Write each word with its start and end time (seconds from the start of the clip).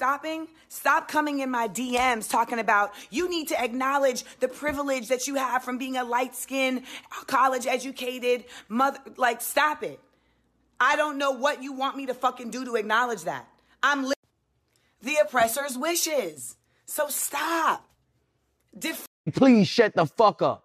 stopping, 0.00 0.48
stop 0.70 1.08
coming 1.08 1.40
in 1.40 1.50
my 1.50 1.68
DMs 1.68 2.26
talking 2.26 2.58
about 2.58 2.90
you 3.10 3.28
need 3.28 3.48
to 3.48 3.60
acknowledge 3.62 4.24
the 4.40 4.48
privilege 4.48 5.08
that 5.08 5.26
you 5.26 5.34
have 5.34 5.62
from 5.62 5.76
being 5.76 5.98
a 5.98 6.02
light 6.02 6.34
skinned, 6.34 6.84
college 7.26 7.66
educated 7.66 8.44
mother. 8.70 8.98
Like, 9.18 9.42
stop 9.42 9.82
it. 9.82 10.00
I 10.80 10.96
don't 10.96 11.18
know 11.18 11.32
what 11.32 11.62
you 11.62 11.74
want 11.74 11.98
me 11.98 12.06
to 12.06 12.14
fucking 12.14 12.48
do 12.48 12.64
to 12.64 12.76
acknowledge 12.76 13.24
that. 13.24 13.46
I'm 13.82 14.04
li- 14.06 14.14
the 15.02 15.16
oppressor's 15.16 15.76
wishes. 15.76 16.56
So 16.86 17.08
stop. 17.08 17.86
Def- 18.78 19.06
Please 19.34 19.68
shut 19.68 19.94
the 19.94 20.06
fuck 20.06 20.40
up. 20.40 20.64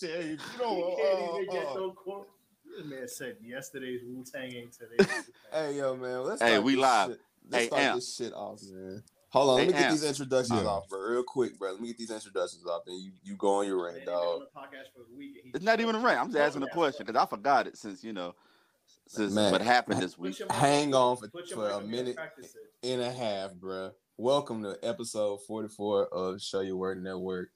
Take. 0.00 0.10
You 0.12 0.30
You 0.30 0.36
know, 0.58 0.96
can't 0.96 1.18
uh, 1.20 1.36
even 1.40 1.50
get 1.54 1.66
uh, 1.66 1.74
no 1.74 1.90
quote. 1.92 2.28
This 2.64 2.86
man 2.86 3.08
said 3.08 3.36
yesterday's 3.42 4.00
Wu 4.06 4.24
Tang 4.24 4.52
ain't 4.54 4.72
today. 4.72 5.10
Hey 5.52 5.76
yo, 5.78 5.96
man. 5.96 6.24
Let's 6.24 6.40
Hey, 6.40 6.50
start 6.52 6.64
we 6.64 6.72
this 6.72 6.80
live. 6.82 7.10
Shit. 7.10 7.20
Let's 7.50 7.62
Hey, 7.64 7.66
start 7.66 7.82
Amp. 7.82 7.94
this 7.96 8.16
shit 8.16 8.32
off, 8.32 8.60
man. 8.70 9.02
Hold 9.30 9.50
on, 9.50 9.58
Hey, 9.58 9.64
let 9.64 9.66
me 9.66 9.72
get 9.74 9.82
Amp. 9.82 9.92
these 9.92 10.04
introductions 10.04 10.60
Yeah. 10.62 10.68
off, 10.68 10.88
bro, 10.88 11.00
real 11.00 11.22
quick, 11.24 11.58
bro. 11.58 11.72
Let 11.72 11.80
me 11.80 11.88
get 11.88 11.98
these 11.98 12.10
introductions 12.10 12.64
off, 12.66 12.82
then 12.86 12.96
you 13.00 13.12
you 13.22 13.36
go 13.36 13.58
on 13.60 13.66
your 13.66 13.84
Man, 13.84 13.94
ring, 13.94 14.08
on 14.08 14.14
dog. 14.14 14.40
the 14.40 14.58
podcast 14.60 14.92
for 14.94 15.02
a 15.02 15.16
week 15.16 15.40
It's 15.54 15.64
not 15.64 15.80
even 15.80 15.94
a 15.96 15.98
rant. 15.98 16.20
I'm 16.20 16.26
just 16.28 16.38
asking 16.38 16.62
a 16.62 16.68
question 16.68 17.04
because 17.06 17.20
I 17.20 17.26
forgot 17.26 17.66
it 17.66 17.76
since 17.76 18.02
you 18.04 18.12
know 18.12 18.34
since 19.06 19.32
Man. 19.34 19.50
what 19.52 19.60
happened 19.62 20.00
this 20.00 20.16
week. 20.16 20.36
Hang 20.50 20.94
on 20.94 21.16
for, 21.16 21.28
for 21.28 21.34
a 21.36 21.40
up, 21.40 21.52
you 21.52 21.58
gotta 21.58 21.86
minute 21.86 22.16
and 22.84 23.00
a 23.00 23.10
half, 23.12 23.52
bro. 23.54 23.90
Welcome 24.16 24.62
to 24.62 24.76
episode 24.82 25.38
44 25.46 26.06
of 26.08 26.40
Show 26.40 26.60
Your 26.60 26.76
Word 26.76 27.02
Network. 27.02 27.50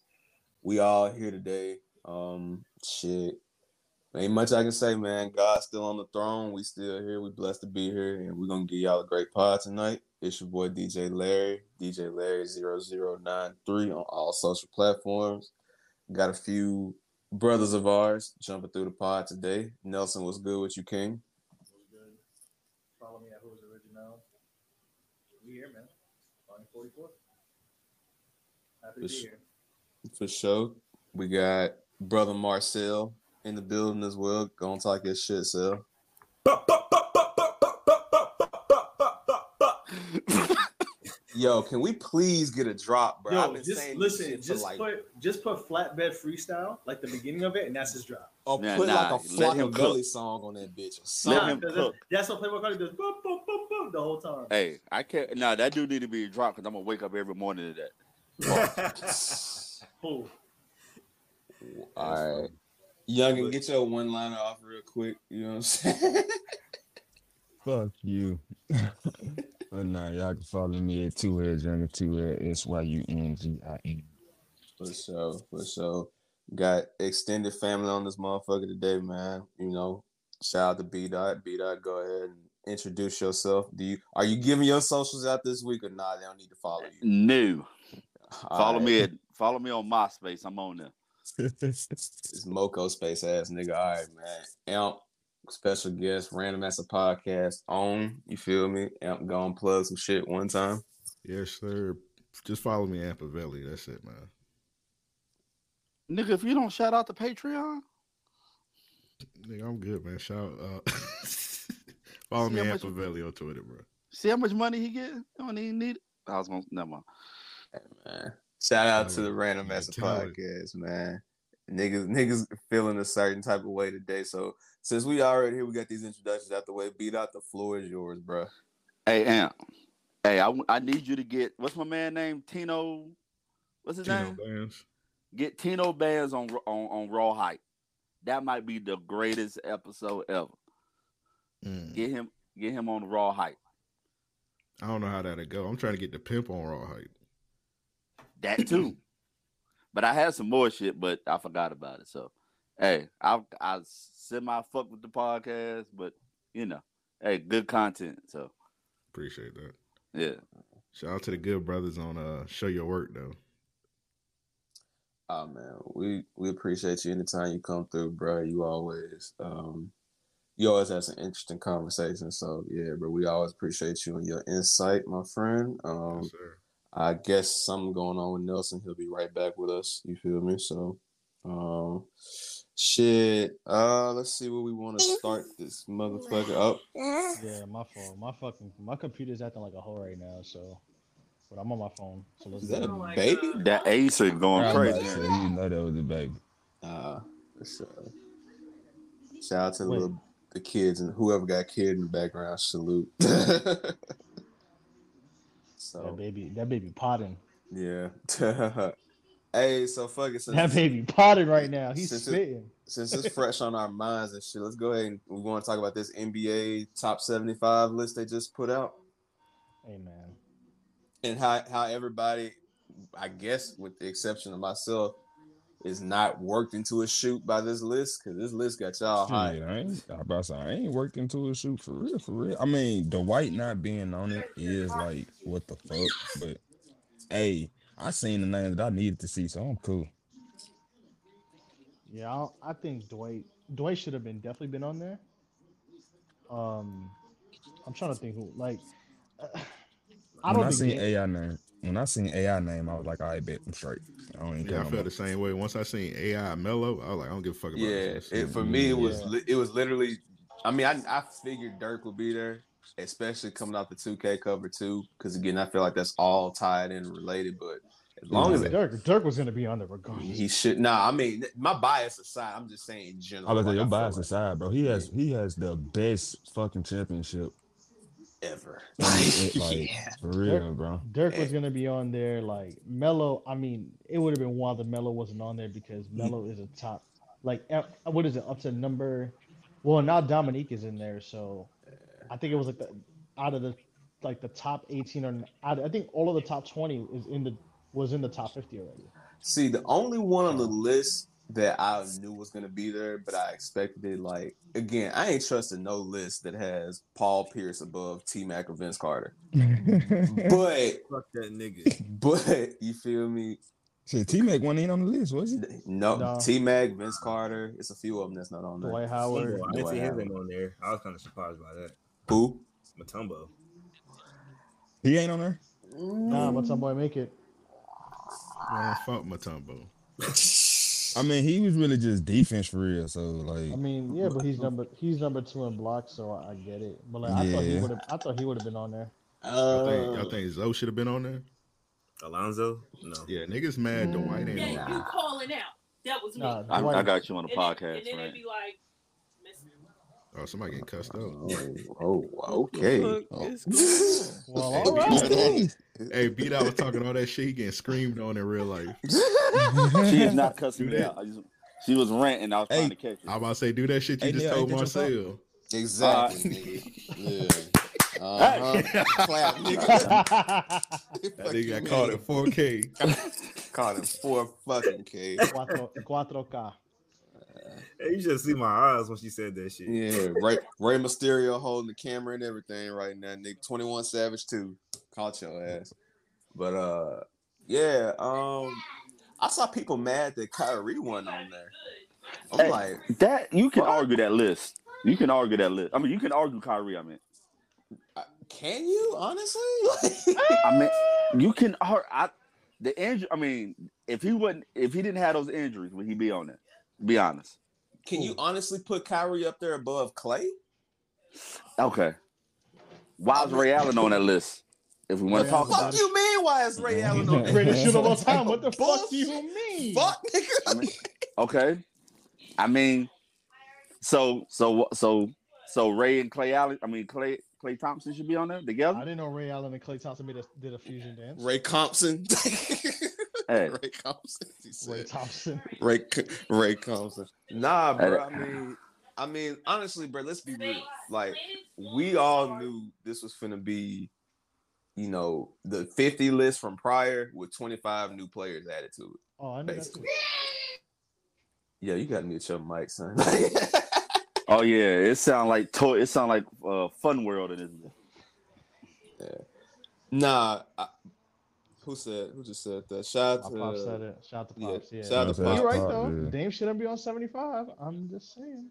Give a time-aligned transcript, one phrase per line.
[0.63, 1.77] We all here today.
[2.05, 3.35] Um, shit.
[4.17, 5.33] Ain't much I can say, man.
[5.35, 6.53] God's still on the throne.
[6.53, 7.21] We still here.
[7.21, 10.03] We blessed to be here, and we're gonna give y'all a great pod tonight.
[10.23, 15.51] It's your boy DJ Larry, DJ Larry 0093 on all social platforms.
[16.13, 16.95] Got a few
[17.33, 19.73] brothers of ours jumping through the pod today.
[19.83, 21.21] Nelson, what's good with you, King?
[21.91, 22.13] Good?
[23.01, 24.23] Follow me at Who's Original.
[25.45, 25.89] We here, man.
[26.47, 27.11] Volume 44.
[28.85, 29.39] Happy to be here.
[30.17, 30.73] For sure.
[31.13, 33.15] We got brother Marcel
[33.45, 34.51] in the building as well.
[34.59, 35.85] Gonna talk your shit, Sel.
[41.37, 43.37] Yo, can we please get a drop, bro?
[43.37, 44.33] I've Yo, been just saying this listen.
[44.33, 47.93] shit Just like, put just put flatbed freestyle like the beginning of it, and that's
[47.93, 48.33] his drop.
[48.47, 49.83] or Nah, put nah, like a let flock him of cook.
[49.83, 51.01] Belly song on that bitch.
[51.01, 51.49] Or Let something.
[51.49, 51.97] him cook.
[52.11, 52.91] That's what Playboi Carti does.
[52.91, 54.47] Boom, boom, boom, boom, the whole time.
[54.49, 55.37] Hey, I can't.
[55.37, 57.81] Nah, that dude need to be dropped because I'm gonna wake up every morning to
[57.83, 57.91] that.
[60.01, 60.31] Cool.
[61.97, 62.51] All right,
[63.09, 65.17] Youngin, get your one liner off real quick.
[65.31, 66.25] You know what I'm saying?
[67.65, 68.39] Fuck you.
[68.69, 73.05] but nah, y'all can follow me at two heads younger two head S Y U
[73.09, 74.03] N G I N.
[74.77, 76.09] For sure, for sure.
[76.55, 79.45] Got extended family on this motherfucker today, man.
[79.59, 80.05] You know,
[80.43, 81.43] shout out to B Dot.
[81.43, 82.37] B Dot, go ahead and
[82.67, 83.67] introduce yourself.
[83.75, 86.21] Do you are you giving your socials out this week or not?
[86.21, 87.09] They don't need to follow you.
[87.09, 87.65] New.
[88.49, 88.85] All Follow right.
[88.85, 90.45] me at follow me on MySpace.
[90.45, 90.91] I'm on there.
[91.39, 93.75] It's Moco space ass nigga.
[93.77, 94.45] All right, man.
[94.67, 94.97] Amp,
[95.51, 98.17] special guest, random ass a podcast on.
[98.27, 98.89] You feel me?
[99.03, 100.83] Amp, go and plug some shit one time.
[101.25, 101.97] yes, sir.
[102.45, 103.69] Just follow me, Ampavelli.
[103.69, 104.15] That's it, man.
[106.11, 107.81] Nigga, if you don't shout out to Patreon,
[109.49, 110.19] Nigga, I'm good, man.
[110.19, 110.91] Shout uh
[112.29, 113.79] follow See me, how much- Ampavelli on Twitter, bro.
[114.13, 115.13] see how much money he get?
[115.39, 116.03] Don't even need it.
[116.27, 117.05] I was gonna never mind.
[118.05, 118.33] man.
[118.65, 121.21] Shout out to the Random Ass Podcast, man.
[121.71, 124.25] Niggas, niggas feeling a certain type of way today.
[124.25, 126.89] So since we already here, we got these introductions out the way.
[126.97, 128.47] Beat out the floor is yours, bro.
[129.05, 129.55] Hey, Amp.
[130.23, 132.43] Hey, I, I need you to get what's my man name?
[132.47, 133.05] Tino.
[133.83, 134.37] What's his Tino name?
[134.37, 134.83] Bands.
[135.37, 137.61] Get Tino Bands on on on Raw Hype.
[138.23, 140.49] That might be the greatest episode ever.
[141.67, 141.95] Mm.
[141.95, 143.59] Get him get him on Raw Hype.
[144.81, 145.67] I don't know how that'll go.
[145.67, 147.11] I'm trying to get the pimp on raw hype.
[148.45, 148.97] That too.
[149.93, 152.09] but I had some more shit, but I forgot about it.
[152.09, 152.31] So,
[152.79, 156.13] hey, I I semi fuck with the podcast, but
[156.53, 156.81] you know,
[157.23, 158.21] hey, good content.
[158.29, 158.51] So,
[159.11, 159.73] Appreciate that.
[160.13, 160.35] yeah.
[160.93, 163.33] Shout out to the good brothers on uh Show Your Work though.
[165.29, 168.43] Oh man, we we appreciate you anytime you come through, bro.
[168.43, 169.91] You always um
[170.57, 172.39] you always have some interesting conversations.
[172.39, 175.81] So yeah, bro, we always appreciate you and your insight, my friend.
[175.85, 176.59] Um Yes, sir.
[176.97, 178.81] I guess something going on with Nelson.
[178.85, 180.01] He'll be right back with us.
[180.05, 180.59] You feel me?
[180.59, 180.97] So,
[181.45, 182.05] um,
[182.77, 183.59] shit.
[183.67, 186.81] Uh, let's see where we want to start this motherfucker up.
[186.95, 188.19] Yeah, my phone.
[188.19, 190.39] My fucking my computer's acting like a hoe right now.
[190.43, 190.79] So,
[191.51, 192.25] but I'm on my phone.
[192.41, 192.97] So let's Is that a go.
[192.99, 193.41] my baby?
[193.43, 193.65] God.
[193.65, 194.99] That Ace is going I was crazy.
[195.01, 196.33] to say, you know that was a baby.
[196.83, 197.21] Uh,
[197.59, 198.13] for sure.
[199.43, 202.61] Shout out to the little the kids and whoever got kid in the background.
[202.61, 203.11] Salute.
[205.93, 207.37] That baby, that baby potting.
[207.73, 208.09] yeah.
[209.53, 210.43] Hey, so fuck it.
[210.43, 211.93] Since, That baby potted right now.
[211.93, 215.21] He's Since it- since it's fresh on our minds and shit, let's go ahead and
[215.29, 218.95] we want to talk about this NBA top 75 list they just put out
[219.87, 220.35] Hey man.
[221.23, 222.51] and how how everybody,
[223.17, 225.15] I guess, with the exception of myself,
[225.85, 229.35] is not worked into a shoot by this list because this list got y'all Shit,
[229.35, 229.61] high.
[229.75, 232.33] I ain't, I about to say, I ain't worked into a shoot for real, for
[232.33, 232.57] real.
[232.59, 236.41] I mean, the white not being on it is like, what the fuck?
[236.41, 236.57] But
[237.31, 240.09] hey, I seen the names that I needed to see, so I'm cool.
[242.11, 243.45] Yeah, I, don't- I think Dwight
[243.75, 245.19] Dwight should have been definitely been on there.
[246.51, 247.11] Um,
[247.87, 248.81] I'm trying to think who like.
[249.41, 249.49] uh,
[250.45, 253.41] I don't I seen AI name, when I seen AI name, I was like, I
[253.41, 253.99] bet I'm straight.
[254.37, 255.53] I don't even Yeah, care I felt the same way.
[255.53, 258.15] Once I seen AI Melo, I was like, I don't give a fuck about Yeah,
[258.15, 258.33] this.
[258.33, 259.41] it, for me it was Yeah.
[259.47, 260.19] it was literally.
[260.65, 262.65] I mean, I I figured Dirk would be there,
[262.99, 266.91] especially coming out the 2K cover too, because again, I feel like that's all tied
[266.91, 267.59] in and related.
[267.59, 267.79] But
[268.23, 268.69] as long as Yeah.
[268.71, 270.39] Dirk Dirk was gonna be on there regardless.
[270.39, 273.51] he should, nah, I mean, my bias aside, I'm just saying in general.
[273.51, 274.71] I was like, like, your feel bias like aside, bro.
[274.71, 277.53] He has he has the best fucking championship.
[278.45, 278.83] Ever.
[278.99, 280.09] It, like Yeah.
[280.21, 281.01] for real, bro.
[281.13, 281.53] Dirk was eh.
[281.53, 282.41] gonna be on there.
[282.41, 286.07] Like Melo, I mean, it would have been wild if Melo wasn't on there because
[286.09, 286.19] mm.
[286.19, 287.05] Melo is a top.
[287.43, 289.33] Like, uh, what is it up to number?
[289.83, 291.91] Well, now Dominique is in there, so eh.
[292.31, 292.89] I think it was like the
[293.39, 293.75] out of the
[294.23, 297.45] like the top eighteen or out, I think all of the top twenty is in
[297.45, 297.55] the
[297.93, 299.09] was in the top fifty already.
[299.41, 303.35] See, the only one on the list that I knew was gonna be there, but
[303.35, 304.19] I expected it.
[304.21, 308.75] Like again, I ain't trusting no list that has Paul Pierce above T Mac or
[308.75, 309.35] Vince Carter.
[309.55, 312.03] But Fuck that nigga.
[312.21, 313.59] but you feel me?
[314.07, 315.59] Shit, T Mac wasn't even on the list, was he?
[315.87, 316.37] No, No.
[316.41, 317.75] T Mac, Vince Carter.
[317.79, 318.91] It's a few of them that's not on there.
[318.91, 319.61] Dwight Howard.
[319.61, 320.77] Mutombo, I didn't see his name on there.
[320.83, 321.91] I was kind of surprised by that.
[322.29, 322.61] Who?
[323.01, 323.49] Mutombo.
[325.03, 325.61] He ain't on there.
[325.97, 327.33] Nah, but some boy make it.
[328.73, 329.87] Man, fuck Mutombo.
[331.17, 333.09] I mean, he was really just defense for real.
[333.09, 336.51] So like, I mean, yeah, but he's number he's number two in blocks, so I
[336.51, 337.01] I get it.
[337.11, 339.11] But like, I thought he would have I thought he would have been on there.
[339.45, 341.43] Y'all think, Uh, think Zoe should have been on there?
[342.23, 342.81] Alonzo?
[343.03, 343.17] No.
[343.29, 345.61] Yeah, niggas mad Dwight ain't Yeah, you calling out.
[346.05, 346.43] That was me.
[346.43, 348.23] Nah, I, Dwight- I got you on the and, then, podcast, and then right?
[348.23, 348.79] it'd be like,
[350.37, 351.21] Oh, somebody getting cussed out.
[351.21, 353.01] oh, oh, okay.
[353.01, 353.23] Well,
[354.57, 355.77] all right.
[356.13, 357.47] Hey, B Dot was talking all that shit.
[357.47, 358.89] He getting screamed on in real life.
[360.11, 361.19] She is not cussing me out.
[361.19, 361.41] I just,
[361.87, 362.53] she was ranting.
[362.53, 362.77] I was Hey.
[362.79, 364.71] trying to catch I'm about to say, do that shit you Hey, just Neil, told
[364.71, 365.41] ain't Marcel.
[365.73, 366.51] Exactly.
[366.51, 366.91] nigga.
[367.17, 367.49] Yeah.
[368.21, 368.83] Uh-huh.
[369.27, 369.87] Clap, nigga.
[371.37, 373.73] That nigga got caught at 4K.
[373.73, 375.37] Caught him four fucking K.
[375.37, 376.77] Cuatro, cuatro K.
[377.99, 379.89] Hey, you should see my eyes when she said that shit.
[379.89, 383.35] Yeah, Ray, Rey Mysterio holding the camera and everything right now.
[383.35, 384.77] Nick 21 Savage too.
[385.15, 385.93] Caught your ass.
[386.55, 387.21] But uh
[387.67, 388.75] yeah, um
[389.45, 391.71] I saw people mad that Kyrie wasn't on there.
[392.53, 392.71] I'm Hey.
[392.71, 393.91] like, That you can What?
[393.91, 394.81] argue that list.
[395.05, 395.95] You can argue that list.
[395.95, 396.97] I mean, you can argue Kyrie.
[396.97, 397.19] I mean,
[398.49, 399.61] can you honestly?
[400.65, 400.91] I mean,
[401.43, 401.77] you can.
[401.81, 402.31] ar- I
[402.81, 403.29] the injury.
[403.31, 403.75] I mean,
[404.07, 406.59] if he wouldn't, if he didn't have those injuries, would he be on it?
[407.05, 407.59] Be honest.
[408.07, 410.47] can you honestly put Kyrie up there above Klay?
[411.79, 412.15] Okay.
[413.19, 414.64] Why is Ray Allen on that list?
[415.09, 415.73] If we want to talk Allen.
[415.73, 417.53] about Fuck it, you mean why is Ray Allen on there?
[417.53, 418.47] Greatest shit of all time.
[418.47, 419.95] What the fuck do you mean?
[419.95, 420.49] Fuck nigga.
[420.67, 420.89] I mean,
[421.39, 421.79] okay.
[422.59, 423.09] I mean,
[424.01, 425.29] so so so
[425.69, 426.79] so Ray and Klay Allen.
[426.83, 428.99] I mean, Klay Klay Thompson should be on there together.
[428.99, 431.43] I didn't know Ray Allen and Klay Thompson made a, did a fusion dance.
[431.43, 432.25] Ray Compson.
[433.47, 433.69] Hey.
[433.69, 434.49] Ray Compson.
[434.63, 434.95] He said.
[434.95, 435.63] Ray Thompson.
[435.83, 436.01] Ray
[436.49, 437.27] Ray Compson.
[437.51, 438.21] Nah, Hey, bro.
[438.23, 438.77] I mean,
[439.19, 440.23] I mean, honestly, bro.
[440.23, 440.81] Let's be real.
[441.11, 441.35] Like,
[441.95, 444.09] we all knew this was gonna be,
[444.97, 449.21] you know, the 50 list from prior with 25 new players added to it.
[449.41, 450.03] Oh, I know that Basically.
[450.03, 450.09] too.
[451.81, 453.17] Yeah, you gotta mute your mic, son.
[454.47, 456.01] Oh yeah, it sound like toy.
[456.03, 457.81] It sound like uh, Fun World in
[459.21, 459.31] this.
[460.11, 460.63] nah.
[460.77, 460.87] I,
[461.85, 462.31] who said?
[462.35, 463.07] Who just said that?
[463.07, 463.59] Shout out to.
[463.59, 464.27] Pop said it.
[464.29, 464.93] Shout out to Pops.
[464.93, 465.03] Yeah.
[465.03, 466.09] shout out to Yeah, You're right though.
[466.25, 466.31] yeah.
[466.31, 467.67] Dame shouldn't be on 75.
[467.81, 468.69] I'm just saying.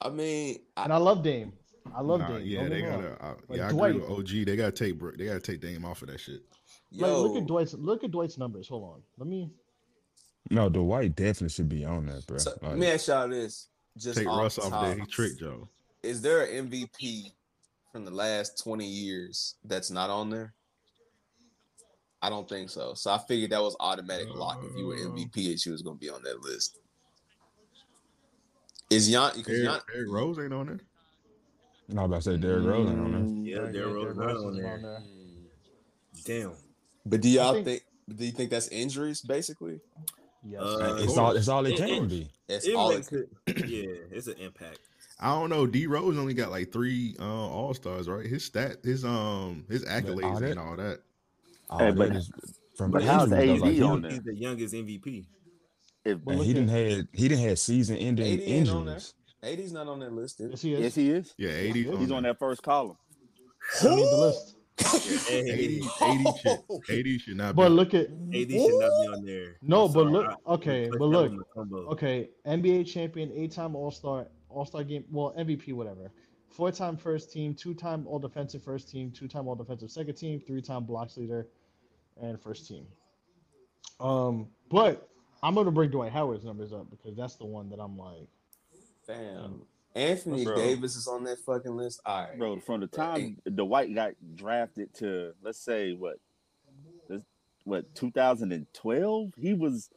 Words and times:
I 0.00 0.10
mean, 0.10 0.58
And 0.76 0.92
I, 0.92 0.96
I 0.96 0.98
love 0.98 1.22
Dame. 1.22 1.52
I 1.94 2.00
love 2.00 2.20
Nah, 2.20 2.28
Dame. 2.38 2.46
yeah, 2.46 2.62
they 2.68 2.80
get 2.80 2.84
me 2.84 2.88
wrong. 2.88 3.02
gotta. 3.02 3.24
Uh, 3.24 3.34
But 3.48 3.56
yeah, 3.58 3.68
I 3.68 3.70
Dwight- 3.72 3.90
agree 3.96 4.02
with 4.02 4.10
OG. 4.18 4.44
They 4.44 4.56
gotta 4.56 4.72
take. 4.72 4.98
Bro- 4.98 5.12
They 5.16 5.26
gotta 5.26 5.40
take 5.40 5.60
Dame 5.60 5.84
off 5.84 6.02
of 6.02 6.08
that 6.08 6.18
shit. 6.20 6.42
Like, 6.92 7.00
yo, 7.10 7.22
look 7.22 7.36
at 7.36 7.46
Dwight's 7.46 7.74
look 7.74 8.04
at 8.04 8.10
Dwight's 8.10 8.38
numbers. 8.38 8.68
Hold 8.68 8.84
on. 8.84 9.02
Let 9.18 9.26
me 9.28 9.50
No, 10.50 10.68
Dwight 10.68 11.14
definitely 11.16 11.48
should 11.50 11.68
be 11.68 11.84
on 11.84 12.06
that, 12.06 12.24
bro. 12.26 12.38
so, 12.38 12.50
Like, 12.50 12.62
let 12.62 12.78
me 12.78 12.86
ask 12.86 13.08
y'all 13.08 13.28
this: 13.28 13.68
just 13.96 14.16
Take 14.18 14.28
off 14.28 14.38
Russ 14.38 14.58
off 14.58 14.70
top, 14.70 14.84
there. 14.84 14.98
He 14.98 15.06
tricked 15.06 15.40
Joe. 15.40 15.68
Is 16.02 16.22
there 16.22 16.42
an 16.44 16.70
MVP 16.70 17.32
from 17.90 18.04
the 18.04 18.12
last 18.12 18.62
20 18.62 18.86
years 18.86 19.56
that's 19.64 19.90
not 19.90 20.08
on 20.10 20.30
there? 20.30 20.54
I 22.22 22.30
don't 22.30 22.48
think 22.48 22.70
so. 22.70 22.94
So 22.94 23.10
I 23.10 23.18
figured 23.18 23.50
that 23.50 23.60
was 23.62 23.76
automatic 23.80 24.28
lock. 24.34 24.62
If 24.64 24.76
you 24.76 24.86
were 24.86 24.96
MVP, 24.96 25.52
that 25.52 25.66
you 25.66 25.72
was 25.72 25.82
gonna 25.82 25.96
be 25.96 26.08
on 26.10 26.22
that 26.22 26.40
list. 26.42 26.78
Is 28.90 29.08
Jan? 29.10 29.32
Because 29.36 29.58
Jan, 29.58 29.64
Derrick, 29.64 29.86
Derrick 29.92 30.10
Rose 30.10 30.38
ain't 30.38 30.52
on 30.52 30.66
there. 30.66 30.80
No, 31.88 32.02
I'm 32.02 32.06
about 32.12 32.22
to 32.22 32.32
say 32.32 32.36
Derrick 32.36 32.64
Rose 32.66 32.88
ain't 32.90 32.98
on 33.00 33.12
there. 33.44 33.44
Yeah, 33.44 33.56
Derrick- 33.70 33.72
Derrick 33.74 33.94
Rose 33.94 34.16
Rose 34.16 34.44
on 34.44 34.56
there. 34.56 34.78
there. 34.82 35.02
Damn. 36.24 36.52
but 37.04 37.20
do 37.20 37.28
y'all 37.28 37.52
think- 37.54 37.66
think? 37.66 37.82
Do 38.16 38.24
you 38.24 38.32
think 38.32 38.50
that's 38.50 38.68
injuries, 38.68 39.20
basically? 39.20 39.80
Yes. 40.48 40.60
Uh, 40.62 40.98
it's 41.00 41.16
all 41.18 41.32
it's 41.36 41.48
all 41.48 41.66
it 41.66 41.76
can 41.76 42.04
it- 42.04 42.08
be. 42.08 42.28
It's 42.48 42.66
It 42.66 42.74
all 42.76 42.90
it 42.90 43.06
could. 43.06 43.28
yeah, 43.68 43.84
it's 44.12 44.28
an 44.28 44.34
impact. 44.38 44.78
I 45.18 45.28
don't 45.34 45.50
know. 45.50 45.66
D 45.66 45.86
Rose 45.86 46.16
only 46.18 46.34
got 46.34 46.50
like 46.50 46.70
three 46.72 47.16
uh, 47.18 47.24
All 47.24 47.74
Stars, 47.74 48.08
right? 48.08 48.26
His 48.26 48.44
stat, 48.44 48.76
his 48.84 49.04
um, 49.04 49.64
his 49.68 49.84
accolades 49.84 50.40
that- 50.40 50.50
and 50.52 50.60
all 50.60 50.76
that. 50.76 51.00
All 51.70 51.78
Hey, 51.80 51.90
but- 51.90 52.14
is 52.14 52.30
from 52.76 52.90
but 52.92 53.02
the 53.02 53.10
how's 53.10 53.32
injuries, 53.32 53.60
though, 53.60 53.66
AD 53.66 53.72
like, 53.78 53.82
on 53.82 53.90
done- 53.90 54.02
there? 54.02 54.10
He's 54.12 54.22
the 54.22 54.34
youngest 54.34 54.74
MVP. 54.74 55.26
If, 56.04 56.18
and 56.26 56.40
he 56.40 56.52
didn't 56.54 56.68
had 56.68 57.08
he 57.12 57.26
didn't 57.28 57.42
had 57.44 57.58
season 57.58 57.96
ending 57.96 58.26
AD 58.26 58.68
on 58.68 58.84
there. 58.86 58.94
injuries. 58.94 59.14
AD's 59.46 59.72
not 59.72 59.86
on 59.88 60.00
that 60.00 60.12
list. 60.12 60.40
yes, 60.40 60.60
he 60.62 60.74
is. 60.74 60.80
yes, 60.80 60.94
he 60.94 61.10
is. 61.10 61.34
Yeah, 61.38 61.50
80. 61.50 61.96
He's 61.98 62.10
on 62.12 62.22
that 62.24 62.38
first 62.38 62.62
column. 62.62 62.96
I 63.82 63.94
need 63.94 64.04
the 64.10 64.16
list. 64.16 64.52
80, 65.30 65.82
80 66.02 66.24
should, 66.42 66.58
80 66.90 67.18
should 67.18 67.36
not 67.38 67.56
be. 67.56 67.62
But 67.62 67.72
look 67.72 67.94
at 67.94 68.06
AD 68.08 68.10
should 68.10 68.50
not 68.50 68.50
be 68.50 69.08
on 69.14 69.24
there. 69.24 69.56
No, 69.62 69.86
I'm 69.86 69.92
but 69.92 70.00
sorry, 70.00 70.12
look- 70.12 70.40
okay, 70.48 70.90
but 70.90 71.04
look, 71.06 71.30
on 71.30 71.36
the 71.38 71.44
combo. 71.44 71.76
okay, 71.92 72.28
NBA 72.46 72.86
champion, 72.86 73.32
eight-time 73.34 73.74
All-Star, 73.74 74.26
All-Star 74.50 74.84
game, 74.84 75.04
well 75.10 75.34
MVP, 75.38 75.72
whatever. 75.72 76.12
Four-time 76.50 76.96
first 76.98 77.32
team, 77.32 77.54
two-time 77.54 78.06
All-Defensive 78.06 78.62
first 78.62 78.90
team, 78.90 79.10
two-time 79.10 79.48
All-Defensive 79.48 79.90
second 79.90 80.14
team, 80.16 80.40
three-time 80.40 80.84
blocks 80.84 81.16
leader, 81.16 81.48
and 82.20 82.38
first 82.40 82.68
team. 82.68 82.86
Um, 83.98 84.48
but 84.70 85.08
I'm 85.42 85.54
gonna 85.54 85.70
bring 85.70 85.90
Dwight 85.90 86.12
Howard's 86.12 86.44
numbers 86.44 86.72
up 86.74 86.90
because 86.90 87.16
that's 87.16 87.36
the 87.36 87.46
one 87.46 87.70
that 87.70 87.78
I'm 87.80 87.96
like, 87.96 88.28
Fam. 89.06 89.16
Mm. 89.16 89.60
Anthony 89.94 90.44
Bro. 90.44 90.56
Davis 90.56 90.94
is 90.96 91.06
on 91.08 91.24
that 91.24 91.38
fucking 91.38 91.74
list. 91.74 92.00
All 92.04 92.24
right. 92.24 92.38
Bro, 92.38 92.60
from 92.60 92.80
the 92.80 92.86
time 92.86 93.38
Dwight 93.54 93.94
got 93.94 94.12
drafted 94.34 94.92
to 94.96 95.32
let's 95.42 95.58
say 95.58 95.94
what 95.94 96.16
this 97.08 97.22
what 97.64 97.94
2012, 97.94 99.32
he 99.38 99.54
was 99.54 99.88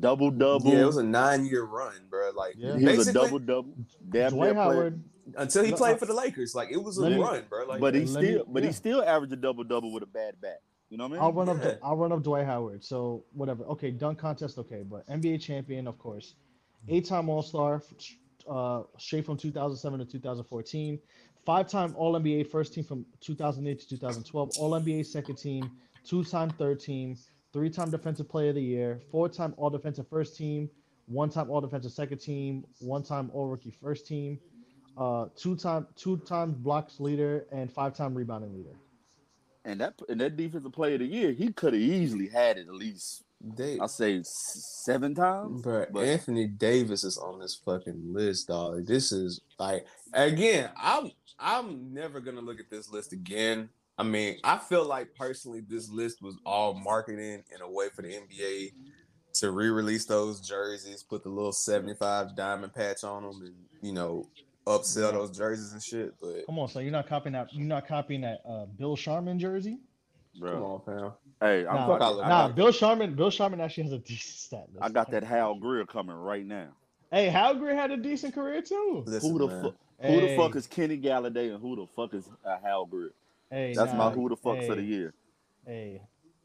double 0.00 0.30
double. 0.30 0.72
Yeah, 0.72 0.82
it 0.82 0.86
was 0.86 0.96
a 0.98 1.02
nine 1.02 1.46
year 1.46 1.64
run, 1.64 1.94
bro. 2.08 2.30
Like 2.36 2.54
Yeah. 2.56 2.76
he 2.78 2.84
was 2.84 3.08
a 3.08 3.12
double 3.12 3.38
double. 3.40 3.74
Dwight 4.08 4.30
player. 4.32 4.54
Howard. 4.54 5.02
until 5.36 5.64
he 5.64 5.72
played 5.72 5.94
uh, 5.96 5.98
for 5.98 6.06
the 6.06 6.14
Lakers. 6.14 6.54
Like 6.54 6.70
it 6.70 6.80
was 6.82 6.98
a 6.98 7.10
me- 7.10 7.18
run, 7.18 7.44
bro. 7.48 7.66
Like 7.66 7.80
but 7.80 7.94
he 7.94 8.04
let 8.04 8.22
me- 8.22 8.28
still 8.30 8.44
but 8.46 8.62
yeah. 8.62 8.68
he 8.68 8.72
still 8.72 9.02
averaged 9.02 9.32
a 9.32 9.36
double 9.36 9.64
double 9.64 9.92
with 9.92 10.04
a 10.04 10.06
bad 10.06 10.40
back. 10.40 10.60
You 10.90 10.98
know 10.98 11.04
what 11.08 11.10
I 11.10 11.12
mean? 11.14 11.22
I'll 11.22 11.32
run 11.32 11.48
up. 11.48 11.78
I'll 11.82 11.96
run 11.96 12.12
up 12.12 12.22
Dwight 12.22 12.46
Howard. 12.46 12.84
So 12.84 13.24
whatever. 13.32 13.64
Okay, 13.64 13.90
dunk 13.90 14.18
contest. 14.20 14.58
Okay, 14.58 14.84
but 14.88 15.04
NBA 15.08 15.40
champion, 15.40 15.88
of 15.88 15.98
course. 15.98 16.34
Eight-time 16.88 17.28
All-Star, 17.28 17.82
uh, 18.48 18.82
straight 18.98 19.26
from 19.26 19.36
2007 19.36 19.98
to 19.98 20.04
2014. 20.04 20.98
Five-time 21.44 21.94
All-NBA 21.96 22.48
first 22.50 22.74
team 22.74 22.84
from 22.84 23.06
2008 23.20 23.80
to 23.80 23.88
2012. 23.88 24.50
All-NBA 24.58 25.06
second 25.06 25.36
team. 25.36 25.70
Two-time 26.04 26.50
third 26.50 26.80
team. 26.80 27.16
Three-time 27.52 27.90
Defensive 27.90 28.28
Player 28.28 28.50
of 28.50 28.56
the 28.56 28.62
Year. 28.62 29.00
Four-time 29.10 29.54
All-Defensive 29.56 30.08
first 30.08 30.36
team. 30.36 30.68
One-time 31.06 31.50
All-Defensive 31.50 31.92
second 31.92 32.18
team. 32.18 32.64
One-time 32.80 33.30
All-Rookie 33.32 33.70
first 33.80 34.06
team. 34.06 34.38
Uh, 34.96 35.26
two-time 35.36 35.86
two-time 35.94 36.52
blocks 36.52 37.00
leader 37.00 37.46
and 37.52 37.70
five-time 37.72 38.14
rebounding 38.14 38.54
leader. 38.54 38.76
and 39.64 39.80
that 39.80 39.94
and 40.08 40.20
that 40.20 40.36
defensive 40.36 40.72
player 40.72 40.94
of 40.94 41.00
the 41.00 41.06
year, 41.06 41.32
he 41.32 41.52
could 41.52 41.74
have 41.74 41.82
easily 41.82 42.28
had 42.28 42.56
it 42.56 42.66
at 42.66 42.74
least 42.74 43.22
they, 43.40 43.78
I'll 43.78 43.88
say 43.88 44.20
seven 44.22 45.14
times. 45.14 45.62
bro, 45.62 45.86
but- 45.92 46.04
Anthony 46.04 46.46
Davis 46.46 47.04
is 47.04 47.18
on 47.18 47.38
this 47.38 47.54
fucking 47.54 48.12
list, 48.12 48.48
dog. 48.48 48.86
This 48.86 49.12
is 49.12 49.40
like 49.58 49.86
again, 50.12 50.70
I'm 50.76 51.10
I'm 51.38 51.92
never 51.92 52.20
gonna 52.20 52.40
look 52.40 52.60
at 52.60 52.70
this 52.70 52.90
list 52.90 53.12
again. 53.12 53.68
I 53.98 54.02
mean, 54.02 54.38
I 54.44 54.58
feel 54.58 54.84
like 54.84 55.14
personally 55.14 55.62
this 55.66 55.88
list 55.90 56.20
was 56.20 56.36
all 56.44 56.74
marketing 56.74 57.42
in 57.54 57.62
a 57.62 57.70
way 57.70 57.88
for 57.94 58.02
the 58.02 58.08
NBA 58.08 58.72
to 59.34 59.50
re-release 59.50 60.04
those 60.06 60.40
jerseys, 60.40 61.02
put 61.02 61.22
the 61.22 61.28
little 61.28 61.52
75 61.52 62.34
diamond 62.36 62.74
patch 62.74 63.04
on 63.04 63.22
them, 63.22 63.42
and 63.42 63.54
you 63.82 63.92
know, 63.92 64.26
upsell 64.66 65.12
those 65.12 65.36
jerseys 65.36 65.72
and 65.72 65.82
shit. 65.82 66.14
But 66.20 66.46
Come 66.46 66.58
on, 66.58 66.68
so 66.68 66.80
You're 66.80 66.90
not 66.92 67.06
copying 67.06 67.34
that. 67.34 67.52
You're 67.52 67.66
not 67.66 67.86
copying 67.86 68.22
that 68.22 68.40
uh, 68.48 68.66
Bill 68.66 68.96
Sharman 68.96 69.38
jersey. 69.38 69.78
Bro. 70.38 70.52
come 70.52 70.62
on, 70.62 70.80
fam. 70.84 71.12
Hey, 71.40 71.66
I'm 71.66 71.74
Nah, 71.74 71.98
fucking, 71.98 72.20
I 72.20 72.22
I, 72.22 72.28
Nah, 72.28 72.48
Bill 72.48 72.72
Sharman. 72.72 73.14
Bill 73.14 73.30
Sharman 73.30 73.60
actually 73.60 73.84
has 73.84 73.92
a 73.92 73.98
decent 73.98 74.36
stat 74.36 74.66
list. 74.72 74.82
I 74.82 74.88
got 74.88 75.10
that 75.10 75.22
Hal 75.24 75.54
Greer 75.56 75.84
coming 75.84 76.16
right 76.16 76.44
now. 76.44 76.68
Hey, 77.10 77.28
Hal 77.28 77.54
Greer 77.56 77.74
had 77.74 77.90
a 77.90 77.96
decent 77.96 78.34
career 78.34 78.62
too. 78.62 79.04
Listen, 79.06 79.30
who 79.30 79.38
the 79.38 79.46
man. 79.48 79.62
fuck? 79.62 79.74
Who 80.02 80.20
the 80.20 80.36
fuck 80.36 80.56
is 80.56 80.66
Kenny 80.66 80.98
Galladay 80.98 81.52
and 81.52 81.60
who 81.60 81.76
the 81.76 81.86
fuck 81.94 82.14
is 82.14 82.28
uh, 82.44 82.58
Hal 82.62 82.86
Greer? 82.86 83.12
Hey, 83.50 83.74
That's 83.74 83.92
nah, 83.92 84.10
my 84.10 84.14
who 84.14 84.28
the 84.28 84.36
fuck 84.36 84.58
hey, 84.58 84.66
for 84.66 84.74
the 84.74 84.82
year. 84.82 85.14
Hey, 85.66 86.02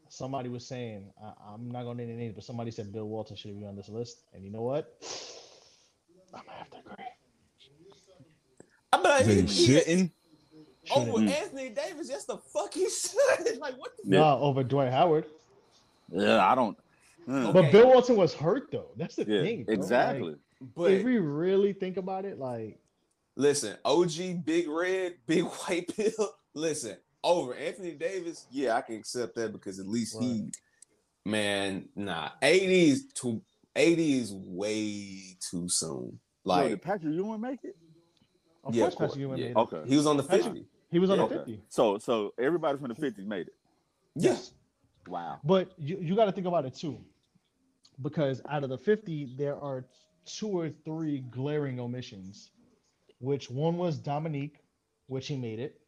somebody 0.08 0.48
was 0.48 0.66
saying 0.66 1.12
I, 1.22 1.32
I'm 1.52 1.70
not 1.70 1.84
gonna 1.84 1.96
name 1.96 2.10
any 2.10 2.18
names, 2.18 2.34
but 2.34 2.44
somebody 2.44 2.70
said 2.70 2.92
Bill 2.92 3.08
Walton 3.08 3.36
should 3.36 3.58
be 3.58 3.66
on 3.66 3.76
this 3.76 3.88
list, 3.88 4.22
and 4.32 4.44
you 4.44 4.50
know 4.50 4.62
what? 4.62 4.94
I'm 6.34 6.42
gonna 6.46 6.58
have 6.58 6.70
to 6.70 6.78
agree. 6.78 7.04
I'm 8.92 9.02
like, 9.02 9.24
He 9.26 9.42
he, 9.42 9.80
he, 9.80 10.10
shitting. 10.86 10.96
over 10.96 11.12
Shouldn't. 11.12 11.30
Anthony 11.30 11.68
Davis, 11.70 12.08
yes, 12.08 12.24
the 12.24 12.38
fuck 12.38 12.74
he 12.74 12.88
should. 12.90 13.58
like, 13.60 13.78
what 13.78 13.92
the 13.96 14.02
Yeah. 14.10 14.20
Nah, 14.20 14.38
over 14.38 14.62
Dwight 14.62 14.92
Howard. 14.92 15.26
Yeah, 16.10 16.46
I 16.46 16.54
don't. 16.54 16.76
Mm. 17.28 17.52
But 17.52 17.58
Okay. 17.64 17.72
Bill 17.72 17.86
Walton 17.88 18.16
was 18.16 18.34
hurt 18.34 18.70
though. 18.72 18.90
That's 18.96 19.14
the 19.16 19.24
Yeah, 19.26 19.42
thing. 19.42 19.64
bro. 19.64 19.74
exactly. 19.74 20.30
Like, 20.30 20.38
But 20.74 20.90
if 20.92 21.04
we 21.04 21.18
really 21.18 21.72
think 21.72 21.96
about 21.96 22.24
it, 22.24 22.38
like 22.38 22.78
listen, 23.36 23.76
OG, 23.84 24.44
Big 24.44 24.68
Red, 24.68 25.14
Big 25.26 25.44
White 25.44 25.88
Pill. 25.96 26.34
Listen, 26.54 26.96
over 27.24 27.54
Anthony 27.54 27.92
Davis, 27.92 28.44
yeah, 28.50 28.76
I 28.76 28.82
can 28.82 28.96
accept 28.96 29.36
that 29.36 29.52
because 29.52 29.78
at 29.80 29.86
least 29.86 30.18
he, 30.20 30.48
man, 31.24 31.88
nah, 31.96 32.28
80s 32.42 33.12
to 33.22 33.40
80 33.74 34.18
is 34.18 34.34
way 34.34 35.36
too 35.40 35.66
soon. 35.68 36.18
Yo, 36.44 36.52
Like, 36.52 36.68
did 36.68 36.82
Patrick 36.82 37.14
Ewing 37.14 37.40
make 37.40 37.64
it? 37.64 37.74
of 38.64 38.74
Yeah, 38.74 38.82
course 38.82 38.92
of 38.94 38.98
course, 38.98 39.10
Patrick 39.12 39.20
Ewing 39.22 39.38
yeah. 39.38 39.44
made 39.46 39.50
it. 39.52 39.56
Okay. 39.56 39.82
he 39.88 39.96
was 39.96 40.06
on 40.06 40.16
the 40.18 40.22
Patrick- 40.24 40.44
50. 40.52 40.66
He 40.92 40.98
was 41.00 41.10
on 41.10 41.18
Yeah, 41.18 41.26
the 41.26 41.34
50. 41.36 41.62
So 41.68 41.98
so 41.98 42.34
everybody 42.38 42.78
from 42.78 42.88
the 42.88 42.94
50s 42.94 43.26
made 43.26 43.48
it. 43.48 43.54
Yeah. 44.14 44.36
Wow. 45.08 45.40
But 45.44 45.72
you, 45.78 45.98
you 46.00 46.14
got 46.14 46.26
to 46.26 46.32
think 46.32 46.46
about 46.46 46.64
it 46.66 46.74
too, 46.76 46.98
because 48.02 48.42
out 48.48 48.62
of 48.64 48.70
the 48.70 48.78
50, 48.78 49.34
there 49.36 49.56
are 49.56 49.86
two 50.26 50.48
or 50.48 50.70
three 50.84 51.20
glaring 51.30 51.80
omissions, 51.80 52.50
which 53.18 53.50
one 53.50 53.78
was 53.78 53.98
Dominique, 53.98 54.58
which 55.08 55.26
he 55.28 55.36
made 55.36 55.58
it. 55.58 55.80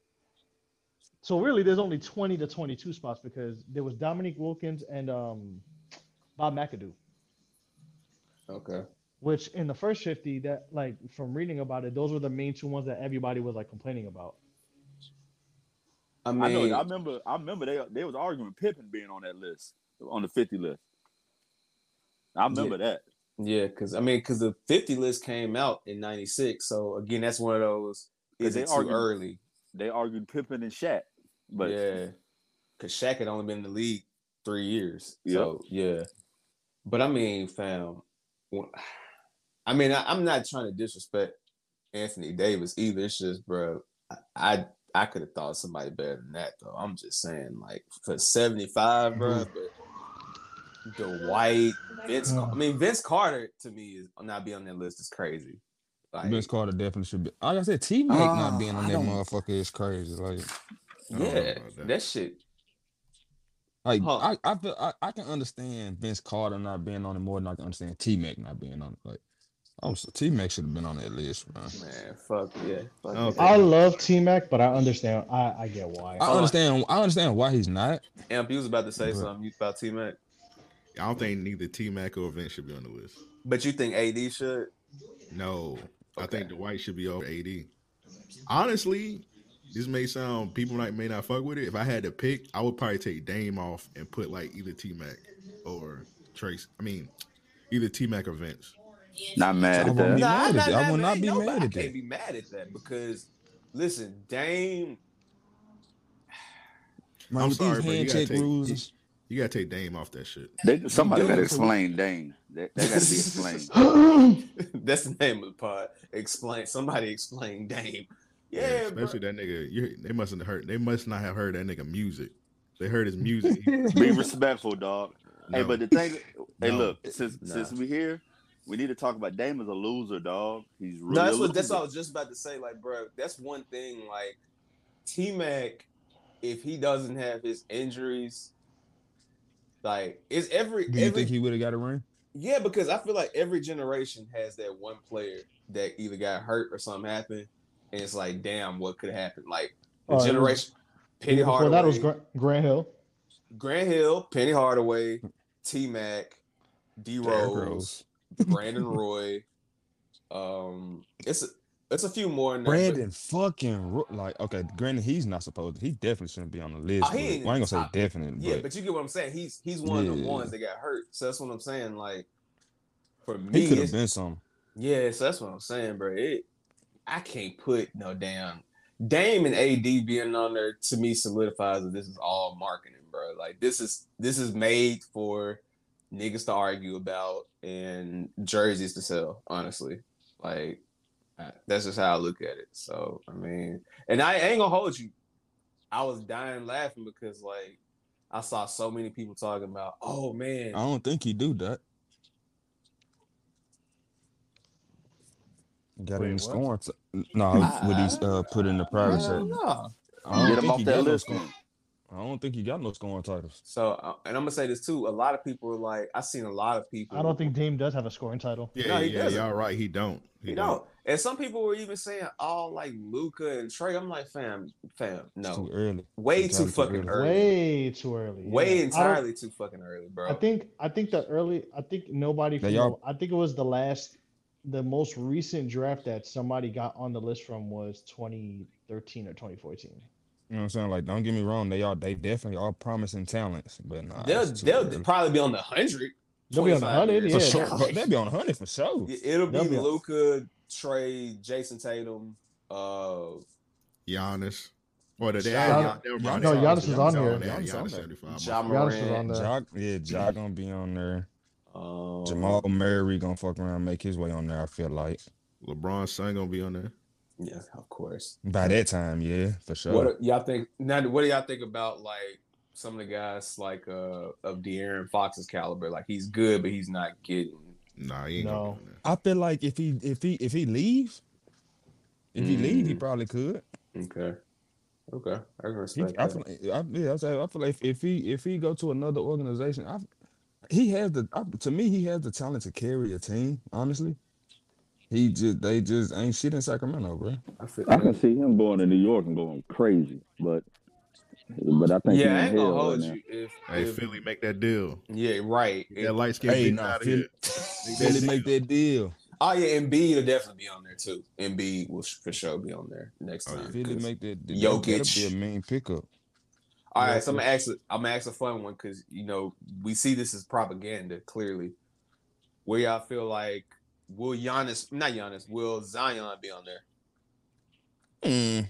So 1.23 1.39
really, 1.41 1.63
there's 1.63 1.79
only 1.79 1.99
20 1.99 2.37
to 2.39 2.47
22 2.47 2.93
spots 2.93 3.21
because 3.23 3.65
there 3.73 3.85
was 3.85 3.95
Dominique 3.95 4.37
Wilkins 4.39 4.83
and 4.91 5.09
um, 5.11 5.61
Bob 6.37 6.55
McAdoo, 6.57 6.93
Okay. 8.51 8.83
which 9.21 9.49
in 9.49 9.67
the 9.67 9.75
first 9.75 10.03
50, 10.05 10.41
that 10.41 10.67
like 10.73 10.97
from 11.13 11.35
reading 11.35 11.61
about 11.61 11.85
it, 11.85 11.95
those 11.95 12.13
were 12.13 12.19
the 12.19 12.31
main 12.31 12.55
two 12.55 12.67
ones 12.67 12.87
that 12.87 12.99
everybody 13.01 13.41
was 13.41 13.55
like 13.55 13.71
complaining 13.71 14.07
about. 14.07 14.35
I 16.25 16.31
I 16.31 16.33
know. 16.33 16.75
I 16.75 16.83
remember. 16.83 17.21
I 17.27 17.35
remember 17.35 17.67
they 17.67 17.81
they 17.91 18.05
was 18.05 18.15
arguing 18.15 18.55
Pippen 18.55 18.87
being 18.91 19.11
on 19.11 19.23
that 19.23 19.37
list, 19.37 19.75
on 20.09 20.23
the 20.23 20.29
50 20.29 20.59
list. 20.59 20.81
I 22.37 22.45
remember 22.45 22.79
that. 22.79 23.01
yeah, 23.39 23.67
because 23.67 23.95
I 23.95 24.01
mean, 24.01 24.19
because 24.19 24.41
the 24.41 24.55
50 24.69 24.97
list 24.97 25.25
came 25.25 25.55
out 25.57 25.83
in 25.87 26.01
96. 26.01 26.67
So 26.67 26.97
again, 26.97 27.21
that's 27.21 27.39
one 27.39 27.55
of 27.57 27.61
those, 27.61 28.09
is 28.39 28.55
they 28.55 28.63
it 28.63 28.67
too 28.67 28.73
argued- 28.73 28.95
early? 28.95 29.39
They 29.75 29.89
argued 29.89 30.29
Pippen 30.29 30.63
and 30.63 30.73
Shaq, 30.73 31.01
but 31.51 31.71
yeah, 31.71 32.07
because 32.79 32.93
Shaq 32.93 33.17
had 33.17 33.29
only 33.29 33.45
been 33.45 33.59
in 33.59 33.65
the 33.65 33.69
league 33.69 34.03
three 34.45 34.65
years. 34.67 35.17
Yep. 35.25 35.35
So 35.35 35.61
yeah, 35.69 36.05
but 36.87 37.03
I 37.03 37.09
mean, 37.09 37.49
fam, 37.49 38.03
I 39.67 39.75
mean, 39.75 39.91
I, 39.93 40.05
I'm 40.07 40.25
not 40.25 40.45
trying 40.49 40.67
to 40.67 40.73
disrespect 40.73 41.33
Anthony 41.93 42.33
Davis 42.33 42.75
either. 42.79 43.01
It's 43.01 43.19
just, 43.19 43.45
bro, 43.47 43.81
I 44.11 44.17
I, 44.37 44.67
I 44.95 45.07
could 45.07 45.23
have 45.23 45.33
thought 45.33 45.57
somebody 45.57 45.91
better 45.91 46.17
than 46.17 46.33
that 46.33 46.53
though. 46.63 46.75
I'm 46.77 46.97
just 46.97 47.21
saying, 47.21 47.59
like 47.61 47.85
for 48.03 48.17
75, 48.17 49.19
bro. 49.19 49.45
But 49.45 50.97
Dwight, 50.97 51.73
Vince, 52.07 52.33
Yeah. 52.33 52.45
I 52.45 52.55
mean 52.55 52.79
Vince 52.79 53.01
Carter 53.01 53.51
to 53.63 53.71
me 53.71 53.97
is 53.97 54.09
not 54.21 54.45
be 54.45 54.55
on 54.55 54.65
that 54.67 54.77
list 54.77 55.01
is 55.01 55.09
crazy. 55.09 55.59
Like, 56.13 56.31
Vince 56.31 56.47
Carter 56.47 56.73
definitely 56.73 57.05
should 57.05 57.25
be. 57.25 57.31
Like 57.43 57.59
I 57.59 57.63
said, 57.63 57.83
T 57.83 58.05
Mac 58.05 58.19
Ah, 58.21 58.51
not 58.51 58.59
being 58.59 58.77
on 58.77 58.85
I 58.85 58.93
that 58.93 58.99
motherfucker 58.99 59.49
is 59.49 59.71
crazy. 59.71 60.15
Like, 60.15 60.39
I 60.39 61.19
don't 61.19 61.19
know 61.19 61.27
yeah, 61.27 61.55
that. 61.77 61.89
that 61.89 62.03
shit. 62.03 62.35
like 63.85 64.03
Huh. 64.03 64.19
I, 64.19 64.37
I 64.45 64.55
feel 64.55 64.77
I, 64.79 64.93
I 65.03 65.11
can 65.11 65.25
understand 65.27 65.99
Vince 65.99 66.21
Carter 66.21 66.59
not 66.59 66.85
being 66.85 67.05
on 67.05 67.17
it 67.17 67.21
more 67.21 67.41
than 67.41 67.49
I 67.49 67.57
can 67.57 67.65
understand 67.65 67.99
T 67.99 68.17
Mac 68.17 68.39
not 68.39 68.61
being 68.61 68.81
on 68.81 68.93
it. 68.93 68.99
Like, 69.09 69.21
I'm 69.83 69.95
T 69.95 70.31
Mac 70.31 70.51
should 70.51 70.65
have 70.65 70.73
been 70.75 70.87
on 70.87 70.97
that 70.97 71.13
list, 71.13 71.53
man. 71.55 71.65
Man, 71.65 72.15
fuck 72.15 72.51
yeah. 72.67 72.83
Fuck 73.03 73.17
Okay. 73.17 73.39
I 73.41 73.57
love 73.57 73.99
T 73.99 74.19
Mac, 74.21 74.49
but 74.49 74.61
I 74.61 74.73
understand. 74.73 75.27
I, 75.31 75.55
I 75.59 75.69
get 75.69 75.89
why. 75.89 76.17
I 76.19 76.33
understand. 76.33 76.85
I 76.89 76.99
understand 77.01 77.37
why 77.37 77.51
he's 77.51 77.69
not. 77.69 78.01
Amp, 78.31 78.51
you 78.51 78.57
was 78.57 78.67
about 78.67 78.87
to 78.87 78.93
say 78.93 79.11
But- 79.13 79.17
something 79.21 79.53
about 79.59 79.79
T 79.79 79.91
Mac, 79.91 80.15
I 80.99 81.07
don't 81.07 81.19
think 81.19 81.41
neither 81.41 81.67
T 81.67 81.91
Mac 81.91 82.17
or 82.17 82.31
Vince 82.31 82.53
should 82.53 82.67
be 82.69 82.75
on 82.75 82.83
the 82.85 82.89
list. 82.89 83.17
but 83.45 83.65
you 83.65 83.73
think 83.73 83.95
AD 83.95 84.33
should? 84.33 84.69
No, 85.33 85.77
I 86.17 86.23
Okay. 86.25 86.39
think 86.39 86.51
Dwight 86.51 86.81
should 86.81 86.97
be 86.97 87.09
over 87.09 87.25
AD. 87.27 87.67
Honestly, 88.47 89.21
this 89.75 89.87
may 89.87 90.07
sound 90.07 90.55
people 90.55 90.77
might 90.77 90.95
may 90.95 91.09
not 91.09 91.25
fuck 91.25 91.43
with 91.43 91.59
it. 91.59 91.67
If 91.67 91.75
I 91.75 91.83
had 91.83 92.05
to 92.05 92.11
pick, 92.13 92.47
I 92.55 92.63
would 92.63 92.77
probably 92.77 92.99
take 92.99 93.25
Dame 93.25 93.59
off 93.59 93.89
and 93.97 94.11
put 94.11 94.31
like 94.31 94.55
either 94.55 94.73
T 94.73 94.93
Mac 94.93 95.17
or 95.67 96.05
Trace. 96.35 96.69
I 96.79 96.83
mean, 96.85 97.09
either 97.73 97.89
T 97.89 98.07
Mac 98.07 98.29
or 98.29 98.33
Vince. 98.33 98.73
Not 99.37 99.57
mad 99.57 99.75
I 99.75 99.79
at 99.81 99.87
won't 99.87 99.99
that. 99.99 100.15
be 100.17 100.21
Nah, 100.23 100.29
mad 100.29 100.51
I'm 100.51 100.59
at 100.59 100.67
that. 100.67 100.75
I 100.75 100.91
will 100.91 100.99
not 100.99 101.21
be 101.21 101.27
nobody- 101.29 101.47
mad 101.47 101.53
I 101.63 101.65
at 101.67 101.73
can't 101.73 101.75
that. 101.87 101.93
be 101.93 102.03
mad 102.03 102.35
at 102.37 102.51
that 102.51 102.73
because 102.73 103.27
listen, 103.73 104.23
Dame. 104.29 104.99
Man, 107.31 107.43
I'm 107.43 107.49
with 107.49 107.59
sorry, 107.59 107.77
but 107.83 107.85
you 107.87 107.93
hand 107.93 108.07
gotta 108.09 108.19
check 108.21 108.29
take 108.29 108.39
rules, 108.41 108.69
you, 108.69 108.73
and 108.75 108.81
sh- 108.81 108.89
you 109.29 109.37
gotta 109.39 109.49
take 109.59 109.71
Dame 109.71 109.97
off 109.97 110.11
that 110.13 110.27
shit. 110.27 110.51
They, 110.65 110.89
somebody 110.89 111.23
got 111.23 111.29
to 111.29 111.33
it 111.35 111.37
for- 111.37 111.43
explain 111.43 111.97
Dane. 111.97 112.35
That, 112.51 112.75
that 112.75 112.91
gotta 112.91 113.07
be 113.11 113.17
explained. 113.17 114.49
That's 114.85 115.05
the 115.05 115.17
name 115.19 115.39
of 115.43 115.47
the 115.51 115.55
pod. 115.59 115.89
Explain. 116.13 116.67
Somebody 116.67 117.09
explain 117.11 117.67
Dame. 117.67 118.07
Yeah, 118.51 118.91
bro. 118.91 119.05
especially 119.05 119.19
that 119.21 119.37
nigga. 119.37 119.71
You, 119.73 119.97
they 120.01 120.13
mustn't 120.13 120.41
have 120.41 120.47
heard. 120.47 120.67
They 120.69 120.77
must 120.77 121.09
not 121.09 121.21
have 121.23 121.35
heard 121.35 121.55
that 121.57 121.67
nigga 121.67 121.85
music. 121.91 122.31
They 122.79 122.89
heard 122.89 123.07
his 123.07 123.17
music. 123.17 123.63
He- 123.65 124.01
Be 124.01 124.11
respectful, 124.13 124.73
dog. 124.73 125.15
Hey, 125.51 125.61
No. 125.63 125.65
but 125.67 125.81
the 125.81 125.87
thing, 125.89 126.13
hey, 126.61 126.71
No. 126.71 126.77
look, 126.77 126.99
since 127.11 127.39
Nah. 127.43 127.55
since 127.55 127.73
we 127.73 127.87
here, 127.87 128.21
we 128.67 128.77
need 128.77 128.87
to 128.89 128.95
talk 128.95 129.17
about 129.17 129.37
Dame 129.37 129.61
as 129.61 129.69
a 129.69 129.73
loser, 129.73 130.19
dog. 130.21 130.65
He's 130.79 131.01
really 131.01 131.15
No, 131.17 131.25
that's 131.25 131.39
what 131.39 131.55
that's 131.55 131.69
loser. 131.71 131.75
what 131.75 131.81
I 131.81 131.85
was 131.85 131.95
just 131.95 132.11
about 132.11 132.29
to 132.29 132.35
say. 132.35 132.59
Like, 132.59 132.81
bro, 132.81 133.07
that's 133.17 133.39
one 133.39 133.65
thing. 133.65 134.07
Like, 134.09 134.37
T 135.07 135.33
Mac, 135.33 135.87
if 136.43 136.63
he 136.63 136.77
doesn't 136.77 137.17
have 137.17 137.43
his 137.43 137.65
injuries, 137.69 138.51
like, 139.83 140.23
is 140.31 140.49
every 140.51 140.89
do 140.89 140.99
you 140.99 141.07
every 141.07 141.17
think 141.21 141.29
he 141.31 141.39
would 141.39 141.53
have 141.53 141.61
got 141.61 141.75
a 141.75 141.77
ring? 141.77 142.03
yeah, 142.35 142.59
because 142.59 142.89
I 142.89 142.99
feel 142.99 143.15
like 143.15 143.31
every 143.35 143.61
generation 143.61 144.27
has 144.33 144.57
that 144.57 144.79
one 144.81 144.97
player 145.09 145.41
that 145.71 146.01
either 146.01 146.17
got 146.17 146.43
hurt 146.43 146.69
or 146.73 146.79
something 146.79 147.09
happened, 147.11 147.47
and 147.93 148.01
it's 148.03 148.15
like, 148.15 148.43
damn, 148.43 148.79
what 148.79 148.99
could 148.99 149.11
happen? 149.13 149.45
Like 149.49 149.77
the 150.09 150.15
Uh, 150.15 150.17
it 150.17 150.17
was- 150.17 150.25
generation, 150.27 150.75
Penny 151.21 151.37
Before 151.37 151.53
Hardaway, 151.53 151.71
that 151.73 151.85
was 151.87 151.99
Gra- 151.99 152.21
Grant 152.37 152.65
Hill. 152.65 152.89
Grant 153.57 153.89
Hill, 153.89 154.23
Penny 154.33 154.51
Hardaway, 154.53 155.21
T 155.65 155.87
Mac, 155.87 156.37
D 157.03 157.19
Derrick 157.19 157.29
Rose, 157.47 157.57
Rose. 157.57 158.05
Brandon 158.47 158.85
Roy. 158.85 159.43
Um, 160.31 161.05
it's 161.27 161.45
it's 161.91 162.05
a 162.05 162.09
few 162.09 162.29
more. 162.29 162.57
In 162.57 162.65
there, 162.65 162.73
but- 162.73 162.79
Brandon 162.95 163.11
fucking 163.11 163.93
Ro- 163.93 164.07
like 164.11 164.39
okay. 164.41 164.65
Granted, 164.77 165.05
he's 165.05 165.27
not 165.27 165.43
supposed. 165.43 165.79
To. 165.81 165.87
He 165.87 165.93
definitely 165.93 166.29
shouldn't 166.29 166.53
be 166.53 166.61
on 166.61 166.73
the 166.73 166.79
list. 166.79 167.13
He 167.13 167.17
but- 167.17 167.21
ain't 167.21 167.45
well, 167.45 167.53
I 167.53 167.57
ain't 167.57 167.61
gonna 167.61 167.67
say 167.67 167.77
top. 167.77 167.93
definite, 167.93 168.35
Yeah, 168.39 168.55
but, 168.55 168.65
but 168.65 168.75
you 168.77 168.83
get 168.83 168.93
what 168.93 169.01
I'm 169.01 169.09
saying. 169.09 169.33
He's 169.33 169.61
he's 169.65 169.81
one 169.81 170.07
of 170.07 170.17
the 170.17 170.23
ones 170.25 170.51
that 170.51 170.59
got 170.59 170.79
hurt. 170.79 171.05
So 171.11 171.27
that's 171.27 171.41
what 171.41 171.51
I'm 171.51 171.61
saying. 171.61 171.97
Like 171.97 172.27
for 173.25 173.39
me, 173.39 173.61
he 173.61 173.69
could 173.69 173.79
have 173.79 173.93
been 173.93 174.09
some. 174.09 174.41
yeah. 174.75 175.11
So 175.11 175.25
that's 175.25 175.41
what 175.41 175.53
I'm 175.53 175.61
saying, 175.61 175.99
bro. 175.99 176.13
It 176.17 176.45
I 177.07 177.21
can't 177.21 177.57
put 177.59 177.95
no 177.95 178.15
damn 178.15 178.63
Dame 179.07 179.45
and 179.45 179.55
AD 179.55 179.83
being 180.07 180.35
on 180.35 180.55
there 180.55 180.79
to 180.81 180.97
me 180.97 181.15
solidifies 181.15 181.83
that 181.83 181.93
this 181.93 182.07
is 182.09 182.17
all 182.17 182.55
marketing, 182.59 182.99
bro. 183.11 183.33
Like 183.39 183.61
this 183.61 183.81
is 183.81 184.07
this 184.19 184.39
is 184.39 184.55
made 184.55 185.03
for 185.13 185.61
niggas 186.15 186.45
to 186.47 186.53
argue 186.53 186.97
about 186.97 187.43
and 187.63 188.29
jerseys 188.45 188.95
to 188.95 189.03
sell. 189.03 189.43
Honestly, 189.49 190.01
like 190.43 190.81
that's 191.67 191.85
just 191.85 191.99
how 191.99 192.15
I 192.15 192.17
look 192.17 192.41
at 192.41 192.59
it. 192.59 192.69
So 192.73 193.21
I 193.29 193.33
mean, 193.33 193.81
and 194.09 194.23
I 194.23 194.37
ain't 194.37 194.59
gonna 194.59 194.75
hold 194.75 194.99
you. 194.99 195.11
I 195.91 196.03
was 196.05 196.21
dying 196.21 196.67
laughing 196.67 197.05
because 197.05 197.43
like 197.43 197.79
I 198.31 198.41
saw 198.41 198.67
so 198.67 198.91
many 198.91 199.11
people 199.11 199.35
talking 199.35 199.65
about, 199.71 199.95
oh 200.03 200.33
man, 200.33 200.75
I 200.75 200.79
don't 200.79 201.03
think 201.05 201.23
he 201.23 201.33
do 201.33 201.55
that. 201.55 201.81
Got 206.05 206.21
Wait, 206.21 206.27
in 206.29 206.33
what? 206.35 206.43
scoring. 206.43 206.79
T- 206.81 207.29
no, 207.35 207.53
what 207.85 207.97
he's 207.99 208.19
uh, 208.21 208.43
put 208.53 208.67
in 208.67 208.79
the 208.79 208.85
private 208.87 209.21
Hell 209.21 209.41
chat. 209.41 209.49
no. 209.49 209.89
I 210.27 210.39
don't 210.47 210.55
Get 210.55 210.65
him 210.65 210.71
off 210.71 210.85
that 210.85 211.03
list. 211.05 211.27
score- 211.27 211.37
then. 211.39 211.49
I 212.15 212.19
don't 212.19 212.41
think 212.41 212.55
he 212.55 212.63
got 212.63 212.81
no 212.81 212.93
scoring 212.93 213.23
titles. 213.25 213.61
So, 213.65 213.93
uh, 213.93 214.15
and 214.25 214.37
I'm 214.37 214.43
gonna 214.45 214.53
say 214.53 214.67
this 214.69 214.85
too. 214.87 215.09
A 215.09 215.11
lot 215.11 215.35
of 215.35 215.43
people 215.45 215.71
are 215.71 215.77
like, 215.77 216.09
I've 216.15 216.25
seen 216.25 216.45
a 216.45 216.53
lot 216.53 216.77
of 216.77 216.91
people. 216.91 217.19
I 217.19 217.23
don't 217.23 217.37
think 217.37 217.55
Dame 217.55 217.77
does 217.77 217.93
have 217.95 218.07
a 218.07 218.11
scoring 218.11 218.39
title. 218.39 218.71
yeah, 218.75 218.87
No, 218.89 218.99
he 219.01 219.09
yeah, 219.09 219.23
doesn't. 219.25 219.39
y'all 219.39 219.53
right. 219.55 219.77
He 219.77 219.89
don't. 219.89 220.23
He, 220.43 220.51
you 220.51 220.57
don't. 220.57 220.67
know, 220.67 220.87
and 221.07 221.19
some 221.19 221.37
people 221.37 221.63
were 221.65 221.75
even 221.75 221.97
saying, 221.97 222.27
"Oh, 222.39 222.69
like 222.69 222.93
Luka 222.97 223.59
and 223.59 223.71
Trey." 223.71 223.97
I'm 223.97 224.09
like, 224.09 224.29
fam, 224.29 224.73
fam, 224.97 225.23
It's 225.37 225.49
too 225.57 225.65
no, 225.65 225.71
early. 225.73 226.07
way 226.17 226.45
It's 226.45 226.59
too 226.59 226.65
entirely 226.65 226.93
fucking 226.99 227.09
early, 227.09 227.29
Way 227.31 227.91
too 227.91 228.17
early. 228.17 228.43
way 228.45 228.65
yeah. 228.67 228.71
I 228.73 228.77
don't- 228.77 228.85
entirely 228.87 229.33
too 229.33 229.51
fucking 229.51 229.81
early, 229.83 230.09
bro. 230.09 230.29
I 230.31 230.35
think 230.35 230.69
I 230.79 230.89
think 230.91 231.11
the 231.11 231.25
early 231.27 231.65
I 231.77 231.81
think 231.83 232.11
nobody 232.11 232.57
Now, 232.59 232.63
from 232.69 232.75
y'all- 232.75 233.01
I 233.05 233.13
think 233.15 233.33
it 233.33 233.37
was 233.37 233.55
the 233.55 233.65
last 233.65 234.19
the 234.67 234.83
most 234.83 235.17
recent 235.17 235.69
draft 235.69 236.05
that 236.07 236.27
somebody 236.27 236.71
got 236.71 236.95
on 236.97 237.13
the 237.13 237.21
list 237.21 237.45
from 237.45 237.69
was 237.71 238.03
2013 238.03 239.27
or 239.27 239.33
2014. 239.35 239.91
You 240.51 240.57
know 240.57 240.61
what 240.61 240.63
I'm 240.65 240.69
saying? 240.71 240.91
Like, 240.91 241.05
don't 241.07 241.23
get 241.23 241.33
me 241.35 241.43
wrong. 241.43 241.69
They 241.69 241.83
all 241.83 241.97
they 241.97 242.15
definitely 242.15 242.59
are 242.59 242.73
promising 242.73 243.25
talents, 243.27 243.79
but 243.85 244.05
nah, 244.05 244.23
they'll 244.25 244.45
they'll 244.47 244.87
early. 244.87 244.99
probably 244.99 245.33
be 245.33 245.39
on 245.39 245.53
the 245.53 245.59
hundred. 245.59 246.13
They'll 246.51 246.65
be 246.65 246.73
on 246.73 246.81
the 246.81 246.87
100, 246.87 247.25
yeah. 247.25 247.39
sure. 247.39 247.67
They'll 247.93 248.07
be 248.07 248.15
on 248.15 248.27
100 248.31 248.57
for 248.57 248.67
sure. 248.67 249.07
It'll 249.09 249.47
be 249.47 249.53
They'll 249.59 249.69
be 249.69 249.79
Luka, 249.79 250.47
Trey, 250.71 251.37
Jayson 251.43 251.79
Tatum. 251.83 252.37
Uh, 252.71 253.41
Giannis. 254.07 254.69
Or 255.19 255.33
the 255.33 255.41
they 255.41 255.53
Ja- 255.53 255.61
had 255.61 255.83
Gian- 255.83 256.01
they 256.05 256.11
were 256.11 256.19
no, 256.19 256.31
Giannis 256.55 256.61
Giannis 256.61 256.99
on 256.99 257.09
is 257.09 257.15
there. 257.15 257.33
on 257.35 257.41
Giannis 257.41 257.45
here. 257.45 257.53
Giannis 257.65 257.75
on 257.75 257.89
there. 257.89 258.01
75. 258.01 258.41
Ja 258.43 258.63
my 258.63 258.75
Giannis 258.75 258.93
is 258.93 259.11
on 259.11 259.27
Morant. 259.27 259.73
there. 259.73 259.83
Ja, 259.83 259.91
yeah, 259.93 259.99
Ja 260.05 260.31
gonna 260.33 260.49
be 260.51 260.71
on 260.71 260.95
there. 260.95 261.29
um, 261.75 262.25
Jamal 262.27 262.63
Murray 262.69 263.19
gonna 263.19 263.37
fuck 263.37 263.59
around, 263.59 263.85
make 263.85 264.03
his 264.03 264.19
way 264.19 264.31
on 264.31 264.47
there. 264.47 264.63
I 264.63 264.67
feel 264.67 264.91
like 264.91 265.21
LeBron's 265.67 266.13
son 266.13 266.35
gonna 266.35 266.47
be 266.47 266.63
on 266.63 266.75
there. 266.75 266.93
Yeah, 267.39 267.61
of 267.77 267.89
course. 267.89 268.39
by 268.45 268.69
that 268.69 268.87
time, 268.87 269.21
yeah, 269.21 269.53
for 269.67 269.75
sure. 269.75 269.93
What 269.93 270.21
do 270.21 270.25
y'all 270.27 270.43
think? 270.43 270.69
Now, 270.79 271.07
what 271.09 271.23
do 271.23 271.29
y'all 271.29 271.43
think 271.43 271.63
about 271.63 272.01
like 272.01 272.41
some 272.75 272.95
of 272.95 272.99
the 273.07 273.13
guys 273.13 273.59
like 273.59 273.89
uh 273.89 274.29
of 274.45 274.59
De'Aaron 274.59 275.11
Fox's 275.11 275.47
caliber? 275.47 275.91
Like 275.91 276.05
he's 276.07 276.29
good, 276.29 276.63
but 276.63 276.71
he's 276.71 276.89
not 276.89 277.21
getting. 277.25 277.59
Nah, 277.97 278.27
he 278.27 278.39
ain't 278.39 278.47
No. 278.47 278.51
gonna 278.53 278.63
be 278.65 278.79
on 278.81 278.87
there. 278.87 278.99
I 279.05 279.17
feel 279.17 279.37
like 279.37 279.65
if 279.65 279.77
he 279.77 279.99
if 280.03 280.23
he 280.23 280.35
if 280.35 280.53
he 280.53 280.65
leaves, 280.67 281.23
if 282.35 282.47
he 282.47 282.57
leave, 282.57 282.87
he 282.87 282.95
Mm. 282.95 283.01
probably 283.01 283.27
could. 283.27 283.63
Okay, 283.97 284.35
okay, 285.13 285.35
I 285.61 285.63
can 285.63 285.73
He, 285.73 285.77
respect 285.79 286.15
I 286.19 286.27
that. 286.27 286.33
feel, 286.33 286.45
like- 286.47 286.85
I, 286.87 286.99
yeah, 286.99 287.13
I, 287.13 287.17
say, 287.17 287.47
feel 287.49 287.63
like 287.63 287.77
if 287.81 288.01
he 288.03 288.33
if 288.33 288.45
he 288.45 288.59
go 288.59 288.75
to 288.75 288.91
another 288.93 289.21
organization, 289.21 289.87
I, 289.87 289.99
he 290.71 290.91
has 290.91 291.13
the 291.13 291.29
I, 291.33 291.43
to 291.61 291.71
me 291.71 291.89
he 291.89 292.05
has 292.07 292.21
the 292.23 292.31
talent 292.31 292.63
to 292.65 292.73
carry 292.73 293.13
a 293.13 293.19
team. 293.19 293.61
Honestly, 293.73 294.17
he 295.15 295.29
just 295.31 295.61
they 295.61 295.81
just 295.81 296.13
ain't 296.15 296.35
shit 296.35 296.55
in 296.55 296.63
Sacramento, 296.63 297.17
bro. 297.17 297.35
I 297.61 297.67
feel. 297.67 297.85
I 297.89 297.97
can 297.99 298.15
see 298.15 298.35
him 298.37 298.57
going 298.57 298.79
to 298.81 298.87
New 298.87 298.97
York 298.97 299.27
and 299.27 299.37
going 299.37 299.63
crazy, 299.69 300.21
but 300.41 300.63
but 301.61 301.91
I 301.91 301.99
think 302.01 302.21
Yeah, 302.21 302.37
I 302.37 302.41
he's 302.41 302.49
ain't 302.51 302.51
in 302.51 302.57
gonna 302.57 302.75
hold 302.75 303.01
right 303.01 303.15
you 303.15 303.23
if, 303.45 303.51
Hey, 303.69 303.83
if 303.83 303.97
Philly, 303.97 304.21
make 304.21 304.41
that 304.43 304.61
deal. 304.61 304.99
yeah, 305.09 305.41
right. 305.43 305.87
Get 305.95 306.05
that 306.05 306.13
light 306.15 306.35
skin 306.37 306.51
Hey, 306.51 306.71
bitch 306.71 306.75
nah, 306.75 306.83
out 306.83 306.97
of 307.01 307.03
Philly, 307.07 307.17
here. 307.17 307.29
Make 307.43 307.99
that 307.99 307.99
Philly 307.99 308.21
deal. 308.21 308.27
make 308.31 308.45
that 308.45 308.69
deal. 308.69 309.15
Oh 309.41 309.53
yeah, 309.53 309.81
Embiid 309.81 310.15
will 310.17 310.25
definitely 310.25 310.65
be 310.65 310.69
on 310.69 310.83
there 310.85 310.95
too. 310.97 311.23
Embiid 311.39 311.91
will 311.91 312.03
for 312.03 312.33
sure 312.33 312.57
be 312.59 312.73
on 312.73 312.89
there 312.91 313.13
next 313.21 313.49
Oh, 313.51 313.55
time. 313.57 313.65
yeah. 313.67 313.71
Philly 313.73 313.95
'cause- 313.95 314.03
make 314.03 314.21
that. 314.21 314.47
that 314.47 314.57
Jokic. 314.57 315.15
Be 315.17 315.27
a 315.37 315.39
mean 315.39 315.63
pickup. 315.63 316.05
All 316.97 317.05
right, 317.07 317.23
so 317.23 317.33
I'm 317.33 317.39
gonna 317.39 317.49
ask. 317.49 317.67
a- 317.69 317.77
I'm 317.91 318.03
gonna 318.03 318.15
ask 318.15 318.27
a 318.29 318.33
fun 318.33 318.63
one 318.63 318.75
because 318.75 319.05
you 319.11 319.25
know 319.25 319.55
we 319.83 319.95
see 319.95 320.15
this 320.15 320.33
as 320.33 320.45
propaganda 320.45 321.21
clearly. 321.21 321.73
Where 322.65 322.81
y'all 322.81 323.01
feel 323.01 323.27
like 323.27 323.67
will 324.09 324.37
Giannis, 324.39 324.91
not 324.93 325.13
Giannis, 325.13 325.49
will 325.49 325.81
Zion 325.83 326.37
be 326.41 326.51
on 326.51 326.65
there? 326.65 326.81
Mm, 328.23 328.67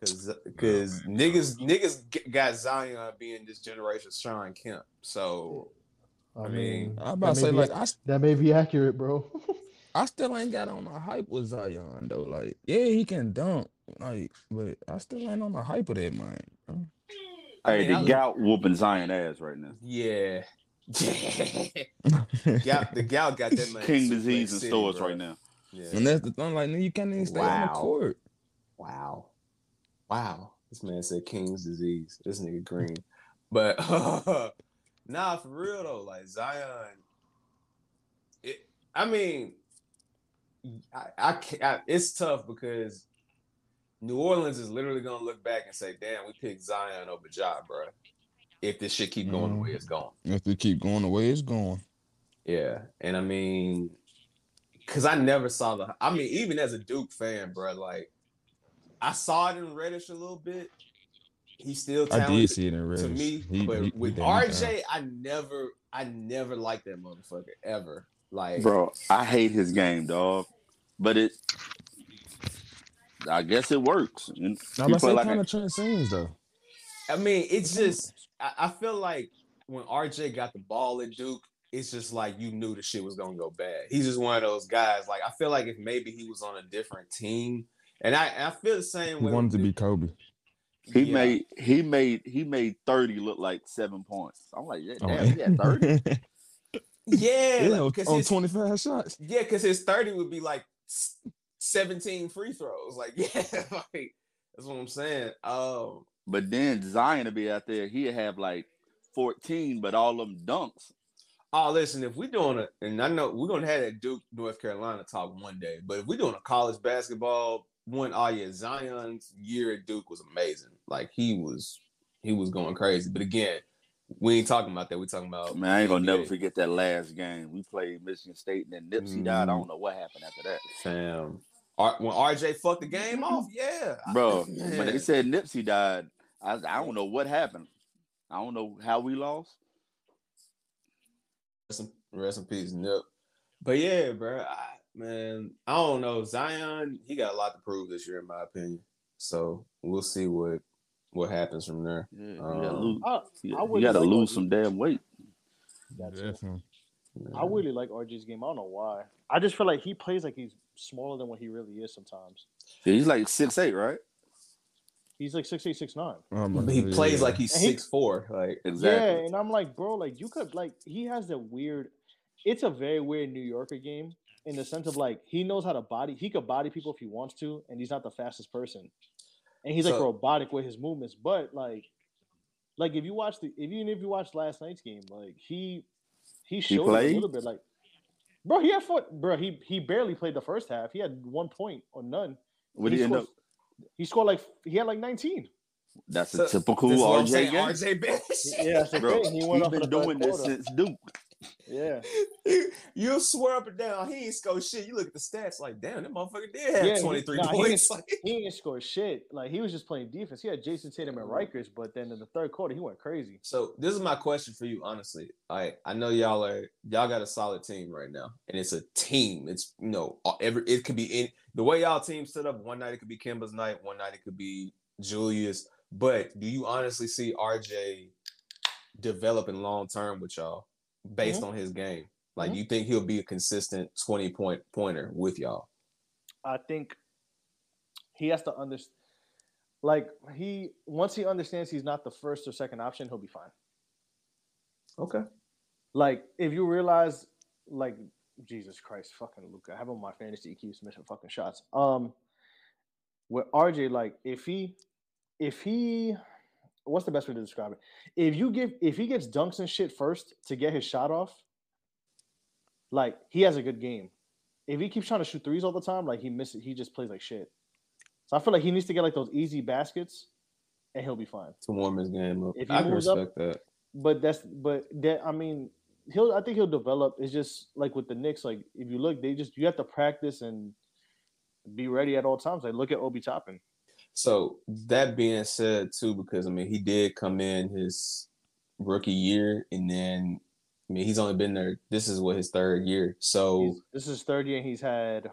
Because 0.00 0.30
because 0.44 1.02
niggas 1.02 1.58
niggas 1.58 2.30
got 2.30 2.54
Zion 2.56 3.12
being 3.18 3.44
this 3.46 3.58
generation's 3.60 4.18
Shawn 4.20 4.52
Kemp. 4.52 4.82
So 5.02 5.70
I, 6.36 6.42
I 6.44 6.48
mean, 6.48 6.94
mean, 6.94 6.98
I'm 7.00 7.14
about 7.14 7.36
to 7.36 7.40
say 7.40 7.50
be- 7.50 7.56
like 7.56 7.70
I, 7.70 7.82
s- 7.82 7.96
that 8.06 8.20
may 8.20 8.34
be 8.34 8.52
accurate, 8.52 8.98
bro. 8.98 9.30
I 9.94 10.06
still 10.06 10.36
ain't 10.36 10.52
got 10.52 10.68
on 10.68 10.84
the 10.84 10.98
hype 10.98 11.28
with 11.28 11.46
Zion 11.46 12.08
though. 12.08 12.22
Like 12.22 12.58
yeah, 12.66 12.84
he 12.86 13.04
can 13.04 13.32
dunk, 13.32 13.68
like, 14.00 14.32
but 14.50 14.76
I 14.88 14.98
still 14.98 15.20
ain't 15.30 15.42
on 15.42 15.52
the 15.52 15.62
hype 15.62 15.88
of 15.88 15.94
that 15.96 16.12
man. 16.12 16.38
bro. 16.66 16.86
I 17.64 17.70
Hey, 17.70 17.88
mean, 17.88 18.02
the 18.02 18.08
gout 18.08 18.38
whooping 18.38 18.74
Zion 18.74 19.10
ass 19.10 19.40
right 19.40 19.56
now. 19.56 19.72
yeah, 19.80 20.42
Gal, 22.62 22.88
the 22.92 23.02
gal 23.06 23.32
got 23.32 23.52
that 23.52 23.72
man. 23.72 23.82
King 23.84 24.10
disease 24.10 24.52
in 24.52 24.58
City, 24.58 24.70
stores 24.70 24.96
bro. 24.96 25.08
right 25.08 25.16
now. 25.16 25.36
Yeah. 25.72 25.86
And 25.94 26.06
that's 26.06 26.20
the 26.20 26.30
thing, 26.30 26.54
like, 26.54 26.68
nigga, 26.68 26.82
you 26.82 26.92
can't 26.92 27.10
even 27.10 27.26
stay 27.26 27.40
on 27.40 27.62
the 27.62 27.66
court. 27.68 28.18
Wow. 28.76 29.26
Wow. 30.08 30.52
This 30.70 30.82
man 30.82 31.02
said 31.02 31.24
King's 31.24 31.64
disease. 31.64 32.20
This 32.24 32.40
nigga 32.40 32.62
green. 32.64 32.96
But 33.50 33.78
nah, 35.08 35.36
for 35.36 35.48
real 35.48 35.84
though, 35.84 36.00
like 36.02 36.26
Zion, 36.26 36.64
it 38.42 38.66
I 38.94 39.04
mean, 39.04 39.52
I, 40.92 41.06
I 41.16 41.32
can't 41.34 41.62
I, 41.62 41.80
it's 41.86 42.12
tough 42.12 42.46
because 42.46 43.04
New 44.00 44.18
Orleans 44.18 44.58
is 44.58 44.70
literally 44.70 45.00
gonna 45.00 45.24
look 45.24 45.42
back 45.44 45.62
and 45.66 45.74
say, 45.74 45.94
damn, 46.00 46.26
we 46.26 46.32
picked 46.32 46.62
Zion 46.62 47.08
over 47.08 47.28
Ja, 47.32 47.60
bro. 47.66 47.84
If 48.64 48.78
this 48.78 48.92
shit 48.92 49.10
keep 49.10 49.30
going 49.30 49.52
the 49.52 49.60
way 49.60 49.70
it's 49.70 49.84
mm-hmm. 49.84 49.94
going. 49.94 50.36
If 50.36 50.46
we 50.46 50.56
keep 50.56 50.80
going 50.80 51.02
the 51.02 51.08
way 51.08 51.28
it's 51.28 51.42
going. 51.42 51.80
Yeah, 52.44 52.78
and 53.00 53.16
I 53.16 53.20
mean, 53.20 53.90
cause 54.86 55.04
I 55.04 55.16
never 55.16 55.48
saw 55.48 55.76
the. 55.76 55.94
I 56.00 56.10
mean, 56.10 56.28
even 56.28 56.58
as 56.58 56.72
a 56.72 56.78
Duke 56.78 57.12
fan, 57.12 57.52
bro, 57.52 57.74
like 57.74 58.10
I 59.00 59.12
saw 59.12 59.50
it 59.50 59.58
in 59.58 59.74
Reddish 59.74 60.08
a 60.08 60.14
little 60.14 60.40
bit. 60.42 60.70
He's 61.58 61.82
still 61.82 62.06
talented 62.06 62.30
I 62.34 62.40
did 62.40 62.50
see 62.50 62.66
it 62.66 62.74
in 62.74 62.88
Reddish. 62.88 63.02
to 63.04 63.08
Reddish. 63.08 63.48
me, 63.50 63.58
He- 63.58 63.66
but 63.66 63.78
he- 63.78 63.84
he 63.84 63.92
with 63.94 64.16
damn 64.16 64.24
RJ, 64.24 64.60
down. 64.60 64.82
I 64.90 65.00
never, 65.00 65.72
I 65.92 66.04
never 66.04 66.56
liked 66.56 66.86
that 66.86 67.02
motherfucker 67.02 67.50
ever. 67.62 68.06
Like, 68.30 68.62
Bro, 68.62 68.92
I 69.08 69.24
hate 69.24 69.52
his 69.52 69.72
game, 69.72 70.06
dog. 70.06 70.46
But 70.98 71.16
it, 71.16 71.32
I 73.30 73.42
guess 73.42 73.70
it 73.70 73.80
works. 73.82 74.30
And 74.34 74.58
Now, 74.78 74.86
he 74.86 74.92
but 74.92 75.00
play 75.00 75.12
like 75.12 75.26
kind 75.26 75.38
a- 75.38 75.42
of 75.42 75.48
transcends 75.48 76.10
though. 76.10 76.30
I 77.08 77.16
mean, 77.16 77.46
it's 77.50 77.74
just 77.74 78.13
I, 78.44 78.66
I 78.66 78.68
feel 78.68 78.94
like 78.96 79.30
when 79.66 79.84
RJ 79.84 80.34
got 80.34 80.52
the 80.52 80.58
ball 80.58 81.00
at 81.02 81.10
Duke, 81.12 81.42
it's 81.72 81.90
just 81.90 82.12
like 82.12 82.38
you 82.38 82.52
knew 82.52 82.74
the 82.74 82.82
shit 82.82 83.02
was 83.02 83.16
gonna 83.16 83.36
go 83.36 83.50
bad. 83.50 83.86
He's 83.90 84.06
just 84.06 84.18
one 84.20 84.36
of 84.36 84.42
those 84.42 84.66
guys. 84.66 85.08
Like 85.08 85.22
I 85.26 85.30
feel 85.38 85.50
like 85.50 85.66
if 85.66 85.78
maybe 85.78 86.10
he 86.10 86.28
was 86.28 86.42
on 86.42 86.56
a 86.56 86.62
different 86.62 87.10
team, 87.10 87.64
and 88.00 88.14
I 88.14 88.30
I 88.46 88.50
feel 88.50 88.76
the 88.76 88.82
same 88.82 89.18
He 89.18 89.24
way. 89.24 89.32
wanted 89.32 89.52
to 89.52 89.56
with 89.58 89.64
be 89.66 89.72
Kobe. 89.72 90.08
he 90.92 91.00
Yeah. 91.04 91.14
made 91.14 91.44
he 91.56 91.82
made 91.82 92.22
he 92.26 92.44
made 92.44 92.76
thirty 92.86 93.18
look 93.18 93.38
like 93.38 93.62
seven 93.66 94.04
points. 94.04 94.40
I'm 94.54 94.66
like, 94.66 94.82
yeah, 94.84 94.94
Oh, 95.02 95.06
damn, 95.08 95.34
he 95.34 95.40
had 95.40 95.58
thirty. 95.58 96.00
yeah, 97.06 97.62
yeah, 97.62 97.68
like, 97.78 97.94
'cause 97.94 98.06
on 98.08 98.18
his- 98.18 98.28
25 98.28 98.80
shots. 98.80 99.16
Yeah, 99.20 99.42
because 99.42 99.62
his 99.62 99.82
30 99.84 100.12
would 100.12 100.30
be 100.30 100.40
like 100.40 100.64
17 101.58 102.28
free 102.28 102.52
throws. 102.52 102.96
Like, 102.96 103.12
yeah, 103.16 103.28
like 103.94 104.14
that's 104.56 104.66
what 104.68 104.76
I'm 104.76 104.88
saying. 104.88 105.30
Um, 105.42 106.04
But 106.26 106.50
then 106.50 106.82
Zion 106.82 107.26
to 107.26 107.32
be 107.32 107.50
out 107.50 107.66
there, 107.66 107.86
he'd 107.86 108.12
have 108.12 108.38
like 108.38 108.66
fourteen, 109.14 109.80
but 109.80 109.94
all 109.94 110.16
them 110.16 110.36
dunks. 110.44 110.92
oh, 111.52 111.70
listen, 111.70 112.02
if 112.02 112.16
we're 112.16 112.28
doing 112.28 112.58
it, 112.58 112.70
and 112.82 113.00
I 113.00 113.08
know 113.08 113.30
we're 113.30 113.46
gonna 113.48 113.66
have 113.66 113.80
that 113.82 114.00
Duke, 114.00 114.22
North 114.32 114.60
Carolina 114.60 115.04
talk 115.04 115.40
one 115.40 115.58
day, 115.60 115.78
but 115.86 116.00
if 116.00 116.06
we're 116.06 116.18
doing 116.18 116.34
a 116.34 116.40
college 116.40 116.82
basketball 116.82 117.66
one, 117.86 118.12
oh 118.14 118.28
yeah, 118.28 118.50
Zion's 118.50 119.32
year 119.40 119.72
at 119.74 119.86
Duke 119.86 120.08
was 120.10 120.22
amazing. 120.32 120.70
Like 120.88 121.10
he 121.12 121.38
was, 121.38 121.78
he 122.22 122.32
was 122.32 122.50
going 122.50 122.74
crazy. 122.74 123.10
But 123.10 123.22
again, 123.22 123.60
we 124.18 124.38
ain't 124.38 124.48
talking 124.48 124.72
about 124.72 124.88
that. 124.90 124.98
We 124.98 125.06
talking 125.06 125.28
about 125.28 125.56
Man, 125.56 125.70
I 125.70 125.80
ain't 125.82 125.90
gonna 125.90 126.04
never 126.04 126.24
forget 126.24 126.54
that 126.56 126.70
last 126.70 127.14
game. 127.14 127.52
We 127.52 127.62
played 127.62 128.02
Michigan 128.04 128.34
State, 128.34 128.66
and 128.72 128.90
then 128.90 129.02
Nipsey 129.02 129.22
died. 129.22 129.48
I 129.48 129.52
Mhm. 129.52 129.58
don't 129.58 129.68
know 129.68 129.76
what 129.76 129.94
happened 129.94 130.24
after 130.26 130.42
that, 130.48 130.58
Fam. 130.82 131.40
R- 131.76 131.96
when 131.98 132.12
RJ 132.12 132.56
fucked 132.56 132.82
the 132.82 132.86
game 132.86 133.24
off, 133.24 133.46
yeah, 133.52 133.96
bro. 134.12 134.44
When 134.44 134.86
they 134.86 134.98
said 134.98 135.26
Nipsey 135.26 135.64
died, 135.64 136.06
I 136.42 136.54
I 136.54 136.84
don't 136.84 136.94
know 136.94 137.04
what 137.04 137.26
happened. 137.26 137.66
I 138.30 138.36
don't 138.36 138.54
know 138.54 138.78
how 138.84 139.00
we 139.00 139.14
lost. 139.14 139.54
Rest 141.70 141.80
in, 141.80 141.90
rest 142.12 142.38
in 142.38 142.44
peace, 142.44 142.72
Nip. 142.72 143.02
But 143.62 143.78
yeah, 143.78 144.12
bro, 144.12 144.40
I, 144.40 144.66
man, 144.94 145.50
I 145.66 145.74
don't 145.74 146.00
know. 146.00 146.24
Zion, 146.24 147.00
he 147.06 147.16
got 147.16 147.32
a 147.32 147.36
lot 147.36 147.54
to 147.54 147.60
prove 147.62 147.88
this 147.88 148.06
year, 148.06 148.18
in 148.20 148.26
my 148.26 148.42
opinion. 148.42 148.80
So 149.18 149.64
we'll 149.82 150.02
see 150.02 150.26
what 150.26 150.60
what 151.12 151.30
happens 151.30 151.64
from 151.66 151.84
there. 151.84 152.08
Yeah, 152.12 152.26
you 152.26 152.36
gotta 152.38 152.70
Um, 152.70 152.80
lose. 152.82 153.02
I, 153.06 153.20
You, 153.42 153.56
I 153.56 153.64
you 153.64 153.80
gotta 153.80 154.00
like 154.00 154.08
lose 154.08 154.30
RJ. 154.30 154.34
some 154.34 154.48
damn 154.48 154.76
weight. 154.76 155.00
That's 155.98 156.18
it. 156.18 156.32
Definitely. 156.32 156.62
I 157.34 157.46
really 157.46 157.70
like 157.70 157.90
RJ's 157.90 158.24
game. 158.24 158.42
I 158.42 158.48
don't 158.48 158.56
know 158.56 158.62
why. 158.64 159.04
I 159.30 159.38
just 159.38 159.54
feel 159.56 159.66
like 159.66 159.80
he 159.80 159.94
plays 159.94 160.24
like 160.24 160.34
he's 160.34 160.54
smaller 160.76 161.18
than 161.18 161.28
what 161.28 161.38
he 161.38 161.48
really 161.48 161.74
is 161.74 161.94
sometimes. 161.94 162.46
Yeah, 162.84 162.94
he's 162.94 163.06
like 163.06 163.28
six 163.28 163.56
eight, 163.58 163.72
right? 163.72 163.98
He's 165.18 165.34
like 165.34 165.46
six 165.46 165.64
eight, 165.66 165.76
six 165.76 165.94
nine. 165.94 166.16
Oh 166.32 166.48
he 166.66 166.82
God, 166.82 166.92
plays 166.92 167.20
yeah. 167.20 167.24
like 167.24 167.36
he's 167.36 167.54
And 167.54 167.62
he- 167.64 167.70
six 167.70 167.86
four. 167.86 168.26
Like 168.28 168.60
Exactly. 168.64 169.06
Yeah, 169.20 169.26
and 169.26 169.36
I'm 169.36 169.50
like, 169.50 169.76
bro, 169.76 169.94
like 169.94 170.18
you 170.20 170.28
could 170.28 170.54
like 170.54 170.72
he 170.84 171.04
has 171.04 171.28
the 171.28 171.38
weird. 171.38 171.88
It's 172.44 172.62
a 172.62 172.70
very 172.70 173.00
weird 173.00 173.32
New 173.32 173.40
Yorker 173.40 173.78
game 173.78 174.12
in 174.44 174.56
the 174.56 174.64
sense 174.64 174.86
of 174.86 174.96
like 174.96 175.20
he 175.24 175.44
knows 175.44 175.64
how 175.64 175.72
to 175.72 175.80
body. 175.82 176.14
He 176.14 176.30
could 176.30 176.46
body 176.46 176.68
people 176.70 176.92
if 176.92 176.98
he 176.98 177.06
wants 177.06 177.34
to, 177.40 177.62
and 177.68 177.78
he's 177.80 177.90
not 177.90 178.02
the 178.02 178.10
fastest 178.10 178.52
person. 178.52 178.90
And 179.64 179.74
he's 179.74 179.84
like 179.86 179.94
So- 179.94 180.02
robotic 180.04 180.52
with 180.52 180.64
his 180.64 180.76
movements, 180.78 181.14
but 181.14 181.54
like, 181.54 181.84
like 182.76 182.94
if 182.94 183.04
you 183.04 183.14
watch 183.14 183.40
the, 183.40 183.46
if 183.56 183.70
even 183.70 183.88
if 183.88 184.00
you 184.00 184.08
watch 184.08 184.34
last 184.34 184.60
night's 184.60 184.82
game, 184.82 185.02
like 185.10 185.36
he 185.38 185.84
he 186.42 186.60
showed 186.60 186.82
it 186.82 186.88
played? 186.88 187.12
a 187.12 187.14
little 187.14 187.28
bit. 187.30 187.44
Like, 187.44 187.60
bro, 188.44 188.60
he 188.60 188.72
had 188.72 188.82
foot, 188.82 189.10
bro. 189.20 189.36
He 189.36 189.58
he 189.64 189.80
barely 189.80 190.14
played 190.14 190.34
the 190.34 190.40
first 190.40 190.68
half. 190.68 190.92
He 190.92 190.98
had 190.98 191.24
one 191.24 191.48
point 191.48 191.82
or 191.92 192.02
none. 192.02 192.36
What 192.74 192.90
do 192.90 192.96
you 192.96 193.04
end 193.04 193.12
scored, 193.12 193.22
up? 193.24 193.28
He 193.96 194.04
scored 194.04 194.26
like 194.26 194.40
he 194.64 194.76
had 194.76 194.86
like 194.86 194.98
19. 194.98 195.48
That's 196.08 196.34
a 196.34 196.48
typical 196.48 196.88
this 196.88 196.98
is 196.98 197.04
what 197.04 197.20
I'm 197.20 197.26
RJ. 197.26 197.50
RJ 197.50 198.00
bench. 198.00 198.22
Yeah, 198.58 198.80
that's 198.80 198.90
the 198.90 199.00
Bro, 199.00 199.22
thing. 199.22 199.32
He 199.32 199.38
he's 199.38 199.46
went 199.46 199.62
off 199.62 199.72
in 199.74 199.80
been 199.80 199.90
doing 199.90 200.18
this 200.18 200.36
quarter. 200.36 200.54
since 200.54 200.66
Duke. 200.72 200.98
Yeah. 201.66 202.00
you, 202.94 203.20
swear 203.20 203.56
up 203.56 203.68
and 203.68 203.78
down. 203.78 204.08
He 204.08 204.26
ain't 204.26 204.34
scored 204.34 204.62
shit. 204.64 204.86
You 204.86 204.94
look 204.94 205.08
at 205.08 205.12
the 205.12 205.18
stats, 205.18 205.60
like, 205.60 205.80
damn, 205.80 206.02
that 206.02 206.12
motherfucker 206.12 206.52
did 206.52 206.74
have 206.74 206.86
Yeah, 206.86 206.94
he- 206.96 207.02
23 207.02 207.36
nah, 207.36 207.48
he 207.48 207.56
points. 207.56 207.88
didn't- 207.88 208.04
he 208.24 208.32
didn't 208.40 208.54
score 208.54 208.80
shit. 208.80 209.26
Like 209.32 209.50
he 209.50 209.60
was 209.60 209.72
just 209.72 209.86
playing 209.86 210.10
defense. 210.10 210.42
He 210.42 210.48
had 210.48 210.62
Jayson 210.62 210.94
Tatum 210.94 211.18
and 211.18 211.28
mm-hmm. 211.28 211.56
Rikers, 211.56 211.68
but 211.74 211.94
then 211.94 212.10
in 212.12 212.18
the 212.18 212.26
third 212.26 212.52
quarter 212.52 212.74
he 212.74 212.80
went 212.80 212.98
crazy. 212.98 213.38
So 213.42 213.74
this 213.78 213.94
is 213.94 214.00
my 214.00 214.14
question 214.14 214.54
for 214.54 214.66
you, 214.66 214.82
honestly. 214.84 215.30
I 215.50 215.74
I 215.84 215.94
know 215.94 216.10
y'all 216.10 216.44
are 216.44 216.68
y'all 216.88 217.08
got 217.08 217.22
a 217.22 217.26
solid 217.26 217.62
team 217.62 217.90
right 217.92 218.10
now, 218.10 218.30
and 218.48 218.58
it's 218.58 218.72
a 218.72 218.82
team. 218.94 219.48
It's 219.48 219.74
you 219.80 219.88
know 219.88 220.18
every 220.40 220.62
it 220.66 220.84
could 220.84 220.96
be 220.96 221.04
in 221.04 221.28
the 221.54 221.64
way 221.64 221.80
y'all 221.82 222.00
team 222.00 222.26
set 222.26 222.46
up. 222.46 222.62
One 222.62 222.78
night 222.78 222.94
it 222.94 222.98
could 222.98 223.08
be 223.08 223.18
Kemba's 223.18 223.52
night, 223.52 223.82
one 223.82 223.98
night 223.98 224.14
it 224.14 224.24
could 224.24 224.36
be 224.36 224.74
Julius. 225.00 225.68
But 225.92 226.38
do 226.38 226.46
you 226.46 226.66
honestly 226.66 227.06
see 227.06 227.34
RJ 227.34 228.08
developing 229.00 229.62
long 229.62 229.86
term 229.86 230.20
with 230.20 230.36
y'all 230.36 230.66
based 231.14 231.42
on 231.42 231.54
his 231.54 231.72
game? 231.72 232.08
Like 232.36 232.50
Mhm. 232.50 232.56
you 232.56 232.64
think 232.64 232.86
he'll 232.86 233.04
be 233.04 233.18
a 233.20 233.22
consistent 233.22 233.90
twenty 233.96 234.32
point 234.32 234.62
pointer 234.72 235.10
with 235.14 235.38
y'all? 235.38 235.68
I 236.44 236.58
think 236.58 236.96
he 238.12 238.28
has 238.28 238.42
to 238.42 238.54
understand. 238.56 238.94
Like 239.82 240.08
he 240.34 240.70
once 240.86 241.14
he 241.14 241.24
understands 241.26 241.70
he's 241.70 241.84
not 241.84 242.04
the 242.04 242.10
first 242.10 242.48
or 242.48 242.52
second 242.52 242.80
option, 242.80 243.08
he'll 243.08 243.18
be 243.18 243.26
fine. 243.26 243.50
Okay. 244.98 245.22
Like 245.92 246.24
if 246.38 246.52
you 246.52 246.66
realize, 246.66 247.26
like 247.68 247.96
Jesus 248.44 248.80
Christ, 248.80 249.12
fucking 249.14 249.44
Luka, 249.52 249.74
I 249.74 249.76
have 249.76 249.88
on 249.90 250.00
my 250.00 250.12
fantasy. 250.12 250.50
He 250.50 250.54
keeps 250.56 250.82
missing 250.82 251.04
fucking 251.04 251.30
shots. 251.30 251.62
Um, 251.72 252.12
with 253.28 253.46
RJ, 253.52 253.90
like 253.90 254.18
if 254.24 254.44
he, 254.44 254.76
if 255.38 255.62
he, 255.62 256.16
what's 256.84 257.04
the 257.04 257.10
best 257.10 257.28
way 257.28 257.34
to 257.34 257.40
describe 257.40 257.72
it? 257.72 257.78
If 258.16 258.36
you 258.36 258.50
give, 258.50 258.72
if 258.80 258.96
he 258.96 259.06
gets 259.06 259.26
dunks 259.26 259.58
and 259.58 259.68
shit 259.68 259.92
first 259.92 260.34
to 260.46 260.56
get 260.56 260.72
his 260.72 260.84
shot 260.84 261.10
off, 261.10 261.34
like 262.90 263.16
he 263.30 263.42
has 263.42 263.56
a 263.56 263.62
good 263.62 263.80
game. 263.80 264.10
If 264.66 264.80
he 264.80 264.88
keeps 264.88 265.08
trying 265.08 265.20
to 265.20 265.24
shoot 265.24 265.44
threes 265.44 265.64
all 265.64 265.72
the 265.72 265.80
time, 265.80 266.06
like 266.06 266.20
he 266.20 266.30
misses, 266.30 266.64
he 266.64 266.74
just 266.74 266.94
plays 266.94 267.10
like 267.10 267.20
shit. 267.20 267.50
So 268.26 268.36
I 268.36 268.40
feel 268.40 268.52
like 268.52 268.62
he 268.62 268.70
needs 268.70 268.86
to 268.86 268.94
get 268.94 269.02
like 269.02 269.14
those 269.14 269.30
easy 269.32 269.60
baskets, 269.60 270.28
and 270.94 271.04
he'll 271.04 271.16
be 271.16 271.26
fine. 271.26 271.52
To 271.66 271.72
warm 271.72 271.98
his 271.98 272.08
game 272.08 272.46
up. 272.48 272.54
If 272.56 272.68
he 272.68 272.74
I 272.74 272.82
can 272.82 272.90
moves 272.92 273.06
up- 273.08 273.18
respect 273.18 273.36
that. 273.36 273.60
But 273.96 274.20
that's 274.22 274.38
but 274.38 274.84
that 275.02 275.20
I 275.24 275.30
mean 275.30 275.70
he'll 276.12 276.32
I 276.32 276.42
think 276.42 276.56
he'll 276.56 276.66
develop. 276.66 277.14
It's 277.18 277.32
just 277.32 277.68
like 277.76 277.94
with 277.94 278.08
the 278.08 278.14
Knicks. 278.14 278.44
Like 278.44 278.60
if 278.74 278.90
you 278.90 278.98
look, 278.98 279.22
they 279.22 279.34
just 279.34 279.56
you 279.56 279.66
have 279.66 279.76
to 279.76 279.84
practice 279.84 280.42
and 280.42 280.72
be 281.74 281.86
ready 281.88 282.16
at 282.16 282.24
all 282.24 282.36
times. 282.36 282.64
Like 282.64 282.74
look 282.74 282.90
at 282.90 282.98
Obi 282.98 283.20
Toppin. 283.20 283.60
So 284.14 284.58
that 284.68 285.16
being 285.16 285.44
said, 285.44 285.90
too, 285.92 286.14
because 286.14 286.46
I 286.46 286.50
mean 286.50 286.68
he 286.68 286.78
did 286.78 287.16
come 287.16 287.40
in 287.40 287.68
his 287.68 288.28
rookie 288.78 289.12
year, 289.12 289.66
and 289.72 289.90
then 289.90 290.40
I 290.88 290.92
mean 290.92 291.04
he's 291.04 291.18
only 291.18 291.34
been 291.34 291.54
there. 291.54 291.78
This 291.90 292.08
is 292.08 292.20
what 292.20 292.36
his 292.36 292.50
third 292.50 292.84
year. 292.84 293.16
So 293.18 293.60
He's, 293.60 293.82
this 293.92 294.08
is 294.08 294.22
third 294.22 294.46
year. 294.46 294.62
He's 294.62 294.80
had 294.80 295.30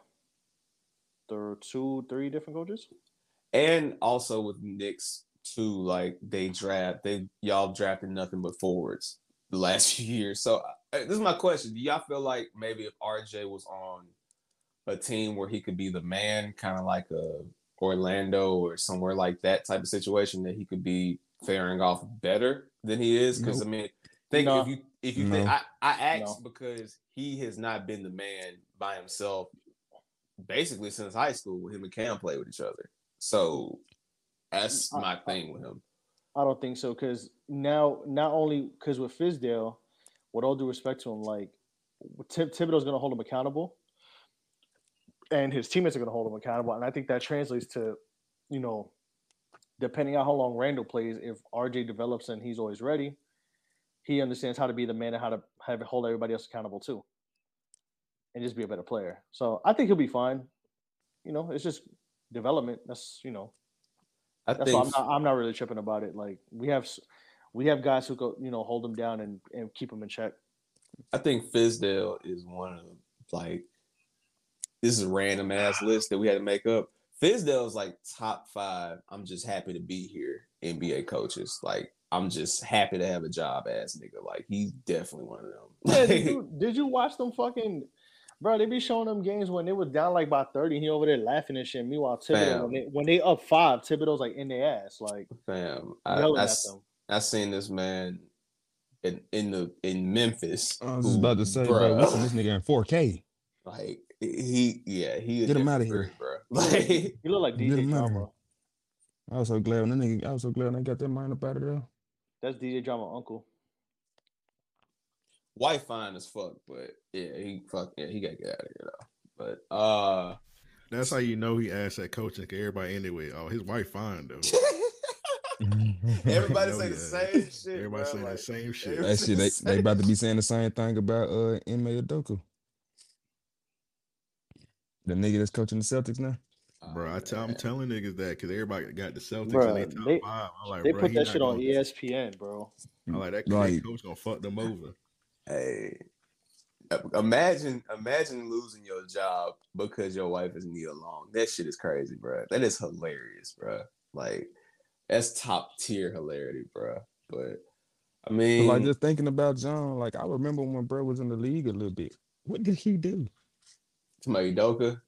two, 1.62 2.06
three 2.10 2.30
different 2.30 2.58
coaches. 2.58 2.88
and 3.54 3.96
also 4.02 4.42
with 4.42 4.58
Knicks 4.62 5.26
too, 5.44 5.82
like 5.84 6.18
they 6.22 6.50
draft 6.50 7.04
they 7.04 7.28
y'all 7.42 7.74
drafted 7.74 8.10
nothing 8.10 8.42
but 8.42 8.60
forwards 8.60 9.20
the 9.50 9.58
last 9.58 9.94
few 9.96 10.14
years. 10.14 10.42
So 10.42 10.62
this 10.92 11.10
is 11.10 11.20
my 11.20 11.34
question: 11.34 11.74
Do 11.74 11.80
y'all 11.80 12.04
feel 12.08 12.20
like 12.22 12.50
maybe 12.56 12.84
if 12.84 12.94
RJ 13.02 13.50
was 13.50 13.66
on 13.66 14.08
a 14.88 14.98
team 14.98 15.36
where 15.36 15.48
he 15.48 15.62
could 15.62 15.78
be 15.78 15.90
the 15.90 16.02
man, 16.02 16.54
kind 16.58 16.80
of 16.80 16.86
like 16.86 17.06
a 17.12 17.42
Orlando 17.82 18.56
or 18.58 18.78
somewhere 18.78 19.16
like 19.16 19.42
that 19.42 19.66
type 19.66 19.82
of 19.82 19.88
situation, 19.88 20.44
that 20.44 20.56
he 20.56 20.66
could 20.66 20.84
be 20.84 21.20
faring 21.46 21.82
off 21.82 22.04
better 22.22 22.70
than 22.84 23.00
he 23.00 23.18
is? 23.18 23.40
Because 23.40 23.62
I 23.62 23.66
mean, 23.66 23.90
think 24.30 24.46
No. 24.46 24.62
if 24.62 24.68
you 24.68 24.78
if 25.02 25.18
you 25.18 25.26
No. 25.26 25.36
think 25.36 25.50
I 25.50 25.62
I 25.82 25.92
asked 25.92 26.42
No. 26.44 26.50
because 26.50 26.98
he 27.16 27.38
has 27.40 27.58
not 27.58 27.88
been 27.88 28.04
the 28.04 28.10
man 28.10 28.58
by 28.78 28.96
himself 28.96 29.48
basically 30.48 30.92
since 30.92 31.14
high 31.14 31.32
school 31.32 31.60
when 31.60 31.74
him 31.74 31.84
and 31.84 31.92
Cam 31.92 32.18
play 32.20 32.38
with 32.38 32.48
each 32.48 32.62
other. 32.62 32.90
So 33.20 33.80
that's 34.52 34.94
I- 34.94 35.00
my 35.02 35.16
thing 35.18 35.52
with 35.54 35.64
him. 35.64 35.82
I 36.36 36.44
don't 36.46 36.62
think 36.62 36.78
so 36.78 36.94
because 36.94 37.30
now 37.50 38.02
not 38.06 38.32
only 38.32 38.62
because 38.62 39.00
with 39.00 39.18
Fizdale, 39.18 39.76
with 40.34 40.46
all 40.46 40.56
due 40.56 40.68
respect 40.68 41.02
to 41.02 41.12
him, 41.12 41.24
like 41.24 41.50
Tib- 42.30 42.52
Thibodeau's 42.52 42.84
going 42.84 42.94
to 42.96 43.00
hold 43.00 43.12
him 43.14 43.20
accountable, 43.20 43.76
and 45.32 45.54
his 45.54 45.70
teammates 45.70 45.96
are 45.96 46.00
going 46.00 46.08
to 46.08 46.14
hold 46.14 46.28
him 46.28 46.36
accountable, 46.36 46.74
and 46.74 46.84
I 46.84 46.92
think 46.92 47.08
that 47.08 47.22
translates 47.22 47.66
to, 47.68 47.96
you 48.50 48.60
know, 48.60 48.92
depending 49.80 50.16
on 50.16 50.26
how 50.26 50.34
long 50.34 50.56
Randle 50.56 50.86
plays, 50.86 51.18
if 51.22 51.38
RJ 51.54 51.88
develops 51.88 52.30
and 52.30 52.42
he's 52.42 52.60
always 52.60 52.82
ready, 52.82 53.16
he 54.04 54.22
understands 54.22 54.58
how 54.58 54.68
to 54.68 54.74
be 54.74 54.86
the 54.86 54.94
man 54.94 55.14
and 55.14 55.22
how 55.22 55.30
to 55.30 55.42
have 55.66 55.82
hold 55.82 56.06
everybody 56.06 56.34
else 56.34 56.48
accountable 56.48 56.80
too, 56.80 57.04
and 58.36 58.44
just 58.44 58.56
be 58.56 58.64
a 58.64 58.68
better 58.68 58.84
player. 58.84 59.24
So 59.32 59.62
I 59.66 59.74
think 59.74 59.88
he'll 59.88 59.96
be 59.96 60.08
fine. 60.08 60.44
You 61.24 61.34
know, 61.34 61.52
it's 61.52 61.64
just 61.64 61.82
development. 62.32 62.82
That's 62.88 63.20
you 63.24 63.32
know 63.32 63.54
I 64.48 64.54
that's 64.54 64.72
think 64.72 64.84
I'm 64.84 64.90
not. 64.90 65.16
I'm 65.16 65.24
not 65.24 65.34
really 65.34 65.54
tripping 65.54 65.78
about 65.78 66.04
it. 66.04 66.16
Like 66.16 66.40
we 66.52 66.68
have, 66.70 66.88
we 67.54 67.68
have 67.68 67.84
guys 67.84 68.08
who 68.08 68.16
go, 68.16 68.36
you 68.40 68.52
know, 68.52 68.64
hold 68.64 68.84
them 68.84 68.96
down 68.96 69.22
and 69.22 69.40
and 69.54 69.74
keep 69.74 69.90
them 69.90 70.04
in 70.04 70.10
check. 70.10 70.34
I 71.14 71.18
think 71.18 71.52
Fizdale 71.52 72.18
is 72.24 72.46
one 72.46 72.74
of 72.74 72.86
like 73.32 73.64
this 74.82 74.98
is 74.98 75.04
a 75.04 75.10
random 75.10 75.52
ass 75.52 75.82
list 75.82 76.10
that 76.10 76.18
we 76.18 76.28
had 76.28 76.38
to 76.38 76.44
make 76.44 76.66
up. 76.66 76.90
Fizdale 77.22 77.68
is 77.68 77.76
like 77.76 77.98
top 78.18 78.48
five. 78.54 78.98
I'm 79.10 79.26
just 79.26 79.46
happy 79.46 79.74
to 79.74 79.80
be 79.80 80.08
here. 80.08 80.48
NBA 80.64 81.08
coaches, 81.08 81.60
like 81.64 81.92
I'm 82.12 82.30
just 82.30 82.64
happy 82.64 82.98
to 82.98 83.08
have 83.08 83.24
a 83.24 83.30
job, 83.30 83.68
ass 83.68 83.98
nigga. 84.02 84.24
Like 84.26 84.46
he's 84.48 84.72
definitely 84.72 85.28
one 85.28 85.40
of 85.40 85.46
them. 85.46 85.62
Yeah, 85.86 86.06
did 86.06 86.26
you, 86.26 86.50
did 86.58 86.76
you 86.76 86.86
watch 86.88 87.18
them 87.18 87.32
fucking? 87.32 87.88
Bro, 88.40 88.58
they 88.58 88.66
be 88.66 88.80
showing 88.80 89.06
them 89.08 89.22
games 89.22 89.52
when 89.52 89.66
they 89.66 89.72
was 89.72 89.90
down 89.90 90.14
like 90.14 90.28
by 90.30 90.44
30 90.52 90.78
and 90.78 90.84
he 90.84 90.90
over 90.90 91.06
there 91.06 91.18
laughing 91.18 91.58
and 91.58 91.68
shit. 91.68 91.86
Meanwhile, 91.86 92.22
Thibodeau, 92.28 92.64
when 92.64 92.72
they, 92.74 92.82
when 92.92 93.06
they 93.06 93.22
up 93.22 93.44
five, 93.44 93.82
Thibodeau's 93.82 94.20
like 94.20 94.34
in 94.36 94.48
their 94.48 94.84
ass, 94.84 94.98
like 95.00 95.28
Fam, 95.46 95.94
I, 96.06 96.20
yelling 96.20 96.40
I, 96.40 96.44
at 96.44 96.50
s- 96.50 96.64
them. 96.66 96.82
I 97.08 97.20
seen 97.20 97.52
this 97.52 97.70
man 97.70 98.20
in 99.04 99.20
in 99.32 99.52
the 99.52 99.72
in 99.84 100.12
Memphis. 100.12 100.80
I 100.82 100.98
was 100.98 101.16
about 101.16 101.38
to 101.38 101.46
say, 101.46 101.66
bruh, 101.66 101.68
bro, 101.68 101.98
we 101.98 102.06
seen 102.08 102.22
this 102.22 102.34
nigga 102.34 102.56
in 102.56 102.62
4K. 102.62 103.24
Like 103.64 104.00
he, 104.22 104.84
yeah, 104.86 105.20
he 105.20 105.46
Get 105.46 105.58
him 105.58 105.68
out 105.68 105.82
of 105.82 105.88
here. 105.88 106.12
bro. 106.18 106.28
Like 106.52 106.90
You 107.24 107.32
look 107.32 107.42
like 107.42 107.58
Get 107.58 107.68
DJ 107.70 107.80
him 107.80 107.94
outta 107.94 108.08
Drama. 108.10 108.20
here. 108.20 108.28
I 109.32 109.40
was 109.40 109.48
so 109.48 109.60
glad 109.60 109.82
when 109.82 109.90
that 110.00 110.06
nigga, 110.06 110.26
I 110.26 110.34
was 110.34 110.42
so 110.42 110.52
glad 110.52 110.66
when 110.66 110.76
they 110.76 110.82
got 110.84 111.00
that 111.00 111.08
mind 111.10 111.34
up 111.34 111.44
out 111.44 111.56
of 111.58 111.62
there. 111.64 111.82
That's 112.42 112.58
DJ 112.58 112.84
Drama 112.84 113.16
uncle. 113.16 113.46
white 115.56 115.82
fine 115.84 116.16
as 116.16 116.28
fuck, 116.28 116.54
but 116.68 116.92
yeah, 117.14 117.36
he 117.38 117.64
fuck 117.70 117.94
yeah, 117.98 118.08
he 118.08 118.20
gotta 118.20 118.36
get 118.36 118.48
out 118.50 118.60
of 118.62 118.68
here 118.68 118.90
though. 118.92 119.06
But 119.70 119.76
uh 119.76 120.36
That's 120.92 121.10
how 121.12 121.18
you 121.18 121.36
know 121.36 121.58
he 121.58 121.72
asked 121.72 121.98
that 121.98 122.12
coaching. 122.12 122.46
Cause 122.46 122.60
everybody 122.60 122.96
anyway. 122.96 123.32
Oh, 123.32 123.48
his 123.48 123.62
wife 123.64 123.92
fine 123.92 124.28
though. 124.28 124.42
everybody 126.26 126.72
know 126.72 126.80
say 126.80 126.90
the 126.90 126.96
is. 126.96 127.12
same 127.12 127.50
shit. 127.50 127.78
Everybody 127.78 128.04
bro. 128.04 128.12
say 128.14 128.20
like, 128.24 128.32
the 128.34 128.38
same 128.38 128.74
shit. 128.74 128.88
everybody 128.98 129.16
That 129.16 129.20
shit, 129.26 129.38
they, 129.38 129.74
they 129.74 129.80
about 129.80 130.00
to 130.00 130.08
be 130.08 130.16
saying 130.16 130.36
the 130.38 130.42
same 130.42 130.72
thing 130.72 130.98
about 130.98 131.30
uh 131.30 131.60
Ime 131.68 132.02
Udoka. 132.02 132.40
The 135.06 135.14
nigga 135.14 135.40
that's 135.40 135.50
coaching 135.52 135.80
the 135.80 135.84
Celtics 135.84 136.20
now. 136.20 136.38
Oh, 136.84 136.94
bro, 136.94 137.16
I 137.16 137.20
tell, 137.20 137.44
I'm 137.44 137.54
telling 137.56 137.90
niggas 137.90 138.16
that 138.18 138.30
because 138.32 138.50
everybody 138.52 138.92
got 138.94 139.14
the 139.14 139.20
Celtics 139.20 139.52
Bruh, 139.52 139.68
and 139.68 139.78
they 139.78 139.86
top 139.96 140.06
they- 140.06 140.20
five. 140.20 140.50
I'm 140.64 140.70
like, 140.70 140.84
They 140.84 140.92
bro, 140.92 141.02
put 141.02 141.14
that 141.14 141.28
shit 141.28 141.42
on 141.42 141.60
ESPN, 141.60 142.38
bro. 142.38 142.72
I'm 143.08 143.16
like 143.20 143.32
that, 143.32 143.46
that 143.48 143.56
Like- 143.56 143.84
coach 143.84 144.04
gonna 144.04 144.16
fuck 144.16 144.42
them 144.42 144.58
over. 144.60 144.96
Hey, 145.48 145.98
imagine 147.14 147.84
imagine 147.98 148.50
losing 148.50 148.84
your 148.84 149.06
job 149.06 149.54
because 149.76 150.16
your 150.16 150.28
wife 150.28 150.56
is 150.56 150.66
Nia 150.66 150.92
Long. 150.94 151.28
That 151.34 151.50
shit 151.50 151.68
is 151.68 151.76
crazy, 151.78 152.16
bro. 152.16 152.46
That 152.50 152.64
is 152.64 152.78
hilarious, 152.78 153.56
bro. 153.58 153.82
Like 154.14 154.48
that's 155.10 155.40
top 155.42 155.78
tier 155.80 156.12
hilarity, 156.12 156.66
bro. 156.74 157.00
But 157.30 157.64
I 158.26 158.30
But 158.30 158.34
mean, 158.34 158.68
like 158.68 158.84
just 158.84 159.02
thinking 159.02 159.28
about 159.28 159.58
John, 159.58 159.98
like 160.00 160.16
I 160.16 160.26
remember 160.26 160.64
when 160.64 160.86
bro 160.86 161.04
was 161.04 161.20
in 161.20 161.30
the 161.30 161.36
league 161.38 161.68
a 161.68 161.72
little 161.74 161.90
bit. 161.92 162.16
What 162.44 162.64
did 162.64 162.76
he 162.76 162.98
do? 162.98 163.28
Somebody 164.22 164.52
Doka, 164.52 165.02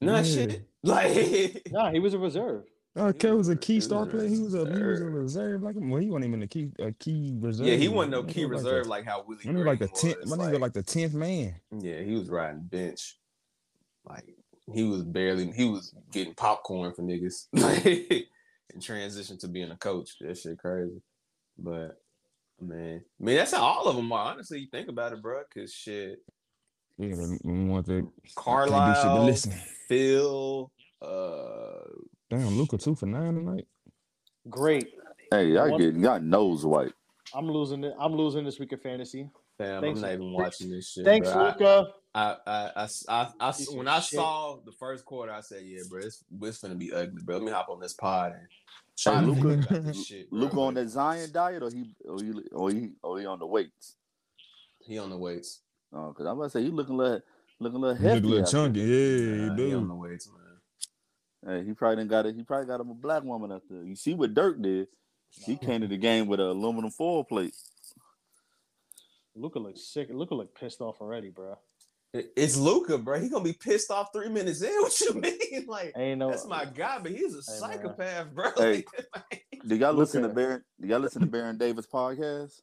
nah, 0.00 0.16
Yeah. 0.18 0.22
shit. 0.22 0.66
Like, 0.82 1.62
Nah, 1.70 1.90
he 1.90 1.98
was 2.00 2.14
a 2.14 2.18
reserve. 2.18 2.64
Uh, 2.96 3.12
Kev 3.12 3.36
was 3.36 3.50
a 3.50 3.56
key 3.56 3.74
He 3.74 3.80
star 3.80 4.06
player. 4.06 4.26
He 4.26 4.38
was 4.40 4.54
a 4.54 4.64
he 4.64 4.82
was 4.82 5.00
a 5.00 5.04
reserve. 5.04 5.12
reserve. 5.12 5.62
Like 5.62 5.76
well, 5.78 6.00
he 6.00 6.08
wasn't 6.10 6.24
even 6.28 6.42
a 6.42 6.46
key 6.46 6.70
a 6.78 6.90
key 6.92 7.36
reserve. 7.38 7.66
yeah, 7.66 7.76
he 7.76 7.88
wasn't 7.88 8.12
no 8.12 8.22
He 8.22 8.32
key 8.32 8.44
was 8.46 8.62
reserve 8.64 8.86
Like 8.86 9.04
like 9.04 9.06
how 9.14 9.22
Willie 9.26 9.42
the, 9.44 9.50
he 9.50 9.56
was 9.56 9.66
like 9.66 9.78
the 9.78 9.86
Green 9.88 10.14
tenth. 10.14 10.16
was, 10.22 10.30
My 10.30 10.36
nigga 10.44 10.52
like- 10.52 10.60
like 10.62 10.72
the 10.72 10.82
tenth 10.82 11.12
man. 11.14 11.54
Yeah, 11.78 12.00
he 12.02 12.14
was 12.14 12.28
riding 12.30 12.62
bench. 12.62 13.18
Like 14.08 14.24
he 14.72 14.82
was 14.84 15.02
barely 15.02 15.52
he 15.52 15.66
was 15.68 15.94
getting 16.10 16.34
popcorn 16.34 16.92
for 16.94 17.02
niggas. 17.02 17.46
Like 17.52 17.84
in 18.74 18.80
transition 18.80 19.36
to 19.38 19.48
being 19.48 19.70
a 19.70 19.76
coach. 19.76 20.16
That 20.20 20.38
shit 20.38 20.58
crazy. 20.58 21.02
But 21.58 22.00
man, 22.60 23.02
I 23.20 23.24
mean 23.24 23.36
that's 23.36 23.52
how 23.52 23.62
all 23.62 23.86
of 23.86 23.96
them 23.96 24.10
are. 24.12 24.32
Honestly, 24.32 24.60
you 24.60 24.66
think 24.72 24.88
about 24.88 25.12
it, 25.12 25.20
bro. 25.22 25.42
Cause 25.54 25.72
shit, 25.72 26.20
Yeah, 27.00 27.14
the 27.14 27.38
the 27.42 27.50
one 27.50 27.82
that 27.84 28.06
Carlisle, 28.36 29.24
listen. 29.24 29.52
Phil, 29.88 30.70
uh, 31.00 31.80
damn 32.28 32.48
Luka 32.58 32.76
two 32.76 32.94
for 32.94 33.06
nine 33.06 33.34
tonight. 33.36 33.66
Great. 34.50 34.88
Hey, 35.30 35.46
y'all 35.46 35.70
One- 35.70 35.80
getting 35.80 36.00
y'all 36.02 36.20
nose 36.20 36.66
white. 36.66 36.92
I'm 37.34 37.50
losing 37.50 37.84
it. 37.84 37.94
I'm 37.98 38.12
losing 38.14 38.44
this 38.44 38.58
week 38.58 38.72
of 38.72 38.82
fantasy. 38.82 39.30
fam, 39.56 39.80
Thanks- 39.80 39.98
I'm 40.00 40.02
not 40.08 40.12
even 40.14 40.32
watching 40.32 40.70
this 40.70 40.90
shit. 40.90 41.04
Thanks, 41.06 41.30
bro. 41.32 41.44
Luka. 41.44 41.86
I, 42.14 42.36
I, 42.46 42.70
I, 42.76 42.88
I, 43.08 43.28
I- 43.40 43.52
Piece 43.52 43.70
when 43.70 43.88
I 43.88 44.00
shit. 44.00 44.16
saw 44.18 44.56
the 44.64 44.72
first 44.72 45.04
quarter, 45.06 45.32
I 45.32 45.40
said, 45.40 45.62
"Yeah, 45.64 45.80
bro, 45.88 46.00
it's, 46.00 46.22
it's 46.42 46.58
gonna 46.58 46.74
be 46.74 46.92
ugly, 46.92 47.22
bro. 47.22 47.36
Let 47.36 47.44
me 47.46 47.52
hop 47.52 47.68
on 47.70 47.80
this 47.80 47.94
pod 47.94 48.32
and 48.32 48.46
try 48.98 49.20
to 49.22 49.26
Luka- 49.26 49.62
figure 49.62 49.76
out 49.78 49.84
this 49.86 50.04
shit." 50.04 50.28
bro. 50.30 50.40
Luka 50.40 50.56
on 50.60 50.74
But 50.74 50.80
that 50.84 50.88
Zion 50.90 51.30
diet, 51.32 51.62
or 51.62 51.70
he, 51.70 51.94
or 52.06 52.22
he, 52.22 52.32
or 52.52 52.70
he, 52.70 52.90
or 53.02 53.18
he 53.20 53.24
on 53.26 53.38
the 53.38 53.46
weights? 53.46 53.96
He 54.80 54.98
on 54.98 55.08
the 55.10 55.16
weights. 55.16 55.60
Oh, 55.92 56.08
because 56.08 56.26
I'm 56.26 56.34
about 56.36 56.44
to 56.44 56.50
say 56.50 56.62
he 56.62 56.68
looking 56.70 56.96
like 56.96 57.22
looking 57.58 57.76
a 57.78 57.80
little 57.80 57.96
He 57.96 58.14
look 58.14 58.24
a 58.24 58.26
little 58.26 58.46
chunky. 58.46 58.80
Yeah, 58.80 58.86
Nah, 59.48 59.56
he 59.56 59.68
he 59.68 59.74
on 59.74 59.82
do. 59.82 59.88
the 59.88 59.94
weights, 59.94 60.28
man. 60.28 61.58
Hey, 61.60 61.64
he 61.66 61.72
probably 61.72 61.96
didn't 61.96 62.10
got 62.10 62.26
it. 62.26 62.34
He 62.36 62.42
probably 62.42 62.66
got 62.66 62.80
him 62.80 62.90
a 62.90 62.94
black 62.94 63.22
woman 63.24 63.50
out 63.52 63.62
there. 63.68 63.82
You 63.82 63.96
see 63.96 64.14
what 64.14 64.34
Dirk 64.34 64.60
did? 64.62 64.88
He 65.30 65.56
came 65.56 65.80
to 65.80 65.86
the 65.88 65.96
game 65.96 66.26
with 66.26 66.40
an 66.40 66.46
aluminum 66.46 66.90
foil 66.90 67.24
plate. 67.24 67.54
Luka 69.34 69.58
looks 69.58 69.82
sick. 69.92 70.08
Luka 70.12 70.34
look 70.34 70.54
pissed 70.58 70.80
off 70.80 71.00
already, 71.00 71.30
bro. 71.30 71.56
It's 72.12 72.56
Luka, 72.56 72.98
bro. 72.98 73.20
He 73.20 73.28
gonna 73.28 73.44
be 73.44 73.52
pissed 73.52 73.90
off 73.90 74.08
three 74.12 74.28
minutes 74.28 74.62
in. 74.62 74.70
What 74.80 75.00
you 75.00 75.14
mean? 75.14 75.66
Like 75.68 75.92
Ain't 75.96 76.18
no. 76.18 76.30
that's 76.30 76.44
my 76.46 76.64
guy, 76.64 76.98
but 77.00 77.12
he's 77.12 77.34
a 77.34 77.40
Hey, 77.52 77.60
man. 77.60 77.78
psychopath, 77.78 78.34
bro. 78.34 78.50
Hey. 78.56 78.84
Do 79.66 79.76
y'all 79.76 79.92
listen 79.94 80.22
to 80.22 80.28
Baron? 80.28 80.64
Do 80.80 80.88
y'all 80.88 80.98
listen 80.98 81.20
to 81.20 81.26
Baron 81.28 81.56
Davis 81.56 81.86
podcast? 81.86 82.60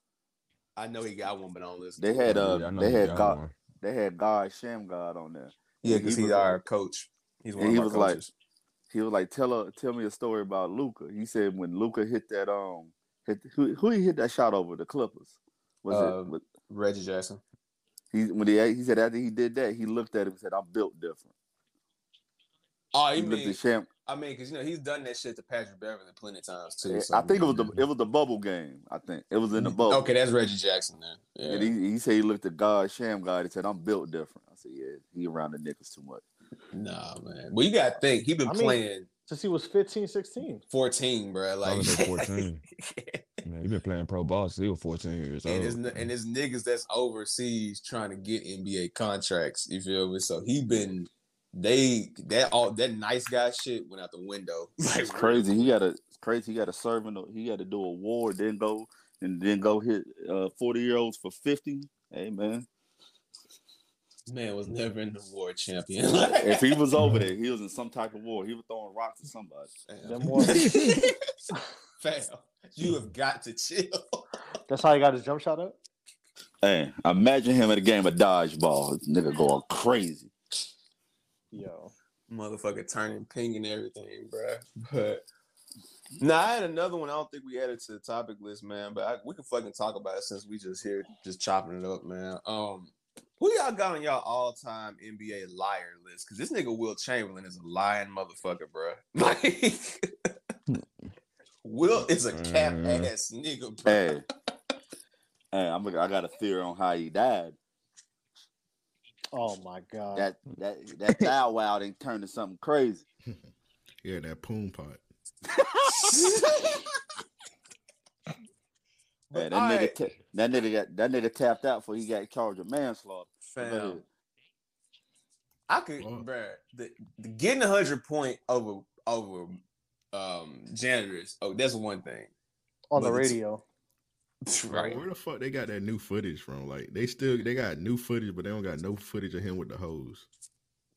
I 0.78 0.88
know 0.88 1.02
he 1.02 1.16
got 1.16 1.40
one, 1.40 1.52
but 1.54 1.64
I 1.64 1.66
don't 1.66 1.80
listen. 1.80 2.02
They 2.04 2.14
had 2.14 2.38
it. 2.38 2.38
uh, 2.38 2.58
Yeah, 2.62 2.72
they 2.80 2.92
had 2.92 3.16
God, 3.16 3.38
one. 3.40 3.50
they 3.82 3.94
had 3.94 4.18
God 4.18 4.52
Shammgod 4.52 5.16
on 5.16 5.34
there. 5.34 5.52
yeah, 5.84 5.96
he 5.98 6.02
because 6.04 6.16
he's 6.16 6.32
our 6.32 6.56
uh, 6.56 6.60
coach. 6.60 7.10
He's 7.44 7.56
one 7.56 7.66
and 7.66 7.72
he 7.74 7.78
of 7.78 7.82
our 7.84 7.86
was 7.88 7.96
like- 7.96 8.24
He 8.94 9.02
was 9.02 9.12
like, 9.12 9.30
tell 9.32 9.50
her, 9.66 9.72
tell 9.72 9.94
me 9.94 10.06
a 10.06 10.12
story 10.12 10.42
about 10.44 10.70
Luka. 10.72 11.08
He 11.12 11.26
said 11.26 11.58
when 11.58 11.76
Luka 11.78 12.06
hit 12.06 12.30
that 12.30 12.50
um, 12.50 12.92
hit 13.26 13.40
who, 13.56 13.74
who 13.76 13.90
he 13.90 14.04
hit 14.04 14.16
that 14.18 14.32
shot 14.32 14.54
over 14.54 14.76
the 14.76 14.86
Clippers. 14.86 15.30
Was 15.84 15.98
Uh, 15.98 16.20
it? 16.20 16.28
Was, 16.28 16.42
Reggie 16.70 17.04
Jackson. 17.04 17.42
he 18.12 18.26
when 18.32 18.48
he 18.48 18.58
he 18.76 18.84
said 18.84 19.00
after 19.00 19.18
he 19.18 19.30
did 19.30 19.56
that, 19.56 19.74
he 19.76 19.86
looked 19.86 20.16
at 20.16 20.28
him 20.28 20.34
and 20.34 20.40
said, 20.40 20.54
"I'm 20.54 20.68
built 20.72 20.94
different." 21.00 21.36
Oh, 22.94 23.12
He 23.14 23.22
you 23.22 23.28
looked 23.28 23.42
mean? 23.42 23.50
at 23.50 23.56
Sham. 23.58 23.88
I 24.10 24.16
mean, 24.16 24.32
because 24.32 24.52
you 24.52 24.58
know 24.58 24.64
he's 24.64 24.80
done 24.80 25.04
that 25.04 25.18
shit 25.18 25.36
to 25.36 25.44
Patrick 25.44 25.80
Beverley 25.80 26.12
plenty 26.16 26.40
of 26.40 26.46
times 26.46 26.76
too. 26.76 26.94
Yeah, 26.94 27.00
so, 27.00 27.18
I 27.18 27.22
think 27.22 27.42
it 27.42 27.46
was 27.46 27.56
the 27.56 27.66
man. 27.66 27.74
it 27.78 27.84
was 27.88 27.98
the 27.98 28.06
bubble 28.06 28.40
game. 28.40 28.80
I 28.90 29.00
think 29.00 29.24
it 29.30 29.38
was 29.38 29.54
in 29.54 29.64
the 29.66 29.72
mm, 29.72 29.78
bubble. 29.78 29.96
Okay, 29.96 30.14
that's 30.14 30.32
Reggie 30.32 30.56
Jackson 30.56 31.00
then. 31.00 31.16
Yeah. 31.36 31.54
And 31.54 31.64
he, 31.64 31.92
he 31.92 32.00
said 32.00 32.14
he 32.14 32.22
looked 32.22 32.46
at 32.46 32.56
God 32.56 32.90
Shammgod. 32.90 33.44
He 33.44 33.50
said, 33.50 33.66
"I'm 33.66 33.80
built 33.80 34.12
different." 34.12 34.44
I 34.50 34.56
said, 34.56 34.72
"Yeah, 34.74 34.96
he 35.14 35.28
around 35.28 35.52
the 35.52 35.58
niggas 35.58 35.94
too 35.94 36.04
much." 36.06 36.22
Nah, 36.72 37.16
man. 37.24 37.50
Well, 37.52 37.66
you 37.66 37.74
gotta 37.74 38.00
think 38.00 38.24
he 38.24 38.34
been 38.34 38.48
I 38.48 38.54
mean- 38.54 38.64
playing 38.64 39.06
Since 39.26 39.42
he 39.42 39.50
was 39.50 39.66
15, 39.66 40.08
16. 40.08 40.62
14, 40.72 41.34
bro. 41.34 41.52
I 41.52 41.54
Like 41.56 41.78
was 41.80 41.96
14. 42.06 42.62
Man, 43.46 43.62
he 43.62 43.68
been 43.68 43.82
playing 43.82 44.06
pro 44.06 44.24
ball 44.24 44.48
since 44.50 44.64
he 44.64 44.70
was 44.70 44.80
14 44.80 45.12
years 45.12 45.46
old. 45.46 45.56
and 45.56 45.64
his 45.64 45.76
and 45.76 46.10
his 46.10 46.26
niggas 46.26 46.64
that's 46.64 46.86
overseas 46.90 47.82
trying 47.82 48.10
to 48.12 48.16
get 48.16 48.46
NBA 48.46 48.94
contracts. 48.94 49.68
You 49.70 49.82
feel 49.82 50.12
me? 50.12 50.20
So 50.20 50.42
he 50.46 50.64
been 50.64 51.08
they 51.54 52.12
that 52.28 52.52
all 52.52 52.72
that 52.72 52.98
nice 52.98 53.26
guy 53.26 53.52
shit 53.52 53.84
went 53.90 54.02
out 54.02 54.12
the 54.12 54.22
window. 54.22 54.70
Like 54.80 54.98
It's 54.98 55.12
crazy. 55.12 55.56
He 55.56 55.68
got 55.68 55.82
a 55.82 55.90
it's 55.90 56.18
crazy. 56.22 56.52
He 56.52 56.58
got 56.58 56.70
a 56.70 56.74
serve 56.74 57.06
in. 57.06 57.16
The, 57.16 57.24
he 57.34 57.48
got 57.48 57.60
to 57.60 57.66
do 57.66 57.84
a 57.84 57.92
war, 57.92 58.34
then 58.34 58.58
go 58.58 58.88
and 59.22 59.42
then 59.42 59.60
go 59.60 59.80
hit 59.80 60.04
uh, 60.30 60.50
forty 60.58 60.82
year 60.82 60.98
olds 60.98 61.18
for 61.18 61.32
fifty. 61.32 61.82
Hey 62.12 62.30
man, 62.30 62.68
man 64.34 64.56
was 64.56 64.68
never 64.68 65.00
in 65.00 65.14
the 65.14 65.22
war 65.32 65.54
champion. 65.54 66.06
if 66.14 66.62
he 66.62 66.74
was 66.74 66.94
over 66.94 67.20
there, 67.20 67.36
he 67.36 67.50
was 67.50 67.62
in 67.62 67.70
some 67.70 67.90
type 67.90 68.14
of 68.14 68.22
war. 68.22 68.46
He 68.46 68.54
was 68.54 68.64
throwing 68.68 68.96
rocks 68.96 69.22
at 69.22 69.28
somebody. 69.28 69.70
Them 70.08 70.26
war- 70.26 70.44
Fam, 72.02 72.22
you 72.76 72.94
have 72.94 73.12
got 73.12 73.42
to 73.44 73.54
chill. 73.54 73.88
That's 74.70 74.84
how 74.84 74.94
he 74.94 75.00
got 75.00 75.14
his 75.14 75.24
jump 75.24 75.42
shot 75.42 75.60
up. 75.60 75.76
Hey, 76.62 76.92
imagine 77.06 77.56
him 77.56 77.72
at 77.72 77.78
a 77.78 77.82
game 77.82 78.06
of 78.06 78.16
dodgeball. 78.16 79.00
Nigga 79.08 79.36
going 79.36 79.62
crazy. 79.70 80.30
Yo, 81.58 81.92
Motherfucker 82.32 82.92
turning 82.92 83.26
pink 83.26 83.56
and 83.56 83.66
everything, 83.66 84.30
bro. 84.30 84.56
But 84.92 85.24
nah, 86.22 86.40
I 86.40 86.54
had 86.56 86.64
another 86.64 86.98
one. 86.98 87.10
I 87.10 87.14
don't 87.14 87.30
think 87.32 87.44
we 87.46 87.60
added 87.60 87.80
to 87.88 87.94
the 87.94 88.00
topic 88.00 88.38
list, 88.40 88.64
man. 88.64 88.94
But 88.94 89.04
I, 89.08 89.16
we 89.26 89.34
can 89.34 89.44
fucking 89.44 89.74
talk 89.74 89.96
about 89.96 90.18
it 90.18 90.24
since 90.24 90.46
we 90.48 90.58
just 90.58 90.84
here, 90.84 91.04
just 91.24 91.42
chopping 91.42 91.84
it 91.84 91.86
up, 91.86 92.04
man. 92.04 92.38
Um, 92.46 92.88
who 93.40 93.52
y'all 93.58 93.72
got 93.72 93.96
on 93.96 94.02
y'all 94.04 94.22
all 94.26 94.54
time 94.54 94.98
NBA 95.04 95.56
liar 95.56 95.94
list? 96.06 96.28
Because 96.28 96.38
this 96.38 96.52
nigga 96.52 96.76
Wilt 96.76 97.00
Chamberlain 97.00 97.46
is 97.46 97.58
a 97.58 97.68
lying 97.68 98.10
motherfucker, 98.10 98.70
bro. 98.72 98.94
Like, 99.16 99.80
Will 101.64 102.06
is 102.08 102.26
a 102.26 102.34
cap 102.34 102.74
Mm. 102.74 103.06
ass 103.12 103.32
nigga, 103.36 103.84
bro. 103.84 103.92
Hey, 103.94 104.22
hey, 105.52 105.68
I'm. 105.68 105.86
I 105.88 106.08
got 106.08 106.24
a 106.26 106.30
theory 106.30 106.62
on 106.62 106.78
how 106.78 106.96
he 106.96 107.10
died. 107.10 107.54
Oh 109.34 109.58
my 109.64 109.82
god. 109.92 110.18
That 110.18 110.38
that 110.58 110.78
that 111.00 111.20
Bow 111.20 111.52
Wow 111.52 111.80
didn't 111.80 112.00
turn 112.00 112.22
to 112.22 112.28
something 112.28 112.58
crazy. 112.62 113.06
Yeah, 114.04 114.20
that 114.22 114.42
poon 114.42 114.72
pot. 114.72 114.98
Man, 119.34 119.50
that 119.52 119.52
nigga, 119.52 119.78
right. 119.80 119.96
ta- 119.96 120.06
that 120.36 120.52
nigga 120.52 120.72
got 120.72 120.96
that 120.96 121.12
nigga 121.12 121.34
tapped 121.34 121.66
out 121.66 121.80
before 121.80 121.96
he 121.96 122.06
got 122.08 122.30
charged 122.30 122.60
with 122.60 122.72
manslaughter. 122.72 123.30
Fam. 123.54 124.02
I 125.68 125.82
could, 125.82 126.02
Fuck. 126.04 126.12
bruh, 126.24 126.48
the, 126.74 126.90
the 127.20 127.28
getting 127.28 127.64
a 127.64 127.68
hundred 127.68 128.06
point 128.06 128.38
over 128.48 128.80
over 129.06 129.48
um 130.14 130.64
janitors. 130.74 131.36
Oh, 131.42 131.54
that's 131.54 131.74
one 131.74 132.02
thing. 132.02 132.28
on 132.90 133.04
the 133.04 133.10
But 133.10 133.16
it's- 133.18 133.32
radio. 133.34 133.62
Bro, 134.70 134.82
Right. 134.82 134.96
where 134.96 135.10
the 135.10 135.16
fuck 135.16 135.40
they 135.40 135.50
got 135.50 135.68
that 135.68 135.82
new 135.82 135.98
footage 136.00 136.42
from? 136.42 136.68
Like 136.68 136.90
they 136.94 137.08
still 137.08 137.38
they 137.44 137.56
got 137.56 137.80
new 137.80 137.98
footage, 137.98 138.36
but 138.36 138.46
they 138.46 138.52
don't 138.52 138.64
got 138.64 138.80
no 138.80 138.96
footage 138.96 139.36
of 139.36 139.44
him 139.44 139.58
with 139.58 139.70
the 139.70 139.78
hose. 139.78 140.28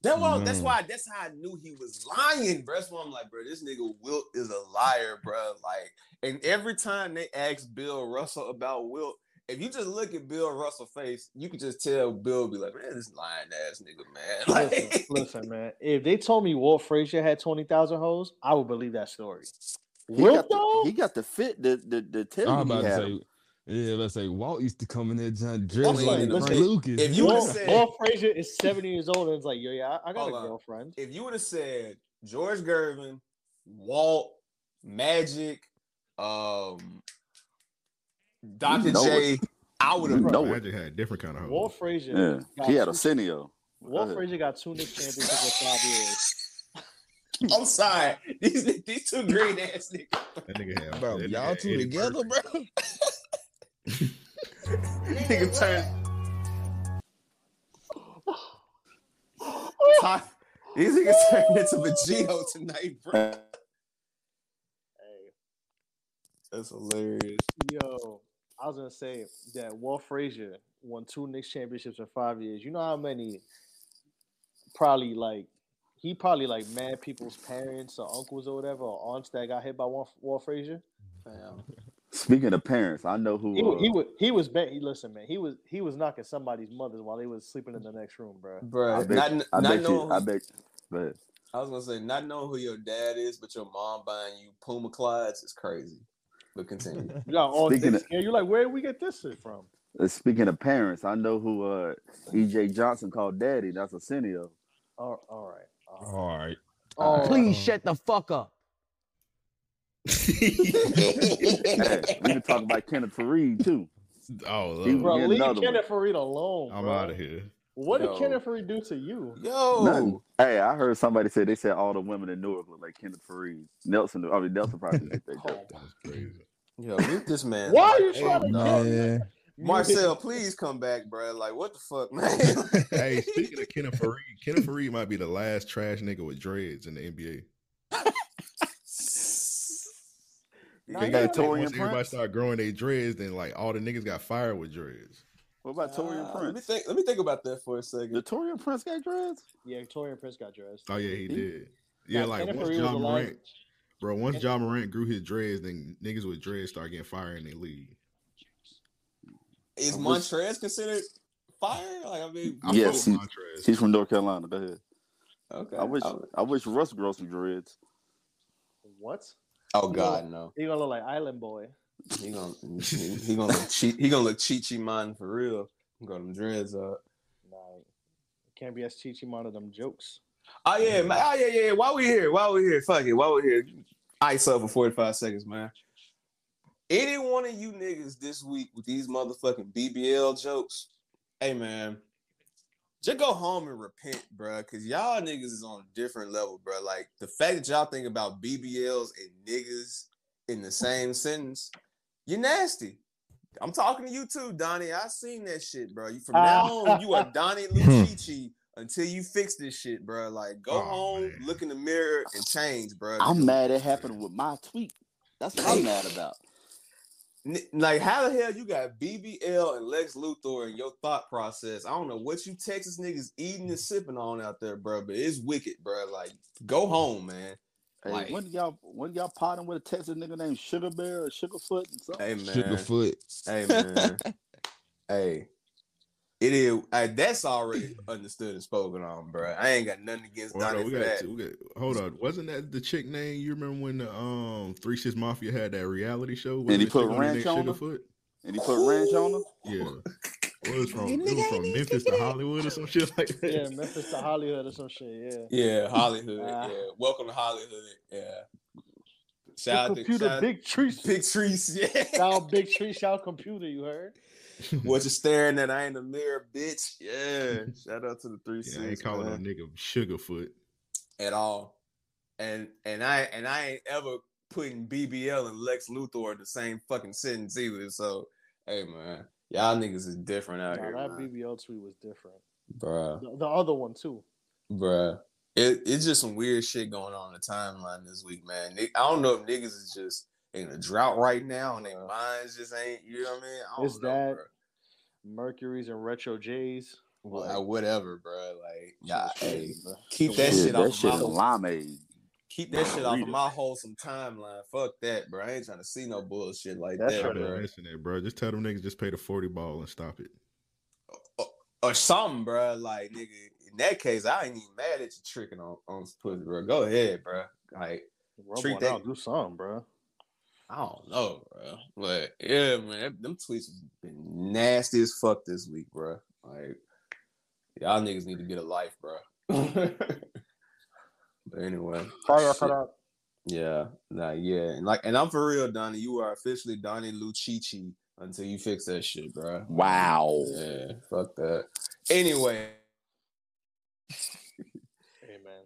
That 0.03 0.19
was, 0.19 0.45
that's 0.45 0.61
why 0.61 0.83
that's 0.89 1.07
how 1.11 1.27
I 1.27 1.31
knew 1.31 1.59
he 1.63 1.73
was 1.73 2.07
lying, 2.17 2.63
bro. 2.63 2.77
That's 2.77 2.91
why 2.91 3.03
I'm 3.05 3.11
like, 3.11 3.31
bro, 3.31 3.41
this 3.45 3.63
nigga 3.63 3.93
Wilt 4.01 4.25
is 4.35 4.51
a 4.51 4.59
liar, 4.73 5.21
bro. 5.23 5.53
Like, 5.63 5.93
and 6.23 6.43
every 6.45 6.75
time 6.75 7.13
they 7.15 7.29
ask 7.35 7.67
Bill 7.75 8.09
Russell 8.09 8.49
about 8.49 8.89
Wilt, 8.89 9.17
if 9.49 9.61
you 9.61 9.69
just 9.69 9.89
look 9.89 10.15
at 10.15 10.27
Bill 10.29 10.51
Russell's 10.53 10.91
face, 10.95 11.29
you 11.35 11.51
can 11.51 11.59
just 11.59 11.83
tell 11.83 12.13
Bill 12.13 12.49
be 12.49 12.57
like, 12.57 12.75
man, 12.75 12.95
this 12.95 13.13
lying 13.15 13.49
ass 13.69 13.83
nigga, 13.83 14.05
man. 14.15 14.71
Listen, 14.71 14.89
Like, 14.91 15.07
listen, 15.11 15.49
man. 15.51 15.73
If 15.81 16.03
they 16.05 16.17
told 16.17 16.45
me 16.45 16.55
Walt 16.55 16.83
Frazier 16.83 17.23
had 17.23 17.39
twenty 17.41 17.65
thousand 17.65 17.99
hoes, 17.99 18.33
I 18.43 18.55
would 18.55 18.69
believe 18.69 18.93
that 18.93 19.09
story. 19.11 19.45
He 20.09 20.23
Wilt 20.23 20.37
got, 20.37 20.49
the, 20.49 20.55
though, 20.55 20.83
he 20.85 20.93
got 20.93 21.15
the 21.15 21.23
fit 21.23 21.63
the 21.63 21.77
the 21.77 22.03
to 22.03 22.25
tell 22.25 22.49
I'm 22.49 22.61
about 22.71 22.83
to 22.83 22.97
say, 22.97 23.03
him. 23.07 23.21
Yeah, 23.71 23.95
let's 23.95 24.15
say 24.15 24.29
Walt 24.29 24.61
used 24.63 24.79
to 24.81 24.87
come 24.87 25.11
in 25.11 25.17
there 25.17 25.31
John 25.31 25.67
Listen, 25.67 25.67
dressed 25.83 26.03
like 26.03 26.29
listen, 26.29 26.43
Frank 26.47 26.61
Lucas. 26.61 27.01
if 27.01 27.17
you 27.17 27.25
would've 27.27 27.39
Walt, 27.41 27.51
said- 27.51 27.69
Walt 27.69 27.95
Frazier 27.99 28.29
is 28.29 28.57
seventy 28.57 28.93
years 28.93 29.09
old 29.09 29.29
and 29.29 29.37
it's 29.37 29.45
like, 29.47 29.61
yo, 29.61 29.71
yeah, 29.71 29.99
I 30.05 30.11
I 30.11 30.13
got 30.13 30.31
a 30.31 30.35
on. 30.35 30.47
girlfriend. 30.47 30.95
if 30.97 31.13
you 31.15 31.25
would 31.25 31.33
have 31.35 31.43
said 31.43 31.97
George 32.25 32.61
Gervin, 32.61 33.21
Walt, 33.67 34.33
Magic, 34.83 35.63
um, 36.19 36.79
Dr. 38.59 38.93
know 38.93 39.05
J, 39.05 39.39
I 39.79 39.95
would 39.97 40.11
have 40.11 40.21
You 40.21 40.31
know. 40.31 40.45
Magic 40.45 40.75
had 40.75 40.83
a 40.85 40.91
different 40.91 41.23
kind 41.23 41.37
of 41.37 41.43
hose. 41.45 41.51
Walt 41.51 41.75
Frazier, 41.79 42.43
Yeah, 42.57 42.67
he 42.67 42.75
had 42.75 42.85
two- 42.85 42.91
Arsenio. 42.91 43.51
Walt 43.83 44.15
Frazier 44.15 44.37
got 44.39 44.57
two 44.57 44.75
Knicks 44.75 44.93
championships 44.93 45.63
in 45.63 45.67
five 45.69 45.85
years. 45.85 46.35
I'm 47.55 47.65
sorry. 47.65 48.17
These 48.41 48.83
these 48.83 49.09
two 49.09 49.23
green 49.27 49.59
ass 49.59 49.91
niggas. 49.95 50.11
That 50.47 50.57
nigga 50.59 50.79
had 50.93 51.01
Bro, 51.01 51.19
y'all 51.21 51.57
two 51.57 51.79
together, 51.79 52.23
Murphy. 52.25 52.29
bro. 52.53 52.85
Nigga 55.07 55.59
turn. 55.59 55.85
Ty- 60.01 60.23
These 60.77 60.93
niggas 60.95 61.31
turned 61.31 61.57
into 61.59 61.77
Vegito 61.77 62.43
tonight, 62.53 62.97
bro. 63.05 63.33
Hey, 63.33 63.37
That's 66.53 66.69
hilarious. 66.71 67.39
yo, 67.73 68.21
I 68.63 68.67
was 68.69 68.77
gonna 68.77 68.91
say 68.91 69.27
that 69.55 69.75
Walt 69.77 70.03
Frazier 70.05 70.57
won 70.83 71.05
two 71.05 71.27
Knicks 71.27 71.49
championships 71.51 71.99
in 71.99 72.07
five 72.15 72.41
years. 72.43 72.65
You 72.65 72.71
know 72.71 72.81
how 72.81 72.97
many? 72.97 73.41
Probably 74.75 75.15
like 75.15 75.47
he 75.97 76.15
probably 76.15 76.47
like 76.47 76.67
mad 76.69 77.01
people's 77.01 77.37
parents 77.37 77.99
or 77.99 78.09
uncles 78.17 78.47
or 78.47 78.55
whatever 78.57 78.85
or 78.85 79.15
aunts 79.17 79.29
that 79.31 79.49
got 79.49 79.63
hit 79.65 79.77
by 79.77 79.85
Walt, 79.85 80.11
Walt 80.21 80.45
Frazier. 80.45 80.81
Fam. 81.25 81.63
Speaking 82.13 82.55
of 82.55 82.65
parents, 82.65 83.05
I 83.05 83.17
know 83.19 83.39
who. 83.39 83.55
He, 83.55 83.63
wa- 83.63 83.77
he 83.79 83.89
uh, 83.89 83.93
was 83.93 84.07
he 84.19 84.31
was 84.31 84.49
bet. 84.49 84.71
He 84.73 84.81
listen, 84.81 85.15
man. 85.15 85.27
He 85.29 85.39
was 85.39 85.57
he 85.69 85.81
was 85.81 85.97
knocking 85.97 86.25
somebody's 86.25 86.71
mothers 86.71 87.03
while 87.03 87.17
they 87.19 87.27
was 87.27 87.47
sleeping 87.47 87.75
in 87.75 87.83
the 87.83 87.93
next 87.93 88.19
room, 88.19 88.37
bro. 88.41 88.59
I 88.59 88.63
Bro, 88.63 89.03
bet, 89.03 89.17
not, 89.17 89.47
I 89.53 89.61
not 89.61 89.69
bet 89.69 89.83
knowing 89.83 90.09
you. 90.09 90.13
I 90.13 90.21
bet. 90.21 90.43
But 90.91 91.15
I 91.55 91.59
was 91.61 91.71
gonna 91.71 91.83
say 91.83 92.05
not 92.05 92.27
knowing 92.27 92.49
who 92.51 92.59
your 92.59 92.79
dad 92.79 93.17
is, 93.19 93.39
but 93.39 93.55
your 93.55 93.67
mom 93.73 94.03
buying 94.07 94.35
you 94.41 94.51
Puma 94.65 94.91
Clydes 94.91 95.45
is 95.45 95.53
crazy. 95.57 96.01
But 96.57 96.69
continue. 96.69 97.11
You 97.27 97.33
got 97.35 97.51
all 97.51 97.71
Speaking 97.71 97.95
this 97.95 97.97
of- 97.97 98.03
scared. 98.03 98.25
You 98.25 98.33
like 98.33 98.47
where 98.47 98.65
did 98.65 98.73
we 98.73 98.83
get 98.83 99.01
this 99.01 99.21
shit 99.21 99.39
from? 99.43 99.67
uh, 100.01 100.09
speaking 100.09 100.49
of 100.49 100.59
parents, 100.61 101.05
I 101.05 101.15
know 101.17 101.39
who 101.41 101.65
uh, 101.65 101.95
EJ 102.33 102.75
Johnson 102.75 103.11
called 103.11 103.39
daddy. 103.39 103.73
That's 103.73 103.95
Arsenio. 103.95 104.51
All, 104.99 105.25
all 105.29 105.49
right. 105.49 105.67
All 105.89 106.39
right. 106.39 106.57
All 106.97 107.19
right. 107.19 107.27
All 107.27 107.27
Please 107.27 107.57
right. 107.57 107.57
shut 107.57 107.85
the 107.85 107.95
fuck 107.95 108.31
up. 108.31 108.53
Hey, 110.07 110.57
we 112.23 112.33
can 112.33 112.43
talk 112.43 112.63
about 112.63 112.87
Kenneth 112.87 113.17
Faried 113.17 113.63
too. 113.65 113.89
Oh, 114.47 114.85
He- 114.85 114.95
Bro, 114.95 115.17
leave 115.27 115.41
another 115.41 115.61
one. 115.61 115.73
Kenneth 115.73 115.89
Faried 115.89 116.15
alone. 116.15 116.71
I'm 116.73 116.85
bro. 116.85 116.93
out 116.93 117.11
of 117.11 117.17
here. 117.17 117.43
What 117.75 118.01
Yo. 118.01 118.09
did 118.09 118.19
Kenneth 118.19 118.45
Faried 118.45 118.67
do 118.69 118.81
to 118.83 118.97
you? 118.97 119.35
Yo, 119.43 119.85
Nothing. 119.85 120.21
Hey, 120.39 120.59
I 120.61 120.75
heard 120.75 120.97
somebody 120.99 121.29
say 121.31 121.45
they 121.45 121.55
said 121.55 121.73
all 121.73 121.93
the 121.93 122.01
women 122.01 122.29
in 122.29 122.41
Newark 122.41 122.67
look 122.69 122.81
like 122.83 122.99
Kenneth 122.99 123.21
Faried. 123.29 123.65
Nelson, 123.87 124.29
I 124.31 124.41
mean 124.41 124.53
Nelson 124.53 124.79
probably 124.79 125.09
did 125.09 125.23
that 125.27 125.35
joke. 125.47 125.69
That 125.71 125.83
was 125.83 125.95
crazy. 126.05 126.47
yo, 126.79 126.97
mute 126.97 127.27
this 127.27 127.45
man. 127.45 127.73
Why 127.73 127.83
are 127.91 128.01
you 128.01 128.13
Hey, 128.13 128.21
trying 128.21 128.41
to 128.43 128.47
kill 128.53 128.87
Yeah. 128.87 129.19
Marcel, 129.59 130.17
please 130.17 130.55
come 130.55 130.79
back, 130.79 131.05
bro. 131.07 131.33
Like, 131.33 131.55
what 131.55 131.75
the 131.75 131.79
fuck, 131.81 132.13
man? 132.13 132.31
hey, 132.91 133.21
speaking 133.21 133.61
of 133.61 133.69
Kenneth 133.69 134.01
Faried, 134.01 134.17
Kenneth 134.45 134.67
Faried 134.67 134.91
might 134.91 135.09
be 135.09 135.17
the 135.17 135.27
last 135.27 135.69
trash 135.69 136.01
nigga 136.01 136.25
with 136.25 136.39
dreads 136.41 136.87
in 136.87 136.95
the 136.95 137.11
NBA. 137.13 137.43
Nah, 140.91 141.01
They 141.01 141.11
got 141.11 141.23
know- 141.23 141.33
to 141.33 141.41
Taurean 141.41 141.59
once 141.61 141.71
everybody 141.73 141.93
Prince? 141.95 142.09
start 142.09 142.33
growing 142.33 142.57
their 142.57 142.73
dreads, 142.73 143.17
then 143.17 143.33
like 143.35 143.57
all 143.59 143.73
the 143.73 143.79
niggas 143.79 144.05
got 144.05 144.23
fired 144.23 144.57
with 144.59 144.73
dreads. 144.73 145.23
What 145.63 145.73
about 145.73 145.93
Taurean 145.95 146.25
Uh, 146.35 146.35
let 146.35 146.45
me 146.47 146.51
Prince? 146.53 146.67
think. 146.67 146.87
Let 146.89 146.97
me 146.97 147.03
think 147.05 147.19
about 147.21 147.45
that 147.45 147.63
for 147.63 147.79
a 147.79 147.83
second. 147.83 148.15
Did 148.15 148.25
Taurean 148.27 148.61
Prince 148.61 148.83
got 148.83 149.03
dreads? 149.05 149.43
Yeah, 149.65 149.83
Taurean 149.83 150.19
Prince 150.19 150.37
got 150.37 150.53
dressed. 150.55 150.85
Oh 150.89 150.97
yeah, 150.97 151.15
he 151.15 151.23
He- 151.23 151.29
did. 151.29 151.69
Yeah, 152.09 152.25
like 152.25 152.47
Kenneth 152.47 152.57
once 152.65 152.77
Ja 152.77 152.93
the 152.93 152.99
Morant, 152.99 153.39
bro. 154.01 154.17
Once 154.17 154.43
Ja 154.43 154.59
Morant 154.59 154.91
grew 154.91 155.05
his 155.07 155.21
dreads, 155.21 155.61
then 155.61 155.97
niggas 156.03 156.25
with 156.25 156.41
dreads 156.41 156.71
start 156.73 156.91
getting 156.91 157.05
fired 157.05 157.39
in 157.39 157.45
the 157.45 157.55
league. 157.55 157.95
Is 159.77 159.95
I'm 159.95 160.01
Montrez 160.03 160.59
considered 160.59 161.03
fire? 161.61 162.01
Like, 162.05 162.23
I 162.23 162.31
mean, 162.33 162.59
I 162.65 162.73
Yes, 162.73 163.05
fuck 163.05 163.05
he- 163.05 163.11
with 163.13 163.21
Montrez. 163.31 163.67
He's 163.67 163.79
from 163.79 163.91
North 163.93 164.09
Carolina. 164.09 164.49
Go 164.49 164.57
ahead. 164.57 164.81
okay. 165.53 165.77
I 165.77 165.85
wish 165.85 166.03
Oh, 166.05 166.25
I 166.35 166.43
wish 166.43 166.67
Russ 166.67 166.93
grow 166.93 167.13
some 167.13 167.29
dreads. 167.29 167.79
What? 168.99 169.25
Oh 169.75 169.89
God, 169.89 170.31
no. 170.31 170.53
He 170.57 170.67
gonna 170.67 170.79
look 170.79 170.91
like 170.91 171.03
Island 171.03 171.41
Boy. 171.41 171.67
He 172.21 172.31
gonna 172.31 172.55
he, 172.63 173.15
he 173.15 173.37
gonna 173.37 173.53
look 173.53 173.69
cheat. 173.69 173.99
He 173.99 174.09
gonna 174.09 174.25
look 174.25 174.39
cheat 174.39 174.71
man 174.79 175.15
for 175.15 175.33
real. 175.33 175.71
Got 176.05 176.15
them 176.15 176.33
dreads 176.33 176.75
up. 176.75 177.03
Nah, 177.51 177.57
can't 178.57 178.75
be 178.75 178.85
as 178.85 178.97
cheechy 178.97 179.25
one 179.25 179.47
of 179.47 179.53
them 179.53 179.71
jokes. 179.71 180.21
Oh 180.65 180.79
yeah, 180.79 181.03
man. 181.03 181.19
Oh 181.23 181.35
yeah, 181.35 181.47
yeah. 181.47 181.63
yeah. 181.67 181.73
Why 181.73 181.93
we 181.93 182.05
here? 182.05 182.33
Why 182.33 182.49
we 182.51 182.63
here? 182.63 182.83
Fuck 182.83 183.05
it. 183.05 183.13
Why 183.13 183.31
we 183.31 183.43
here? 183.43 183.67
Ice 184.21 184.49
up 184.49 184.63
for 184.63 184.69
forty 184.69 184.95
five 184.95 185.17
seconds, 185.17 185.47
man. 185.47 185.71
Any 186.89 187.19
one 187.19 187.47
of 187.47 187.53
you 187.53 187.73
niggas 187.73 188.19
this 188.19 188.43
week 188.43 188.71
with 188.75 188.85
these 188.85 189.07
motherfucking 189.07 189.73
BBL 189.73 190.43
jokes, 190.43 190.89
hey 191.39 191.55
man, 191.55 191.99
just 193.03 193.19
go 193.19 193.33
home 193.33 193.69
and 193.69 193.81
repent, 193.81 194.25
bruh, 194.37 194.67
Cause 194.67 194.85
y'all 194.85 195.21
niggas 195.23 195.45
is 195.45 195.65
on 195.65 195.81
a 195.81 195.95
different 195.95 196.33
level, 196.33 196.61
bruh. 196.65 196.85
Like 196.85 197.09
the 197.19 197.27
fact 197.27 197.57
that 197.57 197.69
y'all 197.69 197.87
think 197.87 198.07
about 198.07 198.43
BBLs 198.43 199.11
and 199.19 199.31
niggas 199.47 200.07
in 200.49 200.63
the 200.63 200.71
same 200.71 201.15
sentence, 201.15 201.71
you're 202.27 202.39
nasty. 202.39 202.99
I'm 203.61 203.73
talking 203.73 204.07
to 204.07 204.13
you 204.13 204.27
too, 204.27 204.53
Donnie. 204.53 204.93
I 204.93 205.09
seen 205.09 205.45
that 205.45 205.63
shit, 205.63 205.95
bro. 205.95 206.09
You 206.09 206.21
from 206.21 206.35
now 206.35 206.67
on, 206.67 207.01
you 207.01 207.15
are 207.15 207.23
uh, 207.23 207.31
Donnie 207.35 207.65
hmm. 207.65 207.79
Lucici 207.79 208.51
until 208.77 209.05
you 209.05 209.23
fix 209.23 209.57
this 209.57 209.79
shit, 209.79 210.05
bro. 210.05 210.29
Like, 210.29 210.63
go 210.63 210.73
Oh, 210.73 210.81
home, 210.81 211.23
man. 211.23 211.39
look 211.45 211.63
in 211.63 211.69
the 211.69 211.75
mirror, 211.75 212.25
and 212.35 212.47
change, 212.47 212.97
bro. 212.99 213.19
I'm 213.21 213.45
mad 213.45 213.71
it 213.71 213.83
happened 213.83 214.21
with 214.21 214.33
my 214.33 214.57
tweet. 214.63 214.93
That's 215.41 215.57
what 215.57 215.79
I'm 215.79 215.85
mad 215.85 216.07
about. 216.13 216.35
N- 217.57 217.81
Like, 217.81 218.01
how 218.01 218.29
the 218.29 218.35
hell 218.41 218.53
you 218.53 218.65
got 218.65 218.99
BBL 218.99 219.77
and 219.77 219.87
Lex 219.87 220.15
Luthor 220.15 220.69
in 220.71 220.77
your 220.77 220.93
thought 221.03 221.29
process? 221.29 221.85
I 221.87 221.91
don't 221.91 222.09
know 222.09 222.17
what 222.17 222.47
you 222.47 222.55
Texas 222.55 222.99
niggas 223.01 223.31
eating 223.37 223.69
and 223.71 223.79
sipping 223.79 224.17
on 224.17 224.41
out 224.41 224.61
there, 224.61 224.77
bro, 224.77 225.03
but 225.03 225.17
it's 225.17 225.39
wicked, 225.41 225.75
bro. 225.83 226.05
Like, 226.13 226.31
go 226.67 226.87
home, 226.87 227.27
man. 227.27 227.57
Hey, 228.05 228.13
Like- 228.13 228.31
when 228.31 228.47
y'all 228.47 228.79
when 228.83 229.13
y'all 229.13 229.33
potting 229.37 229.67
with 229.67 229.79
a 229.79 229.81
Texas 229.81 230.17
nigga 230.17 230.37
named 230.39 230.59
Sugar 230.59 230.91
Bear 230.91 231.25
or 231.25 231.29
Sugarfoot 231.31 231.91
and 231.91 232.01
something? 232.01 232.27
Hey, 232.27 232.35
man. 232.35 232.45
Sugarfoot. 232.79 233.15
Hey, 233.47 233.67
man. 233.67 234.19
hey. 235.09 235.49
It 236.41 236.55
is. 236.55 236.81
Hey, 236.91 237.09
that's 237.09 237.45
already 237.45 237.95
understood 238.09 238.55
and 238.55 238.63
spoken 238.63 239.03
on, 239.03 239.31
bro. 239.31 239.55
I 239.59 239.71
ain't 239.73 239.87
got 239.87 240.01
nothing 240.01 240.25
against 240.25 240.55
Hold 240.55 240.65
Donnie 240.65 240.79
on, 240.79 240.85
we 240.87 240.91
for 240.93 240.99
got, 240.99 241.19
that. 241.21 241.29
we 241.29 241.37
got, 241.37 241.53
hold 241.77 241.97
on. 241.99 242.17
Wasn't 242.19 242.47
that 242.47 242.73
the 242.73 242.81
chick 242.81 243.07
name? 243.07 243.37
You 243.41 243.55
remember 243.55 243.83
when 243.85 243.99
the 243.99 244.11
um 244.11 244.75
Three 244.81 244.97
Six 244.97 245.15
Mafia 245.17 245.53
had 245.53 245.73
that 245.73 245.87
reality 245.87 246.35
show? 246.35 246.61
Wasn't 246.61 246.81
he 246.81 246.87
put 246.89 247.03
chick 247.03 247.11
on 247.11 247.21
there 247.21 247.33
ranch 247.35 247.47
on 247.47 247.67
her? 247.67 247.73
Sugarfoot? 247.75 247.99
And 248.45 248.57
he 248.57 248.63
put 248.65 248.89
ranch 248.89 249.13
on 249.13 249.33
her? 249.35 249.41
Yeah. 249.67 249.91
It 250.65 250.79
was 250.79 250.91
from, 250.91 251.09
it 251.09 251.21
was 251.21 251.47
from 251.47 251.73
Memphis 251.73 252.05
to 252.05 252.17
Hollywood 252.19 252.65
or 252.67 252.71
some 252.71 252.87
shit 252.87 253.11
like 253.19 253.29
that. 253.29 253.53
Yeah, 253.53 253.69
Memphis 253.77 254.11
to 254.11 254.17
Hollywood 254.19 254.67
or 254.67 254.73
some 254.73 254.89
shit. 254.89 255.49
Yeah. 255.51 255.65
Yeah, 255.65 255.89
Hollywood. 255.89 256.41
Ah. 256.43 256.69
yeah, 256.69 256.75
welcome 256.99 257.27
to 257.27 257.33
Hollywood. 257.33 257.69
Yeah. 258.13 258.21
The 258.75 258.83
Shout 259.59 259.77
out 259.77 259.89
to 259.89 259.95
computer, 260.05 260.27
shout 260.27 260.41
Big 260.41 260.65
Triece. 260.65 261.03
Big 261.03 261.21
Triece. 261.21 261.77
Yeah. 261.95 262.05
Shout 262.15 262.51
Big 262.51 262.71
Triece. 262.71 262.99
shout 262.99 263.15
out 263.21 263.25
computer. 263.25 263.67
You 263.67 263.83
heard? 263.85 264.13
What 264.83 265.05
you 265.05 265.11
staring 265.11 265.59
at? 265.59 265.71
I 265.71 265.87
ain't 265.87 265.97
a 265.97 266.03
mirror, 266.03 266.47
bitch. 266.55 266.95
Yeah. 267.01 267.65
Shout 267.85 268.05
out 268.05 268.21
to 268.21 268.29
the 268.29 268.39
three 268.45 268.63
Yeah, 268.67 268.83
I 268.83 268.91
ain't 268.91 269.03
calling 269.03 269.27
man, 269.29 269.43
no 269.43 269.49
nigga 269.51 269.69
Sugarfoot. 269.77 270.49
at 271.19 271.33
all. 271.33 271.77
And 272.39 272.69
and 272.85 273.05
I 273.05 273.21
and 273.33 273.47
I 273.47 273.67
ain't 273.73 273.83
ever 273.87 274.17
putting 274.51 274.87
BBL 274.87 275.49
and 275.49 275.59
Lex 275.59 275.89
Luthor 275.89 276.33
in 276.33 276.39
the 276.39 276.47
same 276.47 276.81
fucking 276.89 277.13
sentence 277.13 277.59
either. 277.59 277.91
So, 277.91 278.29
hey 278.67 278.85
man, 278.85 279.27
y'all 279.51 279.77
niggas 279.77 280.07
is 280.09 280.17
different 280.17 280.63
out 280.63 280.79
Nah, 280.79 280.83
here, 280.85 280.93
that 280.97 281.19
man. 281.19 281.29
BBL 281.31 281.65
tweet 281.65 281.81
was 281.83 281.95
different. 282.03 282.39
bruh, 282.79 283.21
The, 283.21 283.37
the 283.37 283.47
other 283.47 283.75
one 283.75 283.95
too. 283.95 284.25
bruh. 284.73 285.21
It, 285.57 285.81
it's 285.85 286.05
just 286.05 286.21
some 286.21 286.37
weird 286.37 286.65
shit 286.65 286.91
going 286.91 287.13
on 287.13 287.35
in 287.35 287.41
the 287.41 287.41
timeline 287.53 288.05
this 288.07 288.25
week, 288.25 288.47
man. 288.47 288.79
I 288.79 288.89
don't 289.01 289.21
know 289.21 289.35
if 289.35 289.47
niggas 289.47 289.65
is 289.67 289.93
just 289.95 290.29
in 290.55 290.69
a 290.69 290.79
drought 290.79 291.17
right 291.19 291.45
now 291.45 291.77
and 291.77 291.87
their 291.87 292.05
minds 292.07 292.57
just 292.57 292.75
ain't. 292.75 293.01
You 293.05 293.23
know 293.25 293.35
what 293.35 293.43
I 293.43 293.47
mean? 293.47 293.61
I 293.73 293.77
don't 293.77 293.87
It's 293.87 294.01
know, 294.03 294.09
that 294.09 294.37
bruh. 294.37 294.45
Mercury's 295.25 295.89
and 295.89 296.05
retro 296.05 296.39
J's. 296.39 296.97
Well, 297.23 297.45
uh, 297.45 297.61
whatever, 297.61 298.17
bro. 298.23 298.59
Like, 298.63 298.95
yeah, 299.03 299.29
hey, 299.37 299.73
bro. 299.85 299.95
keep 300.11 300.35
that 300.37 300.53
Shit, 300.53 300.67
shit 300.67 300.75
off 300.75 300.83
that 300.85 300.89
of 300.89 300.95
shit 300.95 301.11
my 301.11 301.17
is 301.17 301.21
whole- 301.23 301.37
limeade. 301.37 301.97
keep 302.49 302.73
that 302.73 302.87
shit 302.87 303.05
off 303.05 303.15
Read 303.15 303.23
of 303.23 303.29
it. 303.29 303.31
my 303.31 303.49
wholesome 303.51 303.95
timeline. 304.03 304.63
Fuck 304.73 304.93
that, 305.03 305.31
bro. 305.31 305.45
I 305.45 305.51
ain't 305.53 305.67
trying 305.67 305.79
to 305.79 305.85
see 305.85 306.07
no 306.07 306.23
bullshit 306.23 306.79
like 306.79 306.99
That's 306.99 307.15
that, 307.17 307.25
right. 307.27 307.35
Bro. 307.35 307.47
bro. 307.49 307.57
Listen 307.59 307.87
it, 307.87 308.03
bro. 308.03 308.21
Just 308.23 308.39
tell 308.39 308.51
them 308.51 308.65
niggas 308.65 308.83
just 308.83 308.99
pay 308.99 309.11
the 309.11 309.19
40 309.19 309.49
ball 309.49 309.81
and 309.81 309.89
stop 309.89 310.19
it. 310.21 310.31
Or 311.83 311.95
something, 311.95 312.45
bro. 312.45 312.75
Like, 312.75 313.11
nigga, 313.11 313.29
in 313.71 313.77
that 313.79 313.99
case, 314.01 314.25
I 314.27 314.45
ain't 314.45 314.57
even 314.57 314.69
mad 314.77 315.01
at 315.01 315.15
you 315.17 315.23
tricking 315.25 315.61
on 315.61 315.77
on 315.89 316.05
pussy, 316.23 316.43
bro. 316.45 316.65
Go 316.67 316.83
ahead, 316.85 317.23
bro. 317.25 317.45
Like, 317.73 318.03
Rub 318.47 318.61
Treat 318.61 318.73
one 318.75 318.81
that- 318.83 318.93
out, 318.93 319.05
do 319.05 319.15
something, 319.15 319.57
bro. 319.57 319.85
I 320.73 320.77
don't 320.77 321.11
know, 321.11 321.43
bro. 321.51 321.79
But 321.97 322.31
yeah, 322.41 322.77
man, 322.77 323.01
that- 323.01 323.23
them 323.23 323.37
tweets 323.37 323.67
have 323.67 323.75
been 324.03 324.53
nasty 324.53 325.03
as 325.03 325.15
fuck 325.21 325.45
this 325.45 325.69
week, 325.71 325.91
bro. 325.91 326.19
Like, 326.45 326.77
y'all 327.81 328.01
niggas 328.01 328.27
need 328.27 328.39
to 328.39 328.45
get 328.45 328.59
a 328.59 328.63
life, 328.63 328.97
bro. 329.01 329.17
but 329.49 329.99
anyway, 331.61 332.07
Fire 332.27 332.55
for 332.55 332.69
that. 332.69 332.89
Yeah, 333.47 333.87
nah, 334.11 334.31
yeah, 334.33 334.71
and 334.77 334.87
like, 334.87 335.01
and 335.03 335.17
I'm 335.19 335.31
for 335.31 335.45
real, 335.47 335.71
Donnie. 335.73 335.99
You 335.99 336.21
are 336.21 336.33
officially 336.33 336.77
Donnie 336.77 337.11
Lucici 337.13 337.93
until 338.19 338.45
you 338.45 338.59
fix 338.59 338.85
that 338.85 339.05
shit, 339.05 339.35
bro. 339.35 339.65
Wow. 339.69 340.45
Yeah, 340.47 340.93
fuck 341.09 341.35
that. 341.37 341.65
Anyway, 342.11 342.69
Hey 344.09 345.39
man. 345.43 345.65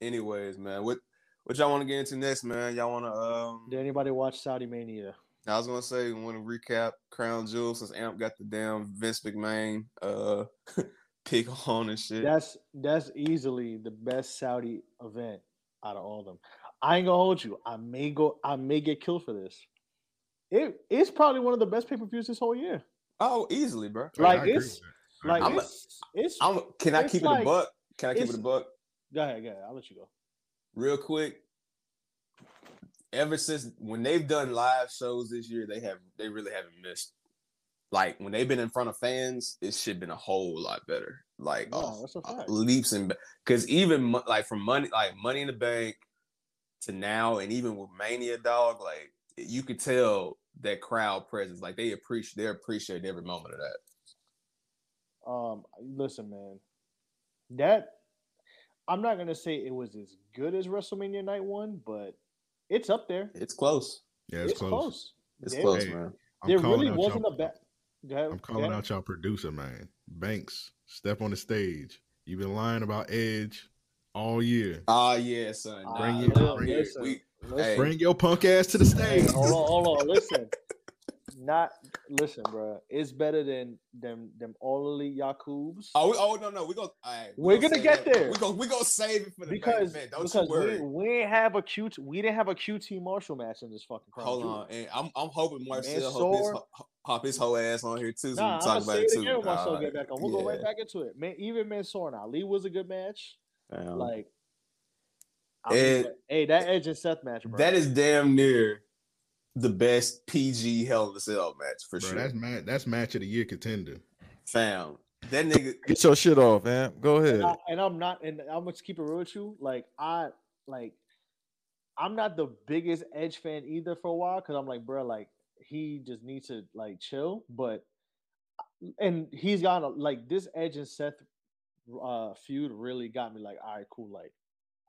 anyways, 0.00 0.58
man, 0.58 0.84
what 0.84 0.98
what 1.44 1.56
y'all 1.58 1.70
want 1.70 1.82
to 1.82 1.86
get 1.86 2.00
into 2.00 2.16
next, 2.16 2.44
man? 2.44 2.74
Y'all 2.76 2.90
want 2.90 3.04
to 3.04 3.12
um? 3.12 3.66
Did 3.70 3.80
anybody 3.80 4.10
watch 4.10 4.40
Saudi 4.40 4.66
Mania? 4.66 5.14
I 5.46 5.58
was 5.58 5.66
gonna 5.66 5.82
say, 5.82 6.10
want 6.12 6.36
to 6.36 6.42
recap 6.42 6.92
Crown 7.10 7.46
Jewel 7.46 7.74
since 7.74 7.92
Amp 7.94 8.18
got 8.18 8.32
the 8.38 8.44
damn 8.44 8.90
Vince 8.94 9.20
McMahon 9.20 9.84
uh 10.00 10.44
pick 11.26 11.68
on 11.68 11.90
and 11.90 11.98
shit. 11.98 12.22
That's 12.22 12.56
that's 12.72 13.10
easily 13.14 13.76
the 13.76 13.90
best 13.90 14.38
Saudi 14.38 14.82
event 15.02 15.40
out 15.84 15.96
of 15.96 16.04
all 16.04 16.20
of 16.20 16.26
them. 16.26 16.38
I 16.80 16.96
ain't 16.96 17.06
gonna 17.06 17.16
hold 17.18 17.44
you. 17.44 17.58
I 17.66 17.76
may 17.76 18.10
go. 18.10 18.38
I 18.42 18.56
may 18.56 18.80
get 18.80 19.02
killed 19.02 19.24
for 19.24 19.32
this. 19.34 19.58
It 20.50 20.80
it's 20.88 21.10
probably 21.10 21.40
one 21.40 21.52
of 21.52 21.58
the 21.60 21.66
best 21.66 21.88
pay 21.88 21.96
per 21.96 22.06
views 22.06 22.26
this 22.26 22.38
whole 22.38 22.54
year. 22.54 22.82
oh, 23.20 23.46
easily, 23.50 23.88
bro. 23.90 24.08
Like, 24.16 24.40
I 24.40 24.46
it's- 24.48 24.64
with 24.64 24.80
that. 25.24 25.28
I 25.28 25.28
Like. 25.28 25.42
I'm 25.42 25.54
a- 25.56 25.58
it's, 25.58 26.00
it's 26.14 26.38
I'm. 26.40 26.60
Can 26.78 26.94
I 26.94 27.00
It's 27.02 27.12
keep 27.12 27.22
it 27.22 27.26
a 27.26 27.30
like- 27.30 27.44
buck? 27.44 27.68
Can 27.98 28.10
I 28.10 28.14
keep 28.14 28.22
it 28.22 28.24
it's- 28.30 28.38
a 28.38 28.42
buck? 28.42 28.66
go 29.14 29.22
ahead, 29.22 29.42
go 29.42 29.48
ahead. 29.50 29.62
I'll 29.68 29.74
let 29.74 29.88
you 29.90 29.96
go. 29.96 30.08
Real 30.74 30.96
quick. 30.96 31.40
Ever 33.12 33.36
since 33.36 33.70
when 33.78 34.02
they've 34.02 34.26
done 34.26 34.52
live 34.52 34.90
shows 34.90 35.30
this 35.30 35.48
year, 35.48 35.66
they 35.68 35.80
have 35.80 35.98
they 36.18 36.28
really 36.28 36.50
haven't 36.50 36.74
missed. 36.82 37.12
Like 37.92 38.18
when 38.18 38.32
they've 38.32 38.48
been 38.48 38.58
in 38.58 38.70
front 38.70 38.88
of 38.88 38.98
fans, 38.98 39.56
it 39.60 39.72
should 39.72 40.00
been 40.00 40.10
a 40.10 40.16
whole 40.16 40.60
lot 40.60 40.80
better. 40.88 41.20
Like 41.38 41.70
No, 41.70 41.82
oh, 41.84 42.00
that's 42.00 42.16
a 42.16 42.22
fact. 42.22 42.50
leaps 42.50 42.90
and 42.92 43.14
because 43.44 43.68
even 43.68 44.10
like 44.26 44.46
from 44.46 44.60
money 44.62 44.88
like 44.92 45.12
Money 45.16 45.42
in 45.42 45.46
the 45.46 45.52
Bank 45.52 45.94
to 46.82 46.92
now, 46.92 47.38
and 47.38 47.52
even 47.52 47.76
with 47.76 47.90
Mania, 47.96 48.36
dog, 48.38 48.80
like 48.80 49.12
you 49.36 49.62
could 49.62 49.78
tell 49.78 50.38
that 50.60 50.80
crowd 50.80 51.28
presence. 51.28 51.60
Like 51.60 51.76
they 51.76 51.92
appreciate 51.92 52.42
they 52.42 52.48
appreciate 52.48 53.04
every 53.04 53.22
moment 53.22 53.54
of 53.54 53.60
that. 53.60 55.30
Um, 55.30 55.62
listen, 55.80 56.30
man, 56.30 56.58
that 57.50 57.86
I'm 58.88 59.00
not 59.02 59.18
gonna 59.18 59.34
say 59.34 59.56
it 59.56 59.74
was 59.74 59.94
as 59.96 60.16
good 60.34 60.54
as 60.54 60.66
WrestleMania 60.66 61.24
Night 61.24 61.42
One, 61.44 61.80
but 61.86 62.16
it's 62.68 62.90
up 62.90 63.08
there. 63.08 63.30
It's 63.34 63.54
close. 63.54 64.02
Yeah, 64.28 64.40
it's, 64.40 64.58
close. 64.58 65.12
It's 65.42 65.52
There- 65.54 65.62
close, 65.62 65.84
Hey, 65.84 65.94
man. 65.94 66.12
I'm 66.42 66.48
There 66.50 66.58
calling 66.60 66.80
really 66.80 66.92
out 66.92 66.96
wasn't 66.98 67.24
a 67.24 67.28
y'all- 67.28 67.36
bad. 67.36 67.52
I'm 68.32 68.38
calling 68.38 68.72
out 68.72 68.88
y'all 68.90 69.00
producer, 69.02 69.50
man. 69.50 69.88
Banks, 70.08 70.72
step 70.86 71.22
on 71.22 71.30
the 71.30 71.36
stage. 71.36 72.02
You've 72.26 72.40
been 72.40 72.54
lying 72.54 72.82
about 72.82 73.10
Edge 73.10 73.68
all 74.14 74.42
year. 74.42 74.82
Ah, 74.88 75.14
yeah, 75.14 75.52
son. 75.52 75.82
Ah, 75.86 75.96
Bring 75.98 76.14
Nah, 76.14 76.22
it, 76.24 76.36
nah, 76.36 76.56
bring 76.56 76.68
we- 76.68 76.74
it. 76.74 76.78
listen, 76.78 77.02
we- 77.02 77.22
hey. 77.56 77.76
Bring 77.76 77.98
your 77.98 78.14
punk 78.14 78.44
ass 78.44 78.66
to 78.68 78.78
the 78.78 78.84
Hey, 78.84 79.20
stage. 79.22 79.30
hold 79.30 79.46
on, 79.46 79.52
hold 79.84 80.00
on. 80.02 80.06
Listen, 80.08 80.48
not 81.44 81.70
listen, 82.08 82.42
bro. 82.50 82.80
It's 82.88 83.12
better 83.12 83.42
than 83.44 83.78
them 83.98 84.30
them 84.38 84.54
all 84.60 84.92
elite 84.94 85.18
Yakubs. 85.18 85.90
Oh, 85.94 86.10
we, 86.10 86.16
oh 86.18 86.34
no, 86.40 86.50
no, 86.50 86.64
we 86.64 86.74
go. 86.74 86.92
Right, 87.04 87.30
We're 87.36 87.58
gonna 87.58 87.74
save 87.76 87.82
get 87.82 88.04
that- 88.04 88.14
there. 88.14 88.30
We 88.30 88.36
go, 88.38 88.50
we 88.52 88.66
gonna 88.66 88.84
save 88.84 89.22
it 89.28 89.34
for 89.38 89.46
the 89.46 89.52
because 89.52 89.92
main 89.94 90.04
event. 90.04 90.10
Don't 90.12 90.22
because 90.24 90.48
you 90.48 90.50
worry. 90.54 90.80
we, 90.80 90.86
we 91.06 91.18
ain't 91.20 91.28
have 91.30 91.54
a 91.54 91.62
QT 91.62 91.98
we 91.98 92.22
didn't 92.22 92.36
have 92.36 92.48
a 92.48 92.54
QT 92.54 93.02
Marshall 93.02 93.36
match 93.36 93.62
in 93.62 93.70
this 93.70 93.84
fucking 93.84 94.10
Crown 94.12 94.26
Hold 94.26 94.42
Jewel. 94.42 94.52
on, 94.54 94.66
and 94.70 94.88
I'm 94.94 95.10
I'm 95.16 95.28
hoping 95.28 95.66
Marcel 95.68 96.00
Man, 96.00 96.12
hop 96.12 96.38
his, 96.38 96.62
hop 97.06 97.24
his 97.24 97.36
whole 97.36 97.56
ass 97.56 97.84
on 97.84 97.98
here 97.98 98.12
too, 98.12 98.34
so 98.34 98.42
Nah, 98.42 98.56
we 98.58 98.60
gonna 98.60 98.74
talk 98.80 98.82
about 98.84 98.98
it 98.98 99.02
it 99.04 99.12
too. 99.14 99.20
again 99.20 99.36
when 99.36 99.44
Marcel 99.46 99.68
Alright, 99.68 99.82
get 99.82 99.94
back 99.94 100.10
on. 100.10 100.22
We'll 100.22 100.32
go 100.32 100.48
right 100.48 100.62
back 100.62 100.76
into 100.78 101.00
it. 101.00 101.18
Man, 101.18 101.34
even 101.38 101.68
Mansoor 101.68 102.08
and 102.08 102.16
Ali 102.16 102.44
was 102.44 102.64
a 102.64 102.70
good 102.70 102.88
match. 102.88 103.36
fam. 103.70 103.98
Like, 103.98 104.26
I 105.64 105.74
mean, 105.74 105.84
And- 106.06 106.14
hey, 106.28 106.46
that 106.46 106.68
Edge 106.68 106.86
and 106.86 106.96
Seth 106.96 107.24
match, 107.24 107.44
bro. 107.44 107.58
that 107.58 107.74
is 107.74 107.86
damn 107.88 108.34
near 108.34 108.82
the 109.56 109.68
best 109.68 110.26
PG 110.26 110.84
Hell 110.84 111.10
in 111.10 111.16
a 111.16 111.20
Cell 111.20 111.54
match 111.58 111.84
for 111.88 112.00
Bro, 112.00 112.08
sure. 112.08 112.18
that's 112.18 112.34
match. 112.34 112.64
That's 112.64 112.86
match 112.86 113.14
of 113.14 113.20
the 113.20 113.26
year 113.26 113.44
contender. 113.44 113.96
Fam, 114.46 114.96
that 115.30 115.46
nigga. 115.46 115.74
Get 115.86 116.02
your 116.02 116.16
shit 116.16 116.38
off, 116.38 116.64
man. 116.64 116.92
Go 117.00 117.16
ahead. 117.16 117.36
and, 117.36 117.44
I, 117.44 117.56
and 117.68 117.80
I'm 117.80 117.98
not, 117.98 118.22
and 118.24 118.40
I'm 118.40 118.64
gonna 118.64 118.72
keep 118.72 118.98
it 118.98 119.02
real 119.02 119.18
with 119.18 119.34
you. 119.34 119.56
Like 119.60 119.86
I, 119.98 120.28
like, 120.66 120.94
I'm 121.96 122.16
not 122.16 122.36
the 122.36 122.48
biggest 122.66 123.04
Edge 123.14 123.38
fan 123.38 123.64
either 123.64 123.94
for 123.94 124.10
a 124.10 124.14
while 124.14 124.40
because 124.40 124.56
I'm 124.56 124.66
like, 124.66 124.84
bro, 124.84 125.04
like 125.04 125.28
he 125.58 126.02
just 126.04 126.22
needs 126.22 126.48
to 126.48 126.64
like 126.74 127.00
chill. 127.00 127.44
But 127.48 127.84
and 128.98 129.28
he's 129.32 129.62
got 129.62 129.82
a, 129.82 129.88
like 129.88 130.28
this 130.28 130.48
Edge 130.54 130.76
and 130.76 130.88
Seth 130.88 131.14
uh 132.02 132.32
feud 132.46 132.72
really 132.72 133.08
got 133.08 133.34
me 133.34 133.40
like, 133.40 133.58
all 133.64 133.76
right, 133.76 133.86
cool. 133.88 134.08
Like, 134.08 134.32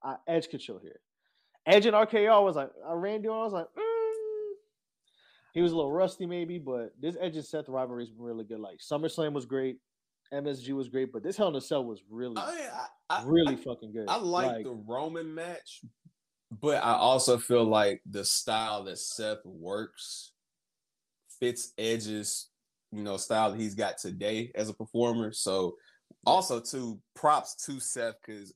I, 0.03 0.15
Edge 0.27 0.49
could 0.49 0.59
chill 0.59 0.79
here. 0.79 0.99
Edge 1.67 1.85
and 1.85 1.95
RKO 1.95 2.43
was 2.43 2.55
like, 2.55 2.69
I 2.87 2.93
ran 2.93 3.21
doing. 3.21 3.35
I 3.35 3.43
was 3.43 3.53
like, 3.53 3.65
mm. 3.65 3.94
He 5.55 5.61
was 5.61 5.71
a 5.71 5.75
little 5.75 5.91
rusty 5.91 6.25
maybe, 6.25 6.59
but 6.59 6.93
this 6.99 7.15
Edge 7.19 7.37
and 7.37 7.45
Seth 7.45 7.69
rivalry 7.69 8.03
is 8.03 8.11
really 8.15 8.43
good. 8.43 8.59
Like 8.59 8.79
SummerSlam 8.79 9.31
was 9.31 9.45
great. 9.45 9.77
MSG 10.33 10.73
was 10.73 10.89
great, 10.89 11.13
but 11.13 11.23
this 11.23 11.37
Hell 11.37 11.47
in 11.47 11.55
a 11.55 11.61
Cell 11.61 11.85
was 11.85 12.03
really, 12.09 12.35
oh, 12.37 12.41
I, 13.09 13.15
I, 13.15 13.21
I, 13.21 13.23
really 13.25 13.53
I, 13.53 13.55
fucking 13.55 13.93
good. 13.93 14.05
I 14.09 14.17
like, 14.17 14.65
the 14.65 14.77
Roman 14.85 15.33
match, 15.33 15.81
but 16.61 16.83
I 16.83 16.93
also 16.93 17.37
feel 17.37 17.63
like 17.63 18.01
the 18.09 18.25
style 18.25 18.83
that 18.83 18.99
Seth 18.99 19.45
works 19.45 20.33
fits 21.39 21.71
Edge's, 21.77 22.49
you 22.91 23.03
know, 23.03 23.15
style 23.15 23.51
that 23.51 23.59
he's 23.59 23.75
got 23.75 23.97
today 23.97 24.51
as 24.55 24.67
a 24.67 24.73
performer. 24.73 25.31
So 25.31 25.77
also 26.25 26.59
too 26.59 26.99
props 27.15 27.55
to 27.65 27.79
Seth 27.79 28.15
because 28.25 28.53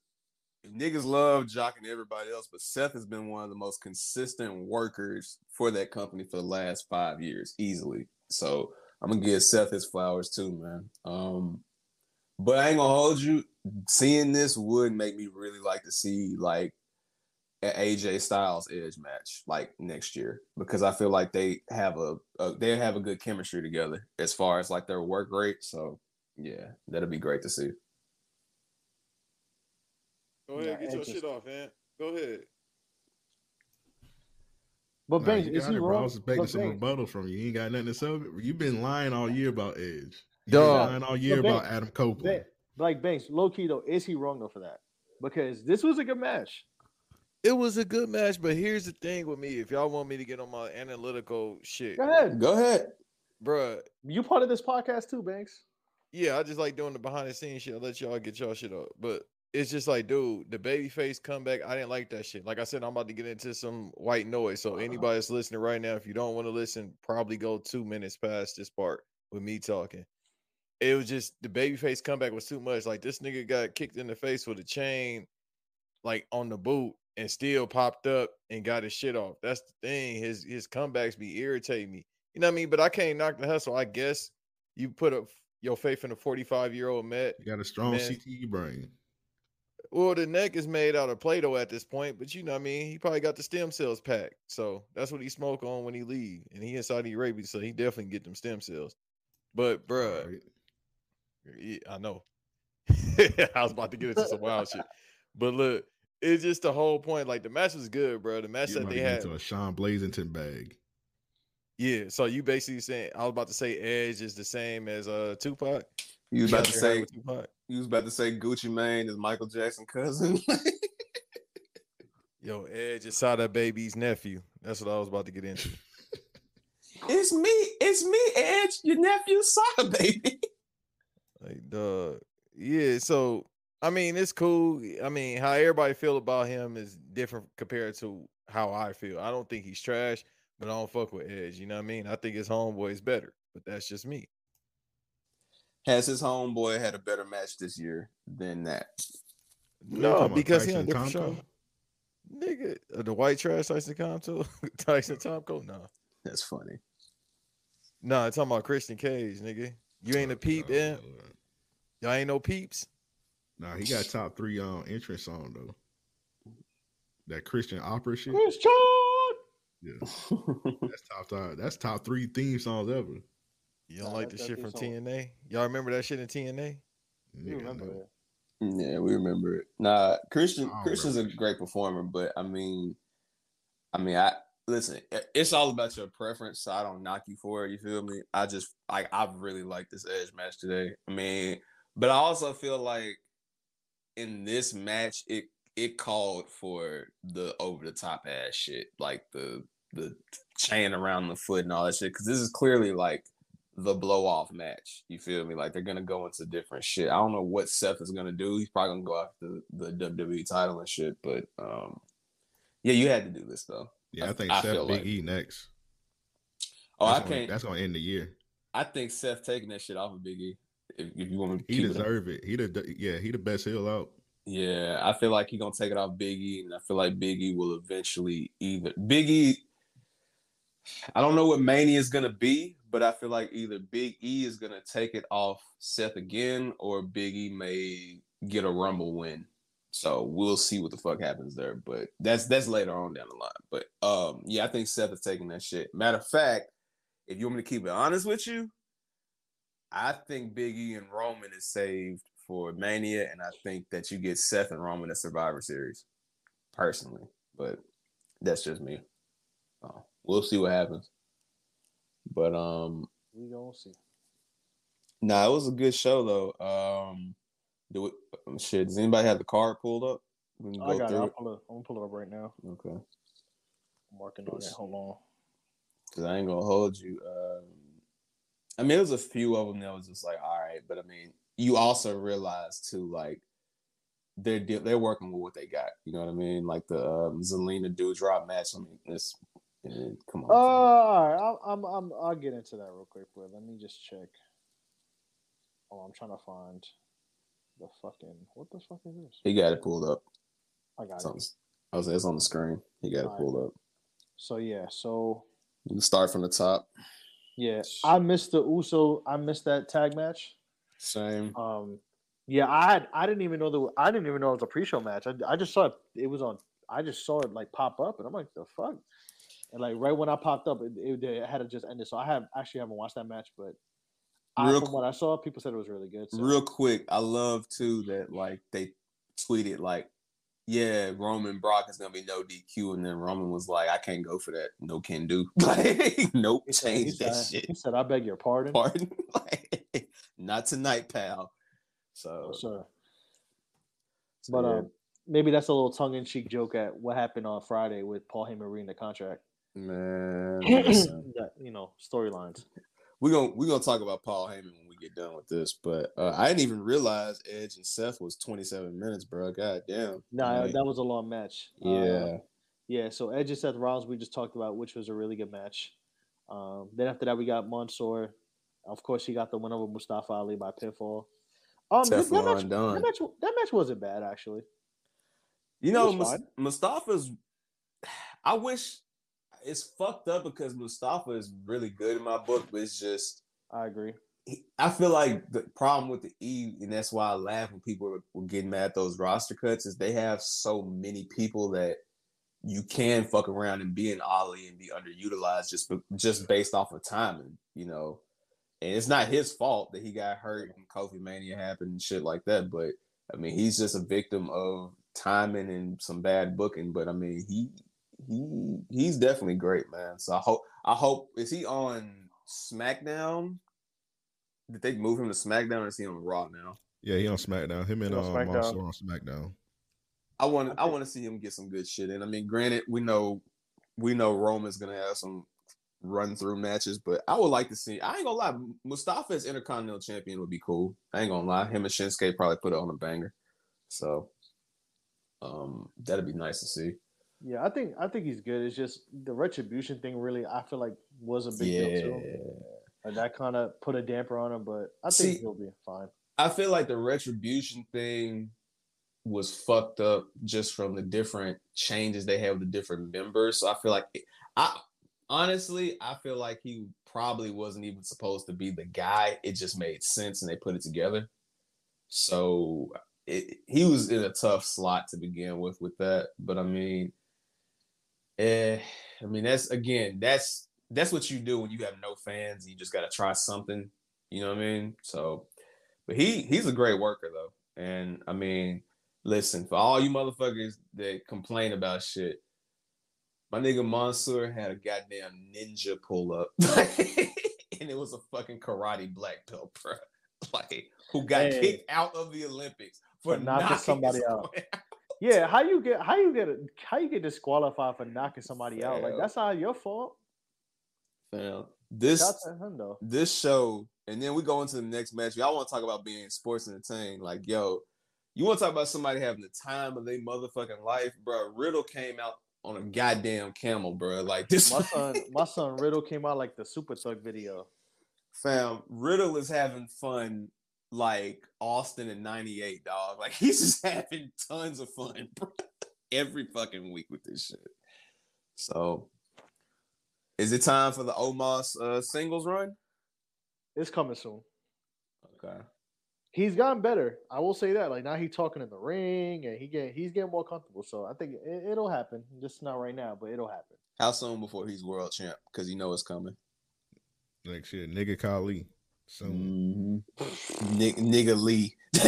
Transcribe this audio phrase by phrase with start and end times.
[0.68, 5.38] niggas love jocking everybody else, but Seth has been one of the most consistent workers
[5.52, 8.08] for that company for the last five years, easily.
[8.30, 10.90] So I'm gonna give Seth his flowers too, man.
[11.06, 11.64] Um,
[12.38, 13.44] but I ain't gonna hold you.
[13.88, 16.72] Seeing this would make me really like to see like
[17.62, 22.16] an AJ Styles Edge match like next year because I feel like they have a,
[22.40, 25.58] a they have a good chemistry together as far as like their work rate.
[25.62, 26.00] So
[26.38, 27.72] yeah, that'll be great to see.
[30.50, 31.70] Go ahead, Nah, get your Edge shit off, man.
[32.00, 32.40] Go ahead.
[35.08, 35.88] But Nah, Banks, you is got he it, bro.
[35.88, 36.04] I wrong?
[36.04, 37.38] was expecting But some Banks, rebuttal from you.
[37.38, 38.20] You ain't got nothing to say.
[38.42, 40.24] You've been lying all year about Edge.
[40.46, 42.44] You've been lying all year But about Banks- Adam Copeland.
[42.78, 44.80] Ba- like Banks, low key though, is he wrong though for that?
[45.22, 46.66] Because this was a good match.
[47.44, 49.60] It was a good match, but here's the thing with me.
[49.60, 52.88] If y'all want me to get on my analytical shit, Go ahead, Go ahead.
[53.44, 53.80] bruh.
[54.04, 55.64] you part of this podcast too, Banks.
[56.12, 57.74] Yeah, I just like doing the behind the scenes shit.
[57.76, 58.90] I'll let y'all get y'all shit up.
[59.00, 59.24] But
[59.54, 61.66] it's just like, dude, the babyface comeback.
[61.66, 62.46] I didn't like that shit.
[62.46, 64.62] Like I said, I'm about to get into some white noise.
[64.62, 64.84] So uh-huh.
[64.84, 68.18] anybody that's listening right now, if you don't want to listen, probably go two minutes
[68.18, 70.06] past this part with me talking.
[70.80, 72.86] It was just the babyface comeback was too much.
[72.86, 75.26] Like this nigga got kicked in the face with a chain,
[76.04, 79.36] like on the boot, and still popped up and got his shit off.
[79.42, 80.22] That's the thing.
[80.22, 82.06] His his comebacks be irritating me.
[82.34, 82.70] You know what I mean?
[82.70, 83.76] But I can't knock the hustle.
[83.76, 84.30] I guess
[84.76, 85.26] you put up
[85.62, 87.36] your faith in a 45 year old Met.
[87.40, 88.00] You got a strong Man.
[88.00, 88.90] CTE brain.
[89.92, 92.62] Well, the neck is made out of Play-Doh at this point, but you know what
[92.62, 92.88] I mean.
[92.92, 96.04] He probably got the stem cells packed, so that's what he smoke on when he
[96.04, 98.96] leave, and he in Saudi Arabia, so he definitely get them stem cells.
[99.56, 100.42] But bruh, Right.
[101.60, 102.24] yeah, I know.
[103.18, 104.86] I was about to get into some wild shit,
[105.36, 105.86] but look,
[106.22, 107.28] it's just the whole point.
[107.28, 108.42] Like the match was good, bro.
[108.42, 110.76] The match You that they had, into a Sean Blazington bag.
[111.78, 112.06] yeah.
[112.10, 115.36] So you basically saying I was about to say Edge is the same as uh
[115.40, 115.84] Tupac.
[116.32, 117.48] You was about to say hat with Tupac.
[117.68, 120.40] you was about to say Gucci Mane is Michael Jackson cousin.
[122.42, 124.42] Yo, Edge is Sada Baby's nephew.
[124.62, 125.70] That's what I was about to get into.
[127.10, 130.40] it's me, it's me, Edge, your nephew, Sada baby.
[131.42, 132.14] Like, duh.
[132.56, 133.46] Yeah, so
[133.82, 134.82] I mean, it's cool.
[135.04, 139.20] I mean, how everybody feel about him is different compared to how I feel.
[139.20, 140.24] I don't think he's trash,
[140.60, 141.60] but I don't fuck with Edge.
[141.60, 142.08] You know what I mean?
[142.08, 144.28] I think his homeboy is better, but that's just me.
[145.86, 148.88] Has his homeboy had a better match this year than that?
[149.90, 151.36] No, because he Tyson on a different Tomko?
[151.36, 151.38] show.
[152.38, 154.46] Nigga, uh, the white trash Tyson Tomko,
[154.78, 155.90] Tyson Tomko, no,
[156.24, 156.80] That's funny.
[158.04, 159.74] no, it's talking about Christian Cage, nigga.
[160.04, 160.98] You ain't a peep, yeah.
[162.02, 162.86] Y'all ain't no peeps.
[163.58, 165.76] Nah, he got top three um entrance song though.
[167.28, 168.34] That Christian opera shit.
[168.34, 168.72] Christian.
[169.82, 171.58] Yeah, that's top five.
[171.58, 173.16] That's top three theme songs ever.
[173.90, 175.30] You don't Nah, like the shit from definitely TNA?
[175.50, 176.78] Y'all remember that shit in TNA?
[177.34, 177.94] You Nigga, remember no.
[177.94, 178.08] that?
[178.62, 179.68] Yeah, we remember it.
[179.80, 182.96] Nah, Christian I don't Christian's a great performer, but I mean,
[183.94, 184.34] I mean, I
[184.68, 185.00] listen.
[185.34, 187.72] It's all about your preference, so I don't knock you for it.
[187.72, 188.22] You feel me?
[188.34, 190.92] I just like I really like this Edge match today.
[191.08, 191.60] I mean,
[191.96, 193.18] but I also feel like
[194.18, 199.64] in this match, it it called for the over the top ass shit, like the
[199.94, 200.16] the
[200.58, 202.12] chain around the foot and all that shit.
[202.12, 203.24] Because this is clearly like
[203.84, 205.04] the blow off match.
[205.08, 205.56] You feel me?
[205.56, 207.10] Like they're gonna go into different shit.
[207.10, 208.58] I don't know what Seth is gonna do.
[208.58, 211.18] He's probably gonna go after the, the WWE title and shit.
[211.24, 212.00] But um,
[212.84, 213.90] yeah, you had to do this though.
[214.12, 215.68] Yeah, I think I Seth Big like- E next.
[217.00, 217.50] Oh, that's I gonna, can't.
[217.50, 218.34] That's gonna end the year.
[218.74, 220.58] I think Seth taking that shit off of Big E.
[220.98, 222.44] If, if you want to He keep it, deserve it.
[222.44, 223.18] He the yeah.
[223.18, 224.10] He the best heel out.
[224.46, 227.20] yeah, I feel like he gonna take it off Big E, and I feel like
[227.20, 229.58] Big E will eventually either Big E.
[231.16, 234.46] I don't know what Mania is gonna be, but I feel like either Big E
[234.46, 239.46] is gonna take it off Seth again, or Big E may get a Rumble win.
[239.92, 241.76] So we'll see what the fuck happens there.
[241.76, 243.50] But that's that's later on down the line.
[243.72, 245.94] But um, yeah, I think Seth is taking that shit.
[245.94, 246.68] Matter of fact,
[247.28, 248.70] if you want me to keep it honest with you,
[249.92, 254.18] I think Big E and Roman is saved for Mania, and I think that you
[254.18, 256.06] get Seth and Roman at Survivor Series,
[256.74, 257.28] personally.
[257.58, 257.80] But
[258.42, 259.00] that's just me.
[259.84, 261.10] Uh, we'll see what happens.
[262.34, 263.92] But um, We gonna see.
[265.22, 267.10] nah, it was a good show though.
[267.12, 267.36] Um,
[267.92, 268.14] do it.
[268.48, 270.22] um, Shit, does anybody have the card pulled up?
[270.60, 271.16] We can I go got it.
[271.16, 271.60] I'll pull it.
[271.70, 272.54] I'm gonna pull it up right now.
[272.66, 272.90] Okay,
[274.12, 274.68] I'm working on it.
[274.76, 275.16] Hold on.
[276.10, 277.20] because I ain't gonna hold you.
[277.26, 277.64] Um,
[278.78, 280.98] I mean, there was a few of them that was just like, all right, but
[281.00, 283.42] I mean, you also realize too, like
[284.38, 285.90] they're they're working with what they got.
[286.06, 286.66] You know what I mean?
[286.66, 288.70] Like the um, Zelina Doudrop match.
[288.76, 289.34] I mean, this
[290.32, 290.52] come on.
[290.52, 291.38] Uh, all right.
[291.38, 294.28] I'll, I'm, I'm, I'll get into that real quick, but let me just check.
[295.92, 296.84] Oh, I'm trying to find
[297.80, 298.36] the fucking.
[298.54, 299.40] What the fuck is this?
[299.44, 300.24] he got it pulled up.
[301.00, 301.30] I got It's it.
[301.30, 301.40] on,
[301.94, 302.82] I was it's on the screen.
[303.02, 303.38] He got it All right.
[303.40, 303.74] pulled up.
[304.38, 305.44] So yeah, so
[305.86, 306.88] You can start from the top.
[307.58, 309.24] yeah, I missed the Uso.
[309.26, 310.56] I missed that tag match.
[310.98, 311.56] Same.
[311.56, 312.00] Um,
[312.48, 313.08] yeah, I had.
[313.14, 313.88] I didn't even know the.
[313.98, 315.26] I didn't even know it was a pre-show match.
[315.28, 315.94] I, I just saw it.
[316.16, 316.58] It was on.
[316.90, 318.96] I just saw it like pop up, and I'm like, the fuck.
[319.72, 322.08] And like right when I popped up, it, it, it had to just ended.
[322.08, 323.74] So I have actually haven't watched that match, but
[324.58, 326.30] I, from what I saw, people said it was really good.
[326.32, 326.40] So.
[326.40, 328.92] Real quick, I love too that like they
[329.38, 330.10] tweeted like,
[330.68, 334.26] yeah, Roman Brock is gonna be no DQ, and then Roman was like, I can't
[334.26, 334.70] go for that.
[334.80, 335.48] No can do.
[335.62, 337.66] Like, nope, He said, change that said, shit.
[337.68, 339.10] he said, "I beg your pardon." Pardon?
[339.34, 341.52] Like, not tonight, pal.
[342.14, 342.86] So, sir.
[344.42, 344.70] so, But yeah.
[344.80, 344.92] um,
[345.28, 348.88] maybe that's a little tongue-in-cheek joke at what happened on Friday with Paul Heyman reading
[348.88, 349.42] the contract.
[349.76, 352.66] Man, that you know storylines.
[353.20, 355.74] we're gonna we're gonna talk about Paul Heyman when we get done with this.
[355.74, 359.52] But uh, I didn't even realize Edge and Seth was 27 minutes, bro.
[359.52, 360.24] God damn.
[360.32, 361.70] Nah, Like, that was a long match.
[361.84, 362.38] Uh, yeah.
[362.88, 363.10] yeah.
[363.10, 365.94] So Edge and Seth Rollins, we just talked about, which was a really good match.
[366.50, 368.34] Um, then after that, we got Mansoor.
[368.86, 371.26] Of course, he got the win over Mustafa Ali by pinfall.
[371.92, 374.62] Um, that, that match, that match, that match wasn't bad actually.
[375.82, 377.32] You It know, was Mustafa's.
[378.44, 378.98] I wish
[379.64, 383.42] it's fucked up because Mustafa is really good in my book, but it's just
[383.72, 384.14] I agree.
[384.46, 387.82] he- I feel like the problem with the E, and that's why I laugh when
[387.82, 391.70] people were, were getting mad at those roster cuts, is they have so many people
[391.72, 391.98] that
[392.64, 396.92] you can fuck around and be an Ali and be underutilized just just based off
[396.92, 398.20] of timing, you know.
[398.82, 402.24] And it's not his fault that he got hurt and Kofi Mania happened and shit
[402.24, 402.70] like that.
[402.70, 402.92] But
[403.34, 406.92] I mean, he's just a victim of timing and some bad booking.
[406.92, 407.70] But I mean, he
[408.28, 410.20] he he's definitely great, man.
[410.20, 413.58] So I hope I hope is he on SmackDown?
[414.72, 416.76] Did they move him to SmackDown or is he on Raw now?
[417.02, 417.88] Yeah, he on SmackDown.
[417.88, 418.78] Him and He on uh, SmackDown.
[418.78, 419.54] On SmackDown.
[420.40, 422.24] I want I want to see him get some good shit in.
[422.24, 423.42] I mean, granted, we know
[423.98, 425.46] we know Roman's gonna have some
[426.02, 428.00] run through matches, but I would like to see.
[428.00, 428.56] I ain't gonna lie,
[428.86, 430.96] Mustafa as Intercontinental Champion would be cool.
[431.14, 433.34] I ain't gonna lie, him and Shinsuke probably put it on a banger.
[433.90, 434.30] So,
[435.42, 436.92] um, that'd be nice to see.
[437.44, 438.62] Yeah, I think I think he's good.
[438.62, 440.18] It's just the retribution thing.
[440.18, 442.54] Really, I feel like was a big deal too.
[443.06, 445.70] And that kind of put a damper on him, but I think See- he'll be
[445.86, 446.08] fine.
[446.38, 448.52] I feel like the retribution thing
[449.26, 453.60] was fucked up just from the different changes they have with the different members.
[453.60, 454.06] So I feel like
[454.56, 454.78] I
[455.30, 459.38] honestly I feel like he probably wasn't even supposed to be the guy.
[459.44, 461.30] It just made sense and they put it together.
[462.08, 462.94] So
[463.28, 466.30] it, he was in a tough slot to begin with with that.
[466.40, 467.12] But I mean,
[468.40, 468.80] eh,
[469.22, 472.68] I mean that's again that's that's what you do when you have no fans.
[472.68, 473.92] You just got to try something.
[474.32, 474.96] You know what I mean?
[475.04, 475.46] So.
[476.08, 477.84] But he he's a great worker though.
[477.84, 478.82] And I mean,
[479.24, 482.42] listen, for all you motherfuckers that complain about shit,
[483.52, 486.48] my nigga Mansoor had a goddamn ninja pull up.
[487.80, 489.94] and it was a fucking karate black belt, bro.
[490.52, 491.60] Like who got Hey.
[491.62, 494.56] kicked out of the Olympics for, For knocking knocking somebody out.
[495.22, 496.48] Yeah, how you get how you get
[496.86, 499.02] how you get disqualified for knocking somebody out?
[499.02, 500.16] Like that's not your fault.
[501.32, 505.36] Fam, this him this show, and then we go into the next match.
[505.36, 507.22] Y'all want to talk about being sports entertained?
[507.22, 507.82] Like, yo,
[508.34, 511.50] you want to talk about somebody having the time of their motherfucking life, bro?
[511.54, 514.22] Riddle came out on a goddamn camel, bro.
[514.22, 517.68] Like this, My son, my son Riddle came out like the Super Thug video.
[518.44, 518.82] fam.
[518.90, 520.50] Riddle is having fun,
[520.92, 523.20] like Austin in '98, dog.
[523.20, 525.52] Like he's just having tons of fun, bro.
[526.12, 527.60] Every fucking week with this shit.
[528.56, 529.10] So,
[530.38, 532.76] is it time for the Omos uh, singles run?
[533.76, 534.42] It's coming soon.
[535.44, 535.58] Okay.
[536.32, 537.20] He's gotten better.
[537.32, 537.90] I will say that.
[537.90, 540.84] Like now he's talking in the ring and he get he's getting more comfortable.
[540.84, 542.24] So I think it, it'll happen.
[542.42, 543.78] Just not right now, but it'll happen.
[544.00, 545.36] How soon before he's world champ?
[545.52, 546.36] Because you know it's coming.
[547.46, 548.68] Next year, nigga Kali.
[549.10, 550.04] Soon.
[550.20, 550.78] Mm-hmm.
[550.78, 551.76] Nig- nigga Lee.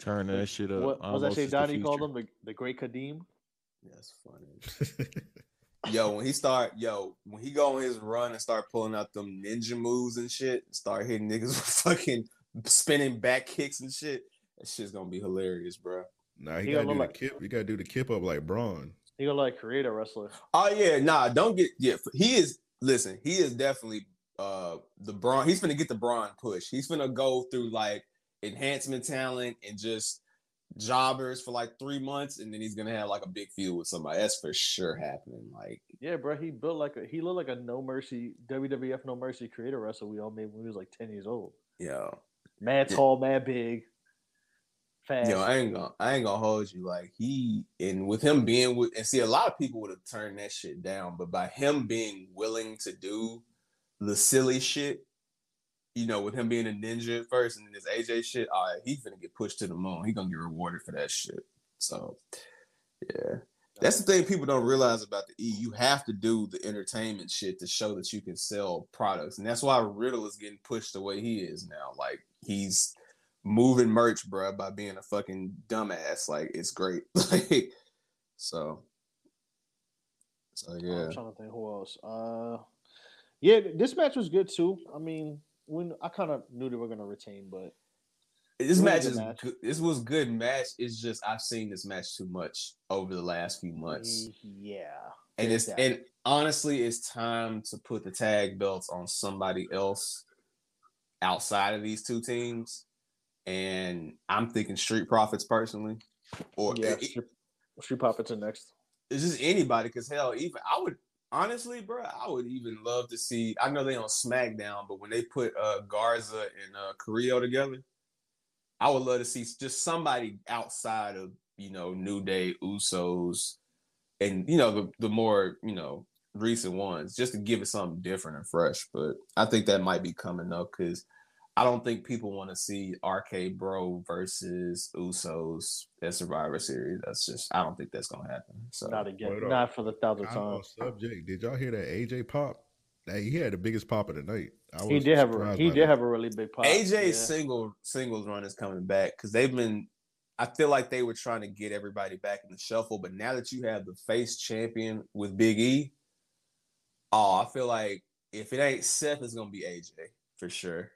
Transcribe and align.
Turn 0.00 0.26
that 0.26 0.48
shit 0.48 0.72
up. 0.72 0.82
What 0.82 1.00
was 1.00 1.22
that 1.22 1.28
Almost 1.28 1.36
say 1.36 1.44
is 1.44 1.50
the 1.50 1.56
Donnie 1.56 1.80
called 1.80 2.02
him 2.02 2.12
the, 2.12 2.26
the 2.42 2.52
Great 2.52 2.80
Kadeem? 2.80 3.20
That's 3.88 4.12
funny. 4.24 5.08
Yo, 5.92 6.10
when 6.10 6.26
he 6.26 6.32
start, 6.32 6.72
yo, 6.76 7.14
when 7.24 7.40
he 7.40 7.52
go 7.52 7.76
on 7.76 7.82
his 7.82 7.98
run 7.98 8.32
and 8.32 8.40
start 8.40 8.64
pulling 8.70 8.96
out 8.96 9.12
them 9.12 9.40
ninja 9.46 9.78
moves 9.78 10.16
and 10.16 10.30
shit, 10.30 10.64
start 10.72 11.06
hitting 11.06 11.30
niggas 11.30 11.42
with 11.46 11.56
fucking 11.56 12.24
spinning 12.64 13.20
back 13.20 13.46
kicks 13.46 13.80
and 13.80 13.92
shit, 13.92 14.24
that 14.58 14.66
shit's 14.66 14.90
gonna 14.90 15.08
be 15.08 15.20
hilarious, 15.20 15.76
bro. 15.76 16.02
Nah, 16.36 16.58
he, 16.58 16.66
He 16.66 16.72
gotta 16.72 16.84
gonna 16.84 17.06
do 17.06 17.06
the 17.06 17.12
kip. 17.12 17.40
You 17.40 17.48
gotta 17.48 17.64
do 17.64 17.76
the 17.76 17.84
kip 17.84 18.10
up 18.10 18.22
like 18.22 18.44
Braun. 18.44 18.92
He 19.16 19.24
gonna 19.24 19.38
like 19.38 19.58
create 19.58 19.86
a 19.86 19.92
wrestler. 19.92 20.30
Oh 20.52 20.68
yeah, 20.68 20.98
nah, 20.98 21.28
don't 21.28 21.56
get 21.56 21.70
yeah. 21.78 21.94
He 22.12 22.34
is 22.34 22.58
listen. 22.82 23.18
He 23.22 23.34
is 23.34 23.54
definitely 23.54 24.06
uh 24.38 24.76
the 25.00 25.12
Braun. 25.12 25.48
He's 25.48 25.60
gonna 25.60 25.74
get 25.74 25.88
the 25.88 25.94
Braun 25.94 26.28
push. 26.40 26.68
He's 26.68 26.86
gonna 26.86 27.08
go 27.08 27.42
through 27.50 27.70
like 27.70 28.04
enhancement 28.42 29.04
talent 29.04 29.56
and 29.68 29.78
just 29.78 30.20
jobbers 30.76 31.42
for 31.42 31.50
like 31.50 31.78
three 31.78 31.98
months, 31.98 32.38
and 32.38 32.52
then 32.52 32.60
he's 32.60 32.74
gonna 32.74 32.96
have 32.96 33.08
like 33.08 33.24
a 33.24 33.28
big 33.28 33.50
feud 33.50 33.76
with 33.76 33.88
somebody. 33.88 34.18
That's 34.18 34.38
for 34.40 34.52
sure 34.52 34.96
happening. 34.96 35.50
Like 35.52 35.82
Yeah, 36.00 36.16
bro. 36.16 36.36
He 36.36 36.50
built 36.50 36.76
like 36.76 36.96
a 36.96 37.06
he 37.06 37.20
looked 37.20 37.48
like 37.48 37.56
a 37.56 37.60
no 37.60 37.82
mercy 37.82 38.34
WWF 38.46 39.04
no 39.04 39.16
mercy 39.16 39.48
creator 39.48 39.80
wrestler 39.80 40.08
we 40.08 40.20
all 40.20 40.30
made 40.30 40.52
when 40.52 40.62
he 40.62 40.66
was 40.66 40.76
like 40.76 40.90
ten 40.96 41.10
years 41.10 41.26
old. 41.26 41.52
Yeah, 41.78 42.10
Mad 42.60 42.88
tall, 42.88 43.18
mad 43.20 43.44
big, 43.44 43.82
fast. 45.04 45.30
yo, 45.30 45.40
I 45.40 45.56
ain't 45.56 45.74
gonna, 45.74 45.92
I 46.00 46.14
ain't 46.16 46.24
gonna 46.24 46.38
hold 46.38 46.72
you. 46.72 46.84
Like 46.84 47.12
he 47.16 47.64
and 47.78 48.06
with 48.06 48.20
him 48.20 48.44
being 48.44 48.76
with, 48.76 48.92
and 48.96 49.06
see, 49.06 49.20
a 49.20 49.26
lot 49.26 49.46
of 49.46 49.58
people 49.58 49.80
would 49.80 49.90
have 49.90 50.04
turned 50.10 50.38
that 50.38 50.52
shit 50.52 50.82
down, 50.82 51.16
but 51.16 51.30
by 51.30 51.46
him 51.48 51.86
being 51.86 52.28
willing 52.34 52.76
to 52.78 52.92
do 52.92 53.42
the 54.00 54.16
silly 54.16 54.60
shit, 54.60 55.04
you 55.94 56.06
know, 56.06 56.20
with 56.20 56.34
him 56.34 56.48
being 56.48 56.66
a 56.66 56.70
ninja 56.70 57.20
at 57.20 57.28
first 57.28 57.58
and 57.58 57.66
then 57.66 57.72
this 57.72 57.86
AJ 57.86 58.24
shit, 58.24 58.48
all 58.50 58.66
right, 58.66 58.80
he's 58.84 59.00
gonna 59.00 59.16
get 59.16 59.34
pushed 59.34 59.58
to 59.60 59.66
the 59.66 59.74
moon. 59.74 60.04
He's 60.04 60.14
gonna 60.14 60.28
get 60.28 60.38
rewarded 60.38 60.82
for 60.82 60.92
that 60.92 61.10
shit. 61.10 61.40
So, 61.78 62.18
yeah. 63.02 63.36
That's 63.80 64.00
the 64.00 64.12
thing 64.12 64.24
people 64.24 64.46
don't 64.46 64.64
realize 64.64 65.02
about 65.04 65.24
the 65.28 65.34
E. 65.38 65.54
You 65.56 65.70
have 65.70 66.04
to 66.06 66.12
do 66.12 66.48
the 66.48 66.64
entertainment 66.66 67.30
shit 67.30 67.60
to 67.60 67.66
show 67.66 67.94
that 67.94 68.12
you 68.12 68.20
can 68.20 68.36
sell 68.36 68.88
products. 68.92 69.38
And 69.38 69.46
that's 69.46 69.62
why 69.62 69.78
Riddle 69.78 70.26
is 70.26 70.36
getting 70.36 70.58
pushed 70.64 70.94
the 70.94 71.00
way 71.00 71.20
he 71.20 71.38
is 71.38 71.68
now. 71.68 71.92
Like 71.96 72.18
he's 72.44 72.94
moving 73.44 73.88
merch, 73.88 74.28
bruh, 74.28 74.56
by 74.56 74.70
being 74.70 74.96
a 74.96 75.02
fucking 75.02 75.52
dumbass. 75.68 76.28
Like 76.28 76.50
it's 76.54 76.72
great. 76.72 77.04
like 77.30 77.70
so. 78.36 78.80
So 80.54 80.76
yeah. 80.80 81.04
I'm 81.04 81.12
trying 81.12 81.30
to 81.30 81.36
think 81.36 81.52
who 81.52 81.72
else. 81.72 81.96
Uh, 82.02 82.56
yeah, 83.40 83.60
this 83.74 83.94
match 83.96 84.16
was 84.16 84.28
good 84.28 84.48
too. 84.48 84.78
I 84.94 84.98
mean, 84.98 85.40
when 85.66 85.92
I 86.02 86.08
kind 86.08 86.30
of 86.30 86.42
knew 86.52 86.68
they 86.70 86.76
were 86.76 86.88
gonna 86.88 87.04
retain, 87.06 87.48
but 87.50 87.72
This 88.58 88.66
It 88.66 88.68
was 88.70 88.80
a 88.80 88.84
match 88.84 89.04
is 89.04 89.16
match. 89.16 89.40
good. 89.42 89.54
This 89.62 89.80
was 89.80 90.00
good 90.00 90.30
match. 90.32 90.66
It's 90.78 91.00
just 91.00 91.22
I've 91.26 91.40
seen 91.40 91.70
this 91.70 91.84
match 91.84 92.16
too 92.16 92.26
much 92.26 92.74
over 92.90 93.14
the 93.14 93.22
last 93.22 93.60
few 93.60 93.72
months. 93.72 94.28
yeah, 94.42 94.90
and 95.38 95.52
it's 95.52 95.68
and 95.68 96.00
honestly, 96.24 96.82
it's 96.82 97.08
time 97.12 97.62
to 97.70 97.78
put 97.78 98.02
the 98.04 98.10
tag 98.10 98.58
belts 98.58 98.88
on 98.88 99.06
somebody 99.06 99.68
else. 99.72 100.24
outside 101.20 101.74
of 101.74 101.82
these 101.82 102.04
two 102.04 102.20
teams, 102.20 102.84
and 103.44 104.12
I'm 104.28 104.50
thinking 104.50 104.76
Street 104.76 105.08
Profits 105.08 105.42
personally, 105.44 105.96
or 106.56 106.74
Yeah, 106.76 106.90
it- 106.92 107.02
Street, 107.02 107.26
Street 107.80 107.98
Profits 107.98 108.30
are 108.30 108.36
next. 108.36 108.72
it's 109.10 109.22
just 109.24 109.40
anybody. 109.40 109.88
Because 109.88 110.08
hell, 110.08 110.32
even 110.36 110.60
I 110.70 110.80
would 110.80 110.96
honestly, 111.32 111.80
bro, 111.80 112.04
I 112.04 112.28
would 112.28 112.46
even 112.46 112.78
love 112.82 113.08
to 113.10 113.18
see. 113.18 113.56
I 113.60 113.70
know 113.70 113.84
they 113.84 113.96
on 113.96 114.08
SmackDown, 114.08 114.86
but 114.88 115.00
when 115.00 115.10
they 115.10 115.22
put 115.22 115.52
uh 115.60 115.80
Garza 115.82 116.40
and 116.40 116.76
uh 116.76 116.92
Carrillo 116.98 117.40
together, 117.40 117.82
I 118.80 118.90
would 118.90 119.02
love 119.02 119.18
to 119.18 119.24
see 119.24 119.44
just 119.60 119.84
somebody 119.84 120.38
outside 120.48 121.16
of 121.16 121.32
you 121.56 121.70
know 121.70 121.92
New 121.94 122.22
Day, 122.22 122.54
Usos, 122.62 123.56
and 124.20 124.48
you 124.48 124.56
know 124.56 124.70
the 124.70 124.90
the 124.98 125.08
more 125.08 125.56
you 125.62 125.74
know 125.74 126.06
recent 126.34 126.74
ones, 126.74 127.16
just 127.16 127.32
to 127.32 127.38
give 127.38 127.62
it 127.62 127.66
something 127.66 128.00
different 128.00 128.38
and 128.38 128.48
fresh. 128.48 128.88
But 128.92 129.14
I 129.36 129.44
think 129.46 129.66
that 129.66 129.82
might 129.82 130.02
be 130.02 130.12
coming 130.12 130.52
up 130.52 130.70
because. 130.76 131.04
I 131.58 131.64
don't 131.64 131.82
think 131.82 132.04
people 132.04 132.30
want 132.30 132.50
to 132.50 132.56
see 132.56 132.94
RK 133.04 133.56
Bro 133.56 134.04
versus 134.06 134.90
Usos 134.94 135.86
at 136.00 136.14
Survivor 136.14 136.60
Series. 136.60 137.00
That's 137.04 137.26
just 137.26 137.52
I 137.52 137.64
don't 137.64 137.76
think 137.76 137.90
that's 137.90 138.06
gonna 138.06 138.28
happen. 138.28 138.54
So 138.70 138.86
Not 138.86 139.08
again. 139.08 139.30
Wait 139.30 139.42
up. 139.42 139.48
Not 139.48 139.74
for 139.74 139.82
the 139.82 139.94
thousandth 139.94 140.30
time. 140.30 140.62
subject. 140.62 141.26
Did 141.26 141.42
y'all 141.42 141.56
hear 141.56 141.72
that 141.72 141.88
AJ 141.88 142.28
pop? 142.28 142.58
That 143.06 143.22
he 143.22 143.34
had 143.34 143.54
the 143.54 143.56
biggest 143.56 143.88
pop 143.88 144.08
of 144.08 144.14
the 144.14 144.22
night. 144.22 144.50
I 144.72 144.86
He 144.86 145.00
did 145.00 145.18
have 145.18 145.34
a 145.34 145.56
he 145.56 145.70
did 145.70 145.82
that. 145.82 145.88
have 145.88 146.00
a 146.00 146.06
really 146.06 146.28
big 146.28 146.52
pop. 146.52 146.64
AJ's 146.64 146.92
yeah. 146.92 147.10
single 147.12 147.74
singles 147.82 148.28
run 148.28 148.44
is 148.44 148.54
coming 148.54 148.84
back 148.86 149.16
because 149.16 149.32
they've 149.32 149.54
been. 149.54 149.88
I 150.38 150.46
feel 150.46 150.68
like 150.68 150.90
they 150.90 151.02
were 151.02 151.14
trying 151.14 151.40
to 151.40 151.48
get 151.48 151.72
everybody 151.72 152.18
back 152.18 152.42
in 152.44 152.52
the 152.52 152.58
shuffle, 152.58 153.00
but 153.00 153.12
now 153.12 153.34
that 153.34 153.50
you 153.50 153.66
have 153.66 153.84
the 153.84 153.96
face 154.06 154.36
champion 154.36 155.02
with 155.12 155.36
Big 155.36 155.58
E, 155.58 155.92
oh, 157.10 157.40
I 157.40 157.46
feel 157.52 157.66
like 157.66 158.04
if 158.32 158.52
it 158.52 158.60
ain't 158.60 158.84
Seth, 158.84 159.22
it's 159.22 159.34
gonna 159.34 159.50
be 159.50 159.62
AJ 159.62 159.90
for 160.36 160.48
sure. 160.48 160.92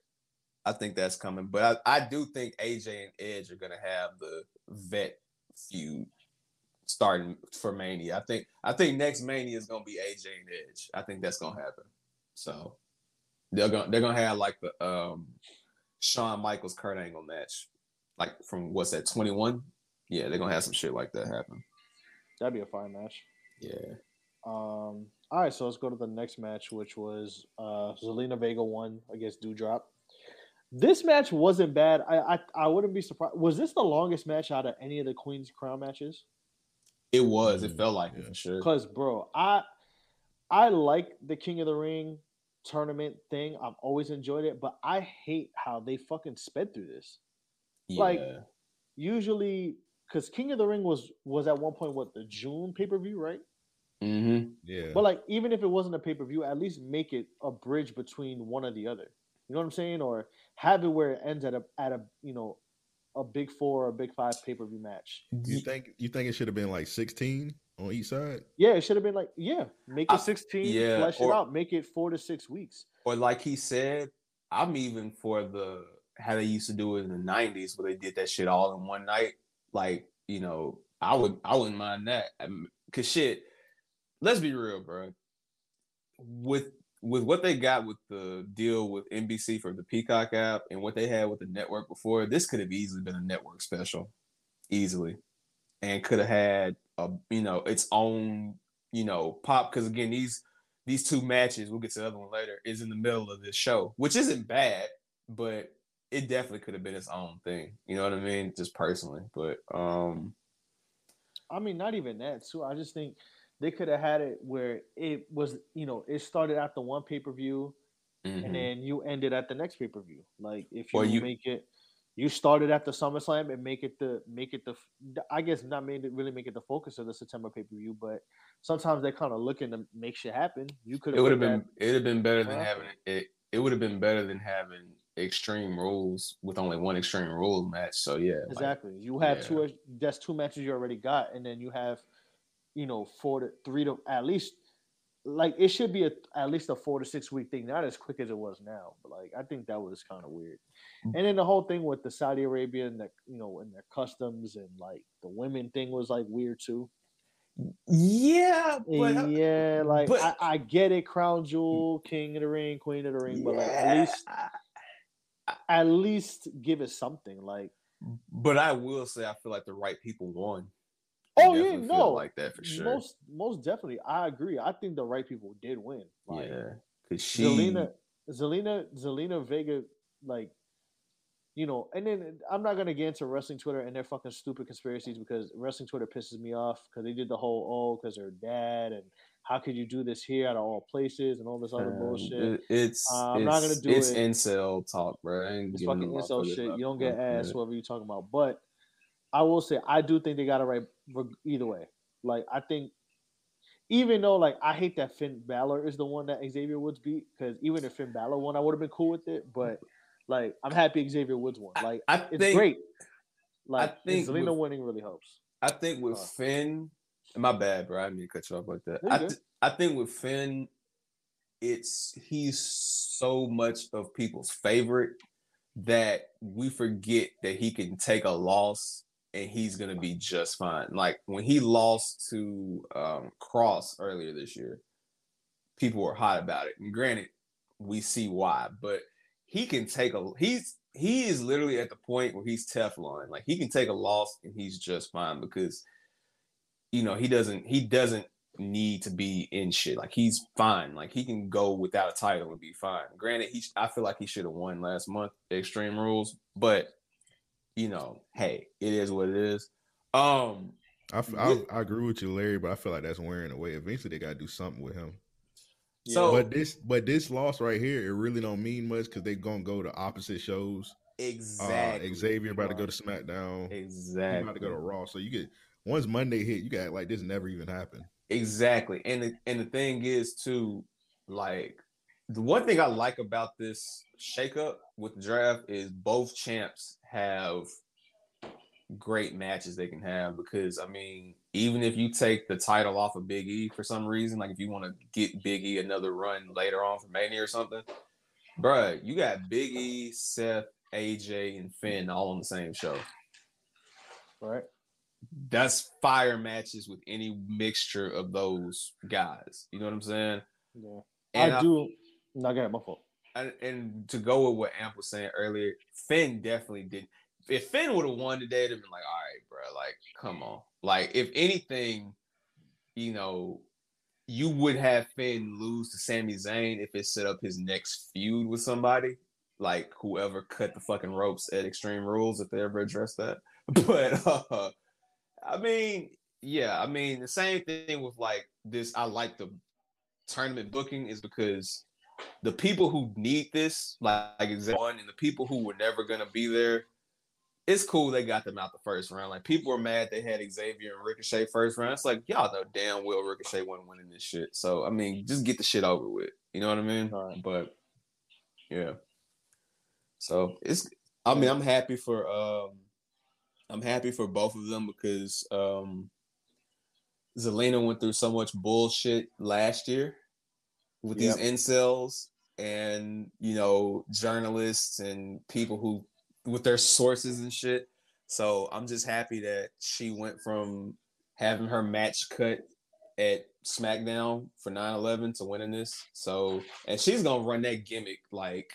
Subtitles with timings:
[0.64, 4.10] I think that's coming, but I, I do think AJ and Edge are gonna have
[4.20, 5.18] the vet
[5.56, 6.06] feud
[6.86, 8.16] starting for Mania.
[8.16, 10.90] I think I think next Mania is gonna be AJ and Edge.
[10.94, 11.84] I think that's gonna happen.
[12.34, 12.76] So
[13.50, 15.26] they're gonna they're gonna have like the um
[16.00, 17.68] Shawn Michaels Kurt Angle match,
[18.18, 19.62] like from what's that twenty one?
[20.08, 21.62] Yeah, they're gonna have some shit like that happen.
[22.38, 23.22] That'd be a fine match.
[23.60, 23.94] Yeah,
[24.46, 25.06] Um.
[25.30, 29.00] All right, so let's go to the next match, which was uh Zelina Vega won
[29.12, 29.82] against Doudrop.
[30.75, 32.01] This match wasn't bad.
[32.09, 33.37] I, I I wouldn't be surprised.
[33.37, 36.25] Was this the longest match out of any of the Queen's Crown matches?
[37.12, 37.62] it was.
[37.62, 38.29] It Mm, felt like it yeah.
[38.29, 38.57] for sure.
[38.59, 39.62] Because, bro, I
[40.51, 42.18] I like the King of the Ring
[42.64, 43.57] tournament thing.
[43.62, 47.18] I've always enjoyed it, but I hate how they fucking sped through this.
[47.91, 48.20] like,
[48.97, 52.87] Usually, because King of the Ring was was at one point what the June pay
[52.87, 53.41] per view, right?
[54.03, 54.53] Mm-hmm.
[54.64, 54.91] Yeah.
[54.93, 57.51] But like, even if it wasn't a pay per view, at least make it a
[57.51, 59.11] bridge between one or the other.
[59.49, 60.03] You know what I'm saying?
[60.03, 62.59] Or have it where it ends at a at a you know
[63.16, 65.24] a big four or a big five pay per view match.
[65.45, 68.40] you think you think it should have been like 16 on each side?
[68.57, 71.53] Yeah, it should have been like yeah, make it I- 16, yeah, flesh it out,
[71.53, 72.86] make it four to six weeks.
[73.05, 74.11] Or like he said,
[74.51, 75.84] I'm even for the
[76.18, 78.76] how they used to do it in the '90s, where they did that shit all
[78.76, 79.32] in one night.
[79.72, 82.26] Like you know, I would I wouldn't mind that.
[82.40, 83.43] Um, Cause shit,
[84.20, 85.14] let's be real, bro.
[86.18, 86.72] With
[87.03, 90.94] with what they got with the deal with NBC for the Peacock app and what
[90.94, 94.11] they had with the network before, this could have easily been a network special,
[94.70, 95.16] easily,
[95.82, 98.55] and could have had a you know its own
[98.92, 99.72] you know pop.
[99.72, 100.42] Because again, these
[100.86, 103.42] these two matches, we'll get to the other one later, is in the middle of
[103.42, 104.86] this show, which isn't bad,
[105.28, 105.72] but
[106.12, 107.72] it definitely could have been its own thing.
[107.86, 108.53] You know what I mean?
[108.57, 110.34] Just personally, but um,
[111.50, 112.62] I mean, not even that too.
[112.62, 113.16] I just think
[113.62, 117.02] they could have had it where it was, you know, it started at the one
[117.04, 117.74] pay per view,
[118.26, 118.44] mhm.
[118.44, 120.22] and then you ended at the next pay per view.
[120.40, 121.64] Like if you, you- make it,
[122.16, 124.74] you started at the SummerSlam and make it the make it the.
[125.30, 127.76] I guess not made it really make it the focus of the September pay per
[127.76, 128.18] view, but
[128.60, 130.66] sometimes they're kind of looking to make shit happen.
[130.84, 133.28] You could it would have been that- it would have been better than having it.
[133.52, 134.86] It would have been better than having
[135.16, 137.94] extreme rules with only one extreme rules match.
[137.94, 138.92] So yeah, like, Exactly.
[138.98, 139.44] You have yeah.
[139.44, 139.68] two.
[140.00, 142.02] That's two matches you already got, and then you have,
[142.75, 144.55] you know, four to three to at least.
[145.25, 147.97] Like it should be a at least a four to six week thing, not as
[147.97, 148.95] quick as it was now.
[149.03, 150.59] But like I think that was kind of weird.
[151.07, 151.12] Mm.
[151.14, 153.85] And then the whole thing with the Saudi Arabia and the you know and their
[153.95, 156.91] customs and like the women thing was like weird too.
[157.87, 162.81] yeah, but yeah, like but- I, I get it, crown jewel, king of the ring,
[162.81, 164.27] queen of the ring, but like at least
[165.68, 167.41] at least give it something.
[167.41, 167.70] Like
[168.31, 170.68] But I will say, I feel like the right people won.
[171.37, 172.85] Oh yeah, no, like that for sure.
[172.85, 174.59] Most most definitely, I agree.
[174.59, 176.05] I think the right people did win.
[176.26, 176.70] Like yeah,
[177.09, 177.91] because she Zelina,
[178.30, 179.83] Zelina, Zelina Vega,
[180.24, 180.51] like
[181.55, 184.66] you know, and then I'm not gonna get into wrestling Twitter and their fucking stupid
[184.66, 188.30] conspiracies because wrestling Twitter pisses me off because they did the whole oh because her
[188.30, 189.03] dad and
[189.43, 191.99] how could you do this here out of all places and all this other um,
[191.99, 192.33] bullshit.
[192.33, 194.18] it- it's Uh, I'm not gonna do it's it.
[194.18, 195.47] It's incel talk, bro.
[195.72, 196.78] It's fucking incel shit.
[196.78, 198.30] You don't get ass, whoever you're talking about.
[198.30, 198.61] But
[199.33, 200.83] I will say, I do think they got it right
[201.45, 201.85] either way.
[202.22, 202.93] Like, I think,
[203.89, 207.24] even though, like, I hate that Finn Balor is the one that Xavier Woods beat,
[207.37, 209.53] because even if Finn Balor won, I would have been cool with it.
[209.53, 209.80] But,
[210.28, 211.72] like, I'm happy Xavier Woods won.
[211.83, 212.78] Like, I it's think great.
[213.66, 215.41] Like, think and Zelina with- winning really helps.
[215.61, 216.24] I think with Uh.
[216.37, 216.91] Finn,
[217.37, 218.01] my bad, bro.
[218.01, 219.01] I didn't mean to cut you off like that.
[219.09, 220.68] I, th- I think with Finn,
[221.61, 225.12] it's he's so much of people's favorite
[225.76, 229.05] that we forget that he can take a loss
[229.35, 230.89] and he's gonna be just fine.
[230.93, 234.80] Like when he lost to um, Cross earlier this year,
[235.78, 236.74] people were hot about it.
[236.78, 237.28] And granted,
[237.78, 239.01] we see why, but
[239.47, 243.28] he can take a he's he is literally at the point where he's Teflon.
[243.28, 245.83] Like he can take a loss and he's just fine because
[246.91, 248.26] you know he doesn't he doesn't
[248.59, 249.97] need to be in shit.
[249.97, 250.95] Like he's fine.
[250.95, 253.05] Like he can go without a title and be fine.
[253.16, 256.89] Granted, he I feel like he should have won last month Extreme Rules, but
[257.77, 259.70] you know, hey, it is what it is.
[260.14, 260.73] Um,
[261.12, 261.23] I
[261.70, 263.73] I agree with you, Larry, but I feel like that's wearing away.
[263.73, 265.14] Eventually, they gotta do something with him.
[266.09, 269.35] So- but this, but this loss right here, it really don't mean much because they
[269.35, 270.93] gonna go to opposite shows.
[271.18, 272.11] exactly.
[272.11, 273.70] Uh, Xavier about to go to SmackDown.
[273.70, 274.43] He Exactly.
[274.43, 275.05] about to go to Raw.
[275.05, 275.49] So you get
[275.85, 278.05] once Monday hit, you got like this never even happened.
[278.31, 279.03] Exactly.
[279.05, 280.85] And the, and the thing is too,
[281.29, 281.79] like
[282.29, 287.66] the one thing I like about this shakeup with the draft is both champs have
[288.98, 293.16] great matches they can have because I mean, even if you take the title off
[293.16, 296.14] of Big E for some reason, like if you want to get Big E another
[296.14, 297.82] run later on for Mania or something,
[298.60, 302.96] bruh, you got Big E, Seth, AJ, and Finn all on the same show.
[304.40, 304.64] Right.
[305.50, 309.66] That's fire matches with any mixture of those guys.
[309.70, 310.40] You know what I'm saying?
[310.74, 311.00] Yeah.
[311.34, 311.88] And I do.
[312.34, 313.02] Not get my fault.
[313.35, 315.72] And, and to go with what Amp was saying earlier,
[316.09, 317.07] Finn definitely did.
[317.49, 320.43] If Finn would have won today, it'd have been like, all right, bro, like, come
[320.43, 320.61] on.
[320.83, 322.14] Like, if anything,
[322.95, 323.61] you know,
[324.26, 328.47] you would have Finn lose to Sami Zayn if it set up his next feud
[328.47, 329.16] with somebody,
[329.59, 333.39] like whoever cut the fucking ropes at Extreme Rules, if they ever address that.
[333.87, 334.70] But uh,
[335.47, 336.11] I mean,
[336.43, 338.93] yeah, I mean, the same thing with like this.
[338.97, 339.51] I like the
[340.26, 341.85] tournament booking is because
[342.43, 346.27] the people who need this, like, like one, and the people who were never gonna
[346.33, 346.87] be there,
[347.66, 349.31] it's cool they got them out the first round.
[349.31, 351.93] Like people were mad they had Xavier and Ricochet first round.
[351.93, 354.49] It's like y'all know damn well Ricochet wasn't winning this shit.
[354.53, 356.31] So I mean, just get the shit over with.
[356.53, 357.43] You know what I mean?
[357.43, 357.77] But
[358.70, 358.93] yeah.
[360.18, 360.89] So it's
[361.25, 362.70] I mean, I'm happy for um
[363.70, 366.11] I'm happy for both of them because um
[367.39, 370.16] Zelina went through so much bullshit last year
[371.03, 372.28] with these incels
[372.59, 376.05] and you know journalists and people who
[376.50, 377.88] with their sources and shit.
[378.26, 380.94] So I'm just happy that she went from
[381.34, 382.61] having her match cut
[383.18, 386.03] at SmackDown for 9/11 to winning this.
[386.12, 388.70] So and she's gonna run that gimmick like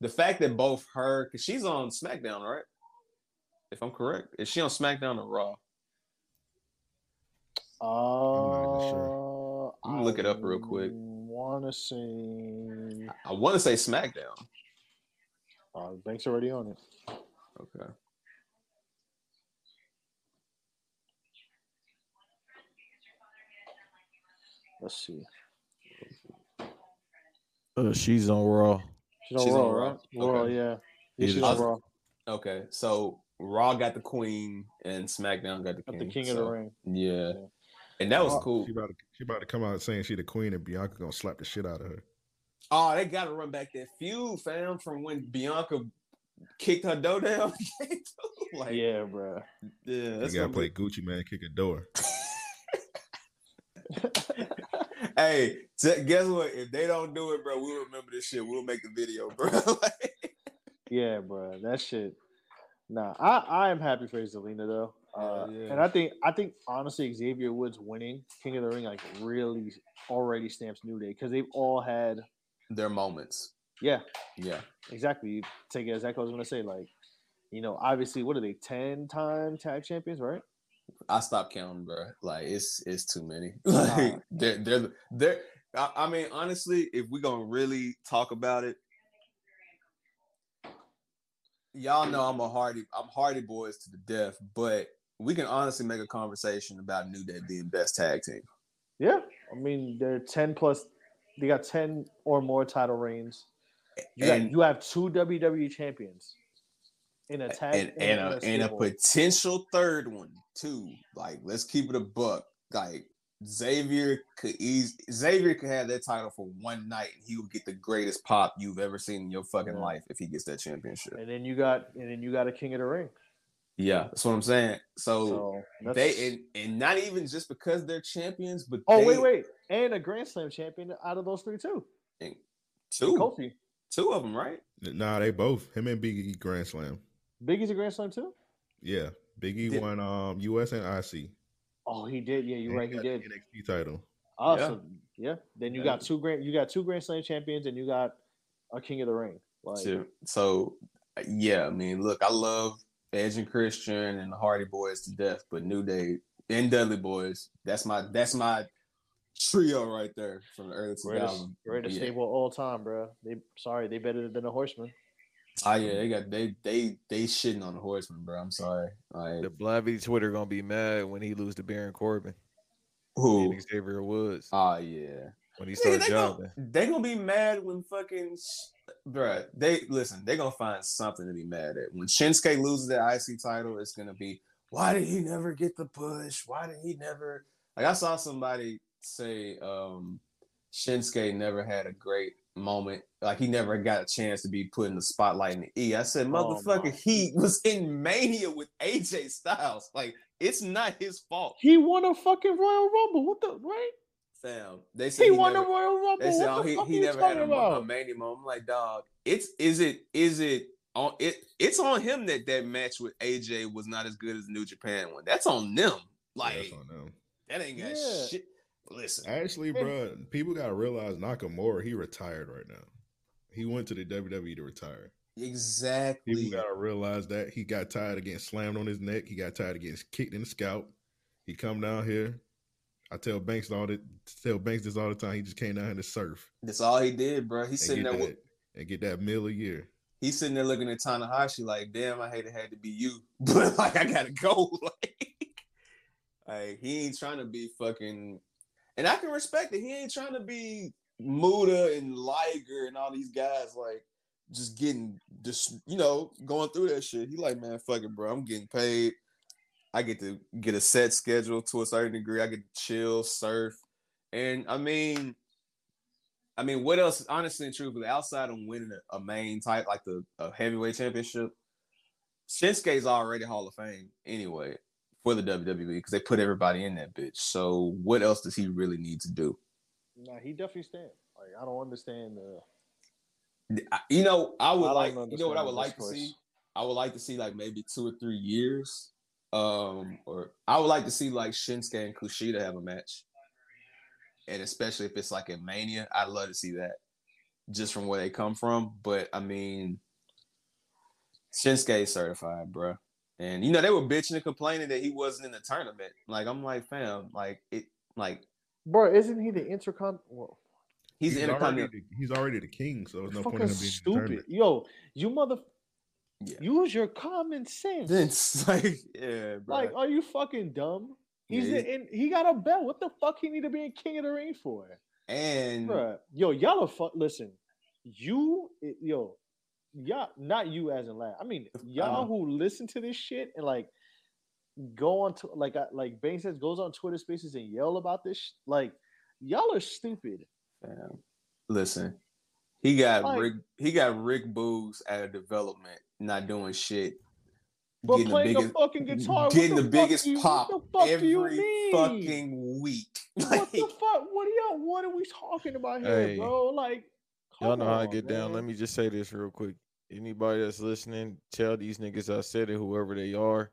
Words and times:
the 0.00 0.08
fact 0.08 0.40
that 0.40 0.56
both 0.56 0.84
her 0.94 1.24
because 1.24 1.44
she's 1.44 1.64
on 1.64 1.90
SmackDown, 1.90 2.42
right? 2.42 2.64
If 3.72 3.82
I'm 3.82 3.90
correct, 3.90 4.28
is 4.38 4.48
she 4.48 4.60
on 4.60 4.70
SmackDown 4.70 5.18
or 5.18 5.28
Raw? 5.28 5.54
Uh, 7.80 9.70
I'm 9.84 9.92
gonna 9.92 10.04
look 10.04 10.18
it 10.18 10.26
up 10.26 10.38
real 10.42 10.60
quick. 10.60 10.92
Want 11.46 11.64
to 11.64 11.72
say? 11.72 13.06
I 13.24 13.32
want 13.32 13.54
to 13.54 13.60
say 13.60 13.74
SmackDown. 13.74 14.34
Uh, 15.76 15.92
Banks 16.04 16.26
already 16.26 16.50
on 16.50 16.66
it. 16.66 16.78
Okay. 17.60 17.88
Let's 24.80 25.06
see. 25.06 25.22
Uh, 27.76 27.92
she's 27.92 28.30
on 28.30 28.44
Raw. 28.44 28.80
She's 29.28 29.38
on 29.38 29.44
She's 29.44 29.52
Raw, 29.54 29.60
on 29.68 29.74
Raw? 29.74 29.88
right? 29.90 29.98
Raw, 30.14 30.26
Okay. 30.42 30.54
yeah. 30.54 30.62
Yeah, 30.62 30.76
Yeah, 31.18 31.26
she's 31.26 31.34
the- 31.36 31.46
on 31.46 31.58
Raw. 31.58 31.76
Okay, 32.28 32.64
so 32.70 33.22
Raw 33.38 33.74
got 33.74 33.94
the 33.94 34.00
Queen 34.00 34.64
and 34.84 35.06
SmackDown 35.06 35.62
got 35.64 35.76
the 35.76 35.82
Got 35.82 35.92
King. 35.92 35.98
the 35.98 36.06
King 36.06 36.28
of 36.30 36.36
the 36.36 36.44
Ring. 36.44 36.70
Yeah, 36.84 37.32
and 38.00 38.10
that 38.12 38.24
was 38.24 38.42
cool. 38.42 38.66
She 39.16 39.24
about 39.24 39.34
to, 39.34 39.40
she 39.40 39.40
about 39.40 39.40
to 39.40 39.46
come 39.46 39.64
out 39.64 39.82
saying 39.82 40.02
she 40.04 40.14
the 40.14 40.22
queen, 40.22 40.52
and 40.54 40.62
Bianca 40.64 40.96
gonna 40.98 41.12
slap 41.12 41.38
the 41.38 41.44
shit 41.44 41.66
out 41.66 41.80
of 41.80 41.86
her. 41.88 42.02
Oh, 42.70 42.94
they 42.94 43.04
got 43.04 43.24
to 43.26 43.32
run 43.32 43.50
back 43.50 43.72
that 43.74 43.86
feud, 43.98 44.40
fam, 44.40 44.78
from 44.78 45.02
when 45.02 45.20
Bianca 45.20 45.80
kicked 46.58 46.84
her 46.84 46.96
door 46.96 47.20
down. 47.20 47.52
like, 48.54 48.74
Yeah, 48.74 49.04
bro. 49.04 49.40
yeah, 49.84 49.94
You 49.94 50.20
gotta 50.20 50.32
gonna 50.32 50.52
play 50.52 50.68
be- 50.68 50.74
Gucci 50.74 51.04
Mane, 51.04 51.24
kick 51.28 51.40
a 51.44 51.48
door. 51.48 51.86
Hey, 55.16 55.58
t- 55.78 56.02
guess 56.04 56.26
what? 56.26 56.52
If 56.52 56.70
they 56.70 56.86
don't 56.86 57.14
do 57.14 57.32
it, 57.32 57.42
bro, 57.42 57.58
we'll 57.58 57.84
remember 57.86 58.10
this 58.12 58.26
shit. 58.26 58.46
We'll 58.46 58.62
make 58.64 58.82
the 58.82 58.90
video, 58.94 59.30
bro. 59.30 59.48
Like, 59.82 60.24
Yeah, 60.90 61.20
bro. 61.20 61.58
That 61.62 61.80
shit. 61.80 62.14
Nah, 62.90 63.14
I 63.18 63.38
I 63.38 63.70
am 63.70 63.80
happy 63.80 64.08
for 64.08 64.20
Zelina 64.22 64.66
though. 64.66 64.92
Uh, 65.16 65.46
yeah. 65.50 65.72
And 65.72 65.80
I 65.80 65.88
think 65.88 66.12
I 66.22 66.30
think 66.32 66.52
honestly 66.68 67.12
Xavier 67.14 67.52
Woods 67.52 67.78
winning 67.80 68.22
King 68.42 68.56
of 68.58 68.64
the 68.64 68.68
Ring 68.68 68.84
like 68.84 69.00
really 69.20 69.72
already 70.10 70.48
stamps 70.48 70.80
New 70.84 70.98
Day 71.00 71.08
because 71.08 71.30
they've 71.30 71.46
all 71.54 71.80
had 71.80 72.20
Their 72.70 72.90
moments. 72.90 73.54
yeah 73.80 74.00
Yeah. 74.36 74.60
exactly. 74.90 75.30
You 75.30 75.42
take 75.72 75.86
it 75.86 75.92
exactly 75.92 76.20
what 76.22 76.24
I 76.24 76.26
was 76.26 76.32
gonna 76.32 76.44
say 76.44 76.62
like 76.62 76.88
you 77.50 77.62
know 77.62 77.78
obviously 77.80 78.22
what 78.22 78.36
are 78.36 78.40
they 78.40 78.54
ten 78.62 79.08
time 79.08 79.56
tag 79.56 79.84
champions 79.84 80.20
right? 80.20 80.42
I 81.08 81.20
stopped 81.20 81.52
counting, 81.52 81.84
bro. 81.84 82.06
Like 82.22 82.44
it's 82.46 82.82
it's 82.86 83.04
too 83.04 83.22
many. 83.22 83.54
Like 83.64 84.20
they're 84.30 84.58
they're 84.58 84.92
they're. 85.10 85.40
I, 85.74 85.90
I 85.96 86.10
mean, 86.10 86.26
honestly, 86.32 86.88
if 86.92 87.06
we're 87.10 87.20
gonna 87.20 87.44
really 87.44 87.96
talk 88.08 88.30
about 88.30 88.64
it, 88.64 88.76
y'all 91.74 92.08
know 92.10 92.22
I'm 92.22 92.40
a 92.40 92.48
hardy. 92.48 92.84
I'm 92.96 93.08
hardy 93.08 93.40
boys 93.40 93.78
to 93.78 93.90
the 93.90 93.98
death. 93.98 94.36
But 94.54 94.88
we 95.18 95.34
can 95.34 95.46
honestly 95.46 95.86
make 95.86 96.00
a 96.00 96.06
conversation 96.06 96.78
about 96.78 97.08
New 97.10 97.24
Day 97.24 97.38
being 97.48 97.68
best 97.68 97.96
tag 97.96 98.22
team. 98.22 98.42
Yeah, 98.98 99.20
I 99.52 99.56
mean 99.58 99.96
they're 99.98 100.18
ten 100.20 100.54
plus. 100.54 100.84
They 101.38 101.46
got 101.48 101.64
ten 101.64 102.06
or 102.24 102.40
more 102.40 102.64
title 102.64 102.96
reigns. 102.96 103.46
You, 104.16 104.26
got, 104.26 104.38
And- 104.38 104.50
you 104.50 104.60
have 104.60 104.80
two 104.80 105.08
WWE 105.10 105.70
champions 105.70 106.34
in 107.28 107.42
a 107.42 107.48
tag 107.48 107.74
and 107.74 107.88
in 107.96 108.18
and 108.18 108.34
a, 108.34 108.44
and 108.46 108.62
a 108.62 108.68
potential 108.68 109.66
third 109.72 110.10
one 110.12 110.30
too. 110.54 110.90
Like, 111.14 111.40
let's 111.42 111.64
keep 111.64 111.90
it 111.90 111.96
a 111.96 112.00
buck. 112.00 112.44
Like 112.72 113.06
Xavier 113.46 114.20
could 114.38 114.56
ease 114.58 114.96
Xavier 115.10 115.54
could 115.54 115.68
have 115.68 115.88
that 115.88 116.04
title 116.04 116.30
for 116.30 116.46
one 116.60 116.88
night, 116.88 117.10
and 117.14 117.24
he 117.26 117.36
would 117.36 117.50
get 117.50 117.64
the 117.64 117.72
greatest 117.72 118.24
pop 118.24 118.54
you've 118.58 118.78
ever 118.78 118.98
seen 118.98 119.22
in 119.22 119.30
your 119.30 119.44
fucking 119.44 119.74
Yeah. 119.74 119.80
life 119.80 120.02
if 120.08 120.18
he 120.18 120.26
gets 120.26 120.44
that 120.44 120.58
championship. 120.60 121.14
and 121.18 121.28
then 121.28 121.44
you 121.44 121.54
got 121.54 121.88
and 121.94 122.10
then 122.10 122.22
you 122.22 122.32
got 122.32 122.48
a 122.48 122.52
King 122.52 122.74
of 122.74 122.80
the 122.80 122.86
Ring. 122.86 123.08
Yeah, 123.78 124.04
that's 124.04 124.24
what 124.24 124.32
I'm 124.32 124.42
saying. 124.42 124.78
So, 124.96 125.62
So 125.84 125.92
they 125.92 126.28
and, 126.28 126.40
and 126.54 126.78
not 126.78 126.96
even 126.98 127.26
just 127.26 127.48
because 127.48 127.84
they're 127.84 128.00
champions, 128.00 128.64
but 128.64 128.80
oh 128.88 128.98
they, 129.00 129.06
wait 129.06 129.20
wait 129.20 129.44
and 129.68 129.92
a 129.94 129.98
Grand 129.98 130.26
Slam 130.28 130.48
champion 130.50 130.92
out 131.04 131.18
of 131.18 131.24
those 131.26 131.42
three 131.42 131.58
too. 131.58 131.84
and 132.20 132.34
two 132.90 133.14
Kofi, 133.16 133.52
two 133.90 134.12
of 134.12 134.22
them, 134.22 134.34
right? 134.36 134.60
Nah, 134.80 135.18
they 135.18 135.30
both 135.30 135.72
him 135.74 135.88
and 135.88 136.00
Biggie 136.02 136.38
Grand 136.38 136.66
Slam. 136.66 136.98
Biggie's 137.44 137.68
a 137.70 137.74
Grand 137.74 137.92
Slam 137.92 138.10
too. 138.10 138.32
Yeah, 138.80 139.10
Big 139.38 139.58
E 139.58 139.68
Did- 139.68 139.82
won 139.82 140.00
um 140.00 140.40
US 140.40 140.72
and 140.72 140.82
IC. 140.82 141.30
Oh, 141.86 142.04
he 142.06 142.20
did. 142.20 142.46
Yeah, 142.46 142.56
you're 142.56 142.70
And 142.72 142.78
right. 142.80 142.88
He 142.88 142.94
got 142.96 143.02
did. 143.04 143.22
the 143.22 143.28
NXT 143.60 143.66
title. 143.66 144.02
Awesome. 144.38 144.82
Yeah. 145.16 145.36
Then 145.54 145.72
you 145.74 145.80
Yeah. 145.80 145.84
got 145.84 146.00
two 146.00 146.18
grand. 146.18 146.42
You 146.44 146.52
got 146.52 146.68
two 146.68 146.82
Grand 146.82 147.04
Slam 147.04 147.22
champions, 147.22 147.66
and 147.66 147.76
you 147.76 147.86
got 147.86 148.12
a 148.72 148.80
King 148.80 149.02
of 149.02 149.06
the 149.06 149.14
Ring. 149.14 149.38
Like, 149.62 149.84
Shit. 149.84 150.06
So 150.24 150.76
yeah, 151.28 151.66
I 151.66 151.70
mean, 151.70 152.02
look, 152.02 152.22
I 152.22 152.30
love 152.32 152.78
Edge 153.12 153.36
and 153.38 153.50
Christian 153.50 154.18
and 154.18 154.32
the 154.32 154.36
Hardy 154.36 154.64
Boys 154.64 155.02
to 155.02 155.12
death, 155.14 155.40
but 155.50 155.64
New 155.64 155.82
Day 155.82 156.18
and 156.50 156.70
Dudley 156.70 156.96
Boys, 156.96 157.50
that's 157.64 157.84
my 157.86 158.02
that's 158.12 158.34
my 158.34 158.64
trio 159.38 159.84
right 159.84 160.10
there 160.16 160.40
from 160.56 160.68
the 160.70 160.74
early 160.74 160.94
2000s. 160.94 161.04
greatest, 161.04 161.46
greatest 161.66 161.94
yeah. 161.96 162.02
stable 162.02 162.24
of 162.24 162.30
all 162.30 162.50
time, 162.50 162.82
bro. 162.84 163.08
They 163.24 163.36
sorry, 163.56 163.88
they 163.88 163.98
better 163.98 164.28
than 164.28 164.44
the 164.44 164.50
Horsemen. 164.50 164.92
Oh 165.64 165.74
yeah, 165.74 165.94
they 165.94 166.08
got 166.08 166.30
they 166.30 166.54
they 166.62 166.98
they 167.08 167.24
shitting 167.24 167.62
on 167.62 167.74
the 167.74 167.80
Horsemen, 167.80 168.24
bro. 168.24 168.38
I'm 168.38 168.50
sorry. 168.50 168.90
Like 169.12 169.42
The 169.42 169.50
Blavity 169.50 170.02
Twitter 170.02 170.30
gonna 170.30 170.46
be 170.46 170.62
mad 170.62 171.04
when 171.06 171.22
he 171.22 171.34
lose 171.34 171.54
to 171.56 171.62
Baron 171.62 171.92
Corbin. 171.94 172.34
who? 173.14 173.52
and 173.52 173.62
Xavier 173.62 174.02
Woods 174.02 174.48
Oh 174.52 174.76
yeah. 174.78 175.30
when 175.56 175.68
he 175.70 175.74
Nigga, 175.74 175.78
started 175.78 176.02
jobbing. 176.08 176.50
they 176.58 176.86
gonna 176.86 177.02
be 177.02 177.14
mad 177.14 177.64
when 177.64 177.82
fucking 177.84 178.36
bruh. 179.08 179.46
They 179.54 179.82
listen. 179.88 180.22
they're 180.24 180.36
gonna 180.36 180.50
find 180.50 180.84
something 180.84 181.26
to 181.26 181.32
be 181.32 181.44
mad 181.44 181.76
at. 181.76 181.94
When 181.94 182.08
Shinsuke 182.08 182.60
loses 182.60 182.88
the 182.88 182.96
IC 182.96 183.40
title, 183.42 183.78
it's 183.78 183.92
gonna 183.92 184.14
be 184.14 184.40
why 184.70 184.94
did 184.94 185.06
he 185.06 185.20
never 185.20 185.52
get 185.52 185.76
the 185.76 185.86
push? 185.86 186.42
Why 186.46 186.66
did 186.66 186.76
he 186.82 186.94
never? 186.94 187.46
Like 187.76 187.86
I 187.86 187.92
saw 187.92 188.16
somebody 188.16 188.78
say, 189.00 189.58
um, 189.60 190.18
Shinsuke 190.72 191.34
never 191.34 191.64
had 191.64 191.86
a 191.86 191.92
great 191.92 192.32
moment. 192.56 193.02
Like 193.22 193.38
he 193.38 193.46
never 193.46 193.78
got 193.78 194.02
a 194.02 194.06
chance 194.06 194.42
to 194.42 194.48
be 194.48 194.64
put 194.64 194.88
in 194.88 194.94
the 194.96 195.02
spotlight 195.02 195.54
in 195.54 195.60
the 195.60 195.70
E. 195.80 195.94
I 195.94 196.02
said, 196.02 196.26
Oh, 196.26 196.30
motherfucker, 196.30 196.84
my. 196.84 196.98
he 197.04 197.32
was 197.34 197.60
in 197.64 198.02
Mania 198.02 198.50
with 198.50 198.68
AJ 198.82 199.30
Styles. 199.30 199.90
Like 199.94 200.14
it's 200.40 200.62
not 200.62 200.96
his 200.98 201.20
fault, 201.30 201.56
He 201.60 201.78
won 201.78 202.04
a 202.04 202.14
fucking 202.14 202.56
Royal 202.58 202.90
Rumble. 202.90 203.26
What 203.26 203.40
the 203.40 203.58
right? 203.62 203.90
Fam. 204.42 204.80
They 204.94 205.10
said 205.10 205.24
He, 205.24 205.30
he 205.32 205.36
won 205.38 205.52
never- 205.52 205.64
the 205.64 205.70
Royal 205.70 205.94
Rumble. 206.00 206.16
They 206.20 206.32
said, 206.32 206.46
what 206.46 206.58
"Oh, 206.58 206.62
the 206.62 206.68
he, 206.70 206.76
fuck 206.76 206.86
he 206.88 206.92
are 206.94 206.96
you 207.00 207.04
never 207.06 207.20
had 207.20 207.26
talking 207.34 207.42
a, 207.42 207.46
mo- 207.46 207.54
a 207.54 207.66
about? 207.76 207.86
mania 207.86 208.14
moment." 208.14 208.38
I'm 208.40 208.44
like, 208.46 208.66
dog, 208.66 209.02
it's 209.24 209.48
is 209.58 209.80
it 209.80 210.00
is 210.12 210.40
it 210.40 210.68
on 210.94 211.12
it? 211.18 211.36
It's 211.58 211.78
on 211.80 212.00
him 212.00 212.26
that 212.26 212.46
that 212.46 212.66
match 212.66 213.00
with 213.00 213.18
AJ 213.18 213.72
was 213.72 213.86
not 213.86 214.06
as 214.06 214.16
good 214.16 214.36
as 214.36 214.46
the 214.46 214.52
New 214.52 214.64
Japan 214.64 215.12
one. 215.12 215.24
That's 215.26 215.46
on 215.46 215.74
them. 215.74 215.94
Like 216.34 216.54
That's 216.56 216.72
on 216.72 216.86
them. 216.88 217.12
that 217.48 217.62
ain't 217.62 217.78
got 217.78 217.90
Yeah. 217.96 218.26
shit. 218.26 218.44
Listen, 218.90 219.28
Actually, 219.28 219.72
bro, 219.72 220.16
people 220.30 220.54
gotta 220.54 220.72
realize 220.74 221.16
Nakamura, 221.16 221.82
he 221.82 221.94
retired 221.94 222.48
right 222.48 222.68
now. 222.68 222.84
He 223.50 223.64
went 223.64 223.88
to 223.88 223.94
the 223.94 224.04
WWE 224.04 224.54
to 224.54 224.62
retire. 224.62 225.10
exactly. 225.36 226.34
People 226.34 226.50
gotta 226.58 226.74
realize 226.74 227.26
that 227.28 227.50
he 227.50 227.64
got 227.64 227.90
tired 227.90 228.18
of 228.18 228.24
getting 228.24 228.38
slammed 228.38 228.76
on 228.76 228.86
his 228.86 229.00
neck. 229.00 229.24
He 229.26 229.34
got 229.34 229.54
tired 229.56 229.76
of 229.76 229.82
getting 229.82 229.98
kicked 230.12 230.34
in 230.34 230.40
the 230.42 230.46
scalp. 230.46 230.88
He 231.46 231.54
come 231.54 231.80
down 231.80 232.06
here. 232.06 232.40
I 233.10 233.16
tell 233.16 233.38
Banks 233.40 233.70
all 233.70 233.86
that. 233.86 234.00
Tell 234.42 234.58
Banks 234.58 234.84
this 234.84 234.96
all 234.96 235.08
the 235.08 235.14
time. 235.14 235.34
He 235.34 235.42
just 235.42 235.56
came 235.56 235.74
down 235.74 235.86
here 235.86 235.94
to 235.94 236.02
surf 236.02 236.44
That's 236.62 236.80
all 236.80 237.00
he 237.00 237.12
did, 237.12 237.48
bro. 237.48 237.66
He's 237.66 237.86
sitting 237.86 238.04
there. 238.04 238.12
that, 238.12 238.20
with- 238.20 238.36
and 238.74 238.88
get 238.88 239.00
that 239.02 239.20
meal 239.20 239.46
a 239.46 239.50
year. 239.50 239.88
He's 240.20 240.38
sitting 240.38 240.54
there 240.54 240.64
looking 240.64 240.90
at 240.90 240.98
Tanahashi 240.98 241.60
like, 241.64 241.92
damn, 241.92 242.20
I 242.20 242.28
hate 242.28 242.46
it 242.46 242.52
had 242.52 242.70
to 242.70 242.76
be 242.76 242.88
you, 242.88 243.18
but 243.40 243.76
like 243.78 243.96
I 243.96 244.04
gotta 244.04 244.32
go. 244.32 244.70
Like, 244.82 245.44
like 246.48 246.78
he 246.80 247.06
ain't 247.06 247.18
trying 247.18 247.38
to 247.38 247.44
be 247.44 247.70
fucking, 247.78 248.38
and 248.96 249.06
I 249.08 249.16
can 249.16 249.30
respect 249.30 249.74
it. 249.74 249.80
He 249.80 249.92
ain't 249.94 250.12
trying 250.12 250.34
to 250.34 250.40
be 250.40 250.92
Muda 251.18 251.96
and 251.96 252.14
Liger 252.14 252.86
and 252.86 252.96
all 252.96 253.12
these 253.12 253.30
guys 253.30 253.74
like 253.76 254.04
just 254.52 254.78
getting 254.78 255.18
just 255.42 255.74
you 255.86 255.96
know 255.96 256.30
going 256.44 256.70
through 256.70 256.90
that 256.90 257.02
shit. 257.02 257.28
He 257.28 257.36
like, 257.36 257.60
man, 257.60 257.78
fuck 257.80 258.02
it, 258.02 258.14
bro. 258.14 258.32
I'm 258.32 258.44
getting 258.44 258.68
paid. 258.68 259.14
I 259.96 260.02
get 260.02 260.20
to 260.20 260.38
get 260.60 260.74
a 260.74 260.80
set 260.80 261.14
schedule 261.14 261.62
to 261.62 261.80
a 261.80 261.86
certain 261.86 262.12
degree. 262.12 262.42
I 262.42 262.48
get 262.48 262.60
to 262.60 262.82
chill, 262.82 263.22
surf, 263.22 263.74
and 264.30 264.66
I 264.68 264.76
mean, 264.76 265.34
I 266.58 266.64
mean, 266.64 266.84
what 266.84 266.98
else? 266.98 267.24
Honestly 267.30 267.64
and 267.64 267.74
truthfully, 267.74 268.06
outside 268.06 268.50
of 268.50 268.58
winning 268.58 268.90
a, 268.92 269.16
a 269.16 269.20
main 269.20 269.58
type 269.58 269.86
like 269.88 270.04
the 270.04 270.22
a 270.38 270.52
heavyweight 270.52 270.96
championship, 270.96 271.50
Shinsuke's 272.46 273.06
already 273.06 273.46
Hall 273.46 273.66
of 273.66 273.74
Fame 273.74 274.10
anyway 274.26 274.76
for 275.24 275.34
the 275.34 275.42
WWE 275.42 275.96
because 275.96 276.12
they 276.12 276.20
put 276.20 276.40
everybody 276.40 276.84
in 276.84 276.96
that 276.96 277.14
bitch. 277.14 277.38
So 277.38 277.96
what 278.02 278.22
else 278.22 278.42
does 278.42 278.54
he 278.54 278.66
really 278.66 278.98
need 278.98 279.22
to 279.22 279.32
do? 279.32 279.58
Nah, 280.14 280.40
he 280.42 280.52
definitely 280.52 280.82
stand. 280.82 281.08
Like 281.38 281.60
I 281.60 281.64
don't 281.64 281.80
understand 281.80 282.36
the. 282.36 283.80
You 284.10 284.24
know, 284.24 284.56
I 284.60 284.74
would 284.74 284.88
I 284.88 284.92
like. 284.92 285.14
You 285.14 285.38
know 285.38 285.48
what 285.48 285.56
I 285.56 285.62
would 285.62 285.74
like 285.74 285.96
to 285.96 286.02
see. 286.02 286.34
I 286.74 286.82
would 286.82 286.92
like 286.92 287.14
to 287.14 287.18
see 287.18 287.38
like 287.38 287.56
maybe 287.56 287.82
two 287.82 288.08
or 288.08 288.12
three 288.20 288.36
years, 288.36 289.12
um, 289.56 290.18
or 290.26 290.50
I 290.68 290.78
would 290.78 290.86
like 290.86 291.04
to 291.04 291.10
see 291.10 291.30
like 291.30 291.52
Shinsuke 291.52 292.04
and 292.04 292.14
Kushida 292.14 292.60
have 292.60 292.76
a 292.76 292.80
match, 292.80 293.24
and 294.48 294.62
especially 294.62 295.06
if 295.06 295.16
it's 295.16 295.30
like 295.30 295.48
in 295.48 295.64
Mania, 295.64 296.08
I'd 296.14 296.28
love 296.28 296.48
to 296.48 296.54
see 296.54 296.72
that, 296.72 296.92
just 297.70 297.92
from 297.92 298.06
where 298.06 298.20
they 298.20 298.30
come 298.30 298.54
from. 298.54 298.92
But 299.02 299.28
I 299.32 299.40
mean, 299.40 299.98
Shinsuke 301.54 302.02
is 302.02 302.12
certified, 302.12 302.72
bro, 302.72 302.96
and 303.38 303.64
you 303.64 303.72
know 303.72 303.80
they 303.80 303.90
were 303.90 304.02
bitching 304.02 304.34
and 304.34 304.42
complaining 304.44 304.88
that 304.88 305.02
he 305.02 305.10
wasn't 305.10 305.46
in 305.46 305.52
the 305.52 305.60
tournament. 305.60 306.12
Like 306.28 306.46
I'm 306.46 306.62
like, 306.62 306.86
fam, 306.88 307.30
like 307.32 307.62
it, 307.70 307.84
like 308.16 308.42
Bro, 308.86 309.14
isn't 309.14 309.40
he 309.40 309.50
the 309.50 309.62
intercon? 309.62 310.18
Well, 310.28 310.58
he's, 311.18 311.32
He's 311.32 311.40
the 311.40 311.50
already, 311.50 311.82
intercontinental. 311.82 312.00
the, 312.10 312.16
he's 312.16 312.30
already 312.30 312.58
the 312.60 312.68
king, 312.68 313.06
so 313.06 313.22
there's 313.22 313.34
no 313.34 313.42
point 313.42 313.62
in 313.62 313.68
him 313.68 313.68
being 313.68 313.78
in 313.78 313.80
the 313.80 313.86
stupid. 313.86 314.18
tournament. 314.18 314.48
Yo, 314.48 314.84
you 315.14 315.30
mother. 315.30 315.56
Yeah. 316.44 316.58
Use 316.60 316.92
your 316.94 317.06
common 317.06 317.66
sense. 317.66 318.10
It's 318.10 318.68
like, 318.68 318.98
yeah, 319.14 319.56
bro. 319.56 319.76
Like, 319.76 319.92
are 319.94 320.08
you 320.08 320.22
fucking 320.22 320.72
dumb? 320.72 321.16
He's 321.48 321.68
Yeah, 321.68 321.78
in, 321.78 322.08
he 322.12 322.28
got 322.28 322.48
a 322.48 322.58
belt. 322.58 322.84
What 322.84 323.00
the 323.00 323.08
fuck 323.20 323.38
he 323.40 323.48
need 323.48 323.62
to 323.62 323.70
be 323.70 323.84
in 323.84 323.92
King 323.92 324.18
of 324.18 324.24
the 324.24 324.32
Ring 324.32 324.52
for? 324.54 324.98
and 325.28 325.88
Bruh, 325.88 326.18
yo, 326.34 326.50
y'all 326.50 326.80
are 326.80 326.88
fuck. 326.88 327.12
Listen, 327.14 327.52
you, 328.04 328.70
eh, 328.84 328.92
yo, 329.00 329.36
y'all, 329.94 330.28
not 330.36 330.66
you 330.68 330.90
as 330.92 331.08
in 331.08 331.16
last. 331.16 331.36
I 331.40 331.44
mean, 331.44 331.66
y'all 331.84 332.26
who 332.26 332.50
listen 332.50 332.86
to 332.88 333.00
this 333.00 333.16
shit 333.16 333.52
and 333.56 333.64
like 333.64 333.88
go 334.94 335.22
on 335.22 335.34
to 335.34 335.48
like, 335.54 335.74
I, 335.76 335.84
like 335.92 336.20
Bane 336.20 336.38
says, 336.40 336.58
goes 336.58 336.78
on 336.78 336.92
Twitter 336.92 337.18
Spaces 337.18 337.54
and 337.54 337.66
yell 337.72 337.96
about 337.96 338.22
this. 338.24 338.38
sh- 338.38 338.50
Like, 338.66 338.92
y'all 339.40 339.72
are 339.74 339.80
stupid. 339.80 340.44
Fam, 340.82 341.18
Listen, 341.68 342.14
he 342.82 342.96
got 342.96 343.24
Like- 343.24 343.40
Rick. 343.40 343.52
He 343.78 343.92
got 343.92 344.22
Rick 344.22 344.46
Boogs 344.54 345.02
out 345.08 345.24
of 345.24 345.32
development, 345.32 346.00
not 346.20 346.46
doing 346.46 346.72
shit. 346.72 347.20
But 348.04 348.18
getting 348.18 348.30
playing 348.30 348.52
the 348.52 348.58
a 348.58 348.62
biggest, 348.62 348.78
fucking 348.78 349.04
guitar, 349.06 349.34
what 349.44 349.52
getting 349.52 349.74
the 349.76 349.82
the, 349.82 349.90
fuck 349.90 350.08
biggest 350.08 350.26
you- 350.26 350.40
pop 350.40 350.70
what 350.70 350.82
the 350.92 350.98
fuck 350.98 351.08
every 351.08 351.26
do 351.28 351.32
you 351.32 351.44
mean? 351.50 351.92
fucking 351.92 352.80
week. 352.82 353.18
What 353.34 353.72
the 353.72 353.78
fuck? 353.80 354.26
What 354.32 354.46
are 354.46 354.50
y'all? 354.70 354.78
What 354.86 355.04
are 355.04 355.14
we 355.14 355.24
talking 355.24 355.74
about 355.76 356.00
here, 356.02 356.26
Hey, 356.28 356.36
bro? 356.36 356.66
Like, 356.70 357.04
Y'all 357.60 357.70
come 357.70 357.78
know 357.80 357.84
how 357.86 357.98
to 358.02 358.06
on, 358.06 358.10
get 358.10 358.26
down. 358.28 358.52
Let 358.52 358.64
me 358.64 358.74
just 358.74 358.94
say 358.94 359.08
this 359.08 359.32
real 359.32 359.50
quick. 359.50 359.74
Anybody 360.10 360.62
that's 360.62 360.78
listening, 360.80 361.36
tell 361.52 361.76
these 361.76 361.98
niggas 361.98 362.34
I 362.34 362.40
said 362.42 362.70
it, 362.70 362.76
whoever 362.76 363.14
they 363.14 363.34
are. 363.34 363.72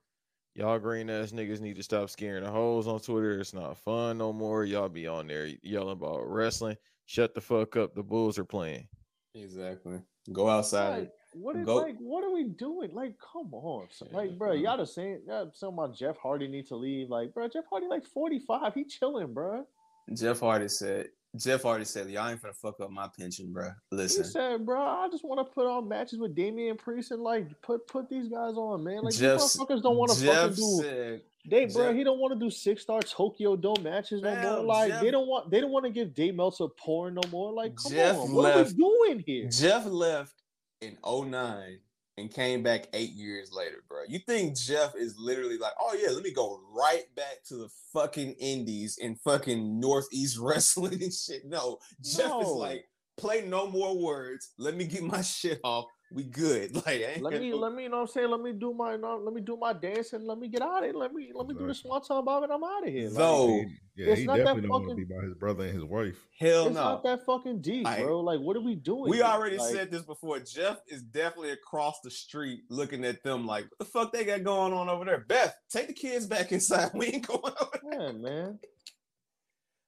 Y'all 0.56 0.80
green 0.80 1.10
ass 1.10 1.32
niggas 1.32 1.62
need 1.62 1.76
to 1.76 1.84
stop 1.84 2.10
scaring 2.10 2.44
the 2.44 2.50
hoes 2.52 2.88
on 2.88 3.00
Twitter. 3.02 3.40
It's 3.40 3.54
not 3.54 3.78
fun 3.78 4.18
no 4.18 4.34
more. 4.34 4.66
Y'all 4.66 4.90
be 4.90 5.08
on 5.08 5.28
there 5.28 5.50
yelling 5.62 5.92
about 5.94 6.28
wrestling. 6.28 6.78
Shut 7.06 7.34
the 7.36 7.42
fuck 7.42 7.76
up. 7.76 7.96
The 7.96 8.04
Bulls 8.04 8.38
are 8.40 8.46
playing. 8.46 8.88
exactly. 9.36 10.00
Go 10.32 10.48
outside. 10.50 11.00
Like, 11.00 11.12
what 11.34 11.56
is 11.58 11.66
Go- 11.66 11.78
like? 11.78 11.98
What 12.00 12.24
are 12.24 12.32
we 12.32 12.46
doing? 12.46 12.94
Like, 12.94 13.16
come 13.20 13.54
on, 13.54 13.88
so- 13.92 14.08
Yeah, 14.10 14.18
like, 14.18 14.38
bro, 14.38 14.54
man. 14.54 14.62
y'all 14.62 14.78
just 14.78 14.96
saying, 14.96 15.22
y'all 15.28 15.52
saying 15.54 15.74
about 15.74 15.96
Jeff 15.98 16.16
Hardy 16.18 16.48
need 16.48 16.68
to 16.68 16.76
leave. 16.76 17.10
Like, 17.10 17.34
bro, 17.34 17.48
Jeff 17.50 17.66
Hardy 17.70 17.88
like 17.88 18.06
forty 18.06 18.40
five. 18.40 18.74
He 18.74 18.86
chilling, 18.86 19.34
bro. 19.34 19.66
Jeff 20.14 20.40
Hardy 20.40 20.68
said. 20.70 21.10
Jeff 21.36 21.64
Hardy 21.64 21.84
said, 21.84 22.12
"Y'all 22.12 22.30
ain't 22.30 22.40
gonna 22.44 22.54
fuck 22.54 22.80
up 22.80 22.92
my 22.92 23.10
pension, 23.20 23.52
bro. 23.52 23.72
Listen." 23.92 24.18
He 24.18 24.20
Listen, 24.20 24.32
said, 24.32 24.66
bro, 24.68 24.80
I 24.80 25.08
just 25.10 25.26
want 25.26 25.40
to 25.46 25.52
put 25.52 25.66
on 25.66 25.88
matches 25.90 26.20
with 26.20 26.36
Damian 26.36 26.78
Priest 26.78 27.10
and 27.10 27.24
like 27.24 27.48
put 27.64 27.88
put 27.88 28.08
these 28.08 28.28
guys 28.30 28.54
on, 28.56 28.84
man. 28.84 29.02
Like, 29.02 29.16
Jeff. 29.16 29.40
these 29.42 29.58
motherfuckers 29.58 29.82
don't 29.82 29.98
want 29.98 30.12
to 30.12 30.26
fucking 30.26 30.54
do. 30.56 30.80
said, 30.84 31.22
They, 31.46 31.66
bro, 31.66 31.94
he 31.94 32.04
don't 32.04 32.20
want 32.20 32.34
to 32.34 32.40
do 32.40 32.50
six 32.50 32.84
star 32.84 33.02
Tokyo 33.02 33.56
Dome 33.56 33.84
matches 33.84 34.22
no 34.22 34.34
more. 34.36 34.64
Like, 34.64 34.90
Jeff- 34.90 35.02
they 35.02 35.12
don't 35.12 35.28
want 35.28 35.52
they 35.52 35.60
don't 35.60 35.72
want 35.72 35.86
to 35.86 35.92
give 35.92 36.14
Dave 36.14 36.36
Meltzer 36.36 36.68
porn 36.68 37.16
no 37.16 37.22
more. 37.32 37.52
Like, 37.52 37.76
come 37.76 37.92
Jeff 37.92 38.18
on, 38.18 38.34
what 38.34 38.56
are 38.56 38.64
we 38.64 38.74
doing 38.74 39.24
here? 39.26 39.50
Jeff 39.50 39.86
left 39.86 40.42
in 40.82 40.98
09 41.06 41.80
and 42.18 42.32
came 42.32 42.64
back 42.64 42.88
eight 42.94 43.12
years 43.12 43.52
later, 43.52 43.84
bro. 43.90 44.02
You 44.08 44.20
think 44.20 44.56
Jeff 44.56 44.96
is 44.96 45.18
literally 45.18 45.58
like, 45.58 45.74
oh 45.80 45.98
yeah, 46.00 46.12
let 46.12 46.24
me 46.24 46.32
go 46.32 46.62
right 46.72 47.04
back 47.16 47.44
to 47.48 47.56
the 47.56 47.70
fucking 47.92 48.34
indies 48.40 49.00
and 49.02 49.20
fucking 49.20 49.80
Northeast 49.80 50.38
wrestling 50.42 51.02
and 51.02 51.14
shit. 51.14 51.46
No, 51.46 51.80
Jeff 52.02 52.32
is 52.42 52.48
like, 52.48 52.86
play 53.18 53.46
no 53.46 53.68
more 53.68 53.98
words. 53.98 54.52
Let 54.58 54.76
me 54.76 54.86
get 54.86 55.04
my 55.04 55.22
shit 55.22 55.60
off. 55.64 55.86
We 56.14 56.24
good. 56.24 56.76
Like, 56.86 57.22
Let 57.22 57.34
me 57.42 57.50
no- 57.50 57.58
let 57.58 57.74
me 57.74 57.84
you 57.84 57.90
know 57.90 57.98
what 57.98 58.02
I'm 58.04 58.08
saying. 58.08 58.30
Let 58.30 58.42
me 58.42 58.54
do 58.54 58.72
my 58.74 58.96
no, 58.96 59.18
let 59.18 59.34
me 59.34 59.42
do 59.42 59.58
my 59.58 59.74
dance 59.74 60.14
and 60.14 60.26
let 60.26 60.38
me 60.38 60.48
get 60.48 60.62
out 60.62 60.84
of 60.84 60.90
it. 60.90 60.96
Let 60.96 61.12
me 61.14 61.32
let 61.34 61.48
me 61.48 61.54
do 61.56 61.62
the 61.62 61.70
Exactly. 61.72 61.90
swanton 61.90 62.24
bomb 62.26 62.44
and 62.44 62.54
I'm 62.54 62.64
out 62.64 62.86
of 62.88 62.94
here. 62.94 63.08
Like, 63.10 63.18
Though, 63.18 63.48
He- 63.48 63.76
yeah, 63.96 64.06
It's 64.12 64.20
he 64.22 64.26
not 64.28 64.38
that 64.38 64.44
definitely 64.46 64.62
don't 64.64 64.70
want 64.72 64.84
to 64.84 64.90
fucking- 64.92 65.06
be 65.08 65.14
by 65.16 65.24
his 65.24 65.34
brother 65.36 65.64
and 65.66 65.74
his 65.74 65.84
wife. 65.84 66.28
hell 66.40 66.68
it's 66.68 66.76
no. 66.76 66.84
not 66.84 67.04
that 67.04 67.26
fucking 67.26 67.62
deep, 67.62 67.88
I- 67.88 68.04
bro. 68.04 68.20
Like, 68.22 68.40
what 68.42 68.56
are 68.58 68.62
we 68.62 68.76
doing? 68.76 69.10
We 69.10 69.18
here? 69.18 69.26
already 69.26 69.58
Like, 69.58 69.74
said 69.74 69.90
this 69.92 70.04
before. 70.04 70.40
Jeff 70.40 70.82
is 70.88 71.02
definitely 71.02 71.52
across 71.52 72.00
the 72.02 72.12
street 72.12 72.62
looking 72.70 73.04
at 73.06 73.24
them 73.24 73.46
like, 73.48 73.64
what 73.66 73.80
the 73.80 73.86
fuck 73.86 74.12
they 74.12 74.24
got 74.24 74.44
going 74.44 74.74
on 74.74 74.90
over 74.90 75.06
there? 75.06 75.20
Beth, 75.28 75.56
take 75.70 75.88
the 75.88 75.94
kids 75.94 76.28
back 76.28 76.52
inside. 76.52 76.92
We 76.94 77.08
ain't 77.08 77.28
going 77.28 77.54
over 77.60 77.80
Yeah, 77.92 78.12
man. 78.12 78.60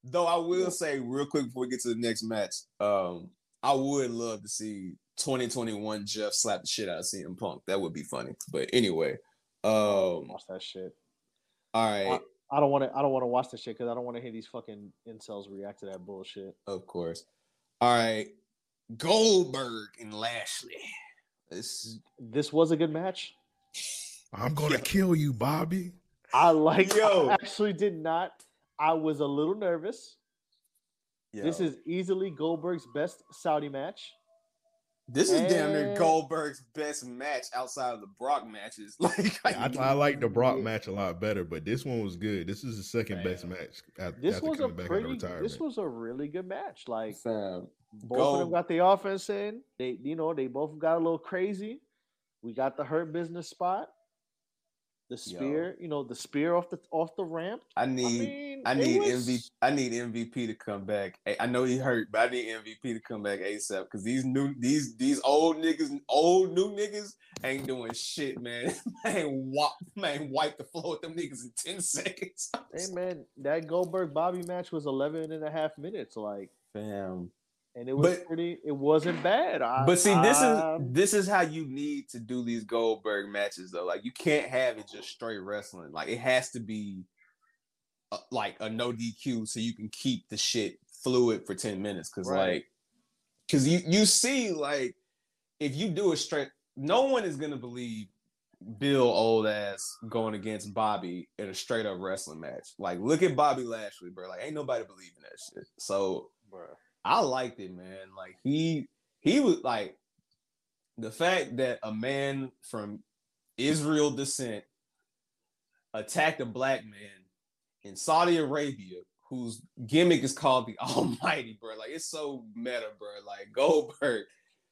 Though 0.04 0.26
I 0.28 0.38
will 0.38 0.72
say 0.72 1.00
real 1.00 1.26
quick 1.26 1.46
before 1.46 1.62
we 1.62 1.70
get 1.70 1.82
to 1.82 1.90
the 1.90 1.96
next 2.00 2.24
match, 2.24 2.54
um, 2.80 3.30
I 3.64 3.74
would 3.74 4.12
love 4.12 4.44
to 4.44 4.48
see 4.50 4.94
2021 5.18 6.06
Jeff 6.06 6.34
slapped 6.34 6.64
the 6.64 6.68
shit 6.68 6.90
out 6.90 7.00
of 7.00 7.06
CM 7.06 7.38
Punk. 7.38 7.62
That 7.68 7.80
would 7.80 7.94
be 7.94 8.04
funny. 8.04 8.32
But 8.52 8.70
anyway, 8.74 9.18
um, 9.64 10.28
watch 10.28 10.44
that 10.50 10.62
shit. 10.62 10.96
all 11.74 11.90
right, 11.90 12.20
I 12.52 12.60
don't 12.60 12.72
want 12.72 12.84
to. 12.84 12.92
I 12.96 13.02
don't 13.02 13.12
want 13.12 13.24
to 13.24 13.28
watch 13.28 13.50
that 13.52 13.60
shit 13.60 13.78
because 13.78 13.90
I 13.90 13.96
don't 13.96 14.06
want 14.06 14.18
to 14.18 14.22
hear 14.22 14.32
these 14.32 14.48
fucking 14.48 14.92
incels 15.08 15.46
react 15.50 15.80
to 15.82 15.88
that 15.88 16.06
bullshit. 16.06 16.56
of 16.68 16.86
course. 16.86 17.26
All 17.82 17.96
right, 17.96 18.28
Goldberg 18.98 19.90
and 20.00 20.14
Lashley. 20.14 20.74
This 21.50 22.00
This 22.20 22.52
was 22.52 22.72
a 22.72 22.78
good 22.78 22.92
match. 22.92 23.34
I'm 24.34 24.54
gonna 24.54 24.80
kill 24.80 25.16
you, 25.16 25.34
Bobby. 25.34 25.92
I 26.34 26.50
like. 26.50 26.94
Yo. 26.96 27.30
I 27.30 27.34
actually 27.34 27.74
did 27.74 27.96
not. 27.96 28.32
I 28.78 28.94
was 28.94 29.22
a 29.22 29.26
little 29.26 29.56
nervous. 29.56 30.18
This 31.34 31.60
is 31.60 31.76
easily 31.86 32.30
Goldberg's 32.30 32.88
best 32.94 33.24
Saudi 33.32 33.68
match. 33.68 34.14
This 35.08 35.30
is 35.30 35.42
damn 35.52 35.72
near 35.72 35.96
Goldberg's 35.96 36.64
best 36.74 37.06
match 37.06 37.46
outside 37.54 37.94
of 37.94 38.02
the 38.02 38.08
Brock 38.20 38.48
matches. 38.48 38.96
Like 39.00 39.40
I, 39.46 39.72
I 39.80 39.94
like 39.94 40.20
the 40.20 40.28
Brock 40.30 40.58
match 40.60 40.88
a 40.88 40.92
lot 40.92 41.22
better, 41.22 41.44
but 41.44 41.64
this 41.64 41.86
one 41.86 42.02
was 42.04 42.16
good. 42.16 42.48
This 42.48 42.64
is 42.64 42.78
the 42.78 42.84
second 42.84 43.24
best 43.24 43.46
match 43.46 43.82
after, 44.00 44.20
This 44.20 44.36
after 44.38 44.50
was 44.50 44.60
a 44.60 44.62
coming 44.64 44.78
back 44.78 44.86
out 44.86 44.90
pretty. 44.90 45.06
of 45.06 45.12
retirement. 45.12 45.44
This 45.44 45.60
was 45.60 45.78
a 45.78 45.88
really 45.88 46.28
good 46.28 46.48
match. 46.48 46.86
Like 46.88 47.16
fam, 47.18 47.68
both 47.94 48.34
of 48.36 48.40
them 48.40 48.52
got 48.52 48.68
the 48.68 48.84
offense 48.86 49.30
in. 49.30 49.62
They, 49.78 49.98
you 50.02 50.16
know, 50.16 50.34
they 50.34 50.48
both 50.48 50.78
got 50.80 50.96
a 50.96 50.98
little 50.98 51.20
crazy. 51.20 51.82
We 52.42 52.54
got 52.54 52.76
the 52.78 52.84
hurt 52.84 53.14
business 53.14 53.48
spot. 53.50 53.90
The 55.08 55.16
Yo. 55.28 55.38
spear, 55.38 55.76
you 55.80 55.88
know, 55.88 56.04
the 56.04 56.16
spear 56.16 56.56
off 56.56 56.70
the 56.72 56.80
off 56.92 57.16
the 57.16 57.24
ramp. 57.24 57.62
I 57.78 57.84
I 57.84 57.86
need 57.86 58.20
mean, 58.20 58.62
I 58.66 58.74
need 58.74 59.00
was- 59.02 59.28
MVP. 59.28 59.50
I 59.62 59.70
need 59.70 59.92
MVP 59.94 60.48
to 60.48 60.56
come 60.56 60.84
back. 60.84 61.20
I- 61.28 61.38
I 61.42 61.46
know 61.46 61.64
he 61.64 61.78
hurt, 61.78 62.08
but 62.12 62.28
I 62.28 62.32
need 62.32 62.48
MVP 62.50 62.94
to 62.94 63.00
come 63.00 63.22
back 63.22 63.40
ASAP 63.40 63.84
because 63.84 64.04
these 64.04 64.26
new 64.26 64.56
these 64.58 64.96
these 64.98 65.22
old 65.24 65.58
niggas, 65.58 65.92
old 66.10 66.54
new 66.54 66.72
niggas 66.76 67.14
ain't 67.44 67.68
doing 67.68 67.94
shit, 67.94 68.42
man. 68.42 68.74
man, 69.04 69.52
wipe, 69.52 69.70
man, 69.96 70.32
wipe 70.32 70.58
the 70.58 70.64
floor 70.64 70.92
with 70.92 71.02
them 71.02 71.14
niggas 71.14 71.44
in 71.44 71.52
ten 71.56 71.82
seconds. 71.82 72.50
Hey 72.74 72.88
man, 72.92 73.26
that 73.38 73.68
Goldberg 73.68 74.12
Bobby 74.12 74.42
match 74.42 74.72
was 74.72 74.88
11 74.88 75.32
and 75.32 75.44
a 75.44 75.52
half 75.52 75.78
minutes, 75.78 76.18
like, 76.18 76.50
Fam. 76.74 77.30
And 77.76 77.90
it 77.90 77.94
was 77.94 78.18
But- 78.18 78.28
pretty. 78.28 78.58
It 78.64 78.72
wasn't 78.72 79.22
bad. 79.22 79.62
I, 79.62 79.86
But 79.86 80.00
see, 80.00 80.14
this 80.22 80.38
I- 80.38 80.76
is 80.78 80.82
this 80.92 81.14
is 81.14 81.28
how 81.28 81.42
you 81.42 81.66
need 81.68 82.10
to 82.10 82.20
do 82.20 82.44
these 82.44 82.64
Goldberg 82.64 83.30
matches, 83.30 83.72
though. 83.72 83.86
Like 83.86 84.04
you 84.06 84.12
can't 84.12 84.50
have 84.50 84.78
it 84.78 84.86
just 84.92 85.10
straight 85.10 85.40
wrestling. 85.40 85.92
Like 85.92 86.08
it 86.08 86.20
has 86.20 86.52
to 86.52 86.60
be 86.60 87.04
uh, 88.12 88.18
like 88.32 88.56
a 88.60 88.70
no 88.70 88.92
DQ, 88.94 89.48
so 89.48 89.60
you 89.60 89.74
can 89.74 89.90
keep 89.90 90.28
the 90.30 90.38
shit 90.38 90.80
fluid 91.04 91.46
for 91.46 91.56
ten 91.56 91.82
minutes. 91.82 92.10
Because 92.10 92.30
Right. 92.30 92.54
like, 92.54 92.66
because 93.48 93.68
you 93.68 93.80
you 93.86 94.06
see 94.06 94.52
like 94.52 94.96
if 95.60 95.76
you 95.76 95.90
do 95.90 96.12
a 96.14 96.18
straight, 96.18 96.50
no 96.76 97.04
one 97.06 97.24
is 97.26 97.36
gonna 97.38 97.58
believe 97.58 98.08
Bill 98.80 99.04
old 99.04 99.48
ass 99.48 99.98
going 100.08 100.34
against 100.34 100.74
Bobby 100.74 101.30
in 101.38 101.50
a 101.50 101.54
straight 101.54 101.86
up 101.86 101.98
wrestling 102.00 102.40
match. 102.40 102.70
Like 102.80 103.00
look 103.00 103.22
at 103.22 103.36
Bobby 103.36 103.64
Lashley, 103.64 104.10
bro. 104.12 104.30
Like 104.30 104.42
ain't 104.44 104.54
nobody 104.56 104.86
believing 104.86 105.22
that 105.22 105.38
shit. 105.40 105.68
So 105.78 106.32
I 107.06 107.20
liked 107.20 107.60
it, 107.60 107.74
man. 107.74 108.08
Like 108.18 108.36
he 108.44 108.88
he 109.22 109.40
was 109.40 109.64
like 109.64 109.96
the 110.98 111.12
fact 111.12 111.58
that 111.58 111.80
a 111.84 111.94
man 111.94 112.52
from 112.64 113.00
Israel 113.58 114.10
descent 114.10 114.64
attacked 115.94 116.42
a 116.42 116.46
black 116.46 116.84
man 116.84 117.24
in 117.84 117.96
Saudi 117.96 118.38
Arabia 118.38 119.02
whose 119.30 119.62
gimmick 119.86 120.24
is 120.24 120.34
called 120.34 120.68
the 120.68 120.78
Almighty, 120.82 121.58
bro. 121.62 121.76
Like 121.78 121.92
it's 121.92 122.10
so 122.10 122.46
meta, 122.56 122.88
bro. 122.98 123.08
Like 123.26 123.50
Goldberg, 123.54 124.26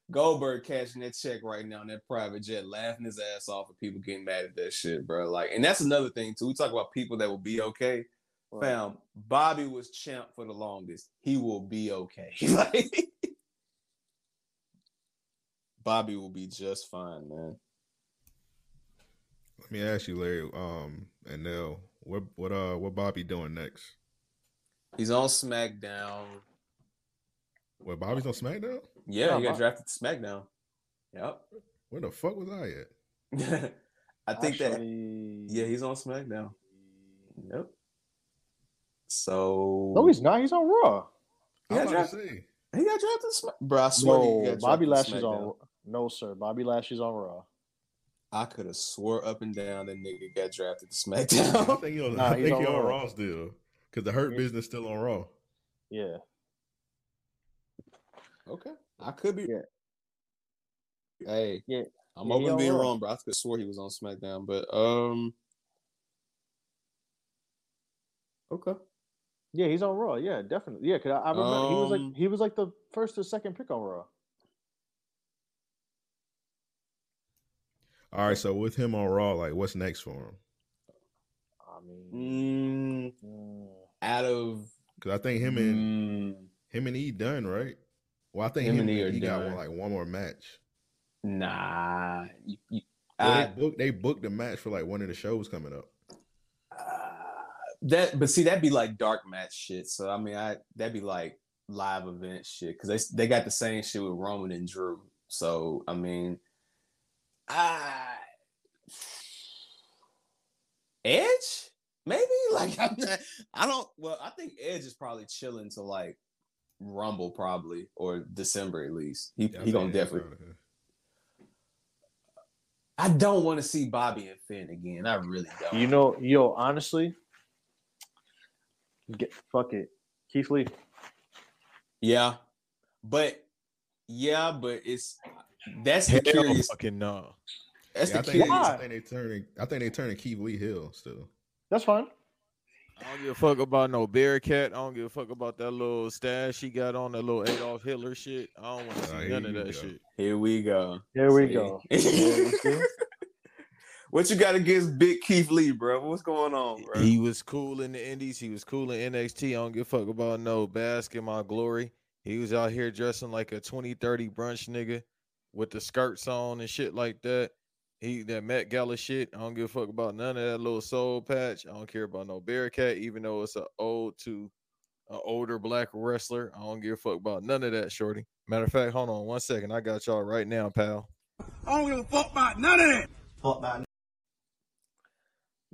Goldberg 0.09 0.63
cashing 0.63 1.01
that 1.01 1.15
check 1.15 1.41
right 1.43 1.65
now 1.65 1.81
in 1.81 1.87
that 1.87 2.07
private 2.07 2.41
jet, 2.43 2.67
laughing 2.67 3.05
his 3.05 3.19
ass 3.35 3.47
off 3.47 3.67
at 3.69 3.79
people 3.79 4.01
getting 4.01 4.25
mad 4.25 4.45
at 4.45 4.55
that 4.55 4.73
shit, 4.73 5.05
bro. 5.05 5.29
Like, 5.29 5.51
and 5.53 5.63
that's 5.63 5.81
another 5.81 6.09
thing 6.09 6.33
too. 6.37 6.47
We 6.47 6.55
talk 6.55 6.71
about 6.71 6.91
people 6.93 7.17
that 7.17 7.29
will 7.29 7.37
be 7.37 7.61
okay. 7.61 8.05
Fam, 8.61 8.97
Bobby 9.15 9.65
was 9.65 9.89
champ 9.89 10.27
for 10.35 10.45
the 10.45 10.53
longest. 10.53 11.09
He 11.21 11.37
will 11.37 11.61
be 11.61 11.91
okay. 11.91 12.33
like, 12.47 13.09
Bobby 15.83 16.15
will 16.15 16.29
be 16.29 16.47
just 16.47 16.89
fine, 16.89 17.27
man. 17.27 17.55
Let 19.59 19.71
me 19.71 19.81
ask 19.81 20.07
you, 20.07 20.19
Larry, 20.19 20.49
um, 20.53 21.07
and 21.29 21.43
Nell, 21.43 21.81
what 22.01 22.23
what 22.35 22.51
uh 22.51 22.75
what 22.75 22.95
Bobby 22.95 23.23
doing 23.23 23.53
next? 23.53 23.83
He's 24.97 25.11
on 25.11 25.27
SmackDown. 25.27 26.25
What 27.77 27.99
Bobby's 27.99 28.25
on 28.25 28.33
SmackDown? 28.33 28.79
Yeah, 29.07 29.37
he 29.37 29.43
got 29.43 29.51
Bob- 29.51 29.57
drafted 29.57 29.87
to 29.87 29.99
SmackDown. 29.99 30.43
Yep. 31.13 31.41
Where 31.89 32.01
the 32.01 32.11
fuck 32.11 32.35
was 32.35 32.49
I 32.49 32.73
at? 32.81 33.73
I 34.27 34.33
think 34.33 34.57
that 34.57 34.81
yeah, 34.81 35.65
he's 35.65 35.83
on 35.83 35.95
SmackDown. 35.95 36.51
Yep. 37.49 37.67
So 39.07 39.93
No, 39.95 40.07
he's 40.07 40.21
not. 40.21 40.39
He's 40.41 40.51
on 40.51 40.67
Raw. 40.67 41.05
He 41.69 41.75
got 41.75 41.87
drafted. 41.89 42.43
He 42.75 42.85
got 42.85 42.99
drafted. 42.99 43.21
to 43.21 43.31
Smack- 43.33 43.59
Bro, 43.61 43.81
I 43.83 43.89
swear 43.89 44.17
No, 44.19 44.55
Bobby 44.59 44.85
drafted 44.85 44.85
to 44.85 44.89
Lashley's 44.89 45.23
on. 45.23 45.37
SmackDown. 45.37 45.55
No, 45.85 46.07
sir. 46.07 46.35
Bobby 46.35 46.63
Lashley's 46.63 46.99
on 46.99 47.13
Raw. 47.13 47.43
I 48.31 48.45
could 48.45 48.65
have 48.65 48.75
swore 48.75 49.23
up 49.23 49.41
and 49.43 49.53
down 49.55 49.85
that 49.85 49.97
nigga 49.97 50.33
got 50.35 50.51
drafted 50.51 50.89
to 50.89 50.95
I 51.13 51.23
SmackDown. 51.25 51.81
think 51.81 51.95
he 51.95 52.01
on, 52.01 52.15
Nah, 52.15 52.25
I 52.29 52.33
think 52.35 52.45
he 52.47 52.51
on 52.53 52.65
on 52.65 52.73
Raw. 52.83 52.89
Raw 52.89 53.07
still. 53.07 53.51
Because 53.91 54.03
the 54.05 54.11
hurt 54.11 54.31
Yeah. 54.31 54.37
business 54.37 54.65
still 54.65 54.87
on 54.87 54.97
Raw. 54.99 55.25
Yeah. 55.91 56.17
okay, 58.49 58.71
I 58.99 59.11
could 59.11 59.35
be. 59.35 59.43
Yeah. 59.43 59.61
Hey, 61.27 61.63
Yeah. 61.67 61.83
I'm 62.17 62.27
Yeah, 62.29 62.33
open 62.35 62.49
to 62.49 62.57
being 62.57 62.73
Raw. 62.73 62.79
wrong, 62.81 62.99
bro. 62.99 63.09
I 63.09 63.15
could 63.15 63.27
have 63.27 63.35
swore 63.35 63.57
he 63.59 63.65
was 63.65 63.77
on 63.79 63.89
SmackDown, 63.89 64.45
but 64.47 64.71
um, 64.75 65.33
okay. 68.51 68.73
Yeah, 69.53 69.67
he's 69.67 69.83
on 69.83 69.95
Raw. 69.95 70.15
Yeah, 70.15 70.41
definitely. 70.41 70.89
Yeah, 70.89 70.97
cause 70.99 71.11
I, 71.11 71.17
I 71.29 71.31
remember 71.31 71.67
he 71.67 71.75
was 71.75 71.89
Um, 71.89 71.91
like 71.91 72.15
he 72.15 72.27
was 72.27 72.39
like 72.39 72.55
the 72.55 72.71
first 72.91 73.17
or 73.17 73.23
second 73.23 73.55
pick 73.55 73.69
on 73.71 73.81
Raw. 73.81 74.05
All 78.13 78.27
right, 78.27 78.37
so 78.37 78.53
with 78.53 78.75
him 78.77 78.95
on 78.95 79.07
Raw, 79.07 79.33
like 79.33 79.53
what's 79.55 79.75
next 79.75 79.99
for 80.01 80.13
him? 80.29 80.37
I 81.59 81.79
mean, 81.81 82.13
Mm, 82.13 83.67
out 84.01 84.25
of 84.25 84.69
Because 84.95 85.19
I 85.19 85.21
think 85.21 85.41
him 85.41 85.57
and 85.57 85.85
mm, 86.31 86.47
him 86.69 86.87
and 86.87 86.97
E 86.97 87.11
done 87.11 87.45
right. 87.47 87.77
Well, 88.33 88.47
I 88.47 88.51
think 88.51 88.67
Him 88.67 88.79
him, 88.79 88.79
and 88.79 88.89
and 88.89 88.89
E 88.89 89.03
E, 89.03 89.03
are 89.03 89.11
got 89.21 89.43
done. 89.43 89.43
one, 89.43 89.55
like 89.55 89.69
one 89.69 89.91
more 89.91 90.05
match. 90.05 90.59
nah, 91.23 92.25
you, 92.45 92.57
you, 92.69 92.81
Well, 93.19 93.33
I- 93.33 93.45
they 93.45 93.45
booked 93.45 93.77
they 93.79 93.89
booked 93.89 94.21
the 94.21 94.29
match 94.29 94.59
for 94.59 94.69
like 94.69 94.85
one 94.85 95.01
of 95.01 95.07
the 95.07 95.15
shows 95.15 95.49
coming 95.49 95.73
up. 95.73 95.92
That 97.83 98.17
but 98.17 98.29
see 98.29 98.43
that'd 98.43 98.61
be 98.61 98.69
like 98.69 98.97
dark 98.97 99.21
match 99.29 99.53
shit. 99.53 99.87
So 99.87 100.09
I 100.09 100.17
mean, 100.17 100.35
I 100.35 100.57
that'd 100.75 100.93
be 100.93 101.01
like 101.01 101.37
live 101.67 102.07
event 102.07 102.45
shit 102.45 102.77
because 102.79 103.09
they 103.11 103.23
they 103.23 103.27
got 103.27 103.45
the 103.45 103.51
same 103.51 103.83
shit 103.83 104.01
with 104.01 104.13
Roman 104.13 104.51
and 104.51 104.67
Drew. 104.67 105.01
So 105.27 105.83
I 105.87 105.93
mean, 105.93 106.39
I 107.49 108.15
Edge 111.03 111.71
maybe 112.05 112.23
like 112.53 112.79
I'm 112.79 112.95
not. 112.97 113.19
I 113.53 113.67
don't. 113.67 113.87
Well, 113.97 114.17
I 114.21 114.29
think 114.29 114.53
Edge 114.61 114.81
is 114.81 114.93
probably 114.93 115.25
chilling 115.25 115.69
to 115.71 115.81
like 115.81 116.17
Rumble 116.79 117.31
probably 117.31 117.87
or 117.95 118.25
December 118.33 118.85
at 118.85 118.93
least. 118.93 119.33
He 119.35 119.47
Yeah, 119.47 119.61
I 119.61 119.65
he 119.65 119.71
gonna 119.71 119.91
definitely. 119.91 120.31
out. 120.31 120.55
I 122.97 123.09
don't 123.09 123.43
want 123.43 123.57
to 123.57 123.63
see 123.63 123.89
Bobby 123.89 124.27
and 124.27 124.39
Finn 124.47 124.69
again. 124.69 125.05
I 125.07 125.15
really 125.15 125.49
don't. 125.59 125.81
you 125.81 125.87
know, 125.87 126.15
yo, 126.21 126.53
honestly, 126.53 127.15
get 129.11 129.33
fuck 129.51 129.73
it, 129.73 129.89
Keith 130.31 130.49
Lee. 130.49 130.67
Yeah, 132.01 132.35
but 133.03 133.43
yeah, 134.07 134.51
but 134.51 134.81
it's 134.85 135.17
that's 135.83 136.07
the 136.07 136.13
Hell 136.13 136.21
curious. 136.21 136.67
fucking 136.67 136.97
no. 136.97 137.35
That's 137.93 138.11
Yeah, 138.11 138.19
I 138.19 138.21
the 138.21 138.31
think, 138.31 138.43
curious. 138.45 138.67
I 138.67 138.77
think 138.77 138.89
they 138.91 138.99
turning. 138.99 139.45
I 139.59 139.65
think 139.65 139.81
they 139.81 139.89
turning 139.89 140.17
Keith 140.17 140.39
Lee 140.39 140.57
Hill 140.57 140.91
still. 140.93 141.29
That's 141.69 141.83
fine. 141.85 142.07
I 142.99 143.03
don't 143.15 143.21
give 143.23 143.31
a 143.31 143.35
fuck 143.35 143.59
about 143.59 143.89
no 143.89 144.05
Bearcat. 144.07 144.71
I 144.71 144.75
don't 144.75 144.93
give 144.93 145.05
a 145.05 145.09
fuck 145.09 145.29
about 145.31 145.57
that 145.57 145.71
little 145.71 146.09
stash 146.11 146.59
he 146.61 146.69
got 146.69 146.95
on, 146.95 147.11
that 147.13 147.23
little 147.23 147.43
Adolf 147.43 147.83
Hitler 147.83 148.13
shit. 148.15 148.49
I 148.57 148.77
don't 148.77 148.87
want 148.87 148.99
to 149.03 149.07
see 149.07 149.27
none 149.29 149.45
of 149.47 149.53
that 149.55 149.65
go. 149.65 149.71
shit. 149.71 149.99
Here 150.15 150.37
we 150.37 150.61
go. 150.61 150.99
Here 151.13 151.31
we 151.31 151.47
See? 151.47 151.53
go. 151.53 151.81
Yeah, 154.13 154.19
you 154.19 154.25
see? 154.25 154.35
what 154.35 154.39
you 154.39 154.45
got 154.45 154.55
against 154.55 154.99
Big 154.99 155.21
Keith 155.21 155.49
Lee, 155.49 155.71
bro? 155.71 156.07
What's 156.07 156.21
going 156.21 156.53
on, 156.53 156.83
bro? 156.83 157.01
He 157.01 157.17
was 157.17 157.41
cool 157.41 157.81
in 157.81 157.93
the 157.93 158.07
Indies. 158.07 158.39
He 158.39 158.49
was 158.49 158.63
cool 158.63 158.91
in 158.91 159.13
NXT. 159.13 159.49
I 159.49 159.53
don't 159.53 159.71
give 159.71 159.81
a 159.81 159.85
fuck 159.85 160.07
about 160.07 160.39
no 160.39 160.67
bask 160.67 161.15
in 161.15 161.23
my 161.23 161.41
glory. 161.41 161.91
He 162.23 162.37
was 162.37 162.53
out 162.53 162.71
here 162.71 162.91
dressing 162.91 163.31
like 163.31 163.51
a 163.51 163.59
2030 163.59 164.29
brunch 164.29 164.69
nigga 164.69 165.01
with 165.53 165.71
the 165.71 165.81
skirts 165.81 166.27
on 166.27 166.61
and 166.61 166.69
shit 166.69 166.93
like 166.93 167.21
that. 167.23 167.51
He 168.01 168.21
that 168.23 168.43
Met 168.43 168.69
Gala 168.69 168.97
shit. 168.97 169.29
I 169.33 169.39
don't 169.39 169.53
give 169.53 169.65
a 169.65 169.67
fuck 169.67 169.89
about 169.89 170.15
none 170.15 170.37
of 170.37 170.43
that 170.43 170.59
little 170.59 170.81
soul 170.81 171.21
patch. 171.21 171.65
I 171.65 171.73
don't 171.73 171.91
care 171.91 172.03
about 172.03 172.27
no 172.27 172.39
Bearcat, 172.39 172.97
even 172.97 173.23
though 173.23 173.43
it's 173.43 173.55
a 173.55 173.65
old 173.79 174.17
to 174.19 174.51
an 175.09 175.19
older 175.23 175.57
black 175.57 175.89
wrestler. 175.93 176.51
I 176.55 176.59
don't 176.59 176.81
give 176.81 176.93
a 176.93 176.97
fuck 176.97 177.17
about 177.17 177.43
none 177.43 177.63
of 177.63 177.71
that, 177.71 177.91
shorty. 177.91 178.25
Matter 178.47 178.65
of 178.65 178.71
fact, 178.71 178.93
hold 178.93 179.09
on 179.09 179.25
one 179.25 179.39
second. 179.39 179.71
I 179.71 179.81
got 179.81 180.05
y'all 180.05 180.21
right 180.21 180.47
now, 180.47 180.69
pal. 180.69 181.09
I 181.65 181.77
don't 181.79 181.89
give 181.89 181.99
a 181.99 182.03
fuck 182.03 182.31
about 182.31 182.59
none 182.59 182.79
of 182.79 182.87
that. 182.87 183.09
Fuck 183.41 183.61
that. 183.61 183.85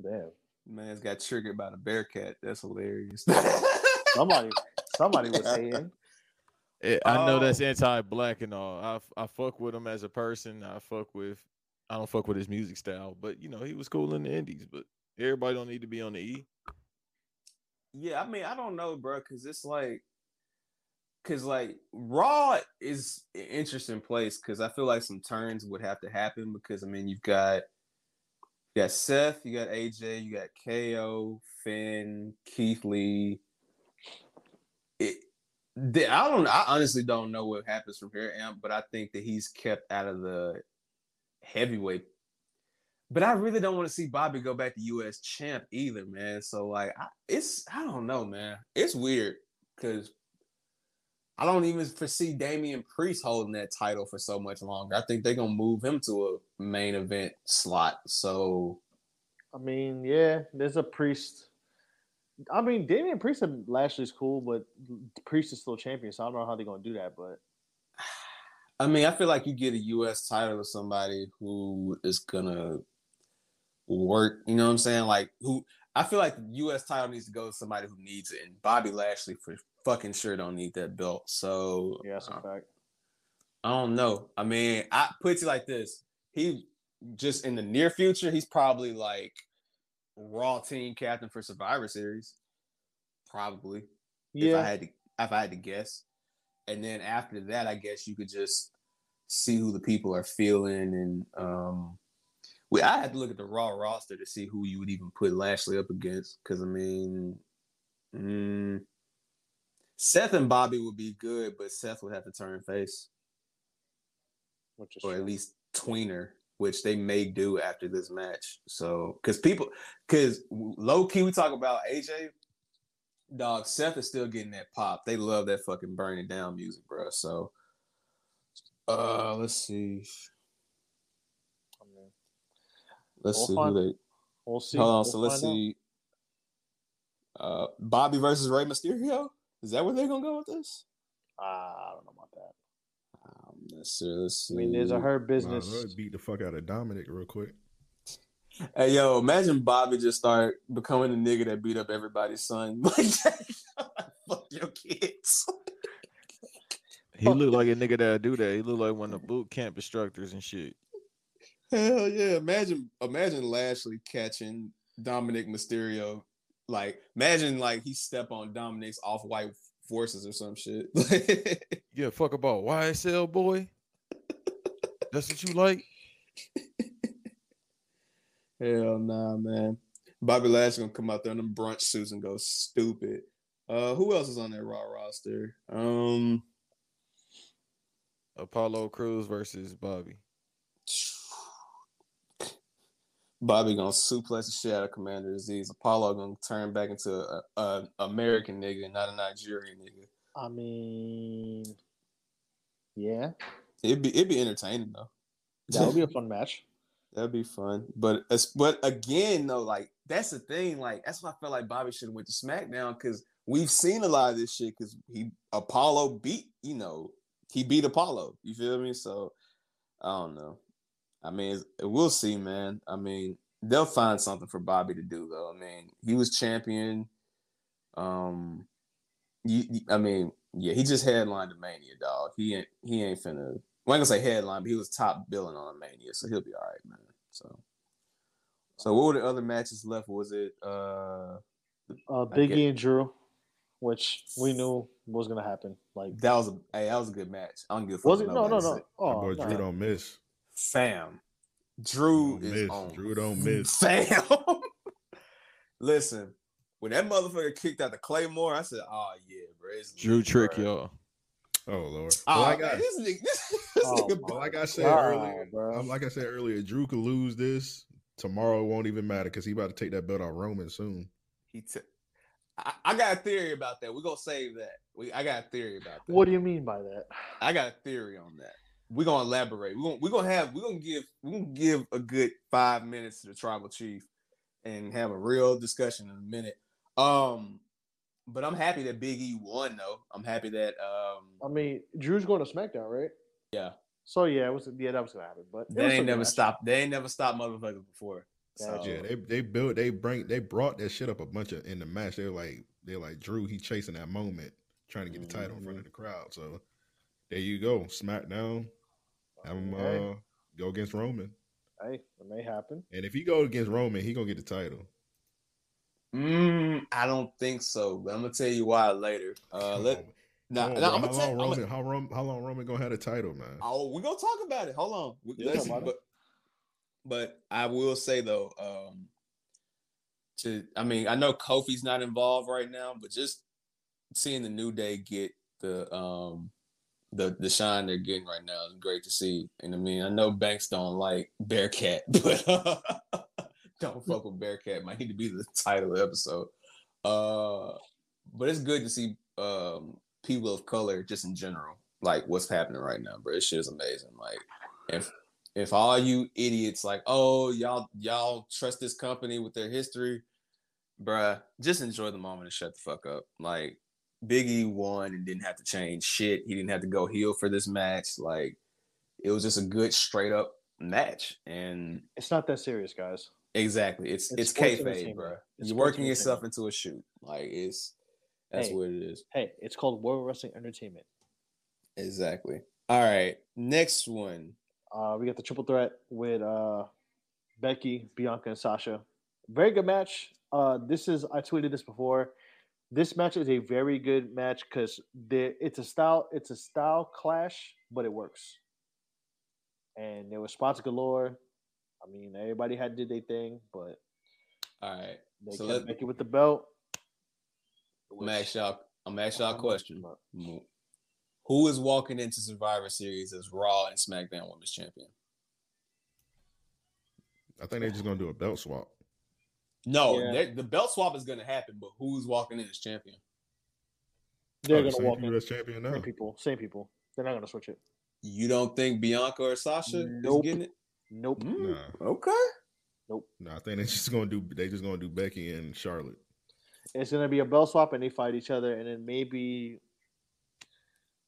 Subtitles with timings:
[0.01, 0.31] Damn.
[0.67, 2.37] Man's got triggered by the Bearcat.
[2.43, 3.25] That's hilarious.
[4.15, 4.49] Somebody,
[4.95, 5.91] somebody was saying.
[6.83, 7.65] Eh, I know that's Oh.
[7.65, 8.79] anti-black and all.
[8.83, 10.63] I I fuck with him as a person.
[10.63, 11.37] I fuck with.
[11.89, 14.31] I don't fuck with his music style, but you know he was cool in the
[14.31, 14.65] indies.
[14.71, 14.83] But
[15.19, 16.45] everybody don't need to be on the E.
[17.93, 20.03] Yeah, I mean, I don't know, bro, because it's like,
[21.23, 25.99] because like Raw is an interesting place because I feel like some turns would have
[26.01, 27.63] to happen because I mean you've got
[28.75, 33.39] you got Seth, you got AJ, you got KO, Finn, Keith Lee.
[34.99, 35.17] It,
[35.77, 36.47] I don't.
[36.47, 39.91] I honestly don't know what happens from here, Amp, but I think that he's kept
[39.91, 40.61] out of the
[41.43, 42.03] heavyweight
[43.11, 45.19] but I really don't want to see Bobby go back to U.S.
[45.19, 46.41] champ either, man.
[46.41, 48.57] So like, I, it's I don't know, man.
[48.75, 49.35] It's weird
[49.75, 50.11] because
[51.39, 54.95] I don't even foresee Damian Priest holding that title for so much longer.
[54.95, 57.99] I think they're gonna move him to a main event slot.
[58.07, 58.81] So
[59.55, 61.47] I mean, yeah, there's a priest.
[62.51, 64.65] I mean, Damian Priest and Lashley's cool, but
[65.25, 67.13] Priest is still champion, so I don't know how they're gonna do that.
[67.15, 67.39] But
[68.77, 70.27] I mean, I feel like you get a U.S.
[70.27, 72.79] title to somebody who is gonna
[73.87, 74.39] work.
[74.45, 75.05] You know what I'm saying?
[75.05, 75.63] Like who?
[75.95, 76.85] I feel like the U.S.
[76.85, 79.55] title needs to go to somebody who needs it, and Bobby Lashley for
[79.85, 81.23] fucking sure don't need that belt.
[81.27, 82.65] So yeah, that's a uh, fact.
[83.63, 84.29] I don't know.
[84.37, 86.67] I mean, I put it like this: he
[87.15, 89.33] just in the near future, he's probably like
[90.15, 92.35] Raw team captain for Survivor Series,
[93.29, 93.83] probably.
[94.33, 94.51] Yeah.
[94.51, 94.87] If I had to,
[95.19, 96.03] if I had to guess,
[96.67, 98.71] and then after that, I guess you could just
[99.27, 101.97] see who the people are feeling, and um,
[102.69, 105.11] we I had to look at the Raw roster to see who you would even
[105.17, 107.37] put Lashley up against, because I mean,
[108.15, 108.79] mm,
[110.01, 113.09] Seth and Bobby would be good, but Seth would have to turn face
[114.77, 118.61] Which is or at least tweener, which they may do after this match.
[118.65, 119.67] So, because people,
[120.07, 122.29] because low key, we talk about AJ,
[123.35, 123.67] dog.
[123.67, 125.05] Seth is still getting that pop.
[125.05, 127.09] They love that fucking burning down music, bro.
[127.09, 127.51] So,
[128.87, 130.01] uh, let's see,
[131.81, 132.05] I mean,
[133.21, 133.97] let's We'll see find- who they.
[134.45, 134.77] we'll see.
[134.77, 135.55] Hold on, We'll so let's find out.
[135.55, 135.75] see.
[137.37, 139.31] Uh, Bobby versus Rey Mysterio.
[139.63, 140.85] Is that where they're gonna go with this?
[141.41, 142.53] Uh, I don't know about that.
[143.25, 144.05] Um, let's see.
[144.05, 144.53] Let's see.
[144.53, 145.93] I mean, there's a her Might as business.
[145.93, 147.53] beat the fuck out of Dominic real quick.
[148.75, 152.81] Hey yo, imagine Bobby just start becoming the nigga that beat up everybody's son.
[154.27, 155.45] Like, fuck your kids.
[157.17, 158.55] He looked like a nigga that do that.
[158.55, 160.75] He looked like one of the boot camp instructors and shit.
[161.71, 162.37] Hell yeah!
[162.37, 164.71] Imagine, imagine Lashley catching
[165.01, 166.23] Dominic Mysterio.
[166.69, 169.51] Like, imagine like he step on Dominic's off-white
[169.87, 170.87] forces or some shit.
[171.97, 173.67] A fuck about YSL boy?
[175.11, 175.83] That's what you like?
[178.59, 179.77] Hell nah, man.
[180.21, 183.21] Bobby Lashley gonna come out there in them brunch suits and go stupid.
[183.67, 185.55] Uh, who else is on that Raw roster?
[185.71, 186.43] Um,
[188.37, 190.17] Apollo Crews versus Bobby.
[193.41, 195.71] Bobby gonna suplex the shit out of Commander Azeez.
[195.71, 200.07] Apollo gonna turn back into a, a American nigga, not a Nigerian nigga.
[200.35, 201.65] I mean,
[202.95, 203.31] yeah,
[203.83, 205.09] It'd be it'd be entertaining though.
[205.69, 206.65] that would be a fun match.
[207.13, 207.85] That'd be fun.
[207.95, 210.77] But as but again though, like that's the thing.
[210.77, 214.03] Like that's why I felt like Bobby should have went to SmackDown because we've seen
[214.03, 214.75] a lot of this shit.
[214.77, 217.11] Because he Apollo beat you know
[217.51, 218.37] he beat Apollo.
[218.43, 218.93] You feel me?
[218.93, 219.31] So
[220.01, 220.57] I don't know.
[221.23, 222.81] I mean, it's- we'll see, man.
[222.87, 225.51] I mean, they'll find something for Bobby to do though.
[225.53, 227.09] I mean, he was champion.
[227.95, 228.67] Um,
[229.43, 232.31] you, you- I mean, yeah, he just headlined the Mania, dog.
[232.37, 233.61] He ain't he ain't finna.
[233.85, 236.27] Well, I ain't gonna say headline, but he was top billing on a Mania, so
[236.27, 236.97] he'll be all right, man.
[237.31, 237.59] So,
[238.77, 240.07] so what were the other matches left?
[240.07, 241.37] Was it uh
[242.07, 243.11] Uh, Biggie and Drew,
[243.79, 245.75] which we knew was gonna happen.
[245.95, 247.61] Like, that was a hey, that was a good match.
[247.69, 248.05] I don't give a fuck.
[248.05, 248.27] was it?
[248.27, 248.73] No, no, no.
[248.75, 248.83] said.
[248.97, 249.47] Oh, Boy, no.
[249.47, 250.17] Drew don't miss.
[250.59, 251.21] Fam,
[251.81, 252.69] Drew Don't is miss.
[252.69, 252.93] on.
[252.93, 253.75] Drew don't miss.
[253.79, 254.21] Fam,
[255.79, 256.33] listen,
[256.79, 260.25] when that motherfucker kicked out the Claymore, I said, "Oh yeah, bro." it's Drew lit,
[260.25, 260.91] trick bro." y'all.
[261.67, 262.15] Oh lord.
[262.27, 265.47] Oh, like, man, I, this nigga, this, this Oh, nigga, like I said God, earlier,
[265.51, 265.81] bro.
[265.81, 267.85] like I said earlier, Drew could lose this
[268.17, 268.63] tomorrow.
[268.63, 271.07] Won't even matter because he about to take that belt off Roman soon.
[271.51, 271.83] he took.
[272.83, 273.93] I got a theory about that.
[273.93, 274.71] We're gonna save that.
[274.93, 276.13] We I got a theory about that.
[276.13, 277.05] What do you mean by that?
[277.39, 278.55] I got a theory on that.
[278.91, 279.77] We're gonna elaborate.
[279.77, 283.21] We're gonna we're gonna have we're gonna give we're gonna give a good five minutes
[283.21, 284.07] to the tribal chief
[284.65, 286.57] and have a real discussion in a minute.
[286.97, 287.59] Um
[288.27, 289.99] but I'm happy that Big E won though.
[290.13, 293.09] I'm happy that um I mean, Drew's going to SmackDown, right?
[293.51, 293.71] yeah.
[294.05, 296.27] So yeah, it was yeah that was gonna happen, but They ain't never match.
[296.29, 296.65] stopped.
[296.65, 298.25] They ain't never stopped motherfuckers before.
[298.55, 301.65] So Yeah, they they built they bring they brought that shit up a bunch of
[301.65, 302.15] in the match.
[302.15, 304.51] They're like they're like Drew, he chasing that moment,
[304.89, 306.33] trying to get the title in front of the crowd.
[306.33, 306.59] So
[307.29, 308.65] there you go, SmackDown.
[309.45, 309.97] Have him Okay.
[310.11, 310.13] uh,
[310.57, 311.31] go against Roman,
[311.81, 312.83] Hey, it may happen.
[312.91, 314.85] and if he go against Roman, he gonna get the title.
[316.13, 319.35] mm, I don't think so, but I'm gonna tell you why later.
[319.53, 320.03] Uh let on,
[320.49, 320.83] nah, nah, bro.
[320.83, 321.69] I'm how gonna tell long I'm Roman?
[321.69, 323.57] How, Rom, how long Roman gonna have the title, man?
[323.61, 324.75] Oh, we're gonna talk about it.
[324.75, 325.15] Hold on.
[325.23, 325.95] We- Yeah, listen, but,
[327.05, 329.07] but I will say though, um,
[330.39, 333.41] to I mean, I know Kofi's not involved right now, but just
[334.15, 336.49] seeing the New Day get the um
[337.11, 339.49] the the shine they're getting right now is great to see.
[339.61, 342.45] And I mean, I know Banks don't like Bearcat, but
[343.79, 344.83] don't fuck with Bearcat.
[344.83, 346.47] Might need to be the title of the episode.
[347.03, 347.77] Uh,
[348.33, 352.81] but it's good to see um people of color just in general, like what's happening
[352.81, 353.33] right now, bro.
[353.33, 354.11] This shit is amazing.
[354.19, 354.39] Like
[354.89, 355.11] if
[355.55, 360.21] if all you idiots like, oh y'all y'all trust this company with their history,
[361.01, 363.23] bruh, just enjoy the moment and shut the fuck up.
[363.39, 363.77] Like
[364.25, 366.43] Biggie won and didn't have to change shit.
[366.45, 368.17] He didn't have to go heel for this match.
[368.17, 368.57] Like
[369.23, 371.37] it was just a good straight up match.
[371.45, 373.29] And It's not that serious, guys.
[373.53, 375.35] exactly, it's It's it's, kayfabe, bro.
[375.57, 377.03] It's You're working yourself into a shoot.
[377.21, 377.93] Like it's
[378.51, 378.73] that's Hey.
[378.73, 379.23] what it is.
[379.33, 381.05] Hey, it's called World Wrestling Entertainment.
[381.97, 382.61] Exactly.
[382.87, 383.37] All right.
[383.55, 384.53] Next one.
[384.91, 386.85] Uh, we got the triple threat with uh,
[387.59, 389.01] Becky, Bianca, and Sasha.
[389.49, 390.29] Very good match.
[390.51, 392.31] Uh, this is I tweeted this before.
[392.91, 394.99] This match is a very good match because
[395.29, 398.57] it's a style it's a style clash, but it works.
[399.95, 401.37] And there was spots galore.
[402.01, 403.99] I mean, everybody had did their thing, but
[404.81, 405.17] All right.
[405.45, 406.65] they So kept let- Becky with the belt.
[408.11, 408.79] I'm gonna ask y'all.
[409.05, 410.03] I'm gonna ask y'all a I'm- question.
[411.45, 415.07] Who is walking into Survivor Series as Raw and SmackDown Women's Champion?
[417.61, 418.87] I think they're just gonna do a belt swap.
[419.85, 420.51] No, Yeah.
[420.53, 423.15] the belt swap is gonna happen, but who's walking in as champion?
[424.63, 425.33] They're Oh, gonna walk people in.
[425.33, 425.93] that's champion now.
[425.93, 426.91] Same people, same people.
[427.15, 427.79] They're not gonna switch it.
[428.21, 430.45] You don't think Bianca or Sasha Nope.
[430.45, 430.75] is getting it?
[431.11, 431.39] Nope.
[431.43, 432.31] Mm, Nah, Okay.
[433.07, 433.27] Nope.
[433.39, 433.55] nah.
[433.55, 434.41] I think they're just gonna do.
[434.53, 436.17] They're just gonna do Becky and Charlotte.
[436.93, 439.79] It's gonna be a belt swap, and they fight each other, and then maybe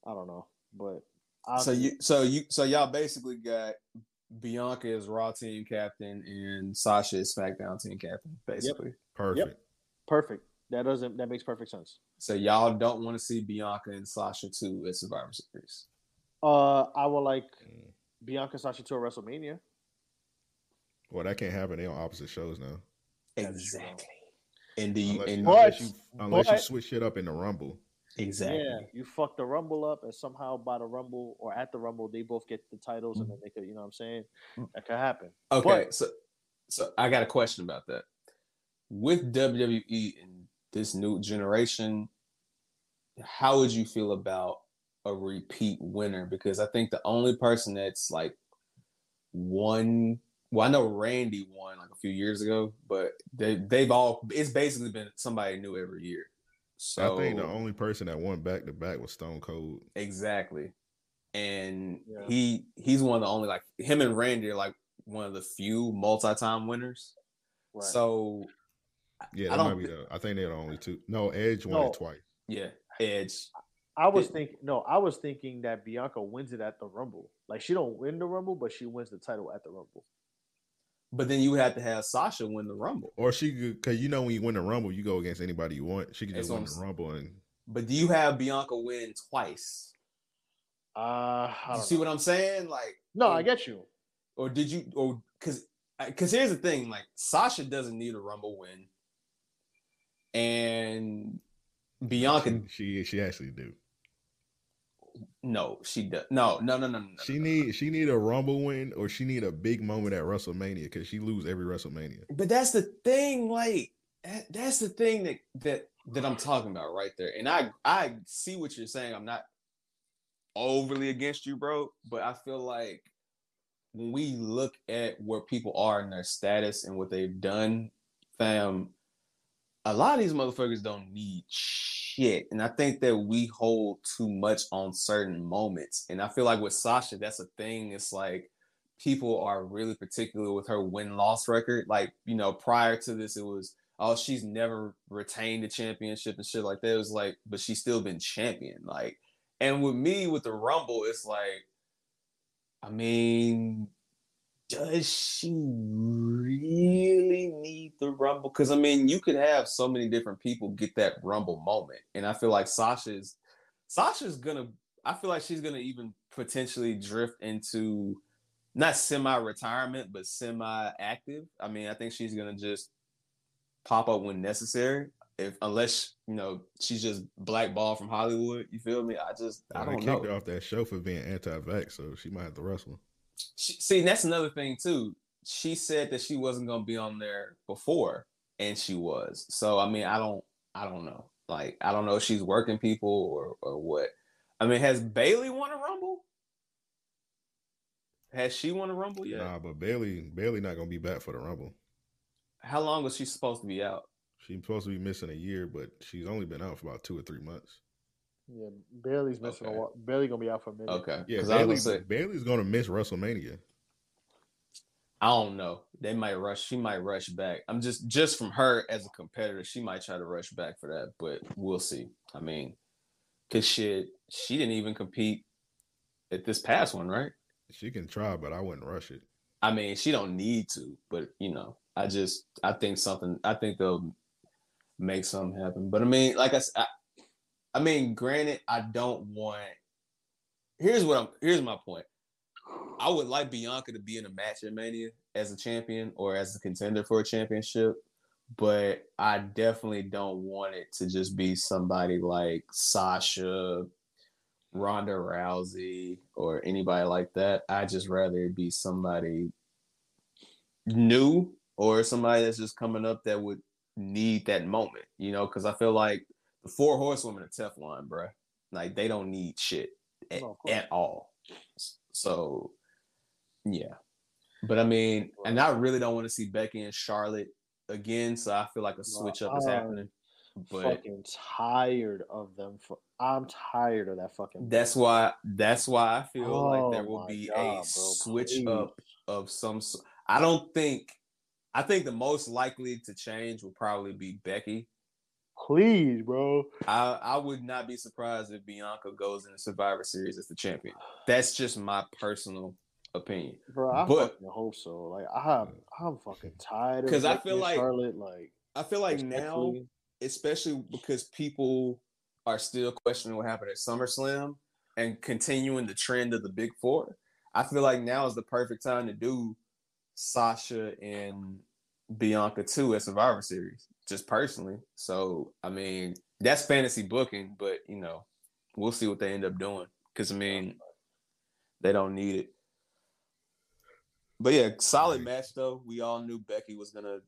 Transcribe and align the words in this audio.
I 0.06 0.14
don't 0.14 0.28
know, 0.28 0.48
but 0.74 1.04
I, 1.46 1.60
So 1.62 1.72
you, 1.72 1.92
so 2.02 2.24
you, 2.24 2.42
so 2.50 2.64
y'all 2.64 2.92
basically 2.92 3.38
got 3.38 3.76
Bianca 4.40 4.88
is 4.88 5.08
Raw 5.08 5.32
team 5.32 5.66
captain 5.66 6.24
and 6.26 6.76
Sasha 6.76 7.18
as 7.18 7.36
SmackDown 7.36 7.82
team 7.82 7.98
captain, 8.00 8.38
basically. 8.48 8.94
Perfect. 9.16 9.58
perfect. 10.08 10.44
That 10.70 10.84
doesn't 10.86 11.18
that 11.18 11.28
makes 11.28 11.44
perfect 11.44 11.70
sense. 11.72 12.00
So 12.18 12.34
y'all 12.34 12.74
don't 12.74 13.04
want 13.04 13.18
to 13.18 13.24
see 13.24 13.42
Bianca 13.42 13.90
and 13.92 14.08
Sasha 14.08 14.48
too 14.50 14.86
at 14.88 14.96
Survivor 14.96 15.32
Series. 15.34 15.88
Uh, 16.42 16.84
I 16.96 17.06
would 17.08 17.22
like 17.22 17.44
Mm. 17.68 17.92
Bianca 18.24 18.58
Sasha 18.58 18.84
to 18.84 18.96
a 18.96 18.98
WrestleMania. 18.98 19.60
Well, 21.10 21.26
that 21.26 21.38
can't 21.38 21.52
happen. 21.52 21.78
They 21.78 21.86
on 21.88 22.00
opposite 22.00 22.30
shows 22.30 22.58
now. 22.58 22.82
Exactly. 23.36 24.08
And 24.78 24.96
do 24.96 25.02
you, 25.02 25.22
Unless, 25.24 25.34
and 25.34 25.46
But- 25.46 25.82
you 25.82 25.94
unless 26.26 26.52
you 26.52 26.58
switch 26.58 26.94
it 26.94 27.04
up 27.04 27.18
in 27.18 27.26
the 27.26 27.32
Rumble. 27.32 27.78
Exactly. 28.18 28.64
Yeah, 28.64 28.80
you 28.94 29.06
fuck 29.06 29.38
the 29.38 29.46
Rumble 29.46 29.86
up, 29.86 30.04
and 30.04 30.14
somehow 30.14 30.58
by 30.58 30.78
the 30.78 30.86
Rumble 30.86 31.36
or 31.40 31.54
at 31.54 31.72
the 31.72 31.78
Rumble, 31.78 32.08
they 32.08 32.22
both 32.22 32.48
get 32.48 32.62
the 32.72 32.78
titles, 32.78 33.18
and 33.18 33.28
mm. 33.28 33.30
then 33.30 33.40
they 33.44 33.50
could, 33.50 33.68
you 33.68 33.74
know, 33.74 33.82
what 33.82 33.88
I'm 33.88 33.94
saying 33.94 34.24
mm. 34.58 34.68
that 34.74 34.86
could 34.86 34.98
happen. 34.98 35.30
Okay, 35.52 35.86
But- 35.86 35.94
so 35.94 36.08
so 36.70 36.92
I 36.98 37.10
got 37.10 37.24
a 37.24 37.28
question 37.28 37.64
about 37.64 37.86
that. 37.88 38.04
With 38.90 39.34
WWE 39.34 40.14
and 40.22 40.46
this 40.72 40.96
new 40.96 41.20
generation, 41.20 42.08
how 43.22 43.60
would 43.60 43.72
you 43.72 43.86
feel 43.86 44.14
about 44.14 44.58
a 45.06 45.14
repeat 45.14 45.78
winner? 45.82 46.26
Because 46.26 46.60
I 46.60 46.68
think 46.68 46.92
the 46.92 47.02
only 47.04 47.36
person 47.36 47.74
that's 47.74 48.10
like 48.10 48.36
one 49.34 50.20
well, 50.52 50.68
I 50.68 50.72
know 50.72 50.86
Randy 50.86 51.48
won 51.50 51.78
like 51.78 51.92
a 51.92 51.96
few 51.96 52.12
years 52.12 52.42
ago, 52.42 52.74
but 52.88 53.14
they 53.34 53.56
they've 53.56 53.92
all 53.92 54.28
it's 54.32 54.50
basically 54.50 54.92
been 54.92 55.10
somebody 55.16 55.58
new 55.58 55.78
every 55.78 56.06
year. 56.06 56.26
So 56.84 57.14
I 57.14 57.22
think 57.22 57.38
the 57.38 57.46
only 57.46 57.74
person 57.74 58.08
that 58.08 58.18
won 58.18 58.42
back 58.42 58.66
to 58.66 58.74
back 58.74 59.00
was 59.00 59.12
Stone 59.12 59.40
Cold. 59.42 59.82
Exactly. 59.96 60.72
And 61.36 62.00
Yeah. 62.08 62.26
he 62.28 62.66
he's 62.76 63.04
one 63.04 63.18
of 63.18 63.22
the 63.22 63.28
only 63.28 63.48
like 63.48 63.62
him 63.78 64.02
and 64.02 64.18
Randy 64.18 64.50
are 64.50 64.56
like 64.56 64.74
one 65.04 65.26
of 65.26 65.34
the 65.34 65.44
few 65.44 65.92
multi-time 65.92 66.66
winners. 66.66 67.14
Right. 67.76 67.84
So 67.84 68.46
Yeah, 69.36 69.54
I 69.54 69.58
that 69.58 69.64
might 69.64 69.70
don't 69.70 69.78
be 69.78 69.86
the. 69.86 70.08
I 70.10 70.18
think 70.18 70.38
they're 70.38 70.50
the 70.50 70.56
only 70.56 70.78
two. 70.80 71.00
No, 71.08 71.30
Edge 71.30 71.68
won 71.68 71.82
No. 71.82 71.88
it 71.92 71.94
twice. 71.94 72.18
yeah, 72.48 72.72
Edge. 73.00 73.50
I 73.96 74.08
was 74.08 74.28
It- 74.30 74.34
thinking, 74.34 74.58
no, 74.64 74.80
I 74.82 74.98
was 74.98 75.18
thinking 75.18 75.62
that 75.62 75.86
Bianca 75.86 76.20
wins 76.20 76.52
it 76.52 76.62
at 76.62 76.80
the 76.80 76.88
Rumble. 76.88 77.30
Like 77.48 77.62
she 77.62 77.76
don't 77.76 77.96
win 77.96 78.18
the 78.18 78.26
Rumble, 78.26 78.56
but 78.56 78.72
she 78.72 78.88
wins 78.88 79.12
the 79.12 79.20
title 79.20 79.52
at 79.54 79.64
the 79.64 79.70
Rumble. 79.70 80.04
But 81.14 81.28
then 81.28 81.42
you 81.42 81.52
would 81.52 81.60
have 81.60 81.76
to 81.76 81.82
have 81.82 82.06
Sasha 82.06 82.48
win 82.48 82.68
the 82.68 82.74
Rumble. 82.74 83.12
Or 83.18 83.32
she 83.34 83.52
could, 83.52 83.82
because 83.82 84.00
you 84.00 84.08
know 84.08 84.22
when 84.22 84.34
you 84.34 84.42
win 84.42 84.56
the 84.56 84.62
Rumble, 84.62 84.92
you 84.94 85.04
go 85.04 85.18
against 85.18 85.42
anybody 85.42 85.76
you 85.76 85.84
want. 85.86 86.16
She 86.16 86.26
could 86.26 86.36
just 86.36 86.50
what 86.50 86.62
win 86.62 86.70
the 86.74 86.80
Rumble 86.82 87.12
and 87.12 87.32
But 87.68 87.88
do 87.88 87.94
you 87.94 88.08
have 88.08 88.38
Bianca 88.38 88.78
win 88.78 89.14
twice? 89.30 89.92
Uh, 90.96 91.00
I 91.68 91.76
You 91.76 91.82
see 91.82 91.96
know. 91.96 92.00
what 92.00 92.08
I'm 92.10 92.18
saying? 92.18 92.70
Like 92.70 92.96
No, 93.14 93.28
or, 93.28 93.34
I 93.34 93.42
get 93.42 93.68
you. 93.68 93.82
or 94.38 94.50
did 94.50 94.72
you 94.72 94.86
or 94.96 95.22
because 95.40 95.66
because 96.06 96.32
here's 96.32 96.50
the 96.50 96.56
thing, 96.56 96.90
like 96.90 97.04
Sasha 97.16 97.64
doesn't 97.66 97.98
need 97.98 98.16
a 98.16 98.20
Rumble 98.20 98.58
win. 98.58 98.88
And 100.34 101.40
Bianca 102.06 102.62
she 102.70 103.04
she 103.04 103.22
actually 103.22 103.52
do. 103.52 103.74
No, 105.44 105.80
she 105.84 106.04
does 106.04 106.26
no 106.30 106.60
no 106.62 106.78
no 106.78 106.88
no 106.88 107.00
no. 107.00 107.08
She 107.24 107.40
need 107.40 107.74
she 107.74 107.90
need 107.90 108.10
a 108.10 108.18
Rumble 108.18 108.64
win 108.64 108.94
or 108.96 109.10
she 109.10 109.26
need 109.26 109.44
a 109.44 109.52
big 109.52 109.82
moment 109.82 110.14
at 110.14 110.24
WrestleMania 110.24 110.84
because 110.84 111.08
she 111.08 111.20
lose 111.20 111.46
every 111.46 111.66
WrestleMania. 111.66 112.24
But 112.30 112.50
that's 112.50 112.72
the 112.72 112.84
thing, 113.04 113.50
like 113.50 113.92
that, 114.24 114.52
that's 114.52 114.80
the 114.80 114.90
thing 114.90 115.24
that 115.24 115.40
that 115.56 115.90
that 116.08 116.26
I'm 116.26 116.36
talking 116.36 116.72
about 116.72 116.94
right 116.94 117.12
there. 117.18 117.32
And 117.38 117.50
I 117.50 117.72
I 117.84 118.16
see 118.26 118.56
what 118.56 118.78
you're 118.78 118.88
saying. 118.88 119.16
I'm 119.16 119.26
not 119.26 119.46
overly 120.56 121.10
against 121.10 121.46
you, 121.46 121.56
bro, 121.56 121.92
but 122.08 122.22
I 122.22 122.34
feel 122.34 122.60
like 122.60 123.04
when 123.94 124.12
we 124.12 124.34
look 124.34 124.76
at 124.90 125.20
where 125.22 125.42
people 125.42 125.74
are 125.76 126.02
in 126.02 126.10
their 126.10 126.24
status 126.24 126.84
and 126.84 126.98
what 126.98 127.10
they've 127.10 127.42
done, 127.42 127.92
fam, 128.38 128.90
a 129.86 129.94
lot 129.94 130.16
of 130.16 130.20
these 130.20 130.34
motherfuckers 130.34 130.84
don't 130.84 131.12
need 131.12 131.44
shit. 131.48 132.48
And 132.52 132.62
I 132.62 132.68
think 132.68 133.00
that 133.02 133.18
we 133.18 133.48
hold 133.48 134.00
too 134.18 134.30
much 134.30 134.64
on 134.72 134.94
certain 134.94 135.44
moments. 135.44 136.06
And 136.10 136.22
I 136.22 136.28
feel 136.28 136.46
like 136.46 136.62
with 136.62 136.74
Sasha, 136.74 137.18
that's 137.18 137.40
a 137.40 137.46
thing. 137.58 137.92
It's 137.92 138.14
like 138.14 138.50
people 139.04 139.42
are 139.42 139.66
really 139.66 139.96
particular 139.96 140.52
with 140.52 140.68
her 140.68 140.82
win 140.82 141.18
loss 141.18 141.48
record. 141.48 141.86
Like, 141.88 142.14
you 142.26 142.36
know, 142.36 142.54
prior 142.54 142.96
to 142.98 143.16
this, 143.16 143.38
it 143.38 143.46
was, 143.46 143.76
oh, 143.98 144.16
she's 144.16 144.44
never 144.44 144.96
retained 145.10 145.64
a 145.64 145.68
championship 145.68 146.38
and 146.38 146.46
shit 146.46 146.64
like 146.64 146.82
that. 146.82 146.94
It 146.94 146.98
was 146.98 147.12
like, 147.12 147.38
but 147.48 147.60
she's 147.60 147.80
still 147.80 148.02
been 148.02 148.20
champion. 148.20 148.82
Like, 148.84 149.18
and 149.60 149.82
with 149.82 149.96
me 149.96 150.28
with 150.28 150.44
the 150.44 150.54
Rumble, 150.54 151.06
it's 151.06 151.26
like, 151.26 151.66
I 152.84 152.90
mean, 152.90 153.88
does 154.72 155.10
she 155.12 155.54
really 155.54 157.48
need 157.48 157.94
the 158.00 158.12
Rumble? 158.12 158.50
Because 158.50 158.72
I 158.72 158.76
mean, 158.76 159.08
you 159.08 159.20
could 159.20 159.36
have 159.36 159.68
so 159.68 159.88
many 159.88 160.08
different 160.10 160.40
people 160.40 160.70
get 160.70 160.96
that 160.96 161.16
Rumble 161.24 161.62
moment, 161.66 162.00
and 162.16 162.26
I 162.26 162.34
feel 162.34 162.50
like 162.50 162.68
Sasha's 162.68 163.36
Sasha's 163.88 164.38
gonna. 164.38 164.68
I 165.04 165.14
feel 165.14 165.30
like 165.30 165.42
she's 165.42 165.62
gonna 165.62 165.78
even 165.78 166.14
potentially 166.34 166.96
drift 166.96 167.42
into 167.42 168.22
not 168.74 168.96
semi-retirement, 168.96 170.14
but 170.14 170.26
semi-active. 170.26 171.46
I 171.60 171.68
mean, 171.68 171.88
I 171.88 171.94
think 171.94 172.14
she's 172.14 172.34
gonna 172.34 172.56
just 172.56 172.90
pop 173.84 174.08
up 174.08 174.22
when 174.22 174.42
necessary. 174.42 175.08
If 175.38 175.58
unless 175.62 176.14
you 176.28 176.36
know 176.36 176.62
she's 176.80 177.02
just 177.02 177.24
blackballed 177.38 177.98
from 177.98 178.10
Hollywood, 178.10 178.68
you 178.72 178.80
feel 178.80 179.04
me? 179.04 179.18
I 179.18 179.34
just 179.38 179.64
I 179.76 179.84
don't 179.84 179.96
kicked 179.96 180.06
know. 180.06 180.24
her 180.24 180.32
off 180.32 180.46
that 180.46 180.64
show 180.64 180.86
for 180.86 181.00
being 181.00 181.24
anti-vax, 181.24 181.94
so 181.94 182.16
she 182.16 182.30
might 182.30 182.44
have 182.44 182.54
to 182.54 182.62
wrestle. 182.62 183.00
She, 183.56 183.74
see, 183.74 184.02
that's 184.02 184.24
another 184.24 184.50
thing 184.50 184.78
too. 184.82 185.16
She 185.46 185.76
said 185.76 186.12
that 186.12 186.22
she 186.22 186.36
wasn't 186.36 186.68
gonna 186.68 186.84
be 186.84 186.98
on 186.98 187.20
there 187.20 187.58
before, 187.68 188.26
and 188.60 188.78
she 188.78 188.96
was. 188.96 189.46
So 189.50 189.80
I 189.80 189.90
mean, 189.90 190.06
I 190.06 190.18
don't, 190.18 190.44
I 190.76 190.86
don't 190.86 191.06
know. 191.06 191.26
Like, 191.48 191.78
I 191.82 191.92
don't 191.92 192.06
know 192.06 192.16
if 192.16 192.24
she's 192.24 192.44
working 192.44 192.78
people 192.78 193.10
or 193.10 193.56
or 193.62 193.82
what. 193.82 194.10
I 194.60 194.68
mean, 194.68 194.80
has 194.80 195.02
Bayley 195.02 195.50
won 195.50 195.72
a 195.72 195.78
Rumble? 195.78 196.24
Has 198.34 198.56
she 198.56 198.72
won 198.72 198.90
a 198.90 198.94
Rumble 198.94 199.26
yet? 199.26 199.40
Nah, 199.40 199.60
but 199.60 199.80
Bayley 199.80 200.32
Bayley 200.34 200.62
not 200.62 200.76
gonna 200.76 200.88
be 200.88 200.98
back 200.98 201.22
for 201.22 201.34
the 201.34 201.40
Rumble. 201.40 201.74
How 202.60 202.80
long 202.80 203.04
was 203.04 203.16
she 203.16 203.26
supposed 203.26 203.62
to 203.62 203.68
be 203.68 203.84
out? 203.84 204.04
She's 204.38 204.62
supposed 204.62 204.86
to 204.86 204.92
be 204.92 205.00
missing 205.00 205.30
a 205.30 205.34
year, 205.34 205.68
but 205.68 205.90
she's 206.02 206.28
only 206.28 206.46
been 206.46 206.62
out 206.62 206.80
for 206.80 206.88
about 206.88 207.04
two 207.04 207.18
or 207.18 207.22
three 207.22 207.42
months. 207.42 207.80
Yeah, 208.54 208.70
Bayley's 209.04 209.40
missing 209.40 209.68
a 209.68 209.72
while. 209.72 209.94
Bayley 210.06 210.28
gonna 210.28 210.42
be 210.42 210.50
out 210.50 210.64
for 210.64 210.72
a 210.72 210.74
minute. 210.74 210.92
Okay. 210.92 211.24
Yeah, 211.28 211.40
'Cause 211.40 211.50
I 211.50 211.64
was 211.64 211.84
Bayley, 211.86 211.98
gonna 211.98 212.04
say- 212.04 212.08
Bayley's 212.08 212.44
gonna 212.44 212.64
miss 212.64 212.88
WrestleMania. 212.88 213.60
I 215.22 215.28
don't 215.28 215.56
know. 215.56 215.84
They 216.00 216.14
might 216.16 216.34
rush. 216.34 216.64
She 216.64 216.76
might 216.78 216.98
rush 216.98 217.28
back. 217.28 217.62
I'm 217.68 217.80
just 217.80 218.08
just 218.08 218.38
from 218.38 218.50
her 218.52 218.86
as 218.90 219.06
a 219.06 219.10
competitor. 219.10 219.64
She 219.64 219.80
might 219.80 220.02
try 220.02 220.18
to 220.18 220.26
rush 220.26 220.50
back 220.50 220.80
for 220.80 220.88
that, 220.88 221.14
but 221.20 221.42
we'll 221.56 221.80
see. 221.80 222.10
I 222.34 222.40
mean, 222.40 222.76
cause 223.52 223.66
shit, 223.66 224.08
she 224.30 224.58
didn't 224.58 224.74
even 224.74 224.96
compete 224.96 225.46
at 226.32 226.44
this 226.44 226.60
past 226.60 226.96
one, 226.96 227.08
right? 227.08 227.32
She 227.70 227.92
can 227.92 228.08
try, 228.08 228.36
but 228.36 228.52
I 228.52 228.60
wouldn't 228.62 228.86
rush 228.88 229.12
it. 229.12 229.22
I 229.62 229.72
mean, 229.72 229.96
she 229.96 230.12
don't 230.12 230.36
need 230.36 230.70
to, 230.72 230.98
but 231.10 231.30
you 231.40 231.54
know, 231.54 231.78
I 231.96 232.08
just 232.08 232.46
I 232.64 232.74
think 232.74 232.98
something. 232.98 233.40
I 233.44 233.54
think 233.54 233.78
they'll 233.78 234.16
make 234.98 235.24
something 235.26 235.60
happen. 235.62 235.92
But 235.92 236.02
I 236.02 236.06
mean, 236.06 236.36
like 236.36 236.56
I 236.56 236.60
said, 236.60 236.86
I, 237.74 237.80
mean, 237.80 238.14
granted, 238.14 238.62
I 238.68 238.82
don't 238.82 239.28
want. 239.28 239.62
Here's 240.80 241.06
what 241.06 241.18
I'm. 241.18 241.28
Here's 241.42 241.62
my 241.62 241.78
point. 241.86 242.06
I 243.00 243.10
would 243.10 243.28
like 243.28 243.52
Bianca 243.52 243.92
to 243.92 244.00
be 244.00 244.18
in 244.18 244.26
a 244.26 244.30
match 244.30 244.64
at 244.64 244.74
Mania 244.74 245.10
as 245.36 245.52
a 245.52 245.58
champion 245.58 246.12
or 246.16 246.36
as 246.36 246.56
a 246.56 246.60
contender 246.60 247.04
for 247.04 247.20
a 247.20 247.26
championship, 247.26 247.96
but 248.58 249.04
I 249.18 249.40
definitely 249.40 250.04
don't 250.04 250.44
want 250.44 250.76
it 250.76 250.92
to 250.98 251.08
just 251.08 251.36
be 251.36 251.56
somebody 251.56 252.20
like 252.20 252.64
Sasha, 252.72 253.86
Ronda 254.74 255.14
Rousey, 255.14 256.20
or 256.36 256.62
anybody 256.66 257.06
like 257.06 257.34
that. 257.34 257.64
I 257.68 257.86
just 257.86 258.08
rather 258.08 258.38
it 258.38 258.56
be 258.56 258.70
somebody 258.70 259.52
new 260.86 261.54
or 261.78 262.04
somebody 262.04 262.44
that's 262.44 262.58
just 262.58 262.78
coming 262.78 263.06
up 263.06 263.24
that 263.26 263.42
would 263.42 263.62
need 263.98 264.46
that 264.46 264.68
moment, 264.68 265.06
you 265.18 265.32
know, 265.32 265.46
because 265.46 265.66
I 265.66 265.74
feel 265.74 265.92
like 265.92 266.26
the 266.64 266.70
four 266.70 266.98
horsewomen 266.98 267.44
are 267.44 267.48
Teflon, 267.48 268.08
bruh. 268.08 268.30
Like 268.72 268.96
they 268.96 269.08
don't 269.08 269.30
need 269.32 269.60
shit 269.60 269.90
at, 270.30 270.44
at 270.70 270.88
all. 270.92 271.34
So 272.12 272.72
yeah. 273.66 273.96
But 274.64 274.80
I 274.80 274.84
mean, 274.84 275.32
and 275.46 275.60
I 275.60 275.70
really 275.72 276.00
don't 276.00 276.14
want 276.16 276.26
to 276.26 276.30
see 276.30 276.46
Becky 276.46 276.84
and 276.84 276.94
Charlotte 276.94 277.50
again. 277.90 278.38
So 278.38 278.54
I 278.54 278.68
feel 278.74 278.84
like 278.84 278.98
a 278.98 279.04
switch 279.04 279.42
up 279.42 279.58
is 279.58 279.68
happening. 279.68 280.10
But 280.70 280.84
fucking 280.84 281.24
tired 281.58 282.24
of 282.30 282.56
them. 282.58 282.78
For, 282.80 282.98
I'm 283.20 283.48
tired 283.72 284.10
of 284.10 284.18
that 284.18 284.36
fucking. 284.36 284.68
that's 284.70 284.96
why 284.96 285.34
that's 285.44 285.88
why 285.88 286.18
I 286.18 286.24
feel 286.24 286.70
like 286.70 286.92
there 286.92 287.06
Oh 287.08 287.10
will 287.10 287.26
be 287.28 287.48
God, 287.48 287.58
a 287.58 287.72
bro, 287.74 287.82
switch 287.84 288.52
please. 288.52 288.68
up 288.68 289.02
of 289.28 289.50
some 289.50 289.80
I 290.28 290.42
don't 290.42 290.74
think 290.74 291.10
I 291.74 291.82
think 291.84 292.04
the 292.04 292.12
most 292.12 292.48
likely 292.50 293.00
to 293.06 293.14
change 293.14 293.64
will 293.64 293.72
probably 293.72 294.12
be 294.12 294.40
Becky. 294.44 294.88
Please, 295.68 296.22
bro. 296.24 296.64
I, 296.88 297.20
I 297.22 297.38
would 297.38 297.64
not 297.64 297.88
be 297.88 297.98
surprised 297.98 298.52
if 298.52 298.66
Bianca 298.66 299.12
goes 299.16 299.46
in 299.46 299.52
the 299.52 299.58
Survivor 299.60 300.04
Series 300.04 300.38
as 300.38 300.48
the 300.48 300.56
champion. 300.56 300.96
That's 301.28 301.56
just 301.56 301.78
my 301.78 302.04
personal 302.20 302.76
opinion. 303.14 303.58
Bro, 303.74 303.92
I 303.92 304.06
But- 304.06 304.32
fucking 304.34 304.48
hope 304.50 304.76
so. 304.76 305.04
Like 305.10 305.26
I'm, 305.36 305.76
I'm 306.00 306.18
fucking 306.18 306.54
tired. 306.60 307.06
Because 307.06 307.26
I 307.26 307.38
feel 307.38 307.58
like 307.58 307.76
Charlotte. 307.76 308.18
Like 308.18 308.52
I 308.76 308.84
feel 308.84 309.02
like 309.02 309.20
now, 309.20 309.76
especially 310.22 310.84
because 310.92 311.26
people 311.26 312.00
are 312.46 312.58
still 312.60 312.92
questioning 312.92 313.38
what 313.38 313.46
happened 313.46 313.72
at 313.72 313.78
SummerSlam 313.78 314.56
and 314.98 315.22
continuing 315.22 315.86
the 315.86 315.94
trend 315.94 316.34
of 316.34 316.42
the 316.44 316.50
Big 316.50 316.72
Four, 316.82 317.16
I 317.54 317.64
feel 317.64 317.82
like 317.82 318.02
now 318.02 318.26
is 318.26 318.36
the 318.36 318.42
perfect 318.42 318.82
time 318.84 319.08
to 319.08 319.14
do 319.14 319.56
Sasha 320.16 320.94
and 321.02 321.60
Bianca 322.18 322.64
too 322.64 322.96
at 322.96 323.04
Survivor 323.04 323.42
Series, 323.42 323.88
just 324.12 324.28
personally. 324.28 324.78
So 324.96 325.54
I 325.64 325.70
mean, 325.70 326.14
that's 326.40 326.66
fantasy 326.66 327.02
booking, 327.02 327.56
but 327.58 327.80
you 327.88 327.96
know, 327.98 328.26
we'll 328.78 328.92
see 328.92 329.08
what 329.08 329.18
they 329.20 329.34
end 329.34 329.46
up 329.46 329.58
doing. 329.58 329.88
Because 330.14 330.32
I 330.32 330.36
mean, 330.36 330.76
they 331.82 331.92
don't 331.92 332.14
need 332.14 332.36
it. 332.36 332.54
But 334.40 334.54
yeah, 334.54 334.70
solid 334.80 335.24
match 335.24 335.54
though. 335.56 335.82
We 335.86 336.02
all 336.02 336.22
knew 336.24 336.40
Becky 336.40 336.76
was 336.76 336.92
gonna 336.92 337.20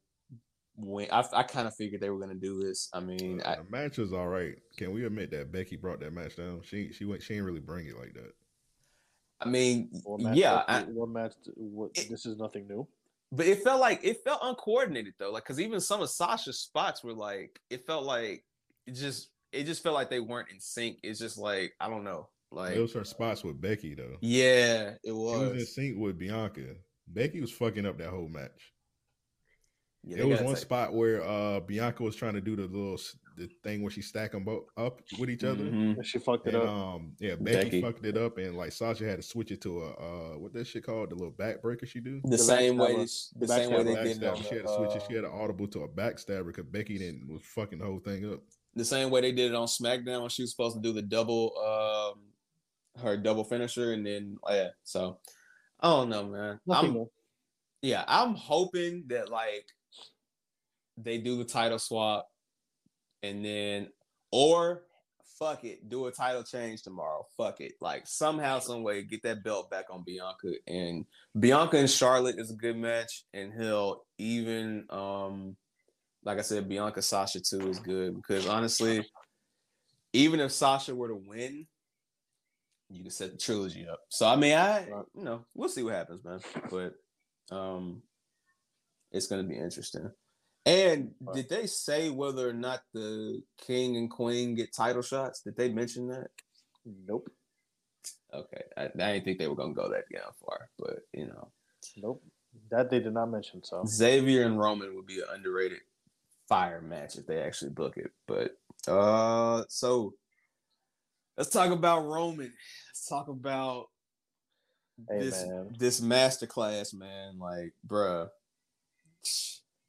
win. 0.75 1.07
I, 1.11 1.23
I 1.33 1.43
kind 1.43 1.67
of 1.67 1.75
figured 1.75 2.01
they 2.01 2.09
were 2.09 2.19
gonna 2.19 2.33
do 2.35 2.63
this. 2.63 2.89
I 2.93 2.99
mean, 2.99 3.41
uh, 3.41 3.49
I, 3.49 3.55
The 3.63 3.69
match 3.71 3.97
was 3.97 4.13
all 4.13 4.27
right. 4.27 4.55
Can 4.77 4.91
we 4.93 5.05
admit 5.05 5.31
that 5.31 5.51
Becky 5.51 5.75
brought 5.75 5.99
that 6.01 6.13
match 6.13 6.35
down? 6.35 6.61
She 6.63 6.91
she 6.91 7.05
went 7.05 7.23
she 7.23 7.33
didn't 7.33 7.45
really 7.45 7.59
bring 7.59 7.87
it 7.87 7.97
like 7.97 8.13
that. 8.15 8.33
I 9.41 9.49
mean, 9.49 9.89
What 10.03 10.21
match 10.21 10.37
yeah, 10.37 10.63
that- 10.67 10.69
I- 10.69 10.83
what 10.91 11.09
match? 11.09 11.33
What? 11.55 11.93
This 11.95 12.25
is 12.25 12.37
nothing 12.37 12.67
new. 12.67 12.87
But 13.33 13.47
it 13.47 13.63
felt 13.63 13.81
like 13.81 13.99
it 14.03 14.23
felt 14.23 14.39
uncoordinated 14.43 15.15
though. 15.17 15.31
Like, 15.31 15.43
cause 15.43 15.59
even 15.59 15.79
some 15.81 16.01
of 16.01 16.09
Sasha's 16.09 16.59
spots 16.59 17.03
were 17.03 17.13
like, 17.13 17.59
it 17.69 17.85
felt 17.85 18.05
like 18.05 18.43
it 18.85 18.93
just 18.93 19.29
it 19.51 19.65
just 19.65 19.81
felt 19.81 19.95
like 19.95 20.09
they 20.09 20.19
weren't 20.19 20.51
in 20.51 20.59
sync. 20.59 20.99
It's 21.03 21.19
just 21.19 21.37
like 21.37 21.73
I 21.79 21.89
don't 21.89 22.03
know, 22.03 22.29
like 22.51 22.75
it 22.75 22.79
was 22.79 22.93
her 22.93 23.03
spots 23.03 23.43
with 23.43 23.59
Becky 23.59 23.95
though. 23.95 24.17
yeah, 24.21 24.93
it 25.03 25.11
was. 25.11 25.39
She 25.39 25.45
was 25.45 25.61
in 25.61 25.65
sync 25.65 25.97
with 25.97 26.19
Bianca. 26.19 26.75
Becky 27.07 27.41
was 27.41 27.51
fucking 27.51 27.85
up 27.85 27.97
that 27.97 28.09
whole 28.09 28.29
match. 28.29 28.72
Yeah, 30.05 30.17
there 30.17 30.27
was 30.27 30.41
one 30.41 30.55
take- 30.55 30.61
spot 30.63 30.93
where 30.93 31.23
uh 31.23 31.59
Bianca 31.61 32.03
was 32.03 32.15
trying 32.15 32.33
to 32.33 32.41
do 32.41 32.55
the 32.55 32.63
little 32.63 32.99
the 33.35 33.47
thing 33.63 33.81
where 33.81 33.89
she 33.89 34.01
stack 34.01 34.33
them 34.33 34.43
both 34.43 34.65
up 34.77 35.01
with 35.17 35.29
each 35.29 35.43
other. 35.43 35.63
Mhm. 35.63 36.03
She 36.05 36.19
fucked 36.19 36.45
it 36.47 36.53
And 36.55 36.63
up. 36.63 36.69
um 36.69 37.15
yeah, 37.19 37.35
Becky, 37.35 37.63
Becky. 37.65 37.81
fucked 37.81 38.05
it 38.05 38.15
up 38.17 38.37
and 38.37 38.55
like 38.57 38.71
Sasha 38.73 39.05
had 39.05 39.17
to 39.17 39.23
switch 39.23 39.51
it 39.51 39.61
to 39.61 39.81
a 39.81 39.89
uh 39.91 40.37
what 40.37 40.53
that 40.53 40.67
shit 40.67 40.83
called 40.85 41.09
the 41.09 41.15
little 41.15 41.31
backbreaker 41.31 41.87
she 41.87 41.99
do. 41.99 42.19
the 42.23 42.31
The 42.31 42.37
same 42.37 42.77
way, 42.77 42.93
backstabber. 42.95 43.33
the 43.33 43.39
The 43.39 43.47
same 43.47 43.71
way 43.71 43.83
they 43.83 44.03
did 44.03 44.23
it. 44.23 44.37
She 44.37 44.55
had 44.55 44.67
to 44.67 44.75
switch 44.75 44.95
it. 44.95 45.03
She 45.07 45.15
had 45.15 45.23
an 45.23 45.31
audible 45.33 45.67
to 45.69 45.83
a 45.83 45.87
backstabber 45.87 46.47
because 46.47 46.65
Becky 46.65 46.97
didn't 46.99 47.27
was 47.31 47.41
fucking 47.43 47.79
the 47.79 47.85
whole 47.85 47.99
thing 47.99 48.31
up. 48.31 48.41
the 48.75 48.85
same 48.85 49.09
way 49.09 49.21
they 49.21 49.31
did 49.31 49.51
it 49.51 49.55
on 49.55 49.67
SmackDown 49.67 50.21
when 50.21 50.29
she 50.29 50.41
was 50.43 50.51
supposed 50.51 50.75
to 50.75 50.81
do 50.81 50.91
the 50.91 51.01
double, 51.01 51.53
um, 51.59 52.19
her 53.03 53.15
double 53.17 53.43
finisher, 53.43 53.93
and 53.93 54.05
then 54.05 54.37
oh, 54.43 54.53
yeah. 54.53 54.69
So 54.83 55.19
I 55.79 55.89
don't 55.89 56.09
know, 56.09 56.25
man. 56.25 56.59
Nothing 56.67 56.89
I'm, 56.89 56.93
new. 56.95 57.11
yeah, 57.81 58.03
I'm 58.07 58.35
hoping 58.35 59.05
that 59.07 59.29
like 59.29 59.65
they 60.97 61.17
do 61.17 61.37
the 61.37 61.45
title 61.45 61.79
swap, 61.79 62.27
and 63.21 63.43
then 63.43 63.89
or 64.31 64.83
fuck 65.39 65.63
it, 65.63 65.89
do 65.89 66.07
a 66.07 66.11
title 66.11 66.43
change 66.43 66.83
tomorrow. 66.83 67.25
Fuck 67.35 67.61
it, 67.61 67.73
like 67.81 68.05
somehow, 68.05 68.59
some 68.59 68.83
way, 68.83 69.03
get 69.03 69.23
that 69.23 69.43
belt 69.43 69.69
back 69.69 69.85
on 69.89 70.03
Bianca 70.03 70.53
and 70.67 71.05
Bianca 71.39 71.77
and 71.77 71.89
Charlotte 71.89 72.39
is 72.39 72.51
a 72.51 72.55
good 72.55 72.77
match, 72.77 73.25
and 73.33 73.53
hell, 73.53 74.05
even 74.17 74.85
um, 74.89 75.55
like 76.23 76.39
I 76.39 76.41
said, 76.41 76.69
Bianca 76.69 77.01
Sasha 77.01 77.41
too 77.41 77.69
is 77.69 77.79
good 77.79 78.15
because 78.15 78.47
honestly, 78.47 79.05
even 80.13 80.39
if 80.39 80.51
Sasha 80.51 80.95
were 80.95 81.09
to 81.09 81.15
win. 81.15 81.67
You 82.89 83.01
can 83.01 83.11
set 83.11 83.31
the 83.31 83.37
trilogy 83.37 83.87
up. 83.87 84.01
So 84.09 84.27
I 84.27 84.35
mean, 84.35 84.55
I 84.55 84.85
you 85.15 85.23
know 85.23 85.45
we'll 85.55 85.69
see 85.69 85.81
what 85.81 85.95
happens, 85.95 86.23
man. 86.23 86.39
But 86.69 86.93
um, 87.49 88.03
it's 89.11 89.25
gonna 89.25 89.43
be 89.43 89.57
interesting. 89.57 90.11
And 90.65 91.11
did 91.33 91.49
they 91.49 91.67
say 91.67 92.09
whether 92.09 92.47
or 92.47 92.53
not 92.53 92.81
the 92.93 93.41
king 93.57 93.97
and 93.97 94.09
queen 94.09 94.55
get 94.55 94.73
title 94.73 95.01
shots? 95.01 95.41
Did 95.41 95.57
they 95.57 95.69
mention 95.69 96.07
that? 96.07 96.27
Nope. 96.85 97.29
Okay, 98.33 98.63
I, 98.77 98.83
I 98.85 98.87
didn't 99.13 99.25
think 99.25 99.39
they 99.39 99.47
were 99.47 99.55
gonna 99.55 99.73
go 99.73 99.89
that 99.89 100.05
down 100.11 100.31
far, 100.43 100.69
but 100.79 100.99
you 101.13 101.27
know, 101.27 101.49
Nope. 101.97 102.23
That 102.69 102.89
they 102.89 102.99
did 102.99 103.13
not 103.13 103.27
mention. 103.27 103.63
So 103.63 103.83
Xavier 103.85 104.45
and 104.45 104.59
Roman 104.59 104.95
would 104.95 105.05
be 105.05 105.19
an 105.19 105.25
underrated 105.33 105.79
fire 106.47 106.81
match 106.81 107.17
if 107.17 107.25
they 107.25 107.41
actually 107.41 107.71
book 107.71 107.97
it. 107.97 108.11
But 108.27 108.55
uh, 108.87 109.63
so 109.69 110.13
let's 111.37 111.49
talk 111.49 111.71
about 111.71 112.05
Roman. 112.05 112.53
Let's 112.89 113.05
talk 113.07 113.27
about 113.27 113.87
Hey, 115.09 115.19
this 115.19 115.43
man. 115.45 115.75
this 115.77 115.99
masterclass, 116.01 116.93
man. 116.93 117.39
Like, 117.39 117.73
bruh, 117.87 118.29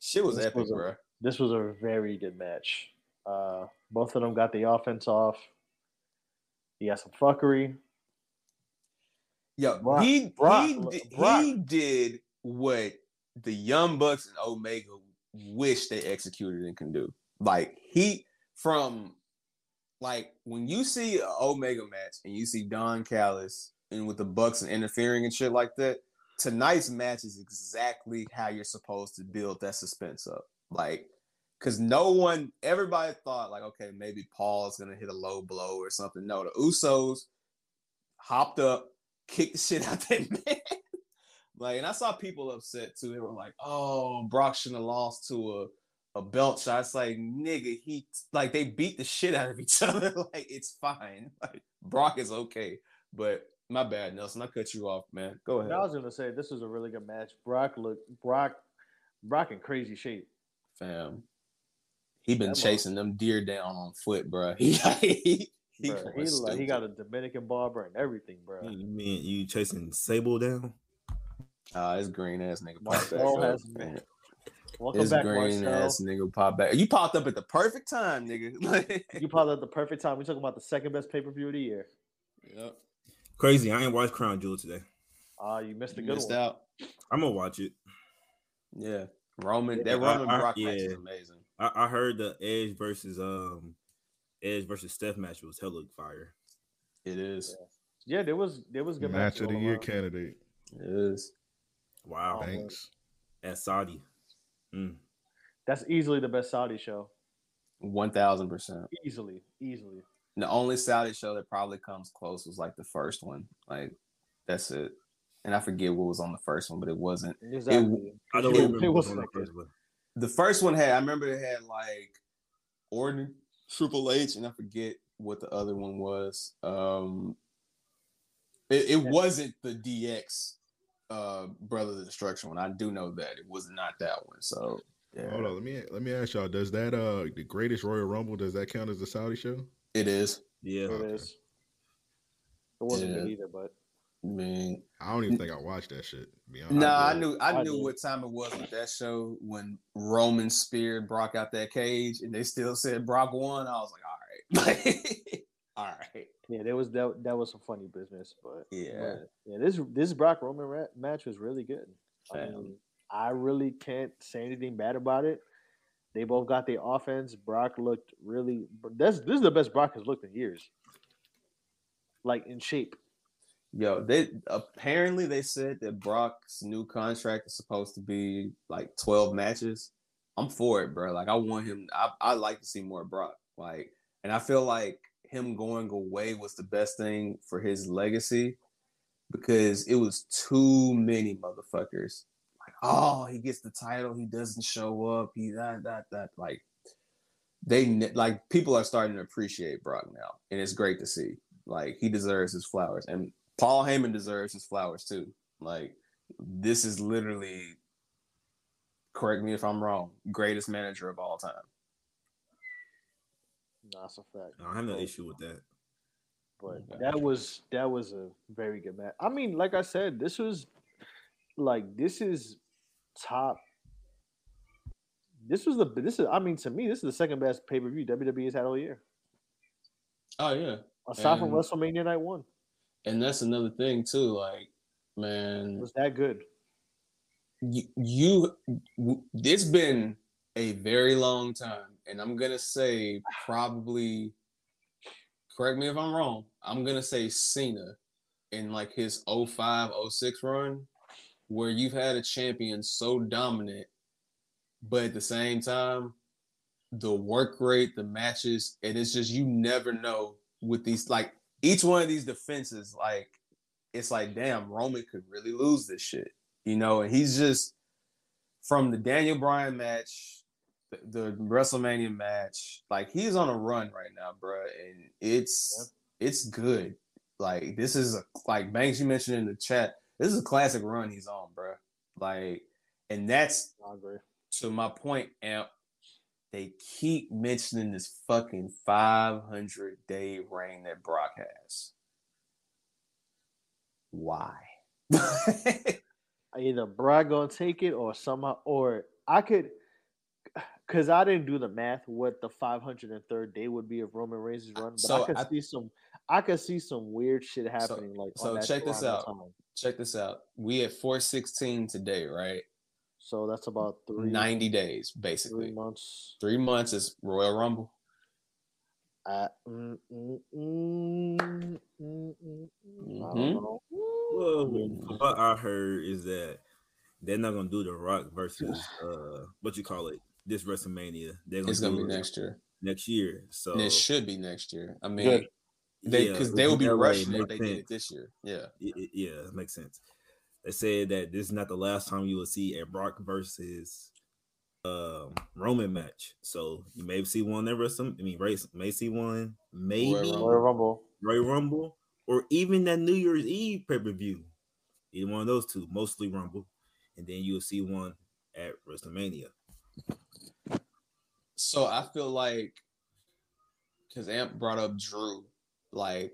shit 0.04 0.24
was 0.24 0.36
This 0.36 0.46
epic, 0.46 0.56
was 0.60 0.70
a- 0.70 0.74
bruh. 0.74 0.96
This 1.20 1.38
was 1.38 1.52
a 1.52 1.74
very 1.80 2.18
good 2.18 2.36
match. 2.36 2.90
Uh, 3.24 3.66
both 3.90 4.14
of 4.14 4.22
them 4.22 4.34
got 4.34 4.52
the 4.52 4.64
offense 4.68 5.08
off. 5.08 5.38
He 6.78 6.86
got 6.86 7.00
some 7.00 7.12
fuckery. 7.18 7.76
Yo, 9.56 9.78
Brock- 9.78 10.02
he 10.02 10.28
Brock- 10.28 10.66
he, 10.68 10.78
did, 10.98 11.10
Brock- 11.16 11.42
he 11.42 11.54
did 11.54 12.20
what 12.42 12.92
the 13.42 13.52
Young 13.52 13.98
Bucks 13.98 14.26
and 14.26 14.36
Omega 14.46 14.90
wish 15.32 15.88
they 15.88 16.02
executed 16.02 16.62
and 16.62 16.76
can 16.76 16.92
do. 16.92 17.12
Like 17.40 17.78
he 17.80 18.26
from 18.56 19.14
like 20.00 20.34
when 20.44 20.68
you 20.68 20.84
see 20.84 21.20
an 21.20 21.28
Omega 21.40 21.82
match 21.84 22.16
and 22.24 22.36
you 22.36 22.44
see 22.46 22.64
Don 22.64 23.04
Callis 23.04 23.72
and 23.90 24.06
with 24.06 24.16
the 24.18 24.24
Bucks 24.24 24.62
and 24.62 24.70
interfering 24.70 25.24
and 25.24 25.32
shit 25.32 25.52
like 25.52 25.74
that, 25.76 26.00
tonight's 26.38 26.90
match 26.90 27.24
is 27.24 27.38
exactly 27.38 28.26
how 28.32 28.48
you're 28.48 28.64
supposed 28.64 29.16
to 29.16 29.24
build 29.24 29.60
that 29.60 29.74
suspense 29.74 30.26
up. 30.26 30.44
Like, 30.70 31.06
cause 31.60 31.78
no 31.78 32.10
one, 32.12 32.52
everybody 32.62 33.14
thought 33.24 33.50
like, 33.50 33.62
okay, 33.62 33.90
maybe 33.96 34.26
Paul's 34.36 34.76
gonna 34.76 34.96
hit 34.96 35.08
a 35.08 35.12
low 35.14 35.42
blow 35.42 35.78
or 35.78 35.90
something. 35.90 36.26
No, 36.26 36.44
the 36.44 36.50
Usos 36.60 37.20
hopped 38.16 38.58
up, 38.58 38.88
kicked 39.28 39.52
the 39.54 39.58
shit 39.58 39.86
out 39.86 40.00
that 40.08 40.30
man. 40.46 40.56
like, 41.58 41.78
and 41.78 41.86
I 41.86 41.92
saw 41.92 42.12
people 42.12 42.50
upset 42.50 42.96
too. 42.96 43.12
They 43.12 43.20
were 43.20 43.32
like, 43.32 43.54
"Oh, 43.64 44.24
Brock 44.24 44.54
shouldn't 44.54 44.80
have 44.80 44.86
lost 44.86 45.28
to 45.28 45.62
a 46.14 46.18
a 46.18 46.22
belt 46.22 46.60
shot." 46.60 46.80
It's 46.80 46.94
like, 46.94 47.16
nigga, 47.16 47.80
he 47.82 48.06
like 48.32 48.52
they 48.52 48.64
beat 48.64 48.98
the 48.98 49.04
shit 49.04 49.34
out 49.34 49.50
of 49.50 49.60
each 49.60 49.82
other. 49.82 50.12
like, 50.32 50.46
it's 50.50 50.76
fine. 50.80 51.30
Like, 51.42 51.62
Brock 51.82 52.18
is 52.18 52.32
okay. 52.32 52.78
But 53.12 53.44
my 53.68 53.84
bad, 53.84 54.14
Nelson. 54.14 54.42
I 54.42 54.46
cut 54.46 54.74
you 54.74 54.88
off, 54.88 55.04
man. 55.12 55.38
Go 55.46 55.60
ahead, 55.60 55.72
I 55.72 55.78
was 55.78 55.94
gonna 55.94 56.10
say 56.10 56.30
this 56.30 56.50
was 56.50 56.62
a 56.62 56.68
really 56.68 56.90
good 56.90 57.06
match. 57.06 57.32
Brock 57.44 57.74
looked 57.76 58.02
Brock 58.22 58.52
Brock 59.22 59.52
in 59.52 59.58
crazy 59.58 59.94
shape. 59.96 60.26
fam. 60.78 61.22
He 62.22 62.34
been 62.34 62.50
That 62.50 62.56
chasing 62.56 62.94
them 62.94 63.14
deer 63.14 63.44
down 63.44 63.76
on 63.76 63.92
foot, 63.92 64.30
bro. 64.30 64.54
He 64.58 64.72
he, 64.72 65.50
he, 65.72 65.90
Bruh, 65.90 66.14
he, 66.14 66.30
like, 66.30 66.58
he 66.58 66.66
got 66.66 66.82
a 66.82 66.88
Dominican 66.88 67.46
barber 67.46 67.84
and 67.84 67.96
everything, 67.96 68.38
bro. 68.46 68.62
You 68.68 68.86
mean 68.86 69.24
you 69.24 69.46
chasing 69.46 69.92
Sable 69.92 70.38
down? 70.38 70.72
Ah, 71.74 71.96
it's 71.96 72.08
green 72.08 72.40
ass 72.40 72.62
nigga 72.62 72.82
popped 72.84 73.10
back 73.10 73.20
Marcel 73.20 73.42
has 73.42 73.66
man. 73.66 74.00
Welcome 74.78 75.00
This 75.00 75.10
back, 75.10 75.22
green 75.24 75.64
Marcel. 75.64 75.84
ass 75.84 76.00
nigga 76.00 76.32
popped 76.32 76.58
back. 76.58 76.74
You 76.74 76.86
popped 76.86 77.16
up 77.16 77.26
at 77.26 77.34
the 77.34 77.42
perfect 77.42 77.90
time, 77.90 78.28
nigga. 78.28 78.52
You 79.20 79.28
probably 79.28 79.54
at 79.54 79.60
the 79.60 79.66
perfect 79.66 80.00
time. 80.00 80.16
We 80.18 80.24
talking 80.24 80.38
about 80.38 80.54
the 80.54 80.60
second 80.60 80.92
best 80.92 81.10
pay 81.10 81.20
per 81.20 81.30
view 81.30 81.48
of 81.48 81.52
the 81.54 81.60
year. 81.60 81.86
yep. 82.42 82.76
Crazy. 83.38 83.70
I 83.72 83.82
ain't 83.82 83.92
watched 83.92 84.12
Crown 84.12 84.40
Jewel 84.40 84.56
today. 84.56 84.80
Ah, 85.38 85.58
you 85.58 85.74
missed 85.74 85.98
a 85.98 86.02
good 86.02 86.14
missed 86.14 86.30
one. 86.30 86.38
out. 86.38 86.60
I'm 87.10 87.20
gonna 87.20 87.32
watch 87.32 87.58
it. 87.58 87.72
Yeah. 88.76 89.04
Roman, 89.42 89.78
Yeah, 89.78 89.84
that 89.84 90.02
I- 90.02 90.12
Roman 90.16 90.28
I- 90.28 90.38
Brock 90.40 90.56
match 90.58 90.76
is 90.80 90.92
amazing. 90.92 91.36
I, 91.58 91.70
I 91.74 91.88
heard 91.88 92.18
the 92.18 92.36
Edge 92.40 92.76
versus 92.76 93.18
um 93.18 93.74
Edge 94.42 94.66
versus 94.66 94.94
Seth 94.94 95.16
match 95.16 95.42
was 95.42 95.58
hella 95.58 95.82
fire. 95.96 96.34
It 97.04 97.18
is. 97.18 97.56
Yeah, 98.06 98.22
there 98.22 98.36
was 98.36 98.62
there 98.70 98.84
was 98.84 98.98
good 98.98 99.10
Match 99.10 99.18
matches 99.34 99.40
of 99.42 99.48
the 99.48 99.58
year 99.58 99.72
around. 99.72 99.82
candidate. 99.82 100.36
It 100.72 100.80
is. 100.90 101.32
Wow. 102.04 102.40
Oh. 102.42 102.44
Thanks. 102.46 102.90
At 103.42 103.58
Saudi. 103.58 104.02
Mm. 104.74 104.96
That's 105.66 105.84
easily 105.88 106.20
the 106.20 106.28
best 106.28 106.50
Saudi 106.50 106.78
show. 106.78 107.10
One 107.80 108.10
thousand 108.10 108.48
percent. 108.48 108.86
Easily, 109.04 109.42
easily. 109.60 110.02
The 110.36 110.48
only 110.48 110.76
Saudi 110.76 111.12
show 111.12 111.34
that 111.34 111.48
probably 111.48 111.78
comes 111.78 112.10
close 112.14 112.44
was 112.46 112.58
like 112.58 112.74
the 112.76 112.84
first 112.84 113.22
one. 113.22 113.46
Like 113.68 113.92
that's 114.48 114.70
it. 114.70 114.92
And 115.44 115.54
I 115.54 115.60
forget 115.60 115.94
what 115.94 116.06
was 116.08 116.20
on 116.20 116.32
the 116.32 116.38
first 116.38 116.70
one, 116.70 116.80
but 116.80 116.88
it 116.88 116.96
wasn't. 116.96 117.36
Exactly. 117.42 118.14
I 118.32 118.40
don't 118.40 118.54
It- 118.56 118.58
remember 118.62 118.84
it 118.84 118.88
was 118.88 119.06
was 119.06 119.16
on 119.16 119.22
the 119.22 119.26
first 119.32 119.54
one. 119.54 119.66
The 120.16 120.28
first 120.28 120.62
one 120.62 120.74
had 120.74 120.90
I 120.90 120.98
remember 120.98 121.26
it 121.28 121.40
had 121.40 121.62
like 121.64 122.10
Orton, 122.90 123.34
Triple 123.68 124.10
H, 124.10 124.36
and 124.36 124.46
I 124.46 124.50
forget 124.50 124.96
what 125.18 125.40
the 125.40 125.48
other 125.50 125.74
one 125.76 125.98
was. 125.98 126.54
Um 126.62 127.36
it, 128.70 128.90
it 128.90 128.96
wasn't 129.04 129.54
the 129.62 129.74
DX 129.74 130.54
uh 131.10 131.46
Brothers 131.60 131.98
of 131.98 132.06
Destruction 132.06 132.48
one. 132.48 132.58
I 132.58 132.70
do 132.70 132.90
know 132.90 133.12
that. 133.12 133.38
It 133.38 133.48
was 133.48 133.68
not 133.70 133.94
that 134.00 134.26
one. 134.26 134.40
So 134.40 134.80
yeah. 135.12 135.30
Hold 135.30 135.46
on, 135.46 135.54
let 135.54 135.62
me 135.62 135.82
let 135.90 136.02
me 136.02 136.12
ask 136.12 136.34
y'all. 136.34 136.48
Does 136.48 136.70
that 136.72 136.92
uh 136.94 137.26
the 137.36 137.44
greatest 137.44 137.84
Royal 137.84 138.04
Rumble 138.06 138.36
does 138.36 138.54
that 138.54 138.72
count 138.72 138.90
as 138.90 139.00
a 139.00 139.06
Saudi 139.06 139.36
show? 139.36 139.64
It 139.94 140.08
is. 140.08 140.40
Yeah. 140.62 140.84
It 140.86 140.90
Okay. 140.90 141.12
is. 141.12 141.36
It 142.80 142.84
wasn't 142.84 143.10
Yeah. 143.12 143.16
good 143.20 143.28
either, 143.30 143.48
but 143.48 143.72
man, 144.22 144.82
I 145.00 145.12
don't 145.12 145.24
even 145.24 145.38
think 145.38 145.52
I 145.52 145.56
watched 145.60 145.90
that 145.90 146.04
shit. 146.04 146.28
to 146.32 146.50
be 146.50 146.62
honest. 146.62 146.76
Nah, 146.80 147.06
I 147.06 147.12
did. 147.14 147.20
knew 147.20 147.36
I, 147.40 147.52
I 147.52 147.62
knew 147.62 147.76
did. 147.76 147.82
what 147.82 148.00
time 148.00 148.24
it 148.24 148.30
was 148.30 148.54
with 148.58 148.70
that 148.70 148.88
show 148.90 149.36
when 149.40 149.78
Roman 149.94 150.50
speared 150.50 151.08
Brock 151.08 151.34
out 151.34 151.52
that 151.52 151.70
cage 151.70 152.20
and 152.20 152.34
they 152.34 152.42
still 152.42 152.74
said 152.76 153.06
Brock 153.06 153.32
won. 153.32 153.66
I 153.66 153.72
was 153.80 153.92
like, 153.92 154.02
all 154.04 154.64
right. 154.66 155.42
all 155.76 155.86
right. 156.14 156.26
yeah, 156.48 156.62
there 156.62 156.76
was 156.76 156.90
that 156.90 157.22
that 157.22 157.36
was 157.36 157.50
some 157.52 157.60
funny 157.66 157.86
business, 157.86 158.34
but 158.42 158.66
Yeah. 158.70 158.98
but, 159.00 159.30
yeah, 159.46 159.58
this 159.58 159.80
this 159.92 160.12
Brock 160.12 160.42
Roman 160.42 160.66
ra- 160.66 160.86
match 160.96 161.24
was 161.24 161.38
really 161.38 161.62
good. 161.64 161.86
I 162.34 162.46
mean, 162.46 162.76
I 163.10 163.28
really 163.28 163.70
can't 163.70 164.12
say 164.20 164.44
anything 164.44 164.76
bad 164.76 164.96
about 164.96 165.24
it. 165.24 165.40
They 166.14 166.24
both 166.24 166.46
got 166.46 166.66
their 166.66 166.78
offense. 166.82 167.34
Brock 167.34 167.74
looked 167.78 168.14
really. 168.24 168.66
This 168.96 169.20
this 169.20 169.36
is 169.36 169.40
the 169.40 169.50
best 169.50 169.72
Brock 169.72 169.94
has 169.94 170.06
looked 170.06 170.24
in 170.24 170.34
years. 170.34 170.70
Like 172.22 172.46
in 172.46 172.60
shape. 172.60 172.94
Yo, 173.72 174.02
they 174.02 174.28
apparently 174.46 175.26
they 175.26 175.42
said 175.42 175.78
that 175.80 175.98
Brock's 175.98 176.62
new 176.62 176.86
contract 176.86 177.48
is 177.48 177.56
supposed 177.56 177.94
to 177.96 178.00
be 178.00 178.52
like 178.68 178.96
12 179.02 179.34
matches. 179.34 179.90
I'm 180.36 180.48
for 180.48 180.82
it, 180.82 180.94
bro. 180.94 181.12
Like 181.12 181.28
I 181.28 181.34
want 181.34 181.66
him 181.66 181.88
I 181.92 182.10
I 182.20 182.34
like 182.34 182.60
to 182.60 182.66
see 182.66 182.82
more 182.82 183.04
Brock. 183.04 183.34
Like 183.58 183.90
and 184.22 184.32
I 184.32 184.38
feel 184.38 184.64
like 184.64 185.00
him 185.24 185.56
going 185.56 185.90
away 185.90 186.34
was 186.34 186.54
the 186.54 186.62
best 186.62 186.96
thing 186.96 187.38
for 187.48 187.60
his 187.60 187.88
legacy 187.88 188.56
because 189.32 189.88
it 189.88 189.96
was 189.96 190.24
too 190.48 190.94
many 190.94 191.34
motherfuckers. 191.34 192.24
Like, 192.66 192.74
oh, 192.82 193.24
he 193.26 193.38
gets 193.38 193.60
the 193.60 193.70
title, 193.70 194.14
he 194.14 194.26
doesn't 194.26 194.64
show 194.64 195.06
up, 195.06 195.32
he 195.34 195.50
that 195.52 195.82
that 195.84 196.04
that 196.10 196.30
like 196.36 196.62
they 197.66 197.86
like 198.14 198.48
people 198.48 198.76
are 198.76 198.84
starting 198.84 199.16
to 199.16 199.22
appreciate 199.22 199.82
Brock 199.82 200.08
now, 200.12 200.30
and 200.50 200.60
it's 200.60 200.72
great 200.72 200.98
to 201.00 201.06
see. 201.06 201.36
Like 201.66 201.96
he 201.98 202.08
deserves 202.08 202.52
his 202.52 202.66
flowers, 202.66 203.06
and 203.06 203.32
Paul 203.58 203.84
Heyman 203.84 204.12
deserves 204.12 204.52
his 204.52 204.64
flowers 204.64 205.04
too. 205.04 205.26
Like 205.60 205.94
this 206.38 206.84
is 206.84 207.00
literally, 207.00 207.62
correct 209.14 209.42
me 209.42 209.54
if 209.54 209.64
I'm 209.64 209.82
wrong, 209.82 210.10
greatest 210.30 210.68
manager 210.68 211.08
of 211.08 211.18
all 211.18 211.38
time. 211.38 211.52
No, 213.92 214.00
That's 214.02 214.18
a 214.18 214.22
fact. 214.38 214.54
I 214.64 214.76
have 214.76 214.84
no 214.84 214.98
issue 214.98 215.26
with 215.26 215.38
that. 215.38 215.60
But 216.60 216.98
that 217.00 217.20
was 217.20 217.62
that 217.72 217.90
was 217.90 218.12
a 218.12 218.28
very 218.54 218.80
good 218.80 218.96
match. 218.96 219.14
I 219.20 219.28
mean, 219.28 219.52
like 219.56 219.74
I 219.74 219.82
said, 219.82 220.18
this 220.18 220.38
was 220.38 220.66
like 221.56 221.96
this 221.96 222.20
is 222.20 222.56
top. 223.20 223.58
This 225.46 225.66
was 225.66 225.76
the 225.76 225.86
this 225.96 226.18
is 226.18 226.26
I 226.30 226.38
mean 226.38 226.56
to 226.58 226.70
me 226.70 226.88
this 226.88 226.98
is 226.98 227.02
the 227.02 227.12
second 227.12 227.38
best 227.38 227.66
pay 227.66 227.78
per 227.80 227.90
view 227.90 228.06
WWE 228.06 228.44
has 228.46 228.54
had 228.54 228.64
all 228.64 228.78
year 228.78 229.02
Oh 230.38 230.52
yeah, 230.54 230.76
aside 231.08 231.38
from 231.38 231.50
WrestleMania 231.50 232.04
Night 232.04 232.16
One. 232.20 232.44
and 233.04 233.22
that's 233.22 233.42
another 233.42 233.70
thing 233.70 234.02
too. 234.04 234.32
Like, 234.38 234.68
man, 235.16 235.76
It 235.76 235.80
was 235.80 235.92
that 235.92 236.14
good? 236.14 236.42
you, 237.60 237.82
you 237.96 238.52
it's 239.34 239.64
been 239.64 240.16
a 240.56 240.72
very 240.72 241.14
long 241.14 241.54
time 241.54 241.96
and 242.06 242.20
i'm 242.20 242.36
gonna 242.36 242.58
say 242.58 243.22
probably 243.46 244.32
correct 245.56 245.78
me 245.78 245.88
if 245.88 245.96
i'm 245.96 246.12
wrong 246.12 246.44
i'm 246.62 246.84
gonna 246.84 247.02
say 247.02 247.28
cena 247.30 247.94
in 248.52 248.70
like 248.70 248.92
his 248.92 249.24
05 249.26 249.90
06 250.10 250.42
run 250.42 250.86
where 251.54 251.70
you've 251.70 251.92
had 251.92 252.16
a 252.16 252.22
champion 252.22 252.82
so 252.82 253.18
dominant 253.18 253.86
but 254.88 255.04
at 255.04 255.14
the 255.14 255.20
same 255.20 255.60
time 255.60 256.12
the 256.92 257.12
work 257.12 257.56
rate 257.60 257.96
the 257.96 258.02
matches 258.04 258.76
and 258.82 258.96
it's 258.96 259.12
just 259.12 259.30
you 259.30 259.44
never 259.44 259.92
know 259.92 260.36
with 260.60 260.84
these 260.84 261.08
like 261.08 261.32
each 261.62 261.82
one 261.82 262.02
of 262.02 262.08
these 262.08 262.24
defenses 262.24 262.94
like 262.98 263.28
it's 263.92 264.10
like 264.10 264.34
damn 264.34 264.68
roman 264.68 265.04
could 265.10 265.24
really 265.30 265.52
lose 265.52 265.86
this 265.86 266.02
shit 266.02 266.32
you 266.64 266.76
know, 266.76 267.02
and 267.02 267.14
he's 267.14 267.36
just 267.38 267.74
from 268.62 268.90
the 268.90 268.96
Daniel 268.96 269.36
Bryan 269.36 269.76
match, 269.76 270.42
the, 270.90 270.98
the 271.20 271.32
WrestleMania 271.32 272.14
match, 272.14 272.82
like 272.90 273.10
he's 273.12 273.36
on 273.36 273.48
a 273.48 273.56
run 273.56 273.90
right 273.94 274.10
now, 274.16 274.30
bro, 274.40 274.62
and 274.62 275.04
it's 275.20 275.92
it's 276.20 276.46
good. 276.46 276.94
Like 277.38 277.76
this 277.76 277.96
is 277.96 278.14
a 278.16 278.22
like 278.46 278.72
Banks 278.72 279.00
you 279.00 279.06
mentioned 279.06 279.38
in 279.38 279.46
the 279.46 279.56
chat. 279.56 279.96
This 280.18 280.32
is 280.32 280.38
a 280.40 280.42
classic 280.44 280.82
run 280.84 281.10
he's 281.10 281.26
on, 281.26 281.48
bro. 281.54 281.72
Like, 282.20 282.62
and 283.10 283.28
that's 283.28 283.74
to 284.60 284.70
my 284.70 284.88
point, 284.88 285.30
Amp. 285.42 285.68
they 286.52 286.72
keep 286.98 287.32
mentioning 287.32 287.90
this 287.92 288.20
fucking 288.28 288.72
500 288.86 289.96
day 290.06 290.40
reign 290.50 290.84
that 290.84 291.02
Brock 291.02 291.32
has. 291.36 291.92
Why? 294.12 294.54
Either 296.56 296.86
Brock 296.86 297.28
gonna 297.28 297.48
take 297.48 297.82
it 297.82 297.92
or 297.92 298.14
somehow, 298.14 298.58
or 298.64 299.04
I 299.26 299.42
could, 299.42 299.70
because 300.86 301.08
I 301.08 301.24
didn't 301.24 301.46
do 301.46 301.58
the 301.58 301.66
math 301.68 302.02
what 302.06 302.40
the 302.40 302.48
503rd 302.48 303.52
day 303.54 303.66
would 303.66 303.88
be 303.88 304.00
of 304.00 304.14
Roman 304.14 304.38
Reigns' 304.38 304.70
run, 304.78 304.92
but 304.92 305.00
So 305.00 305.22
I 305.24 305.26
could 305.26 305.36
I- 305.36 305.48
see 305.48 305.60
some, 305.60 305.90
I 306.28 306.40
could 306.40 306.60
see 306.60 306.78
some 306.78 307.12
weird 307.12 307.44
shit 307.44 307.66
happening. 307.70 308.14
like, 308.16 308.32
so 308.36 308.58
check 308.60 308.84
this 308.84 309.02
out. 309.02 309.26
time. 309.26 309.52
Check 309.76 309.98
this 309.98 310.14
out. 310.14 310.40
We 310.56 310.84
at 310.84 310.92
416 310.92 311.88
today, 311.88 312.26
right? 312.26 312.62
So 313.18 313.46
that's 313.46 313.66
about 313.66 313.96
three 314.06 314.30
90 314.30 314.68
days, 314.68 315.12
three 315.20 315.70
months. 315.70 316.36
Three 316.40 316.58
months 316.58 316.92
is 316.92 317.16
Royal 317.22 317.56
Rumble. 317.56 317.90
Uh, 319.26 319.48
mm, 319.66 319.98
mm, 320.12 320.40
mm, 320.54 321.78
mm, 322.00 322.34
mm, 322.44 322.68
mm, 322.86 323.22
I 323.22 323.34
Mhm. 323.34 323.78
Well, 324.32 324.66
what 325.18 325.38
I 325.38 325.56
heard 325.56 326.04
is 326.04 326.24
that 326.24 326.58
they're 327.22 327.38
not 327.38 327.52
gonna 327.52 327.70
do 327.70 327.82
the 327.82 327.94
Rock 327.94 328.32
versus 328.34 328.86
uh 329.02 329.46
what 329.62 329.76
you 329.76 329.82
call 329.82 330.08
it 330.08 330.20
this 330.44 330.64
WrestleMania. 330.64 331.38
They're 331.46 331.62
gonna 331.62 331.70
It's 331.70 331.80
gonna 331.80 331.96
do 331.96 332.06
be 332.06 332.12
it 332.12 332.16
next 332.16 332.36
year. 332.36 332.60
Next 332.82 333.08
year. 333.08 333.44
So 333.48 333.72
And 333.72 333.82
it 333.82 333.92
should 333.92 334.26
be 334.26 334.36
next 334.36 334.72
year. 334.74 334.98
I 335.02 335.08
mean, 335.08 335.26
Good. 335.26 335.48
They 336.10 336.28
because 336.28 336.48
it's 336.48 336.56
they 336.56 336.66
will 336.66 336.76
be 336.76 336.88
LA, 336.88 336.94
rushing 336.94 337.32
if 337.34 337.38
makes 337.40 337.48
they 337.48 337.58
did 337.58 337.78
it 337.78 337.86
this 337.88 338.10
year. 338.10 338.30
Yeah. 338.42 338.66
It- 338.80 338.96
it- 338.96 339.10
yeah, 339.12 339.46
it 339.48 339.54
makes 339.54 339.74
sense. 339.74 340.00
They 340.64 340.70
said 340.70 341.08
that 341.10 341.30
this 341.32 341.46
is 341.46 341.52
not 341.52 341.68
the 341.68 341.76
last 341.76 342.08
time 342.08 342.26
you 342.26 342.36
will 342.36 342.46
see 342.46 342.78
a 342.78 342.86
Brock 342.86 343.18
versus 343.20 344.10
um 344.84 345.34
Roman 345.54 345.92
match. 345.92 346.34
So 346.42 346.84
you 346.94 347.04
may 347.04 347.24
see 347.24 347.42
one 347.42 347.66
at 347.68 347.76
Wrestle. 347.78 348.14
I 348.18 348.22
mean, 348.22 348.38
race 348.38 348.66
may 348.74 348.90
see 348.90 349.08
one, 349.08 349.56
maybe 349.72 350.12
Royal 350.12 350.46
Royal 350.46 350.60
Rumble. 350.60 351.02
Royal 351.22 351.44
Rumble, 351.44 351.96
or 352.26 352.44
even 352.50 352.84
that 352.84 352.98
New 352.98 353.14
Year's 353.14 353.46
Eve 353.46 353.84
pay 353.88 353.98
per 353.98 354.12
view. 354.12 354.44
Either 355.12 355.30
one 355.30 355.40
of 355.42 355.46
those 355.46 355.64
two, 355.66 355.86
mostly 355.90 356.28
Rumble, 356.28 356.66
and 357.16 357.26
then 357.26 357.36
you'll 357.44 357.60
see 357.60 357.80
one 357.80 358.14
at 358.56 358.72
WrestleMania. 358.86 359.48
So 361.56 361.86
I 361.86 362.06
feel 362.12 362.28
like 362.30 362.74
because 364.08 364.28
Amp 364.28 364.58
brought 364.58 364.78
up 364.78 364.96
Drew, 364.98 365.44
like 365.94 366.32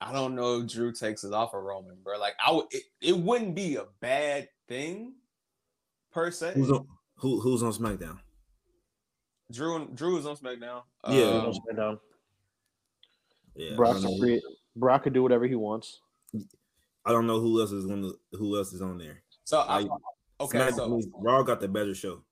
I 0.00 0.12
don't 0.12 0.34
know 0.34 0.60
if 0.60 0.68
Drew 0.68 0.92
takes 0.92 1.24
it 1.24 1.32
off 1.32 1.54
of 1.54 1.62
Roman, 1.62 1.96
bro. 2.02 2.18
Like 2.18 2.34
I 2.44 2.52
would, 2.52 2.66
it, 2.70 2.82
it 3.00 3.16
wouldn't 3.16 3.54
be 3.54 3.76
a 3.76 3.84
bad 4.00 4.48
thing 4.68 5.14
per 6.12 6.30
se. 6.30 6.52
Who's 6.54 6.70
on 6.70 6.86
who, 7.16 7.40
Who's 7.40 7.62
on 7.62 7.72
SmackDown? 7.72 8.18
Drew 9.52 9.76
and 9.76 9.96
Drew 9.96 10.16
is 10.18 10.26
on 10.26 10.36
SmackDown. 10.36 10.82
Yeah. 11.08 11.24
Um, 11.24 11.52
SmackDown. 11.52 11.98
Yeah, 13.54 13.76
Brock, 13.76 13.90
I 13.90 13.92
can 13.94 14.02
don't, 14.02 14.12
know, 14.12 14.18
create, 14.20 14.42
Brock 14.76 15.02
can 15.04 15.12
do 15.12 15.22
whatever 15.22 15.46
he 15.46 15.54
wants. 15.54 16.00
I 17.04 17.12
don't 17.12 17.26
know 17.26 17.38
who 17.38 17.60
else 17.60 17.70
is 17.70 17.84
going 17.84 18.02
to 18.02 18.18
who 18.32 18.56
else 18.56 18.72
is 18.72 18.80
on 18.80 18.98
there. 18.98 19.22
so 19.44 19.60
I, 19.60 19.80
Like, 19.80 19.90
okay, 20.40 20.58
Smack- 20.58 20.74
so 20.74 21.00
Raw 21.18 21.42
got 21.42 21.60
the 21.60 21.68
better 21.68 21.94
show. 21.94 22.22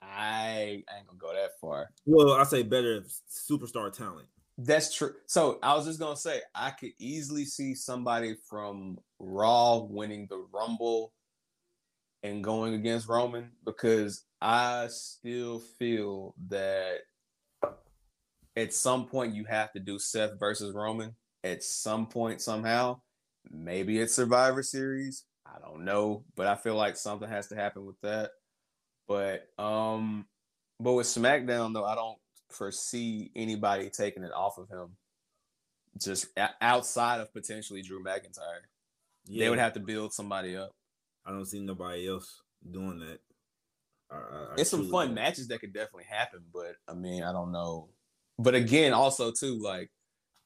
I 0.00 0.84
ain't 0.96 1.06
gonna 1.06 1.18
go 1.18 1.32
that 1.34 1.58
far. 1.60 1.90
Well, 2.06 2.32
I 2.32 2.44
say 2.44 2.62
better 2.62 3.02
superstar 3.28 3.92
talent. 3.92 4.28
That's 4.58 4.94
true. 4.94 5.14
So 5.26 5.58
I 5.62 5.74
was 5.74 5.84
just 5.84 6.00
gonna 6.00 6.16
say 6.16 6.40
I 6.54 6.70
could 6.70 6.92
easily 6.98 7.44
see 7.44 7.74
somebody 7.74 8.36
from 8.48 8.98
Raw 9.18 9.78
winning 9.78 10.26
the 10.30 10.46
Rumble 10.52 11.12
and 12.22 12.42
going 12.42 12.74
against 12.74 13.08
Roman 13.08 13.50
because 13.64 14.24
I 14.40 14.86
still 14.88 15.60
feel 15.78 16.34
that 16.48 17.00
at 18.56 18.72
some 18.72 19.06
point 19.06 19.34
you 19.34 19.44
have 19.44 19.72
to 19.72 19.80
do 19.80 19.98
Seth 19.98 20.38
versus 20.40 20.74
Roman 20.74 21.14
at 21.44 21.62
some 21.62 22.06
point 22.06 22.40
somehow. 22.40 23.00
Maybe 23.50 23.98
it's 23.98 24.14
Survivor 24.14 24.62
Series. 24.62 25.24
I 25.46 25.58
don't 25.60 25.84
know, 25.84 26.24
but 26.34 26.46
I 26.46 26.56
feel 26.56 26.74
like 26.74 26.96
something 26.96 27.28
has 27.28 27.48
to 27.48 27.54
happen 27.54 27.84
with 27.84 28.00
that. 28.00 28.30
But 29.06 29.46
um, 29.58 30.26
but 30.80 30.94
with 30.94 31.06
SmackDown 31.06 31.74
though, 31.74 31.84
I 31.84 31.94
don't 31.94 32.18
foresee 32.50 33.30
anybody 33.34 33.90
taking 33.90 34.22
it 34.24 34.32
off 34.32 34.58
of 34.58 34.68
him. 34.68 34.96
Just 35.98 36.26
outside 36.60 37.20
of 37.20 37.32
potentially 37.32 37.82
Drew 37.82 38.02
McIntyre, 38.04 38.60
they 39.26 39.48
would 39.50 39.58
have 39.58 39.72
to 39.74 39.80
build 39.80 40.12
somebody 40.12 40.56
up. 40.56 40.72
I 41.24 41.30
don't 41.30 41.46
see 41.46 41.60
nobody 41.60 42.06
else 42.08 42.42
doing 42.70 42.98
that. 43.00 43.20
I- 44.10 44.14
I- 44.16 44.44
I 44.52 44.54
It's 44.58 44.70
some 44.70 44.88
fun 44.90 45.14
matches 45.14 45.48
that 45.48 45.60
could 45.60 45.72
definitely 45.72 46.04
happen, 46.04 46.44
but 46.52 46.76
I 46.86 46.92
mean, 46.94 47.22
I 47.22 47.32
don't 47.32 47.50
know. 47.50 47.88
But 48.38 48.54
again, 48.54 48.92
also 48.92 49.32
too, 49.32 49.58
like 49.58 49.90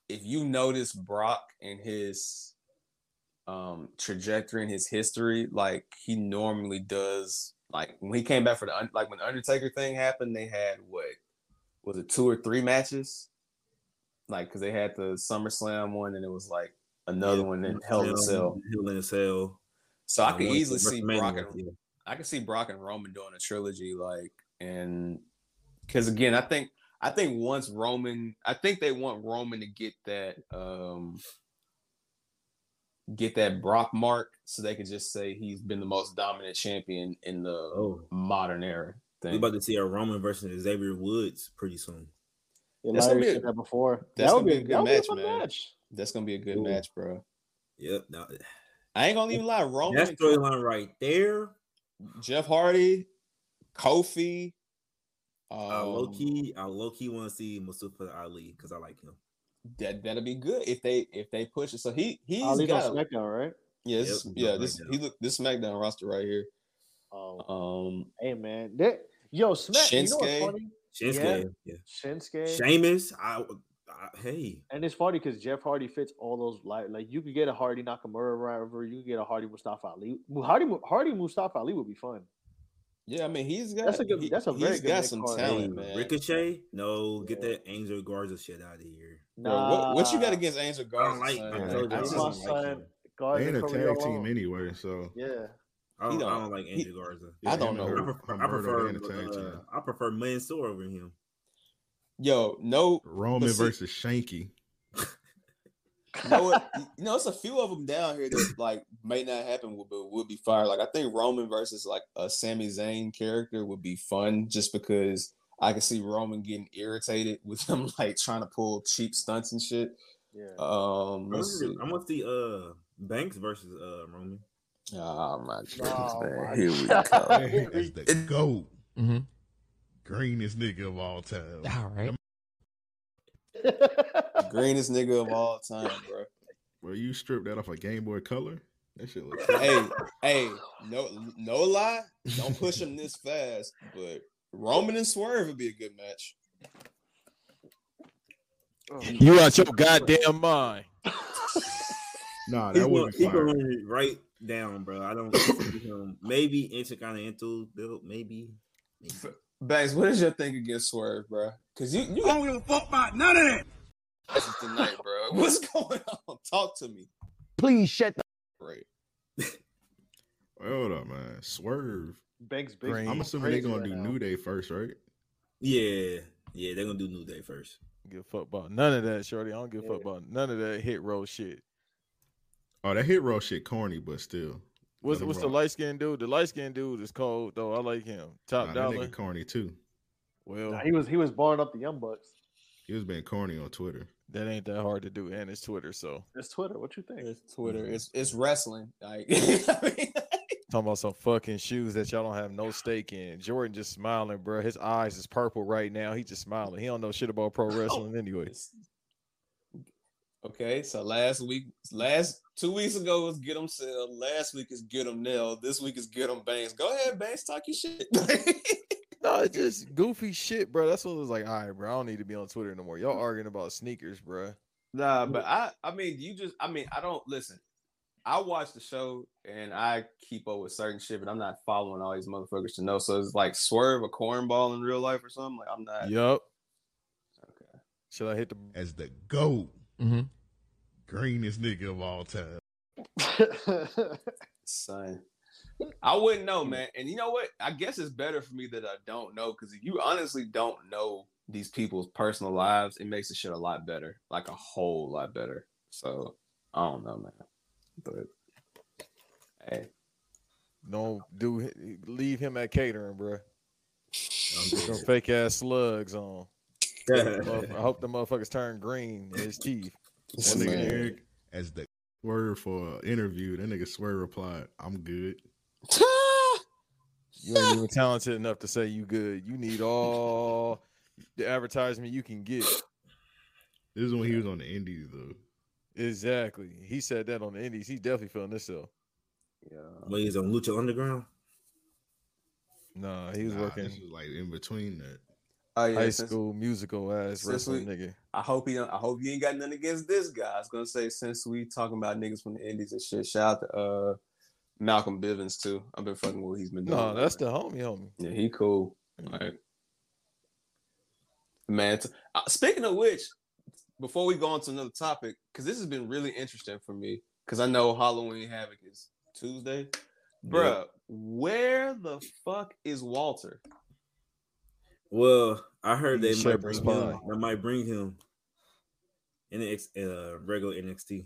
if 0.09 0.25
you 0.25 0.45
notice 0.45 0.93
Brock 0.93 1.43
and 1.61 1.81
his 1.81 2.55
um 3.47 3.89
trajectory 3.99 4.63
and 4.63 4.71
his 4.71 4.89
history, 4.89 5.49
like 5.51 5.85
he 6.05 6.15
normally 6.15 6.79
does. 6.79 7.55
Like 7.73 7.97
when 8.01 8.15
he 8.15 8.23
came 8.23 8.45
back 8.45 8.59
for 8.59 8.67
the 8.67 8.89
like 8.93 9.11
when 9.11 9.19
the 9.19 9.27
Undertaker 9.27 9.69
thing 9.71 9.95
happened, 9.97 10.35
they 10.35 10.47
had 10.47 10.79
what 10.89 11.07
was 11.85 11.97
it 11.97 12.09
two 12.09 12.29
or 12.29 12.37
three 12.37 12.61
matches? 12.61 13.29
Like 14.29 14.49
because 14.49 14.61
they 14.61 14.73
had 14.73 14.95
the 14.97 15.15
SummerSlam 15.15 15.93
one, 15.93 16.15
and 16.15 16.25
it 16.25 16.31
was 16.31 16.49
like 16.49 16.73
another 17.07 17.43
Yeah, 17.43 17.49
one 17.49 17.65
in 17.65 17.81
Hell 17.89 18.03
in 18.03 18.15
a 18.15 18.17
Cell. 18.17 18.61
Hell 18.73 18.89
in 18.89 18.97
a 18.97 19.03
Cell. 19.03 19.61
So 20.07 20.25
I 20.25 20.33
could 20.33 20.43
easily 20.43 20.79
see 20.79 21.01
Brock 21.03 21.37
and 21.37 21.47
yeah. 21.55 21.71
I 22.07 22.15
can 22.17 22.25
see 22.25 22.41
Brock 22.41 22.71
and 22.71 22.83
Roman 22.83 23.13
doing 23.13 23.35
a 23.35 23.39
trilogy, 23.39 23.95
like, 23.95 24.33
and 24.61 25.21
because 25.87 26.09
again, 26.09 26.35
I 26.35 26.41
think 26.41 26.71
I 27.01 27.11
think 27.11 27.39
once 27.41 27.69
Roman, 27.69 28.35
I 28.45 28.55
think 28.55 28.81
they 28.81 28.93
want 28.93 29.25
Roman 29.25 29.61
to 29.61 29.67
get 29.67 29.95
that 30.07 30.37
um 30.53 31.19
get 33.15 33.35
that 33.37 33.61
Brock 33.61 33.91
mark, 33.93 34.29
so 34.45 34.63
they 34.63 34.75
could 34.75 34.87
just 34.87 35.13
say 35.13 35.35
he's 35.35 35.61
been 35.61 35.81
the 35.81 35.87
most 35.87 36.15
dominant 36.17 36.57
champion 36.57 37.17
in 37.23 37.43
the 37.43 37.51
Oh. 37.51 38.03
modern 38.11 38.63
era. 38.63 38.95
We 39.23 39.31
Thing. 39.31 39.39
about 39.39 39.53
to 39.53 39.61
see 39.61 39.77
a 39.77 39.85
Roman 39.85 40.23
versus 40.23 40.63
Xavier 40.63 40.95
Woods 40.95 41.51
pretty 41.57 41.77
soon. 41.77 42.07
Yeah, 42.83 42.93
That's 42.95 43.07
Larry 43.07 43.21
gonna 43.21 43.33
be 43.33 43.39
a- 43.39 43.41
that 43.47 43.53
before. 43.55 44.07
That's 44.17 44.33
that 44.33 44.35
would 44.37 44.41
gonna 44.49 44.51
be 44.51 44.53
a 44.57 44.61
that 44.61 44.67
good 44.69 44.77
would 44.79 44.85
match, 44.85 45.07
fun 45.07 45.17
man. 45.19 45.39
match. 45.41 45.75
That's 45.91 46.13
gonna 46.13 46.27
be 46.27 46.35
a 46.37 46.39
good 46.39 46.57
Ooh. 46.57 46.63
match, 46.63 46.95
bro. 46.95 47.23
Yep. 47.79 48.07
Now, 48.09 48.29
I 48.95 49.07
ain't 49.09 49.17
gonna 49.17 49.33
even 49.33 49.45
lie, 49.47 49.63
Roman, 49.63 49.97
that 49.97 50.09
and 50.09 50.19
storyline 50.19 50.63
right 50.63 50.89
there. 51.01 51.51
Jeff 52.23 52.47
Hardy, 52.47 53.07
Kofi. 53.75 54.55
I 55.51 55.81
low 55.83 56.07
um, 56.07 56.15
key, 56.15 56.55
I 56.57 56.65
low 56.65 56.91
key 56.91 57.09
want 57.09 57.29
to 57.29 57.35
see 57.35 57.59
Mustafa 57.59 58.13
Ali 58.17 58.55
because 58.57 58.73
I 58.73 58.79
like 58.79 59.01
him. 59.03 59.15
that 59.79 60.03
that'll 60.03 60.23
be 60.23 60.37
good 60.37 60.63
if 60.67 60.81
they 60.81 61.01
if 61.13 61.31
they 61.31 61.45
push 61.45 61.75
it. 61.75 61.79
So 61.79 61.93
he 61.93 62.21
he's 62.25 62.43
Ali's 62.43 62.69
got 62.69 62.85
on 62.85 62.97
SmackDown, 62.97 63.39
right? 63.39 63.53
yeah 63.85 63.99
Yep, 63.99 64.07
this, 64.07 64.23
he's 64.23 64.33
yeah 64.37 64.57
this 64.57 64.81
SmackDown. 64.81 64.93
he 64.93 64.99
look 64.99 65.15
this 65.21 65.39
SmackDown 65.39 65.79
roster 65.81 66.07
right 66.07 66.25
here. 66.25 66.45
Oh, 67.13 67.89
Um, 67.89 68.07
hey 68.21 68.35
man, 68.35 68.77
that 68.77 69.01
yo 69.31 69.55
Smack. 69.55 69.93
You 69.93 70.03
know 70.09 70.17
what's 70.17 70.33
Shinsuke. 70.33 70.41
funny? 70.47 70.69
Shinsuke, 70.95 71.55
yeah. 71.65 71.75
Shinsuke. 71.87 72.57
Sheamus, 72.65 73.13
I, 73.21 73.43
I 73.89 74.09
hey, 74.23 74.59
And 74.71 74.85
it's 74.85 74.95
funny 74.95 75.19
because 75.19 75.41
Jeff 75.41 75.63
Hardy 75.63 75.89
fits 75.89 76.13
all 76.19 76.37
those 76.37 76.61
like 76.65 76.87
like 76.91 77.07
you 77.11 77.23
could 77.23 77.35
get 77.35 77.49
a 77.49 77.53
Hardy 77.53 77.83
Nakamura 77.83 78.39
rivalry, 78.39 78.91
you 78.91 79.03
could 79.03 79.09
get 79.09 79.19
a 79.19 79.25
Hardy 79.25 79.47
Mustafa 79.47 79.87
Ali. 79.87 80.19
Hardy 80.43 80.67
Hardy 80.85 81.13
Mustafa 81.15 81.59
Ali 81.59 81.73
would 81.75 81.87
be 81.89 81.95
fun. 81.95 82.23
yeah, 83.07 83.25
I 83.25 83.29
mean 83.29 83.47
he's 83.47 83.73
got 83.75 83.87
That's 83.87 84.01
a 84.01 84.05
good- 84.05 84.23
he- 84.23 84.29
that's 84.31 84.47
a 84.47 84.53
very 84.53 84.73
he's 84.73 84.81
good 84.81 84.89
got 84.89 85.05
some 85.05 85.23
card. 85.23 85.39
talent, 85.39 85.75
man. 85.77 85.97
Ricochet, 85.97 86.61
no, 86.73 87.21
get 87.23 87.43
Yeah. 87.43 87.49
that 87.51 87.63
Angel 87.67 88.03
Garza 88.03 88.37
shit 88.39 88.61
out 88.63 88.75
of 88.77 88.81
here. 88.83 89.21
Bro, 89.39 89.53
what, 89.53 89.95
what 89.95 90.13
you 90.13 90.21
got 90.21 90.33
against 90.33 90.59
Angel 90.59 90.85
Garza? 90.85 91.21
I 91.23 91.37
Garza? 91.37 91.37
don't 91.37 91.51
like. 91.51 91.53
son? 91.53 91.53
I 91.55 91.59
Yeah, 91.67 91.73
told 91.73 91.91
you, 91.93 91.97
I 91.97 91.99
I 91.99 92.01
That's 92.01 92.11
just 92.11 92.17
my 92.17 92.31
don't 92.31 92.33
don't 92.33 92.55
like 92.55 92.65
son. 92.65 92.73
him. 92.73 92.83
Garza 93.17 93.43
They 93.45 93.49
ain't 93.49 93.57
a 93.57 93.61
Korea 93.61 93.87
tag 93.87 93.97
alone. 93.97 94.25
team 94.25 94.27
anyway, 94.37 94.73
so 94.75 95.13
Yeah. 95.15 95.27
I 95.27 95.29
don't, 95.29 95.37
He 95.37 95.37
I 95.37 95.60
don't- 96.09 96.19
don't 96.21 96.51
like 96.51 96.65
he- 96.65 96.71
Angel 96.73 96.95
Garza. 97.03 97.27
yeah, 97.43 97.53
I 97.53 97.57
don't 97.57 97.77
know. 97.77 97.87
I 97.87 98.03
prefer, 98.03 98.35
I 98.43 98.47
prefer, 98.49 98.83
they 98.85 98.89
in 98.97 99.03
the 99.03 99.09
tag 99.09 99.33
team. 99.33 99.47
uh, 99.47 99.77
I 99.77 99.81
prefer 99.81 100.11
Mansoor 100.11 100.67
over 100.69 100.83
him. 100.83 101.13
Yo, 102.19 102.59
no, 102.61 103.01
Roman 103.05 103.49
see- 103.51 103.63
versus 103.65 103.91
Shanky. 103.91 104.51
you 106.25 106.31
know 106.31 106.43
what? 106.45 106.71
You 106.99 107.05
know, 107.05 107.17
it's 107.17 107.27
a 107.27 107.33
few 107.33 107.61
of 107.61 107.71
them 107.71 107.87
down 107.87 108.17
here 108.17 108.29
that 108.29 108.55
like 108.59 108.83
may 109.05 109.23
not 109.25 109.45
happen, 109.45 109.77
but 109.89 110.11
would 110.11 110.27
be 110.29 110.37
fire. 110.37 110.67
Like 110.67 110.81
I 110.81 110.87
think 110.87 111.15
Roman 111.15 111.49
versus 111.49 111.87
like 111.87 112.03
a 112.17 112.29
Sami 112.29 112.69
Zayn 112.69 113.17
character 113.17 113.65
would 113.65 113.81
be 113.83 113.97
fun, 113.97 114.49
just 114.49 114.73
because 114.73 115.33
I 115.61 115.73
can 115.73 115.81
see 115.83 116.01
Roman 116.01 116.43
getting 116.43 116.69
irritated 116.73 117.39
with 117.45 117.63
him 117.69 117.89
like 117.99 118.17
trying 118.17 118.41
to 118.41 118.49
pull 118.49 118.83
cheap 118.83 119.15
stunts 119.15 119.53
and 119.53 119.63
shit. 119.63 119.91
Yeah. 120.33 120.55
Um, 120.59 121.25
I'm 121.27 121.31
let's 121.31 121.59
see. 121.59 121.75
gonna 121.75 122.07
see 122.07 122.25
uh 122.25 122.73
Banks 122.99 123.37
versus 123.37 123.71
uh 123.81 124.09
Roman. 124.09 124.41
Oh 124.95 125.39
my 125.47 125.61
goodness, 125.61 125.93
Oh, 125.93 126.21
man. 126.23 126.45
my 126.45 126.57
Here 126.57 126.71
we 126.71 126.87
God. 126.87 127.07
go. 127.11 127.27
Man, 127.29 127.93
the 127.95 128.25
goat. 128.27 128.67
Mm-hmm. 128.99 129.19
Greenest 130.05 130.59
nigga 130.59 130.89
of 130.89 130.99
all 130.99 131.23
time. 131.23 131.63
All 131.67 131.93
right. 131.95 132.15
Greenest 134.51 134.91
nigga 134.91 135.21
of 135.21 135.29
all 135.29 135.59
time, 135.61 135.91
bro. 136.09 136.25
Bro, 136.83 136.93
you 136.95 137.13
stripped 137.13 137.45
that 137.45 137.59
off 137.59 137.69
a 137.69 137.77
Game 137.77 138.05
Boy 138.05 138.21
Color? 138.21 138.61
That 138.97 139.09
shit 139.09 139.25
look 139.25 139.41
Hey, 139.61 139.83
hey, 140.23 140.51
no, 140.89 141.09
no 141.39 141.63
lie. 141.63 142.01
Don't 142.37 142.59
push 142.59 142.81
him 142.81 142.97
this 142.97 143.17
fast, 143.17 143.73
but 143.95 144.23
Roman 144.53 144.97
and 144.97 145.07
Swerve 145.07 145.47
would 145.49 145.59
be 145.59 145.69
a 145.69 145.73
good 145.73 145.93
match. 145.97 146.37
You 149.21 149.39
out 149.39 149.57
your 149.57 149.67
goddamn 149.67 150.41
mind. 150.41 150.85
Nah, 152.49 152.73
that 152.73 152.81
going, 152.81 152.91
would 152.91 153.13
be 153.13 153.19
he's 153.19 153.27
fire. 153.29 153.45
going 153.45 153.87
right 153.87 154.19
down, 154.45 154.85
bro. 154.85 155.03
I 155.03 155.15
don't 155.15 155.35
see 155.37 155.79
him. 155.79 156.17
Maybe 156.23 156.65
intercontinental 156.67 157.67
build, 157.75 158.03
maybe. 158.05 158.51
maybe. 159.01 159.35
Banks, 159.63 159.95
what 159.95 160.09
is 160.09 160.23
your 160.23 160.31
thing 160.31 160.57
against 160.57 160.91
Swerve, 160.91 161.29
bro? 161.29 161.51
Because 161.75 161.95
you 161.95 162.03
you 162.03 162.23
don't 162.23 162.47
give 162.47 162.57
a 162.57 162.61
fuck 162.61 162.89
about 162.89 163.15
none 163.15 163.37
of 163.37 163.45
that. 163.45 163.67
matches 164.29 164.55
tonight, 164.61 164.97
bro. 165.03 165.31
What's 165.39 165.59
going 165.59 166.01
on? 166.29 166.39
Talk 166.51 166.79
to 166.79 166.89
me. 166.89 167.09
Please 167.59 167.91
shut 167.91 168.15
the. 168.15 168.23
Right. 168.59 168.87
Hold 170.67 170.93
up, 170.93 171.07
man. 171.07 171.39
Swerve. 171.43 172.15
Banks 172.41 172.75
big. 172.75 172.91
I'm 172.91 173.21
assuming 173.21 173.51
they're 173.51 173.61
crazy 173.61 173.75
gonna 173.75 173.87
do 173.87 173.97
now. 173.97 174.11
New 174.11 174.19
Day 174.19 174.37
first, 174.37 174.71
right? 174.71 174.95
Yeah, 175.61 176.21
yeah, 176.55 176.75
they're 176.75 176.87
gonna 176.87 176.99
do 176.99 177.09
New 177.09 177.27
Day 177.27 177.43
first. 177.43 177.79
Give 178.09 178.21
a 178.21 178.25
fuck 178.25 178.49
about 178.49 178.71
none 178.71 178.95
of 178.95 179.05
that, 179.05 179.27
shorty. 179.27 179.53
I 179.53 179.57
don't 179.57 179.71
give 179.71 179.85
a 179.85 179.89
fuck 179.89 180.01
about 180.01 180.23
none 180.27 180.49
of 180.49 180.59
that 180.59 180.81
Hit 180.81 181.03
Row 181.03 181.27
shit. 181.27 181.63
Oh, 182.83 182.95
that 182.95 183.05
Hit 183.05 183.23
Row 183.23 183.41
shit 183.41 183.65
corny, 183.65 183.99
but 183.99 184.21
still. 184.21 184.61
What's 185.03 185.21
what's 185.23 185.39
the 185.41 185.49
light 185.49 185.71
skinned 185.71 185.99
dude? 185.99 186.21
The 186.21 186.27
light 186.27 186.49
skinned 186.51 186.75
dude 186.75 187.01
is 187.01 187.11
cold 187.11 187.53
though. 187.57 187.73
I 187.75 187.81
like 187.81 188.05
him. 188.05 188.29
Top 188.47 188.69
Nah, 188.69 188.73
that 188.75 188.81
dollar. 188.81 188.97
nigga 189.09 189.13
corny 189.13 189.45
too. 189.45 189.73
Well, 190.47 190.73
Nah, 190.73 190.81
he 190.81 190.93
was 190.93 191.07
he 191.07 191.17
was 191.17 191.31
barring 191.31 191.61
up 191.61 191.73
the 191.73 191.79
young 191.79 191.99
bucks. 191.99 192.27
He 192.87 192.93
was 192.95 193.05
being 193.05 193.23
corny 193.23 193.57
on 193.59 193.71
Twitter. 193.71 194.09
that 194.31 194.49
ain't 194.49 194.65
that 194.67 194.83
hard 194.83 195.03
to 195.03 195.11
do, 195.11 195.33
and 195.33 195.49
it's 195.51 195.61
Twitter. 195.63 195.93
So 195.93 196.25
It's 196.35 196.49
Twitter. 196.49 196.79
What 196.79 196.97
you 196.97 197.03
think? 197.03 197.21
It's 197.21 197.55
Twitter. 197.55 197.85
It's 197.87 198.11
it's 198.13 198.35
wrestling. 198.35 198.93
Like 199.01 199.27
I 199.31 199.93
mean, 199.97 200.13
talking 200.71 200.87
about 200.87 200.99
some 200.99 201.15
fucking 201.15 201.59
shoes 201.59 201.95
that 201.95 202.11
y'all 202.13 202.25
don't 202.25 202.35
have 202.35 202.51
no 202.53 202.71
stake 202.71 203.13
in. 203.13 203.41
Jordan 203.41 203.75
just 203.75 203.93
smiling, 203.93 204.39
bro. 204.39 204.61
His 204.61 204.77
eyes 204.77 205.17
is 205.17 205.27
purple 205.27 205.65
right 205.65 205.91
now. 205.93 206.13
He 206.13 206.25
just 206.25 206.43
smiling. 206.43 206.81
He 206.81 206.87
don't 206.87 207.01
know 207.01 207.13
shit 207.13 207.31
about 207.31 207.55
pro 207.55 207.67
oh, 207.71 207.77
wrestling 207.79 208.17
anyway. 208.17 208.49
It's- 210.45 210.55
okay, 210.55 210.83
so 210.83 211.03
last 211.03 211.41
week, 211.47 211.65
last 211.93 212.41
two 212.57 212.73
weeks 212.73 212.97
ago 212.97 213.27
was 213.27 213.39
get 213.39 213.55
them 213.55 213.69
sell. 213.69 214.17
Last 214.19 214.55
week 214.55 214.69
is 214.71 214.83
get 214.83 215.05
them 215.07 215.23
nail. 215.23 215.57
This 215.61 215.81
week 215.81 215.97
is 215.97 216.07
get 216.07 216.29
them 216.29 216.43
Banks. 216.45 216.73
Go 216.73 216.95
ahead, 216.95 217.19
Banks, 217.19 217.45
talk 217.45 217.63
your 217.67 217.75
shit. 217.75 218.07
No, 219.23 219.41
it's 219.41 219.55
just 219.55 219.95
goofy 219.95 220.33
shit, 220.33 220.73
bro. 220.73 220.89
That's 220.89 221.05
what 221.05 221.13
it 221.13 221.19
was 221.19 221.29
like. 221.29 221.47
All 221.47 221.53
right, 221.53 221.71
bro. 221.73 221.91
I 221.91 221.93
don't 221.93 222.07
need 222.07 222.21
to 222.21 222.25
be 222.25 222.35
on 222.35 222.49
Twitter 222.49 222.75
no 222.75 222.83
more. 222.83 222.97
Y'all 222.97 223.19
arguing 223.19 223.47
about 223.49 223.71
sneakers, 223.71 224.19
bro. 224.19 224.55
Nah, 224.95 225.27
but 225.27 225.45
I 225.45 225.73
I 225.85 225.91
mean 225.91 226.17
you 226.19 226.35
just 226.35 226.55
I 226.59 226.69
mean 226.69 226.87
I 226.91 227.03
don't 227.03 227.23
listen. 227.29 227.61
I 228.25 228.41
watch 228.41 228.73
the 228.73 228.81
show 228.81 229.27
and 229.45 229.75
I 229.75 230.05
keep 230.27 230.49
up 230.49 230.61
with 230.61 230.73
certain 230.73 230.99
shit, 230.99 231.21
but 231.23 231.31
I'm 231.31 231.37
not 231.37 231.57
following 231.67 232.01
all 232.01 232.15
these 232.15 232.27
motherfuckers 232.29 232.77
to 232.77 232.83
know. 232.83 232.99
So 232.99 233.21
it's 233.21 233.35
like 233.35 233.55
swerve 233.55 234.03
a 234.03 234.09
cornball 234.09 234.75
in 234.75 234.81
real 234.81 235.01
life 235.01 235.21
or 235.23 235.29
something. 235.29 235.59
Like 235.59 235.69
I'm 235.71 235.85
not. 235.85 236.09
Yup. 236.09 236.41
Okay. 237.45 237.79
Should 238.11 238.31
I 238.33 238.37
hit 238.37 238.49
the? 238.49 238.57
As 238.75 238.95
the 238.95 239.11
GOAT, 239.29 239.69
Mm-hmm. 240.01 240.21
greenest 241.07 241.61
nigga 241.61 241.91
of 241.91 242.01
all 242.01 242.25
time. 242.25 242.59
Son. 244.65 245.21
I 246.03 246.17
wouldn't 246.17 246.45
know, 246.45 246.65
man. 246.65 246.89
And 246.97 247.09
you 247.09 247.17
know 247.17 247.31
what? 247.31 247.49
I 247.59 247.73
guess 247.73 247.99
it's 247.99 248.11
better 248.11 248.43
for 248.43 248.55
me 248.55 248.67
that 248.69 248.85
I 248.85 248.97
don't 249.07 249.35
know 249.35 249.53
because 249.53 249.75
if 249.75 249.83
you 249.83 250.01
honestly 250.03 250.45
don't 250.45 250.77
know 250.91 251.27
these 251.49 251.69
people's 251.71 252.07
personal 252.09 252.53
lives, 252.53 252.97
it 252.99 253.07
makes 253.07 253.29
the 253.29 253.35
shit 253.35 253.51
a 253.53 253.57
lot 253.59 253.87
better, 253.87 254.21
like 254.31 254.49
a 254.49 254.55
whole 254.55 255.11
lot 255.11 255.35
better. 255.35 255.67
So 255.91 256.37
I 256.75 256.83
don't 256.85 257.05
know, 257.05 257.17
man. 257.17 257.33
But 258.03 258.27
hey, 259.69 259.89
Don't 260.89 261.23
do. 261.37 261.71
Leave 262.07 262.41
him 262.41 262.57
at 262.57 262.71
catering, 262.71 263.15
bro. 263.17 263.33
I'm 263.35 263.39
Put 264.71 264.79
some 264.79 264.97
good. 264.97 265.07
fake 265.07 265.29
ass 265.31 265.57
slugs 265.57 266.15
on. 266.15 266.47
Motherf- 267.11 267.75
I 267.77 267.81
hope 267.81 268.01
the 268.01 268.09
motherfuckers 268.09 268.51
turn 268.51 268.79
green 268.81 269.31
in 269.35 269.41
his 269.41 269.59
teeth. 269.59 269.93
That 270.35 270.43
nigga 270.59 270.91
Eric, 270.93 271.23
as 271.53 271.73
the 271.73 271.87
word 272.23 272.59
for 272.59 272.99
an 272.99 273.01
interview, 273.05 273.57
that 273.57 273.69
nigga 273.69 273.87
swear 273.89 274.17
replied, 274.17 274.69
I'm 274.79 274.99
good. 275.01 275.41
You 277.43 277.57
ain't 277.57 277.77
even 277.77 277.89
talented 277.89 278.35
enough 278.35 278.59
to 278.61 278.69
say 278.69 278.87
you 278.87 279.07
good. 279.07 279.45
You 279.47 279.57
need 279.57 279.81
all 279.81 280.83
the 281.37 281.49
advertisement 281.49 282.13
you 282.13 282.23
can 282.23 282.43
get. 282.43 282.65
This 283.95 284.05
is 284.05 284.15
when 284.15 284.25
he 284.29 284.37
was 284.37 284.47
on 284.47 284.59
the 284.59 284.67
Indies 284.67 285.09
though. 285.13 285.35
Exactly. 285.97 286.71
He 286.85 287.01
said 287.01 287.27
that 287.27 287.43
on 287.43 287.55
the 287.55 287.63
Indies. 287.65 287.89
He 287.89 287.97
definitely 287.97 288.29
feeling 288.29 288.51
this 288.51 288.67
though. 288.67 288.89
yeah. 289.73 289.79
When 290.07 290.21
he's 290.21 290.37
on 290.37 290.53
Lucha 290.53 290.79
Underground. 290.79 291.25
Nah, 292.95 293.33
he 293.33 293.45
was 293.45 293.55
Nah, 293.55 293.63
working 293.63 293.85
This 293.85 293.99
was 293.99 294.11
like 294.11 294.27
in 294.27 294.51
between 294.51 294.99
that. 294.99 295.19
Oh 295.77 295.87
yeah, 295.87 295.95
high 295.95 296.11
since- 296.11 296.31
school 296.31 296.53
musical 296.53 297.13
ass 297.13 297.45
wrestling 297.45 297.87
we- 297.87 297.95
nigga. 297.97 298.15
I 298.35 298.43
hope 298.43 298.69
he 298.69 298.75
don't, 298.75 298.91
I 298.91 298.97
hope 298.97 299.19
you 299.23 299.33
ain't 299.33 299.43
got 299.43 299.57
nothing 299.57 299.75
against 299.75 300.07
this 300.09 300.29
guy. 300.31 300.51
I 300.55 300.59
was 300.59 300.69
gonna 300.69 300.87
say 300.87 301.09
since 301.09 301.47
we 301.47 301.65
talking 301.65 301.97
about 301.99 302.19
niggas 302.19 302.43
from 302.43 302.55
the 302.55 302.69
Indies 302.69 302.93
and 302.93 303.01
shit, 303.03 303.27
shout 303.27 303.57
out 303.57 303.61
to 303.61 303.77
uh 303.77 304.15
Malcolm 304.79 305.21
Bivens 305.21 305.61
too. 305.61 305.83
I've 305.95 306.05
been 306.05 306.15
fucking 306.15 306.41
with 306.41 306.51
what 306.51 306.59
he's 306.59 306.71
been 306.71 306.85
doing. 306.85 306.97
No, 306.99 307.15
that's 307.15 307.37
the 307.37 307.47
homie, 307.47 307.81
homie. 307.81 308.11
yeah, 308.19 308.31
he 308.31 308.49
cool. 308.49 308.97
Like, 309.23 309.55
man. 311.69 311.99
t- 311.99 312.09
uh, 312.35 312.41
speaking 312.49 312.85
of 312.85 312.95
which, 312.97 313.21
before 314.01 314.25
we 314.27 314.35
go 314.37 314.49
on 314.49 314.61
to 314.63 314.71
another 314.71 314.91
topic, 314.91 315.37
because 315.53 315.65
this 315.65 315.77
has 315.77 315.87
been 315.87 316.09
really 316.09 316.31
interesting 316.31 316.79
for 316.85 316.95
me, 316.95 317.21
because 317.45 317.61
I 317.61 317.67
know 317.67 317.95
Halloween 317.95 318.49
Havoc 318.49 318.79
is 318.91 319.09
Tuesday, 319.35 319.89
bruh. 320.47 320.85
Where 321.09 321.95
the 321.95 322.21
fuck 322.45 322.73
is 322.85 323.03
Walter? 323.03 323.61
Well, 325.11 325.65
I 325.83 325.97
heard 325.97 326.23
they 326.23 326.35
might 326.45 326.61
bring 326.61 326.85
him. 326.85 327.21
They 327.29 327.37
might 327.37 327.63
bring 327.63 327.87
him 327.87 328.17
in 329.51 329.61
the 329.61 329.79
uh, 329.97 330.39
regular 330.45 330.75
NXT. 330.75 331.25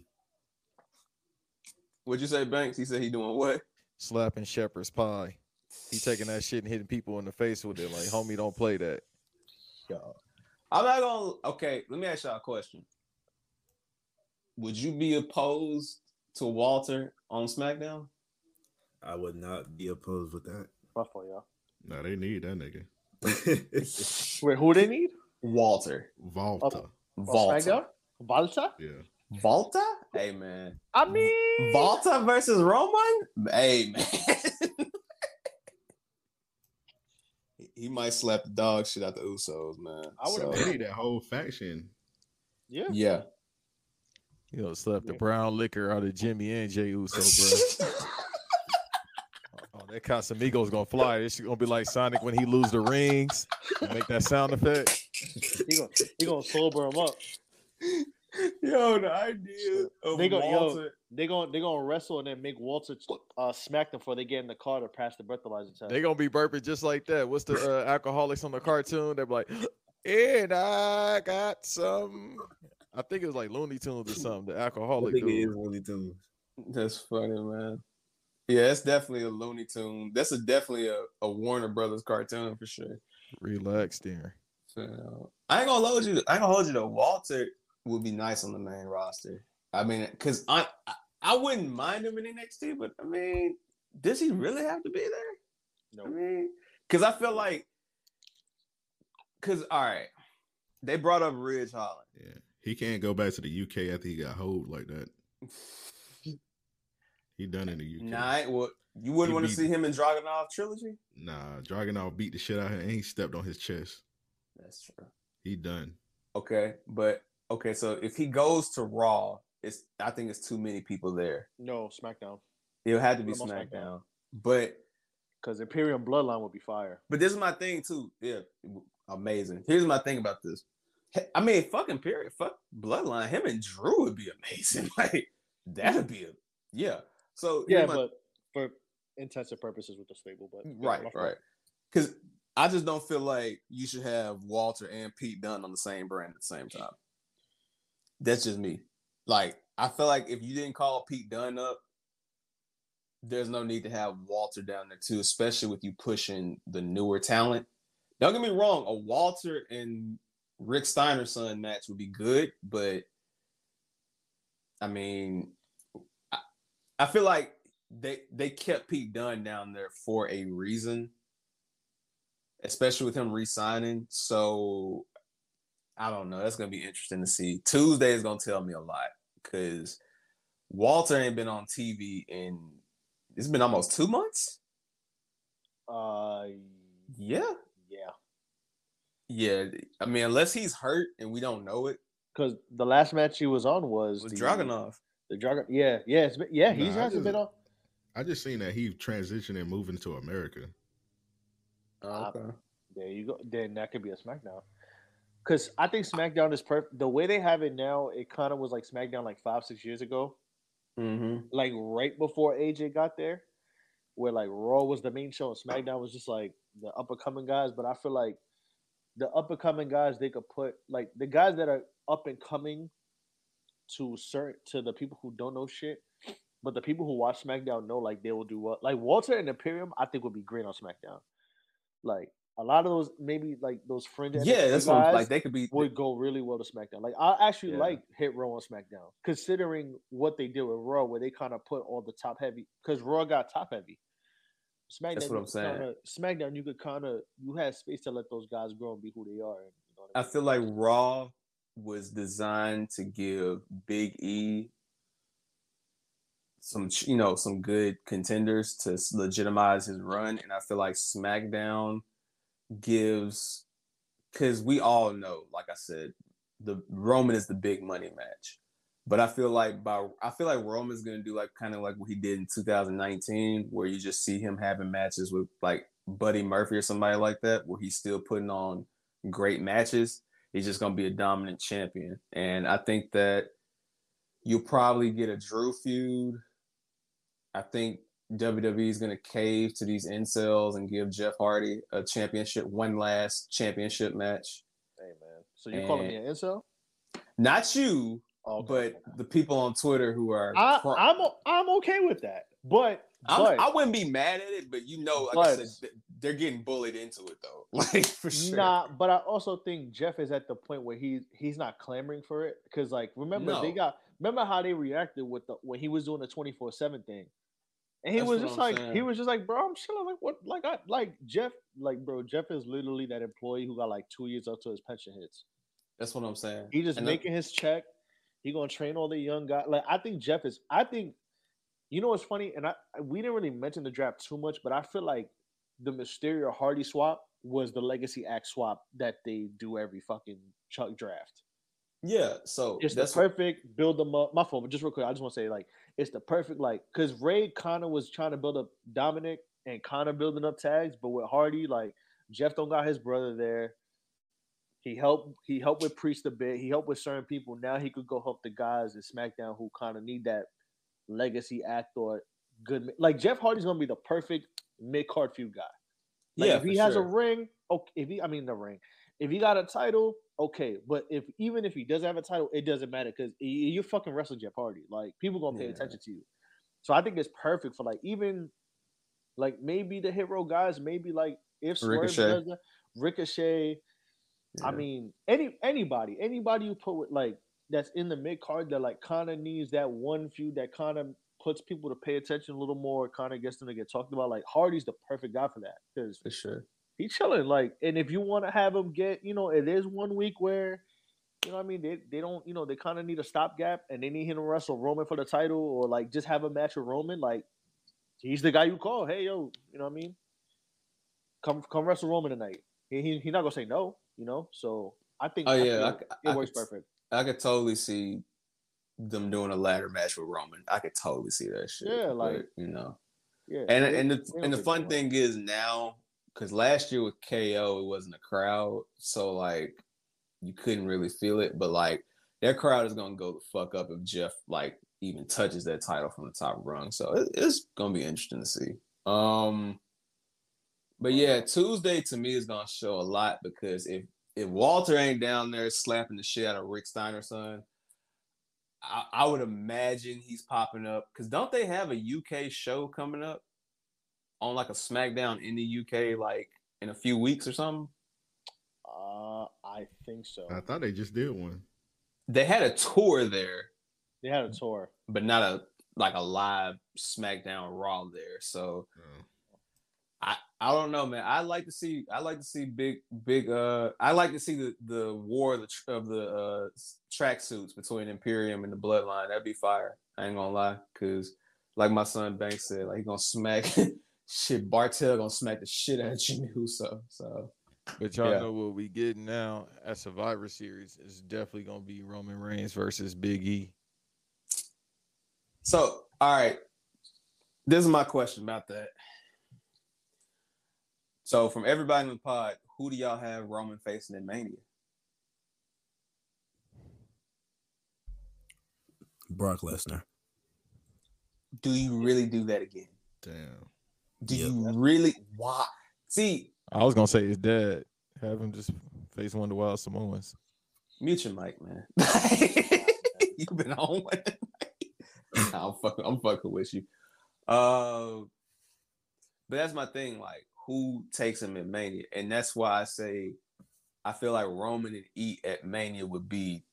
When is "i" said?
19.03-19.15, 30.93-31.05, 40.19-40.29, 70.53-71.21, 72.93-73.03, 74.61-74.65, 85.49-85.61, 86.27-86.35, 89.73-89.85, 90.49-90.67, 90.87-90.95, 91.23-91.37, 93.01-93.05, 96.05-96.09, 97.03-97.13, 108.25-108.47, 120.01-120.11, 131.35-131.41, 142.57-142.69, 149.77-149.89, 164.81-164.87, 166.99-167.07, 175.97-176.11, 190.01-190.07, 196.91-196.93, 198.15-198.23, 205.77-205.89, 217.85-217.95, 229.99-230.07, 237.19-237.49, 250.15-250.21, 250.21-250.23, 260.53-260.61, 265.71-265.75, 269.21-269.27, 270.23-270.31, 282.67-282.79, 287.53-287.61, 300.57-300.79, 303.59-303.71, 305.59-305.65, 309.11-309.17, 320.67-320.79, 329.89-329.97, 330.69-330.85, 332.67-332.75, 334.73-334.83, 345.07-345.11, 368.23-368.27, 376.93-377.03, 384.63-384.71, 401.65-401.69, 409.93-409.95, 415.21-415.29, 415.61-415.65, 416.11-416.17, 416.33-416.35, 417.13-417.25, 420.69-420.79, 448.83-449.05, 449.13-449.27, 459.65-459.87, 460.51-460.61, 468.97-469.01, 470.65-470.71, 471.27-471.41, 472.11-472.21, 474.01-474.13, 480.17-480.25, 516.71-516.85, 532.81-532.85, 534.05-534.13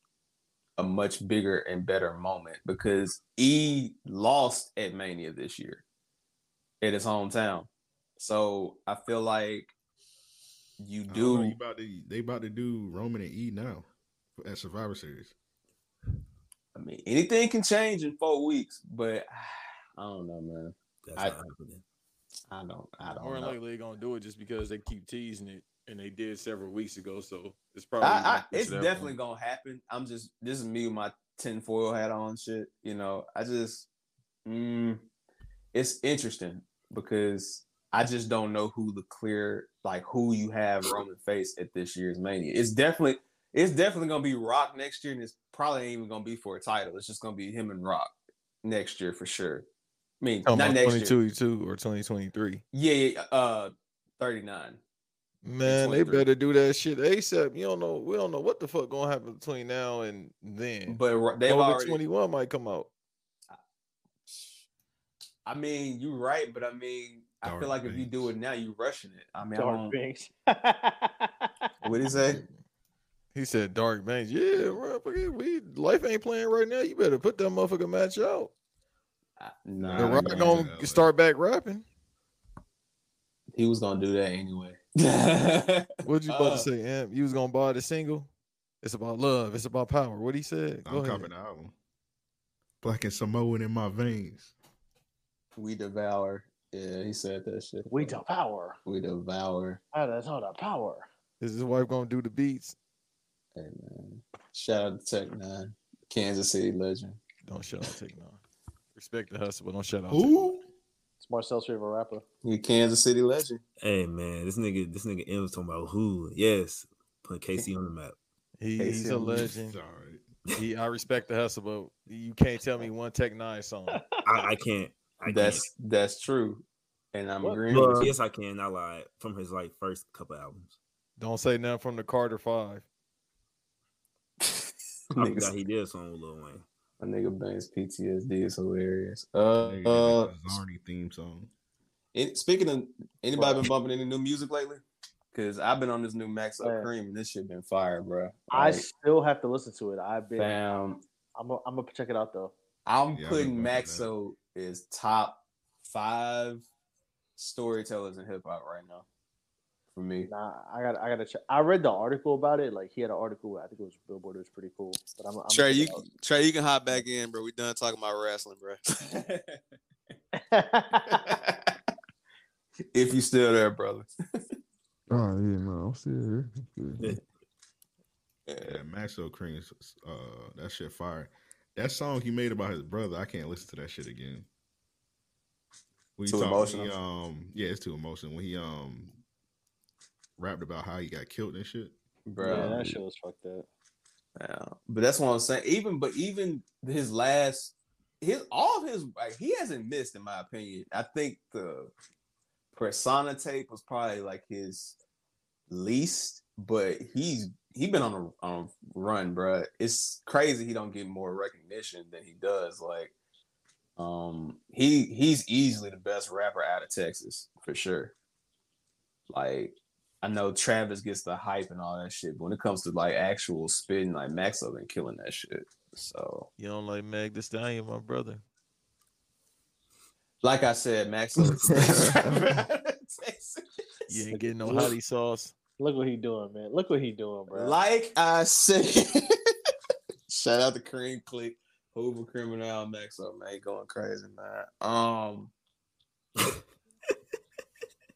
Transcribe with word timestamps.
a 0.77 0.84
much 0.84 1.26
bigger 1.26 1.59
and 1.59 1.85
better 1.85 2.13
moment 2.13 2.57
because 2.65 3.22
E 3.38 3.91
lost 4.05 4.72
at 4.77 4.93
Mania 4.93 5.31
this 5.31 5.59
year 5.59 5.84
at 6.81 6.93
his 6.93 7.05
hometown. 7.05 7.68
So 8.18 8.77
I 8.85 8.95
feel 9.05 9.22
like 9.22 9.68
you 10.77 11.03
don't 11.03 11.15
know, 11.15 11.38
do. 11.38 11.47
you 11.47 11.53
about 11.53 11.77
to, 11.77 12.01
they 12.07 12.19
about 12.19 12.41
to 12.41 12.49
do 12.49 12.89
Roman 12.91 13.22
and 13.22 13.31
E 13.31 13.51
now 13.53 13.85
at 14.45 14.57
Survivor 14.57 14.95
Series. 14.95 15.34
I 16.76 16.80
mean, 16.80 17.01
anything 17.05 17.49
can 17.49 17.63
change 17.63 18.03
in 18.03 18.18
four 18.18 18.45
weeks, 18.45 18.81
but 18.89 19.26
I 19.97 20.03
don't 20.03 20.27
know, 20.27 20.41
man. 20.41 20.73
That's 21.05 21.19
I, 21.19 21.27
not 21.30 21.38
happening. 21.38 21.84
I 22.52 22.64
don't. 22.66 22.88
I 22.99 23.14
don't 23.14 23.34
than 23.34 23.41
know. 23.41 23.48
likely, 23.48 23.70
they're 23.70 23.78
gonna 23.78 23.99
do 23.99 24.16
it 24.16 24.22
just 24.22 24.40
because 24.40 24.70
they 24.70 24.80
keep 24.80 25.08
teasing 25.08 25.48
it, 25.48 25.64
and 25.88 25.99
they 25.99 26.10
did 26.10 26.40
several 26.40 26.72
weeks 26.72 26.98
ago. 26.98 27.22
So 27.22 27.53
it's 27.76 27.86
probably 27.86 28.10
I, 28.10 28.38
I, 28.38 28.44
it's 28.52 28.70
definitely 28.70 29.14
one. 29.14 29.18
gonna 29.18 29.40
happen. 29.40 29.82
I'm 29.90 30.06
just 30.06 30.32
this 30.41 30.60
is 30.60 30.66
me 30.66 30.86
with 30.86 30.94
my 30.94 31.12
tinfoil 31.38 31.94
hat 31.94 32.12
on, 32.12 32.38
shit. 32.38 32.68
You 32.84 32.95
know, 32.95 33.26
I 33.36 33.44
just, 33.44 33.88
mm, 34.48 34.98
it's 35.74 35.99
interesting 36.03 36.62
because 36.94 37.66
I 37.94 38.03
just 38.03 38.30
don't 38.30 38.53
know 38.53 38.72
who 38.76 38.94
the 38.94 39.03
clear 39.10 39.68
like 39.84 40.03
who 40.06 40.34
you 40.34 40.52
have 40.52 40.86
Roman 40.91 41.16
face 41.26 41.56
at 41.60 41.74
this 41.74 41.95
year's 41.95 42.20
Mania. 42.20 42.53
It's 42.56 42.72
definitely 42.72 43.18
it's 43.53 43.72
definitely 43.72 44.08
gonna 44.08 44.24
be 44.24 44.36
Rock 44.36 44.78
next 44.78 45.03
year, 45.03 45.14
and 45.14 45.22
it's 45.22 45.36
probably 45.53 45.84
ain't 45.84 45.94
even 45.94 46.08
gonna 46.08 46.24
be 46.24 46.36
for 46.36 46.56
a 46.58 46.62
title. 46.62 46.95
It's 46.98 47.08
just 47.08 47.22
gonna 47.22 47.36
be 47.36 47.52
him 47.52 47.72
and 47.72 47.84
Rock 47.84 48.10
next 48.64 49.02
year 49.02 49.14
for 49.14 49.26
sure. 49.26 49.66
I 50.22 50.26
mean, 50.26 50.43
Talking 50.43 50.57
not 50.60 50.72
about 50.72 50.76
next 50.76 50.95
year. 50.95 51.06
2022 51.06 51.68
or 51.68 51.76
2023. 51.76 52.61
Yeah, 52.73 52.93
yeah, 52.93 53.22
uh, 53.31 53.69
thirty 54.19 54.41
nine. 54.41 54.76
Man, 55.43 55.89
they 55.89 56.03
better 56.03 56.35
do 56.35 56.53
that 56.53 56.76
shit 56.76 56.99
ASAP. 56.99 57.57
You 57.57 57.64
don't 57.64 57.80
know. 57.80 57.98
We 57.98 58.15
don't 58.15 58.30
know 58.30 58.39
what 58.39 58.60
the 58.60 58.68
fuck 58.68 58.89
gonna 58.89 59.11
happen 59.11 59.34
between 59.34 59.68
now 59.68 60.02
and 60.02 60.30
then. 60.43 60.93
But 60.93 61.39
they've 61.39 61.53
COVID 61.53 61.60
already 61.60 61.89
21 61.89 62.30
might 62.30 62.49
come 62.52 62.68
out. 62.68 62.88
I 65.43 65.56
mean, 65.56 65.99
you're 65.99 66.15
right, 66.15 66.53
but 66.53 66.64
I 66.64 66.72
mean, 66.72 67.23
I 67.41 67.57
feel 67.60 67.69
like 67.69 67.84
if 67.85 67.95
you 67.95 68.06
do 68.06 68.30
it 68.30 68.38
now, 68.38 68.52
you're 68.52 68.76
rushing 68.77 69.11
it. 69.18 69.26
I 69.34 69.43
mean, 69.43 69.60
I 69.60 69.64
Dark 69.64 69.77
don't, 69.77 69.91
Banks. 69.91 70.30
what 71.88 71.98
did 71.98 72.03
he 72.03 72.10
say? 72.10 72.43
He 73.34 73.45
said 73.45 73.73
Dark 73.73 74.03
Banks. 74.03 74.30
Yeah, 74.30 74.72
bro, 74.72 74.99
we 75.06 75.61
life 75.76 76.03
ain't 76.03 76.22
playing 76.22 76.49
right 76.49 76.68
now. 76.68 76.81
You 76.81 76.98
better 76.98 77.18
put 77.18 77.38
that 77.38 77.48
motherfucker 77.48 77.89
match 77.89 78.18
out. 78.19 78.52
Nah, 79.65 79.97
The 79.97 80.05
Rock 80.05 80.23
nah, 80.30 80.35
gonna 80.35 80.63
nah, 80.63 80.84
start 80.85 81.15
back 81.18 81.35
rapping. 81.38 81.84
he 83.55 83.65
was 83.65 83.80
gonna 83.80 83.99
do 83.99 84.13
that 84.13 84.30
anyway. 84.31 84.73
What'd 86.05 86.26
you 86.26 86.34
about 86.34 86.51
Uh, 86.53 86.55
to 86.55 86.57
say, 86.57 86.84
Amp? 86.84 87.11
You 87.13 87.23
was 87.23 87.34
gonna 87.34 87.51
buy 87.51 87.73
the 87.73 87.81
single? 87.81 88.27
It's 88.84 88.93
about 88.93 89.19
love. 89.19 89.53
It's 89.55 89.65
about 89.65 89.89
power. 89.89 90.18
What 90.18 90.35
he 90.35 90.41
said? 90.41 90.84
Go 90.84 90.91
I'm 90.91 90.97
ahead. 90.97 91.09
copying 91.11 91.30
the 91.31 91.35
album. 91.38 91.72
Black 92.81 93.03
and 93.03 93.13
Samoan 93.13 93.61
in 93.61 93.72
my 93.72 93.89
veins. 93.89 94.53
We 95.55 95.76
devour. 95.76 96.43
Yeah, 96.72 97.03
he 97.03 97.13
said 97.13 97.45
that 97.45 97.63
shit. 97.63 97.85
we 97.91 98.05
devour. 98.05 98.76
We 98.85 99.01
devour. 99.01 99.81
Ah, 99.93 100.05
That's 100.07 100.27
all 100.27 100.41
the 100.41 100.53
power. 100.57 100.95
Is 101.41 101.53
his 101.53 101.63
wife 101.63 101.88
gonna 101.88 102.05
do 102.07 102.22
the 102.22 102.30
beats? 102.30 102.76
Hey 103.55 103.63
man, 103.63 104.22
shout 104.53 104.93
out 104.93 105.05
to 105.05 105.19
Tech 105.19 105.27
N9ne, 105.30 105.73
Kansas 106.09 106.51
City 106.51 106.72
legend. 106.72 107.13
Don't 107.45 107.63
shout 107.65 107.81
out 107.85 107.95
Tech 107.97 108.09
N9ne. 108.09 108.31
Respect 109.02 109.34
the 109.34 109.40
hustle, 109.40 109.65
but 109.65 109.72
don't 109.73 109.84
shut 109.84 110.06
up. 110.06 110.11
Take 110.11 110.22
Who? 110.22 110.60
It's 111.18 111.26
Marcel's 111.28 111.65
favorite 111.65 111.90
rapper. 111.90 112.19
You 112.44 112.60
Kansas 112.60 113.02
City 113.03 113.23
legend. 113.23 113.60
Hey 113.82 114.06
man, 114.06 114.45
this 114.45 114.60
nigga, 114.60 114.94
this 114.94 115.07
nigga 115.07 115.23
M 115.28 115.41
was 115.41 115.49
talking 115.53 115.72
about 115.72 115.90
who? 115.90 116.30
Yes, 116.36 116.86
put 117.23 117.41
KC 117.41 117.76
on 117.76 117.86
the 117.86 117.90
map. 117.90 118.11
He, 118.60 118.78
he's 118.78 119.10
a 119.10 119.18
legend. 119.18 119.73
Sorry. 119.73 120.19
He, 120.60 120.76
I 120.76 120.86
respect 120.86 121.30
the 121.30 121.36
hustle, 121.36 121.64
but 121.64 122.14
you 122.14 122.36
can't 122.36 122.61
tell 122.61 122.78
me 122.78 122.91
one 122.91 123.11
Tech 123.11 123.34
N9ne 123.34 123.64
song. 123.64 123.88
I, 123.90 124.02
I 124.28 124.56
can't. 124.56 124.91
I 125.19 125.32
That's 125.32 125.60
that's 125.80 126.19
true, 126.22 126.64
and 127.15 127.32
I'm 127.32 127.41
What? 127.41 127.53
agreeing. 127.53 127.73
can't. 127.76 127.88
Well, 127.94 128.06
yes, 128.06 128.19
I 128.19 128.30
can. 128.30 128.60
I 128.60 128.68
lied 128.68 129.06
from 129.18 129.36
his 129.36 129.52
like 129.52 129.72
first 129.80 130.06
couple 130.14 130.36
albums. 130.36 130.78
Don't 131.18 131.40
say 131.40 131.57
nothing 131.57 131.80
from 131.80 131.95
the 131.95 132.03
Carter 132.03 132.38
Five. 132.38 132.84
I 134.40 134.44
Niggas- 134.45 135.34
forgot 135.34 135.56
he 135.56 135.64
did 135.64 135.80
a 135.80 135.88
song 135.88 136.11
with 136.11 136.22
Lil 136.22 136.36
Wayne. 136.36 136.61
My 137.02 137.07
nigga 137.07 137.38
Banks 137.38 137.68
PTSD 137.76 138.44
is 138.45 138.56
hilarious. 138.57 139.26
Uh, 139.34 139.40
Nigga, 139.72 139.86
uh 139.88 140.26
the 140.28 140.49
Zarny 140.49 140.80
theme 140.86 141.11
song. 141.11 141.48
it- 142.14 142.38
speaking 142.38 142.69
of 142.69 142.84
anybody 143.23 143.60
been 143.61 143.68
bumping 143.69 143.91
any 143.91 144.06
new 144.06 144.19
music 144.19 144.52
lately? 144.52 144.78
Because 145.34 145.57
I've 145.60 145.80
been 145.80 145.90
on 145.90 146.03
this 146.03 146.14
new 146.14 146.28
Maxo 146.28 146.61
Kream 146.84 146.99
and 146.99 147.15
this 147.15 147.30
shit 147.30 147.48
been 147.48 147.64
fire, 147.64 148.02
bro. 148.03 148.30
I 148.52 148.72
still 148.72 149.22
have 149.23 149.41
to 149.41 149.48
listen 149.48 149.73
to 149.80 149.94
it. 149.94 149.99
I've 149.99 150.30
been. 150.30 150.40
fam, 150.40 151.02
I'm. 151.40 151.48
gonna- 151.48 151.61
I'm 151.65 151.76
gonna 151.76 151.88
check 151.94 152.10
it 152.10 152.15
out 152.15 152.34
though. 152.34 152.52
I'm 152.86 153.15
Yeah, 153.18 153.30
putting 153.30 153.56
been 153.56 153.64
bumping 153.64 153.64
that. 153.64 153.86
Maxo 153.86 154.36
is 154.56 154.86
top 154.91 155.38
five 155.86 156.60
storytellers 157.36 158.18
in 158.18 158.26
hip 158.26 158.41
hop 158.45 158.64
right 158.65 158.84
now. 158.88 159.06
For 159.95 160.01
me. 160.01 160.27
Nah, 160.31 160.53
I 160.73 160.81
got 160.81 160.97
I 160.97 161.09
gotta 161.09 161.26
check. 161.26 161.41
I 161.49 161.59
read 161.59 161.84
the 161.84 161.91
article 161.91 162.34
about 162.35 162.61
it. 162.61 162.72
Like 162.72 162.91
he 162.91 163.01
had 163.01 163.09
an 163.09 163.18
article. 163.18 163.57
I 163.57 163.68
think 163.68 163.81
it 163.81 163.84
was 163.84 163.97
Billboard. 164.07 164.38
It 164.38 164.39
was 164.39 164.49
pretty 164.49 164.69
cool. 164.77 164.93
But 165.18 165.27
I'm, 165.27 165.38
I'm 165.38 165.49
Trey, 165.49 165.73
you 165.73 165.88
checking 165.88 166.11
Trey, 166.22 166.43
you 166.43 166.53
can 166.53 166.63
hop 166.63 166.85
back 166.85 167.07
in, 167.07 167.30
bro. 167.30 167.43
We 167.43 167.51
done 167.51 167.76
talking 167.76 167.97
about 167.97 168.15
wrestling, 168.22 168.55
bro. 168.61 168.76
if 172.93 173.13
you 173.13 173.19
still 173.19 173.51
there, 173.51 173.69
brother. 173.69 174.03
Oh 175.11 175.34
yeah, 175.35 175.57
man, 175.57 175.84
I'm 175.88 175.93
still 175.93 176.13
here. 176.13 176.49
I'm 176.55 176.65
still 176.72 176.93
here. 177.01 177.18
Yeah, 178.47 178.84
Maxo 178.89 179.30
Kream, 179.30 179.61
uh, 180.07 180.51
that 180.55 180.72
shit 180.72 180.93
fire. 180.93 181.30
That 181.76 181.91
song 181.91 182.22
he 182.22 182.31
made 182.31 182.53
about 182.53 182.72
his 182.72 182.81
brother, 182.81 183.18
I 183.18 183.26
can't 183.26 183.49
listen 183.49 183.68
to 183.72 183.76
that 183.81 183.89
shit 183.89 184.07
again. 184.07 184.45
When 186.15 186.30
Too 186.30 186.39
talk- 186.39 186.47
emotional? 186.47 186.85
He, 186.85 186.91
um, 186.91 187.49
yeah, 187.53 187.68
it's 187.69 187.80
too 187.81 187.93
emotional. 187.93 188.35
When 188.35 188.45
he 188.45 188.55
um 188.55 189.09
rapped 190.41 190.63
about 190.63 190.85
how 190.85 190.97
he 190.97 191.07
got 191.09 191.30
killed 191.30 191.55
and 191.55 191.65
shit. 191.65 191.91
Bro. 192.26 192.55
Yeah, 192.55 192.77
that 192.77 192.88
shit 192.88 193.01
was 193.01 193.18
fucked 193.23 193.45
up. 193.45 193.65
Yeah, 194.39 194.77
but 194.88 195.01
that's 195.01 195.19
what 195.19 195.31
I'm 195.31 195.39
saying. 195.39 195.63
Even 195.65 195.99
but 195.99 196.13
even 196.15 196.63
his 196.88 197.11
last, 197.11 197.76
his 198.22 198.45
all 198.51 198.84
of 198.84 198.89
his 198.89 199.05
like 199.15 199.38
he 199.38 199.55
hasn't 199.59 199.89
missed 199.89 200.15
in 200.15 200.23
my 200.23 200.39
opinion. 200.39 200.85
I 200.91 201.03
think 201.03 201.39
the 201.51 201.89
persona 202.76 203.35
tape 203.35 203.69
was 203.72 203.81
probably 203.81 204.22
like 204.22 204.43
his 204.47 204.95
least, 205.69 206.43
but 206.57 206.97
he's 207.13 207.49
he 207.73 207.88
been 207.88 208.01
on 208.01 208.13
a 208.13 208.45
on 208.45 208.63
a 208.63 208.68
run, 208.99 209.34
bro. 209.34 209.63
It's 209.80 210.22
crazy 210.26 210.65
he 210.65 210.73
don't 210.73 210.93
get 210.93 211.07
more 211.07 211.34
recognition 211.34 212.05
than 212.11 212.23
he 212.23 212.35
does. 212.41 212.81
Like, 212.81 213.11
um, 213.97 214.57
he 214.69 215.05
he's 215.05 215.47
easily 215.47 215.89
the 215.89 215.97
best 215.97 216.31
rapper 216.31 216.63
out 216.63 216.84
of 216.84 216.89
Texas 216.89 217.49
for 217.61 217.76
sure. 217.76 218.13
Like, 219.30 219.76
I 220.23 220.27
know 220.27 220.52
Travis 220.52 221.02
gets 221.02 221.23
the 221.23 221.35
hype 221.35 221.72
and 221.72 221.81
all 221.81 221.98
that 222.02 222.11
shit, 222.11 222.38
but 222.38 222.43
when 222.43 222.53
it 222.53 222.60
comes 222.60 222.84
to 222.84 222.91
like 222.91 223.15
actual 223.15 223.68
spitting, 223.68 224.14
like 224.14 224.30
Maxo 224.30 224.73
been 224.76 224.85
killing 224.88 225.18
that 225.18 225.34
shit. 225.34 225.64
So, 225.95 226.49
You 226.57 226.68
don't 226.68 226.85
like 226.88 227.03
Meg 227.03 227.34
the 227.34 227.41
Stallion, 227.41 227.88
my 227.88 227.98
brother. 227.99 228.38
like 230.43 230.64
I 230.64 230.73
said, 230.73 231.10
Maxo 231.10 231.41
is 231.52 231.61
the 231.64 231.73
best 231.76 232.15
rapper 232.15 232.48
out 232.49 232.72
of 232.72 232.95
Texas. 233.23 233.57
You 234.10 234.27
ain't 234.27 234.39
getting 234.39 234.57
no 234.60 234.69
hottie 234.69 235.03
sauce. 235.03 235.53
Look 235.80 235.95
what 235.95 236.07
he 236.07 236.15
doing, 236.15 236.53
man. 236.53 236.69
Look 236.72 236.89
what 236.91 237.02
he 237.02 237.11
doing, 237.11 237.45
bro. 237.48 237.65
Like 237.68 238.11
I 238.15 238.43
said, 238.43 238.85
shout 240.30 240.61
out 240.61 240.73
to 240.76 240.80
Cream 240.80 241.22
Click, 241.26 241.57
Hoover 241.95 242.23
Criminal 242.26 242.85
Maxo, 242.85 243.38
man, 243.39 243.53
he 243.53 243.60
going 243.60 243.88
crazy, 243.88 244.27
man. 244.35 244.65
Um, 244.80 245.49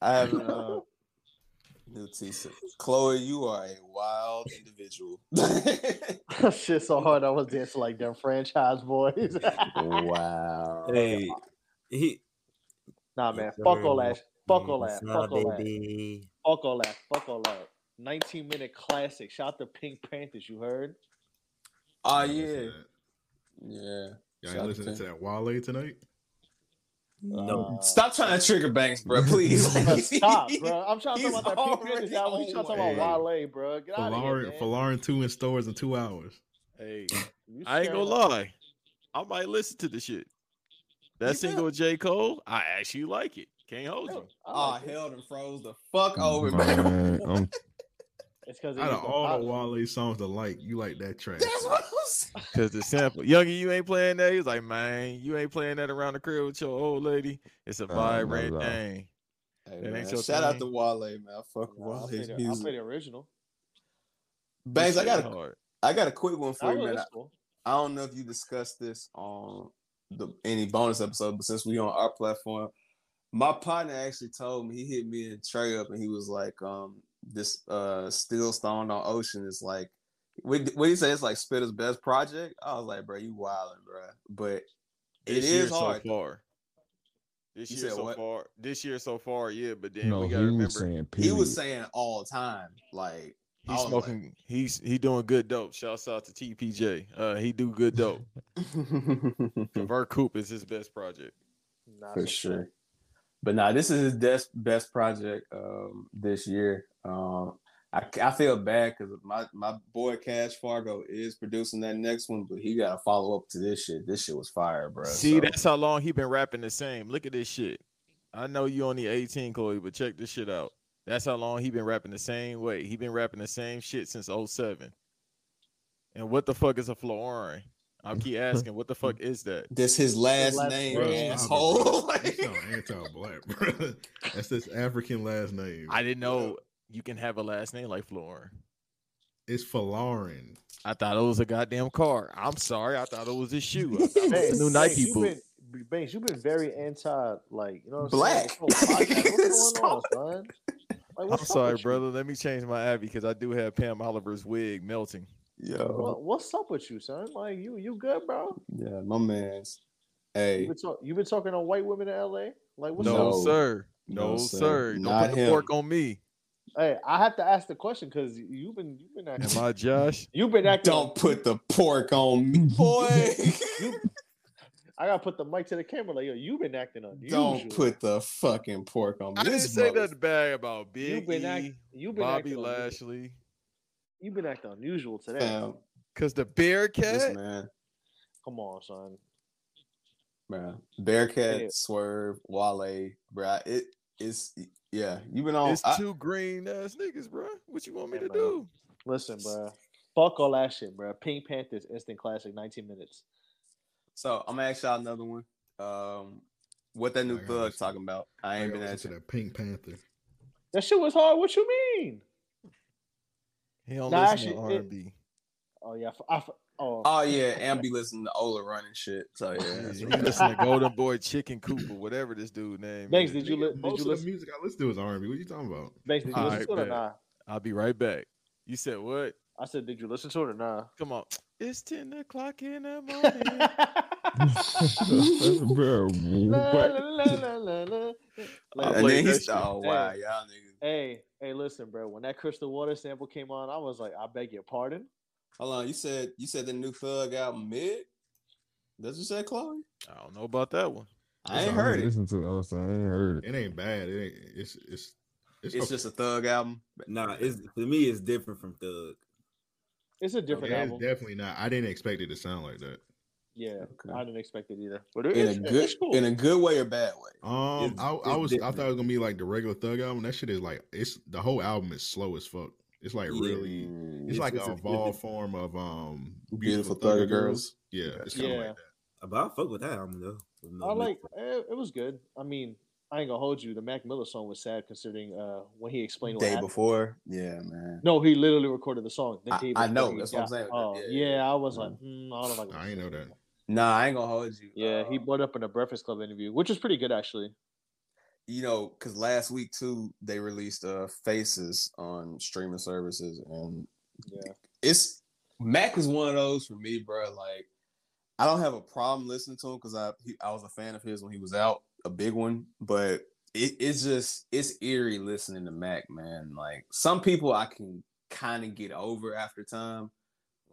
I 0.01 0.13
have 0.17 0.33
uh, 0.33 0.81
new 1.95 2.07
T-shirt. 2.07 2.51
Chloe, 2.77 3.17
you 3.17 3.45
are 3.45 3.65
a 3.65 3.75
wild 3.87 4.47
individual. 4.57 5.19
shit 6.51 6.83
so 6.83 6.99
hard. 7.01 7.23
I 7.23 7.29
was 7.29 7.47
dancing 7.47 7.81
like 7.81 7.97
them 7.97 8.13
franchise 8.13 8.81
boys. 8.81 9.37
wow. 9.75 10.85
Hey, 10.91 11.29
he. 11.89 12.19
Nah, 13.17 13.31
man. 13.31 13.51
Fuck 13.63 13.83
all 13.83 13.95
that. 13.97 14.17
Fuck 14.47 14.67
all 14.67 14.81
that. 14.81 15.01
Fuck 15.01 15.31
all 15.31 15.49
that. 15.49 16.21
Fuck 16.45 16.65
all 16.65 16.77
that. 16.83 16.95
Fuck 17.13 17.29
all 17.29 17.41
that. 17.41 17.69
19 17.97 18.47
minute 18.49 18.73
classic. 18.73 19.31
Shout 19.31 19.53
out 19.53 19.59
to 19.59 19.65
Pink 19.65 19.99
Panthers. 20.09 20.49
You 20.49 20.59
heard? 20.59 20.95
Ah, 22.03 22.23
oh 22.23 22.25
Listen 22.25 22.73
yeah, 23.61 23.79
yeah. 23.81 24.07
Y'all 24.41 24.53
ain't 24.53 24.65
listening 24.67 24.95
to- 24.95 25.03
to 25.03 25.03
that 25.09 25.21
Wale 25.21 25.61
tonight? 25.61 25.95
No. 27.27 27.77
Uh, 27.79 27.81
Stop 27.81 28.13
trying 28.15 28.39
to 28.39 28.45
trigger 28.45 28.69
banks, 28.71 29.01
bro. 29.03 29.23
Please. 29.23 29.73
Bro, 29.73 29.97
Stop, 29.99 30.49
bro. 30.59 30.85
I'm 30.87 30.99
trying 30.99 31.17
to 31.17 31.23
talk 31.23 31.31
about 31.31 31.43
that 31.45 31.65
Pink 31.65 31.81
already 31.91 32.15
album. 32.15 32.41
He's 32.41 32.53
trying 32.53 32.63
to 32.65 32.75
talk 32.75 32.93
about. 32.93 33.23
Wale, 33.23 33.47
bro. 33.47 33.79
Get 33.81 33.97
out 33.99 34.13
of 34.13 34.21
here, 34.21 34.33
Folarin, 34.33 34.43
man. 34.49 34.59
Folarin 34.61 35.01
2 35.01 35.23
in 35.23 35.29
stores 35.29 35.67
in 35.67 35.73
two 35.73 35.95
hours. 35.95 36.39
Hey, 36.77 37.07
I 37.65 37.81
ain't 37.81 37.91
gonna 37.91 38.03
lie. 38.03 38.51
I 39.13 39.23
might 39.23 39.47
listen 39.47 39.77
to 39.77 39.87
the 39.87 39.99
shit. 39.99 40.27
That 41.19 41.29
You 41.29 41.33
single 41.35 41.65
with 41.65 41.75
J. 41.75 41.95
Cole, 41.95 42.43
I 42.45 42.63
actually 42.77 43.05
like 43.05 43.37
it. 43.37 43.47
Can't 43.69 43.87
hold 43.87 44.11
you. 44.11 44.27
I 44.45 44.51
Oh 44.51 44.69
like 44.71 44.83
it. 44.83 44.89
hell, 44.89 45.09
done 45.09 45.21
froze 45.27 45.61
the 45.63 45.73
fuck 45.91 46.17
over, 46.19 46.51
man. 46.51 46.83
Man, 46.83 47.19
I'm 47.25 47.49
It's 48.47 48.59
because 48.59 48.77
Out 48.77 48.91
of 48.91 49.03
all 49.03 49.39
the 49.39 49.45
Wale 49.45 49.87
songs 49.87 50.17
to 50.19 50.25
like, 50.27 50.61
you 50.61 50.77
like 50.77 50.99
that 50.99 51.17
track. 51.17 51.39
That's 51.39 51.65
what 51.65 51.83
I'm 51.83 51.91
saying. 52.05 52.45
Cause 52.55 52.71
the 52.71 52.83
sample, 52.83 53.23
Youngie, 53.23 53.57
you 53.57 53.71
ain't 53.71 53.87
playing 53.87 54.17
that. 54.17 54.31
He 54.31 54.37
was 54.37 54.45
like, 54.45 54.63
man, 54.63 55.19
you 55.19 55.35
ain't 55.37 55.51
playing 55.51 55.77
that 55.77 55.89
around 55.89 56.13
the 56.13 56.19
crib 56.19 56.45
with 56.45 56.61
your 56.61 56.69
old 56.69 57.03
lady. 57.03 57.39
It's 57.65 57.79
a 57.79 57.85
Oh, 57.85 57.87
vibrant 57.87 58.53
no, 58.53 58.59
no. 58.59 58.65
thing. 58.65 59.07
Hey, 59.67 59.89
man, 59.89 60.07
your 60.09 60.21
shout 60.21 60.43
out 60.43 60.59
to 60.59 60.67
Wale, 60.67 60.99
man. 60.99 61.23
I 61.27 61.41
fuck 61.51 61.71
with 61.71 61.79
Nah, 61.79 61.85
I'll, 61.85 61.99
Wale's 62.01 62.09
play 62.09 62.25
the, 62.25 62.45
I'll 62.45 62.55
play 62.59 62.71
the 62.73 62.77
original. 62.77 63.27
Banks, 64.67 64.97
I 64.97 65.05
got 65.05 65.17
shit 65.17 65.25
a, 65.25 65.29
hard. 65.29 65.55
I 65.81 65.93
got 65.93 66.07
a 66.07 66.11
quick 66.11 66.37
one 66.37 66.53
for 66.53 66.67
Oh, 66.67 66.71
you, 66.73 66.85
man. 66.85 66.95
that's 66.95 67.07
I. 67.15 67.19
I 67.67 67.71
don't 67.71 67.95
know 67.95 68.03
if 68.03 68.15
you 68.15 68.23
discussed 68.23 68.79
this 68.79 69.09
on 69.15 69.69
the 70.11 70.27
any 70.43 70.67
bonus 70.67 71.01
episode, 71.01 71.37
but 71.37 71.45
since 71.45 71.65
we 71.65 71.79
on 71.79 71.89
our 71.89 72.11
platform, 72.11 72.69
my 73.31 73.51
partner 73.53 73.93
actually 73.95 74.29
told 74.29 74.67
me 74.67 74.75
he 74.75 74.85
hit 74.97 75.07
me 75.07 75.31
and 75.31 75.43
Trey 75.43 75.75
up, 75.77 75.89
and 75.89 75.99
he 75.99 76.07
was 76.07 76.29
like, 76.29 76.59
um, 76.61 77.01
this 77.25 77.63
uh 77.67 78.09
Still 78.09 78.51
Stone 78.53 78.91
on 78.91 79.03
Ocean 79.05 79.45
is 79.45 79.61
like, 79.61 79.89
what 80.41 80.69
what 80.75 80.89
he 80.89 80.95
say? 80.95 81.11
It's 81.11 81.21
like 81.21 81.37
Spitter's 81.37 81.71
best 81.71 82.01
project. 82.01 82.55
I 82.63 82.75
was 82.75 82.85
like, 82.85 83.05
bro, 83.05 83.17
you 83.17 83.33
wildin', 83.33 83.83
bro. 83.85 84.01
But 84.29 84.61
it 85.25 85.35
This 85.41 85.51
year 85.51 85.63
is 85.63 85.69
hard. 85.71 86.01
so 86.03 86.09
far. 86.09 86.41
This 87.55 87.71
You 87.71 87.77
year 87.77 87.89
so 87.91 88.03
what? 88.03 88.15
far. 88.17 88.45
This 88.59 88.83
year 88.83 88.99
so 88.99 89.17
far, 89.17 89.49
yeah. 89.49 89.73
But 89.79 89.93
then 89.93 90.09
no, 90.09 90.19
we 90.21 90.27
he 90.27 90.31
gotta 90.33 90.43
remember 90.45 90.65
was 90.65 90.77
saying 90.79 91.07
he 91.17 91.31
was 91.31 91.55
saying 91.55 91.85
all 91.93 92.19
the 92.19 92.25
time, 92.29 92.67
like 92.91 93.35
he's 93.63 93.69
was 93.77 93.79
like- 93.91 94.03
smoking. 94.03 94.33
He's 94.45 94.79
he 94.81 94.97
doing 94.97 95.25
good 95.25 95.47
dope. 95.47 95.73
Shouts 95.73 96.07
out 96.09 96.25
to 96.25 96.33
TPJ. 96.33 97.05
Uh, 97.17 97.35
he 97.35 97.51
do 97.53 97.71
good 97.71 97.95
dope. 97.95 98.21
Covert 99.73 100.09
Coup 100.09 100.29
is 100.35 100.49
his 100.49 100.65
best 100.65 100.93
project. 100.93 101.31
Nah, 101.99 102.13
for 102.13 102.19
that's 102.21 102.31
sure. 102.31 102.67
But 103.43 103.55
nah, 103.55 103.71
this 103.71 103.89
is 103.89 104.01
his 104.01 104.13
best 104.13 104.49
best 104.53 104.91
project 104.91 105.45
um, 105.53 106.07
this 106.13 106.47
year. 106.47 106.85
Um, 107.03 107.53
I, 107.93 108.03
I 108.21 108.31
feel 108.31 108.57
bad 108.57 108.95
because 108.97 109.13
my 109.23 109.45
my 109.53 109.75
boy 109.93 110.17
Cash 110.17 110.55
Fargo 110.55 111.03
is 111.07 111.35
producing 111.35 111.79
that 111.81 111.95
next 111.95 112.27
one, 112.27 112.45
but 112.49 112.59
he 112.59 112.75
got 112.75 112.91
to 112.91 112.97
follow 113.05 113.37
up 113.37 113.47
to 113.49 113.59
this 113.59 113.85
shit. 113.85 114.05
This 114.05 114.25
shit 114.25 114.35
was 114.35 114.49
fire, 114.49 114.89
bro. 114.89 115.05
See, 115.05 115.35
So, 115.35 115.39
that's 115.39 115.63
how 115.63 115.75
long 115.75 116.01
he 116.01 116.11
been 116.11 116.27
rapping 116.27 116.61
the 116.61 116.69
same. 116.69 117.09
Look 117.09 117.25
at 117.25 117.31
this 117.31 117.47
shit. 117.47 117.79
I 118.33 118.47
know 118.47 118.65
you 118.65 118.85
only 118.85 119.07
18, 119.07 119.53
Chloe, 119.53 119.79
but 119.79 119.93
check 119.93 120.17
this 120.17 120.29
shit 120.29 120.49
out. 120.49 120.73
That's 121.07 121.23
how 121.23 121.35
long 121.35 121.61
he 121.61 121.69
been 121.69 121.85
rapping 121.85 122.11
the 122.11 122.19
same 122.19 122.59
way. 122.59 122.85
He 122.85 122.97
been 122.97 123.13
rapping 123.13 123.39
the 123.39 123.47
same 123.47 123.79
shit 123.79 124.09
since 124.09 124.27
07. 124.27 124.91
And 126.15 126.29
what 126.29 126.45
the 126.45 126.53
fuck 126.53 126.77
is 126.77 126.89
a 126.89 126.95
Florin? 126.95 127.61
I'll 128.05 128.15
keep 128.15 128.37
asking, 128.37 128.73
what 128.75 128.87
the 128.87 128.95
fuck 129.03 129.19
is 129.19 129.43
that? 129.43 129.65
this 129.71 129.95
his 129.97 130.15
last, 130.15 130.55
last 130.55 130.69
name, 130.69 130.99
name. 130.99 131.31
asshole. 131.31 132.11
You 132.23 132.51
anti-black, 132.71 133.45
bro. 133.47 133.93
That's 134.33 134.49
his 134.49 134.67
African 134.67 135.23
last 135.23 135.53
name. 135.53 135.87
I 135.89 136.03
didn't 136.03 136.19
know 136.19 136.57
you 136.89 137.01
can 137.01 137.17
have 137.17 137.37
a 137.37 137.43
last 137.43 137.73
name 137.73 137.87
like 137.87 138.05
Florin. 138.05 138.49
It's 139.47 139.63
Folarin. 139.65 140.55
I 140.83 140.93
thought 140.93 141.17
it 141.17 141.21
was 141.21 141.39
a 141.39 141.45
goddamn 141.45 141.89
car. 141.89 142.31
I'm 142.35 142.57
sorry. 142.57 142.97
I 142.97 143.05
thought 143.05 143.27
it 143.27 143.35
was 143.35 143.53
a 143.53 143.59
shoe. 143.61 143.95
I 144.01 144.07
thought 144.07 144.23
it 144.23 144.51
was 144.51 144.59
a 144.59 144.63
new 144.63 144.71
Banks, 144.71 144.89
Nike 144.97 145.01
you've 145.01 145.13
boot. 145.15 145.37
been, 145.71 145.83
Banks, 145.89 146.13
you've 146.13 146.23
been 146.25 146.39
very 146.39 146.73
anti, 146.75 147.35
like 147.51 147.83
you 147.85 147.91
know, 147.91 147.97
what 147.97 148.03
I'm 148.05 148.09
Black. 148.09 148.49
saying? 148.51 148.67
This 148.67 148.83
whole 148.83 148.95
podcast, 148.97 149.37
What's 149.37 149.73
going 149.73 149.91
on, 149.93 150.01
son? 150.13 150.47
Like, 151.17 151.39
I'm 151.39 151.45
sorry, 151.45 151.71
with 151.73 151.79
you? 151.79 151.83
brother. 151.83 152.05
Let 152.07 152.25
me 152.27 152.35
change 152.35 152.63
my 152.65 152.83
Abby 152.85 153.07
because 153.07 153.23
I 153.25 153.33
do 153.33 153.51
have 153.51 153.75
Pam 153.75 154.01
Oliver's 154.01 154.45
wig 154.45 154.83
melting. 154.83 155.25
Yo, 155.59 155.77
What, 155.97 156.21
what's 156.23 156.53
up 156.53 156.69
with 156.69 156.89
you, 156.91 156.99
son? 156.99 157.27
Like 157.33 157.57
you, 157.57 157.77
you 157.77 157.95
good, 157.95 158.25
bro? 158.27 158.61
yeah, 158.75 159.01
my 159.01 159.17
man's. 159.17 159.79
You 160.35 160.41
Hey, 160.41 160.65
been, 160.65 160.75
talk, 160.75 160.99
you 161.01 161.15
been 161.15 161.25
talking 161.25 161.53
to 161.53 161.59
white 161.61 161.85
women 161.85 162.09
in 162.09 162.13
L.A. 162.13 162.51
Like 162.77 162.93
what's 162.93 163.05
no, 163.05 163.29
up? 163.29 163.43
Sir. 163.45 163.85
No, 164.07 164.31
No, 164.31 164.37
sir. 164.37 164.57
sir. 164.57 164.93
Don't 164.95 165.03
Not 165.03 165.25
put 165.29 165.35
the 165.35 165.41
him. 165.41 165.49
pork 165.49 165.69
on 165.71 165.87
me. 165.87 166.19
Hey, 166.77 166.97
I 167.07 167.17
have 167.23 167.37
to 167.37 167.43
ask 167.45 167.67
the 167.69 167.75
question 167.75 168.09
because 168.09 168.37
you've 168.37 168.75
been, 168.75 168.97
you've 168.99 169.15
been 169.15 169.29
acting, 169.33 169.57
Am 169.57 169.63
I 169.63 169.71
Josh? 169.71 170.27
you've 170.33 170.51
been 170.51 170.65
acting. 170.65 170.91
don't 170.91 171.15
put 171.15 171.45
the 171.45 171.57
pork 171.69 172.11
on 172.11 172.51
me, 172.51 172.59
boy. 172.59 173.33
You, 173.81 173.93
I 174.97 175.07
gotta 175.07 175.19
put 175.19 175.37
the 175.37 175.43
mic 175.43 175.67
to 175.67 175.75
the 175.75 175.83
camera. 175.83 176.13
Like 176.15 176.25
yo, 176.27 176.33
you've 176.33 176.61
been 176.61 176.73
acting 176.75 177.03
unusual. 177.03 177.57
don't 177.59 177.69
put 177.75 177.99
the 177.99 178.21
fucking 178.21 178.85
pork 178.85 179.17
on 179.21 179.33
me. 179.33 179.39
I 179.39 179.43
didn't 179.43 179.59
This 179.59 179.73
say 179.73 179.87
mother- 179.87 180.01
nothing 180.01 180.17
bad 180.19 180.53
about 180.53 180.93
Big 180.93 181.09
You've 181.09 181.27
been 181.27 181.43
act, 181.45 181.65
you've 181.93 182.15
been 182.15 182.23
Bobby 182.23 182.37
acting 182.51 182.53
unusual. 182.53 182.63
Lashley. 182.83 183.31
You've 184.19 184.33
been 184.33 184.45
acting 184.45 184.71
unusual 184.71 185.19
today. 185.19 185.39
Fam, 185.39 185.75
Cause 186.15 186.33
the 186.33 186.45
this 186.45 186.53
Bearcat, 186.53 187.35
man. 187.35 187.69
Come 188.43 188.59
on, 188.59 188.81
son. 188.81 189.17
Man, 190.49 190.77
Bearcat, 190.99 191.61
Yeah. 191.61 191.67
Swerve, 191.71 192.37
Wale, 192.47 193.11
bro. 193.31 193.57
It 193.65 193.85
is 194.19 194.53
yeah. 194.91 195.19
You've 195.31 195.45
been 195.45 195.55
on. 195.55 195.71
it's 195.71 195.83
I- 195.83 195.97
two 195.97 196.13
green 196.15 196.67
ass 196.67 196.95
niggas, 196.99 197.29
bro. 197.29 197.47
What 197.65 197.85
you 197.85 197.95
want 197.95 198.11
me 198.11 198.17
Hey, 198.19 198.27
to 198.27 198.29
man. 198.29 198.37
do? 198.37 198.67
Listen, 199.05 199.37
bro. 199.43 199.71
Fuck 200.15 200.39
all 200.39 200.51
that 200.51 200.71
shit, 200.71 200.95
bro. 200.95 201.13
Pink 201.13 201.45
Panthers 201.47 201.85
instant 201.91 202.17
classic, 202.17 202.53
19 202.55 202.87
minutes. 202.87 203.23
so 204.13 204.43
I'm 204.47 204.55
gonna 204.55 204.69
ask 204.69 204.83
y'all 204.83 204.99
another 204.99 205.25
one. 205.25 205.43
Um, 205.77 206.41
what 206.93 207.13
that 207.15 207.25
new 207.25 207.37
I 207.39 207.45
thug 207.45 207.75
talking 207.75 208.01
about? 208.03 208.27
I 208.41 208.55
I 208.55 208.57
ain't 208.59 208.67
gotta 208.71 208.79
been 208.85 208.91
listen 208.91 209.11
at 209.11 209.15
to 209.15 209.19
that 209.19 209.27
Pink 209.27 209.53
Panther. 209.55 209.99
That 210.71 210.83
shit 210.83 210.99
was 210.99 211.13
hard. 211.13 211.37
What 211.37 211.53
you 211.55 211.67
mean? 211.67 212.21
He 213.87 213.95
don't 213.95 214.11
Nah, 214.11 214.21
listen 214.21 214.33
actually, 214.33 214.53
to 214.53 214.59
R 214.59 214.69
and 214.71 214.89
B. 214.89 215.13
Oh 215.83 215.93
yeah, 215.93 216.07
I 216.07 216.09
f- 216.09 216.21
I, 216.29 216.37
f- 216.37 216.49
oh 216.79 217.01
Oh 217.05 217.21
yeah, 217.21 217.49
and 217.59 217.81
be 217.81 217.91
listening 217.91 218.25
to 218.25 218.31
Ola 218.33 218.63
running 218.63 218.93
shit. 218.93 219.27
So 219.35 219.51
yeah, 219.51 219.91
He 219.93 220.05
that's 220.05 220.21
listen 220.23 220.47
to 220.49 220.55
Golden 220.55 220.91
Boy 220.95 221.17
Chicken 221.17 221.59
Cooper, 221.59 221.93
whatever 221.93 222.33
this 222.33 222.49
dude 222.49 222.81
name. 222.81 223.09
Banks, 223.09 223.31
is. 223.31 223.43
did 223.43 223.47
you 223.47 223.57
li- 223.57 223.73
did 223.73 223.81
Most 223.83 223.99
you 223.99 224.03
of 224.05 224.09
listen? 224.09 224.25
the 224.25 224.31
music 224.31 224.49
I 224.49 224.63
listen 224.63 224.79
to 224.79 224.89
is 224.89 224.97
R&B. 224.97 225.27
What 225.27 225.37
you 225.37 225.45
talking 225.45 225.67
about? 225.67 225.93
Banks, 226.05 226.25
did 226.25 226.35
you 226.35 226.41
All 226.41 226.49
listen 226.49 226.59
right, 226.59 226.67
to 226.67 226.73
it 226.73 226.79
or 226.79 226.85
nah? 226.87 227.11
I'll 227.47 227.59
be 227.59 227.73
right 227.73 227.97
back. 227.97 228.25
You 228.65 228.75
said 228.75 228.97
what? 228.97 229.35
I 229.59 229.65
said, 229.65 229.85
did 229.85 230.01
you 230.01 230.07
listen 230.07 230.29
to 230.31 230.41
it 230.41 230.49
or 230.49 230.53
nah? 230.55 230.85
Come 230.97 231.11
on. 231.11 231.23
It's 231.59 231.81
ten 231.83 232.11
o'clock 232.13 232.61
in 232.63 232.83
the 232.83 233.01
morning. 233.03 233.59
Bro, 235.73 236.07
La, 236.49 236.73
what? 236.73 236.91
la, 236.91 236.99
la, 237.09 237.33
la, 237.35 237.55
la, 237.57 237.83
la. 237.83 238.11
Like, 238.75 238.95
and 238.97 239.09
then 239.09 239.25
that 239.25 239.33
he's 239.33 239.45
shit. 239.45 239.55
oh 239.55 239.79
wow, 239.79 240.11
y'all 240.11 240.45
niggas. 240.47 240.74
Hey, 240.85 241.21
hey, 241.41 241.53
listen, 241.53 241.89
bro. 241.89 242.07
When 242.07 242.23
that 242.23 242.37
Crystal 242.37 242.71
Water 242.71 242.95
sample 242.95 243.27
came 243.27 243.49
on, 243.49 243.69
I 243.69 243.77
was 243.77 243.99
like, 243.99 244.11
I 244.19 244.27
beg 244.31 244.53
your 244.53 244.63
pardon. 244.63 245.05
Hold 245.59 245.73
on, 245.73 245.87
you 245.87 245.93
said 245.93 246.31
you 246.37 246.47
said 246.47 246.65
the 246.65 246.73
new 246.73 246.91
Thug 246.91 247.33
album 247.33 247.69
mid. 247.69 247.99
Does 249.01 249.17
you 249.17 249.23
say 249.23 249.43
Chloe? 249.43 249.81
I 250.09 250.21
don't 250.21 250.35
know 250.35 250.43
about 250.43 250.71
that 250.71 250.91
one. 250.91 251.05
I 251.45 251.63
ain't 251.63 251.71
I 251.71 251.73
heard 251.73 251.99
it. 251.99 252.05
Listen 252.05 252.25
to 252.27 252.43
it. 252.43 252.47
I 252.47 252.51
was 252.51 252.73
I 252.73 252.77
ain't 252.77 252.87
heard 252.87 253.43
it. 253.43 253.49
It 253.49 253.57
ain't 253.57 253.75
bad. 253.75 254.09
It 254.09 254.25
ain't. 254.25 254.35
It's 254.55 254.75
it's 254.87 255.13
it's, 255.63 255.75
It's 255.75 255.85
okay. 255.85 255.93
just 255.93 256.05
a 256.05 256.11
Thug 256.11 256.45
album. 256.45 256.81
Nah, 257.07 257.35
it's 257.39 257.57
for 257.73 257.79
me. 257.81 258.03
It's 258.05 258.19
different 258.19 258.59
from 258.59 258.75
Thug. 258.75 259.15
It's 260.21 260.35
a 260.35 260.41
different 260.41 260.71
Yeah, 260.71 260.83
it's 260.83 261.03
definitely 261.03 261.35
not. 261.35 261.57
I 261.57 261.69
didn't 261.69 261.89
expect 261.89 262.21
it 262.21 262.27
to 262.27 262.35
sound 262.35 262.63
like 262.63 262.79
that. 262.79 262.99
Yeah, 263.55 263.69
Okay. 263.83 264.09
I 264.13 264.23
didn't 264.25 264.37
expect 264.39 264.69
it 264.71 264.79
either. 264.79 265.01
But 265.15 265.27
it 265.27 265.37
In 265.37 265.47
is 265.47 265.57
a 265.57 265.59
good 265.61 265.73
it's 265.85 265.95
cool. 265.95 266.13
in 266.15 266.25
a 266.25 266.31
good 266.31 266.61
way 266.61 266.77
or 266.77 266.85
bad 266.85 267.13
way. 267.15 267.31
Um, 267.43 267.85
It's- 267.85 267.99
I, 267.99 268.09
I 268.13 268.31
it's 268.31 268.39
was 268.39 268.53
I 268.61 268.71
thought 268.71 268.79
it 268.85 268.87
was 268.87 268.95
gonna 268.95 269.07
be 269.07 269.17
like 269.17 269.37
the 269.37 269.45
regular 269.45 269.75
Thug 269.75 269.99
album. 270.01 270.23
That 270.23 270.33
shit 270.35 270.49
is 270.49 270.59
like 270.59 270.81
it's 270.91 271.19
the 271.27 271.41
whole 271.41 271.61
album 271.61 271.91
is 271.93 272.03
slow 272.03 272.35
as 272.35 272.45
fuck. 272.45 272.71
It's 273.01 273.13
like 273.13 273.29
Yeah. 273.31 273.39
really. 273.39 273.83
Mm, 273.87 274.23
It's, 274.23 274.33
It's- 274.33 274.39
like 274.39 274.55
it's 274.55 274.67
a 274.67 274.71
a- 274.71 274.75
evolved 274.75 275.19
form 275.19 275.55
of 275.55 275.75
um 275.75 276.35
Beautiful 276.59 276.95
Thugger 276.95 277.25
Thugger 277.25 277.29
Girls. 277.29 277.75
Yeah, 277.91 278.11
it's 278.25 278.35
kind 278.35 278.45
of 278.47 278.51
Yeah. 278.51 278.57
like 278.67 278.75
that. 279.21 279.29
But 279.29 279.45
I 279.45 279.49
fuck 279.55 279.69
with 279.69 279.81
that 279.81 279.91
album 279.99 280.19
though. 280.21 280.37
No 280.69 280.89
I 280.89 280.93
mix. 280.95 280.99
like 280.99 281.31
it, 281.37 281.67
it 281.71 281.77
was 281.77 281.91
good. 281.91 282.19
I 282.37 282.43
mean, 282.43 282.75
I 283.11 283.21
ain't 283.21 283.29
gonna 283.29 283.39
hold 283.39 283.61
you. 283.61 283.73
The 283.75 283.81
Mac 283.81 284.03
Miller 284.05 284.25
song 284.25 284.47
was 284.47 284.61
sad 284.61 284.85
considering 284.87 285.39
uh 285.39 285.59
when 285.77 285.91
he 285.91 286.01
explained 286.01 286.37
what 286.37 286.41
Day 286.41 286.49
happened. 286.49 286.67
before. 286.67 287.17
Yeah, 287.27 287.59
man. 287.61 288.01
No, 288.03 288.19
he 288.19 288.33
literally 288.35 288.67
recorded 288.67 289.03
the 289.05 289.09
song. 289.11 289.39
The 289.45 289.53
I- 289.53 289.57
I 289.57 289.59
before 289.59 289.87
know, 289.89 290.11
he 290.11 290.17
that's 290.17 290.33
what 290.33 290.41
I'm 290.41 290.47
saying. 290.47 290.67
Oh 290.73 290.95
Yeah, 290.95 291.01
yeah, 291.09 291.27
yeah, 291.37 291.51
I 291.51 291.53
was 291.55 291.77
yeah. 291.77 291.83
like, 291.83 291.99
hmm, 291.99 292.33
I 292.33 292.47
don't 292.47 292.69
know. 292.71 292.77
I 292.77 292.89
ain't 292.89 292.99
know 292.99 293.09
that. 293.09 293.27
Nah, 293.67 293.97
I 293.97 294.07
ain't 294.07 294.15
gonna 294.15 294.27
hold 294.27 294.53
you. 294.61 294.69
Yeah, 294.75 295.03
he 295.09 295.17
Uh, 295.17 295.21
brought 295.21 295.41
up 295.41 295.55
in 295.55 295.63
a 295.63 295.67
Breakfast 295.67 296.05
Club 296.05 296.21
interview, 296.21 296.53
which 296.53 296.69
is 296.69 296.77
pretty 296.77 296.97
good 296.97 297.11
actually. 297.11 297.49
you 298.47 298.61
know, 298.61 298.89
because 298.89 299.15
last 299.15 299.49
week 299.49 299.71
too, 299.71 300.13
they 300.21 300.39
released 300.39 300.85
uh 300.85 301.07
Faces 301.23 301.91
on 301.97 302.39
streaming 302.39 302.77
services, 302.77 303.41
and 303.49 303.87
Yeah. 304.31 304.53
it's 304.81 305.23
Mac 305.59 305.97
is 305.97 306.07
one 306.07 306.27
of 306.29 306.35
those 306.35 306.67
for 306.67 306.75
me, 306.75 306.99
bro. 306.99 307.33
Like, 307.33 307.65
I 308.37 308.45
don't 308.45 308.59
have 308.59 308.73
a 308.73 308.81
problem 308.81 309.27
listening 309.27 309.57
to 309.61 309.69
him 309.69 309.75
because 309.77 309.95
I 309.95 310.11
he, 310.23 310.35
I 310.43 310.51
was 310.51 310.63
a 310.63 310.69
fan 310.69 310.93
of 310.93 311.01
his 311.01 311.23
when 311.23 311.31
he 311.33 311.39
was 311.39 311.53
out, 311.53 311.81
a 312.03 312.09
big 312.09 312.33
one. 312.33 312.67
But 312.79 313.21
it, 313.55 313.73
it's 313.79 314.03
just 314.03 314.45
it's 314.51 314.75
eerie 314.81 315.17
listening 315.17 315.65
to 315.65 315.71
Mac, 315.71 316.03
man. 316.09 316.53
Like 316.55 316.85
some 316.91 317.21
people 317.21 317.51
I 317.51 317.65
can 317.65 318.03
kind 318.29 318.63
of 318.63 318.75
get 318.75 318.91
over 318.91 319.33
after 319.35 319.63
time. 319.63 320.11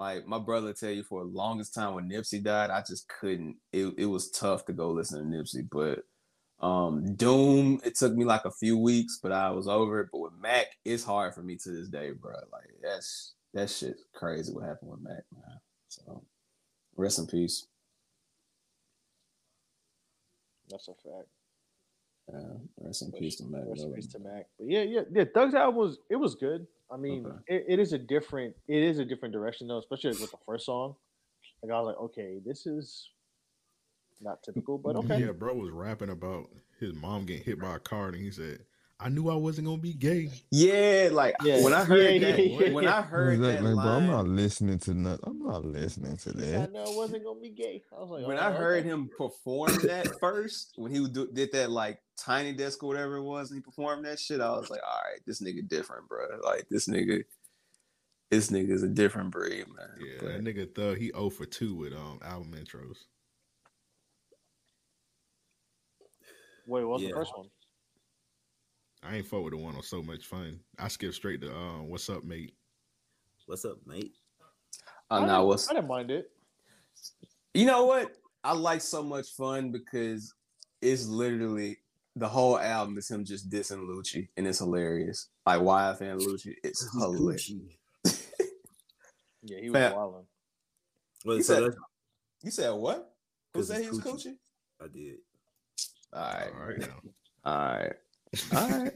Like 0.02 0.26
my 0.26 0.40
brother 0.40 0.72
tell 0.72 0.90
you 0.90 1.04
for 1.04 1.22
the 1.22 1.30
longest 1.30 1.74
time 1.74 1.94
when 1.94 2.10
Nipsey 2.10 2.42
died, 2.42 2.70
I 2.70 2.82
just 2.82 3.06
couldn't. 3.06 3.54
It 3.72 3.94
it 3.96 4.06
was 4.06 4.32
tough 4.32 4.64
to 4.64 4.72
go 4.72 4.90
listen 4.90 5.30
to 5.30 5.36
Nipsey, 5.36 5.68
but 5.70 6.00
um 6.66 7.14
Doom, 7.14 7.80
it 7.84 7.94
took 7.94 8.12
me 8.12 8.24
like 8.24 8.44
a 8.44 8.50
few 8.50 8.76
weeks, 8.76 9.20
but 9.22 9.30
I 9.30 9.50
was 9.52 9.68
over 9.68 10.00
it. 10.00 10.08
But 10.10 10.18
with 10.18 10.32
Mac, 10.40 10.66
it's 10.84 11.04
hard 11.04 11.36
for 11.36 11.44
me 11.44 11.56
to 11.58 11.70
this 11.70 11.86
day, 11.86 12.10
bro. 12.10 12.34
Like 12.52 12.68
that's 12.82 13.34
that 13.54 13.70
shit's 13.70 14.02
crazy 14.12 14.52
what 14.52 14.64
happened 14.64 14.90
with 14.90 15.02
Mac, 15.02 15.22
man. 15.32 15.60
So 15.86 16.24
rest 16.96 17.20
in 17.20 17.28
peace. 17.28 17.68
That's 20.68 20.88
a 20.88 20.94
fact. 20.94 21.28
Uh, 22.34 22.58
rest 22.80 23.02
in 23.02 23.12
peace 23.12 23.36
to 23.36 23.44
Mac. 23.44 23.62
Rest 23.66 23.84
in 23.84 23.92
peace 23.92 24.08
to 24.08 24.18
Mac. 24.18 24.46
But 24.58 24.68
yeah, 24.68 24.82
yeah, 24.82 25.02
yeah. 25.12 25.24
Thug's 25.32 25.54
album 25.54 25.76
was 25.76 26.00
it 26.10 26.16
was 26.16 26.34
good. 26.34 26.66
I 26.92 26.96
mean, 26.96 27.26
Okay. 27.26 27.36
it, 27.48 27.64
it 27.68 27.78
is 27.78 27.92
a 27.92 27.98
different 27.98 28.54
it 28.68 28.82
is 28.82 28.98
a 28.98 29.04
different 29.04 29.32
direction 29.32 29.68
though, 29.68 29.78
especially 29.78 30.10
with 30.10 30.30
the 30.30 30.36
first 30.46 30.66
song. 30.66 30.94
Like 31.62 31.72
I 31.72 31.80
was 31.80 31.86
like, 31.86 31.98
okay, 31.98 32.38
this 32.44 32.66
is 32.66 33.08
not 34.20 34.42
typical, 34.42 34.78
but 34.78 34.96
okay. 34.96 35.20
Yeah, 35.20 35.32
bro 35.32 35.54
was 35.54 35.70
rapping 35.70 36.10
about 36.10 36.48
his 36.78 36.94
mom 36.94 37.24
getting 37.24 37.44
hit 37.44 37.60
by 37.60 37.76
a 37.76 37.78
car, 37.78 38.08
and 38.08 38.16
he 38.16 38.30
said, 38.30 38.60
"I 39.00 39.08
knew 39.08 39.30
I 39.30 39.36
wasn't 39.36 39.68
gonna 39.68 39.80
be 39.80 39.94
gay." 39.94 40.30
Yeah, 40.50 41.08
like 41.12 41.36
Yeah. 41.44 41.62
when 41.62 41.72
I 41.72 41.84
heard 41.84 42.20
Yeah, 42.20 42.32
that, 42.32 42.38
yeah, 42.38 42.60
yeah, 42.60 42.72
when 42.72 42.84
yeah. 42.84 42.98
I 42.98 43.02
heard 43.02 43.40
that 43.40 43.48
Exactly, 43.54 43.74
bro. 43.74 43.90
I'm 43.92 44.06
not 44.08 44.28
listening 44.28 44.78
to 44.80 44.94
nothing. 44.94 45.24
I'm 45.24 45.38
not 45.38 45.64
listening 45.64 46.16
to 46.18 46.32
that. 46.32 46.46
I 46.46 46.50
that. 46.58 46.72
know 46.72 46.92
I 46.92 46.96
wasn't 46.96 47.24
gonna 47.24 47.40
be 47.40 47.50
gay. 47.50 47.82
I 47.96 48.00
was 48.00 48.10
like, 48.10 48.26
when 48.26 48.38
oh, 48.38 48.42
I 48.42 48.50
heard 48.52 48.80
okay. 48.80 48.88
him 48.88 49.10
perform 49.16 49.80
that 49.86 50.20
first, 50.20 50.74
when 50.76 50.92
he 50.92 51.08
did 51.08 51.52
that 51.52 51.70
like 51.70 52.01
tiny 52.22 52.52
desk 52.52 52.82
or 52.82 52.86
whatever 52.88 53.16
it 53.16 53.22
was, 53.22 53.50
and 53.50 53.58
he 53.58 53.62
performed 53.62 54.04
that 54.04 54.18
shit, 54.20 54.40
I 54.40 54.50
was 54.50 54.70
like, 54.70 54.80
all 54.86 55.00
right, 55.10 55.20
this 55.26 55.40
nigga 55.42 55.66
different, 55.68 56.08
bro. 56.08 56.26
Like 56.44 56.68
this 56.70 56.88
nigga, 56.88 57.24
this 58.30 58.50
nigga 58.50 58.70
is 58.70 58.82
a 58.82 58.88
different 58.88 59.30
breed, 59.30 59.66
man. 59.76 59.88
Yeah, 60.00 60.14
But- 60.20 60.28
that 60.28 60.40
nigga 60.44 60.74
Thug, 60.74 60.98
he 60.98 61.08
0 61.08 61.30
for 61.30 61.46
2 61.46 61.74
with 61.74 61.92
um 61.92 62.20
album 62.22 62.52
intros. 62.54 62.96
Wait, 66.66 66.84
what's 66.84 67.02
Yeah. 67.02 67.08
the 67.10 67.14
first 67.16 67.36
one? 67.36 67.50
I 69.02 69.16
ain't 69.16 69.26
fuck 69.26 69.42
with 69.42 69.52
the 69.52 69.56
one 69.58 69.74
on 69.74 69.82
so 69.82 70.00
much 70.02 70.26
fun. 70.26 70.60
I 70.78 70.86
skipped 70.88 71.14
straight 71.14 71.40
to 71.40 71.52
um, 71.54 71.88
"What's 71.88 72.08
up, 72.08 72.22
mate." 72.22 72.54
What's 73.46 73.64
up, 73.64 73.84
mate? 73.84 74.14
Oh 75.10 75.16
I 75.16 75.20
no, 75.20 75.26
didn't- 75.26 75.46
what's 75.48 75.68
I 75.68 75.74
didn't 75.74 75.88
mind 75.88 76.10
it. 76.12 76.30
you 77.52 77.66
know 77.66 77.84
what? 77.84 78.16
I 78.44 78.52
like 78.52 78.80
so 78.80 79.02
much 79.02 79.30
fun 79.30 79.72
because 79.72 80.32
it's 80.80 81.06
literally 81.06 81.81
the 82.16 82.28
whole 82.28 82.58
album 82.58 82.98
is 82.98 83.08
him 83.10 83.24
just 83.24 83.48
dissing 83.50 83.86
Lucci, 83.86 84.28
and 84.36 84.46
it's 84.46 84.58
hilarious. 84.58 85.28
Like 85.46 85.60
YFN 85.60 86.20
Lucci, 86.20 86.54
it's 86.62 86.82
He's 86.82 87.02
hilarious. 87.02 87.50
Yeah, 89.44 89.58
he 89.60 89.70
was 89.70 89.80
Fat- 89.80 89.96
wilding. 89.96 90.26
Well, 91.24 91.36
You 91.38 91.42
so 91.42 91.54
said- 91.70 91.74
You 92.44 92.50
said 92.52 92.70
what? 92.70 93.12
Who 93.52 93.58
'Cause 93.60 93.68
said 93.68 93.82
he 93.82 93.88
was 93.88 93.98
coochie. 93.98 94.26
Coochie? 94.26 94.36
I 94.80 94.86
did. 94.88 95.16
All 96.12 96.22
right. 96.22 96.52
All 96.54 96.66
right. 96.66 96.88
All 97.44 97.56
right. 97.76 97.92
All 98.54 98.78
right. 98.84 98.92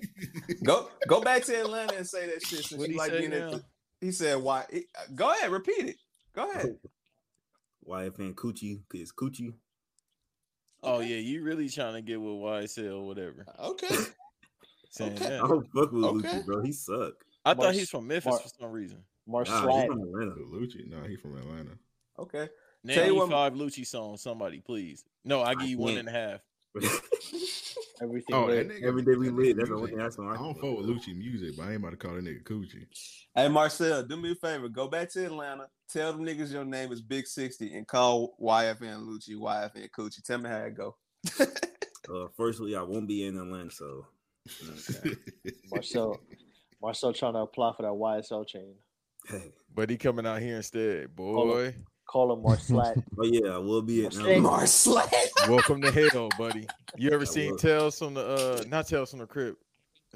go 0.64 0.88
go 1.08 1.20
back 1.20 1.42
to 1.44 1.60
Atlanta 1.60 1.96
and 1.96 2.06
say 2.06 2.26
that 2.26 2.42
shit. 2.46 2.64
Since 2.64 2.72
What'd 2.78 2.88
you 2.88 2.92
he 2.94 2.98
like 2.98 3.12
being 3.18 3.32
at 3.32 3.50
the, 3.50 3.64
He 4.00 4.12
said 4.12 4.36
why? 4.40 4.64
he- 4.70 4.86
go 5.14 5.30
ahead, 5.32 5.50
repeat 5.50 5.86
it. 5.88 5.96
Go 6.34 6.48
ahead. 6.50 6.76
YF 7.88 8.18
and 8.20 8.36
Coochie, 8.36 8.82
cause 8.88 9.12
Coochie. 9.12 9.52
Oh 10.82 11.00
yeah, 11.00 11.16
you 11.16 11.42
really 11.42 11.68
trying 11.68 11.94
to 11.94 12.02
get 12.02 12.20
with 12.20 12.30
YSL 12.34 13.00
or 13.00 13.06
whatever. 13.06 13.44
Okay. 13.60 13.94
Saying 14.90 15.14
Okay. 15.14 15.34
I 15.36 15.46
don't 15.46 15.66
fuck 15.72 15.92
with 15.92 16.04
Okay. 16.04 16.28
Lucci, 16.28 16.46
bro. 16.46 16.62
He 16.62 16.72
suck. 16.72 17.12
I 17.44 17.54
thought 17.54 17.74
he's 17.74 17.90
from 17.90 18.06
Memphis 18.06 18.30
Mar- 18.30 18.38
for 18.40 18.48
some 18.60 18.72
reason. 18.72 18.98
Mark 19.26 19.48
Nah, 19.48 19.62
Slat. 19.62 19.74
he's 19.74 19.86
from 19.86 20.00
Atlanta. 20.02 20.34
Lucci, 20.52 20.88
no, 20.88 21.02
he 21.08 21.16
from 21.16 21.36
Atlanta. 21.36 21.70
Okay. 22.18 22.48
Name 22.84 22.94
Tell 22.94 23.06
you 23.06 23.12
me 23.12 23.18
what- 23.18 23.30
five 23.30 23.52
Lucci 23.54 23.86
songs, 23.86 24.22
somebody, 24.22 24.60
please. 24.60 25.04
No, 25.24 25.42
I 25.42 25.54
give 25.54 25.68
you 25.68 25.78
one 25.78 25.94
can't. 25.96 26.08
and 26.08 26.16
a 26.16 26.20
half. 26.20 26.40
Everything. 28.02 28.34
Oh, 28.34 28.44
lit. 28.46 28.68
that 28.68 28.74
nigga, 28.76 28.82
Every 28.86 29.02
day 29.02 29.14
we 29.16 29.26
that 29.28 29.34
live, 29.34 29.56
that's 29.56 29.68
the 29.68 29.74
only 29.74 29.92
music. 29.92 29.96
thing 29.96 30.04
that's 30.04 30.18
on 30.18 30.28
I 30.28 30.36
don't 30.36 30.54
fuck 30.54 30.78
with 30.78 30.86
Lucci 30.86 31.16
music, 31.16 31.56
but 31.56 31.64
I 31.64 31.68
ain't 31.68 31.76
about 31.76 31.90
to 31.90 31.96
call 31.96 32.14
that 32.14 32.24
nigga 32.24 32.42
Coochie. 32.44 32.86
Hey 33.36 33.48
Marcel, 33.48 34.02
do 34.02 34.16
me 34.16 34.32
a 34.32 34.34
favor. 34.34 34.68
Go 34.68 34.88
back 34.88 35.10
to 35.12 35.26
Atlanta. 35.26 35.66
Tell 35.90 36.12
them 36.12 36.24
niggas 36.24 36.50
your 36.52 36.64
name 36.64 36.90
is 36.90 37.02
Big 37.02 37.26
Sixty 37.26 37.74
and 37.76 37.86
call 37.86 38.34
YFN 38.40 39.06
Lucci, 39.06 39.34
YFN 39.36 39.90
Coochie. 39.90 40.22
Tell 40.24 40.38
me 40.38 40.48
how 40.48 40.58
it 40.58 40.74
go. 40.74 40.96
Uh, 42.08 42.28
firstly, 42.36 42.76
I 42.76 42.82
won't 42.82 43.08
be 43.08 43.26
in 43.26 43.36
Atlanta, 43.36 43.68
so 43.68 44.06
Okay. 44.88 45.16
Marcel, 45.72 46.20
Marcel 46.80 47.12
trying 47.12 47.32
to 47.32 47.40
apply 47.40 47.72
for 47.76 47.82
that 47.82 47.88
YSL 47.88 48.46
chain. 48.46 48.76
hey. 49.28 49.50
But 49.74 49.90
he 49.90 49.96
coming 49.96 50.24
out 50.24 50.40
here 50.40 50.58
instead, 50.58 51.16
boy. 51.16 51.74
Call 52.08 52.32
him 52.32 52.44
Marslat. 52.44 53.02
Oh 53.18 53.24
yeah, 53.24 53.56
I 53.56 53.58
will 53.58 53.82
be 53.82 54.06
at 54.06 54.14
Hey, 54.14 54.38
Marcel. 54.38 55.02
Welcome 55.48 55.82
to 55.82 55.90
hell, 55.90 56.28
buddy. 56.38 56.68
You 56.96 57.10
ever 57.10 57.22
I 57.22 57.26
seen 57.26 57.50
will. 57.50 57.58
Tales 57.58 57.98
from 57.98 58.14
the 58.14 58.24
uh 58.24 58.62
not 58.68 58.86
Tales 58.86 59.10
from 59.10 59.18
the 59.18 59.26
Crib? 59.26 59.56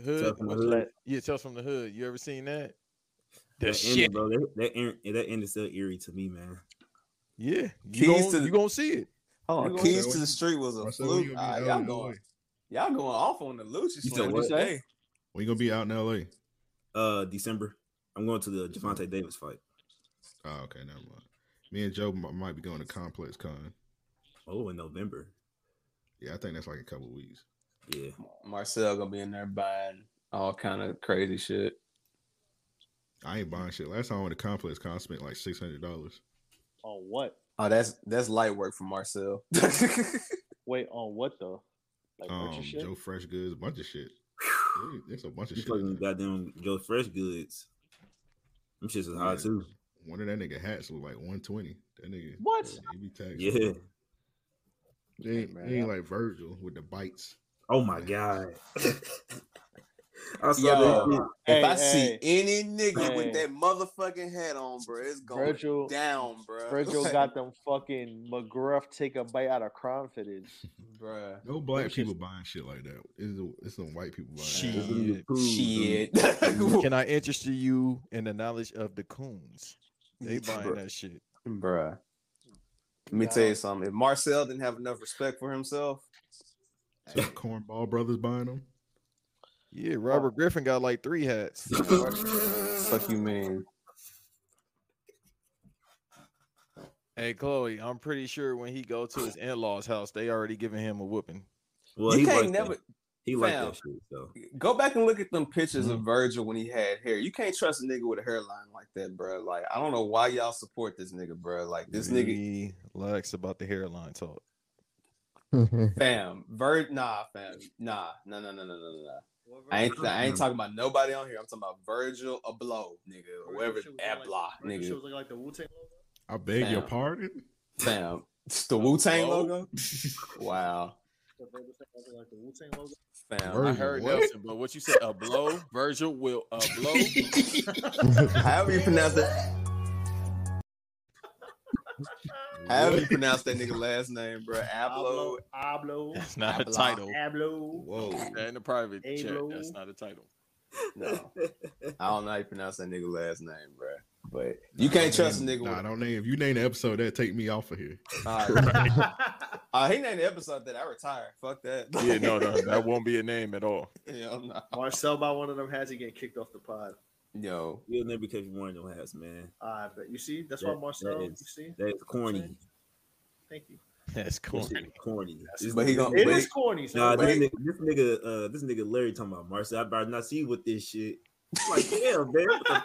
Hood? 0.05 0.22
Tales 0.22 0.38
from 0.38 0.47
the 0.47 0.55
Hood. 0.55 0.88
Yeah, 1.06 1.18
Tales 1.18 1.42
from 1.42 1.55
the 1.55 1.62
Hood. 1.62 1.92
You 1.92 2.06
ever 2.06 2.18
seen 2.18 2.44
that? 2.44 2.74
The 3.61 3.66
That 3.66 3.77
shit. 3.77 3.91
ended, 3.99 4.12
bro. 4.12 4.28
That, 4.28 4.47
that, 4.57 4.73
end, 4.77 4.95
that 5.05 5.27
end 5.28 5.43
is 5.43 5.51
still 5.53 5.66
eerie 5.73 5.99
to 5.99 6.12
me, 6.12 6.28
man. 6.28 6.59
Yeah. 7.37 7.69
Keys 7.93 8.01
You 8.03 8.07
to 8.07 8.07
gonna, 8.23 8.31
the- 8.31 8.45
you 8.47 8.51
gonna 8.51 8.69
see 8.70 8.91
it. 8.93 9.09
Hold 9.49 9.73
on. 9.73 9.78
Keys 9.78 10.07
to 10.07 10.19
the 10.19 10.27
street 10.27 10.57
was 10.59 10.77
a 10.77 10.82
Marcel, 10.85 11.09
when 11.09 11.19
you 11.19 11.24
fluke. 11.27 11.37
gonna 11.37 11.61
be 11.62 11.69
Ah, 11.69 11.73
out 11.74 11.78
y'all 11.81 11.87
going, 11.87 12.19
y'all 12.70 12.91
going 12.91 13.01
off 13.01 13.43
on 13.43 13.57
the 13.57 13.65
Lucci 13.65 14.05
You 14.05 14.11
said 14.11 14.31
what? 14.32 14.43
today. 14.49 14.82
When 15.32 15.43
you 15.45 15.49
gonna 15.49 15.59
be 15.59 15.73
out 15.73 15.82
in 15.82 15.93
L.A.? 15.93 16.27
Uh, 16.95 17.24
December. 17.24 17.77
I'm 18.16 18.27
going 18.27 18.41
to 18.43 18.51
the 18.51 18.69
Gervonta 18.69 19.09
Davis 19.09 19.37
fight. 19.37 19.59
Oh, 20.45 20.61
okay, 20.65 20.81
never 20.81 20.99
mind. 20.99 21.23
Me 21.73 21.85
and 21.85 21.95
Joe 21.95 22.12
might 22.12 22.57
be 22.57 22.62
going 22.62 22.81
to 22.81 22.85
Complex 22.87 23.37
Con. 23.37 23.73
Oh, 24.49 24.69
in 24.70 24.77
November. 24.77 25.28
Yeah, 26.20 26.35
I 26.35 26.37
think 26.37 26.55
that's 26.55 26.66
like 26.66 26.81
a 26.81 26.85
couple 26.85 27.12
weeks. 27.12 27.45
Yeah. 27.95 28.11
Marcel 28.45 28.97
gonna 28.97 29.11
be 29.11 29.20
in 29.20 29.31
there 29.31 29.47
buying 29.47 30.05
all 30.32 30.53
kind 30.55 30.82
of 30.82 31.01
crazy 31.01 31.37
shit. 31.37 31.74
I 33.24 33.40
ain't 33.40 33.51
buying 33.51 33.70
shit. 33.70 33.88
Last 33.88 34.09
time 34.09 34.18
I 34.18 34.22
went 34.22 34.36
to 34.38 34.42
Complex 34.42 34.78
Con, 34.78 34.92
I 34.92 34.98
spent 34.98 35.22
like 35.22 35.36
six 35.36 35.59
hundred 35.59 35.82
dollars. 35.82 36.20
On 36.82 36.98
what? 37.09 37.36
Oh, 37.59 37.68
that's 37.68 37.94
that's 38.06 38.28
light 38.28 38.55
work 38.56 38.74
for 38.74 38.84
Marcel. 38.84 39.44
Wait, 40.66 40.86
on 40.90 41.14
what 41.14 41.38
though? 41.38 41.62
Like 42.18 42.30
Um, 42.30 42.62
shit? 42.62 42.80
Joe 42.80 42.94
Fresh 42.94 43.26
Goods, 43.26 43.52
a 43.52 43.56
bunch 43.56 43.78
of 43.78 43.86
shit. 43.86 44.09
Yeah, 44.82 44.98
There's 45.09 45.24
a 45.24 45.28
bunch 45.28 45.51
of 45.51 45.56
You 45.59 45.62
shit. 45.64 45.70
fucking 45.72 45.97
goddamn 46.01 46.55
Joe 46.62 46.78
Fresh 46.78 47.09
goods. 47.09 47.66
Them 48.80 48.88
shits 48.88 49.09
is 49.09 49.14
hot 49.14 49.38
too. 49.40 49.64
One 50.06 50.20
of 50.22 50.26
that 50.28 50.38
nigga 50.38 50.59
hats 50.60 50.90
was 50.90 51.02
like 51.02 51.16
one 51.20 51.40
twenty. 51.40 51.76
That 52.01 52.10
nigga. 52.10 52.36
What? 52.42 52.66
He 52.92 52.98
be 52.98 53.09
taxed. 53.10 53.38
Yeah. 53.40 53.72
He 55.18 55.38
ain't, 55.40 55.52
man, 55.55 55.70
ain't 55.70 55.88
like 55.88 56.06
Virgil 56.06 56.56
with 56.62 56.74
the 56.74 56.80
bites. 56.80 57.34
Oh 57.68 57.82
my 57.84 58.01
god. 58.01 58.55
I 60.42 60.52
saw 60.52 60.60
Yo, 60.62 61.06
that 61.09 61.12
shit. 61.47 61.56
if 61.59 61.64
I 61.64 61.74
Hey, 61.74 62.18
see 62.18 62.18
any 62.22 62.64
nigga 62.68 63.09
hey. 63.10 63.16
with 63.16 63.32
that 63.34 63.51
motherfucking 63.51 64.32
hat 64.32 64.56
on, 64.56 64.80
bro, 64.86 65.01
it's 65.02 65.20
going 65.20 65.47
Virgil- 65.47 65.88
down, 65.88 66.36
bro. 66.47 66.68
Virgil 66.70 67.05
got 67.12 67.34
them 67.34 67.51
fucking 67.64 68.28
McGruff 68.32 68.88
take 68.90 69.16
a 69.16 69.24
bite 69.24 69.48
out 69.48 69.62
of 69.62 69.72
crime 69.72 70.09
footage. 70.14 70.51
Bruh. 71.01 71.36
No 71.44 71.60
black 71.60 71.84
Those 71.84 71.94
people 71.94 72.14
shits- 72.14 72.20
buying 72.20 72.44
shit 72.44 72.64
like 72.66 72.82
that. 72.84 73.01
It's, 73.18 73.40
it's 73.62 73.76
some 73.76 73.94
white 73.94 74.12
people 74.14 74.34
buying 74.36 74.47
Shit. 74.47 75.24
shit. 75.34 76.12
Shit. 76.14 76.82
Can 76.82 76.92
I 76.92 77.05
interest 77.06 77.47
you 77.47 78.01
in 78.12 78.24
the 78.24 78.32
knowledge 78.34 78.72
of 78.72 78.94
the 78.94 79.05
coons? 79.05 79.76
They 80.20 80.38
buying 80.38 80.68
Bruh. 80.68 80.74
that 80.76 80.90
shit. 80.90 81.20
bro. 81.47 81.97
Let 83.10 83.18
me 83.18 83.26
tell 83.26 83.47
you 83.47 83.55
something. 83.56 83.88
If 83.88 83.92
Marcel 83.94 84.47
didn't 84.47 84.60
have 84.60 84.76
enough 84.76 85.01
respect 85.01 85.40
for 85.40 85.51
himself, 85.51 86.01
So 87.09 87.22
Cornball 87.22 87.90
Brothers 87.90 88.18
buying 88.18 88.44
them. 88.44 88.62
Yeah, 89.72 89.94
Robert 89.98 90.34
Griffin 90.34 90.64
got 90.64 90.82
like 90.82 91.02
three 91.02 91.24
hats. 91.24 91.68
fuck 92.88 93.09
you 93.09 93.18
man. 93.18 93.64
Hey 97.16 97.34
Chloe, 97.34 97.80
I'm 97.80 97.98
pretty 97.98 98.26
sure 98.26 98.56
when 98.56 98.74
he 98.74 98.82
go 98.82 99.06
to 99.06 99.20
his 99.20 99.36
in-laws 99.36 99.86
house, 99.86 100.10
they 100.10 100.30
already 100.30 100.56
giving 100.56 100.80
him 100.80 101.01
a 101.01 101.05
whooping. 101.05 101.44
Well, 101.97 102.12
you 102.14 102.20
he 102.20 102.24
can't 102.24 102.42
like 102.44 102.51
never 102.51 102.68
that. 102.70 102.80
He 103.26 103.36
like 103.36 103.52
Fam. 103.52 103.66
that 103.66 103.74
shit 103.76 104.02
though. 104.10 104.30
go 104.56 104.72
back 104.74 104.97
and 104.97 105.05
look 105.05 105.20
at 105.20 105.30
them 105.30 105.44
pictures 105.47 105.84
Mm-hmm. 105.84 105.94
of 105.94 106.01
Virgil 106.01 106.44
when 106.47 106.56
he 106.56 106.66
had 106.68 106.98
hair. 107.05 107.18
You 107.18 107.30
can't 107.30 107.55
trust 107.55 107.82
a 107.82 107.86
nigga 107.86 108.09
with 108.09 108.18
a 108.18 108.22
hairline 108.22 108.72
like 108.72 108.86
that, 108.97 109.16
bro. 109.16 109.40
Like 109.42 109.64
I 109.72 109.78
don't 109.78 109.92
know 109.92 110.05
why 110.05 110.28
y'all 110.28 110.52
support 110.52 110.97
this 110.97 111.12
nigga, 111.12 111.36
bro. 111.36 111.68
Like 111.68 111.88
this 111.90 112.09
nigga, 112.09 112.28
He 112.28 112.72
likes 112.94 113.34
about 113.34 113.59
the 113.59 113.66
hairline 113.66 114.14
talk. 114.14 114.42
fam, 115.98 116.44
Vir, 116.48 116.88
nah, 116.90 117.24
fam, 117.34 117.55
nah, 117.78 118.09
nah, 118.24 118.40
nah, 118.40 118.51
nah, 118.52 118.64
nah, 118.64 118.64
nah, 118.64 118.74
no. 118.78 119.18
No. 119.51 119.56
I 119.70 119.82
ain't, 119.85 120.05
I 120.05 120.24
ain't 120.27 120.36
talking 120.36 120.55
about 120.55 120.74
nobody 120.74 121.12
on 121.14 121.27
here. 121.28 121.36
I'm 121.39 121.47
talking 121.47 121.59
about 121.59 121.77
Virgil 121.85 122.40
Abloh, 122.44 122.93
nigga, 123.09 123.48
or 123.48 123.55
whatever, 123.55 123.81
Abloh, 123.81 124.48
nigga, 124.64 124.89
Shows 124.89 125.02
look 125.02 125.12
like 125.12 125.28
the 125.28 125.36
Wu 125.36 125.51
Tang 125.52 125.66
logo. 125.70 125.89
I 126.28 126.36
beg 126.44 126.70
your 126.70 126.82
pardon. 126.82 127.31
Damn, 127.78 128.22
It's 128.47 128.66
the 128.68 128.78
Wu 128.78 128.98
Tang 128.98 129.27
Abloh? 129.27 129.28
logo. 129.28 129.68
Wow, 130.40 130.94
The 131.39 131.47
Virgil 131.52 131.74
like 132.16 132.31
the 132.31 132.36
Wu 132.36 132.52
Tang 132.59 132.70
logo. 132.78 132.93
fam. 133.28 133.52
Virgil, 133.52 133.68
I 133.68 133.72
heard 133.74 134.02
what? 134.02 134.18
Nelson, 134.20 134.40
but 134.44 134.56
what 134.56 134.74
you 134.74 134.81
said, 134.81 134.97
a 135.02 135.12
blow? 135.14 135.60
Virgil 135.72 136.14
will 136.14 136.44
a 136.52 136.59
blow? 136.77 136.94
However 138.43 138.72
you 138.72 138.81
pronounce 138.81 139.14
that. 139.14 139.60
However 142.69 142.99
you 142.99 143.07
pronounce 143.07 143.43
that 143.43 143.59
nigga 143.59 143.77
last 143.77 144.11
name, 144.11 144.45
bro. 144.45 144.61
Ablo. 144.61 145.39
Ablo. 145.55 146.15
That's 146.15 146.37
not 146.37 146.61
a 146.61 146.65
title. 146.65 147.09
Ablo. 147.09 147.85
Whoa. 147.85 148.11
That 148.35 148.49
in 148.49 148.55
the 148.55 148.61
private 148.61 149.03
chat, 149.05 149.51
that's 149.51 149.73
not 149.73 149.89
a 149.89 149.95
title. 149.95 150.24
No. 150.95 151.32
I 152.01 152.09
don't 152.11 152.24
know 152.24 152.31
how 152.31 152.37
you 152.37 152.45
pronounce 152.45 152.77
that 152.77 152.91
nigga 152.91 153.09
last 153.09 153.41
name, 153.41 153.57
bro. 153.77 153.89
But 154.32 154.59
you 154.77 154.89
can't 154.89 155.12
trust 155.12 155.41
a 155.41 155.45
nigga 155.45 155.62
Nah, 155.62 155.77
with 155.77 155.85
don't 155.85 156.01
name. 156.01 156.19
If 156.19 156.27
you 156.27 156.37
name 156.37 156.55
the 156.55 156.65
episode, 156.65 157.01
that 157.01 157.15
take 157.15 157.35
me 157.35 157.49
off 157.49 157.70
of 157.70 157.78
here. 157.78 157.99
Alright. 158.24 158.91
uh, 159.73 159.91
he 159.91 159.99
named 159.99 160.20
the 160.20 160.27
episode 160.27 160.65
that 160.66 160.77
I 160.77 160.85
retire. 160.85 161.35
Fuck 161.41 161.62
that. 161.62 161.89
Yeah, 162.05 162.19
no, 162.19 162.39
no, 162.39 162.61
that 162.61 162.85
won't 162.85 163.05
be 163.05 163.19
a 163.19 163.23
name 163.23 163.55
at 163.55 163.65
all. 163.65 163.91
Hell 164.07 164.41
no. 164.41 164.61
Marcel 164.77 165.16
by 165.16 165.31
one 165.32 165.51
of 165.51 165.57
them 165.57 165.70
has 165.70 165.91
he 165.91 165.97
getting 165.97 166.15
kicked 166.15 166.37
off 166.37 166.53
the 166.53 166.59
pod. 166.61 166.93
Yo. 167.35 167.81
You'll 167.89 168.07
never 168.07 168.19
because 168.19 168.44
you 168.44 168.52
wearing 168.52 168.74
them 168.74 168.90
hats, 168.97 169.15
man. 169.15 169.48
I 169.61 169.89
bet 169.97 170.11
you 170.11 170.19
see. 170.19 170.43
That's 170.48 170.62
That- 170.62 170.74
why 170.74 170.81
Marcel. 170.81 171.19
that 171.19 171.24
You 171.24 171.36
see. 171.36 171.74
That 171.78 171.94
is 171.94 172.02
corny. 172.02 172.57
Thank 173.48 173.65
you. 173.69 173.78
That's 174.12 174.39
That 174.40 174.51
corny. 174.51 174.66
shit 174.69 174.86
is 174.86 174.93
corny. 175.01 175.39
This 175.61 175.73
But 175.74 175.86
he 175.86 175.94
nigga- 175.94 175.97
gonna- 175.98 176.16
It 176.20 176.24
but 176.24 176.35
is 176.35 176.48
corny. 176.48 176.89
So 176.89 176.98
Nah, 176.98 177.16
this 177.16 177.39
nigga, 177.39 177.51
this 177.65 177.77
nigga, 177.78 178.24
uh, 178.24 178.48
this 178.48 178.62
nigga 178.65 178.90
Larry 178.90 179.12
talking 179.12 179.32
about 179.32 179.48
Marcel. 179.48 179.78
I 179.81 179.85
better 179.85 180.07
not 180.07 180.24
see 180.27 180.39
you 180.39 180.48
with 180.48 180.65
this 180.65 180.85
shit. 180.89 181.19
I'm 181.61 181.70
like, 181.70 181.89
damn, 181.90 182.32
man. 182.32 182.47
what 182.48 182.65
the? 182.66 182.82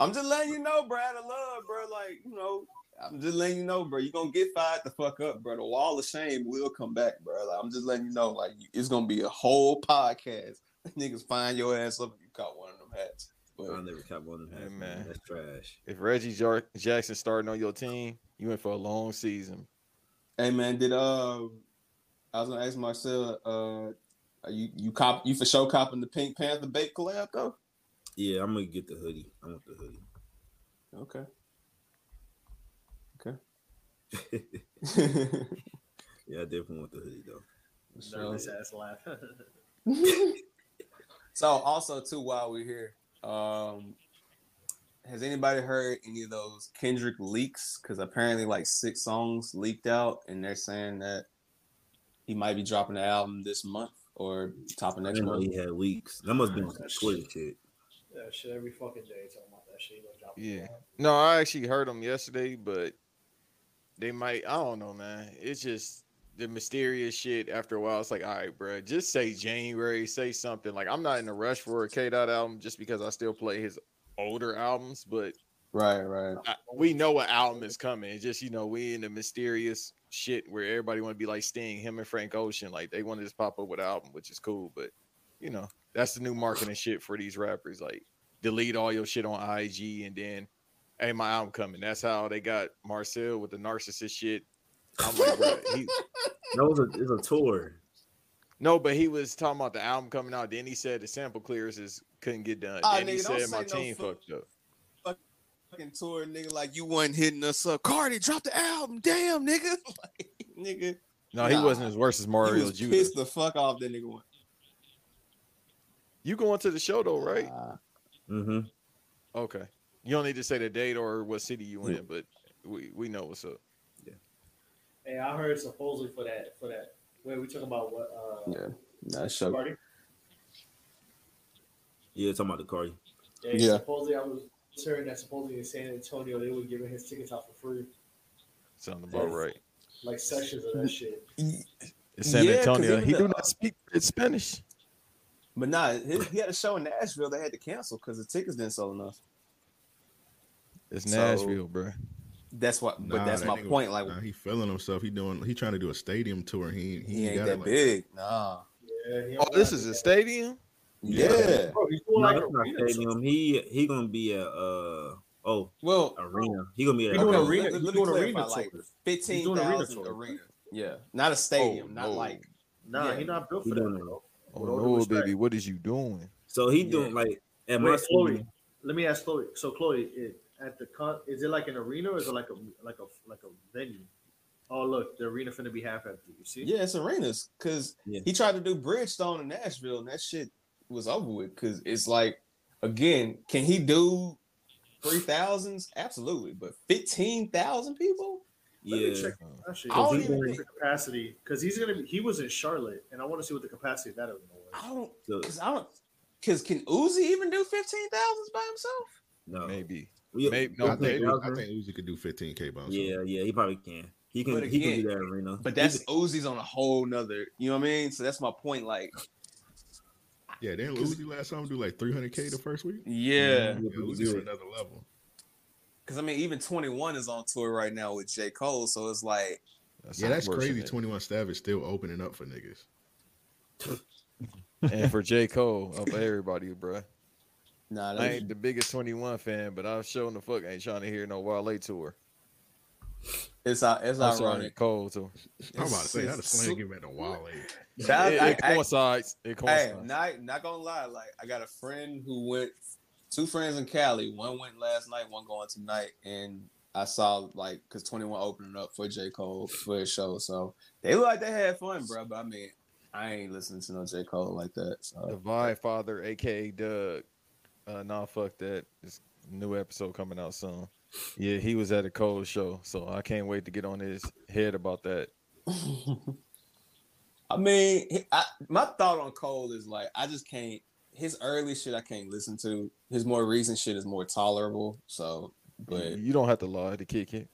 I'm 0.00 0.12
just 0.12 0.26
letting 0.26 0.52
you 0.54 0.58
know, 0.58 0.84
bro. 0.88 0.98
I 0.98 1.12
love, 1.14 1.66
bro. 1.66 1.84
Like, 1.90 2.20
you 2.24 2.34
know, 2.34 2.64
I'm 3.02 3.20
just 3.20 3.34
letting 3.36 3.58
you 3.58 3.64
know, 3.64 3.84
bro. 3.84 3.98
You're 4.00 4.12
gonna 4.12 4.30
get 4.30 4.48
fired 4.54 4.80
the 4.84 4.90
fuck 4.90 5.20
up, 5.20 5.42
bro. 5.42 5.56
The 5.56 5.64
wall 5.64 5.98
of 5.98 6.04
shame 6.04 6.44
will 6.46 6.70
come 6.70 6.92
back, 6.94 7.20
bro. 7.20 7.34
Like, 7.46 7.58
I'm 7.62 7.70
just 7.70 7.84
letting 7.84 8.06
you 8.06 8.12
know, 8.12 8.30
like, 8.30 8.52
it's 8.72 8.88
gonna 8.88 9.06
be 9.06 9.20
a 9.22 9.28
whole 9.28 9.80
podcast. 9.82 10.58
Niggas 10.98 11.26
find 11.26 11.56
your 11.56 11.76
ass 11.76 12.00
up 12.00 12.14
if 12.16 12.20
you 12.22 12.28
caught 12.32 12.56
one 12.58 12.70
of 12.70 12.78
them 12.78 12.88
hats. 12.96 13.30
But 13.56 13.70
I 13.70 13.80
never 13.82 14.00
caught 14.08 14.22
one 14.24 14.40
of 14.40 14.48
them 14.48 14.56
Hey, 14.56 14.62
hats, 14.64 14.72
man. 14.74 14.98
man. 14.98 15.06
That's 15.06 15.18
trash. 15.20 15.78
If 15.86 16.00
Reggie 16.00 16.32
Jar- 16.32 16.64
Jackson 16.76 17.14
starting 17.14 17.48
on 17.48 17.58
your 17.58 17.72
team, 17.72 18.18
you 18.38 18.50
in 18.50 18.58
for 18.58 18.72
a 18.72 18.76
long 18.76 19.12
season. 19.12 19.66
Hey 20.38 20.50
man, 20.50 20.78
did 20.78 20.92
uh 20.92 21.44
I 22.34 22.40
was 22.40 22.48
gonna 22.48 22.64
ask 22.66 22.76
Marcel, 22.76 23.38
uh 23.44 23.92
are 24.44 24.50
you 24.50 24.70
you 24.76 24.90
cop 24.90 25.26
you 25.26 25.34
for 25.34 25.44
sure 25.44 25.68
copping 25.68 26.00
the 26.00 26.06
Pink 26.06 26.36
Panther 26.36 26.66
bait 26.66 26.92
collab 26.94 27.28
though? 27.32 27.54
Yeah, 28.16 28.42
I'm 28.42 28.54
gonna 28.54 28.66
get 28.66 28.88
the 28.88 28.94
hoodie. 28.94 29.30
I 29.42 29.46
want 29.46 29.64
the 29.66 29.74
hoodie. 29.74 30.02
Okay. 30.96 31.24
Okay. 33.20 33.38
yeah, 36.26 36.40
I 36.40 36.44
definitely 36.44 36.78
want 36.78 36.92
the 36.92 36.98
hoodie 36.98 37.22
though. 37.26 37.42
Nervous 38.18 38.48
ass 38.48 38.72
laugh. 38.72 39.06
so 41.34 41.48
also 41.48 42.00
too 42.00 42.20
while 42.20 42.50
we're 42.50 42.64
here, 42.64 42.94
um 43.24 43.94
has 45.04 45.22
anybody 45.22 45.60
heard 45.60 45.98
any 46.06 46.22
of 46.22 46.30
those 46.30 46.70
Kendrick 46.78 47.16
leaks? 47.18 47.78
Because 47.82 47.98
apparently 47.98 48.44
like 48.44 48.66
six 48.66 49.02
songs 49.02 49.52
leaked 49.54 49.86
out 49.88 50.20
and 50.28 50.44
they're 50.44 50.54
saying 50.54 51.00
that 51.00 51.24
he 52.24 52.34
might 52.34 52.54
be 52.54 52.62
dropping 52.62 52.94
the 52.94 53.02
album 53.04 53.42
this 53.42 53.64
month 53.64 53.90
or 54.14 54.52
top 54.76 54.94
of 54.96 55.00
I 55.00 55.02
next 55.08 55.14
didn't 55.16 55.26
know 55.26 55.38
month. 55.40 55.50
he 55.50 55.56
had 55.56 55.72
leaks. 55.72 56.20
That 56.20 56.34
must 56.34 56.52
have 56.52 56.60
been 56.60 56.70
some 56.70 56.86
Twitter 57.00 57.28
shit. 57.28 57.56
yeah, 58.14 58.22
shit. 58.30 58.52
Every 58.52 58.70
fucking 58.70 59.02
day 59.02 59.26
talking 59.26 59.48
about 59.48 59.66
that 59.66 59.80
shit. 59.80 59.96
He 59.96 60.02
gonna 60.02 60.18
drop 60.20 60.38
it 60.38 60.42
Yeah. 60.42 60.66
No, 60.98 61.14
I 61.16 61.40
actually 61.40 61.66
heard 61.66 61.88
them 61.88 62.02
yesterday, 62.02 62.54
but 62.54 62.92
they 63.98 64.12
might. 64.12 64.44
I 64.46 64.54
don't 64.54 64.78
know, 64.78 64.94
man. 64.94 65.30
It's 65.40 65.60
just 65.60 66.01
the 66.36 66.48
mysterious 66.48 67.14
shit. 67.14 67.48
After 67.48 67.76
a 67.76 67.80
while, 67.80 68.00
it's 68.00 68.10
like, 68.10 68.24
all 68.24 68.34
right, 68.34 68.56
bro, 68.56 68.80
just 68.80 69.12
say 69.12 69.34
January, 69.34 70.06
say 70.06 70.32
something. 70.32 70.74
Like, 70.74 70.88
I'm 70.88 71.02
not 71.02 71.18
in 71.18 71.28
a 71.28 71.34
rush 71.34 71.60
for 71.60 71.84
a 71.84 71.88
K 71.88 72.10
Dot 72.10 72.28
album 72.28 72.58
just 72.60 72.78
because 72.78 73.00
I 73.02 73.10
still 73.10 73.32
play 73.32 73.60
his 73.60 73.78
older 74.18 74.56
albums, 74.56 75.04
but 75.04 75.34
Right, 75.72 76.02
right. 76.02 76.36
I, 76.46 76.54
we 76.74 76.92
know 76.92 77.12
what 77.12 77.30
album 77.30 77.62
is 77.62 77.78
coming. 77.78 78.10
It's 78.10 78.22
just 78.22 78.42
you 78.42 78.50
know 78.50 78.66
we 78.66 78.94
in 78.94 79.00
the 79.00 79.08
mysterious 79.08 79.94
shit 80.10 80.44
where 80.50 80.64
everybody 80.64 81.00
want 81.00 81.14
to 81.14 81.18
be 81.18 81.26
like 81.26 81.42
Sting, 81.42 81.78
him 81.78 81.98
and 81.98 82.06
Frank 82.06 82.34
Ocean, 82.34 82.70
like 82.70 82.90
they 82.90 83.02
want 83.02 83.20
to 83.20 83.24
just 83.24 83.38
pop 83.38 83.58
up 83.58 83.68
with 83.68 83.80
an 83.80 83.86
album, 83.86 84.10
which 84.12 84.30
is 84.30 84.38
cool. 84.38 84.70
But 84.76 84.90
you 85.40 85.48
know 85.48 85.66
that's 85.94 86.12
the 86.14 86.20
new 86.20 86.34
marketing 86.34 86.74
shit 86.74 87.02
for 87.02 87.16
these 87.16 87.38
rappers. 87.38 87.80
Like 87.80 88.02
delete 88.42 88.76
all 88.76 88.92
your 88.92 89.06
shit 89.06 89.24
on 89.24 89.58
IG 89.58 90.02
and 90.02 90.14
then 90.14 90.46
hey 91.00 91.12
my 91.12 91.30
album 91.30 91.52
coming. 91.52 91.80
That's 91.80 92.02
how 92.02 92.28
they 92.28 92.40
got 92.40 92.68
Marcel 92.84 93.38
with 93.38 93.50
the 93.50 93.56
narcissist 93.56 94.10
shit. 94.10 94.42
I'm 94.98 95.16
like, 95.16 95.38
bro, 95.38 95.56
he 95.74 95.82
That 96.54 96.66
was 96.68 96.78
a 96.78 96.82
it's 97.00 97.10
a 97.10 97.18
tour. 97.18 97.80
no, 98.60 98.78
but 98.78 98.94
he 98.94 99.08
was 99.08 99.34
talking 99.34 99.58
about 99.60 99.72
the 99.72 99.82
album 99.82 100.10
coming 100.10 100.34
out. 100.34 100.50
Then 100.50 100.66
he 100.66 100.74
said 100.74 101.00
the 101.00 101.06
sample 101.06 101.40
clearances 101.40 102.02
couldn't 102.20 102.42
get 102.42 102.60
done. 102.60 102.80
Ah, 102.84 102.96
then 102.98 103.08
he 103.08 103.14
nigga, 103.14 103.26
don't 103.28 103.40
said 103.40 103.50
my 103.50 103.58
no 103.58 103.64
team 103.64 103.94
fu- 103.94 104.02
fucked 104.08 104.30
up. 104.32 104.48
Fucking 105.70 105.92
tour, 105.98 106.26
nigga, 106.26 106.52
like 106.52 106.76
you 106.76 106.84
wasn't 106.84 107.16
hitting 107.16 107.42
us 107.44 107.64
up. 107.64 107.82
Carti, 107.82 108.22
dropped 108.22 108.44
the 108.44 108.54
album. 108.54 109.00
Damn, 109.00 109.46
nigga. 109.46 109.74
like, 110.02 110.28
nigga. 110.58 110.98
No, 111.32 111.46
he 111.46 111.54
Nah. 111.54 111.64
wasn't 111.64 111.88
as 111.88 111.96
worse 111.96 112.20
as 112.20 112.26
He 112.26 112.30
Mario 112.30 112.64
was 112.66 112.76
Judah. 112.78 112.94
pissed 112.94 113.14
the 113.16 113.24
fuck 113.24 113.56
off 113.56 113.80
that 113.80 113.90
nigga 113.90 114.04
went. 114.06 114.22
You 116.24 116.36
going 116.36 116.58
to 116.60 116.70
the 116.70 116.78
show 116.78 117.02
though, 117.02 117.18
right? 117.20 117.50
Mm-hmm. 118.30 118.60
Okay. 119.34 119.62
You 120.04 120.10
don't 120.10 120.24
need 120.24 120.36
to 120.36 120.44
say 120.44 120.58
the 120.58 120.68
date 120.68 120.96
or 120.98 121.24
what 121.24 121.40
city 121.40 121.64
you 121.64 121.86
in, 121.86 122.04
but 122.04 122.26
we, 122.66 122.90
we 122.94 123.08
know 123.08 123.24
what's 123.24 123.44
up. 123.46 123.56
Hey, 125.04 125.18
I 125.18 125.36
heard 125.36 125.58
supposedly 125.58 126.10
for 126.14 126.24
that 126.24 126.58
for 126.58 126.68
that. 126.68 126.94
Wait, 127.24 127.40
we 127.40 127.46
talking 127.46 127.62
about 127.64 127.92
what? 127.92 128.10
Uh, 128.16 128.50
Yeah, 128.50 128.68
that's 129.02 129.34
show. 129.34 129.52
Carti? 129.52 129.76
Yeah, 132.14 132.32
talking 132.32 132.46
about 132.46 132.58
the 132.58 132.64
Carti. 132.64 132.92
Yeah, 133.44 133.52
Yeah. 133.54 133.72
Supposedly, 133.78 134.16
I 134.16 134.22
was 134.22 134.42
hearing 134.84 135.06
that 135.06 135.18
supposedly 135.18 135.58
in 135.58 135.64
San 135.64 135.88
Antonio 135.88 136.38
they 136.38 136.50
were 136.50 136.62
giving 136.62 136.88
his 136.88 137.08
tickets 137.08 137.32
out 137.32 137.46
for 137.46 137.54
free, 137.54 137.84
Sound 138.78 139.04
about 139.04 139.30
right. 139.30 139.56
like 140.04 140.18
sections 140.18 140.64
of 140.64 140.80
that 140.80 140.88
shit. 140.90 141.26
It's 142.16 142.30
San 142.30 142.44
Yeah, 142.44 142.56
'cause 142.64 142.66
Antonio. 142.68 142.92
even 142.98 143.04
He 143.08 143.12
do 143.14 143.28
not 143.28 143.46
speak 143.46 143.74
it's 143.92 144.06
Spanish. 144.06 144.62
But 145.56 145.68
nah, 145.68 145.92
he, 145.92 146.18
he 146.24 146.38
had 146.38 146.48
a 146.48 146.52
show 146.54 146.76
in 146.76 146.84
Nashville. 146.84 147.28
They 147.28 147.40
had 147.40 147.52
to 147.52 147.58
cancel 147.58 147.98
because 147.98 148.16
the 148.18 148.24
tickets 148.24 148.56
didn't 148.56 148.72
sell 148.72 148.92
enough. 148.92 149.18
It's 150.90 151.10
So- 151.10 151.16
Nashville, 151.16 151.66
bro. 151.68 151.90
That's 152.52 152.82
what. 152.82 152.96
But 153.08 153.24
that's 153.24 153.40
that 153.40 153.46
my 153.48 153.56
nigga- 153.58 153.68
point. 153.68 153.90
Like 153.90 154.06
nah, 154.06 154.20
he 154.20 154.32
feeling 154.32 154.68
himself. 154.68 155.02
He 155.02 155.10
doing. 155.10 155.42
He 155.42 155.54
trying 155.54 155.72
to 155.72 155.78
do 155.78 155.90
a 155.90 155.94
stadium 155.94 156.42
tour. 156.42 156.70
He 156.70 157.02
he, 157.06 157.14
he 157.14 157.28
ain't 157.28 157.36
got 157.38 157.46
that 157.46 157.56
like- 157.58 157.64
big. 157.64 158.04
Nah. 158.14 158.58
Yeah, 159.08 159.36
Oh, 159.40 159.46
this 159.56 159.72
is 159.72 159.86
it. 159.86 159.90
a 159.90 159.94
stadium. 159.94 160.58
Yeah. 161.00 161.70
Bro, 161.72 161.86
he's 161.90 162.00
No, 162.08 162.14
doing 162.14 162.22
like 162.22 162.36
that's 162.36 162.52
not 162.52 162.60
arena 162.60 162.88
stadium. 162.92 163.22
He 163.22 163.62
he 163.70 163.86
gonna 163.88 164.06
be 164.08 164.32
a 164.34 164.44
uh 164.44 165.14
oh 165.44 165.70
Well, 165.82 166.14
arena. 166.18 166.64
He 166.76 166.84
gonna 166.84 166.98
be 166.98 167.08
at 167.08 167.14
He 167.14 167.18
doing 167.18 167.34
arena. 167.34 167.48
arena- 167.48 167.62
Let, 167.64 167.72
let 167.82 167.94
me 167.94 168.04
doing 168.04 168.22
arena. 168.22 168.46
Like 168.46 168.70
tours. 168.70 168.90
fifteen 169.04 169.48
arena 169.48 169.84
arena. 170.06 170.38
Yeah, 170.70 170.94
not 171.12 171.32
a 171.32 171.36
stadium. 171.36 171.88
Oh, 171.90 171.94
not 171.94 172.08
no. 172.10 172.12
like 172.12 172.42
Nah, 172.88 173.10
Yeah. 173.10 173.16
he 173.18 173.24
not 173.24 173.48
built 173.50 173.64
for 173.64 173.70
that, 173.74 173.80
doing 173.80 173.98
bro. 173.98 174.22
Oh 174.54 174.60
With 174.60 174.84
no, 174.84 174.96
respect. 174.96 175.24
baby, 175.24 175.34
what 175.34 175.54
is 175.54 175.66
you 175.66 175.78
doing? 175.78 176.28
So 176.46 176.68
he 176.68 176.82
Yeah. 176.84 176.90
doing 176.90 177.14
like 177.14 177.42
at 177.68 177.80
my 177.80 177.90
Wait, 177.92 178.00
Chloe, 178.08 178.46
let 178.84 178.94
me 178.94 179.06
ask 179.06 179.24
Chloe. 179.24 179.46
So 179.54 179.70
Chloe, 179.72 180.02
it, 180.14 180.40
at 180.64 180.78
the 180.78 180.86
con, 180.86 181.18
is 181.26 181.42
it 181.42 181.50
like 181.50 181.68
an 181.68 181.76
arena 181.76 182.10
or 182.10 182.18
is 182.18 182.28
it 182.28 182.34
like 182.34 182.48
a 182.50 182.54
like 182.84 182.96
a 182.98 183.04
like 183.28 183.40
a 183.44 183.76
venue? 183.76 184.00
Oh 184.70 184.84
look, 184.84 185.18
the 185.18 185.24
arena 185.24 185.50
finna 185.50 185.72
be 185.72 185.82
half 185.82 186.06
empty. 186.06 186.32
You 186.38 186.44
see? 186.44 186.62
yeah, 186.64 186.82
it's 186.82 186.94
arenas. 186.94 187.50
Cause 187.58 187.96
Yeah. 188.06 188.20
he 188.24 188.32
tried 188.32 188.52
to 188.52 188.60
do 188.60 188.74
Bridgestone 188.74 189.40
in 189.40 189.48
Nashville, 189.48 189.98
and 189.98 190.08
that 190.08 190.20
shit 190.20 190.48
was 190.88 191.06
over 191.08 191.30
with. 191.30 191.54
Cause 191.56 191.82
it's 191.84 192.06
like, 192.08 192.38
again, 192.82 193.38
can 193.48 193.64
he 193.64 193.78
do 193.78 194.38
three 195.02 195.18
thousands? 195.20 195.90
Absolutely, 195.96 196.52
but 196.54 196.72
fifteen 196.88 197.50
thousand 197.50 197.96
people? 197.96 198.42
Let 198.84 198.98
me 199.00 199.08
Yeah. 199.14 199.22
check. 199.22 199.34
Actually, 199.68 199.90
I 199.92 199.96
don't 199.96 200.20
even 200.22 200.48
check 200.48 200.56
the 200.56 200.64
capacity 200.64 201.36
because 201.44 201.60
he's 201.62 201.78
gonna 201.78 201.94
be. 201.94 202.06
He 202.06 202.20
was 202.20 202.40
in 202.40 202.48
Charlotte, 202.48 203.04
and 203.12 203.20
I 203.20 203.24
want 203.26 203.40
to 203.42 203.46
see 203.46 203.54
what 203.54 203.62
the 203.62 203.68
capacity 203.68 204.10
of 204.10 204.16
that 204.16 204.28
arena 204.28 204.54
was. 204.54 204.70
I 204.74 204.88
don't. 204.88 205.42
Cause 205.42 205.58
I 205.60 205.72
don't. 205.74 205.88
Cause 206.44 206.62
can 206.62 206.84
Uzi 206.86 207.20
even 207.30 207.50
do 207.50 207.62
fifteen 207.64 208.08
thousands 208.08 208.50
by 208.54 208.64
himself? 208.68 209.04
no. 209.46 209.66
Maybe. 209.66 210.08
We- 210.34 210.48
Maybe- 210.50 210.74
we 210.78 210.84
no, 210.84 210.92
I 210.92 210.96
think 210.96 211.20
think 211.22 211.44
I 211.44 211.54
think 211.54 211.70
Uzi 211.70 211.94
could 211.94 212.06
do 212.06 212.16
15k 212.16 212.70
bounce. 212.74 212.94
Yeah, 212.94 213.22
yeah, 213.24 213.42
he 213.42 213.52
probably 213.52 213.76
can. 213.76 214.10
He 214.32 214.44
can 214.44 214.54
But 214.54 214.68
he 214.68 214.80
can 214.80 215.02
do 215.02 215.08
that 215.08 215.16
arena. 215.18 215.58
But 215.58 215.74
that's 215.74 215.98
can- 215.98 216.14
Uzi's 216.14 216.46
on 216.46 216.56
a 216.56 216.62
whole 216.62 217.04
nother. 217.04 217.46
You 217.58 217.70
know 217.70 217.76
what 217.78 217.84
I 217.84 217.90
mean? 217.90 218.12
So 218.12 218.22
that's 218.22 218.40
my 218.40 218.50
point. 218.50 218.86
Like, 218.86 219.12
yeah. 220.60 220.74
Didn't 220.76 220.96
Uzi 220.96 221.26
last 221.26 221.50
time 221.50 221.66
do 221.66 221.76
like 221.76 221.98
300k 221.98 222.50
the 222.50 222.58
first 222.58 222.84
week? 222.84 223.02
yeah. 223.04 223.72
Yeah, 223.78 223.90
Uzi's 223.98 224.32
on 224.32 224.40
another 224.40 224.64
level. 224.74 225.04
Because 226.04 226.16
I 226.18 226.22
mean, 226.22 226.38
even 226.40 226.58
Twenty 226.58 226.88
One 226.88 227.14
is 227.16 227.28
on 227.28 227.44
tour 227.46 227.70
right 227.72 227.92
now 227.92 228.14
with 228.14 228.28
J 228.32 228.50
Cole. 228.50 228.86
So 228.86 229.08
it's 229.10 229.22
like, 229.22 229.60
That 230.04 230.18
Yeah, 230.18 230.28
that's 230.30 230.46
sounds 230.46 230.56
worse 230.56 230.64
than 230.64 230.72
crazy. 230.74 230.80
it. 230.80 230.86
21 230.88 231.20
Savage 231.20 231.58
still 231.58 231.84
opening 231.84 232.20
up 232.20 232.34
for 232.34 232.46
niggas. 232.46 232.84
And 234.90 235.10
for 235.12 235.22
J. 235.22 235.46
Cole, 235.46 235.94
of 235.96 236.08
everybody, 236.12 236.70
bro. 236.70 237.02
Nah, 237.94 238.14
I 238.18 238.26
ain't 238.28 238.48
the 238.48 238.54
biggest 238.54 238.90
21 238.90 239.38
fan, 239.38 239.72
but 239.74 239.86
I'm 239.86 240.02
showing 240.02 240.34
the 240.34 240.40
fuck 240.40 240.62
ain't 240.66 240.82
trying 240.82 241.00
to 241.02 241.06
hear 241.06 241.26
no 241.26 241.40
Wale 241.40 241.78
tour. 241.78 242.14
it's 243.64 243.82
uh, 243.82 244.00
it's 244.02 244.18
I'm 244.18 244.36
sorry, 244.36 244.50
ironic. 244.54 244.74
Cole 244.74 245.08
too. 245.10 245.30
I'm 245.78 245.86
about 245.86 246.02
to 246.02 246.08
say 246.08 246.20
how 246.26 246.32
the 246.32 246.38
It's- 246.38 246.48
slang 246.50 246.76
get 246.76 246.90
back 246.90 247.02
to 247.02 247.08
Wale. 247.08 247.46
That- 247.98 248.32
it, 248.32 248.42
I- 248.42 248.48
it 248.50 248.60
I- 248.62 248.74
coincides. 248.74 249.36
It 249.44 249.60
Hey, 249.60 249.94
not 250.02 250.40
not 250.42 250.62
gonna 250.62 250.82
lie. 250.82 251.06
Like 251.06 251.28
I 251.40 251.46
got 251.46 251.62
a 251.62 251.66
friend 251.66 252.22
who 252.26 252.48
went, 252.48 252.72
two 253.30 253.46
friends 253.46 253.76
in 253.78 253.84
Cali. 253.84 254.32
One 254.34 254.58
went 254.58 254.78
last 254.78 255.08
night. 255.10 255.30
One 255.30 255.44
going 255.46 255.68
tonight. 255.68 256.10
And 256.24 256.68
I 256.94 257.04
saw 257.04 257.48
like 257.54 257.80
because 257.88 258.02
Twenty 258.02 258.24
One 258.24 258.40
opening 258.42 258.76
up 258.76 258.90
for 258.96 259.06
J 259.08 259.30
Cole 259.30 259.68
for 259.68 260.00
his 260.00 260.12
show. 260.12 260.38
So 260.38 260.74
they 261.02 261.14
look 261.14 261.24
like 261.26 261.40
they 261.40 261.50
had 261.52 261.78
fun, 261.78 262.04
bro. 262.06 262.24
But 262.24 262.36
I 262.38 262.42
mean, 262.42 262.70
I 263.14 263.32
ain't 263.34 263.52
listening 263.52 263.82
to 263.82 263.92
no 263.92 264.04
J 264.06 264.24
Cole 264.24 264.54
like 264.56 264.72
that. 264.74 264.96
the 265.00 265.04
So 265.04 265.40
Vibe 265.44 265.78
Father, 265.78 266.24
aka 266.24 266.70
Doug. 266.72 267.22
Uh, 267.86 268.02
nah, 268.02 268.26
fuck 268.26 268.56
that. 268.58 268.84
This 269.02 269.20
new 269.50 269.78
episode 269.78 270.14
coming 270.14 270.38
out 270.38 270.54
soon. 270.54 270.88
Yeah, 271.36 271.58
he 271.58 271.74
was 271.74 271.92
at 271.92 272.04
a 272.04 272.10
Cole 272.10 272.44
show, 272.44 272.80
so 272.82 273.08
I 273.08 273.22
can't 273.22 273.46
wait 273.46 273.64
to 273.66 273.70
get 273.70 273.84
on 273.84 274.00
his 274.00 274.24
head 274.48 274.74
about 274.74 275.02
that. 275.02 275.28
I 277.50 277.56
mean, 277.58 278.06
I, 278.32 278.44
my 278.68 278.86
thought 278.86 279.20
on 279.20 279.32
Cole 279.32 279.72
is 279.72 279.86
like 279.86 280.08
I 280.14 280.26
just 280.26 280.48
can't. 280.48 280.80
His 281.10 281.36
early 281.42 281.74
shit 281.74 281.92
I 281.92 282.00
can't 282.00 282.30
listen 282.30 282.56
to. 282.58 282.90
His 283.10 283.26
more 283.26 283.44
recent 283.44 283.78
shit 283.78 283.96
is 283.96 284.06
more 284.06 284.24
tolerable. 284.24 284.98
So, 285.06 285.52
but 285.78 286.18
you 286.18 286.32
don't 286.32 286.48
have 286.48 286.60
to 286.60 286.66
lie 286.66 286.96
to 286.96 287.04
kick 287.04 287.34
it. 287.34 287.48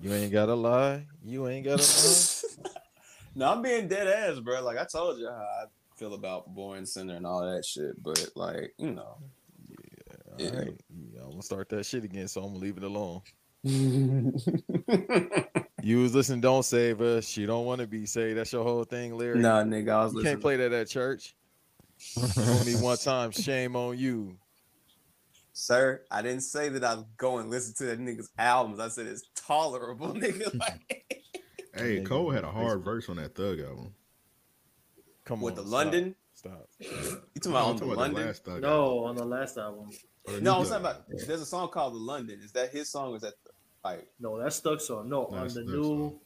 You 0.00 0.12
ain't 0.14 0.32
gotta 0.32 0.54
lie. 0.54 1.06
You 1.22 1.48
ain't 1.48 1.66
gotta 1.66 1.82
lie. 1.82 2.70
no, 3.34 3.52
I'm 3.52 3.60
being 3.60 3.88
dead 3.88 4.08
ass, 4.08 4.38
bro. 4.40 4.62
Like 4.62 4.78
I 4.78 4.84
told 4.84 5.18
you 5.18 5.26
how 5.28 5.34
I 5.34 5.64
feel 5.96 6.14
about 6.14 6.54
Born 6.54 6.86
Sinner 6.86 7.16
and 7.16 7.26
all 7.26 7.42
that 7.42 7.64
shit. 7.66 8.02
But 8.02 8.30
like, 8.34 8.72
you 8.78 8.92
know, 8.92 9.18
All 10.40 10.50
right, 10.58 10.80
yeah, 11.14 11.20
I'm 11.22 11.30
gonna 11.30 11.42
start 11.42 11.68
that 11.70 11.84
shit 11.86 12.04
again, 12.04 12.28
so 12.28 12.42
I'm 12.42 12.48
gonna 12.54 12.58
leave 12.58 12.76
it 12.78 12.84
alone. 12.84 13.22
You 15.84 15.98
was 15.98 16.14
listening, 16.14 16.40
don't 16.40 16.62
save 16.62 17.00
us. 17.00 17.26
She 17.26 17.44
don't 17.44 17.64
want 17.66 17.80
to 17.80 17.88
be 17.88 18.06
saved. 18.06 18.38
That's 18.38 18.52
your 18.52 18.62
whole 18.62 18.84
thing, 18.84 19.18
Larry. 19.18 19.40
nah, 19.40 19.64
nigga, 19.64 19.90
I 19.90 20.04
was 20.04 20.12
you 20.12 20.18
listening. 20.18 20.34
can't 20.34 20.40
play 20.40 20.56
that 20.58 20.72
at 20.72 20.88
church. 20.88 21.34
Only 22.38 22.76
one 22.76 22.96
time. 23.02 23.32
Shame 23.32 23.74
on 23.74 23.98
you. 23.98 24.36
Sir, 25.52 26.02
I 26.08 26.22
didn't 26.22 26.42
say 26.42 26.68
that 26.68 26.84
I 26.84 26.94
was 26.94 27.04
going 27.16 27.50
listen 27.50 27.74
to 27.78 27.84
that 27.86 27.98
nigga's 27.98 28.30
albums. 28.38 28.78
I 28.78 28.88
said 28.90 29.06
it's 29.06 29.24
tolerable, 29.34 30.08
nigga. 30.14 30.56
Like 30.56 31.16
Hey, 31.74 31.98
Nigga, 31.98 32.06
Cole 32.06 32.30
had 32.30 32.44
a 32.44 32.50
hard 32.52 32.84
verse 32.84 33.08
on 33.08 33.16
that 33.16 33.34
Thug 33.34 33.58
album. 33.58 33.92
Come 35.24 35.40
on. 35.40 35.44
with 35.46 35.58
on, 35.58 35.64
the 35.64 35.68
stop. 35.68 35.72
London. 35.72 36.14
Stop. 36.34 36.68
You 36.78 36.88
No, 36.90 37.00
talking 37.00 37.20
I'm 37.44 37.50
about 37.50 37.64
on 37.66 37.74
talking 37.74 37.76
the 37.78 37.84
about 37.86 37.98
London? 37.98 38.26
last 38.26 38.44
Thug 38.44 38.54
album. 38.62 38.70
No, 38.70 39.04
on 39.04 39.16
the 39.16 39.24
last 39.24 39.58
album. 39.58 39.90
Or 40.24 40.34
the 40.34 40.40
No, 40.40 40.58
I'm 40.58 40.64
Thug 40.64 40.68
talking 40.70 40.80
about. 40.86 40.96
album. 41.10 41.26
There's 41.26 41.40
a 41.40 41.46
song 41.46 41.68
called 41.68 41.94
"The 41.94 41.98
London." 41.98 42.40
Is 42.42 42.52
that 42.52 42.70
his 42.70 42.88
song? 42.90 43.12
Or 43.12 43.16
is 43.16 43.22
that 43.22 43.34
like? 43.84 44.06
No, 44.20 44.38
that's 44.38 44.56
Stuck 44.56 44.80
song. 44.80 45.08
No, 45.08 45.28
No, 45.30 45.38
on 45.38 45.48
the 45.48 45.62
new. 45.64 45.82
song. 45.82 46.20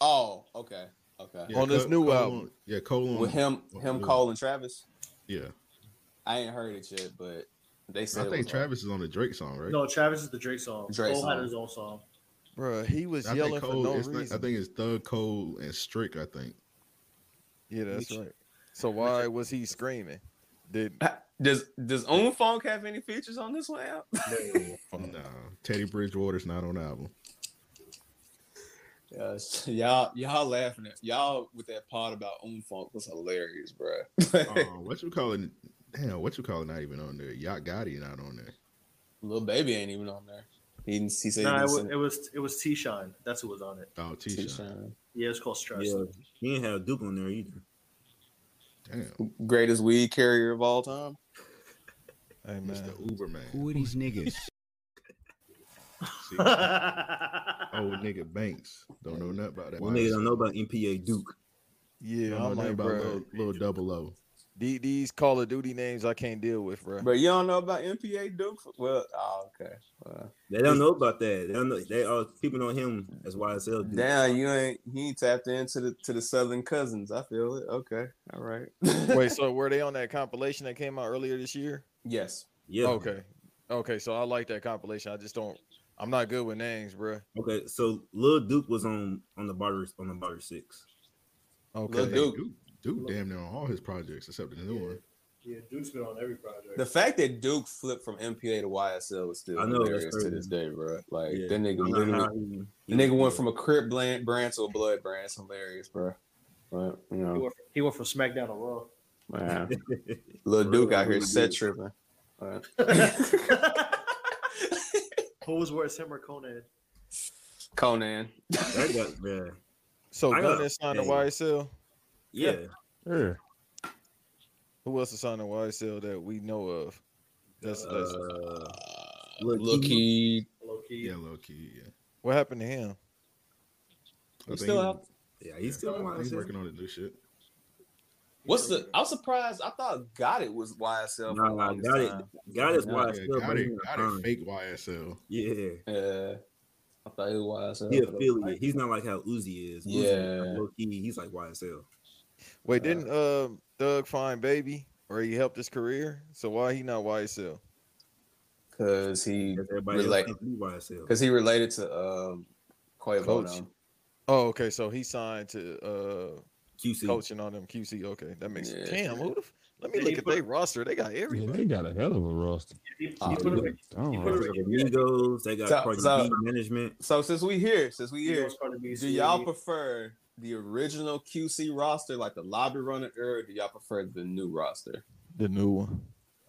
Oh, 0.00 0.44
okay, 0.54 0.86
okay. 1.18 1.46
Yeah, 1.48 1.58
On 1.58 1.68
this 1.68 1.82
Cole- 1.82 1.90
new 1.90 2.04
Cole 2.04 2.12
album. 2.14 2.52
yeah, 2.66 2.78
Cole 2.80 3.18
With 3.18 3.32
him, 3.32 3.62
him, 3.80 3.96
Yeah. 3.98 4.02
Cole, 4.06 4.30
and 4.30 4.38
Travis. 4.38 4.84
Yeah, 5.26 5.48
I 6.24 6.38
ain't 6.38 6.54
heard 6.54 6.76
it 6.76 6.90
yet, 6.90 7.10
but 7.18 7.46
they 7.88 8.02
I 8.02 8.04
said 8.04 8.26
it 8.26 8.30
think 8.30 8.44
was 8.44 8.50
Travis 8.52 8.84
is 8.84 8.90
on 8.90 9.00
the 9.00 9.08
Drake 9.08 9.34
song, 9.34 9.58
right? 9.58 9.72
No, 9.72 9.86
Travis 9.86 10.22
is 10.22 10.30
the 10.30 10.38
Drake 10.38 10.60
song. 10.60 10.88
Drake 10.92 11.14
Cole 11.14 11.26
had 11.28 11.42
his 11.42 11.52
own 11.54 11.68
song. 11.68 12.00
Bruh, 12.56 12.86
he 12.86 13.06
was 13.06 13.26
I 13.26 13.34
yelling 13.34 13.52
think 13.54 13.64
for 13.64 13.70
Cole. 13.72 13.82
no 13.84 13.96
it's, 13.96 14.06
reason. 14.08 14.36
I 14.36 14.40
think 14.40 14.58
it's 14.58 14.68
Thug, 14.68 15.02
Cole, 15.04 15.58
and 15.60 15.74
Strick. 15.74 16.16
I 16.16 16.26
think. 16.26 16.54
yeah, 17.70 17.84
that's 17.84 18.16
right. 18.16 18.32
So 18.72 18.90
why 18.90 19.26
was 19.26 19.50
he 19.50 19.66
screaming? 19.66 20.20
Did 20.70 21.00
Does 21.40 21.64
Does 21.84 22.04
Own 22.06 22.32
Funk 22.32 22.64
have 22.64 22.84
any 22.84 23.00
features 23.00 23.38
on 23.38 23.52
this 23.52 23.68
one? 23.68 23.86
Al? 23.86 24.06
Nah, 24.92 25.18
Teddy 25.62 25.84
Bridgewater's 25.84 26.46
not 26.46 26.64
on 26.64 26.74
the 26.74 26.82
album. 26.82 27.10
Yes, 29.10 29.66
y'all 29.66 30.10
y'all 30.14 30.46
laughing 30.46 30.86
at 30.86 30.94
y'all 31.00 31.48
with 31.54 31.66
that 31.68 31.88
part 31.88 32.12
about 32.12 32.34
Own 32.42 32.62
Funk 32.62 32.92
was 32.92 33.06
hilarious, 33.06 33.72
bro. 33.72 34.00
Uh, 34.34 34.44
what 34.82 35.02
you 35.02 35.10
calling? 35.10 35.44
it? 35.44 35.50
Damn, 35.92 36.20
what 36.20 36.36
you 36.36 36.44
calling? 36.44 36.68
Not 36.68 36.82
even 36.82 37.00
on 37.00 37.16
there. 37.16 37.32
Yak 37.32 37.62
Gotti 37.62 37.98
not 37.98 38.20
on 38.20 38.36
there. 38.36 38.52
Little 39.22 39.46
baby 39.46 39.74
ain't 39.74 39.90
even 39.90 40.08
on 40.08 40.26
there. 40.26 40.44
He 40.84 40.92
didn't. 40.92 41.12
He 41.22 41.30
said 41.30 41.44
Nah, 41.44 41.58
he 41.58 41.60
it 41.60 41.62
was, 41.62 41.78
it 41.78 41.94
was 41.94 42.30
it 42.34 42.38
was 42.40 42.56
T 42.60 42.74
Shyne. 42.74 43.14
That's 43.24 43.40
who 43.40 43.48
was 43.48 43.62
on 43.62 43.78
it. 43.78 43.88
Oh, 43.96 44.14
T-Shyne. 44.14 44.44
T-Shyne. 44.44 44.92
Yeah, 45.14 45.30
it's 45.30 45.40
called 45.40 45.56
Stress. 45.56 45.84
Yeah, 45.84 46.04
he 46.40 46.54
didn't 46.54 46.64
have 46.70 46.84
Duke 46.84 47.02
on 47.02 47.16
there 47.16 47.28
either. 47.28 47.62
Damn, 48.90 49.32
Greatest 49.46 49.82
weed 49.82 50.10
carrier 50.10 50.52
of 50.52 50.62
all 50.62 50.82
time. 50.82 51.16
hey 52.46 52.54
man? 52.60 52.66
Mr. 52.66 53.10
Uber 53.10 53.28
man. 53.28 53.42
Who 53.52 53.68
are 53.68 53.72
these 53.72 53.94
niggas? 53.94 54.34
See, 56.30 56.36
old 56.38 56.46
nigga 58.04 58.32
Banks 58.32 58.84
don't 59.02 59.18
know 59.18 59.32
nothing 59.32 59.54
about 59.54 59.72
that. 59.72 59.80
One 59.80 59.94
nigga 59.94 60.10
don't 60.10 60.24
know 60.24 60.32
about 60.32 60.54
MPA 60.54 61.04
Duke. 61.04 61.34
Yeah, 62.00 62.26
I 62.26 62.30
Don't 62.30 62.38
know 62.38 62.46
I'm 62.50 62.56
nothing 62.56 62.56
like, 62.56 62.70
about 62.74 62.86
bro. 62.86 62.96
little, 63.02 63.22
little 63.34 63.52
double 63.54 63.90
O. 63.90 64.14
the- 64.58 64.78
These 64.78 65.10
Call 65.12 65.40
of 65.40 65.48
Duty 65.48 65.72
names 65.74 66.04
I 66.04 66.14
can't 66.14 66.40
deal 66.40 66.62
with, 66.62 66.82
bro. 66.84 67.02
But 67.02 67.12
you 67.18 67.28
don't 67.28 67.46
know 67.46 67.58
about 67.58 67.82
MPA 67.82 68.36
Duke? 68.36 68.60
Well, 68.76 69.04
oh, 69.16 69.50
okay. 69.60 69.74
Well, 70.04 70.32
They 70.50 70.58
don't 70.58 70.78
know 70.78 70.88
about 70.90 71.18
that. 71.20 71.44
They 71.48 71.52
don't 71.52 71.68
know. 71.68 71.78
They 71.80 72.04
are 72.04 72.24
people 72.40 72.58
know 72.58 72.68
him 72.68 73.08
as 73.24 73.34
YSL. 73.36 73.84
Duke. 73.84 73.96
damn, 73.96 74.36
you 74.36 74.48
ain't 74.48 74.80
he 74.92 75.08
ain't 75.08 75.18
tapped 75.18 75.46
into 75.48 75.80
the 75.80 75.94
to 76.04 76.12
the 76.12 76.22
Southern 76.22 76.62
cousins. 76.62 77.10
I 77.10 77.22
feel 77.24 77.56
it. 77.56 77.64
Okay, 77.68 78.06
all 78.34 78.42
right. 78.42 78.68
Wait, 79.08 79.32
so 79.32 79.52
were 79.52 79.70
they 79.70 79.80
on 79.80 79.92
that 79.94 80.10
compilation 80.10 80.64
that 80.66 80.74
came 80.76 80.98
out 80.98 81.06
earlier 81.06 81.36
this 81.38 81.54
year? 81.54 81.84
yes. 82.04 82.46
Yeah. 82.70 82.86
Okay. 82.88 83.22
Okay, 83.70 83.98
so 83.98 84.14
I 84.14 84.24
like 84.24 84.46
that 84.48 84.62
compilation. 84.62 85.10
I 85.12 85.16
just 85.16 85.34
don't. 85.34 85.58
I'm 85.96 86.10
not 86.10 86.28
good 86.28 86.44
with 86.46 86.58
names, 86.58 86.94
bro. 86.94 87.20
Okay. 87.40 87.66
So 87.66 88.02
Lil 88.12 88.40
Duke 88.40 88.68
was 88.68 88.84
on 88.84 89.20
on 89.36 89.46
the 89.46 89.54
barter 89.54 89.86
on 89.98 90.08
the 90.08 90.14
barter 90.14 90.40
six. 90.40 90.86
Okay. 91.74 91.98
Lil 92.02 92.30
Duke. 92.32 92.46
Duke, 92.82 92.98
Duke 92.98 93.08
damn 93.08 93.28
near 93.28 93.38
on 93.38 93.54
all 93.54 93.66
his 93.66 93.80
projects 93.80 94.28
except 94.28 94.50
the 94.50 94.56
new 94.62 94.76
one. 94.76 94.98
Yeah, 95.42 95.58
Duke's 95.70 95.90
been 95.90 96.02
on 96.02 96.16
every 96.20 96.36
project. 96.36 96.76
The 96.76 96.84
fact 96.86 97.16
that 97.18 97.40
Duke 97.40 97.66
flipped 97.68 98.04
from 98.04 98.16
MPA 98.18 98.60
to 98.62 98.68
YSL 98.68 99.30
is 99.32 99.40
still 99.40 99.60
I 99.60 99.64
know, 99.64 99.78
that's 99.78 99.88
hilarious 99.88 100.24
to 100.24 100.30
this 100.30 100.46
day, 100.46 100.68
bro. 100.68 100.98
Like 101.10 101.32
Yeah. 101.36 101.46
that 101.48 101.60
nigga 101.60 101.86
I 101.86 101.90
don't 101.98 102.10
know 102.10 102.18
literally, 102.18 102.66
the 102.88 102.94
nigga 102.96 103.16
went 103.16 103.34
from 103.34 103.46
a 103.46 103.52
Crip 103.52 103.88
brand, 103.88 104.26
brand 104.26 104.52
to 104.54 104.62
a 104.64 104.68
Blood 104.70 105.02
brand. 105.02 105.26
It's 105.26 105.36
hilarious, 105.36 105.88
bro. 105.88 106.14
But 106.70 106.98
you 107.10 107.16
he, 107.16 107.16
know, 107.18 107.32
went 107.40 107.54
from, 107.54 107.64
he 107.72 107.80
went 107.80 107.94
from 107.96 108.04
SmackDown 108.04 108.46
to 108.48 108.52
Raw. 108.52 108.82
Man. 109.30 109.70
Little 110.44 110.72
Duke 110.72 110.92
out 110.92 111.06
here 111.06 111.20
set 111.20 111.52
tripping. 111.52 111.90
Who 115.46 115.54
was 115.54 115.72
worse, 115.72 115.96
him 115.96 116.12
or 116.12 116.18
Conan? 116.18 116.62
Conan. 117.76 118.28
That 118.50 118.92
got, 118.94 119.22
man. 119.22 119.52
So 120.10 120.32
I 120.32 120.40
got- 120.42 120.58
Gunna 120.58 120.68
signed 120.70 120.98
to. 120.98 121.04
YSL. 121.04 121.68
Yeah. 122.32 122.56
Yeah. 123.06 123.34
Who 124.84 124.98
else 124.98 125.12
is 125.12 125.20
signed 125.20 125.40
to 125.40 125.44
YSL 125.46 126.00
that 126.02 126.20
we 126.20 126.40
know 126.40 126.68
of? 126.68 127.00
That's, 127.60 127.82
that's 127.84 128.12
Uh, 128.12 128.64
Lil 129.42 129.80
Keed. 129.80 130.46
Low 130.64 130.80
key. 130.88 131.08
Yeah, 131.08 131.16
low 131.16 131.36
key. 131.36 131.72
Yeah. 131.76 131.88
what 132.22 132.34
happened 132.34 132.60
to 132.60 132.66
him. 132.66 132.96
He's 134.46 134.60
still 134.62 134.80
he- 134.80 134.86
out. 134.88 135.06
Yeah, 135.40 135.52
he's 135.58 135.76
still 135.76 135.94
on 135.94 136.18
He's 136.18 136.34
working 136.34 136.56
on 136.56 136.64
the 136.64 136.72
new 136.72 136.88
shit. 136.88 137.14
What's 138.44 138.66
the? 138.68 138.88
I'm 138.94 139.04
surprised. 139.04 139.60
I 139.62 139.70
thought 139.70 140.12
Got 140.14 140.42
It 140.42 140.52
was 140.52 140.72
YSL. 140.74 141.16
for 141.16 141.34
the 141.34 141.34
Nah, 141.34 141.52
longest 141.52 141.88
got 141.90 142.00
it. 142.00 142.08
Got 142.54 142.74
it. 142.74 142.84
Yeah, 142.86 142.92
Why 142.92 143.06
Yeah, 143.06 143.38
got 143.40 143.58
it, 143.58 143.70
got 143.84 144.00
it 144.00 144.22
fake 144.22 144.46
YSL. 144.46 145.18
Yeah. 145.28 145.52
Yeah, 145.86 146.34
I 147.06 147.10
thought 147.10 147.28
it 147.28 147.34
was 147.36 147.80
YSL. 147.82 147.92
He 147.92 148.00
for 148.00 148.06
the- 148.12 148.16
affiliate. 148.16 148.58
He's 148.58 148.74
not 148.74 148.88
like 148.88 149.04
how 149.04 149.20
Uzi 149.20 149.76
is. 149.76 149.86
Uzi, 149.86 150.02
Yeah. 150.04 150.42
low 150.58 150.68
key, 150.76 151.00
he's 151.02 151.18
like 151.18 151.28
YSL. 151.30 151.84
Wait, 152.64 152.82
didn't 152.82 153.08
uh, 153.10 153.48
Doug 153.78 154.06
find 154.06 154.40
Baby 154.40 154.86
or 155.08 155.20
he 155.20 155.34
helped 155.34 155.56
his 155.56 155.68
career? 155.68 156.22
So 156.32 156.50
why 156.50 156.74
he 156.74 156.82
not 156.82 157.04
YSL? 157.04 157.58
Cause 158.76 159.24
he 159.24 159.52
Because 159.56 159.66
everybody 159.70 159.98
relate. 159.98 160.28
else 160.28 160.38
YSL. 160.40 161.08
Cause 161.08 161.18
he 161.20 161.30
related 161.30 161.70
to 161.72 161.92
um, 161.92 162.46
Quavo. 163.00 163.24
Coach. 163.24 163.60
now. 163.60 163.66
Oh, 164.28 164.46
okay. 164.48 164.70
So 164.70 164.88
he 164.90 165.02
signed 165.02 165.48
to 165.50 165.78
uh, 165.80 166.40
QC. 166.82 167.06
coaching 167.06 167.40
on 167.40 167.52
them 167.54 167.66
QC. 167.66 168.04
Okay, 168.04 168.34
that 168.38 168.50
makes 168.50 168.70
Yeah. 168.72 168.84
Damn, 168.84 169.16
who 169.16 169.34
the, 169.34 169.40
f- 169.40 169.52
let 169.80 169.90
me 169.92 169.98
Did 169.98 170.08
look 170.08 170.18
at 170.18 170.24
put- 170.24 170.34
their 170.34 170.42
roster. 170.44 170.84
They 170.84 170.94
got 170.94 171.12
Yeah, 171.14 171.26
they 171.30 171.64
got 171.64 171.86
a 171.86 171.92
hell 171.94 172.12
of 172.14 172.24
a 172.24 172.28
roster. 172.34 172.76
He, 173.00 173.06
he 173.08 173.16
Oh, 173.20 173.34
put 173.34 173.46
yeah. 173.46 173.50
him 174.02 174.12
He 174.12 174.18
put 174.18 174.40
They 174.42 174.46
got 174.46 174.56
Amigos. 174.66 175.42
They 175.42 175.56
got 175.56 175.68
So- 175.70 175.82
Cardi 175.82 176.00
so- 176.00 176.28
management. 176.42 177.04
So 177.04 177.22
since 177.22 177.42
we 177.42 177.58
here, 177.58 177.90
since 177.90 178.12
we 178.12 178.24
here, 178.24 178.44
Migos, 178.46 178.58
Cardi 178.60 178.78
B, 178.80 178.94
do 178.94 179.08
y'all 179.08 179.42
prefer 179.42 180.12
the 180.40 180.54
original 180.54 181.20
QC 181.20 181.70
roster, 181.76 182.16
like 182.16 182.34
the 182.34 182.42
lobby 182.42 182.78
runner 182.80 183.10
era, 183.18 183.38
or 183.38 183.42
do 183.42 183.52
y'all 183.52 183.68
prefer 183.68 184.04
the 184.06 184.24
new 184.24 184.50
roster? 184.50 185.04
The 185.36 185.48
new 185.48 185.68
one. 185.70 186.00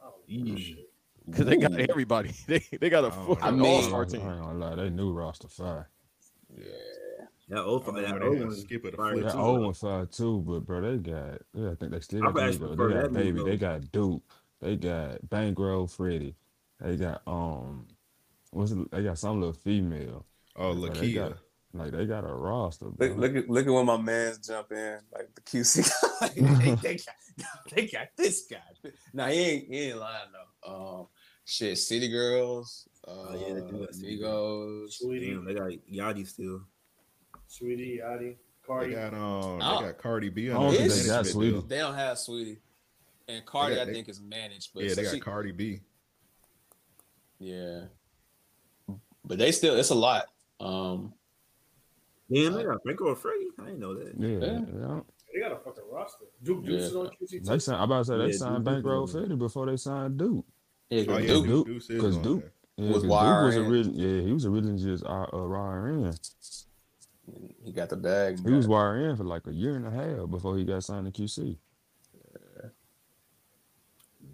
Oh, 0.03 0.13
Mm. 0.29 0.77
Because 1.25 1.45
they 1.45 1.57
got 1.57 1.73
everybody. 1.79 2.31
They 2.47 2.59
they 2.79 2.89
got 2.89 3.05
a 3.05 3.11
full 3.11 3.37
I 3.41 3.51
mean- 3.51 3.61
all-star 3.65 3.99
I 3.99 4.03
ain't 4.03 4.11
team. 4.11 4.21
gonna 4.21 4.53
lie, 4.57 4.75
they 4.75 4.89
new 4.89 5.11
roster 5.11 5.47
fire. 5.47 5.89
Yeah. 6.55 6.63
That 7.49 7.63
old, 7.63 7.83
I 7.89 8.01
that 8.01 8.21
old 8.21 8.39
one. 8.39 8.55
Skip 8.55 8.85
it 8.85 8.95
fire 8.95 9.19
That 9.21 9.31
too. 9.33 9.37
old 9.39 9.61
one 9.61 9.73
fire 9.73 10.05
too, 10.05 10.43
but 10.45 10.59
bro, 10.65 10.81
they 10.81 10.97
got 10.97 11.41
yeah, 11.53 11.71
I 11.71 11.75
think 11.75 11.91
they 11.91 11.99
still 11.99 12.23
I 12.23 12.27
got 12.27 12.35
the 12.35 12.43
actually 12.43 12.67
Migos. 12.69 12.75
prefer 12.77 12.87
They 12.93 13.01
got 13.01 13.13
baby, 13.13 13.43
they 13.43 13.57
got 13.57 13.91
Duke, 13.91 14.23
they 14.61 14.75
got 14.75 15.29
Bankroll 15.29 15.87
Freddie, 15.87 16.35
they 16.79 16.95
got 16.95 17.21
um 17.27 17.87
what's 18.51 18.71
it, 18.71 18.91
they 18.91 19.03
got 19.03 19.17
some 19.17 19.39
little 19.39 19.53
female. 19.53 20.25
Oh, 20.55 20.73
Bro, 20.73 20.89
Lakia. 20.91 21.37
Like 21.73 21.91
they 21.91 22.05
got 22.05 22.23
a 22.23 22.33
roster. 22.33 22.85
Look, 22.97 23.17
look 23.17 23.35
at 23.35 23.49
look 23.49 23.67
at 23.67 23.71
when 23.73 23.85
my 23.85 23.97
man's 23.97 24.39
jump 24.45 24.71
in, 24.71 24.99
like 25.13 25.29
the 25.35 25.41
QC. 25.41 25.89
like, 26.21 26.33
they, 26.35 26.75
they, 26.75 26.95
got, 27.05 27.75
they 27.75 27.85
got 27.87 28.07
this 28.17 28.45
guy. 28.49 28.57
Nah, 29.13 29.27
he 29.27 29.39
ain't 29.39 29.67
he 29.67 29.77
ain't 29.89 29.99
lying 29.99 30.27
though. 30.65 30.73
Um, 31.01 31.07
shit, 31.45 31.77
City 31.77 32.09
Girls. 32.09 32.87
Uh, 33.07 33.11
Oh, 33.11 33.33
yeah, 33.47 33.53
they 33.53 33.61
do 33.71 33.79
got 33.85 33.93
City 33.95 34.07
Amigos. 34.15 34.97
Sweetie, 34.99 35.29
Damn, 35.31 35.45
they 35.45 35.53
got 35.53 35.71
Yachty 35.91 36.27
still. 36.27 36.61
Sweetie, 37.47 37.99
Yachty, 38.03 38.19
They 38.19 38.37
Cardi. 38.65 38.89
They 38.95 39.01
got 39.01 39.13
um, 39.13 39.59
Oh. 39.61 39.79
they 39.79 39.85
got 39.87 39.97
Cardi 39.97 40.29
B. 40.29 40.51
on 40.51 40.61
don't 40.61 40.71
they 40.73 40.79
management 40.87 41.07
got 41.07 41.25
deal. 41.25 41.61
They 41.61 41.77
don't 41.77 41.95
have 41.95 42.17
Sweetie, 42.19 42.59
and 43.27 43.45
Cardi 43.45 43.75
got- 43.75 43.81
I 43.81 43.85
they- 43.85 43.93
think 43.93 44.09
is 44.09 44.21
managed, 44.21 44.71
but 44.73 44.83
Yeah, 44.83 44.89
they 44.89 44.95
so 44.95 45.03
got 45.03 45.13
she- 45.13 45.19
Cardi 45.19 45.51
B. 45.51 45.81
yeah. 47.39 47.81
But 49.23 49.37
they 49.37 49.51
still, 49.51 49.75
it's 49.75 49.89
a 49.91 49.95
lot. 49.95 50.25
Um, 50.59 51.13
Damn, 52.31 52.53
they 52.53 52.64
got 52.64 52.81
Franco 52.84 53.15
Freddie. 53.15 53.47
I 53.60 53.64
didn't 53.65 53.80
know 53.80 53.95
that. 53.95 54.14
yeah, 54.18 54.27
Yeah. 54.27 54.60
yeah. 54.88 54.99
They 55.34 55.39
got 55.41 55.51
a 55.51 55.57
fucking 55.57 55.84
roster. 55.91 56.26
Duke 56.43 56.65
Deuce 56.65 56.84
is 56.85 56.93
Yeah. 56.93 56.99
on 56.99 57.07
QC 57.10 57.39
They 57.45 57.60
signed. 57.60 57.81
I 57.81 57.84
about 57.84 57.97
to 57.99 58.06
say 58.06 58.18
they 58.18 58.26
Yeah, 58.27 58.31
signed 58.38 58.64
Bankroll 58.65 59.06
Duke- 59.06 59.15
Freddie 59.15 59.35
before 59.35 59.65
they 59.68 59.77
signed 59.77 60.18
Duke. 60.18 60.45
yeah, 60.89 61.01
Oh 61.01 61.06
'cause 61.06 61.22
yeah, 61.22 61.27
Duke, 61.27 61.45
Duke, 61.45 61.45
Duke- 61.45 61.68
Deuce 61.68 61.89
is 61.89 62.01
'cause 62.01 62.18
on 62.18 62.23
Duke- 62.23 62.43
Yeah, 62.77 62.85
Was 62.85 62.93
'cause 62.93 63.01
Duke 63.03 63.11
was 63.11 63.56
YRN. 63.56 63.72
original. 63.72 63.95
Yeah, 63.99 64.22
he 64.22 64.34
was 64.34 64.45
originally 64.45 64.81
just 64.81 65.03
uh, 65.06 65.10
uh, 65.34 65.47
YRN. 65.47 66.19
he 67.64 67.72
got 67.73 67.89
the 67.89 67.97
bag. 67.97 68.39
He 68.43 68.51
was 68.51 68.68
YRN 68.68 69.15
for 69.18 69.23
like 69.23 69.45
a 69.47 69.53
year 69.53 69.76
and 69.76 69.85
a 69.85 69.91
half 69.91 70.30
before 70.30 70.57
he 70.57 70.64
got 70.64 70.84
signed 70.84 71.06
to 71.14 71.22
QC. 71.22 71.57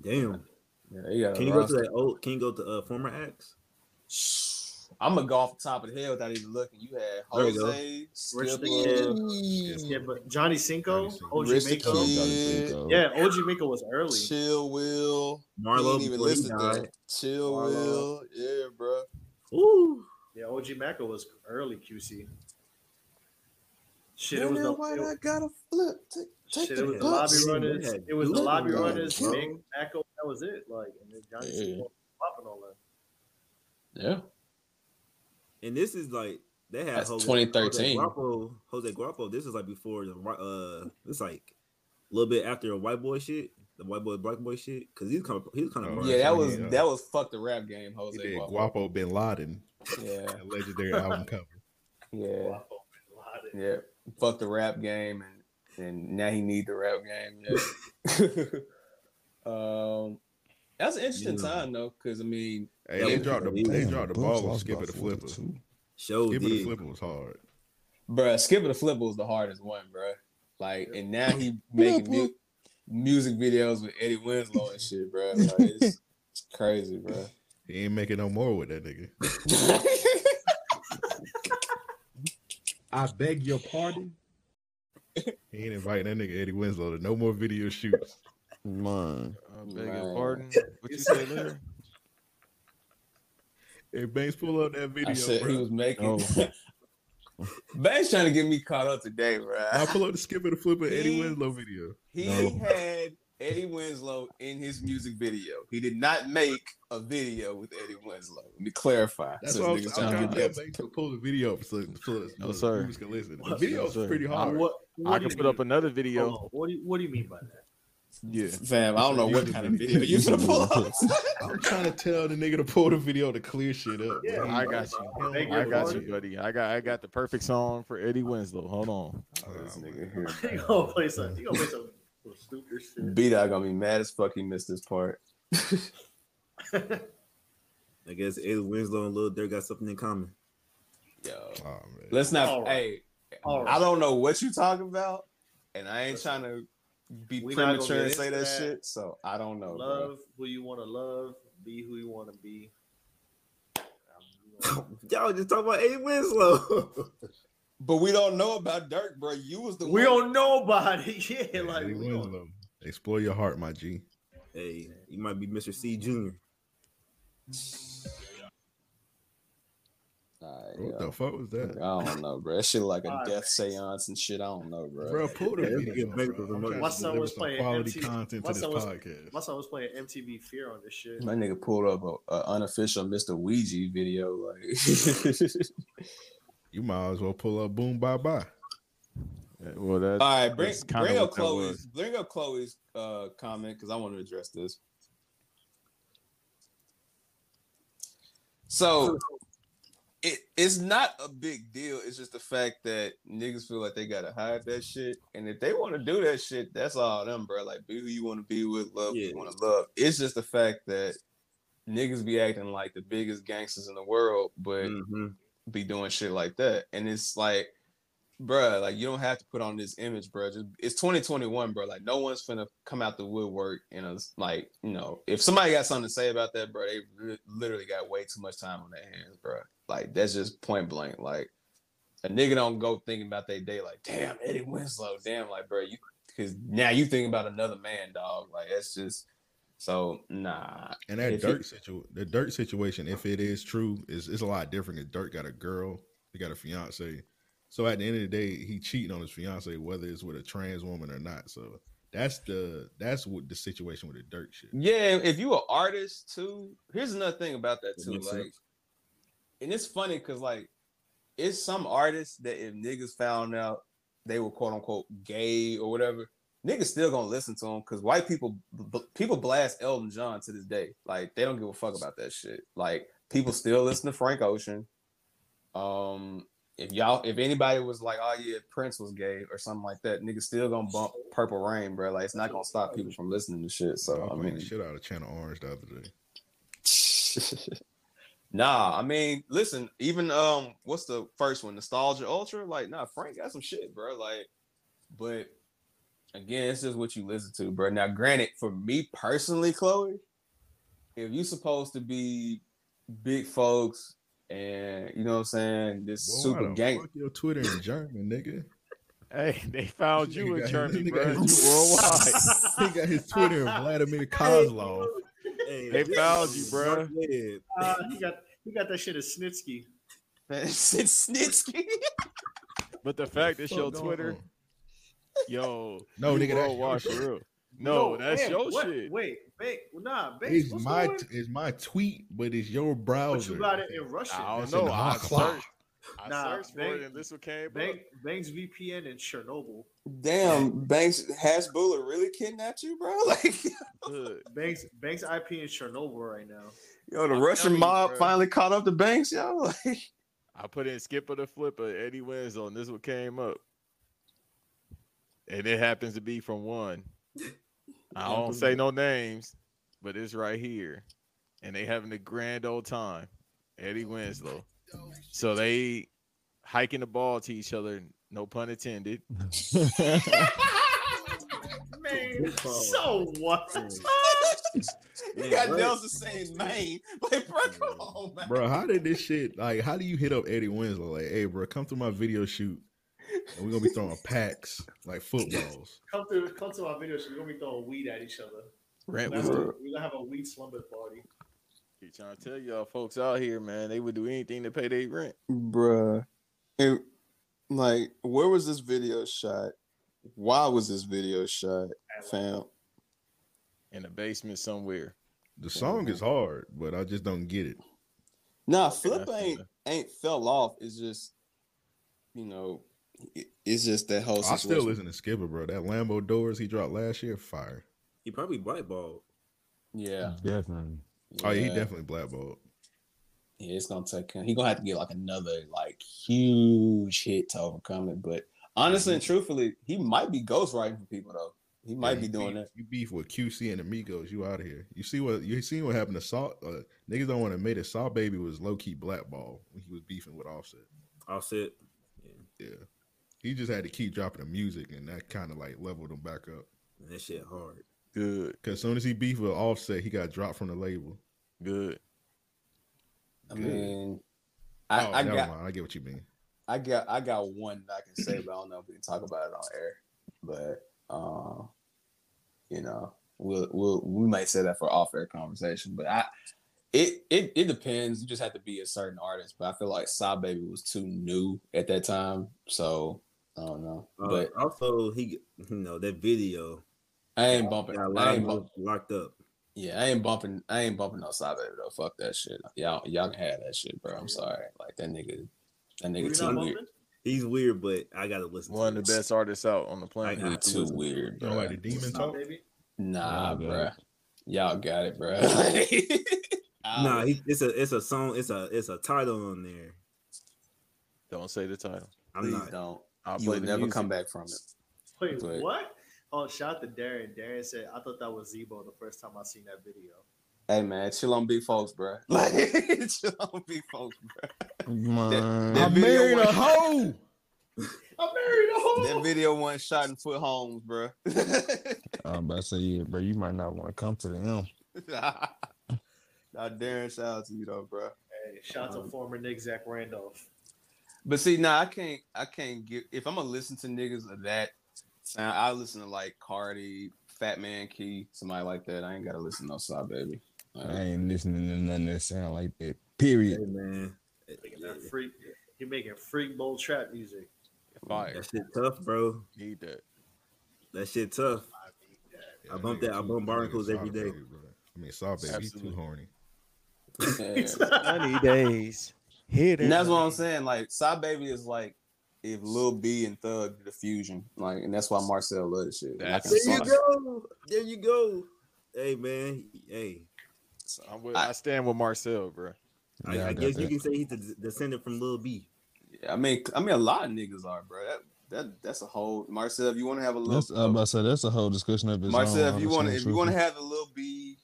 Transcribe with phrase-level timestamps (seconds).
[0.02, 0.44] Damn.
[0.92, 1.82] Yeah, he got Can you go to roster.
[1.82, 2.22] that old?
[2.22, 3.56] Can you go to uh, former acts?
[5.06, 6.80] I'm gonna go off the top of the head without even looking.
[6.80, 7.65] You had There you go.
[7.68, 11.40] Jose, Rich Skipper, Yeah, but Johnny Cinco, Johnny Cinco.
[11.40, 12.90] OG Rich Maco.
[12.90, 14.19] Yeah, OG Maco was early.
[14.19, 15.44] Chill Will.
[15.64, 16.90] Marlo he ain't even before he listed that.
[17.07, 17.68] Chill Marlo.
[17.69, 18.22] Will.
[18.34, 19.03] Yeah, bro.
[19.53, 20.06] Ooh.
[20.34, 22.26] Yeah, OG Maco was early QC.
[24.15, 25.98] Shit, it was the it, gotta flip.
[26.11, 27.94] Take, take shit, the it was the lobby runners.
[28.07, 29.32] It was the lobby and runners, Kill.
[29.32, 30.03] Bing, Maco.
[30.18, 30.64] That was it.
[30.68, 31.65] Like, and then Johnny Yeah.
[31.76, 34.02] Cinco popping all that.
[34.02, 34.19] Yeah.
[35.66, 36.40] And this is like
[36.70, 37.72] they had That's Jose, 2013.
[37.72, 39.30] Jose Guapo, Jose Guapo.
[39.30, 41.42] This is like before the whi- uh, it's like
[42.12, 45.10] a little bit after the white boy shit, the white boy black boy shit, because
[45.12, 47.02] he's kind of he was kind of Oh, Yeah, that was he, uh, that was
[47.12, 48.18] fuck the rap game, He Jose.
[48.18, 48.52] did Guapo.
[48.52, 49.62] Guapo Bin Laden,
[50.02, 51.44] Yeah, legendary album cover.
[52.12, 53.72] yeah, Guapo, Bin Laden.
[53.72, 54.12] yeah.
[54.20, 55.24] Fuck the rap game,
[55.78, 57.42] and and now he need the rap game.
[57.50, 58.60] Yeah.
[59.46, 60.20] um,
[60.80, 61.50] that's an interesting Yeah.
[61.50, 63.64] time though, because I mean, Hey, That they dropped the crazy.
[63.86, 65.28] they dropped the ball on lost Skipper the Flipper.
[65.28, 65.56] 42.
[65.96, 66.64] show Skipper the.
[66.64, 67.38] Flipper was hard.
[68.10, 70.14] bruh, Skipper the Flipper was the hardest one, bruh.
[70.60, 72.30] Like, and now he making mu-
[72.88, 75.36] music videos with Eddie Winslow and shit, bruh.
[75.38, 76.00] Like, it's,
[76.32, 77.30] it's crazy, bruh.
[77.68, 79.10] He ain't making no more with that nigga.
[82.92, 84.14] I beg your pardon.
[85.16, 88.18] He ain't inviting that nigga Eddie Winslow to no more video shoots.
[88.66, 90.50] Man, I beg your pardon.
[90.82, 91.62] What you said there?
[93.94, 95.52] Hey, Banks, pull up that video, I said bro.
[95.52, 96.06] he was making.
[97.40, 97.46] Oh.
[97.76, 100.50] Banks trying to get me caught up today, Now I pull up the skip Skipper
[100.56, 101.96] the Flipper Eddie He- Winslow video.
[102.14, 102.58] He No.
[102.66, 105.56] had Eddie Winslow in his music video.
[105.70, 108.44] He did not make a video with Eddie Winslow.
[108.54, 109.36] Let me clarify.
[109.42, 111.18] That's so why I'm, niggas I'm trying trying to to get Banks to pull the
[111.18, 112.80] video up so, so, No, so sir.
[112.80, 113.38] viewers can listen.
[113.38, 113.60] The What?
[113.60, 114.08] video's No, sir.
[114.08, 114.58] pretty I- hard.
[114.58, 116.30] What, what I can you put up another video.
[116.32, 117.65] on, What do you What do you mean by that?
[118.24, 118.48] Yeah.
[118.48, 120.94] Fam, I don't know what kind of video you gonna pull up.
[121.42, 124.22] I'm trying to tell the nigga to pull the video to clear shit up.
[124.24, 124.50] Yeah, bro.
[124.50, 125.00] I got you.
[125.20, 126.38] Hell I got you, buddy.
[126.38, 128.68] I got I got the perfect song for Eddie Winslow.
[128.68, 129.24] Hold on.
[129.48, 130.28] Oh, this nigga here.
[130.52, 131.36] you gonna play some?
[131.38, 131.90] You gonna play some,
[132.24, 133.16] some stupid shit?
[133.16, 135.20] B Dog gonna be mad as fuck he missed this part.
[136.74, 140.32] I guess Eddie Winslow and Lil Durk got something in common.
[141.24, 141.34] Yo.
[141.66, 142.08] Oh, man.
[142.12, 142.72] Let's not All right.
[142.72, 143.02] hey
[143.44, 145.26] All I don't know what you talking about,
[145.74, 146.68] and I ain't trying to
[147.27, 148.57] be We premature and say that, that.
[148.57, 148.86] shit.
[148.86, 149.86] So I don't know, bro.
[149.86, 152.72] love who you want to love, be who you want to be.
[155.11, 156.90] Y'all just talking about A Winslow.
[157.82, 159.34] But we don't know about Durk, bro.
[159.34, 160.03] You was the We one.
[160.06, 161.30] don't know about it.
[161.30, 162.48] Yeah, like we don't- Winslow.
[162.84, 164.02] Explore your heart, my G.
[164.53, 165.73] hey, you might be Mr.
[165.76, 166.30] C Jr.
[170.46, 171.06] Alright, What yo.
[171.08, 171.78] the fuck was that?
[171.82, 172.58] I don't know, bro.
[172.58, 173.26] That shit like a Alright.
[173.28, 174.42] death seance and shit.
[174.42, 175.10] I don't know, bro.
[175.12, 176.06] Bro, pull the Yeah, it's video.
[176.08, 176.48] good make bro.
[176.48, 178.04] for I'm the trying My to son was playing quality MTV.
[178.06, 179.34] content My to this son was, podcast.
[179.34, 181.24] my son was playing MTV Fear on this shit.
[181.24, 183.36] My nigga pulled up a, a unofficial Mr.
[183.38, 184.36] Ouija video.
[184.36, 185.66] Like,
[186.72, 188.46] You might as well pull up Boom Bye Bye.
[189.78, 190.22] Well, that.
[190.22, 194.14] all right, bring that's bring up Chloe's bring up Chloe's uh, comment because I want
[194.14, 194.78] to address this.
[198.68, 199.18] So
[200.26, 202.00] it it's not a big deal.
[202.06, 205.60] It's just the fact that niggas feel like they gotta hide that shit, and if
[205.60, 207.64] they want to do that shit, that's all them, bro.
[207.64, 209.28] Like be who you want to be with, love who Yeah.
[209.30, 209.86] you want to love.
[209.96, 211.16] It's just the fact that
[211.88, 215.28] niggas be acting like the biggest gangsters in the world, but Mm-hmm.
[215.72, 217.68] be doing shit like that, and it's like.
[218.44, 220.52] Bruh, like you don't have to put on this image, bruh.
[220.52, 221.86] Just it's 2021, bro.
[221.86, 225.72] Like no one's finna come out the woodwork and it's like you know, if somebody
[225.72, 228.82] got something to say about that, bro, they li- literally got way too much time
[228.82, 229.60] on their hands, bro.
[229.88, 231.20] Like that's just point blank.
[231.20, 231.49] Like
[232.24, 235.82] a nigga don't go thinking about their day like, damn, Eddie Winslow, damn, like, bro,
[235.82, 235.98] you
[236.28, 238.48] because now you thinking about another man, dog.
[238.52, 239.26] Like that's just
[239.78, 240.94] so nah.
[241.10, 244.41] And that If dirt it- situ the Durk situation, if it is true, is it's
[244.41, 244.99] a lot different.
[244.99, 246.02] If Durk got a girl,
[246.34, 247.22] he got a fiance.
[247.70, 250.38] So at the end of the day, he cheating on his fiance, whether it's with
[250.38, 251.49] a trans woman or not.
[251.49, 251.82] So
[252.14, 254.70] that's the that's what the situation with the Durk shit.
[254.74, 258.14] Yeah, if you an artist too, here's another thing about that That too.
[258.14, 258.60] Like, sense.
[259.61, 260.68] And it's funny because like,
[261.38, 263.80] it's some artists that if niggas found out
[264.26, 266.30] they were quote unquote gay or whatever,
[266.65, 268.57] niggas still gonna listen to them because white people
[268.91, 270.90] b- people blast Elton John to this day.
[271.06, 272.61] Like they don't give a fuck about that shit.
[272.76, 274.88] Like people still listen to Frank Ocean.
[275.73, 276.45] Um,
[276.77, 280.22] if y'all, if anybody was like, oh yeah, Prince was gay or something like that,
[280.22, 282.11] niggas still gonna bump Purple Rain, bro.
[282.11, 283.99] Like it's not gonna stop people from listening to shit.
[283.99, 286.10] So I I mean, mean, shit out of Channel Orange the other day.
[288.56, 291.76] nah, I mean, listen, even um, what's the first one?
[291.76, 292.65] Nostalgia Ultra?
[292.65, 294.15] Like, nah, Frank got some shit, bro.
[294.18, 294.48] Like,
[295.18, 295.48] but
[296.34, 297.90] again, it's just what you listen to, bro.
[297.90, 300.19] Now, granted, for me personally, Chloe,
[301.16, 302.61] if you supposed to be
[303.24, 304.16] big folks
[304.50, 307.01] and you know what I'm saying, this Boy, super gang.
[307.01, 308.64] fuck your Twitter in German, nigga.
[309.32, 311.32] Hey, they found you Nigga in got- Germany, bro.
[311.32, 312.34] You worldwide.
[312.93, 315.08] he got his Twitter in Vladimir Kozlov.
[315.68, 317.08] Hey, They found you, bro.
[317.80, 319.85] Uh, he got he got that shit as Snitsky.
[320.52, 321.84] Snitsky.
[323.03, 324.38] But the fact it's fuck your Twitter, on?
[325.48, 327.11] yo, No, nigga, that's your worldwide shit.
[327.14, 327.40] for real.
[327.77, 328.85] No, that's man, your what?
[328.88, 329.11] shit.
[329.11, 331.19] Wait, Bank, nah, Banks, It's my going?
[331.30, 333.53] it's my tweet, but it's your But browser.
[333.53, 334.42] you got it in Russian.
[334.42, 334.88] I don't That's know.
[334.88, 335.53] I hot clock.
[335.53, 335.68] searched,
[336.24, 338.24] I Nah, searched for Bank- it, and this one came Bank, up.
[338.24, 339.84] Banks VPN in Chernobyl.
[340.22, 343.17] Damn, Banks Hasbulla really kidnapped you, bro?
[343.25, 346.69] Like, Banks Banks IP in Chernobyl right now.
[347.11, 349.72] yo, the I'm Russian telling you, mob finally caught up to Banks, yo.
[349.85, 349.98] Like,
[350.56, 353.58] I put in Skipper the Flipper, Eddie Winslow, and this one came up.
[355.50, 357.03] And it happens to be from one.
[358.16, 359.56] I don't say no names,
[360.01, 361.03] but it's right here.
[361.61, 363.27] And they having a grand old time.
[363.77, 364.64] Eddie Winslow.
[365.32, 366.07] So they
[366.64, 368.01] hiking the ball to each other,
[368.32, 369.22] no pun intended.
[371.99, 373.69] Man, so what?
[375.35, 375.80] you got right.
[375.80, 376.99] Nelson saying Maine.
[377.32, 378.48] Like, bro, come on, man.
[378.48, 381.14] Bro, how did this shit like how do you hit up Eddie Winslow?
[381.14, 382.80] Like, hey bro, come to my video shoot
[383.57, 386.01] and we're gonna be throwing packs like footballs.
[386.11, 387.17] Come to come to my video.
[387.17, 387.32] shoot.
[387.32, 388.64] we're gonna be throwing weed at each other.
[389.07, 391.24] Rent We're was gonna, the have a- we're gonna have a weed slumber party.
[392.06, 394.88] Keep trying to tell y'all folks out here, man, they would do anything to pay
[394.88, 395.35] their rent.
[395.51, 396.25] Bruh.
[396.77, 397.00] And,
[397.69, 399.72] like, where was this video shot?
[400.35, 401.90] Why was this video shot,
[402.30, 402.64] fam?
[403.92, 405.16] In the basement somewhere.
[405.58, 407.77] The song is hard, but I just don't get it.
[408.67, 410.75] Nah, Flip ain't ain't fell off.
[410.82, 411.34] It's just,
[412.34, 412.82] you know,
[413.66, 414.69] it's just that whole I situation.
[414.69, 415.67] still listen to Skipper, bro.
[415.67, 417.85] That Lambo doors he dropped last year, fire.
[418.25, 419.22] He probably blackballed.
[419.93, 420.98] Yeah, Definitely.
[421.44, 422.58] Oh yeah, he definitely blackballed.
[423.60, 424.44] Yeah, it's gonna take him.
[424.46, 428.22] He gonna have to get like another like huge hit to overcome it.
[428.22, 428.44] But
[428.76, 431.54] honestly and truthfully, he might be ghostwriting for people though.
[431.84, 432.70] He might Yeah, be doing beef, that.
[432.74, 434.88] You beef with QC and Amigos, you out of here.
[434.96, 436.58] You see what you seen what happened to Salt?
[436.66, 437.86] Uh, niggas don't want to admit it.
[437.86, 440.82] SahBabii was low key blackball when he was beefing with Offset.
[441.28, 441.72] Offset.
[442.60, 442.68] Yeah,
[443.40, 446.22] he just had to keep dropping the music, and that kind of like leveled him
[446.22, 446.66] back up.
[447.00, 447.84] And that shit hard.
[448.14, 448.54] Good.
[448.54, 451.18] Because as soon as he beef with Offset, he got dropped from the label.
[451.64, 452.00] Good.
[453.51, 453.64] I Good.
[453.64, 454.19] mean,
[454.90, 455.67] I, oh, I never got mind.
[455.67, 456.22] I get what you mean.
[456.67, 458.93] I got I got one that I can say, but I don't know if we
[458.93, 459.93] can talk about it on air.
[460.43, 461.64] But uh,
[462.69, 465.93] you know, we'll we'll we might say that for off air conversation.
[465.95, 466.25] But I
[466.92, 468.22] it, it it depends.
[468.22, 469.56] You just have to be a certain artist.
[469.59, 472.48] But I feel like SahBabii was too new at that time.
[472.67, 473.22] So
[473.58, 474.08] I don't know.
[474.19, 476.84] Uh, But also, he, you know, that video.
[477.38, 477.95] I ain't bumping.
[477.95, 479.35] Got a lot I ain't motherfuckers bump, locked up.
[479.76, 480.64] Yeah, I ain't bumping.
[480.70, 481.90] I ain't bumping no SahBabii though.
[481.90, 482.62] Fuck that shit.
[482.76, 484.16] Y'all y'all can have that shit, bro.
[484.16, 484.64] I'm sorry.
[484.80, 485.48] Like that nigga.
[486.02, 486.56] That nigga too weird.
[486.56, 486.86] bumping?
[487.26, 488.74] He's weird, but I gotta listen.
[488.74, 490.38] One to of the best artists out on the planet.
[490.40, 490.95] He too listen.
[490.95, 491.50] weird, You bro.
[491.50, 492.34] know, like the demon talk.
[492.34, 492.62] baby.
[492.98, 493.94] Nah, Y'all got bruh.
[494.45, 496.22] Y'all got it, bruh.
[497.04, 498.38] Nah, he, it's a it's a song.
[498.38, 499.94] It's a it's a title on there.
[501.32, 502.10] Don't say the title.
[502.34, 502.72] I'm Please not.
[502.72, 503.02] don't.
[503.26, 503.94] I'll You play will never music.
[503.94, 504.52] come back from it.
[505.20, 505.94] Wait, But- what?
[506.38, 507.30] Oh, shout out to Darren.
[507.34, 510.12] Darren said, I thought that was Zebo the first time I seen that video.
[510.68, 512.18] Hey man, chill on big folks, bro.
[512.28, 512.52] Like
[513.10, 514.94] chill on big folks, bro.
[514.94, 517.14] Man, that I video married was- a hoe.
[518.20, 519.04] I married a hoe.
[519.14, 521.08] That video wasn't shot in foot homes, bro.
[522.26, 524.68] I'm about to say, yeah, bro, you might not want to come to the M.
[525.08, 528.10] nah, Darren, shout out to you though, bro.
[528.30, 530.46] Hey, shout out to former Knick Zach Randolph.
[531.26, 533.06] But see, nah, I can't, I can't get.
[533.14, 534.72] If I'm gonna listen to niggas of that
[535.26, 539.04] sound, I listen to like Carti, Fat Man Key, somebody like that.
[539.04, 540.40] I ain't gotta listen to no SahBabii.
[540.74, 542.95] Like, I ain't listening to nothing that sound like that.
[543.18, 543.60] Period.
[543.60, 544.16] Hey man,
[544.48, 545.32] Making that freak,
[545.80, 547.50] he making freak bowl trap music.
[548.08, 548.34] Fire.
[548.36, 549.42] that shit tough, bro.
[549.58, 550.02] Need that.
[550.94, 551.64] That shit tough.
[552.72, 554.30] I bump that- I bump Barnacles every day.
[554.30, 555.92] I mean, SahBabii, he too Absolutely.
[555.94, 556.28] horny.
[557.40, 557.66] yeah.
[558.04, 559.14] Sunny days.
[559.48, 560.66] Hit And that's what I'm saying.
[560.66, 561.95] Like, Saw Baby is like
[562.53, 564.45] if Lil B and Thug did a fusion.
[564.56, 566.19] Like, and that's why Marcel love this shit.
[566.19, 567.43] That's- There you I'm go.
[567.67, 568.43] There you go.
[568.93, 569.64] Hey man.
[569.90, 570.22] Hey.
[571.11, 572.72] I'm with, I, stand with Marcel, bro.
[573.25, 575.67] I, Yeah, I I got guess you can say he's a descendant from Lil B.
[576.22, 577.98] Yeah, I mean, I mean, a lot of niggas are, bro.
[578.06, 579.88] That that that's a whole Marcel.
[579.88, 581.72] If you want to have a little, That's, I'm about to say that's a whole
[581.72, 582.75] discussion of its Marcel, own.
[582.75, 584.57] if you want to, if you want to have a little B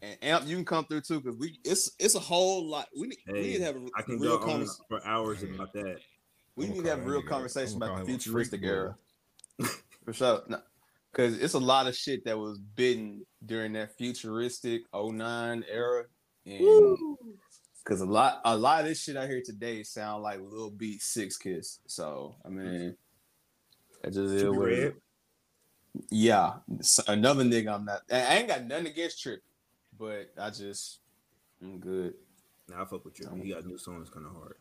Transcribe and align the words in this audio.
and 0.00 0.16
amp, 0.22 0.46
you 0.46 0.54
can 0.54 0.64
come 0.64 0.84
through 0.84 1.00
too 1.00 1.20
because 1.20 1.36
we 1.36 1.58
it's 1.64 1.90
it's 1.98 2.14
a 2.14 2.20
whole 2.20 2.64
lot. 2.64 2.86
We 2.98 3.08
need, 3.08 3.18
we 3.26 3.40
need 3.40 3.56
to 3.58 3.64
have 3.64 3.76
a 3.76 3.86
I 3.96 4.02
can 4.02 4.20
real 4.20 4.38
go 4.38 4.44
on 4.44 4.48
conversation. 4.50 4.84
for 4.88 5.04
hours 5.04 5.42
about 5.42 5.72
that. 5.72 5.98
We 6.60 6.66
I'ma 6.66 6.74
need 6.74 6.84
to 6.84 6.90
have 6.90 7.06
a 7.06 7.10
real 7.10 7.22
conversation 7.22 7.76
about 7.76 7.86
the 7.86 7.90
call 7.92 7.96
him 7.98 8.02
a 8.02 8.06
futuristic 8.06 8.62
era. 8.62 8.94
For 10.04 10.12
sure. 10.12 10.42
No. 10.46 10.60
Because 11.10 11.38
it's 11.38 11.54
a 11.54 11.58
lot 11.58 11.86
of 11.86 11.96
shit 11.96 12.24
that 12.26 12.38
was 12.38 12.58
bitten 12.58 13.26
during 13.44 13.72
that 13.72 13.96
futuristic 13.96 14.82
09 14.94 15.64
era. 15.68 16.04
And 16.46 16.98
because 17.82 18.00
a 18.02 18.06
lot 18.06 18.40
a 18.44 18.56
lot 18.56 18.80
of 18.80 18.86
this 18.86 19.02
shit 19.02 19.16
I 19.16 19.26
hear 19.26 19.42
today 19.44 19.82
sound 19.82 20.22
like 20.22 20.40
Lil 20.40 20.70
B 20.70 20.98
Six 20.98 21.36
Kiss. 21.36 21.80
So 21.86 22.36
I 22.44 22.48
mean 22.48 22.96
it 24.04 24.10
just 24.10 24.18
is 24.18 24.42
Trippie 24.42 24.56
what 24.56 24.72
it 24.72 24.82
Redd? 24.82 24.94
Yeah. 26.10 26.52
Another 27.08 27.44
nigga 27.44 27.74
I'm 27.74 27.84
not 27.84 28.02
I 28.12 28.36
ain't 28.36 28.48
got 28.48 28.64
nothing 28.64 28.86
against 28.86 29.22
Trip, 29.22 29.42
but 29.98 30.32
I 30.38 30.50
just 30.50 31.00
I'm 31.62 31.78
good. 31.78 32.14
Nah, 32.68 32.82
I 32.82 32.84
fuck 32.84 33.04
with 33.04 33.18
you. 33.18 33.28
He 33.42 33.50
got 33.50 33.66
new 33.66 33.78
songs 33.78 34.10
kind 34.10 34.26
of 34.26 34.32
hard. 34.32 34.56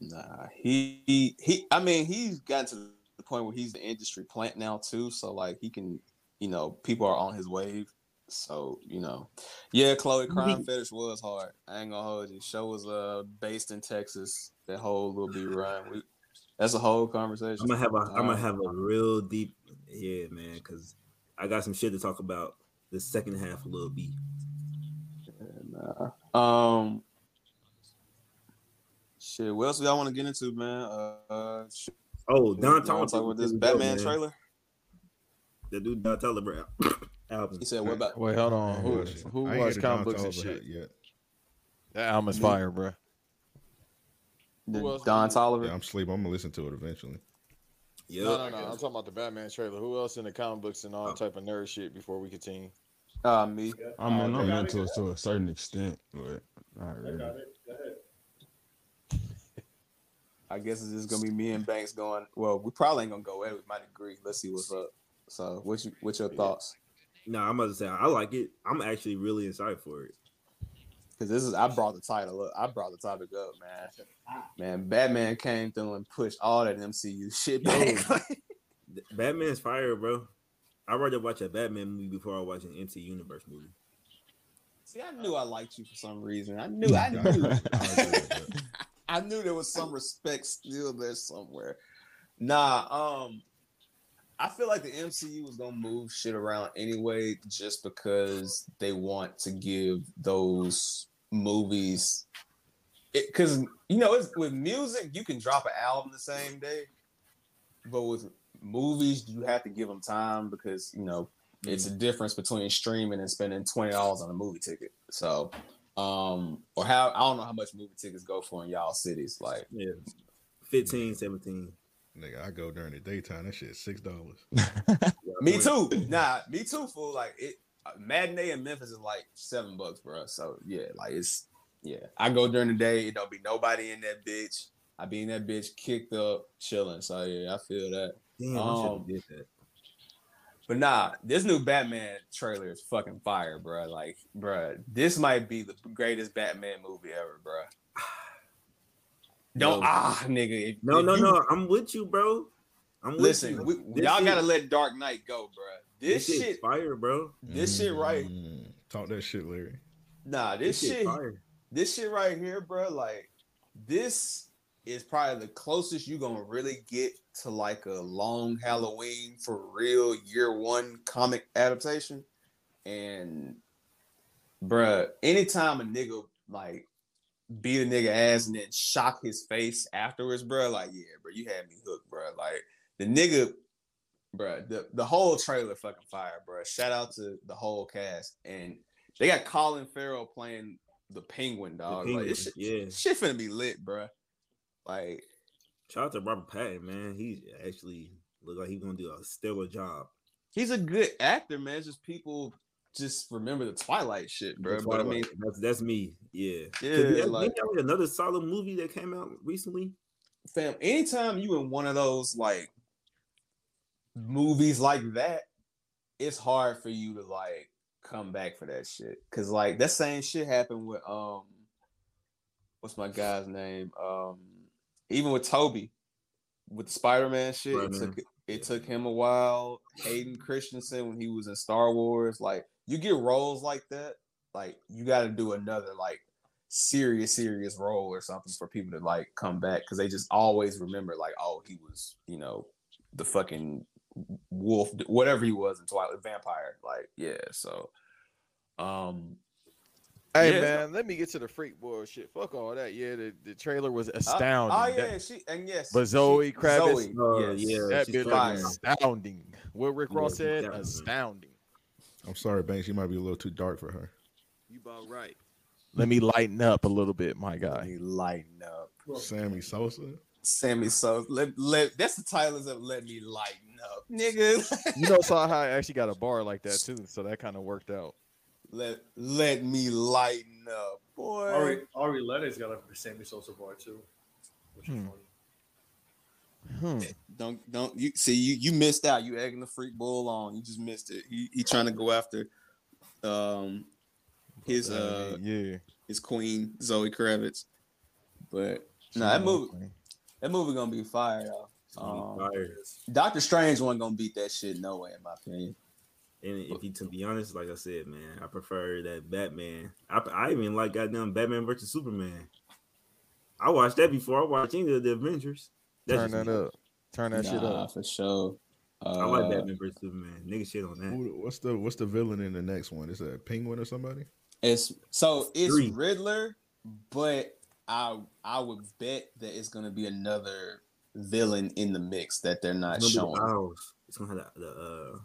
Nah, 0.00 0.46
he, 0.54 1.02
he 1.06 1.36
he. 1.38 1.66
I 1.70 1.80
mean, 1.80 2.06
he's 2.06 2.40
gotten 2.40 2.66
to 2.66 2.74
the 3.16 3.22
point 3.22 3.44
where 3.44 3.54
he's 3.54 3.72
the 3.72 3.82
industry 3.82 4.24
plant 4.24 4.56
now 4.56 4.78
too. 4.78 5.10
So 5.10 5.32
like, 5.32 5.58
he 5.60 5.70
can, 5.70 6.00
you 6.38 6.48
know, 6.48 6.70
people 6.70 7.06
are 7.06 7.16
on 7.16 7.34
his 7.34 7.48
wave. 7.48 7.92
So 8.28 8.78
you 8.86 9.00
know, 9.00 9.28
yeah, 9.72 9.94
Chloe 9.94 10.26
Crime 10.26 10.64
Fetish 10.64 10.92
was 10.92 11.20
hard. 11.20 11.50
I 11.66 11.80
ain't 11.80 11.90
gonna 11.90 12.02
hold 12.02 12.30
you. 12.30 12.40
Show 12.40 12.66
was 12.66 12.86
uh 12.86 13.24
based 13.40 13.72
in 13.72 13.80
Texas. 13.80 14.52
That 14.68 14.78
whole 14.78 15.08
little 15.12 15.28
B 15.28 15.44
rhyme. 15.46 15.90
We, 15.90 16.02
that's 16.58 16.74
a 16.74 16.78
whole 16.78 17.08
conversation. 17.08 17.58
I'm 17.60 17.66
gonna 17.66 17.80
have 17.80 17.94
a 17.94 17.98
I'm 17.98 18.26
gonna 18.26 18.32
Um, 18.32 18.38
have 18.38 18.54
a 18.54 18.68
real 18.68 19.20
deep 19.20 19.56
yeah, 19.88 20.28
man, 20.30 20.54
because 20.54 20.94
I 21.36 21.48
got 21.48 21.64
some 21.64 21.74
shit 21.74 21.92
to 21.92 21.98
talk 21.98 22.20
about 22.20 22.54
the 22.92 23.00
second 23.00 23.38
half 23.38 23.64
of 23.64 23.66
Lil 23.66 23.90
B. 23.90 24.14
Nah. 25.68 26.10
Um. 26.34 27.02
Shit, 29.40 29.54
what 29.56 29.66
else 29.68 29.78
do 29.78 29.84
y'all 29.84 29.96
want 29.96 30.08
to 30.10 30.14
get 30.14 30.26
into, 30.26 30.52
man? 30.54 30.82
Uh, 30.82 31.14
uh 31.30 31.64
shit. 31.72 31.94
Oh, 32.28 32.54
Don 32.54 32.84
Y'all 32.86 33.06
talk 33.06 33.22
about 33.22 33.36
this 33.38 33.50
Here 33.50 33.58
go, 33.58 33.66
Batman 33.68 33.96
man. 33.96 34.04
trailer. 34.04 34.32
The 35.70 35.80
dude 35.80 36.02
Don 36.02 36.18
Toliver 36.18 36.66
album. 37.30 37.58
He 37.58 37.64
said, 37.64 37.80
"What 37.80 37.94
about?" 37.94 38.18
Wait, 38.18 38.36
hold 38.36 38.52
on. 38.52 38.82
Who 38.82 39.02
who 39.32 39.42
watched 39.44 39.80
comic 39.80 40.04
books 40.04 40.24
and 40.24 40.34
shit? 40.34 40.62
yet. 40.64 40.88
That 41.94 42.08
album's 42.10 42.36
Me. 42.38 42.42
fire, 42.42 42.70
bro. 42.70 42.90
The 44.68 45.00
Don 45.06 45.28
did 45.28 45.36
Toliver. 45.36 45.66
Yeah, 45.66 45.72
I'm 45.72 45.82
sleep. 45.82 46.08
I'm 46.08 46.16
gonna 46.22 46.28
listen 46.28 46.50
to 46.52 46.68
it 46.68 46.74
eventually. 46.74 47.18
Yep. 48.08 48.24
No, 48.24 48.36
no, 48.36 48.48
no. 48.50 48.56
I'm 48.58 48.72
talking 48.72 48.88
about 48.88 49.06
the 49.06 49.12
Batman 49.12 49.48
trailer. 49.48 49.78
Who 49.78 49.96
else 49.96 50.16
in 50.18 50.24
the 50.24 50.32
comic 50.32 50.60
books 50.62 50.84
and 50.84 50.94
all 50.94 51.08
Oh. 51.08 51.14
type 51.14 51.36
of 51.36 51.44
nerd 51.44 51.66
shit 51.68 51.94
before 51.94 52.18
we 52.20 52.28
continue? 52.28 52.70
Uh, 53.24 53.46
me. 53.46 53.72
I 53.98 54.10
mean, 54.10 54.34
I'm 54.34 54.50
into 54.50 54.82
it 54.82 54.90
to 54.96 55.12
a 55.12 55.16
certain 55.16 55.48
extent, 55.48 55.98
but 56.12 56.42
not 56.76 56.88
I 56.88 56.92
really. 56.98 57.18
got 57.18 57.36
it. 57.36 57.56
Go 57.66 57.72
ahead. 57.72 57.94
I 60.50 60.58
guess 60.58 60.82
it's 60.82 60.92
just 60.92 61.08
gonna 61.08 61.22
be 61.22 61.30
me 61.30 61.52
and 61.52 61.64
Banks 61.64 61.92
going. 61.92 62.26
Well, 62.34 62.58
we 62.58 62.70
probably 62.70 63.04
ain't 63.04 63.12
gonna 63.12 63.22
go 63.22 63.44
at 63.44 63.52
it. 63.52 63.54
We 63.54 63.62
might 63.68 63.82
agree. 63.94 64.16
Let's 64.24 64.40
see 64.40 64.50
what's 64.50 64.72
up. 64.72 64.92
So, 65.28 65.60
what's 65.62 65.84
you, 65.84 65.92
what's 66.00 66.18
your 66.18 66.28
thoughts? 66.28 66.76
No, 67.26 67.38
I'm 67.40 67.60
about 67.60 67.68
to 67.68 67.74
say 67.74 67.86
I 67.86 68.06
like 68.06 68.34
it. 68.34 68.50
I'm 68.66 68.82
actually 68.82 69.16
really 69.16 69.46
excited 69.46 69.78
for 69.80 70.04
it. 70.04 70.14
Because 71.12 71.30
this 71.30 71.44
is 71.44 71.54
I 71.54 71.68
brought 71.68 71.94
the 71.94 72.00
title 72.00 72.42
up. 72.42 72.52
I 72.58 72.66
brought 72.66 72.90
the 72.90 72.98
topic 72.98 73.28
up, 73.38 73.52
man. 73.60 74.40
Man, 74.58 74.88
Batman 74.88 75.36
came 75.36 75.70
through 75.70 75.94
and 75.94 76.08
pushed 76.08 76.38
all 76.40 76.64
that 76.64 76.78
MCU 76.78 77.32
shit 77.44 77.62
back. 77.62 78.22
Batman's 79.12 79.60
fire, 79.60 79.94
bro. 79.94 80.26
I'd 80.88 80.96
rather 80.96 81.20
watch 81.20 81.40
a 81.42 81.48
Batman 81.48 81.92
movie 81.92 82.08
before 82.08 82.36
I 82.36 82.40
watch 82.40 82.64
an 82.64 82.74
MC 82.76 83.00
Universe 83.00 83.44
movie. 83.48 83.68
See, 84.84 85.00
I 85.00 85.12
knew 85.12 85.36
I 85.36 85.42
liked 85.42 85.78
you 85.78 85.84
for 85.84 85.94
some 85.94 86.20
reason. 86.20 86.58
I 86.58 86.66
knew, 86.66 86.96
I 86.96 87.10
knew, 87.10 87.20
I 89.10 89.20
knew 89.20 89.42
there 89.42 89.54
was 89.54 89.72
some 89.72 89.92
respect 89.92 90.46
still 90.46 90.92
there 90.92 91.16
somewhere. 91.16 91.78
Nah, 92.38 92.86
um, 93.26 93.42
I 94.38 94.48
feel 94.48 94.68
like 94.68 94.84
the 94.84 94.92
MCU 94.92 95.44
was 95.44 95.56
gonna 95.56 95.76
move 95.76 96.12
shit 96.12 96.34
around 96.34 96.70
anyway, 96.76 97.36
just 97.48 97.82
because 97.82 98.64
they 98.78 98.92
want 98.92 99.36
to 99.40 99.50
give 99.50 100.04
those 100.16 101.08
movies. 101.32 102.26
Because 103.12 103.64
you 103.88 103.98
know, 103.98 104.14
it's, 104.14 104.30
with 104.36 104.52
music, 104.52 105.10
you 105.12 105.24
can 105.24 105.40
drop 105.40 105.66
an 105.66 105.72
album 105.82 106.12
the 106.12 106.18
same 106.18 106.60
day, 106.60 106.84
but 107.90 108.02
with 108.02 108.30
movies, 108.62 109.28
you 109.28 109.42
have 109.42 109.64
to 109.64 109.70
give 109.70 109.88
them 109.88 110.00
time 110.00 110.50
because 110.50 110.94
you 110.94 111.04
know 111.04 111.28
it's 111.66 111.86
a 111.86 111.90
difference 111.90 112.34
between 112.34 112.70
streaming 112.70 113.18
and 113.18 113.28
spending 113.28 113.64
twenty 113.64 113.90
dollars 113.90 114.22
on 114.22 114.30
a 114.30 114.34
movie 114.34 114.60
ticket. 114.60 114.92
So, 115.10 115.50
um, 115.96 116.62
or 116.76 116.84
how 116.84 117.10
I 117.14 117.18
don't 117.20 117.36
know 117.36 117.42
how 117.44 117.52
much 117.52 117.70
movie 117.74 117.92
tickets 117.96 118.24
go 118.24 118.40
for 118.40 118.64
in 118.64 118.70
y'all 118.70 118.92
cities. 118.94 119.38
Like, 119.40 119.66
Yeah. 119.70 119.92
15, 120.64 121.14
17. 121.14 121.72
Nigga, 122.18 122.44
I 122.44 122.50
go 122.50 122.70
during 122.70 122.92
the 122.92 123.00
daytime. 123.00 123.46
That 123.46 123.54
shit 123.54 123.76
six 123.76 124.00
dollars. 124.00 124.44
Me 125.42 125.58
too. 125.58 125.88
Nah, 126.08 126.40
me 126.50 126.64
too. 126.64 126.86
Fool. 126.88 127.14
Like 127.14 127.34
it. 127.38 127.56
uh, 127.86 127.90
Matinee 127.98 128.50
in 128.50 128.62
Memphis 128.64 128.90
is 128.90 128.98
like 128.98 129.24
seven 129.34 129.76
bucks, 129.76 130.00
bro. 130.00 130.26
So 130.26 130.56
yeah, 130.66 130.86
like 130.96 131.12
it's 131.12 131.46
yeah. 131.82 132.06
I 132.18 132.30
go 132.30 132.46
during 132.48 132.68
the 132.68 132.74
day. 132.74 133.06
It 133.08 133.14
don't 133.14 133.30
be 133.30 133.38
nobody 133.44 133.92
in 133.92 134.00
that 134.02 134.24
bitch. 134.26 134.66
I 134.98 135.06
be 135.06 135.22
in 135.22 135.28
that 135.28 135.46
bitch 135.46 135.74
kicked 135.76 136.12
up, 136.12 136.46
chilling. 136.58 137.00
So 137.00 137.22
yeah, 137.24 137.54
I 137.54 137.58
feel 137.58 137.90
that. 137.90 138.14
Damn, 138.38 138.58
I 138.58 138.60
Um, 138.60 138.82
should've 138.82 139.06
did 139.06 139.22
that. 139.38 139.46
But 140.70 140.78
nah, 140.78 141.10
this 141.24 141.42
new 141.42 141.58
Batman 141.58 142.18
trailer 142.32 142.68
is 142.70 142.80
fucking 142.82 143.22
fire, 143.24 143.58
bro. 143.58 143.88
Like, 143.88 144.16
bro, 144.36 144.76
this 144.86 145.18
might 145.18 145.48
be 145.48 145.62
the 145.62 145.74
greatest 145.92 146.32
Batman 146.32 146.76
movie 146.88 147.08
ever, 147.12 147.40
bro. 147.42 147.62
Don't 149.58 149.80
No. 149.80 149.86
ah, 149.86 150.22
nigga. 150.28 150.70
if- 150.70 150.76
No, 150.84 150.98
if 151.00 151.06
no, 151.06 151.14
you- 151.16 151.22
no. 151.22 151.44
I'm 151.50 151.66
with 151.66 151.92
you, 151.92 152.06
bro. 152.06 152.46
I'm 153.02 153.14
with 153.14 153.20
Listen, 153.20 153.54
You. 153.56 153.62
We, 153.64 154.02
y'all 154.04 154.18
shit- 154.18 154.26
gotta 154.26 154.42
let 154.42 154.68
Dark 154.70 154.96
Knight 154.96 155.22
go, 155.26 155.50
bro. 155.52 155.64
This, 155.98 156.26
shit 156.26 156.40
shit, 156.40 156.60
fire, 156.60 156.94
bro. 156.94 157.32
this 157.42 157.76
shit 157.76 157.92
right, 157.92 158.24
Mm, 158.26 158.68
talk 158.88 159.08
that 159.08 159.22
shit, 159.22 159.44
Larry. 159.44 159.76
nah, 160.24 160.54
this, 160.54 160.80
This 160.80 160.88
shit 160.88 160.98
shit, 160.98 161.06
fire. 161.06 161.42
this 161.72 161.94
shit 161.96 162.10
right 162.12 162.38
here, 162.38 162.60
bro. 162.60 162.90
Like, 162.90 163.28
this 163.88 164.49
is 164.84 165.02
probably 165.02 165.46
the 165.46 165.52
closest 165.52 166.08
you're 166.08 166.18
gonna 166.18 166.42
really 166.42 166.78
get 166.90 167.12
to 167.42 167.50
like 167.50 167.86
a 167.86 168.00
long 168.00 168.58
Halloween 168.58 169.36
for 169.38 169.70
real 169.72 170.16
year 170.24 170.58
one 170.58 170.98
comic 171.04 171.46
adaptation. 171.54 172.24
And, 172.86 173.56
bruh, 174.64 175.08
anytime 175.22 175.80
a 175.80 175.84
nigga 175.84 176.22
like 176.48 176.86
beat 177.60 177.82
a 177.82 177.86
nigga 177.86 178.08
ass 178.08 178.46
and 178.46 178.56
then 178.56 178.70
shock 178.72 179.20
his 179.22 179.42
face 179.42 179.86
afterwards, 179.92 180.44
bruh, 180.44 180.70
like, 180.70 180.90
yeah, 180.92 181.04
bro, 181.22 181.32
you 181.32 181.44
had 181.44 181.68
me 181.68 181.76
hooked, 181.84 182.10
bruh. 182.10 182.36
Like, 182.36 182.62
the 182.98 183.06
nigga, 183.06 183.52
bruh, 184.36 184.66
the, 184.68 184.88
the 184.94 185.04
whole 185.04 185.36
trailer 185.36 185.74
fucking 185.74 186.04
fire, 186.10 186.42
bruh. 186.48 186.66
Shout 186.66 186.92
out 186.92 187.12
to 187.14 187.38
the 187.46 187.54
whole 187.54 187.86
cast. 187.86 188.36
And 188.44 188.76
they 189.18 189.26
got 189.26 189.44
Colin 189.44 189.86
Farrell 189.86 190.26
playing 190.26 190.78
the 191.10 191.22
penguin, 191.22 191.76
dog. 191.76 192.08
like, 192.08 192.26
this 192.26 192.44
shit, 192.44 192.52
yeah. 192.56 192.84
shit 192.90 193.20
finna 193.20 193.36
be 193.36 193.48
lit, 193.48 193.84
bruh. 193.84 194.08
Like, 194.90 195.22
Shout 195.88 196.06
out 196.06 196.12
to 196.12 196.20
Robert 196.20 196.50
Pattinson, 196.50 196.82
man. 196.82 197.14
He 197.16 197.42
actually 197.66 198.12
look 198.42 198.58
like 198.58 198.68
he's 198.68 198.80
gonna 198.80 198.96
do 198.96 199.12
a 199.12 199.24
stellar 199.24 199.66
job. 199.66 200.06
he's 200.52 200.70
a 200.70 200.78
good 200.78 201.10
actor, 201.20 201.58
man. 201.58 201.76
It's 201.76 201.86
just 201.86 202.02
people 202.02 202.54
just 202.96 203.30
remember 203.30 203.64
the 203.64 203.72
Twilight 203.72 204.30
shit, 204.30 204.60
bro. 204.60 204.80
But 204.84 205.00
I 205.00 205.04
mean, 205.04 205.24
that's 205.38 205.60
that's 205.60 205.80
me. 205.80 206.14
Yeah. 206.32 206.66
Yeah, 206.82 207.24
like- 207.24 207.52
another 207.76 208.06
solid 208.08 208.44
movie 208.44 208.76
that 208.76 208.92
came 208.92 209.14
out 209.14 209.30
recently. 209.44 209.92
fam, 210.54 210.74
anytime 210.80 211.38
you 211.38 211.60
in 211.60 211.70
one 211.70 211.86
of 211.86 211.94
those 211.94 212.36
like 212.36 212.72
movies 214.16 214.80
like 214.80 215.02
that, 215.14 215.42
it's 216.18 216.38
hard 216.38 216.82
for 216.82 216.88
you 216.88 217.14
to 217.14 217.22
like 217.22 217.70
come 218.02 218.32
back 218.32 218.58
for 218.58 218.66
that 218.66 218.86
shit. 218.86 219.18
Cause 219.30 219.50
like 219.50 219.78
that 219.78 219.92
same 219.92 220.22
shit 220.22 220.48
happened 220.48 220.86
with 220.86 221.02
um 221.08 221.42
what's 222.80 222.96
my 222.96 223.08
guy's 223.08 223.46
name? 223.46 223.90
Um 224.02 224.38
even 225.10 225.32
with 225.32 225.48
Tobey 225.48 225.92
with 226.70 226.86
the 226.86 226.92
Spider-Man 226.92 227.52
shit, 227.52 227.76
it 227.76 227.92
took 227.92 228.14
it 228.46 228.62
took 228.62 228.84
him 228.84 229.06
a 229.06 229.10
while. 229.10 229.80
Hayden 229.98 230.36
Christensen 230.36 231.08
when 231.08 231.20
he 231.20 231.28
was 231.28 231.46
in 231.46 231.56
Star 231.56 231.92
Wars, 231.92 232.40
like 232.40 232.64
you 232.86 232.98
get 232.98 233.14
roles 233.14 233.62
like 233.62 233.82
that, 233.90 234.14
like 234.54 234.76
you 234.88 235.04
got 235.04 235.22
to 235.22 235.28
do 235.28 235.52
another 235.52 235.94
like 235.98 236.20
serious, 236.68 237.34
serious 237.34 237.76
role 237.78 238.08
or 238.08 238.20
something 238.20 238.52
for 238.56 238.68
people 238.68 238.98
to 238.98 239.04
like 239.04 239.28
come 239.36 239.60
back 239.60 239.82
because 239.82 239.98
they 239.98 240.08
just 240.08 240.28
always 240.30 240.78
remember 240.78 241.14
like, 241.16 241.34
oh, 241.38 241.62
he 241.66 241.76
was, 241.82 242.16
you 242.26 242.38
know, 242.38 242.66
the 243.14 243.24
fucking 243.24 243.84
wolf, 244.50 244.90
whatever 245.06 245.44
he 245.44 245.52
was 245.52 245.80
in 245.80 245.86
Twilight, 245.86 246.22
vampire. 246.22 246.76
Like, 246.84 247.08
yeah. 247.16 247.38
So, 247.52 247.90
um, 248.78 249.36
Hey 250.34 250.54
yeah. 250.54 250.60
man, 250.60 250.92
let 250.92 251.06
me 251.06 251.16
get 251.16 251.28
to 251.30 251.40
the 251.40 251.48
freak 251.48 251.80
boy 251.80 252.04
shit. 252.04 252.30
Fuck 252.32 252.54
all 252.54 252.72
that. 252.74 252.94
Yeah, 252.94 253.16
the, 253.16 253.34
the 253.44 253.54
trailer 253.54 253.90
was 253.90 254.08
Uh, 254.08 254.12
astounding. 254.14 254.76
oh 254.78 254.96
That- 254.96 255.10
yeah, 255.12 255.18
she 255.18 255.42
and 255.48 255.68
yes, 255.68 255.90
but 255.92 256.06
Zoe 256.06 256.46
she- 256.48 256.52
Kravitz, 256.52 256.94
Zoe, 256.94 257.14
Oh, 257.18 257.50
yes. 257.52 257.60
yeah, 257.60 257.78
that 257.88 258.06
she's 258.06 258.14
bitch 258.14 258.30
fire. 258.30 258.52
was 258.52 258.64
astounding. 258.64 259.42
What 259.72 259.96
Rick 259.96 260.10
Ross 260.12 260.32
Yeah, 260.38 260.46
said, 260.46 260.64
astounding. 260.66 260.80
astounding. 260.82 261.50
I'm 262.28 262.34
sorry, 262.36 262.62
Banks. 262.62 262.86
You 262.86 262.94
might 262.94 263.06
be 263.08 263.16
a 263.16 263.20
little 263.20 263.36
too 263.36 263.50
dark 263.50 263.80
for 263.80 263.90
her. 263.90 264.10
You 264.68 264.78
about 264.84 265.08
right. 265.08 265.36
Let 265.94 266.06
me 266.06 266.20
lighten 266.20 266.60
up 266.62 266.84
a 266.84 266.88
little 266.88 267.14
bit, 267.14 267.36
my 267.36 267.56
guy. 267.56 267.84
He 267.86 267.98
lighten 267.98 268.62
up. 268.64 268.92
Sammy 269.18 269.60
Sosa. 269.60 270.02
Sammy 270.42 270.88
Sosa. 270.88 271.26
let, 271.32 271.58
let 271.58 271.98
that's 271.98 272.14
the 272.14 272.22
title 272.22 272.56
is 272.58 272.66
of 272.68 272.80
let 272.80 273.02
me 273.04 273.18
lighten 273.20 273.78
up, 273.82 274.04
nigga. 274.08 274.96
You 274.96 275.08
know, 275.08 275.18
Saw 275.22 275.48
High 275.48 275.70
actually 275.70 275.94
got 275.94 276.08
a 276.08 276.14
bar 276.14 276.44
like 276.44 276.62
that 276.62 276.78
too, 276.78 276.98
so 277.06 277.24
that 277.24 277.40
kind 277.40 277.56
of 277.56 277.62
worked 277.62 277.90
out. 277.90 278.14
Let 278.70 279.00
let 279.16 279.64
me 279.64 279.90
lighten 279.90 280.66
up, 280.70 281.00
boy. 281.16 281.48
Ari 281.48 281.80
Ari 281.94 282.22
Lennox 282.22 282.58
got 282.58 282.70
a 282.70 282.78
Sammy 282.94 283.24
Sosa 283.24 283.52
bar 283.52 283.74
too, 283.74 284.00
which 284.74 284.88
is 284.88 284.94
Hmm. 284.94 285.06
funny. 285.08 285.22
Hmm. 286.78 287.00
Don't 287.36 287.72
don't 287.72 287.98
you 287.98 288.12
see 288.14 288.34
you 288.34 288.54
you 288.54 288.72
missed 288.72 289.04
out. 289.04 289.24
You 289.24 289.38
egging 289.38 289.60
the 289.60 289.66
freak 289.66 289.94
bull 289.94 290.28
on. 290.28 290.54
You 290.54 290.62
just 290.62 290.78
missed 290.78 291.10
it. 291.10 291.24
He 291.28 291.48
he 291.52 291.64
trying 291.64 291.86
to 291.86 291.90
go 291.92 292.12
after 292.12 292.48
um 293.24 293.84
his 294.66 294.90
uh 294.90 295.36
yeah. 295.40 295.78
his 296.06 296.20
queen 296.20 296.74
Zoe 296.80 297.10
Kravitz. 297.10 297.64
But 298.50 298.88
no, 299.16 299.26
that 299.26 299.42
movie 299.42 299.90
that 300.40 300.50
movie 300.50 300.74
gonna 300.74 300.90
be 300.90 301.02
fire 301.02 301.44
though. 301.44 301.68
Um, 301.98 302.38
Doctor 303.10 303.40
Strange 303.40 303.80
wasn't 303.80 304.00
gonna 304.00 304.14
beat 304.14 304.34
that 304.36 304.52
shit 304.52 304.78
no 304.78 304.98
way 304.98 305.10
in 305.16 305.22
my 305.22 305.34
opinion. 305.34 305.74
And 306.42 306.58
if 306.58 306.82
you 306.82 306.92
to 306.94 307.04
be 307.04 307.22
honest, 307.24 307.54
like 307.54 307.68
I 307.70 307.74
said, 307.74 308.06
man, 308.06 308.38
I 308.42 308.46
prefer 308.46 309.02
that 309.02 309.30
Batman. 309.30 309.92
I, 310.08 310.18
I 310.32 310.50
even 310.52 310.74
like 310.74 310.92
goddamn 310.94 311.32
Batman 311.32 311.66
versus 311.66 311.92
Superman. 311.92 312.48
I 313.60 313.68
watched 313.70 313.96
that 313.96 314.10
before 314.10 314.42
I 314.42 314.46
watched 314.46 314.74
any 314.74 314.90
of 314.94 315.02
the 315.02 315.12
Avengers. 315.12 315.68
That's 316.06 316.32
Turn 316.32 316.46
that 316.46 316.50
me. 316.50 316.56
up. 316.64 316.74
Turn 317.12 317.32
that 317.32 317.44
shit 317.44 317.54
Nah, 317.54 317.84
up. 317.84 317.92
for 317.92 318.02
sure. 318.02 318.56
I 319.02 319.24
like 319.26 319.44
Uh, 319.44 319.48
Batman 319.50 319.76
versus 319.78 319.96
Superman. 320.00 320.42
Nigga 320.46 320.66
shit 320.70 320.84
on 320.84 320.98
that. 320.98 321.12
What's 321.42 321.58
the 321.58 321.76
what's 321.76 321.96
the 321.96 322.06
villain 322.06 322.40
in 322.40 322.54
the 322.54 322.62
next 322.62 322.90
one? 322.90 323.10
Is 323.10 323.18
that 323.18 323.34
a 323.34 323.38
penguin 323.38 323.78
or 323.78 323.84
somebody? 323.84 324.24
It's 324.62 324.92
so 325.10 325.50
it's 325.54 325.74
Three. 325.74 325.90
Riddler, 325.90 326.56
but 327.10 327.58
I 327.86 328.18
I 328.44 328.60
would 328.60 328.80
bet 328.98 329.28
that 329.40 329.58
it's 329.58 329.68
gonna 329.68 329.90
be 329.90 330.06
another 330.06 330.82
villain 331.16 331.70
in 331.76 331.92
the 331.92 331.98
mix 331.98 332.40
that 332.40 332.62
they're 332.62 332.72
not 332.72 332.96
It's 332.98 333.06
the 333.06 333.20
showing. 333.20 333.74
It's 334.08 334.16
gonna 334.16 334.34
have 334.42 334.52
the, 334.54 334.60
the 334.60 334.68
uh, 334.68 335.18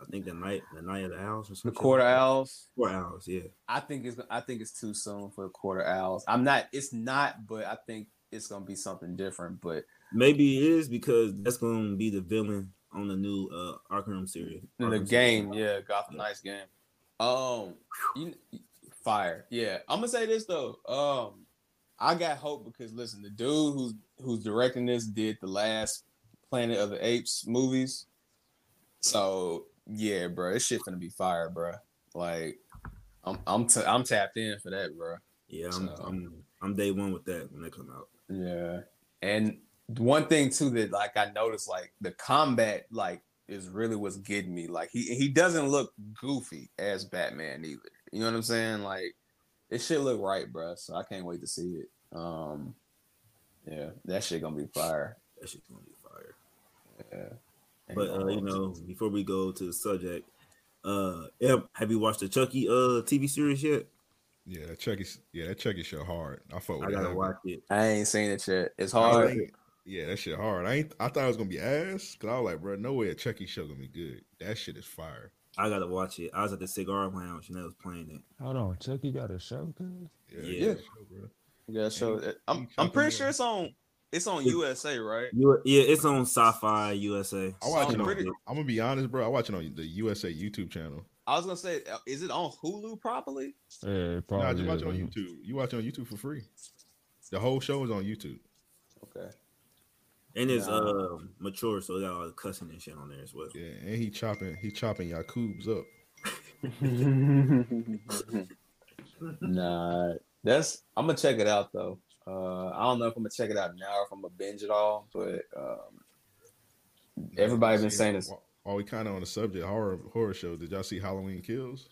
I 0.00 0.04
think 0.10 0.24
the 0.26 0.34
night, 0.34 0.62
the 0.74 0.82
night 0.82 1.04
of 1.04 1.10
the 1.10 1.20
owls 1.20 1.48
or 1.48 1.54
The 1.54 1.56
something. 1.56 1.80
Court 1.80 2.00
of 2.00 2.06
Owls. 2.06 2.68
Quarter 2.76 2.94
owls, 2.94 3.26
yeah. 3.28 3.40
I 3.68 3.80
think 3.80 4.04
it's 4.06 4.20
I 4.30 4.40
think 4.40 4.60
it's 4.60 4.78
too 4.78 4.94
soon 4.94 5.30
for 5.30 5.44
the 5.44 5.50
Court 5.50 5.80
of 5.80 5.86
Owls. 5.88 6.24
I'm 6.28 6.44
not. 6.44 6.68
It's 6.72 6.92
not, 6.92 7.46
but 7.46 7.64
I 7.64 7.76
think 7.86 8.08
it's 8.30 8.46
gonna 8.46 8.64
be 8.64 8.76
something 8.76 9.16
different. 9.16 9.60
But 9.60 9.84
Maybe 10.12 10.58
it 10.58 10.62
is 10.72 10.88
because 10.88 11.32
that's 11.42 11.56
gonna 11.56 11.96
be 11.96 12.10
the 12.10 12.20
villain 12.20 12.72
on 12.92 13.08
the 13.08 13.16
new 13.16 13.48
uh 13.48 13.94
Arkham 13.94 14.28
series. 14.28 14.62
in 14.78 14.90
the 14.90 15.00
game, 15.00 15.52
series. 15.52 15.58
yeah, 15.60 15.80
Gotham 15.80 16.16
Knights 16.16 16.40
game. 16.40 16.66
Um, 17.20 17.74
you, 18.14 18.34
fire. 19.04 19.46
Yeah, 19.50 19.78
I'm 19.88 19.98
gonna 19.98 20.08
say 20.08 20.26
this 20.26 20.44
though. 20.46 20.78
Um, 20.86 21.44
I 21.98 22.14
got 22.14 22.36
hope 22.38 22.64
because 22.64 22.92
listen, 22.92 23.20
the 23.22 23.30
dude 23.30 23.74
who's 23.74 23.94
who's 24.22 24.44
directing 24.44 24.86
this 24.86 25.04
did 25.06 25.38
the 25.40 25.48
last 25.48 26.04
Planet 26.50 26.78
of 26.78 26.90
the 26.90 27.04
Apes 27.04 27.44
movies. 27.48 28.06
So 29.00 29.66
yeah, 29.88 30.28
bro, 30.28 30.52
this 30.52 30.66
shit 30.66 30.82
gonna 30.84 30.96
be 30.96 31.08
fire, 31.10 31.50
bro. 31.50 31.72
Like, 32.14 32.58
I'm 33.24 33.38
I'm 33.46 33.66
t- 33.66 33.84
I'm 33.86 34.04
tapped 34.04 34.36
in 34.36 34.58
for 34.60 34.70
that, 34.70 34.96
bro. 34.96 35.16
Yeah, 35.48 35.66
I'm, 35.66 35.72
So- 35.72 36.04
I'm 36.06 36.32
I'm 36.62 36.74
day 36.74 36.90
one 36.90 37.12
with 37.12 37.24
that 37.26 37.50
when 37.52 37.62
they 37.62 37.70
come 37.70 37.90
out. 37.94 38.08
Yeah. 38.28 38.80
And 39.22 39.58
one 39.96 40.26
thing 40.26 40.50
too 40.50 40.70
that 40.70 40.90
like 40.90 41.16
I 41.16 41.30
noticed 41.34 41.68
like 41.68 41.92
the 42.00 42.10
combat 42.12 42.86
like 42.90 43.22
is 43.48 43.68
really 43.68 43.96
what's 43.96 44.16
getting 44.18 44.54
me. 44.54 44.66
Like 44.66 44.90
he 44.92 45.02
he 45.14 45.28
doesn't 45.28 45.68
look 45.68 45.92
goofy 46.20 46.70
as 46.78 47.04
Batman 47.04 47.64
either. 47.64 47.80
You 48.12 48.20
know 48.20 48.26
what 48.26 48.34
I'm 48.34 48.42
saying? 48.42 48.82
Like 48.82 49.14
it 49.70 49.78
should 49.80 50.00
look 50.00 50.20
right, 50.20 50.50
bro. 50.52 50.74
So 50.76 50.94
I 50.94 51.04
can't 51.04 51.24
wait 51.24 51.40
to 51.40 51.46
see 51.46 51.76
it. 51.80 51.88
Um 52.12 52.74
yeah, 53.70 53.90
that 54.06 54.24
shit 54.24 54.42
gonna 54.42 54.56
be 54.56 54.66
fire. 54.66 55.16
That 55.40 55.48
shit's 55.48 55.66
gonna 55.68 55.82
be 55.82 55.92
fire. 56.02 56.34
Yeah. 57.12 57.36
But 57.94 58.10
uh, 58.10 58.26
you 58.28 58.40
know, 58.40 58.74
before 58.86 59.08
we 59.08 59.24
go 59.24 59.50
to 59.52 59.64
the 59.64 59.72
subject, 59.72 60.28
uh, 60.84 61.24
Em, 61.40 61.68
have 61.74 61.90
you 61.90 61.98
watched 61.98 62.20
the 62.20 62.28
Chucky 62.28 62.68
uh 62.68 63.02
TV 63.02 63.28
series 63.28 63.62
yet? 63.62 63.86
Yeah, 64.46 64.66
that 64.66 64.78
Chucky. 64.78 65.04
Yeah, 65.32 65.48
that 65.48 65.58
Chucky 65.58 65.82
shit 65.82 66.00
hard. 66.02 66.42
I 66.54 66.58
fuck 66.60 66.80
with 66.80 66.88
I 66.88 66.92
gotta 66.92 67.04
heavy. 67.08 67.16
watch 67.16 67.36
it. 67.44 67.62
I 67.70 67.86
ain't 67.86 68.08
seen 68.08 68.30
it 68.30 68.46
yet. 68.46 68.72
It's 68.78 68.92
hard. 68.92 69.30
ain't- 69.30 69.50
yeah, 69.84 70.06
that 70.06 70.18
shit 70.18 70.36
hard. 70.36 70.66
I 70.66 70.74
ain't. 70.74 70.92
I 71.00 71.08
thought 71.08 71.24
it 71.24 71.28
was 71.28 71.36
gonna 71.38 71.48
be 71.48 71.58
ass 71.58 72.14
because 72.14 72.28
I 72.34 72.38
was 72.38 72.52
like, 72.52 72.60
bro, 72.60 72.76
no 72.76 72.92
way 72.92 73.08
a 73.08 73.14
Chucky 73.14 73.46
show 73.46 73.62
gonna 73.66 73.78
be 73.78 73.88
good. 73.88 74.22
That 74.40 74.58
shit 74.58 74.76
is 74.76 74.84
fire. 74.84 75.32
I 75.56 75.68
gotta 75.70 75.86
watch 75.86 76.18
it. 76.18 76.30
I 76.34 76.42
was 76.42 76.52
at 76.52 76.60
the 76.60 76.68
cigar 76.68 77.08
lounge 77.08 77.48
and 77.48 77.56
they 77.58 77.62
was 77.62 77.74
playing 77.82 78.10
it. 78.10 78.42
Hold 78.42 78.56
on, 78.58 78.76
Chucky 78.80 79.10
got 79.12 79.30
a 79.30 79.38
show, 79.38 79.72
cuz? 79.76 79.86
Yeah, 80.30 80.40
Yeah. 80.42 80.66
yeah, 80.68 80.74
show, 80.74 81.04
bro. 81.10 81.28
Yeah, 81.68 81.88
so 81.88 82.22
Ain't- 82.22 82.36
I'm 82.46 82.68
I'm 82.78 82.90
pretty 82.90 83.10
sure 83.16 83.28
it's 83.28 83.40
on 83.40 83.74
It's 84.10 84.26
on 84.26 84.40
It's- 84.40 84.54
USA, 84.54 84.98
right? 84.98 85.28
You, 85.34 85.60
yeah, 85.64 85.82
it's 85.82 86.04
on 86.04 86.24
Syfy 86.24 86.98
USA. 87.00 87.54
I 87.62 87.68
watch 87.68 87.88
So 87.88 87.94
it 87.94 88.00
on. 88.00 88.06
pretty- 88.06 88.26
I'm 88.46 88.54
gonna 88.54 88.64
be 88.64 88.80
honest, 88.80 89.10
bro. 89.10 89.24
I 89.24 89.28
watch 89.28 89.48
it 89.50 89.54
on 89.54 89.72
the 89.74 89.84
USA 89.86 90.32
YouTube 90.32 90.70
channel. 90.70 91.04
I 91.26 91.36
was 91.36 91.44
gonna 91.44 91.58
say, 91.58 91.82
uh, 91.84 91.98
is 92.06 92.22
it 92.22 92.30
on 92.30 92.50
Hulu 92.52 92.98
properly? 93.02 93.54
Yeah, 93.82 94.14
Nah, 94.14 94.20
probably. 94.22 94.54
just 94.64 94.66
watch 94.68 94.80
it 94.80 94.86
on. 94.88 94.94
YouTube. 95.08 95.36
You 95.42 95.56
watch 95.56 95.74
it 95.74 95.76
on 95.76 95.82
YouTube 95.82 96.06
for 96.06 96.16
free. 96.16 96.42
The 97.30 97.38
whole 97.38 97.60
show 97.60 97.84
is 97.84 97.90
on 97.90 98.04
YouTube. 98.04 98.38
Okay. 99.04 99.28
And 100.36 100.50
it's 100.50 100.66
Nah. 100.66 100.78
uh 100.78 101.18
mature, 101.38 101.82
so 101.82 101.96
it 101.96 102.00
got 102.00 102.14
all 102.14 102.26
the 102.26 102.32
cussing 102.32 102.70
and 102.70 102.80
shit 102.80 102.96
on 102.96 103.10
there 103.10 103.20
as 103.22 103.34
well. 103.34 103.48
Yeah, 103.54 103.66
and 103.84 103.96
he 103.96 104.08
chopping 104.08 104.56
he 104.56 104.70
chopping 104.70 105.10
Yakub's 105.10 105.68
up. 105.68 105.84
nah, 109.40 110.14
that's 110.44 110.82
I'm 110.96 111.06
gonna 111.06 111.18
check 111.18 111.38
it 111.38 111.46
out 111.46 111.72
though. 111.72 111.98
Uh, 112.28 112.68
I 112.74 112.82
don't 112.82 112.98
know 112.98 113.06
if 113.06 113.16
I'm 113.16 113.22
gonna 113.22 113.30
check 113.30 113.48
it 113.50 113.56
out 113.56 113.70
now 113.78 114.00
or 114.00 114.04
if 114.04 114.12
I'm 114.12 114.20
gonna 114.20 114.34
binge 114.36 114.62
it 114.62 114.70
all, 114.70 115.08
but 115.14 115.40
um, 115.56 116.02
everybody 117.38 117.78
been 117.80 117.90
saying 117.90 118.14
this. 118.16 118.28
While, 118.28 118.42
while 118.64 118.76
we 118.76 118.84
kind 118.84 119.08
of 119.08 119.14
on 119.14 119.20
the 119.20 119.26
subject 119.26 119.64
horror 119.64 119.98
horror 120.12 120.34
show, 120.34 120.56
did 120.56 120.70
y'all 120.70 120.82
see 120.82 121.00
Halloween 121.00 121.40
Kills? 121.40 121.88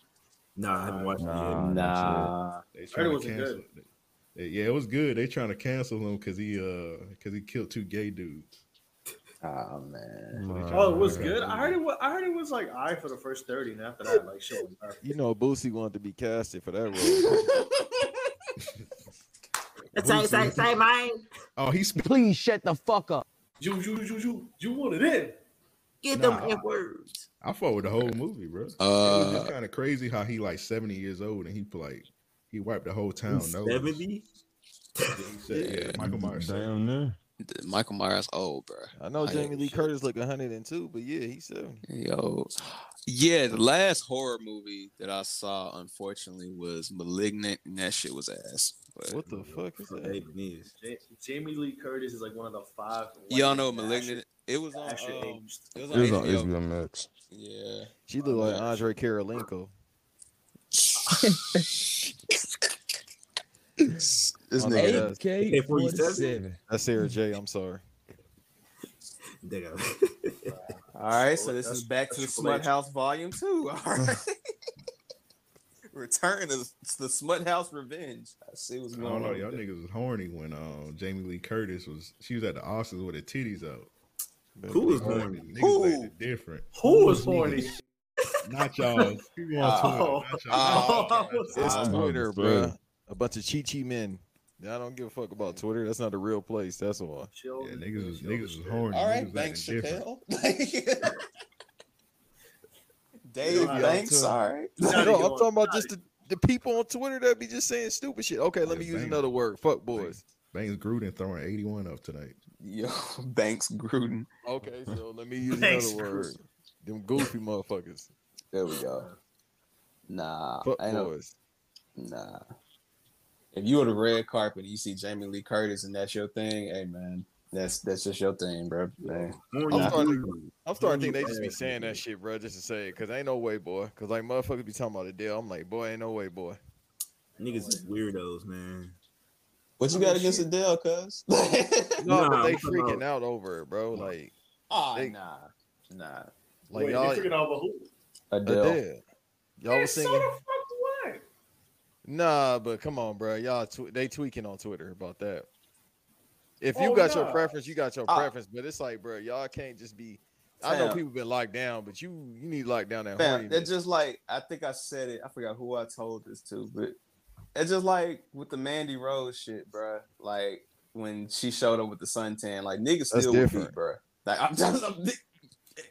Nah, 0.55 0.81
I 0.81 0.85
haven't 0.85 1.03
watched 1.05 1.23
Nah, 1.23 1.69
it 1.69 1.73
Nah, 1.73 2.61
They 2.73 2.79
Heard 2.81 2.87
it 2.87 2.89
trying 2.91 3.05
to 3.05 3.13
wasn't 3.13 3.37
cancel. 3.37 3.55
good. 3.55 3.65
they- 4.35 4.45
yeah, 4.45 4.65
it 4.65 4.73
was 4.73 4.85
good. 4.85 5.17
They 5.17 5.25
trying 5.25 5.49
to 5.49 5.55
cancel 5.55 5.97
him 5.97 6.17
because 6.17 6.37
he 6.37 6.59
uh 6.59 6.97
because 7.09 7.33
he 7.33 7.41
killed 7.41 7.71
two 7.71 7.83
gay 7.83 8.11
dudes. 8.11 8.59
oh 9.43 9.79
man, 9.79 10.69
Oh, 10.71 10.91
it 10.93 10.97
was 10.97 11.17
good. 11.17 11.41
I 11.41 11.57
heard 11.57 11.73
it. 11.73 11.81
Was, 11.81 11.97
I 11.99 12.11
heard 12.11 12.23
it 12.23 12.33
was 12.35 12.51
like 12.51 12.71
I 12.75 12.93
for 12.93 13.09
the 13.09 13.17
first 13.17 13.47
thirty, 13.47 13.71
and 13.71 13.81
after 13.81 14.03
that, 14.03 14.27
like 14.27 14.41
shit. 14.41 14.59
You 15.01 15.15
know, 15.15 15.33
Boosie 15.33 15.71
wanted 15.71 15.93
to 15.93 15.99
be 15.99 16.11
casted 16.13 16.63
for 16.63 16.71
that 16.71 16.83
role. 16.83 16.93
Say, 20.03 20.25
say, 20.25 20.49
say, 20.51 20.75
man. 20.75 21.09
Oh, 21.57 21.71
he's 21.71 21.91
Please 21.91 22.37
shut 22.37 22.63
the 22.63 22.75
fuck 22.75 23.09
up. 23.11 23.27
You, 23.59 23.81
you, 23.81 24.01
you, 24.03 24.17
you, 24.19 24.49
you 24.59 24.73
want 24.73 24.93
it 24.95 25.01
in? 25.03 25.31
Get 26.03 26.19
Nah. 26.19 26.39
them 26.41 26.51
F 26.51 26.63
words. 26.63 27.29
I 27.41 27.53
fought 27.53 27.73
with 27.75 27.85
the 27.85 27.89
whole 27.89 28.09
movie, 28.15 28.45
bro. 28.47 28.63
it 28.63 28.65
was 28.65 28.75
Uh, 28.79 29.31
just 29.39 29.51
kind 29.51 29.65
of 29.65 29.71
crazy 29.71 30.09
how 30.09 30.23
he 30.23 30.37
like 30.37 30.59
seventy 30.59 30.93
years 30.95 31.21
old 31.21 31.47
and 31.47 31.55
he 31.57 31.65
like 31.77 32.03
he 32.51 32.59
wiped 32.59 32.85
the 32.85 32.93
whole 32.93 33.11
town. 33.11 33.39
He's 33.39 33.53
nose. 33.53 33.67
70? 33.71 34.23
Yeah, 34.99 35.55
yeah, 35.55 35.91
Michael 35.97 36.19
Myers. 36.19 36.47
said. 36.47 36.59
Damn 36.59 36.85
near. 36.85 37.15
Michael 37.65 37.95
Myers 37.95 38.27
old, 38.33 38.65
bro. 38.65 38.77
I 38.99 39.09
know 39.09 39.27
Jamie 39.27 39.49
hate 39.49 39.59
Lee 39.59 39.67
shit. 39.67 39.75
Curtis 39.75 40.01
look 40.03 40.15
102, 40.15 40.89
but 40.89 41.01
yeah, 41.03 41.19
he's 41.27 41.45
70. 41.45 41.79
Yo, 41.89 42.47
yeah, 43.05 43.45
the 43.47 43.57
last 43.57 44.01
horror 44.01 44.39
movie 44.43 44.91
that 44.99 45.09
I 45.11 45.21
saw, 45.21 45.77
unfortunately, 45.79 46.51
was 46.51 46.91
*Malignant*, 46.91 47.59
and 47.65 47.77
that 47.77 47.93
shit 47.93 48.13
was 48.13 48.27
ass. 48.27 48.73
But 48.97 49.13
What 49.13 49.29
the 49.29 49.43
fuck 49.55 49.79
is 49.79 49.91
What 49.91 50.03
that? 50.03 50.09
that 50.09 50.15
even 50.15 50.33
is. 50.39 50.73
Jamie 51.21 51.53
Lee 51.55 51.73
Curtis 51.81 52.13
is 52.13 52.21
like 52.21 52.33
one 52.35 52.47
of 52.47 52.53
the 52.53 52.63
five. 52.75 53.07
y'all 53.29 53.53
know 53.55 53.71
*Malignant*? 53.71 54.25
It 54.47 54.57
was 54.59 54.73
on. 54.75 54.89
Um, 54.89 54.95
it 54.95 55.41
was 55.41 55.59
It 55.75 55.81
on 55.91 55.99
was 56.01 56.11
on 56.11 56.23
HBO. 56.25 56.43
HBO 56.45 56.67
Max. 56.67 57.07
Yeah. 57.29 57.83
She 58.05 58.21
look 58.21 58.37
like 58.53 58.61
Andrei 58.61 58.93
Kirilenko. 58.93 59.67
This 63.77 64.33
no, 64.51 64.59
nigga. 64.75 65.15
that's- 65.15 65.59
AK 65.59 65.65
47? 65.67 65.67
47. 65.67 66.55
That's 66.69 66.83
Sarah 66.83 67.09
J. 67.09 67.33
I'm 67.33 67.45
sorry. 67.47 67.79
All 70.95 71.09
right, 71.11 71.37
so 71.37 71.53
this 71.53 71.67
is 71.67 71.83
back 71.83 72.09
to 72.11 72.21
the 72.21 72.27
Smut 72.27 72.65
House 72.65 72.89
Volume 72.91 73.31
Two. 73.31 73.69
All 73.85 73.95
right, 73.97 74.17
return 75.97 76.47
to 76.49 76.57
the, 76.57 76.69
the 76.99 77.09
Smut 77.09 77.47
House 77.47 77.71
Revenge. 77.73 78.29
I 78.43 78.51
see 78.55 78.79
what's 78.79 78.93
I 78.95 78.97
going 78.97 79.13
don't 79.13 79.21
know. 79.23 79.29
on. 79.29 79.39
Y'all 79.39 79.51
niggas 79.51 79.81
was 79.81 79.91
horny 79.91 80.27
when 80.27 80.53
um 80.53 80.93
Jamie 80.95 81.23
Lee 81.23 81.39
Curtis 81.39 81.87
was 81.87 82.13
she 82.19 82.35
was 82.35 82.43
at 82.43 82.55
the 82.55 82.61
Oscars 82.61 83.05
with 83.05 83.15
her 83.15 83.21
titties 83.21 83.63
out. 83.63 83.87
Who 84.71 84.81
was 84.81 85.01
Horny. 85.01 85.19
horny? 85.21 85.39
Niggas 85.53 85.59
Who? 85.59 85.85
acted 85.93 86.17
different. 86.17 86.63
Who 86.81 87.05
was 87.05 87.23
horny? 87.23 87.63
Not 88.49 88.75
y'all. 88.77 89.15
People 89.35 89.61
on 89.61 89.81
Twitter. 89.81 90.03
Oh. 90.03 90.23
Not 90.31 90.45
y'all. 90.45 90.53
Oh. 90.55 91.07
Not. 91.09 91.29
It's 91.65 91.75
I'm 91.75 91.91
Twitter, 91.91 92.29
understood. 92.29 92.69
bruh. 92.71 92.77
A 93.09 93.15
bunch 93.15 93.37
of 93.37 93.45
chi 93.45 93.61
chi 93.61 93.83
men. 93.83 94.17
I 94.63 94.79
don't 94.79 94.95
give 94.95 95.05
a 95.05 95.09
fuck 95.11 95.31
about 95.31 95.55
Twitter. 95.57 95.85
That's 95.85 95.99
not 95.99 96.15
a 96.15 96.17
real 96.17 96.41
place. 96.41 96.77
That's 96.77 96.99
all. 96.99 97.29
Yeah, 97.45 97.51
niggas 97.75 98.05
was 98.07 98.21
niggas 98.21 98.41
was 98.57 98.67
horny. 98.71 98.97
All 98.97 99.05
Niggas 99.05 99.09
right, 99.11 99.23
was 99.25 99.33
Banks 99.33 99.69
acting 99.69 99.81
different. 99.83 100.05
Chappelle. 100.31 101.13
Dave 103.37 103.61
Yeah, 103.67 103.79
Banks. 103.81 104.23
I'm 104.23 104.31
All 104.31 104.53
right. 104.53 104.69
No, 104.79 104.89
I'm 104.89 105.29
talking 105.37 105.47
about 105.49 105.71
just 105.71 105.89
the, 105.89 106.01
the 106.27 106.37
people 106.47 106.77
on 106.79 106.85
Twitter 106.85 107.19
that 107.19 107.39
be 107.39 107.45
just 107.47 107.67
saying 107.67 107.91
stupid 107.91 108.25
shit. 108.25 108.39
Okay, 108.39 108.61
let 108.65 108.73
Yeah, 108.77 108.79
me 108.79 108.85
use 108.85 108.95
Banks. 108.95 109.07
another 109.07 109.29
word. 109.29 109.59
Fuck 109.59 109.85
boys. 109.85 110.23
Banks 110.53 110.75
Gruden 110.83 111.15
throwing 111.15 111.43
81 111.43 111.87
up 111.87 112.01
tonight. 112.03 112.33
Yo, 112.59 112.89
Banks 113.27 113.69
Gruden. 113.69 114.25
Okay, 114.47 114.83
so 114.85 115.13
let 115.15 115.27
me 115.27 115.37
use 115.37 115.59
Thanks, 115.59 115.91
another 115.91 116.11
word. 116.15 116.35
Them 116.83 117.01
goofy 117.03 117.37
motherfuckers. 117.37 118.09
There 118.51 118.65
we 118.65 118.75
go. 118.81 119.05
Nah, 120.09 120.63
Fuck 120.63 120.77
I 120.81 120.91
boys. 120.91 121.35
Nah. 121.95 122.39
If 123.53 123.65
you 123.65 123.77
were 123.77 123.85
the 123.85 123.93
red 123.93 124.25
carpet 124.25 124.63
and 124.63 124.67
you 124.71 124.77
see 124.77 124.95
Jamie 124.95 125.27
Lee 125.27 125.41
Curtis 125.43 125.83
and 125.83 125.93
that's 125.93 126.15
your 126.15 126.27
thing, 126.29 126.69
hey 126.73 126.85
man, 126.85 127.25
that's 127.53 127.79
that's 127.79 128.03
just 128.03 128.19
your 128.19 128.35
thing, 128.35 128.67
bro. 128.69 128.89
Man. 128.99 129.33
I'm 129.53 129.69
starting, 129.89 130.21
dude. 130.21 130.51
I'm 130.65 130.75
starting 130.75 130.99
to 130.99 131.05
think 131.05 131.13
they 131.15 131.23
just 131.23 131.41
be 131.41 131.49
saying 131.49 131.81
that 131.81 131.95
shit, 131.97 132.19
bro, 132.21 132.37
just 132.37 132.55
to 132.55 132.61
say 132.61 132.87
it. 132.89 132.95
Cause 132.95 133.09
ain't 133.09 133.25
no 133.25 133.37
way, 133.37 133.57
boy. 133.57 133.89
Cause 133.95 134.09
like 134.09 134.23
motherfuckers 134.23 134.65
be 134.65 134.73
talking 134.73 134.95
about 134.95 135.05
the 135.05 135.13
deal. 135.13 135.39
I'm 135.39 135.47
like, 135.49 135.69
boy, 135.69 135.89
ain't 135.89 135.99
no 136.01 136.11
way, 136.11 136.27
boy. 136.27 136.55
Niggas 137.39 137.67
is 137.69 137.85
weirdos, 137.85 138.45
man. 138.45 138.91
What 139.77 139.93
you 139.93 139.99
got 139.99 140.15
against 140.15 140.39
Adele, 140.39 140.77
cuz? 140.77 141.23
No, 141.27 141.37
Nah, 142.05 142.29
but 142.29 142.43
they 142.43 142.55
freaking 142.55 143.03
out 143.03 143.21
over 143.23 143.61
it, 143.61 143.69
bro. 143.69 143.93
Like, 143.93 144.33
Ah, 144.71 144.95
They- 144.95 145.09
nah, 145.09 145.37
nah. 145.93 146.23
like 146.69 146.85
Wait, 146.87 146.91
y'all, 146.91 147.15
freaking 147.15 147.31
out 147.33 147.45
about 147.45 147.61
who? 147.61 147.73
Adele. 148.31 148.65
Adele. 148.71 148.95
Y'all 149.59 149.71
Man, 149.73 149.81
was 149.81 149.93
so 149.93 150.01
singing. 150.01 150.13
the 150.19 150.19
fuck 150.19 151.13
what? 151.13 151.21
Nah, 152.07 152.59
but 152.59 152.81
come 152.81 152.97
on, 152.99 153.17
bro. 153.17 153.35
Y'all 153.35 153.65
tw- 153.67 153.93
they 153.93 154.07
tweaking 154.07 154.45
on 154.45 154.57
Twitter 154.57 154.89
about 154.91 155.19
that. 155.19 155.45
If 156.61 156.79
you 156.79 156.91
Oh, 156.91 156.95
got 156.95 157.13
your 157.15 157.25
preference, 157.25 157.67
you 157.67 157.75
got 157.75 157.95
your 157.95 158.05
Ah. 158.07 158.17
preference. 158.17 158.47
But 158.47 158.65
it's 158.65 158.79
like, 158.79 159.01
bro, 159.01 159.17
y'all 159.17 159.47
can't 159.47 159.77
just 159.77 159.95
be. 159.95 160.19
I 160.63 160.77
know 160.77 160.91
people 160.93 161.11
been 161.11 161.29
locked 161.29 161.53
down, 161.53 161.85
but 161.85 162.01
you 162.01 162.09
you 162.35 162.47
need 162.47 162.63
to 162.63 162.69
lock 162.69 162.87
down 162.89 163.05
that 163.05 163.17
Fam, 163.19 163.47
horniness. 163.47 163.67
just 163.67 163.85
like 163.85 164.19
I 164.27 164.39
think 164.39 164.63
I 164.63 164.71
said 164.71 165.09
it. 165.09 165.21
I 165.23 165.29
forgot 165.29 165.55
who 165.55 165.75
I 165.75 165.85
told 165.85 166.25
this 166.25 166.41
to, 166.49 166.67
but 166.73 166.89
it's 167.55 167.69
just 167.69 167.85
like 167.85 168.23
with 168.33 168.49
the 168.49 168.57
Mandy 168.57 168.95
Rose 168.95 169.37
shit, 169.39 169.69
bro. 169.71 169.99
Like 170.19 170.65
when 170.93 171.27
she 171.29 171.51
showed 171.51 171.79
up 171.79 171.89
with 171.89 171.99
the 171.99 172.07
suntan, 172.07 172.63
like 172.63 172.79
niggas 172.79 173.09
That's 173.11 173.21
still 173.21 173.33
would 173.33 173.41
different. 173.41 173.67
beat, 173.67 173.75
bro. 173.75 173.93
Like 174.25 174.41
I'm 174.41 174.55
just 174.55 174.83
I'm, 174.83 175.05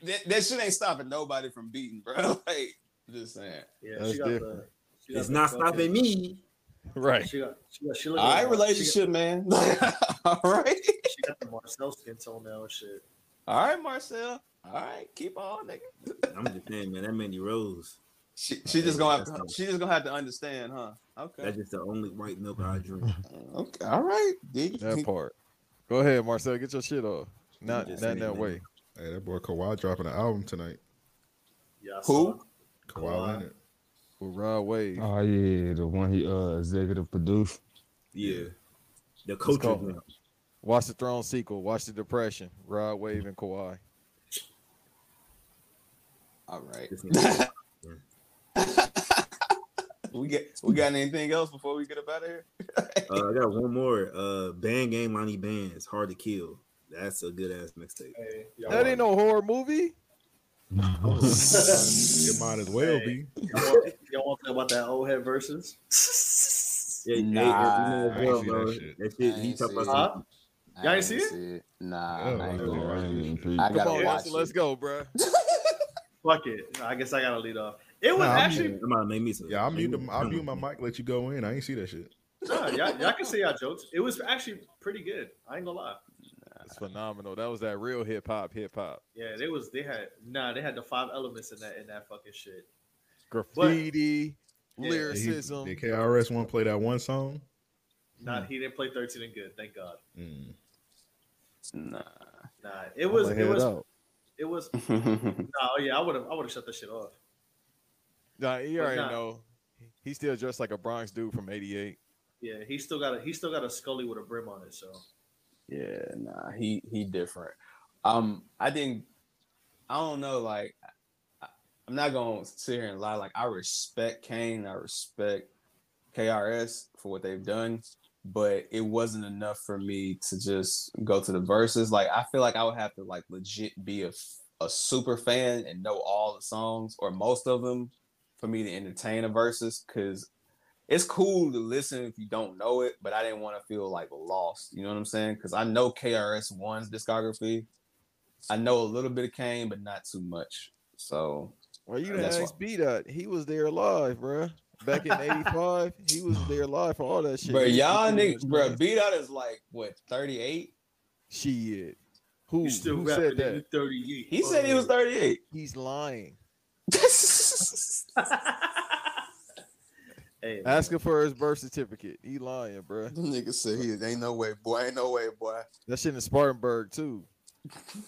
that, 0.03 0.21
that 0.27 0.45
shit 0.45 0.61
ain't 0.61 0.73
stopping 0.73 1.09
nobody 1.09 1.49
from 1.51 1.71
beating, 1.71 2.01
bro. 2.01 2.41
Like 2.47 2.75
just 3.09 3.35
saying. 3.35 3.63
Yeah, 3.83 3.99
That's 4.01 4.13
she 4.13 4.19
got 4.19 4.29
different. 4.31 4.57
the. 4.63 4.67
she 5.07 5.13
got 5.13 5.21
It's 5.21 5.29
not 5.29 5.51
stopping 5.51 5.93
me. 5.93 6.43
Right. 6.95 7.29
She 7.29 7.41
got. 7.41 7.57
She 7.71 7.87
got. 7.87 7.97
She 7.97 8.09
look 8.09 8.19
All 8.21 8.31
right, 8.33 8.43
like- 8.43 8.51
relationship, 8.51 9.09
man. 9.09 9.47
All 10.25 10.41
right. 10.45 10.67
She 10.85 10.93
got, 10.93 11.11
she 11.11 11.23
got 11.27 11.41
the 11.41 11.51
Marcel 11.51 11.93
skin 11.93 12.17
tone 12.17 12.45
now 12.45 12.63
and 12.63 12.71
shit. 12.71 13.03
All 13.49 13.67
right, 13.67 13.83
Marcel. 13.83 14.43
All 14.65 14.73
right, 14.73 15.07
keep 15.15 15.39
on, 15.39 15.69
nigga. 15.69 16.37
I'm 16.37 16.45
just 16.53 16.67
saying, 16.69 16.91
man, 16.93 17.05
that 17.05 17.13
Mandy 17.13 17.39
Rose. 17.39 17.99
She, 18.35 18.57
she 18.67 18.83
just 18.83 18.99
gonna 18.99 19.19
have 19.19 19.27
to. 19.27 19.43
She 19.55 19.65
just 19.65 19.79
gonna 19.79 19.93
have 19.93 20.05
to 20.05 20.13
understand, 20.13 20.73
huh? 20.73 20.91
Okay. 21.17 21.45
That's 21.45 21.57
just 21.57 21.71
the 21.71 21.81
only 21.81 22.11
white 22.11 22.39
milk 22.41 22.61
I 22.61 22.79
drink. 22.79 23.05
Okay. 23.55 23.85
All 23.87 24.03
right. 24.03 24.35
Dig- 24.53 24.81
That 24.81 25.05
part. 25.05 25.35
Go 25.89 26.01
ahead, 26.01 26.25
Marcel. 26.27 26.59
Get 26.59 26.73
your 26.73 26.83
shit 26.83 27.05
off. 27.05 27.29
Not 27.63 27.89
not 27.89 28.01
that 28.01 28.19
man. 28.19 28.37
way. 28.37 28.61
Hey, 28.99 29.13
that 29.15 29.25
boy 29.25 29.39
Kawhi 29.39 29.79
dropping 29.81 30.07
an 30.07 30.13
album 30.13 30.43
tonight. 30.43 30.77
Yeah. 31.81 31.95
I 31.95 31.97
Who? 31.99 32.03
saw 32.05 32.31
it. 32.33 32.37
Kawhi, 32.89 33.03
Kawhi. 33.13 33.27
Leonard. 33.29 33.55
With 34.27 34.37
Rod 34.37 34.61
Wave. 34.63 34.99
Oh 35.01 35.21
yeah, 35.21 35.75
the 35.75 35.87
one 35.87 36.13
he 36.13 36.27
uh 36.27 36.59
executive 36.59 37.11
produced. 37.11 37.61
Yeah. 38.13 38.45
The 39.27 39.33
It's 39.35 39.43
coach 39.43 39.61
called- 39.61 39.81
of 39.83 39.87
them. 39.87 40.03
Watch 40.63 40.87
the 40.87 40.95
Throne 40.95 41.23
sequel. 41.23 41.63
Watch 41.63 41.85
the 41.85 41.93
Depression. 41.93 42.51
Rod 42.67 42.97
Wave 42.97 43.25
and 43.27 43.37
Kawhi. 43.37 43.79
All 46.49 46.61
right. 46.61 46.91
We 50.13 50.29
get. 50.29 50.59
We 50.63 50.73
got 50.73 50.93
anything 50.95 51.31
else 51.31 51.51
before 51.51 51.75
we 51.77 51.85
get 51.85 51.99
up 51.99 52.09
out 52.09 52.23
of 52.23 52.29
here? 52.29 52.45
Uh, 53.09 53.29
I 53.31 53.35
got 53.35 53.53
one 53.53 53.73
more. 53.73 54.11
Uh, 54.13 54.51
Bandgang 54.53 55.15
Lonnie 55.15 55.37
Bands, 55.37 55.87
Hard 55.87 56.09
to 56.09 56.15
Kill. 56.17 56.59
That's 56.91 57.23
a 57.23 57.31
good 57.31 57.53
ass 57.53 57.73
mixtape. 57.79 58.15
Hey, 58.17 58.47
That 58.59 58.71
want- 58.75 58.87
ain't 58.89 58.99
no 58.99 59.15
horror 59.15 59.43
movie. 59.43 59.95
Oh, 61.05 61.19
it 61.23 62.41
might 62.41 62.59
as 62.59 62.69
well 62.69 62.99
be. 63.01 63.27
Y'all 63.37 63.63
want, 63.63 63.95
y'all 64.13 64.27
want 64.27 64.41
to 64.41 64.47
talk 64.47 64.57
about 64.57 64.69
that 64.71 64.87
old 64.89 65.09
head 65.09 65.25
versus? 65.25 65.77
Yeah, 67.07 67.23
Nah, 67.23 67.41
yeah, 67.41 67.49
I 67.49 67.89
yeah, 67.89 68.05
ain't 68.07 68.15
bro, 68.17 68.43
see 68.43 68.49
bro. 68.49 68.67
that 68.67 68.75
shit. 68.75 68.99
That 68.99 69.15
shit, 69.17 69.35
I 69.35 69.39
he 69.39 69.49
ain't 69.49 69.59
talk 69.59 69.71
see 69.71 69.77
about. 69.77 69.87
Huh? 69.87 70.83
Y'all 70.83 70.93
ain't 70.93 71.05
see 71.05 71.17
it? 71.17 71.65
Nah, 71.81 72.19
Yeah, 72.19 72.25
I 72.25 72.31
ain't 72.31 72.43
I 72.61 72.65
gonna 72.65 72.77
know. 72.77 72.89
watch 72.89 73.05
it. 73.05 73.61
I 73.61 73.69
peep. 73.69 73.77
gotta 73.77 73.91
on, 73.91 74.05
watch 74.05 74.19
Ansel, 74.19 74.33
let's 74.33 74.53
go, 74.53 74.77
bro. 74.77 75.03
Fuck 76.25 76.47
it. 76.47 76.79
I 76.83 76.95
guess 76.97 77.13
I 77.13 77.21
gotta 77.21 77.39
lead 77.39 77.57
off. 77.57 77.77
It 78.01 78.13
was 78.17 78.27
Nah, 78.27 78.35
actually. 78.35 78.75
I'm 78.75 78.85
about 78.93 79.03
to 79.03 79.07
make 79.07 79.23
me 79.23 79.33
some. 79.33 79.49
Yeah, 79.49 79.63
I'll 79.63 79.71
mute, 79.71 79.93
the, 79.93 80.05
I'll 80.11 80.29
mute 80.29 80.43
my 80.45 80.55
mic, 80.55 80.81
let 80.81 80.99
you 80.99 81.05
go 81.05 81.31
in. 81.31 81.45
I 81.45 81.55
ain't 81.55 81.65
see 81.65 81.75
that 81.75 81.89
shit. 81.89 82.13
Nah, 82.43 82.67
y'all, 82.69 82.99
y'all 82.99 83.13
can 83.13 83.25
say 83.25 83.41
y'all 83.41 83.55
jokes. 83.59 83.85
It 83.93 84.01
was 84.01 84.21
actually 84.21 84.61
pretty 84.81 85.05
good. 85.05 85.31
I 85.49 85.57
ain't 85.57 85.65
gonna 85.65 85.79
lie. 85.79 85.95
It's 86.67 86.77
phenomenal. 86.79 87.37
That 87.37 87.47
was 87.47 87.61
that 87.61 87.79
real 87.79 88.03
hip 88.03 88.27
hop, 88.27 88.53
hip 88.53 88.75
hop. 88.75 89.03
Yeah, 89.15 89.37
they 89.39 89.47
was 89.47 89.71
they 89.71 89.83
had 89.83 90.09
nah, 90.27 90.53
they 90.53 90.61
had 90.61 90.75
the 90.75 90.83
five 90.83 91.09
elements 91.15 91.53
in 91.53 91.61
that 91.61 91.79
in 91.79 91.87
that 91.87 92.09
fucking 92.09 92.33
shit. 92.35 92.67
Graffiti, 93.31 94.35
Yeah. 94.77 94.91
lyricism. 94.91 95.65
Did 95.65 95.79
KRS 95.81 96.31
One 96.31 96.45
play 96.47 96.65
that 96.65 96.79
one 96.79 96.99
song? 96.99 97.41
Not 98.21 98.47
he 98.47 98.59
didn't 98.59 98.75
play 98.75 98.91
thirteen 98.93 99.23
and 99.23 99.35
good, 99.35 99.57
thank 99.57 99.75
God. 99.75 99.97
Mm. 100.19 100.55
Nah. 101.75 102.03
Nah, 102.65 102.71
it 102.97 103.07
was 103.07 103.29
I'ma 103.31 103.41
it 103.41 103.49
was 103.49 103.83
it 104.39 104.45
was 104.45 104.71
no, 104.89 105.45
yeah, 105.79 105.97
I 105.97 106.01
would 106.01 106.17
have 106.17 106.27
I 106.29 106.35
would 106.35 106.47
have 106.47 106.53
shut 106.53 106.67
that 106.67 106.75
shit 106.75 106.89
off. 106.89 107.11
Nah, 108.39 108.59
you 108.59 108.79
But 108.79 108.85
already 108.85 109.01
nah. 109.03 109.11
know. 109.11 109.41
He 110.03 110.15
still 110.15 110.37
dressed 110.37 110.61
like 110.61 110.71
a 110.73 110.79
Bronx 110.79 111.11
dude 111.11 111.33
from 111.33 111.49
'88. 111.49 111.99
Yeah, 112.41 112.55
he 112.67 112.79
still 112.79 112.99
got 112.99 113.17
a 113.17 113.21
he 113.21 113.33
still 113.33 113.51
got 113.53 113.63
a 113.65 113.71
Scully 113.71 114.05
with 114.05 114.19
a 114.19 114.23
brim 114.23 114.49
on 114.49 114.63
it. 114.63 114.75
So 114.75 114.93
Yeah, 115.69 116.05
nah, 116.17 116.51
he 116.53 116.83
he 116.91 117.05
different. 117.05 117.53
Um, 118.05 118.45
I 118.61 118.71
think 118.71 119.05
I 119.89 119.99
don't 119.99 120.21
know. 120.21 120.41
Like, 120.41 120.75
I, 121.43 121.49
I'm 121.89 121.95
not 121.95 122.13
gonna 122.13 122.45
sit 122.45 122.81
here 122.81 122.89
and 122.89 123.01
lie. 123.01 123.17
Like, 123.17 123.33
I 123.35 123.45
respect 123.45 124.25
Kane. 124.25 124.67
I 124.67 124.75
respect 124.75 125.49
KRS 126.17 126.87
for 126.99 127.13
what 127.13 127.23
they've 127.23 127.45
done, 127.45 127.83
but 128.25 128.67
it 128.71 128.83
wasn't 128.83 129.25
enough 129.25 129.59
for 129.67 129.79
me 129.79 130.19
to 130.31 130.41
just 130.41 130.91
go 131.05 131.21
to 131.21 131.33
the 131.33 131.41
verses. 131.41 131.91
Like, 131.93 132.09
I 132.09 132.25
feel 132.33 132.41
like 132.41 132.57
I 132.57 132.65
would 132.65 132.79
have 132.79 132.95
to 132.95 133.05
like 133.05 133.25
legit 133.31 133.73
be 133.85 134.03
a 134.03 134.13
a 134.61 134.71
super 134.71 135.17
fan 135.19 135.67
and 135.67 135.83
know 135.83 136.01
all 136.07 136.35
the 136.35 136.43
songs 136.43 136.97
or 136.99 137.11
most 137.11 137.47
of 137.47 137.63
them 137.63 137.91
for 138.39 138.49
me 138.49 138.63
to 138.63 138.75
entertain 138.75 139.25
a 139.25 139.29
verses 139.29 139.85
because 139.87 140.31
it's 140.89 141.05
cool 141.05 141.53
to 141.53 141.59
listen 141.59 142.05
if 142.05 142.19
you 142.19 142.27
don't 142.27 142.57
know 142.57 142.83
it, 142.83 142.95
but 143.03 143.13
I 143.13 143.23
didn't 143.23 143.41
want 143.41 143.59
to 143.59 143.67
feel 143.67 143.91
like 143.91 144.09
lost. 144.13 144.73
You 144.73 144.83
know 144.83 144.91
what 144.91 144.97
I'm 144.97 145.05
saying? 145.05 145.35
Because 145.35 145.53
I 145.53 145.65
know 145.65 145.91
KRS 145.91 146.57
One's 146.57 146.91
discography. 146.91 147.67
I 148.49 148.57
know 148.57 148.79
a 148.79 148.85
little 148.85 149.11
bit 149.11 149.25
of 149.25 149.33
Kane, 149.33 149.69
but 149.69 149.83
not 149.83 150.05
too 150.05 150.21
much. 150.21 150.73
So 150.97 151.53
Well, 151.87 151.99
you 151.99 152.07
didn't 152.07 152.23
That's 152.23 152.39
ask 152.39 152.57
B 152.59 152.77
dot. 152.77 153.09
He 153.09 153.27
was 153.27 153.47
there 153.47 153.71
live, 153.71 154.19
bruh. 154.19 154.53
Back 154.85 155.07
in 155.07 155.13
'85, 155.13 155.93
he 156.09 156.23
was 156.23 156.37
there 156.47 156.67
live 156.67 156.99
for 156.99 157.03
all 157.05 157.23
that 157.23 157.41
shit. 157.41 157.53
Bro, 157.53 157.65
He- 157.65 157.73
he 157.73 157.79
y'all 157.79 158.13
niggas, 158.13 158.43
much 158.45 158.51
bro, 158.51 158.69
done. 158.69 158.77
B 158.77 158.95
dot 158.95 159.15
is 159.15 159.31
like 159.31 159.63
what 159.73 159.95
38. 160.09 160.73
Shit. 161.29 161.99
Who, 162.49 162.65
you 162.65 162.71
still 162.71 162.97
who 162.97 163.09
said 163.09 163.37
that? 163.39 163.65
38. 163.73 164.27
He 164.31 164.43
said 164.43 164.65
he 164.65 164.73
oh, 164.73 164.77
was 164.77 164.87
38. 164.87 165.41
He's 165.53 165.75
lying. 165.75 166.37
Hey, 170.47 170.63
Ask 170.65 170.93
him 170.93 171.01
for 171.01 171.23
his 171.25 171.35
birth 171.35 171.59
certificate. 171.59 172.21
He 172.23 172.39
lying, 172.39 172.81
bruh. 172.83 173.13
Nigga 173.17 173.53
said 173.53 173.81
he 173.81 173.93
ain't 174.05 174.21
no 174.21 174.33
way, 174.35 174.53
boy. 174.63 174.85
Ain't 174.85 174.95
no 174.95 175.11
way, 175.11 175.27
boy. 175.41 175.61
That 175.89 175.99
shit 175.99 176.15
in 176.15 176.21
Spartanburg 176.21 176.93
too. 176.93 177.25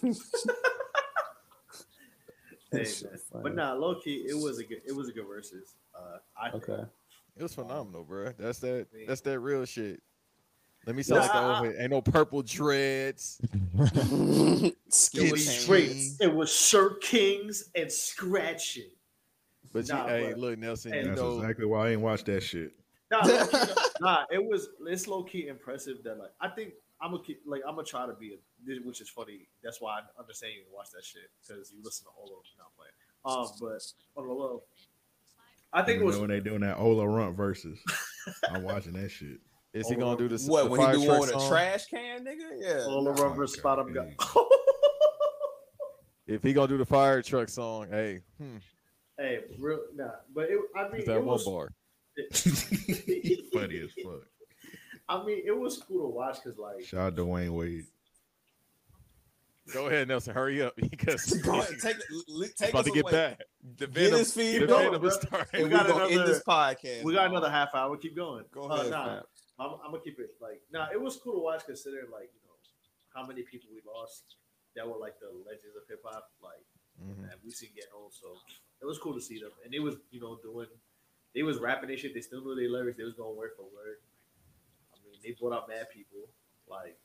hey, 2.71 2.85
Shit 2.85 3.09
but 3.33 3.55
nah, 3.55 3.73
low 3.73 3.95
key, 3.99 4.25
it 4.27 4.35
was 4.41 4.57
a 4.59 4.63
good 4.63 4.81
it 4.87 4.95
was 4.95 5.09
a 5.09 5.11
good 5.11 5.25
versus. 5.27 5.75
Uh, 5.93 6.17
I 6.41 6.49
think. 6.51 6.69
Okay. 6.69 6.83
It 7.35 7.43
was 7.43 7.53
phenomenal, 7.53 8.05
bruh. 8.09 8.33
That's 8.37 8.59
that. 8.59 8.87
That's 9.07 9.21
that 9.21 9.39
real 9.39 9.65
shit. 9.65 10.01
Let 10.85 10.95
me 10.95 11.03
Nah, 11.07 11.21
sound 11.21 11.21
like 11.21 11.31
the 11.31 11.37
I- 11.37 11.57
old 11.57 11.65
head. 11.67 11.75
Ain't 11.79 11.91
no 11.91 12.01
purple 12.01 12.41
dreads. 12.41 13.41
It 13.81 14.75
Skinny 14.93 15.31
was 15.33 15.47
straight. 15.47 15.95
It 16.19 16.33
was 16.33 16.51
shirt 16.53 17.01
kings 17.01 17.69
and 17.75 17.91
scratching. 17.91 18.89
But 19.71 19.87
you, 19.87 19.95
hey, 19.95 20.29
but- 20.29 20.39
look, 20.39 20.59
Nelson, 20.59 20.91
Hey, 20.91 20.99
you 20.99 21.05
That's 21.07 21.21
know, 21.21 21.39
exactly 21.39 21.65
why 21.65 21.87
I 21.87 21.91
ain't 21.91 22.01
watched 22.01 22.25
that 22.25 22.41
shit. 22.41 22.73
Nah, 23.11 23.21
nah, 24.01 24.23
it 24.31 24.43
was 24.43 24.69
it's 24.85 25.07
low 25.07 25.23
key 25.23 25.47
impressive 25.47 25.97
that 26.03 26.19
like 26.19 26.29
I 26.39 26.47
think 26.47 26.73
I'm 27.01 27.11
gonna 27.11 27.23
like 27.45 27.61
I'm 27.67 27.75
gonna 27.75 27.85
try 27.85 28.05
to 28.05 28.13
be 28.13 28.35
a 28.35 28.79
which 28.85 29.01
is 29.01 29.09
funny. 29.09 29.47
That's 29.63 29.81
why 29.81 29.99
I 29.99 30.01
understand 30.19 30.53
you 30.53 30.61
watch 30.71 30.89
that 30.91 31.03
shit 31.03 31.23
because 31.41 31.71
you 31.75 31.81
listen 31.83 32.05
to 32.05 32.11
Olo 32.19 32.41
not 32.57 32.67
playing. 32.77 32.93
Um, 33.25 33.47
but 33.59 34.21
on 34.21 34.27
the 34.27 34.33
low, 34.33 34.63
I 35.73 35.81
think 35.81 36.01
it 36.01 36.05
was 36.05 36.15
know 36.15 36.21
when 36.21 36.29
they 36.29 36.39
doing 36.39 36.61
that 36.61 36.77
Ola 36.77 37.07
Runt 37.07 37.35
versus. 37.35 37.79
I'm 38.49 38.63
watching 38.63 38.93
that 38.93 39.09
shit. 39.09 39.39
is 39.73 39.89
he 39.89 39.95
gonna 39.95 40.17
do 40.17 40.27
this? 40.27 40.47
What 40.47 40.65
the 40.65 40.69
when 40.69 40.79
he 40.79 40.85
fire 40.85 40.95
do 40.95 41.05
truck 41.05 41.19
one 41.19 41.29
with 41.29 41.43
a 41.43 41.47
trash 41.47 41.85
can, 41.87 42.23
nigga? 42.23 42.59
Yeah. 42.59 42.85
all 42.87 43.03
the 43.03 43.13
nah. 43.13 43.23
rubber 43.23 43.47
spot 43.47 43.79
I'm. 43.79 44.15
If 46.29 46.43
he 46.43 46.53
gonna 46.53 46.67
do 46.67 46.77
the 46.77 46.85
fire 46.85 47.23
truck 47.23 47.49
song, 47.49 47.87
hey, 47.89 48.21
hmm, 48.37 48.57
hey, 49.19 49.39
real 49.59 49.79
nah, 49.95 50.09
but 50.33 50.49
it, 50.49 50.59
I 50.75 50.83
mean 50.89 51.05
that 51.05 51.17
it 51.17 51.23
one 51.23 51.27
was, 51.27 51.45
bar. 51.45 51.69
Funny 53.53 53.79
as 53.79 53.91
fuck. 54.03 54.23
I 55.07 55.23
mean 55.23 55.41
it 55.45 55.57
was 55.57 55.77
cool 55.77 56.09
to 56.09 56.15
watch 56.15 56.37
because 56.43 56.57
like 56.59 56.83
Shout 56.85 56.99
out 57.13 57.15
Dwayne 57.15 57.51
Wade. 57.51 57.85
Go 59.73 59.85
ahead, 59.85 60.07
Nelson, 60.07 60.33
hurry 60.33 60.63
up 60.63 60.73
because 60.89 61.39
Bro, 61.43 61.63
take, 61.81 61.97
li- 62.27 62.47
take 62.57 62.69
about 62.71 62.79
us 62.79 62.85
to 62.85 62.91
get 62.91 63.03
away. 63.03 63.11
back. 63.11 63.39
The 63.77 63.85
Get 63.85 63.93
venom, 63.93 64.19
his 64.19 64.33
feet 64.33 64.59
the 64.59 64.65
going, 64.65 64.85
venom 64.85 65.01
bro. 65.01 65.09
is 65.09 65.15
starting. 65.15 65.47
And 65.53 65.63
We 65.63 65.69
we 65.69 65.75
got 65.75 65.87
gonna 65.87 66.03
end 66.05 66.13
another- 66.13 66.33
this 66.33 66.43
podcast. 66.43 67.03
we 67.03 67.13
got 67.13 67.21
dog. 67.25 67.31
another 67.31 67.49
half 67.51 67.75
hour. 67.75 67.95
Keep 67.97 68.15
going. 68.15 68.45
Go 68.51 68.63
Uh, 68.63 68.75
ahead, 68.75 68.89
nah. 68.91 69.21
I'm, 69.59 69.71
I'm 69.85 69.91
gonna 69.91 70.01
keep 70.03 70.17
it 70.19 70.31
like 70.41 70.61
nah. 70.73 70.87
It 70.91 70.99
was 70.99 71.17
cool 71.17 71.33
to 71.33 71.39
watch 71.39 71.65
considering 71.65 72.09
like 72.11 72.31
you 72.33 72.39
know 72.47 72.55
how 73.13 73.27
many 73.27 73.43
people 73.43 73.69
we 73.71 73.81
lost 73.85 74.23
that 74.75 74.87
were 74.87 74.97
like 74.97 75.19
the 75.19 75.27
legends 75.45 75.75
of 75.77 75.83
hip 75.87 76.01
hop. 76.03 76.31
Like 76.41 76.65
Mhm. 77.03 77.29
that 77.29 77.37
we 77.45 77.51
seen 77.51 77.69
getting 77.75 77.91
old, 77.95 78.13
so 78.13 78.37
it 78.81 78.85
was 78.85 78.97
cool 78.97 79.13
to 79.13 79.21
see 79.21 79.39
them. 79.39 79.51
And 79.63 79.73
they 79.73 79.79
was 79.79 79.95
you 80.11 80.19
know 80.19 80.39
doing, 80.41 80.67
they 81.35 81.43
was 81.43 81.59
rapping 81.59 81.89
their 81.89 81.97
shit. 81.97 82.13
They 82.13 82.21
still 82.21 82.41
knew 82.43 82.55
their 82.55 82.69
lyrics. 82.69 82.97
They 82.97 83.03
was 83.03 83.13
going 83.13 83.37
word 83.37 83.51
for 83.55 83.63
word. 83.63 83.97
I 84.93 84.97
mean, 85.05 85.19
they 85.23 85.35
brought 85.39 85.55
out 85.55 85.69
mad 85.69 85.87
people. 85.93 86.19
Like 86.69 86.97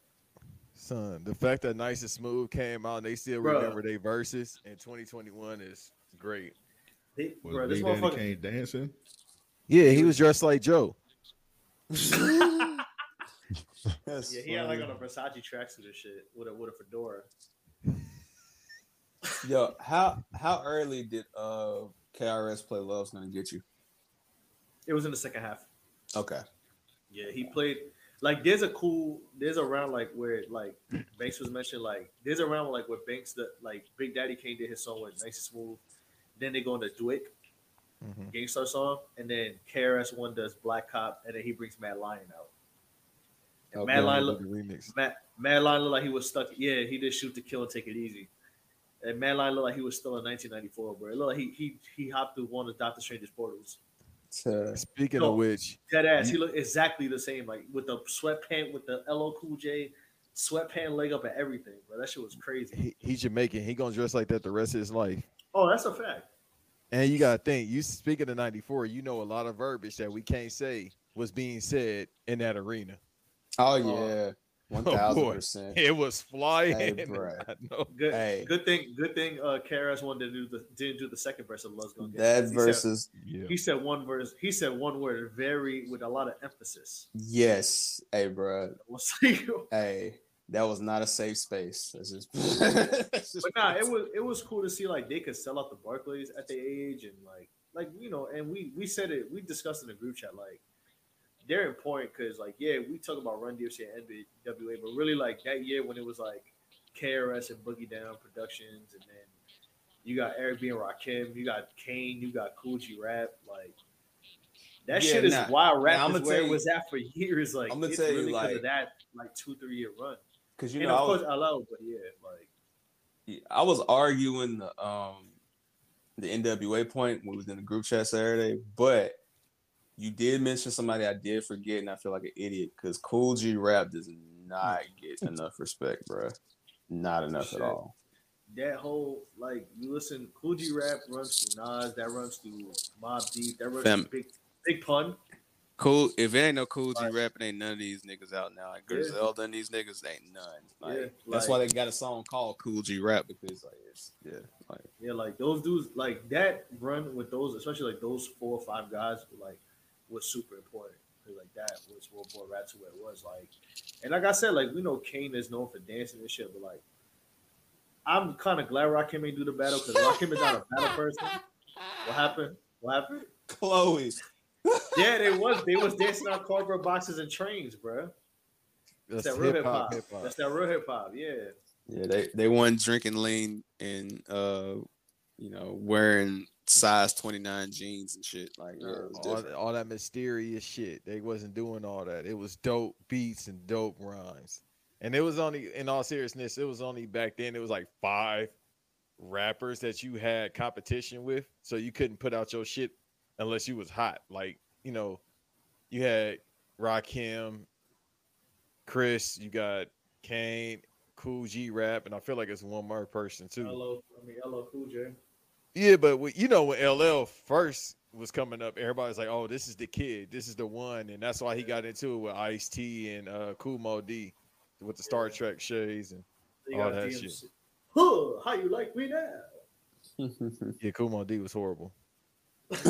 Son, 0.75 1.23
the 1.25 1.35
fact 1.35 1.63
that 1.63 1.77
Nice 1.77 2.03
and 2.03 2.11
Smooth 2.11 2.51
came 2.51 2.85
out 2.85 2.99
and 2.99 3.07
they 3.07 3.15
still 3.15 3.41
Bruh. 3.41 3.55
remember 3.61 3.83
their 3.83 3.99
verses 3.99 4.61
in 4.65 4.73
2021 4.73 5.61
is 5.61 5.93
great. 6.19 6.55
they, 7.17 7.35
Was 7.43 7.55
bro, 7.55 7.69
this 7.69 7.79
Big 7.79 7.87
Daddy 7.87 8.01
motherfucker. 8.01 8.17
Kane 8.17 8.41
dancing? 8.41 8.91
Yeah, 9.69 9.91
he 9.91 10.05
was 10.05 10.17
dressed 10.19 10.43
like 10.43 10.61
Joe. 10.61 10.97
That's 11.89 12.13
Yeah, 14.35 14.43
he 14.45 14.53
had 14.53 14.67
like 14.67 14.83
on 14.83 14.91
a 14.91 14.95
Versace 14.95 15.37
tracksuit 15.43 15.85
and 15.85 15.95
shit 15.95 16.27
with 16.35 16.49
a 16.49 16.55
with 16.55 16.71
a 16.71 16.85
fedora. 16.85 17.21
Yo, 19.49 19.75
how 19.81 20.25
how 20.35 20.63
early 20.65 21.03
did 21.03 21.25
uh 21.37 21.83
KRS 22.19 22.67
play 22.67 22.79
Love's 22.81 23.11
Gonna 23.11 23.29
Get 23.29 23.53
You? 23.53 23.63
It 24.87 24.93
was 24.93 25.05
in 25.05 25.11
the 25.11 25.17
second 25.17 25.43
half. 25.43 25.65
Okay. 26.15 26.41
Yeah, 27.11 27.31
he 27.33 27.45
played 27.45 27.79
like 28.21 28.45
there's 28.45 28.63
a 28.63 28.69
cool 28.71 29.21
there's 29.39 29.57
a 29.57 29.65
round 29.65 29.93
like 29.93 30.11
where 30.15 30.45
like 30.49 30.75
Banks 31.19 31.41
was 31.41 31.51
mentioned 31.51 31.83
like 31.83 32.13
there's 32.25 32.41
a 32.41 32.47
round 32.47 32.71
like 32.71 32.89
where 32.89 32.99
Banks 33.07 33.33
the 33.33 33.49
like 33.63 33.87
Big 33.97 34.15
Daddy 34.15 34.37
Kane 34.37 34.57
did 34.59 34.71
his 34.71 34.83
song 34.83 35.01
with 35.03 35.13
Nice 35.15 35.23
and 35.23 35.35
Smooth, 35.35 35.79
then 36.39 36.53
they 36.53 36.61
go 36.61 36.75
into 36.75 36.91
Dwick 36.99 37.23
Mhm. 38.05 38.33
Gang 38.33 38.49
Starr 38.49 38.67
song, 38.67 38.99
and 39.17 39.31
then 39.31 39.55
KRS 39.73 40.13
One 40.15 40.35
does 40.35 40.55
Black 40.55 40.91
Cop, 40.91 41.23
and 41.25 41.35
then 41.35 41.43
he 41.43 41.53
brings 41.53 41.81
Mad 41.81 41.97
Lion 41.97 42.27
out. 42.37 42.51
And 43.73 43.83
Okay. 43.83 43.87
Mad 43.95 44.05
Lion 44.05 44.21
Did 44.21 44.27
look 44.27 44.43
remix. 44.43 44.95
Mad, 44.95 45.15
Mad 45.39 45.63
Lion 45.63 45.81
looked 45.83 45.93
like 45.93 46.03
he 46.03 46.11
was 46.11 46.29
stuck. 46.29 46.49
Yeah, 46.55 46.83
he 46.83 46.99
did 46.99 47.15
shoot 47.15 47.35
to 47.35 47.41
kill 47.41 47.63
and 47.63 47.71
take 47.71 47.87
it 47.87 47.97
easy. 47.97 48.29
And 49.05 49.21
Mad 49.21 49.37
Lion 49.37 49.55
looked 49.55 49.65
like 49.65 49.75
he 49.75 49.83
was 49.83 49.97
still 49.97 50.17
in 50.19 50.25
1994, 50.25 50.95
bro. 50.95 51.11
It 51.13 51.17
looked 51.17 51.29
like 51.29 51.39
he 51.39 51.53
he 51.57 51.77
he 51.97 52.09
hopped 52.11 52.37
through 52.37 52.47
one 52.47 52.69
of 52.69 52.79
Doctor 52.79 53.01
Strange's 53.01 53.31
portals. 53.31 53.79
To- 54.43 54.77
Speaking 54.77 55.21
No. 55.21 55.33
of 55.33 55.37
which, 55.39 55.79
Dead 55.93 56.07
ass. 56.07 56.29
He 56.29 56.37
looked 56.39 56.57
exactly 56.57 57.07
the 57.07 57.19
same, 57.19 57.47
like 57.47 57.65
with 57.73 57.87
the 57.87 57.99
sweatpant, 58.09 58.73
with 58.73 58.85
the 58.87 59.05
LL 59.09 59.33
Cool 59.41 59.57
J 59.57 59.93
sweatpant 60.35 60.91
leg 60.97 61.13
up 61.13 61.25
and 61.25 61.33
everything, 61.37 61.75
bro. 61.89 61.99
That 62.01 62.09
shit 62.09 62.23
was 62.23 62.35
crazy. 62.35 62.75
he, 62.77 62.97
he's 62.99 63.21
Jamaican. 63.23 63.63
He 63.63 63.75
gonna 63.75 63.95
dress 63.95 64.15
like 64.15 64.27
that 64.29 64.43
the 64.43 64.51
rest 64.51 64.75
of 64.75 64.81
his 64.81 64.91
life. 64.91 65.23
Oh, 65.55 65.69
that's 65.69 65.85
a 65.85 65.95
fact. 65.95 66.25
And 66.91 67.09
you 67.11 67.19
gotta 67.19 67.39
think, 67.39 67.69
you 67.71 67.83
speaking 67.83 68.29
of 68.29 68.37
'94, 68.37 68.87
you 68.87 69.03
know 69.03 69.23
a 69.23 69.25
lot 69.25 69.47
of 69.47 69.57
verbiage 69.57 69.97
that 69.99 70.11
we 70.11 70.23
can't 70.23 70.51
say 70.51 70.91
was 71.15 71.31
being 71.31 71.61
said 71.61 72.09
in 72.27 72.39
that 72.41 72.57
arena. 72.57 72.97
oh, 73.59 73.75
oh 73.75 74.09
yeah, 74.09 74.31
one 74.75 74.85
thousand 74.85 75.33
percent. 75.33 75.79
It 75.79 75.97
was 75.97 76.23
flying. 76.23 76.77
Hey, 76.77 76.93
bruh. 77.09 77.57
Good, 77.97 78.13
Hey. 78.13 78.45
good 78.47 78.65
thing, 78.65 78.95
good 78.97 79.15
thing. 79.15 79.39
Uh, 79.41 79.59
KRS 79.69 80.03
wanted 80.03 80.27
didn't 80.33 80.35
do 80.35 80.49
the 80.49 80.65
didn't 80.77 80.99
do 80.99 81.09
the 81.09 81.17
second 81.17 81.47
verse 81.47 81.65
of 81.65 81.73
Love's 81.73 81.93
Gonna 81.95 82.09
Get 82.09 82.19
You, 82.19 82.23
That 82.23 82.41
'cause 82.43 82.51
he 82.51 82.57
versus 82.57 83.09
Yeah. 83.27 83.41
Said, 83.43 83.51
he 83.51 83.57
said 83.57 83.83
one 83.83 84.07
verse. 84.07 84.35
He 84.41 84.51
said 84.53 84.77
one 84.77 85.01
word, 85.01 85.33
very 85.37 85.89
with 85.91 86.03
a 86.03 86.09
lot 86.09 86.29
of 86.29 86.35
emphasis. 86.43 87.09
yes, 87.15 88.01
hey, 88.13 88.29
bro. 88.29 88.75
Hey, 89.71 90.15
that 90.51 90.63
was 90.63 90.81
not 90.81 91.01
a 91.03 91.07
safe 91.07 91.39
space. 91.39 91.93
That's 91.95 92.11
just. 92.11 92.33
that's 93.13 93.33
just- 93.33 93.43
but 93.43 93.53
nah, 93.57 93.75
it 93.77 93.89
was 93.89 94.09
it 94.15 94.21
was 94.21 94.43
cool 94.43 94.63
to 94.63 94.71
see 94.71 94.87
like 94.87 95.09
they 95.09 95.21
could 95.21 95.37
sell 95.37 95.59
out 95.59 95.71
the 95.71 95.77
Barclays 95.77 96.31
at 96.37 96.47
their 96.49 96.59
age 96.59 97.05
and 97.05 97.15
like 97.25 97.49
like 97.75 97.89
you 97.99 98.11
know, 98.11 98.29
and 98.35 98.49
we 98.51 98.73
we 98.77 98.87
said 98.87 99.11
it, 99.11 99.27
we 99.33 99.41
discussed 99.41 99.83
in 99.83 99.89
the 99.89 99.95
group 99.95 100.17
chat 100.17 100.35
like 100.35 100.61
they're 101.49 101.69
important 101.69 102.11
because 102.17 102.39
like 102.39 102.55
yeah, 102.59 102.79
we 102.89 102.99
talk 102.99 103.19
about 103.19 103.41
Run 103.43 103.57
DMC 103.57 103.81
and 103.95 104.05
NWA, 104.47 104.77
but 104.83 104.91
really 104.97 105.15
like 105.15 105.43
that 105.45 105.65
year 105.65 105.87
when 105.87 105.97
it 105.97 106.05
was 106.05 106.19
like 106.19 106.43
KRS 107.01 107.51
and 107.51 107.59
Boogie 107.65 107.91
Down 107.91 108.17
Productions, 108.23 108.95
and 108.95 109.03
then 109.03 109.27
you 110.05 110.17
got 110.17 110.33
Eric 110.39 110.61
B 110.61 110.69
and 110.71 110.79
Rakim, 110.79 111.35
you 111.35 111.45
got 111.45 111.69
Kane, 111.77 112.19
you 112.21 112.33
got 112.33 112.57
Kool 112.57 112.79
G 112.79 112.99
Rap, 113.01 113.31
like. 113.49 113.75
That 114.87 115.03
Yeah, 115.03 115.13
shit 115.13 115.25
is 115.25 115.33
nah. 115.33 115.49
wild. 115.49 115.83
Rap 115.83 115.97
Nah, 115.97 116.09
is 116.09 116.15
I'ma 116.17 116.27
where 116.27 116.37
tell 116.41 116.47
it 116.47 116.51
was 116.51 116.67
at 116.67 116.91
for 116.91 116.99
years. 116.99 117.55
Like 117.55 117.73
I'ma 117.73 117.87
tell 117.87 118.07
you, 118.07 118.17
really 118.17 118.25
because 118.27 118.33
like- 118.45 118.57
of 118.57 118.63
that 118.63 118.89
like 119.15 119.35
two 119.35 119.57
three 119.57 119.77
year 119.77 119.89
run. 119.99 120.17
because 120.57 120.75
you 120.75 120.81
and 120.83 120.91
know 120.91 120.95
of 120.97 121.01
I 121.01 121.13
was, 121.13 121.23
course 121.23 121.39
LL, 121.63 121.67
but 121.71 121.79
yeah, 121.83 121.97
like 122.23 122.49
Yeah, 123.25 123.39
I 123.51 123.63
was 123.63 123.81
arguing 123.89 124.59
the 124.59 124.87
um 124.87 125.31
the 126.19 126.29
NWA 126.29 126.85
point 126.91 127.23
when 127.25 127.31
we 127.31 127.37
was 127.39 127.49
in 127.49 127.57
the 127.57 127.63
group 127.63 127.87
chat 127.87 128.07
Saturday, 128.09 128.61
but 128.77 129.15
you 129.97 130.11
did 130.11 130.43
mention 130.43 130.71
somebody 130.73 131.07
I 131.07 131.15
did 131.15 131.45
forget, 131.45 131.79
and 131.79 131.89
I 131.91 131.97
feel 131.97 132.13
like 132.13 132.25
an 132.25 132.31
idiot 132.37 132.71
because 132.77 132.99
Kool 132.99 133.35
G 133.35 133.57
Rap 133.57 133.91
does 133.91 134.09
not 134.47 134.81
get 135.01 135.23
enough 135.29 135.59
respect, 135.59 136.07
bro. 136.07 136.29
Not 136.91 137.25
enough 137.25 137.49
Shit. 137.51 137.61
at 137.61 137.67
all. 137.67 137.97
that 138.57 138.77
whole 138.77 139.25
like 139.39 139.67
you 139.79 139.93
listen, 139.93 140.29
Kool 140.35 140.55
G 140.55 140.71
Rap 140.73 140.99
runs 141.09 141.39
through 141.55 141.65
Nas, 141.65 141.95
that 141.95 142.11
runs 142.11 142.37
through 142.37 142.73
Mobb 143.03 143.31
Deep, 143.33 143.59
that 143.59 143.69
runs 143.71 143.83
Fam. 143.85 144.01
through 144.05 144.11
Big 144.23 144.27
Big 144.67 144.81
Pun. 144.85 145.17
Cool. 145.77 146.11
If 146.17 146.37
it 146.37 146.39
ain't 146.39 146.55
no 146.55 146.67
cool 146.67 146.93
G 146.93 147.03
Like- 147.03 147.15
rap, 147.15 147.33
it 147.41 147.43
ain't 147.45 147.59
none 147.59 147.73
of 147.73 147.79
these 147.81 148.03
niggas 148.03 148.33
out 148.33 148.55
now. 148.55 148.69
Like 148.71 148.85
Yeah. 148.89 148.97
Griselda 148.99 149.43
and 149.43 149.53
these 149.53 149.71
niggas 149.71 150.05
ain't 150.09 150.33
none. 150.33 150.45
Like, 150.81 150.97
Yeah, 150.99 151.07
That's 151.27 151.49
why 151.49 151.59
they 151.59 151.67
got 151.67 151.89
a 151.89 151.93
song 151.93 152.23
called 152.31 152.59
Kool 152.63 152.81
G 152.81 153.01
Rap 153.01 153.27
because 153.27 153.65
like 153.65 153.75
it's 153.91 154.13
yeah, 154.25 154.39
like 154.71 154.81
Yeah, 155.01 155.15
like 155.15 155.37
those 155.37 155.63
dudes, 155.63 155.89
like 155.97 156.29
that 156.29 156.67
run 156.79 157.15
with 157.17 157.31
those, 157.33 157.57
especially 157.57 157.91
like 157.93 158.01
those 158.01 158.29
four 158.39 158.59
or 158.61 158.65
five 158.65 158.89
guys, 158.91 159.19
like 159.41 159.59
was 160.15 160.31
super 160.33 160.57
important. 160.57 160.97
'Cause, 161.25 161.35
like 161.39 161.53
that 161.55 161.81
was 161.95 162.09
what 162.13 162.33
brought 162.35 162.51
rap 162.51 162.67
to 162.69 162.77
where 162.79 162.91
it 162.91 162.97
was. 162.97 163.25
Like, 163.25 163.49
and 164.03 164.13
like 164.13 164.25
I 164.25 164.33
said, 164.33 164.51
like 164.55 164.69
we 164.75 164.83
know 164.83 164.99
Kane 164.99 165.35
is 165.35 165.51
known 165.51 165.69
for 165.71 165.79
dancing 165.79 166.21
and 166.21 166.31
shit, 166.31 166.53
but 166.53 166.63
like 166.63 166.83
I'm 168.07 168.35
kind 168.35 168.61
of 168.61 168.69
glad 168.69 168.89
Rakim 168.89 169.27
ain't 169.27 169.37
do 169.37 169.45
the 169.45 169.53
battle 169.53 169.79
because 169.79 169.95
Rakim 169.95 170.33
is 170.33 170.41
not 170.41 170.55
a 170.57 170.65
battle 170.75 170.95
person. 170.97 171.25
What 172.07 172.15
happened? 172.15 172.57
What 172.81 172.95
happened? 172.95 173.23
Chloe. 173.49 174.13
Yeah, 174.99 175.19
they 175.19 175.31
was 175.31 175.65
they 175.65 175.77
was 175.77 175.95
dancing 175.95 176.29
on 176.29 176.45
cardboard 176.45 176.83
boxes 176.83 177.19
and 177.19 177.31
trains, 177.31 177.75
bro. 177.75 178.11
That's 179.09 179.25
That's 179.25 179.37
that 179.37 179.43
real 179.43 179.53
hip 179.53 179.57
hip 179.57 179.65
hop. 179.65 179.83
hop. 179.83 179.95
Hip 179.95 180.05
hop. 180.13 180.23
That's 180.23 180.35
that 180.37 180.51
real 180.51 180.69
hip 180.69 180.85
hop. 180.87 181.13
Yeah. 181.15 181.33
yeah, 181.89 182.07
they 182.07 182.29
they 182.35 182.49
wasn't 182.49 182.81
drinking 182.81 183.17
lean 183.17 183.65
and 183.81 184.23
uh, 184.29 184.75
you 185.39 185.51
know, 185.51 185.77
wearing 185.81 186.47
size 186.67 187.15
twenty 187.15 187.39
nine 187.39 187.71
jeans 187.71 188.17
and 188.17 188.25
shit. 188.25 188.57
Like, 188.59 188.77
yeah, 188.79 188.89
it 188.89 189.09
was 189.09 189.19
all, 189.25 189.37
different. 189.37 189.57
all 189.57 189.73
that 189.73 189.87
mysterious 189.87 190.65
shit. 190.65 191.05
They 191.05 191.21
wasn't 191.21 191.55
doing 191.55 191.85
all 191.85 192.05
that. 192.05 192.27
It 192.27 192.35
was 192.35 192.57
dope 192.57 192.97
beats 193.09 193.49
and 193.49 193.67
dope 193.67 193.97
rhymes. 194.01 194.63
And 195.01 195.15
it 195.15 195.21
was 195.21 195.39
only, 195.39 195.75
in 195.75 195.89
all 195.89 196.03
seriousness, 196.03 196.57
it 196.57 196.65
was 196.65 196.81
only 196.81 197.05
back 197.05 197.37
then. 197.37 197.55
It 197.55 197.59
was 197.59 197.69
like 197.71 197.87
five 198.01 198.49
rappers 199.19 199.81
that 199.81 200.03
you 200.03 200.17
had 200.17 200.55
competition 200.55 201.25
with, 201.25 201.47
so 201.63 201.77
you 201.77 201.93
couldn't 201.93 202.19
put 202.19 202.35
out 202.35 202.53
your 202.53 202.65
shit 202.65 202.93
unless 203.39 203.69
you 203.69 203.77
was 203.77 203.91
hot. 203.91 204.21
Like 204.31 204.59
you 204.83 204.93
know, 204.93 205.21
you 205.91 206.03
had 206.03 206.39
Rakim, 206.81 207.61
KRS, 208.87 209.41
you 209.41 209.51
got 209.51 209.87
Kane, 210.23 210.81
Kool 211.17 211.47
G 211.47 211.71
Rap, 211.71 212.07
and 212.07 212.15
I 212.15 212.21
feel 212.21 212.37
like 212.37 212.49
it's 212.49 212.63
one 212.63 212.87
more 212.87 213.07
person 213.07 213.49
too. 213.49 213.65
Hello, 213.65 214.03
I 214.21 214.27
mean 214.27 214.37
hello, 214.43 214.69
Cool 214.71 214.87
J. 214.87 215.13
Yeah, 215.75 215.97
but 215.97 216.19
when- 216.19 216.33
you 216.37 216.49
know 216.49 216.65
when 216.65 216.79
LL 216.85 217.27
first 217.27 217.97
was 218.13 218.31
coming 218.31 218.63
up, 218.63 218.79
everybody's 218.79 219.19
like, 219.19 219.29
"Oh, 219.29 219.47
this 219.49 219.67
is 219.67 219.75
the 219.77 219.87
kid, 219.89 220.31
this 220.31 220.47
is 220.49 220.55
the 220.55 220.67
one," 220.67 221.11
and 221.11 221.21
that's 221.23 221.41
why 221.41 221.57
he 221.57 221.63
got 221.65 221.85
into 221.85 222.15
it 222.15 222.19
with 222.19 222.35
Ice 222.35 222.69
T 222.69 223.13
and 223.15 223.29
uh, 223.29 223.55
Kool 223.59 223.79
Moe 223.79 224.01
Dee 224.01 224.33
with 224.81 224.97
the 224.97 225.03
Star 225.03 225.29
Trek 225.31 225.61
shades 225.61 226.13
and 226.13 226.23
They 226.69 226.75
all 226.79 226.91
got 226.91 227.01
that 227.01 227.09
DMC. 227.11 227.23
shit. 227.41 227.51
Huh, 227.95 228.41
how 228.45 228.55
you 228.55 228.69
like 228.69 228.95
me 228.95 229.09
now? 229.09 229.31
Yeah, 230.81 230.91
Kool 230.93 231.09
Moe 231.09 231.25
Dee 231.25 231.39
was 231.39 231.53
horrible. 231.53 231.93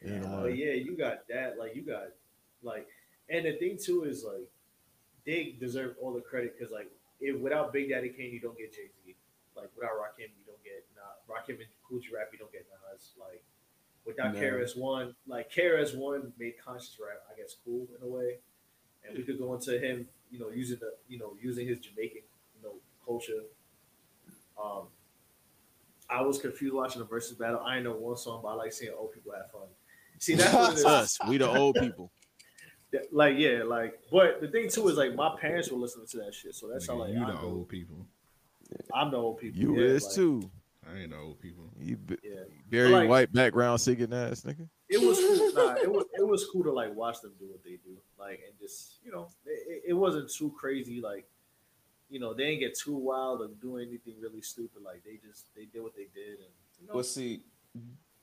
You 0.00 0.20
know, 0.20 0.46
yeah, 0.46 0.74
you 0.74 0.96
got 0.96 1.26
that. 1.28 1.58
Like 1.58 1.74
you 1.74 1.82
got 1.82 2.04
like, 2.62 2.86
and 3.28 3.44
the 3.44 3.54
thing 3.58 3.76
too 3.82 4.04
is 4.04 4.24
like, 4.24 4.48
they 5.26 5.56
deserve 5.58 5.96
all 6.00 6.12
the 6.14 6.20
credit 6.20 6.54
because 6.56 6.72
like, 6.72 6.88
if 7.20 7.38
without 7.40 7.72
Big 7.72 7.90
Daddy 7.90 8.10
Kane, 8.10 8.32
you 8.32 8.38
don't 8.40 8.56
get 8.56 8.72
Jay 8.72 8.88
Z. 9.04 9.16
Like 9.56 9.70
without 9.76 9.90
Rakim, 9.94 10.28
you 10.38 10.47
don't 11.28 11.46
get 11.46 11.58
nah, 11.58 11.58
Rakim 11.58 11.60
and 11.60 11.68
Kool 11.88 12.00
G 12.00 12.08
Rap, 12.14 12.28
you 12.32 12.38
don't 12.38 12.52
get 12.52 12.66
Nas. 12.92 13.12
Like 13.18 13.42
without 14.04 14.34
No. 14.34 14.40
KRS 14.40 14.76
One, 14.76 15.14
like 15.26 15.52
KRS 15.52 15.96
One 15.96 16.32
made 16.38 16.54
conscious 16.64 16.96
rap, 16.98 17.22
I 17.32 17.38
guess, 17.38 17.56
cool 17.64 17.86
in 17.96 18.02
a 18.06 18.08
way. 18.08 18.38
And 19.06 19.16
we 19.16 19.22
could 19.22 19.38
go 19.38 19.54
into 19.54 19.78
him, 19.78 20.08
you 20.30 20.38
know, 20.38 20.50
using 20.50 20.78
the, 20.80 20.94
you 21.08 21.18
know, 21.18 21.36
using 21.40 21.66
his 21.66 21.78
Jamaican, 21.78 22.22
you 22.56 22.62
know, 22.62 22.74
culture. 23.04 23.42
Um, 24.62 24.88
I 26.10 26.22
was 26.22 26.38
confused 26.38 26.74
watching 26.74 27.00
the 27.00 27.06
versus 27.06 27.36
battle. 27.36 27.60
I 27.60 27.76
ain't 27.76 27.84
know 27.84 27.92
one 27.92 28.16
song, 28.16 28.40
but 28.42 28.48
I 28.48 28.54
like 28.54 28.72
seeing 28.72 28.92
old 28.98 29.12
people 29.12 29.32
have 29.32 29.50
fun. 29.50 29.68
See, 30.18 30.34
that's 30.34 30.52
what 30.52 30.72
It's 30.72 30.84
us. 30.84 31.18
We 31.28 31.38
the 31.38 31.48
old 31.48 31.76
people. 31.76 32.10
Like, 33.12 33.34
yeah, 33.36 33.64
like, 33.64 34.00
but 34.10 34.40
the 34.40 34.48
thing 34.48 34.70
too 34.70 34.88
is 34.88 34.96
like 34.96 35.14
my 35.14 35.36
parents 35.38 35.70
were 35.70 35.76
listening 35.76 36.06
to 36.06 36.16
that 36.24 36.32
shit, 36.32 36.54
so 36.54 36.68
that's 36.68 36.86
how 36.86 36.94
Nigga, 36.94 36.98
like 37.00 37.10
you 37.10 37.22
I 37.22 37.26
the 37.26 37.34
know, 37.34 37.40
old 37.42 37.68
people. 37.68 38.06
I'm 38.94 39.10
the 39.10 39.18
old 39.18 39.36
people. 39.36 39.60
You 39.60 39.76
yeah, 39.78 39.88
is 39.88 40.04
like, 40.04 40.14
too. 40.14 40.50
I 40.90 41.00
ain't 41.00 41.10
the 41.10 41.18
old 41.18 41.38
people. 41.40 41.70
You 41.78 41.96
b- 41.96 42.16
Yeah, 42.22 42.44
very 42.68 42.90
Like- 42.90 43.08
white 43.08 43.32
background 43.32 43.80
singing 43.80 44.12
ass 44.12 44.42
nigga. 44.42 44.68
it 44.88 45.00
was 45.00 45.18
cool. 45.18 45.52
Nah, 45.58 45.74
it 45.74 45.90
was 45.90 46.04
it 46.14 46.26
was 46.26 46.46
cool 46.52 46.62
to 46.64 46.72
like 46.72 46.94
watch 46.94 47.20
them 47.20 47.32
do 47.38 47.46
what 47.50 47.62
they 47.64 47.78
do, 47.84 47.96
like, 48.18 48.40
and 48.48 48.56
just 48.60 49.00
you 49.04 49.10
know, 49.10 49.28
it, 49.44 49.82
it 49.88 49.92
wasn't 49.92 50.30
too 50.30 50.52
crazy. 50.58 51.00
Like, 51.00 51.26
you 52.08 52.20
know, 52.20 52.32
they 52.32 52.44
didn't 52.46 52.60
get 52.60 52.78
too 52.78 52.94
wild 52.96 53.40
or 53.42 53.48
do 53.60 53.76
anything 53.78 54.14
really 54.20 54.40
stupid. 54.40 54.82
Like, 54.82 55.02
they 55.04 55.16
just 55.26 55.48
they 55.56 55.64
did 55.64 55.82
what 55.82 55.96
they 55.96 56.06
did, 56.14 56.38
and 56.38 56.52
you 56.80 56.86
know, 56.86 56.94
Well, 56.94 57.02
see, 57.04 57.42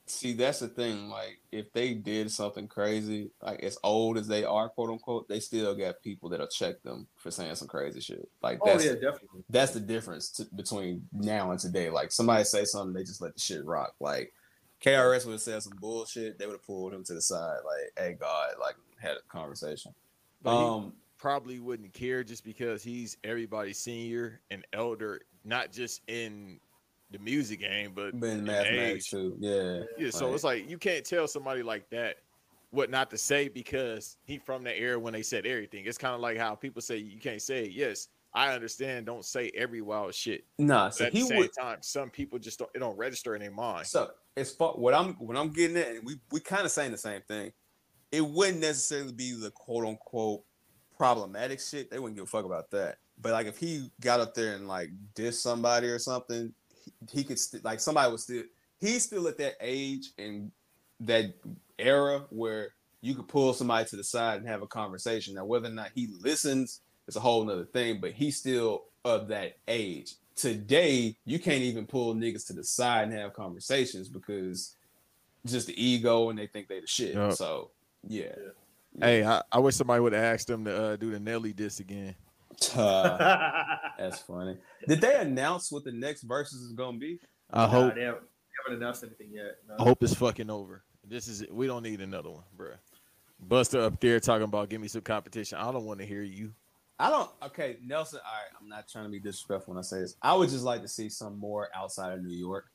see, 0.06 0.34
that's 0.34 0.60
the 0.60 0.68
thing. 0.68 1.10
Like, 1.10 1.40
if 1.52 1.72
they 1.74 1.94
did 1.94 2.32
something 2.32 2.68
crazy, 2.68 3.32
like 3.42 3.64
as 3.64 3.78
old 3.84 4.18
as 4.18 4.28
they 4.28 4.44
are, 4.44 4.70
quote 4.70 4.90
unquote, 4.90 5.28
they 5.28 5.40
still 5.40 5.74
got 5.76 6.02
people 6.02 6.30
that'll 6.30 6.48
check 6.48 6.82
them 6.84 7.08
for 7.18 7.32
saying 7.32 7.56
some 7.56 7.68
crazy 7.68 8.02
shit. 8.02 8.28
Like, 8.42 8.60
oh 8.62 8.68
that's 8.68 8.86
yeah, 8.86 8.94
definitely. 8.94 9.44
that's 9.50 9.72
the 9.74 9.80
difference 9.80 10.30
t- 10.30 10.46
between 10.56 11.08
now 11.12 11.52
and 11.52 11.60
today. 11.60 11.90
Like, 11.90 12.12
somebody 12.12 12.44
say 12.44 12.66
something, 12.66 12.94
they 12.94 13.04
just 13.04 13.22
let 13.22 13.34
the 13.34 13.40
shit 13.40 13.66
rock. 13.66 13.94
Like, 14.00 14.34
KRS 14.82 15.26
would 15.26 15.34
have 15.34 15.42
said 15.42 15.64
some 15.64 15.78
bullshit, 15.80 16.38
they 16.38 16.46
would 16.46 16.54
have 16.54 16.66
pulled 16.66 16.94
him 16.94 17.04
to 17.06 17.14
the 17.14 17.22
side, 17.22 17.58
like, 17.66 17.94
"Hey, 17.98 18.14
God," 18.20 18.56
like 18.60 18.76
had 19.00 19.18
a 19.18 19.22
conversation. 19.30 19.94
But 20.42 20.58
he 20.58 20.64
Um, 20.66 20.94
probably 21.18 21.60
wouldn't 21.60 21.94
care 21.94 22.24
just 22.24 22.44
because 22.44 22.84
he's 22.84 23.18
everybody's 23.24 23.80
senior 23.80 24.42
and 24.52 24.66
elder, 24.74 25.22
not 25.44 25.72
just 25.72 26.02
in 26.08 26.60
the 27.18 27.24
music 27.24 27.62
game, 27.62 27.92
but 27.96 28.14
in 28.14 28.44
mathematics 28.44 29.10
too, 29.10 29.36
yeah. 29.40 29.82
Yeah, 29.98 30.10
so 30.12 30.34
it's 30.34 30.44
like 30.44 30.70
you 30.70 30.78
can't 30.78 31.06
tell 31.06 31.28
somebody 31.28 31.64
like 31.64 31.90
that 31.90 32.18
what 32.72 32.90
not 32.90 33.10
to 33.12 33.18
say 33.18 33.48
because 33.48 34.18
he 34.26 34.38
from 34.38 34.64
the 34.64 34.78
era 34.78 35.00
when 35.00 35.14
they 35.14 35.22
said 35.22 35.46
everything. 35.46 35.86
It's 35.86 35.98
kind 35.98 36.14
of 36.14 36.20
like 36.22 36.38
how 36.38 36.56
people 36.56 36.82
say 36.82 36.98
you 36.98 37.20
can't 37.20 37.42
say 37.42 37.68
yes. 37.68 38.10
I 38.34 38.54
understand. 38.54 39.06
Don't 39.06 39.24
say 39.24 39.50
every 39.56 39.82
wild 39.82 40.14
shit. 40.14 40.44
Nah, 40.58 40.90
so 40.90 41.06
at 41.06 41.14
he 41.14 41.22
the 41.22 41.28
same 41.28 41.38
would- 41.38 41.54
time, 41.58 41.78
some 41.82 42.10
people 42.10 42.38
just 42.38 42.60
don't. 42.60 42.70
It 42.76 42.80
don't 42.80 42.98
register 42.98 43.34
in 43.36 43.42
their 43.42 43.52
mind. 43.52 43.88
So 43.88 44.12
as 44.36 44.52
far 44.52 44.74
what 44.74 44.94
I'm 44.94 45.14
what 45.14 45.38
I'm 45.38 45.52
getting 45.52 45.78
at, 45.78 45.88
and 45.88 46.06
we 46.06 46.20
we 46.32 46.42
kind 46.42 46.66
of 46.66 46.72
saying 46.72 46.92
the 46.92 46.98
same 46.98 47.22
thing. 47.22 47.54
It 48.12 48.26
wouldn't 48.26 48.60
necessarily 48.60 49.14
be 49.14 49.34
the 49.34 49.52
quote 49.52 49.86
unquote 49.86 50.44
problematic 50.98 51.60
shit. 51.60 51.90
They 51.90 52.00
wouldn't 52.00 52.16
give 52.18 52.26
a 52.26 52.28
fuck 52.28 52.46
about 52.46 52.72
that. 52.72 52.98
But 53.22 53.32
like 53.32 53.48
if 53.48 53.58
he 53.58 53.90
got 54.02 54.20
up 54.20 54.34
there 54.34 54.56
and 54.56 54.68
like 54.68 54.90
diss 55.14 55.42
somebody 55.42 55.88
or 55.88 56.00
something, 56.00 56.54
he, 56.86 57.20
he 57.20 57.24
could 57.24 57.40
st- 57.40 57.66
like 57.66 57.80
somebody 57.80 58.12
would 58.12 58.20
still. 58.20 58.44
He's 58.80 59.04
still 59.04 59.28
at 59.28 59.38
that 59.38 59.56
age 59.62 60.12
and 60.18 60.52
that 61.00 61.34
era 61.80 62.26
where 62.30 62.74
you 63.02 63.16
could 63.16 63.28
pull 63.28 63.54
somebody 63.54 63.88
to 63.90 63.96
the 63.96 64.04
side 64.04 64.40
and 64.40 64.48
have 64.48 64.62
a 64.62 64.68
conversation. 64.68 65.36
Now 65.36 65.46
whether 65.46 65.68
or 65.68 65.74
not 65.74 65.92
he 65.96 66.10
listens 66.22 66.82
is 67.08 67.16
a 67.16 67.20
whole 67.20 67.44
nother 67.44 67.66
thing. 67.66 68.00
But 68.02 68.12
he's 68.12 68.38
still 68.38 68.86
of 69.04 69.28
that 69.30 69.58
age. 69.68 70.14
Today, 70.36 71.16
you 71.26 71.40
can't 71.40 71.62
even 71.62 71.86
pull 71.86 72.14
niggas 72.14 72.46
to 72.48 72.54
the 72.54 72.64
side 72.64 73.08
and 73.08 73.14
have 73.14 73.34
conversations 73.34 74.10
because 74.10 74.76
just 75.46 75.68
the 75.68 75.84
ego 75.84 76.30
and 76.30 76.38
they 76.38 76.48
think 76.48 76.68
they 76.68 76.80
the 76.80 76.88
shit. 76.88 77.14
Yup. 77.14 77.34
So 77.34 77.72
yeah. 78.08 78.36
Hey, 79.00 79.24
I, 79.26 79.42
I 79.52 79.60
wish 79.60 79.76
somebody 79.76 80.02
would 80.02 80.14
have 80.14 80.24
asked 80.24 80.48
them 80.48 80.66
to 80.66 80.84
uh, 80.84 80.96
do 80.96 81.12
the 81.12 81.20
Nelly 81.20 81.54
disc 81.54 81.80
again. 81.80 82.16
Uh, 82.76 83.78
that's 83.98 84.20
funny. 84.20 84.58
Did 84.88 85.02
they 85.02 85.16
announce 85.20 85.72
what 85.72 85.84
the 85.84 85.92
next 85.92 86.24
verses 86.24 86.62
is 86.62 86.74
gonna 86.74 86.98
be? 86.98 87.20
I 87.52 87.62
Nah, 87.62 87.68
hope 87.68 87.96
they 87.96 88.02
haven't, 88.04 88.22
they 88.24 88.54
haven't 88.66 88.84
announced 88.84 89.04
anything 89.04 89.32
yet. 89.32 89.58
No. 89.68 89.76
I 89.80 89.84
hope 89.84 90.02
it's 90.04 90.14
fucking 90.14 90.50
over. 90.50 90.84
This 91.08 91.28
is 91.28 91.42
it. 91.42 91.54
We 91.54 91.68
don't 91.68 91.84
need 91.84 92.02
another 92.02 92.30
one, 92.32 92.44
bruh. 92.58 92.76
Buster 93.40 93.82
up 93.82 94.00
there 94.00 94.20
talking 94.20 94.44
about 94.46 94.70
give 94.70 94.82
me 94.82 94.88
some 94.88 95.02
competition. 95.02 95.58
I 95.58 95.72
don't 95.72 95.86
want 95.86 96.00
to 96.00 96.06
hear 96.06 96.24
you. 96.24 96.54
I 97.00 97.10
don't. 97.10 97.30
Okay, 97.44 97.78
Nelson. 97.86 98.20
All 98.26 98.32
right, 98.32 98.50
I'm 98.62 98.68
not 98.70 98.88
trying 98.90 99.04
to 99.06 99.12
be 99.12 99.20
disrespectful 99.20 99.74
when 99.74 99.80
I 99.80 99.84
say 99.84 100.00
this. 100.00 100.16
I 100.22 100.34
would 100.34 100.50
just 100.50 100.64
like 100.64 100.82
to 100.82 100.88
see 100.88 101.10
some 101.10 101.38
more 101.38 101.70
outside 101.76 102.14
of 102.14 102.24
New 102.24 102.36
York. 102.36 102.66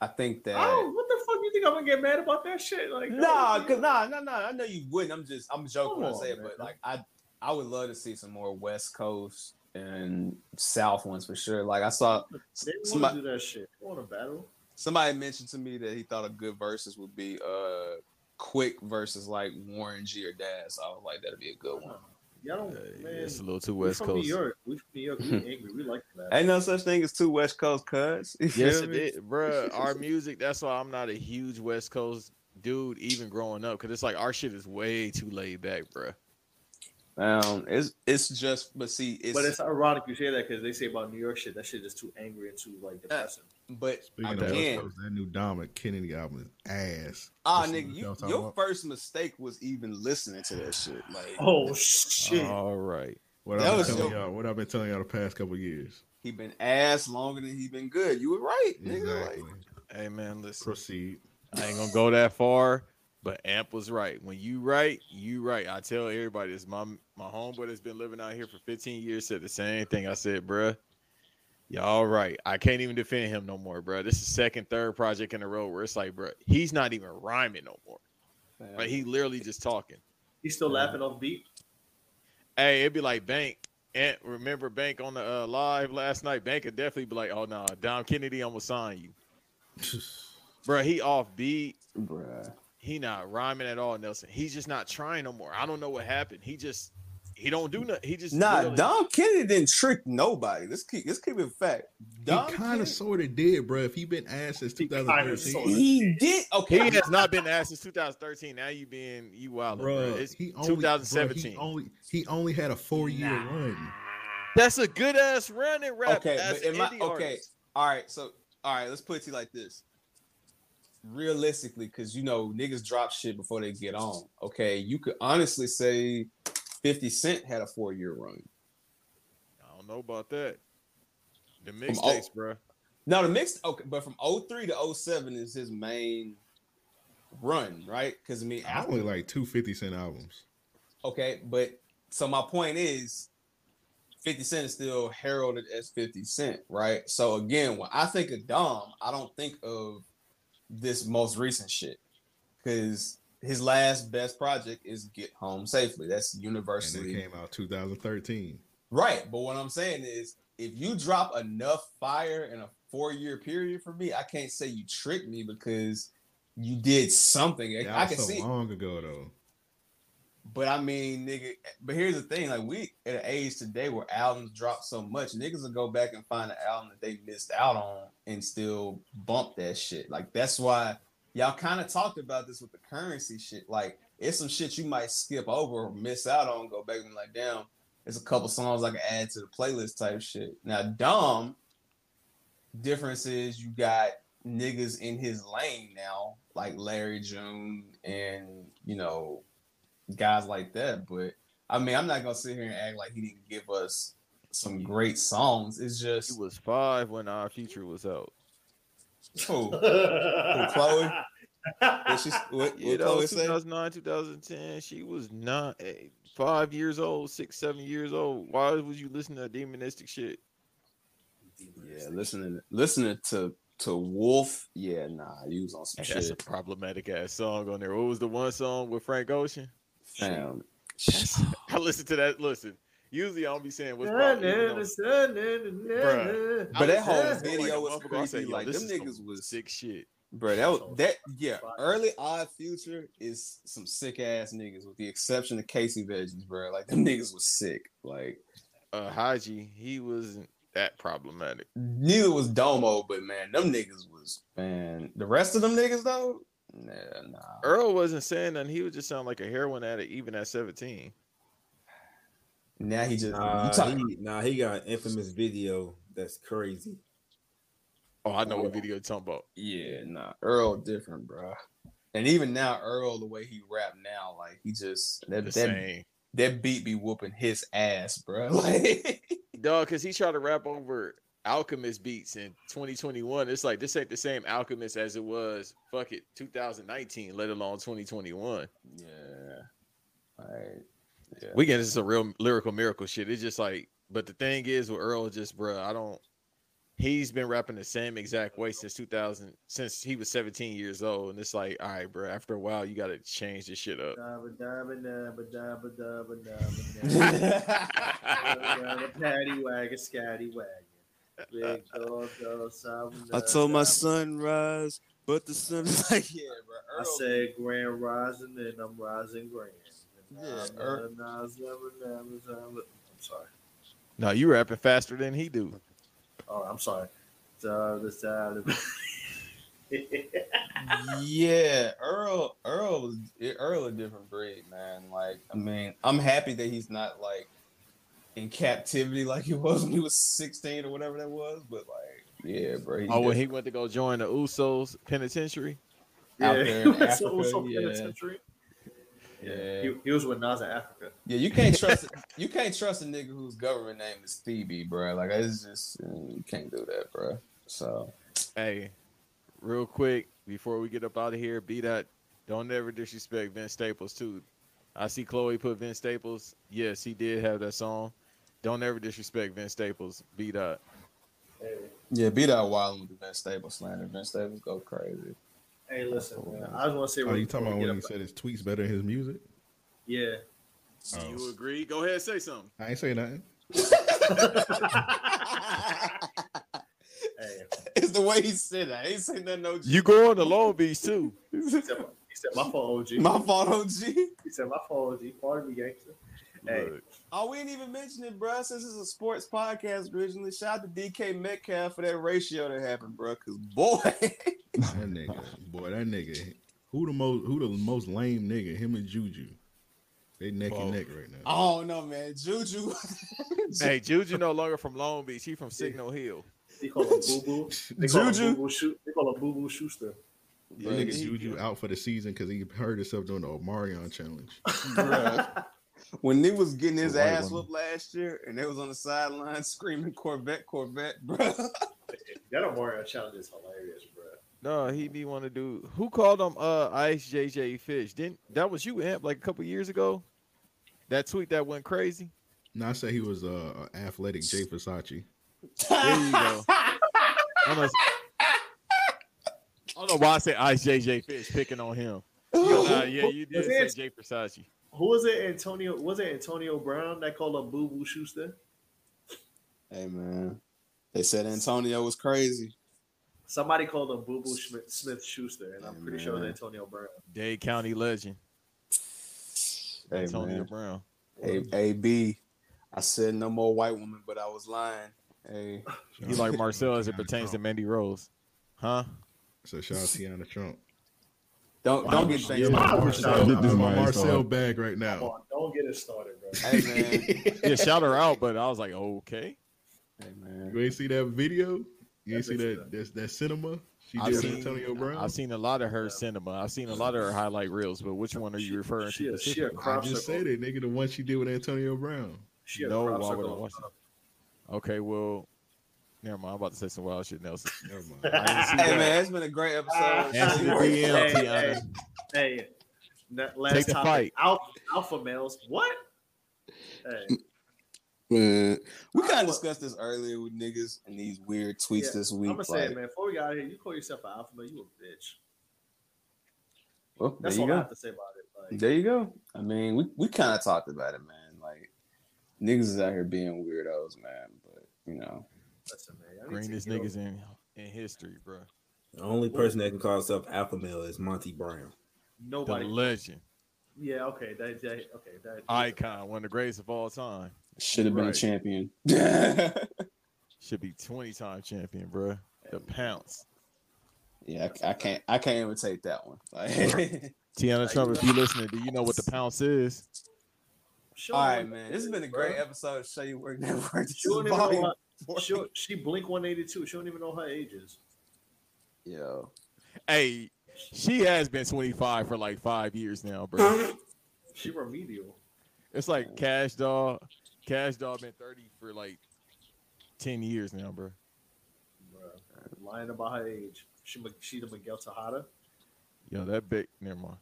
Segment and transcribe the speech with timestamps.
[0.00, 0.56] I think that.
[0.58, 2.90] Oh, what the fuck you think I'm gonna get mad about that shit?
[2.90, 4.46] Like, Nah, cause nah, nah, nah.
[4.48, 5.12] I know you wouldn't.
[5.12, 7.00] I'm just, I'm joking Come when I on, say it, but like, I,
[7.42, 11.62] I would love to see some more West Coast and South ones for sure.
[11.62, 12.24] Like I saw
[12.64, 13.68] They somebody, do that shit.
[13.80, 14.48] They want to battle.
[14.74, 17.96] somebody mentioned to me that he thought a good versus would be uh
[18.38, 20.78] quick versus like Warren G or Daz.
[20.82, 21.96] I was like, that'd be a good one.
[22.42, 23.14] Y'all don't, man.
[23.14, 24.22] it's a little too we West from Coast.
[24.22, 24.56] New York.
[24.66, 25.18] We from New York.
[25.20, 25.72] We angry.
[25.74, 26.28] We like that.
[26.32, 28.36] Ain't no such thing as two West Coast cuts.
[28.40, 28.96] Yes, feel it me?
[28.98, 29.70] is, bruh.
[29.78, 30.38] Our music.
[30.38, 32.32] That's why I'm not a huge West Coast
[32.62, 36.14] dude, even growing up, because it's like our shit is way too laid back, bruh.
[37.18, 40.72] Um, it's it's just, but see, it's but it's ironic you say that because they
[40.72, 41.54] say about New York shit.
[41.54, 43.44] That shit is too angry and too like depressing.
[43.70, 47.30] but Speaking of West again, Coast, that new Dominic Kennedy album is ass.
[47.46, 48.54] ah, Listen nigga, you, y'all talking your about.
[48.54, 51.02] first mistake was even listening to that shit.
[51.14, 52.44] Like, Oh shit!
[52.44, 53.16] All right.
[53.44, 55.56] What That I've been telling your- y'all, what I've been telling y'all the past couple
[55.56, 56.02] years.
[56.22, 58.20] he been ass longer than he been good.
[58.20, 58.96] You were right, nigga.
[59.22, 59.42] Exactly.
[59.42, 59.52] Like,
[59.96, 60.64] Hey man, listen.
[60.64, 61.20] Proceed.
[61.56, 62.84] I ain't gonna go that far,
[63.26, 64.22] but Amp was right.
[64.22, 65.66] When you right, you right.
[65.68, 66.64] I tell everybody this.
[66.64, 66.84] My
[67.16, 70.06] my homeboy that's been living out here for 15 years said the same thing.
[70.06, 70.76] I said, bruh,
[71.68, 72.38] y'all right.
[72.46, 74.04] I can't even defend him no more, bruh.
[74.04, 77.08] This is second, third project in a row where it's like, bruh, he's not even
[77.08, 77.98] rhyming no more.
[78.78, 79.98] Like he literally just talking.
[80.44, 81.46] He's still laughing off beat.
[82.56, 83.58] Hey, it'd be like Bank.
[83.96, 86.44] And remember Bank on the uh, live last night?
[86.44, 89.10] Bank could definitely be like, "Oh no, Dom Kennedy, I'm gonna sign you,
[90.64, 91.76] bro." He off beat.
[91.98, 92.52] bruh.
[92.86, 94.28] He not rhyming at all, Nelson.
[94.30, 95.52] He's just not trying no more.
[95.52, 96.38] I don't know what happened.
[96.44, 96.92] He just
[97.34, 98.08] he don't do nothing.
[98.08, 100.68] He just Nah, literally- Dom Kennedy didn't trick nobody.
[100.68, 101.86] Let's keep let's keep it fact.
[102.22, 103.82] Dom he kind of sort of did, bro.
[103.82, 105.68] If he been asked since 2013, sorta.
[105.68, 108.54] He did Okay, He has not been asked since 2013.
[108.54, 110.12] Now you being you wild, bro.
[110.12, 110.16] bro.
[110.18, 111.50] It's He only, bro, 2017.
[111.52, 113.76] he only he only had a four year run.
[114.54, 116.18] That's a good ass run in rap.
[116.18, 117.00] Okay, as but am I okay?
[117.00, 117.50] artist.
[117.74, 118.30] All right, so
[118.62, 119.82] all right, let's put it to you like this.
[121.08, 124.24] Realistically, because you know niggas drop shit before they get on.
[124.42, 126.26] Okay, you could honestly say
[126.82, 128.42] 50 Cent had a four year run.
[129.64, 130.56] I don't know about that.
[131.64, 132.54] The From mixtapes, oh all- bro.
[133.08, 136.34] Now the mix, okay, but from 03 to 07 is his main
[137.40, 138.14] run, right?
[138.20, 140.42] Because I mean, I only like two 50 Cent albums.
[141.04, 141.70] Okay, but
[142.10, 143.28] so my point is
[144.24, 147.02] 50 Cent is still heralded as 50 Cent, right?
[147.08, 150.02] So again, when I think of Dom, I don't think of
[150.70, 151.98] this most recent shit.
[152.64, 156.08] Cause his last best project is Get Home Safely.
[156.08, 158.58] That's And universally came out 2013.
[158.90, 159.24] right.
[159.30, 163.82] But what I'm saying is if you drop enough fire in a four year period
[163.82, 166.10] for me, I can't say you tricked me because
[166.56, 167.74] you did something.
[167.74, 169.30] That I can so see long ago though.
[170.52, 171.52] But I mean, nigga.
[171.82, 175.32] But here's the thing: like we at an age today where albums drop so much,
[175.32, 179.00] niggas will go back and find an album that they missed out on and still
[179.14, 180.10] bump that shit.
[180.10, 180.96] Like that's why
[181.34, 183.68] y'all kind of talked about this with the currency shit.
[183.68, 186.68] Like it's some shit you might skip over or miss out on.
[186.68, 187.64] Go back and like, damn,
[188.06, 190.56] it's a couple songs I can add to the playlist type shit.
[190.64, 191.56] Now, Dom,
[192.80, 194.10] difference is you got
[194.46, 199.42] niggas in his lane now, like Larry June and you know
[200.14, 201.06] guys like that.
[201.06, 201.32] But
[201.68, 204.14] I mean, I'm not gonna sit here and act like he didn't give us
[204.52, 205.80] some great songs.
[205.80, 208.32] It's just He was five when Odd Future was out.
[209.46, 211.10] who, who Chloe.
[211.80, 213.42] What she what, You what know, Chloe say?
[213.46, 218.46] 2009, 2010, she was not eh, five years old, six, seven years old.
[218.52, 220.38] Why was you listening to demonistic shit?
[221.58, 224.68] Yeah, listening listening to to Wolf.
[224.74, 227.94] Yeah, nah, he was on some Hey, that's a problematic ass song on there.
[227.94, 229.68] What was the one song with Frank Ocean?
[230.18, 230.64] Fam,
[231.70, 232.40] I listen to that.
[232.40, 232.74] Listen,
[233.10, 234.38] usually I don't be saying what's wrong.
[234.38, 234.74] even though-
[235.34, 236.70] Bruh.
[236.74, 238.20] I But that whole video a was month ago.
[238.20, 238.50] I said, creepy.
[238.50, 240.06] yo, Like, this them niggas was- sick shit.
[240.32, 241.16] bro, that was that.
[241.36, 246.46] Yeah, early Odd Future is some sick ass niggas, with the exception of Casey Veggies,
[246.46, 246.70] bro.
[246.72, 247.90] Like them niggas was sick.
[248.02, 248.38] Like
[248.92, 251.66] Uh, Hodgy, he wasn't that problematic.
[251.74, 255.10] neither was Domo, but man, them niggas was man.
[255.16, 256.40] The rest of them niggas though,
[256.84, 257.38] nah, nah.
[257.62, 258.70] Earl wasn't saying nothing.
[258.70, 261.12] He would just sound like a heroin addict, even at 17.
[262.78, 266.98] Now he just Nah, you talk, he, nah, he got an infamous video that's crazy.
[268.24, 269.44] Oh, I know what video you're talking about.
[269.54, 270.32] yeah, nah.
[270.42, 271.54] Earl different, bro.
[272.12, 275.52] And even now, Earl, the way he rap now, like he just that The that,
[275.52, 276.02] same.
[276.34, 278.48] that beat be whooping his ass, bro.
[278.50, 279.22] Like
[279.60, 281.14] Dog, because he tried to rap over
[281.46, 283.48] Alchemist beats in 2021.
[283.48, 287.78] It's like this ain't the same Alchemist as it was, fuck it, 2019, let alone
[287.78, 288.68] 2021.
[288.96, 289.06] yeah,
[290.38, 290.84] like
[291.42, 291.48] yeah.
[291.54, 293.28] We get this is a real lyrical miracle shit.
[293.28, 296.20] It's just like, but the thing is with Earl, just bro, I don't.
[296.98, 301.30] He's been rapping the same exact way since 2000, since he was 17 years old,
[301.30, 302.30] and it's like, all right, bro.
[302.30, 304.16] After a while, you got to change this shit up.
[309.20, 310.85] Patty wagon, scatty wagon.
[313.32, 313.84] I told my sovereign.
[313.84, 317.00] son rise, but the sun like yeah, bro.
[317.00, 319.72] I said grand rising, and I'm rising grand.
[320.30, 320.98] Yeah, nah.
[321.04, 321.56] I'm
[323.18, 323.46] sorry.
[324.18, 325.78] No, you rapping faster than he do.
[326.48, 327.08] Oh, I'm sorry.
[327.66, 328.54] Uh, this, uh,
[331.20, 333.16] yeah, Earl, Earl, was
[333.58, 335.10] Earl a different breed, man.
[335.10, 337.48] Like, I mean, I'm happy that he's not like
[338.36, 341.62] in captivity like he was when he was 16 or whatever that was.
[341.68, 343.06] But like, yeah, bro.
[343.10, 345.78] Oh, when he went to go join the Usos penitentiary.
[346.40, 347.80] out Yeah, there he in was so- Africa, so yeah.
[347.80, 348.38] penitentiary.
[349.42, 349.82] Yeah.
[349.82, 351.10] He, he was with Nas in Africa.
[351.26, 352.06] Yeah, you can't trust
[352.36, 355.14] you can't trust a nigga whose government name is Thebe, bro.
[355.14, 357.38] Like it's just uh, you can't do that, bro.
[357.66, 358.12] So
[358.56, 358.90] Hey,
[359.60, 362.06] real quick before we get up out of here, be that
[362.48, 364.42] don't ever disrespect Vince Staples too.
[364.96, 366.54] I see Chloe put Vince Staples.
[366.70, 368.12] Yes, he did have that song.
[368.62, 370.22] Don't ever disrespect Vince Staples.
[370.36, 370.80] Beat that.
[371.60, 371.74] Hey,
[372.10, 374.06] yeah, beat out Wild with the Vince Staples slander.
[374.06, 375.34] Vince Staples go crazy.
[375.88, 376.64] hey, listen, man.
[376.74, 378.32] I just want to say, Oh, real you talking about when he up- said his
[378.32, 379.36] tweets better than his music?
[380.06, 380.36] Yeah.
[381.18, 381.28] Oh.
[381.30, 381.84] You agree?
[381.84, 382.70] Go ahead, and say something.
[382.80, 383.42] I ain't say nothing.
[387.38, 387.62] Hey,
[387.96, 389.06] It's the way he said that.
[389.06, 389.62] He ain't say nothing.
[389.62, 391.32] No, You go on the Long Beach too.
[391.52, 393.18] he said, my- he said my fault, OG.
[393.20, 393.90] my fault, OG.
[394.44, 395.32] He said my fault, OG.
[395.40, 396.10] Pardon me, gangster.
[396.66, 397.02] Hey, Look,
[397.32, 398.62] Oh, we didn't even mention it, bro.
[398.62, 402.80] Since it's a sports podcast originally, shout out to DK Metcalf for that ratio that
[402.80, 403.34] happened, bro.
[403.34, 404.00] Cause boy,
[404.74, 405.38] That nigga,
[405.72, 406.54] boy, that nigga.
[406.92, 407.46] Who the most?
[407.46, 408.76] Who the most lame nigga?
[408.76, 409.48] Him and Juju.
[410.38, 411.38] They neck and neck right now.
[411.46, 412.34] I don't know, man.
[412.36, 412.92] Juju.
[413.80, 415.44] Hey, Juju no longer from Long Beach.
[415.44, 416.44] He from Signal Hill.
[416.80, 417.70] they call him Boo Boo.
[417.98, 418.44] They call Juju?
[418.50, 420.14] him Boo Boo They call him Boo Boo Schuster.
[420.78, 424.52] That nigga Juju out for the season because he hurt himself doing the Omarion challenge.
[426.16, 426.22] Bruh.
[426.22, 427.52] when he was getting his ass one.
[427.52, 431.36] whooped last year, and they was on the sideline screaming Corvette, Corvette, bro.
[432.52, 434.24] That Mario challenge is hilarious, bro.
[434.62, 435.88] No, he be want to do.
[435.96, 438.14] Who called him uh Ice JJ Fish?
[438.14, 440.22] Didn't that was you, Amp, like a couple years ago?
[441.08, 442.30] That tweet that went crazy.
[442.74, 445.24] No, I say he was uh, a athletic Jay Versace.
[445.88, 446.62] There you go.
[447.68, 447.94] Almost-
[448.40, 448.56] I
[449.96, 452.22] don't know why I say Ice JJ Fish picking on him.
[452.54, 454.64] Uh, yeah, you did say it- Jay Versace.
[454.92, 455.44] Who was it?
[455.44, 455.96] Antonio?
[456.00, 458.56] Was it Antonio Brown that called him Boo Boo Schuster?
[459.90, 460.60] hey man,
[461.12, 462.74] they said Antonio was crazy.
[463.46, 466.48] Somebody called him Boo Boo Schmidt, Smith Schuster, and I'm pretty sure it was.
[466.48, 467.06] Antonio Brown.
[467.32, 468.36] Dade County legend.
[470.10, 471.02] Hey Antonio man, Brown.
[471.42, 472.38] hey, hey B,
[472.92, 475.10] I said no more white woman, but I was lying.
[475.48, 475.84] Hey,
[476.18, 478.30] You like Marcel as it pertains to Mandy Rose.
[478.74, 479.04] Huh?
[479.64, 480.78] So shout out to Teanna Trump.
[481.86, 482.70] Don't don't get Yeah, things.
[482.70, 483.04] my started.
[483.04, 485.20] Marcel, This is I'm my on Marcel bag right Come now.
[485.24, 486.50] on, don't get it started, bro.
[486.70, 489.56] Hey man, Yeah, shout her out, but I was like, okay.
[490.20, 490.72] hey man.
[490.74, 491.84] You ain't see that video?
[492.24, 495.18] You ain't see That's that that, that cinema she I've did with seen- Antonio Brown?
[495.18, 496.52] I've seen a lot of her cinema.
[496.62, 499.24] I've seen a lot of her highlight reels, but which one are you referring she
[499.26, 499.34] to?
[499.34, 499.92] a- she a specifically?
[499.92, 500.40] I just circle.
[500.40, 500.80] said it, nigga.
[500.80, 502.36] The one she did with Antonio Brown.
[502.64, 503.92] She had a No, why would I watch top.
[504.72, 505.48] Okay, well,
[506.22, 506.50] never mind.
[506.50, 507.70] I'm about to say some wild shit, Nelson.
[507.88, 508.34] Never mind.
[508.34, 508.98] I didn't see Hey that.
[508.98, 510.34] man, it's been a great episode.
[510.34, 511.82] Answer the Hey, DM, hey, Teanna.
[512.34, 512.68] Hey,
[513.32, 514.06] that last Take the topic.
[514.08, 514.32] fight.
[514.38, 514.62] Alpha,
[514.94, 515.58] alpha males.
[515.68, 515.96] What?
[517.04, 517.36] Hey,
[518.28, 518.78] Man,
[519.14, 522.50] we kind of discussed this earlier with niggas and these weird tweets yeah, this week.
[522.50, 522.66] I'm week.
[522.66, 523.06] gonna say, like, it, man.
[523.06, 525.34] Before we got here, you call yourself an alpha male, you a bitch.
[527.16, 527.76] well, there That's you all I go.
[527.78, 528.72] have to say about it.
[528.72, 529.32] Like, There you go.
[529.54, 531.36] I mean, we, we kind of talked about it, man.
[531.62, 531.88] Like
[532.60, 534.48] niggas is out here being weirdos, man.
[534.64, 535.46] But you know,
[535.90, 536.44] listen, man.
[536.44, 537.40] I Greenest niggas in
[537.76, 538.58] in history, bro.
[539.14, 541.92] The only person that can call himself alpha male is Monty Brown.
[542.38, 542.84] The Nobody.
[542.84, 543.40] legend,
[543.96, 544.24] Yeah.
[544.26, 544.54] Okay.
[544.58, 544.80] That.
[544.82, 545.30] that okay.
[545.42, 545.62] That.
[545.68, 547.50] icon, one of the greatest of all time.
[547.78, 548.36] should have been Right.
[548.36, 548.90] a champion.
[550.60, 552.36] Should be 20 time champion, bro.
[552.72, 553.46] The pounce.
[554.46, 556.38] yeah, I, I can't I can't even take that one.
[556.52, 556.70] Like,
[557.58, 560.08] Teanna Trump, if you listening, do you know what the pounce is?
[561.14, 561.92] Show all me right, what man.
[561.92, 562.62] This has been a great bro.
[562.64, 564.06] episode of Show You Work Network.
[564.08, 564.34] This She is
[565.24, 565.68] don't even know volume her, four.
[565.74, 566.86] she, she blink 182.
[566.86, 567.98] She don't even know her ages.
[569.04, 569.50] Yo,
[570.08, 570.50] Hey,
[570.92, 573.92] she has been 25 for like five years now, bro.
[574.54, 575.36] She remedial.
[575.92, 577.18] It's like Cash Doll.
[577.66, 579.18] Cash Doll been 30 for like
[580.18, 581.10] 10 years now, bro.
[582.10, 582.30] Bruh.
[582.82, 583.86] Lying about her age.
[584.04, 585.44] She she the Miguel Tejada.
[586.30, 586.86] Yo, that big.
[587.02, 587.36] Never mind.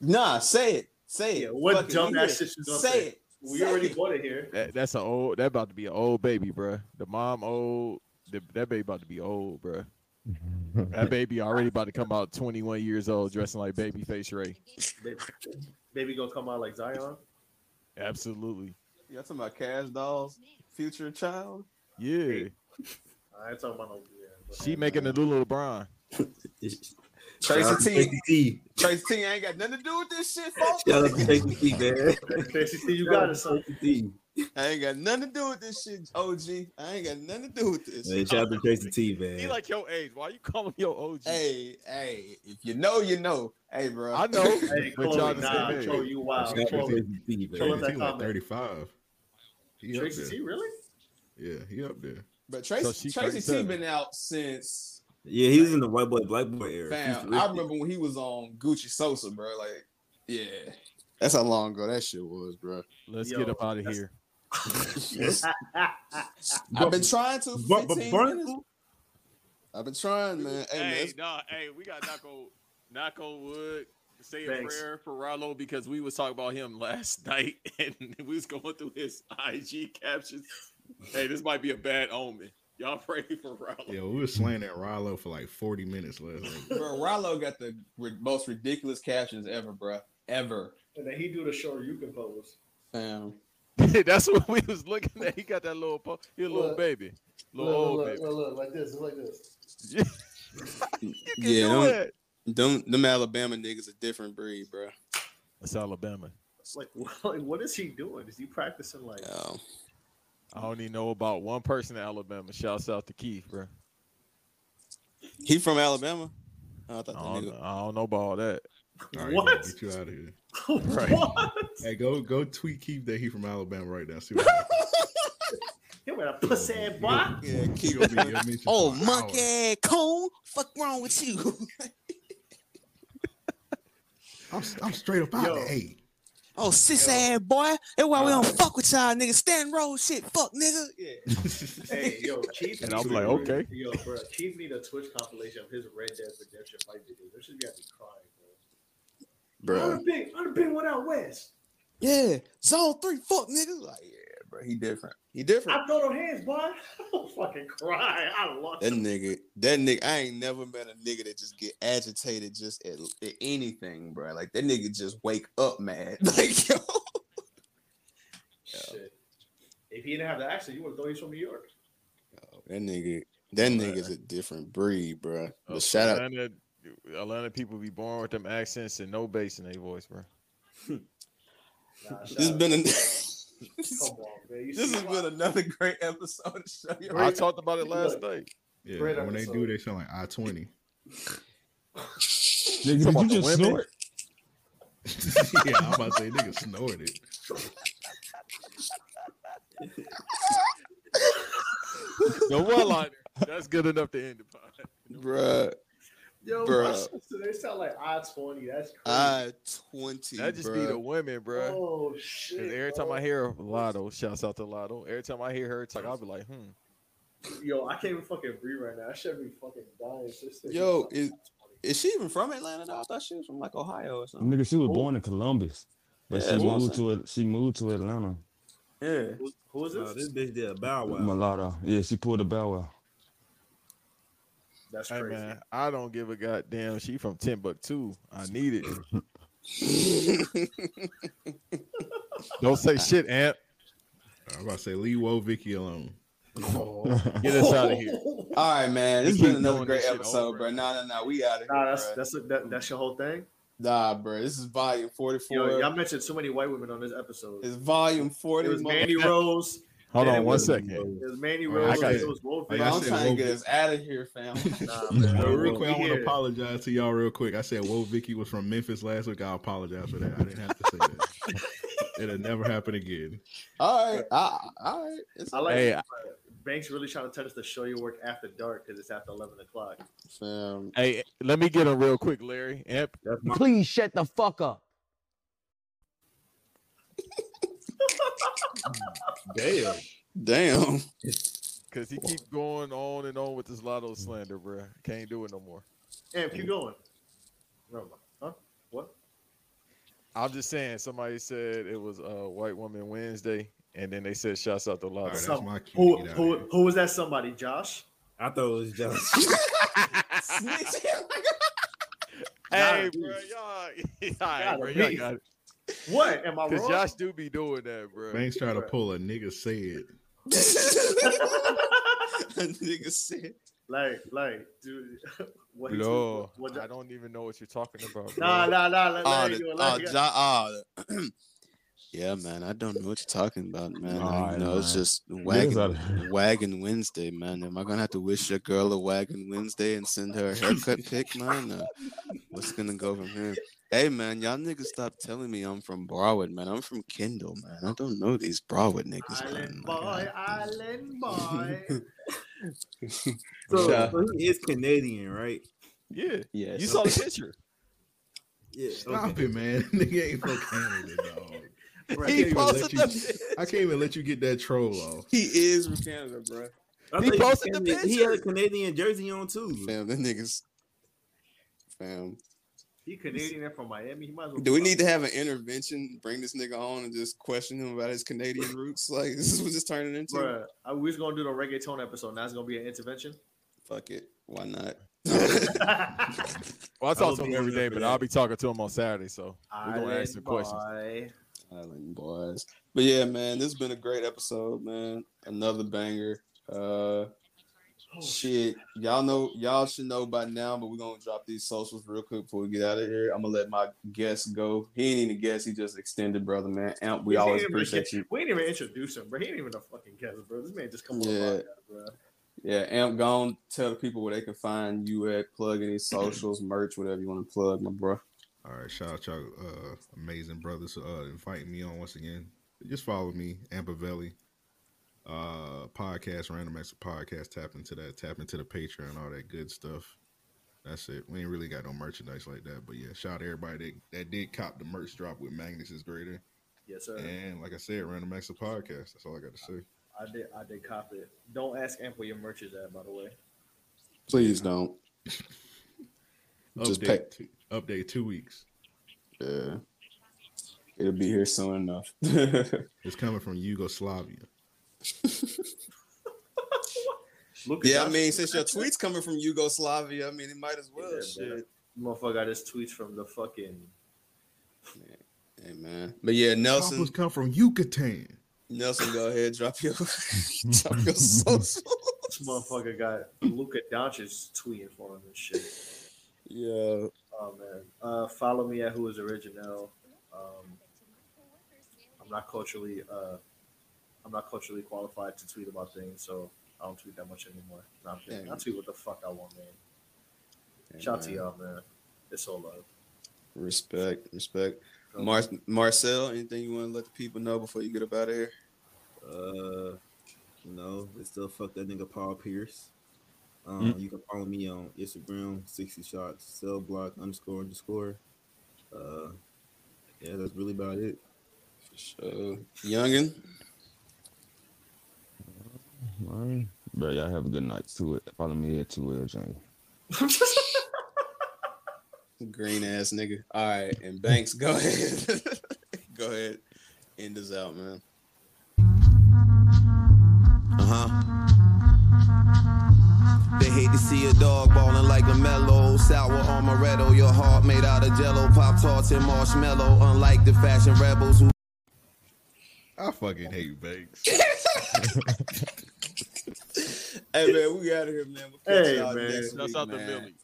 [0.00, 1.54] nah, say it, say Yeah, it.
[1.54, 2.48] what Fuck it, dumb we ass here.
[2.48, 3.06] shit you gonna Say say?
[3.06, 3.21] it.
[3.42, 4.48] We Say already bought it here.
[4.52, 5.38] That, that's an old.
[5.38, 6.78] That about to be an old baby, bro.
[6.96, 8.00] The mom old.
[8.30, 9.84] The, that baby about to be old, bro.
[10.74, 14.54] That baby already about to come out 21 years old, dressing like Babyface Ray.
[15.04, 15.18] Baby,
[15.92, 17.16] baby gonna come out like Zion.
[17.98, 18.74] Absolutely.
[19.10, 20.38] You talking about Cash Doll's
[20.72, 21.64] future child?
[21.98, 22.44] Yeah.
[23.38, 24.02] I ain't talking about no.
[24.18, 25.86] Yeah, She making the little LeBron.
[27.42, 27.94] Shout out to Tracy T.
[27.94, 28.62] Tracy T.
[28.76, 30.82] Tracy T ain't got nothing to do with this shit, folks.
[30.88, 32.16] Shout out to Tracy T, man.
[32.50, 33.40] Tracy T, you got it.
[33.40, 34.10] Tracy T.
[34.56, 36.66] I ain't got nothing to do with this shit, OG.
[36.78, 38.08] I ain't got nothing to do with this.
[38.08, 39.38] Man, shout out to Tracy T, man.
[39.38, 40.12] He like your age.
[40.14, 41.20] Why you call him your OG?
[41.24, 43.52] Hey, hey, if you know, you know.
[43.70, 44.14] Hey, bro.
[44.14, 44.42] I know.
[44.60, 45.86] Hey, but y'all Chloe, nah, same age.
[45.86, 46.48] Chloe, you wild.
[46.48, 47.74] Shout out to Chloe, Tracy T, Show man.
[47.74, 48.20] us that like comment.
[48.20, 48.92] 35.
[49.78, 50.30] He Tracy.
[50.30, 50.68] T, really?
[51.38, 52.24] Yeah, he up there.
[52.48, 54.91] But Tracy, So Tracy T been out since
[55.24, 56.90] Yeah, he was in the white boy, black boy era.
[56.90, 57.32] fam.
[57.32, 59.56] I remember when he was on Gucci Sosa, bro.
[59.58, 59.86] Like,
[60.26, 60.72] yeah,
[61.20, 62.82] that's how long ago that shit was, bro.
[63.08, 64.10] Let's Yo, get up out of here.
[66.76, 67.50] I've been trying to.
[67.50, 68.60] For But, but 15 Burn.
[69.74, 70.66] I've been trying, man.
[70.70, 72.46] Hey, Hey, it's- nah, hey, we got knock on
[72.90, 73.86] knock on wood.
[74.20, 78.34] Say a prayer for Rollo because we was talking about him last night and we
[78.36, 80.46] was going through his IG captions.
[81.12, 82.50] Hey, this might be a bad omen.
[82.82, 83.76] Y'all pray for Rollo.
[83.86, 86.68] Yeah, we were slaying at Rollo for like 40 minutes last night.
[86.78, 90.00] bro, Rollo got the ri- most ridiculous captions ever, bro.
[90.26, 92.56] Ever, And then he do the show you can pose.
[92.90, 93.34] fam.
[93.76, 95.36] That's what we was looking at.
[95.36, 96.76] He got that little po- he a little Look.
[96.76, 97.12] baby.
[97.54, 98.20] Look, Little old look, baby.
[98.22, 99.94] look, look, like this, like this.
[101.00, 102.14] You can Yeah, do them, it.
[102.56, 104.88] them, them Alabama niggas a different breed, bro.
[105.60, 106.30] That's Alabama.
[106.58, 106.88] It's like,
[107.24, 108.26] like, what is he doing?
[108.28, 109.20] Is he practicing like?
[109.32, 109.58] Um,
[110.54, 112.52] I only know about one person in Alabama.
[112.52, 113.64] Shouts out to Keith, bro.
[115.42, 116.30] he from Alabama.
[116.88, 117.62] Oh, I thought I don't, nigga.
[117.62, 118.60] I don't know about all that.
[119.16, 119.62] All right, What?
[119.64, 120.34] Get you out of here.
[120.68, 121.10] Right.
[121.18, 121.52] what?
[121.82, 124.18] Hey, go go tweet Keith that he from Alabama right now.
[124.18, 124.68] See what happens.
[126.04, 127.36] You better pussy ass boy.
[127.44, 129.70] Yeah, He be Oh, monkey hour.
[129.70, 130.28] ass cone.
[130.46, 131.56] Fuck wrong with you?
[134.52, 135.56] I'm, I'm straight up out Yo.
[135.62, 136.01] of eight.
[136.56, 137.74] Oh, sis ass boy.
[137.96, 138.54] That's why we don't uh-huh.
[138.54, 139.34] fuck with y'all niggas.
[139.34, 140.24] Stand roll shit.
[140.24, 140.86] Fuck nigga.
[140.98, 141.90] Yeah.
[141.90, 142.82] Hey, yo, Chief.
[142.82, 143.66] And I'm like, okay.
[143.70, 147.32] Yo, bro, Chief need a Twitch compilation of his Red Dead Redemption fight videos.
[147.34, 148.28] That should be having me crying,
[149.64, 149.76] bro.
[149.76, 149.96] Bro.
[149.96, 151.52] I've been, I've been one out west.
[152.00, 152.38] Yeah.
[152.64, 153.16] Zone three.
[153.18, 153.80] Fuck nigga.
[153.80, 154.62] Like, yeah, bro.
[154.62, 155.14] He different.
[155.32, 155.80] He different.
[155.80, 156.58] I throw no hands, boy.
[157.14, 158.28] I'm fucking cry.
[158.36, 158.82] I lost.
[158.82, 162.86] That nigga, that nigga, I ain't never met a nigga that just get agitated just
[162.86, 164.34] at, at anything, bro.
[164.34, 166.18] Like that nigga just wake up mad.
[166.36, 166.76] Like yo,
[168.64, 169.12] Shit.
[169.90, 171.64] If he didn't have the accent, you would have thought he's from New York.
[172.66, 175.48] that nigga, that nigga's a different breed, bro.
[175.66, 176.50] But Uh, shout out, Atlanta,
[177.14, 180.22] Atlanta people be born with them accents and no bass in their voice, bro.
[180.88, 180.98] nah,
[182.22, 182.82] this has been a,
[183.76, 184.66] Come on, man.
[184.66, 187.34] You this has why- been another great episode of Show I Work.
[187.36, 188.22] talked about it last Look.
[188.22, 188.48] night.
[188.84, 190.66] Yeah, Great when they do, they sound like I twenty.
[191.96, 193.86] Nigga, did about you just snort?
[195.66, 197.10] yeah, I'm about to say nigga snorted.
[202.48, 203.10] The one liner.
[203.46, 204.70] That's good enough to end the pod.
[205.20, 205.72] bruh.
[206.44, 206.84] Yo, Bruh.
[206.84, 208.66] my sister, they sound like I twenty.
[208.66, 209.06] That's crazy.
[209.06, 209.52] I
[209.90, 210.36] twenty.
[210.38, 211.62] That just be the women, bro.
[211.68, 212.72] oh shit.
[212.72, 213.12] every time.
[213.12, 215.04] I hear Lotto, shouts out to Lotto.
[215.04, 216.70] Every time I hear her talk, I'll be like, hmm.
[217.62, 219.10] Yo, I can't even fucking breathe right now.
[219.10, 220.32] I should be fucking dying.
[220.32, 220.72] Sister.
[220.72, 221.32] Yo, is
[221.82, 222.84] is she even from Atlanta?
[222.86, 223.00] Though?
[223.00, 224.48] I thought she was from like Ohio or something.
[224.50, 225.86] Nigga, she was born in Columbus,
[226.30, 227.28] but Yeah, she that's what moved to it.
[227.28, 228.36] She moved to Atlanta.
[229.00, 229.08] Yeah.
[229.38, 230.28] Who, who is Oh, this?
[230.28, 231.18] this bitch did a bow wow.
[231.18, 231.74] Mulatto.
[231.84, 232.90] Yeah, she pulled a bow wow.
[234.92, 235.34] That's Hey crazy.
[235.36, 236.98] man, I don't give a goddamn.
[236.98, 238.12] She from Timbuktu.
[238.32, 238.86] I need it.
[242.60, 243.56] Don't say shit, Amp.
[244.56, 246.14] I'm about to say leave Woah Vicky alone.
[246.62, 247.04] Oh.
[247.42, 248.18] Get us out of here.
[248.56, 249.24] All right, man.
[249.24, 250.70] This We been another great episode, over bro.
[250.70, 251.24] Nah, nah, nah.
[251.24, 252.14] We out of Nah, here, that's bro.
[252.16, 253.46] that's that, that's your whole thing.
[253.78, 254.40] Nah, bro.
[254.42, 255.80] This is volume Yo, forty-four.
[255.80, 257.64] y'all mentioned so many white women on this episode.
[257.64, 258.68] It's volume forty.
[258.68, 259.78] It was mother- Mandy Rose.
[260.12, 260.88] Hold then on one second.
[260.96, 261.40] one was- second.
[261.40, 262.00] Manny I Rose.
[262.00, 262.28] got It you.
[262.28, 262.66] was Wolf.
[262.70, 264.56] Like Bro, I I'm said, trying to get us out of here, fam.
[264.82, 265.36] Nah, man.
[265.44, 267.54] Uh, real quick, I want to apologize to y'all real quick.
[267.54, 269.40] I said Woah Vicky was from Memphis last week.
[269.40, 270.32] I apologize for that.
[270.38, 271.62] I didn't have to say that.
[272.18, 273.40] It'll never happen again.
[273.80, 275.20] all right, I, all right.
[275.36, 276.04] It's I like Hey, it.
[276.64, 279.30] Banks really trying to tell us to show your work after dark because it's after
[279.32, 279.96] eleven o'clock.
[280.38, 280.92] fam.
[280.94, 282.84] Hey, let me get him real quick, Larry.
[282.86, 283.16] Amp.
[283.56, 284.81] Please shut the fuck up.
[289.56, 289.94] Damn.
[290.44, 291.00] Damn.
[291.90, 294.84] Cause he keep going on and on with this Lotto slander, bro.
[295.04, 295.82] Can't do it no more.
[296.34, 296.94] And keep going.
[297.92, 298.20] Never mind.
[298.40, 298.52] Huh?
[298.90, 299.10] What?
[300.34, 300.98] I'm just saying.
[300.98, 305.08] Somebody said it was uh, White Woman Wednesday, and then they said shouts out the
[305.08, 305.24] All Lotto.
[305.26, 306.02] right, that's Some- my cue.
[306.02, 307.10] Who to get out who who was that?
[307.10, 307.52] Somebody?
[307.52, 308.04] Josh?
[308.40, 309.34] I thought it was just
[312.70, 313.28] Hey, Gotta bro, be.
[313.50, 315.16] y'all, all right, Gotta bro, y'all be.
[315.16, 315.42] got it.
[316.08, 316.44] What?
[316.46, 316.88] Am I Cause?
[316.88, 318.32] Josh do be doing that, bro.
[318.32, 320.04] Banks try to pull a nigga said.
[322.56, 323.54] Nigga said.
[323.88, 325.18] like, like, dude.
[325.74, 328.36] What No, tweeted- what- I don't even know what you're talking about.
[328.36, 328.70] Nah, bro.
[328.76, 329.08] nah, nah.
[329.08, 330.12] Let, let the- it go, let it go.
[330.12, 331.30] Ja- oh, the-
[332.12, 332.62] yeah, man.
[332.62, 334.20] I don't know what you're talking about, man.
[334.20, 337.64] I, Alright, you know, it's just Get us wagon, wagon Wednesday, man.
[337.64, 340.54] Am I gonna have to wish your girl a wagon Wednesday and send her a
[340.54, 341.72] haircut pic, man?
[341.72, 341.86] Uh,
[342.50, 343.56] what's gonna go from here?
[343.92, 346.66] Hey, man, y'all niggas stop telling me I'm from Broward, man.
[346.66, 347.76] I'm from Kendall, man.
[347.86, 349.54] I don't know these Broward niggas, man.
[349.54, 351.82] Island boy, island boy.
[353.68, 355.60] So, Shout- so he is Canadian, right?
[356.10, 356.76] Yeah, Yeah.
[356.78, 357.52] you saw the picture.
[358.72, 358.90] Yeah.
[358.94, 359.44] Stop okay.
[359.44, 359.82] it, man.
[359.92, 361.52] Nigga ain't from Canada, dog.
[362.08, 364.60] I can't, He even let posted you, the I can't even let you get that
[364.60, 365.24] troll off.
[365.30, 366.68] He is from Canada, bro.
[367.12, 368.38] I He thought posted the Canadian- He had a.
[368.38, 369.74] Canadian jersey on too.
[369.84, 370.62] Fam, the niggas.
[371.98, 372.36] Fam.
[373.04, 374.26] He Canadian and from Miami.
[374.26, 374.62] He might as well.
[374.62, 376.20] Do we need to have an intervention?
[376.22, 379.10] Bring this nigga on and just question him about his Canadian roots?
[379.10, 380.36] Like this is what it's turning into.
[380.36, 382.36] Bruh, I we was gonna do the reggaeton episode.
[382.36, 383.34] Now it's gonna be an intervention.
[383.88, 384.28] Fuck it.
[384.46, 384.96] Why not?
[387.00, 388.02] Well, I I talk will to him every day, every day, but.
[388.04, 389.26] I'll be talking to him on Saturday.
[389.26, 389.56] So
[389.88, 390.80] we're gonna ask some questions.
[391.72, 392.64] Island boys.
[392.94, 395.24] But yeah, man, this has been a great episode, man.
[395.44, 396.38] Another banger.
[396.70, 397.24] Uh
[398.20, 398.76] shit.
[398.96, 402.42] Y'all know y'all should know by now, but we're gonna drop these socials real quick
[402.42, 403.30] before we get out of here.
[403.34, 404.88] I'm gonna let my guest go.
[404.94, 406.94] He ain't even a guest, he just extended, brother, man.
[407.02, 408.24] Amp, we He ain't always even- appreciate you.
[408.30, 409.40] We ain't even introduce him, bro.
[409.40, 410.62] He ain't even a fucking guest, bro.
[410.62, 411.38] This man just come on Yeah.
[411.38, 412.04] the podcast, bro.
[412.64, 415.98] Yeah, Amp, go on, tell the people where they can find you at, plug any
[415.98, 418.20] socials, merch, whatever you want to plug, my bro.
[418.64, 422.46] All right, shout out y'all, uh, amazing brothers, uh, inviting me on once again.
[422.86, 424.34] Just follow me, Ampavelli,
[425.26, 427.50] uh, podcast, Random Acts of Podcast.
[427.50, 430.16] Tap into that, tap into the Patreon, all that good stuff.
[430.84, 431.24] That's it.
[431.28, 434.18] We ain't really got no merchandise like that, but yeah, shout out to everybody that,
[434.18, 436.42] that did cop the merch drop with Magnus is greater.
[436.88, 437.16] Yes, sir.
[437.18, 439.12] And like I said, Random Acts of Podcast.
[439.12, 439.82] That's all I got to say.
[440.20, 440.46] I did.
[440.58, 441.28] I did cop it.
[441.54, 443.28] Don't ask Amp where your merch is at, by the way.
[444.28, 444.92] Please don't.
[446.84, 447.20] Just Update, pay.
[447.30, 448.64] two, update two weeks.
[449.40, 449.76] Yeah.
[450.96, 452.12] It'll be here soon enough.
[453.04, 454.38] It's coming from Yugoslavia.
[457.66, 458.34] Look yeah, I mean, shit.
[458.34, 461.12] since your tweets coming from Yugoslavia, I mean, it might as well.
[461.12, 461.68] Yeah, shit.
[462.00, 463.76] Motherfucker got his tweets from the fucking.
[465.64, 466.14] Hey, man.
[466.24, 468.36] But yeah, Nelson, Papa's come from Yucatan.
[468.68, 469.92] Nelson, go ahead, drop your,
[470.70, 471.82] drop your social.
[472.26, 475.62] This motherfucker got Luka Doncic tweeting for him and shit.
[476.48, 477.06] Yeah.
[477.40, 477.82] Oh man.
[478.00, 479.92] Uh, follow me at Who Is Original.
[480.32, 480.78] Um,
[482.20, 483.02] I'm not culturally.
[483.10, 483.36] Uh,
[484.24, 487.84] I'm not culturally qualified to tweet about things, so I don't tweet that much anymore.
[488.04, 488.50] No, I'm kidding.
[488.52, 491.00] I tweet what the fuck I want, man.
[491.00, 491.80] Shout out to y'all, man.
[492.30, 492.84] It's all love.
[493.54, 494.82] Respect, respect.
[495.16, 498.28] Mar- Marcel, anything you want to let the people know before you get up out
[498.28, 498.50] of here?
[499.26, 499.96] Uh,
[500.64, 502.90] you know, they still fuck that nigga Paul Pierce.
[503.66, 504.00] Um, Mm.
[504.00, 508.16] You can follow me on Instagram, 60 shots, cell block underscore underscore.
[508.92, 509.32] Uh,
[510.20, 511.16] yeah, that's really about it.
[511.94, 513.34] So, Youngin,
[516.28, 518.22] Man, bro, y'all have a good night to it.
[518.36, 519.56] Follow me at 2L James.
[522.50, 523.42] green ass nigga.
[523.52, 525.42] All right, and Banks, go ahead.
[526.16, 526.58] go ahead.
[527.18, 528.00] End us out, man.
[530.78, 531.08] Uh huh.
[533.60, 537.16] They hate to see a dog balling like a Melo, sour amaretto.
[537.16, 539.98] Your heart made out of jello, pop tarts and marshmallow.
[540.12, 541.50] Unlike the fashion rebels who.
[542.98, 544.22] I fucking hate Banks.
[547.34, 548.44] Hey man, we out of here, man.
[548.50, 549.30] We'll catch Hey, y'all man.
[549.30, 550.06] next Shouts week, out to man.
[550.06, 550.34] Billy.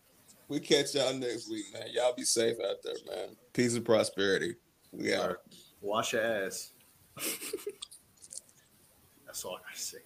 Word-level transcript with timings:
We 0.49 0.61
catch 0.61 0.95
y'all 0.95 1.15
next 1.15 1.51
week, 1.51 1.65
man. 1.73 1.85
Y'all 1.93 2.15
be 2.15 2.23
safe 2.23 2.57
out 2.65 2.77
there, 2.83 2.95
man. 3.07 3.37
Peace 3.53 3.75
and 3.75 3.85
prosperity. 3.85 4.55
We 4.93 5.15
out. 5.15 5.37
Wash 5.81 6.13
your 6.13 6.23
ass. 6.23 6.73
That's 9.27 9.45
all 9.45 9.57
I 9.57 9.61
gotta 9.69 9.81
say. 9.81 9.99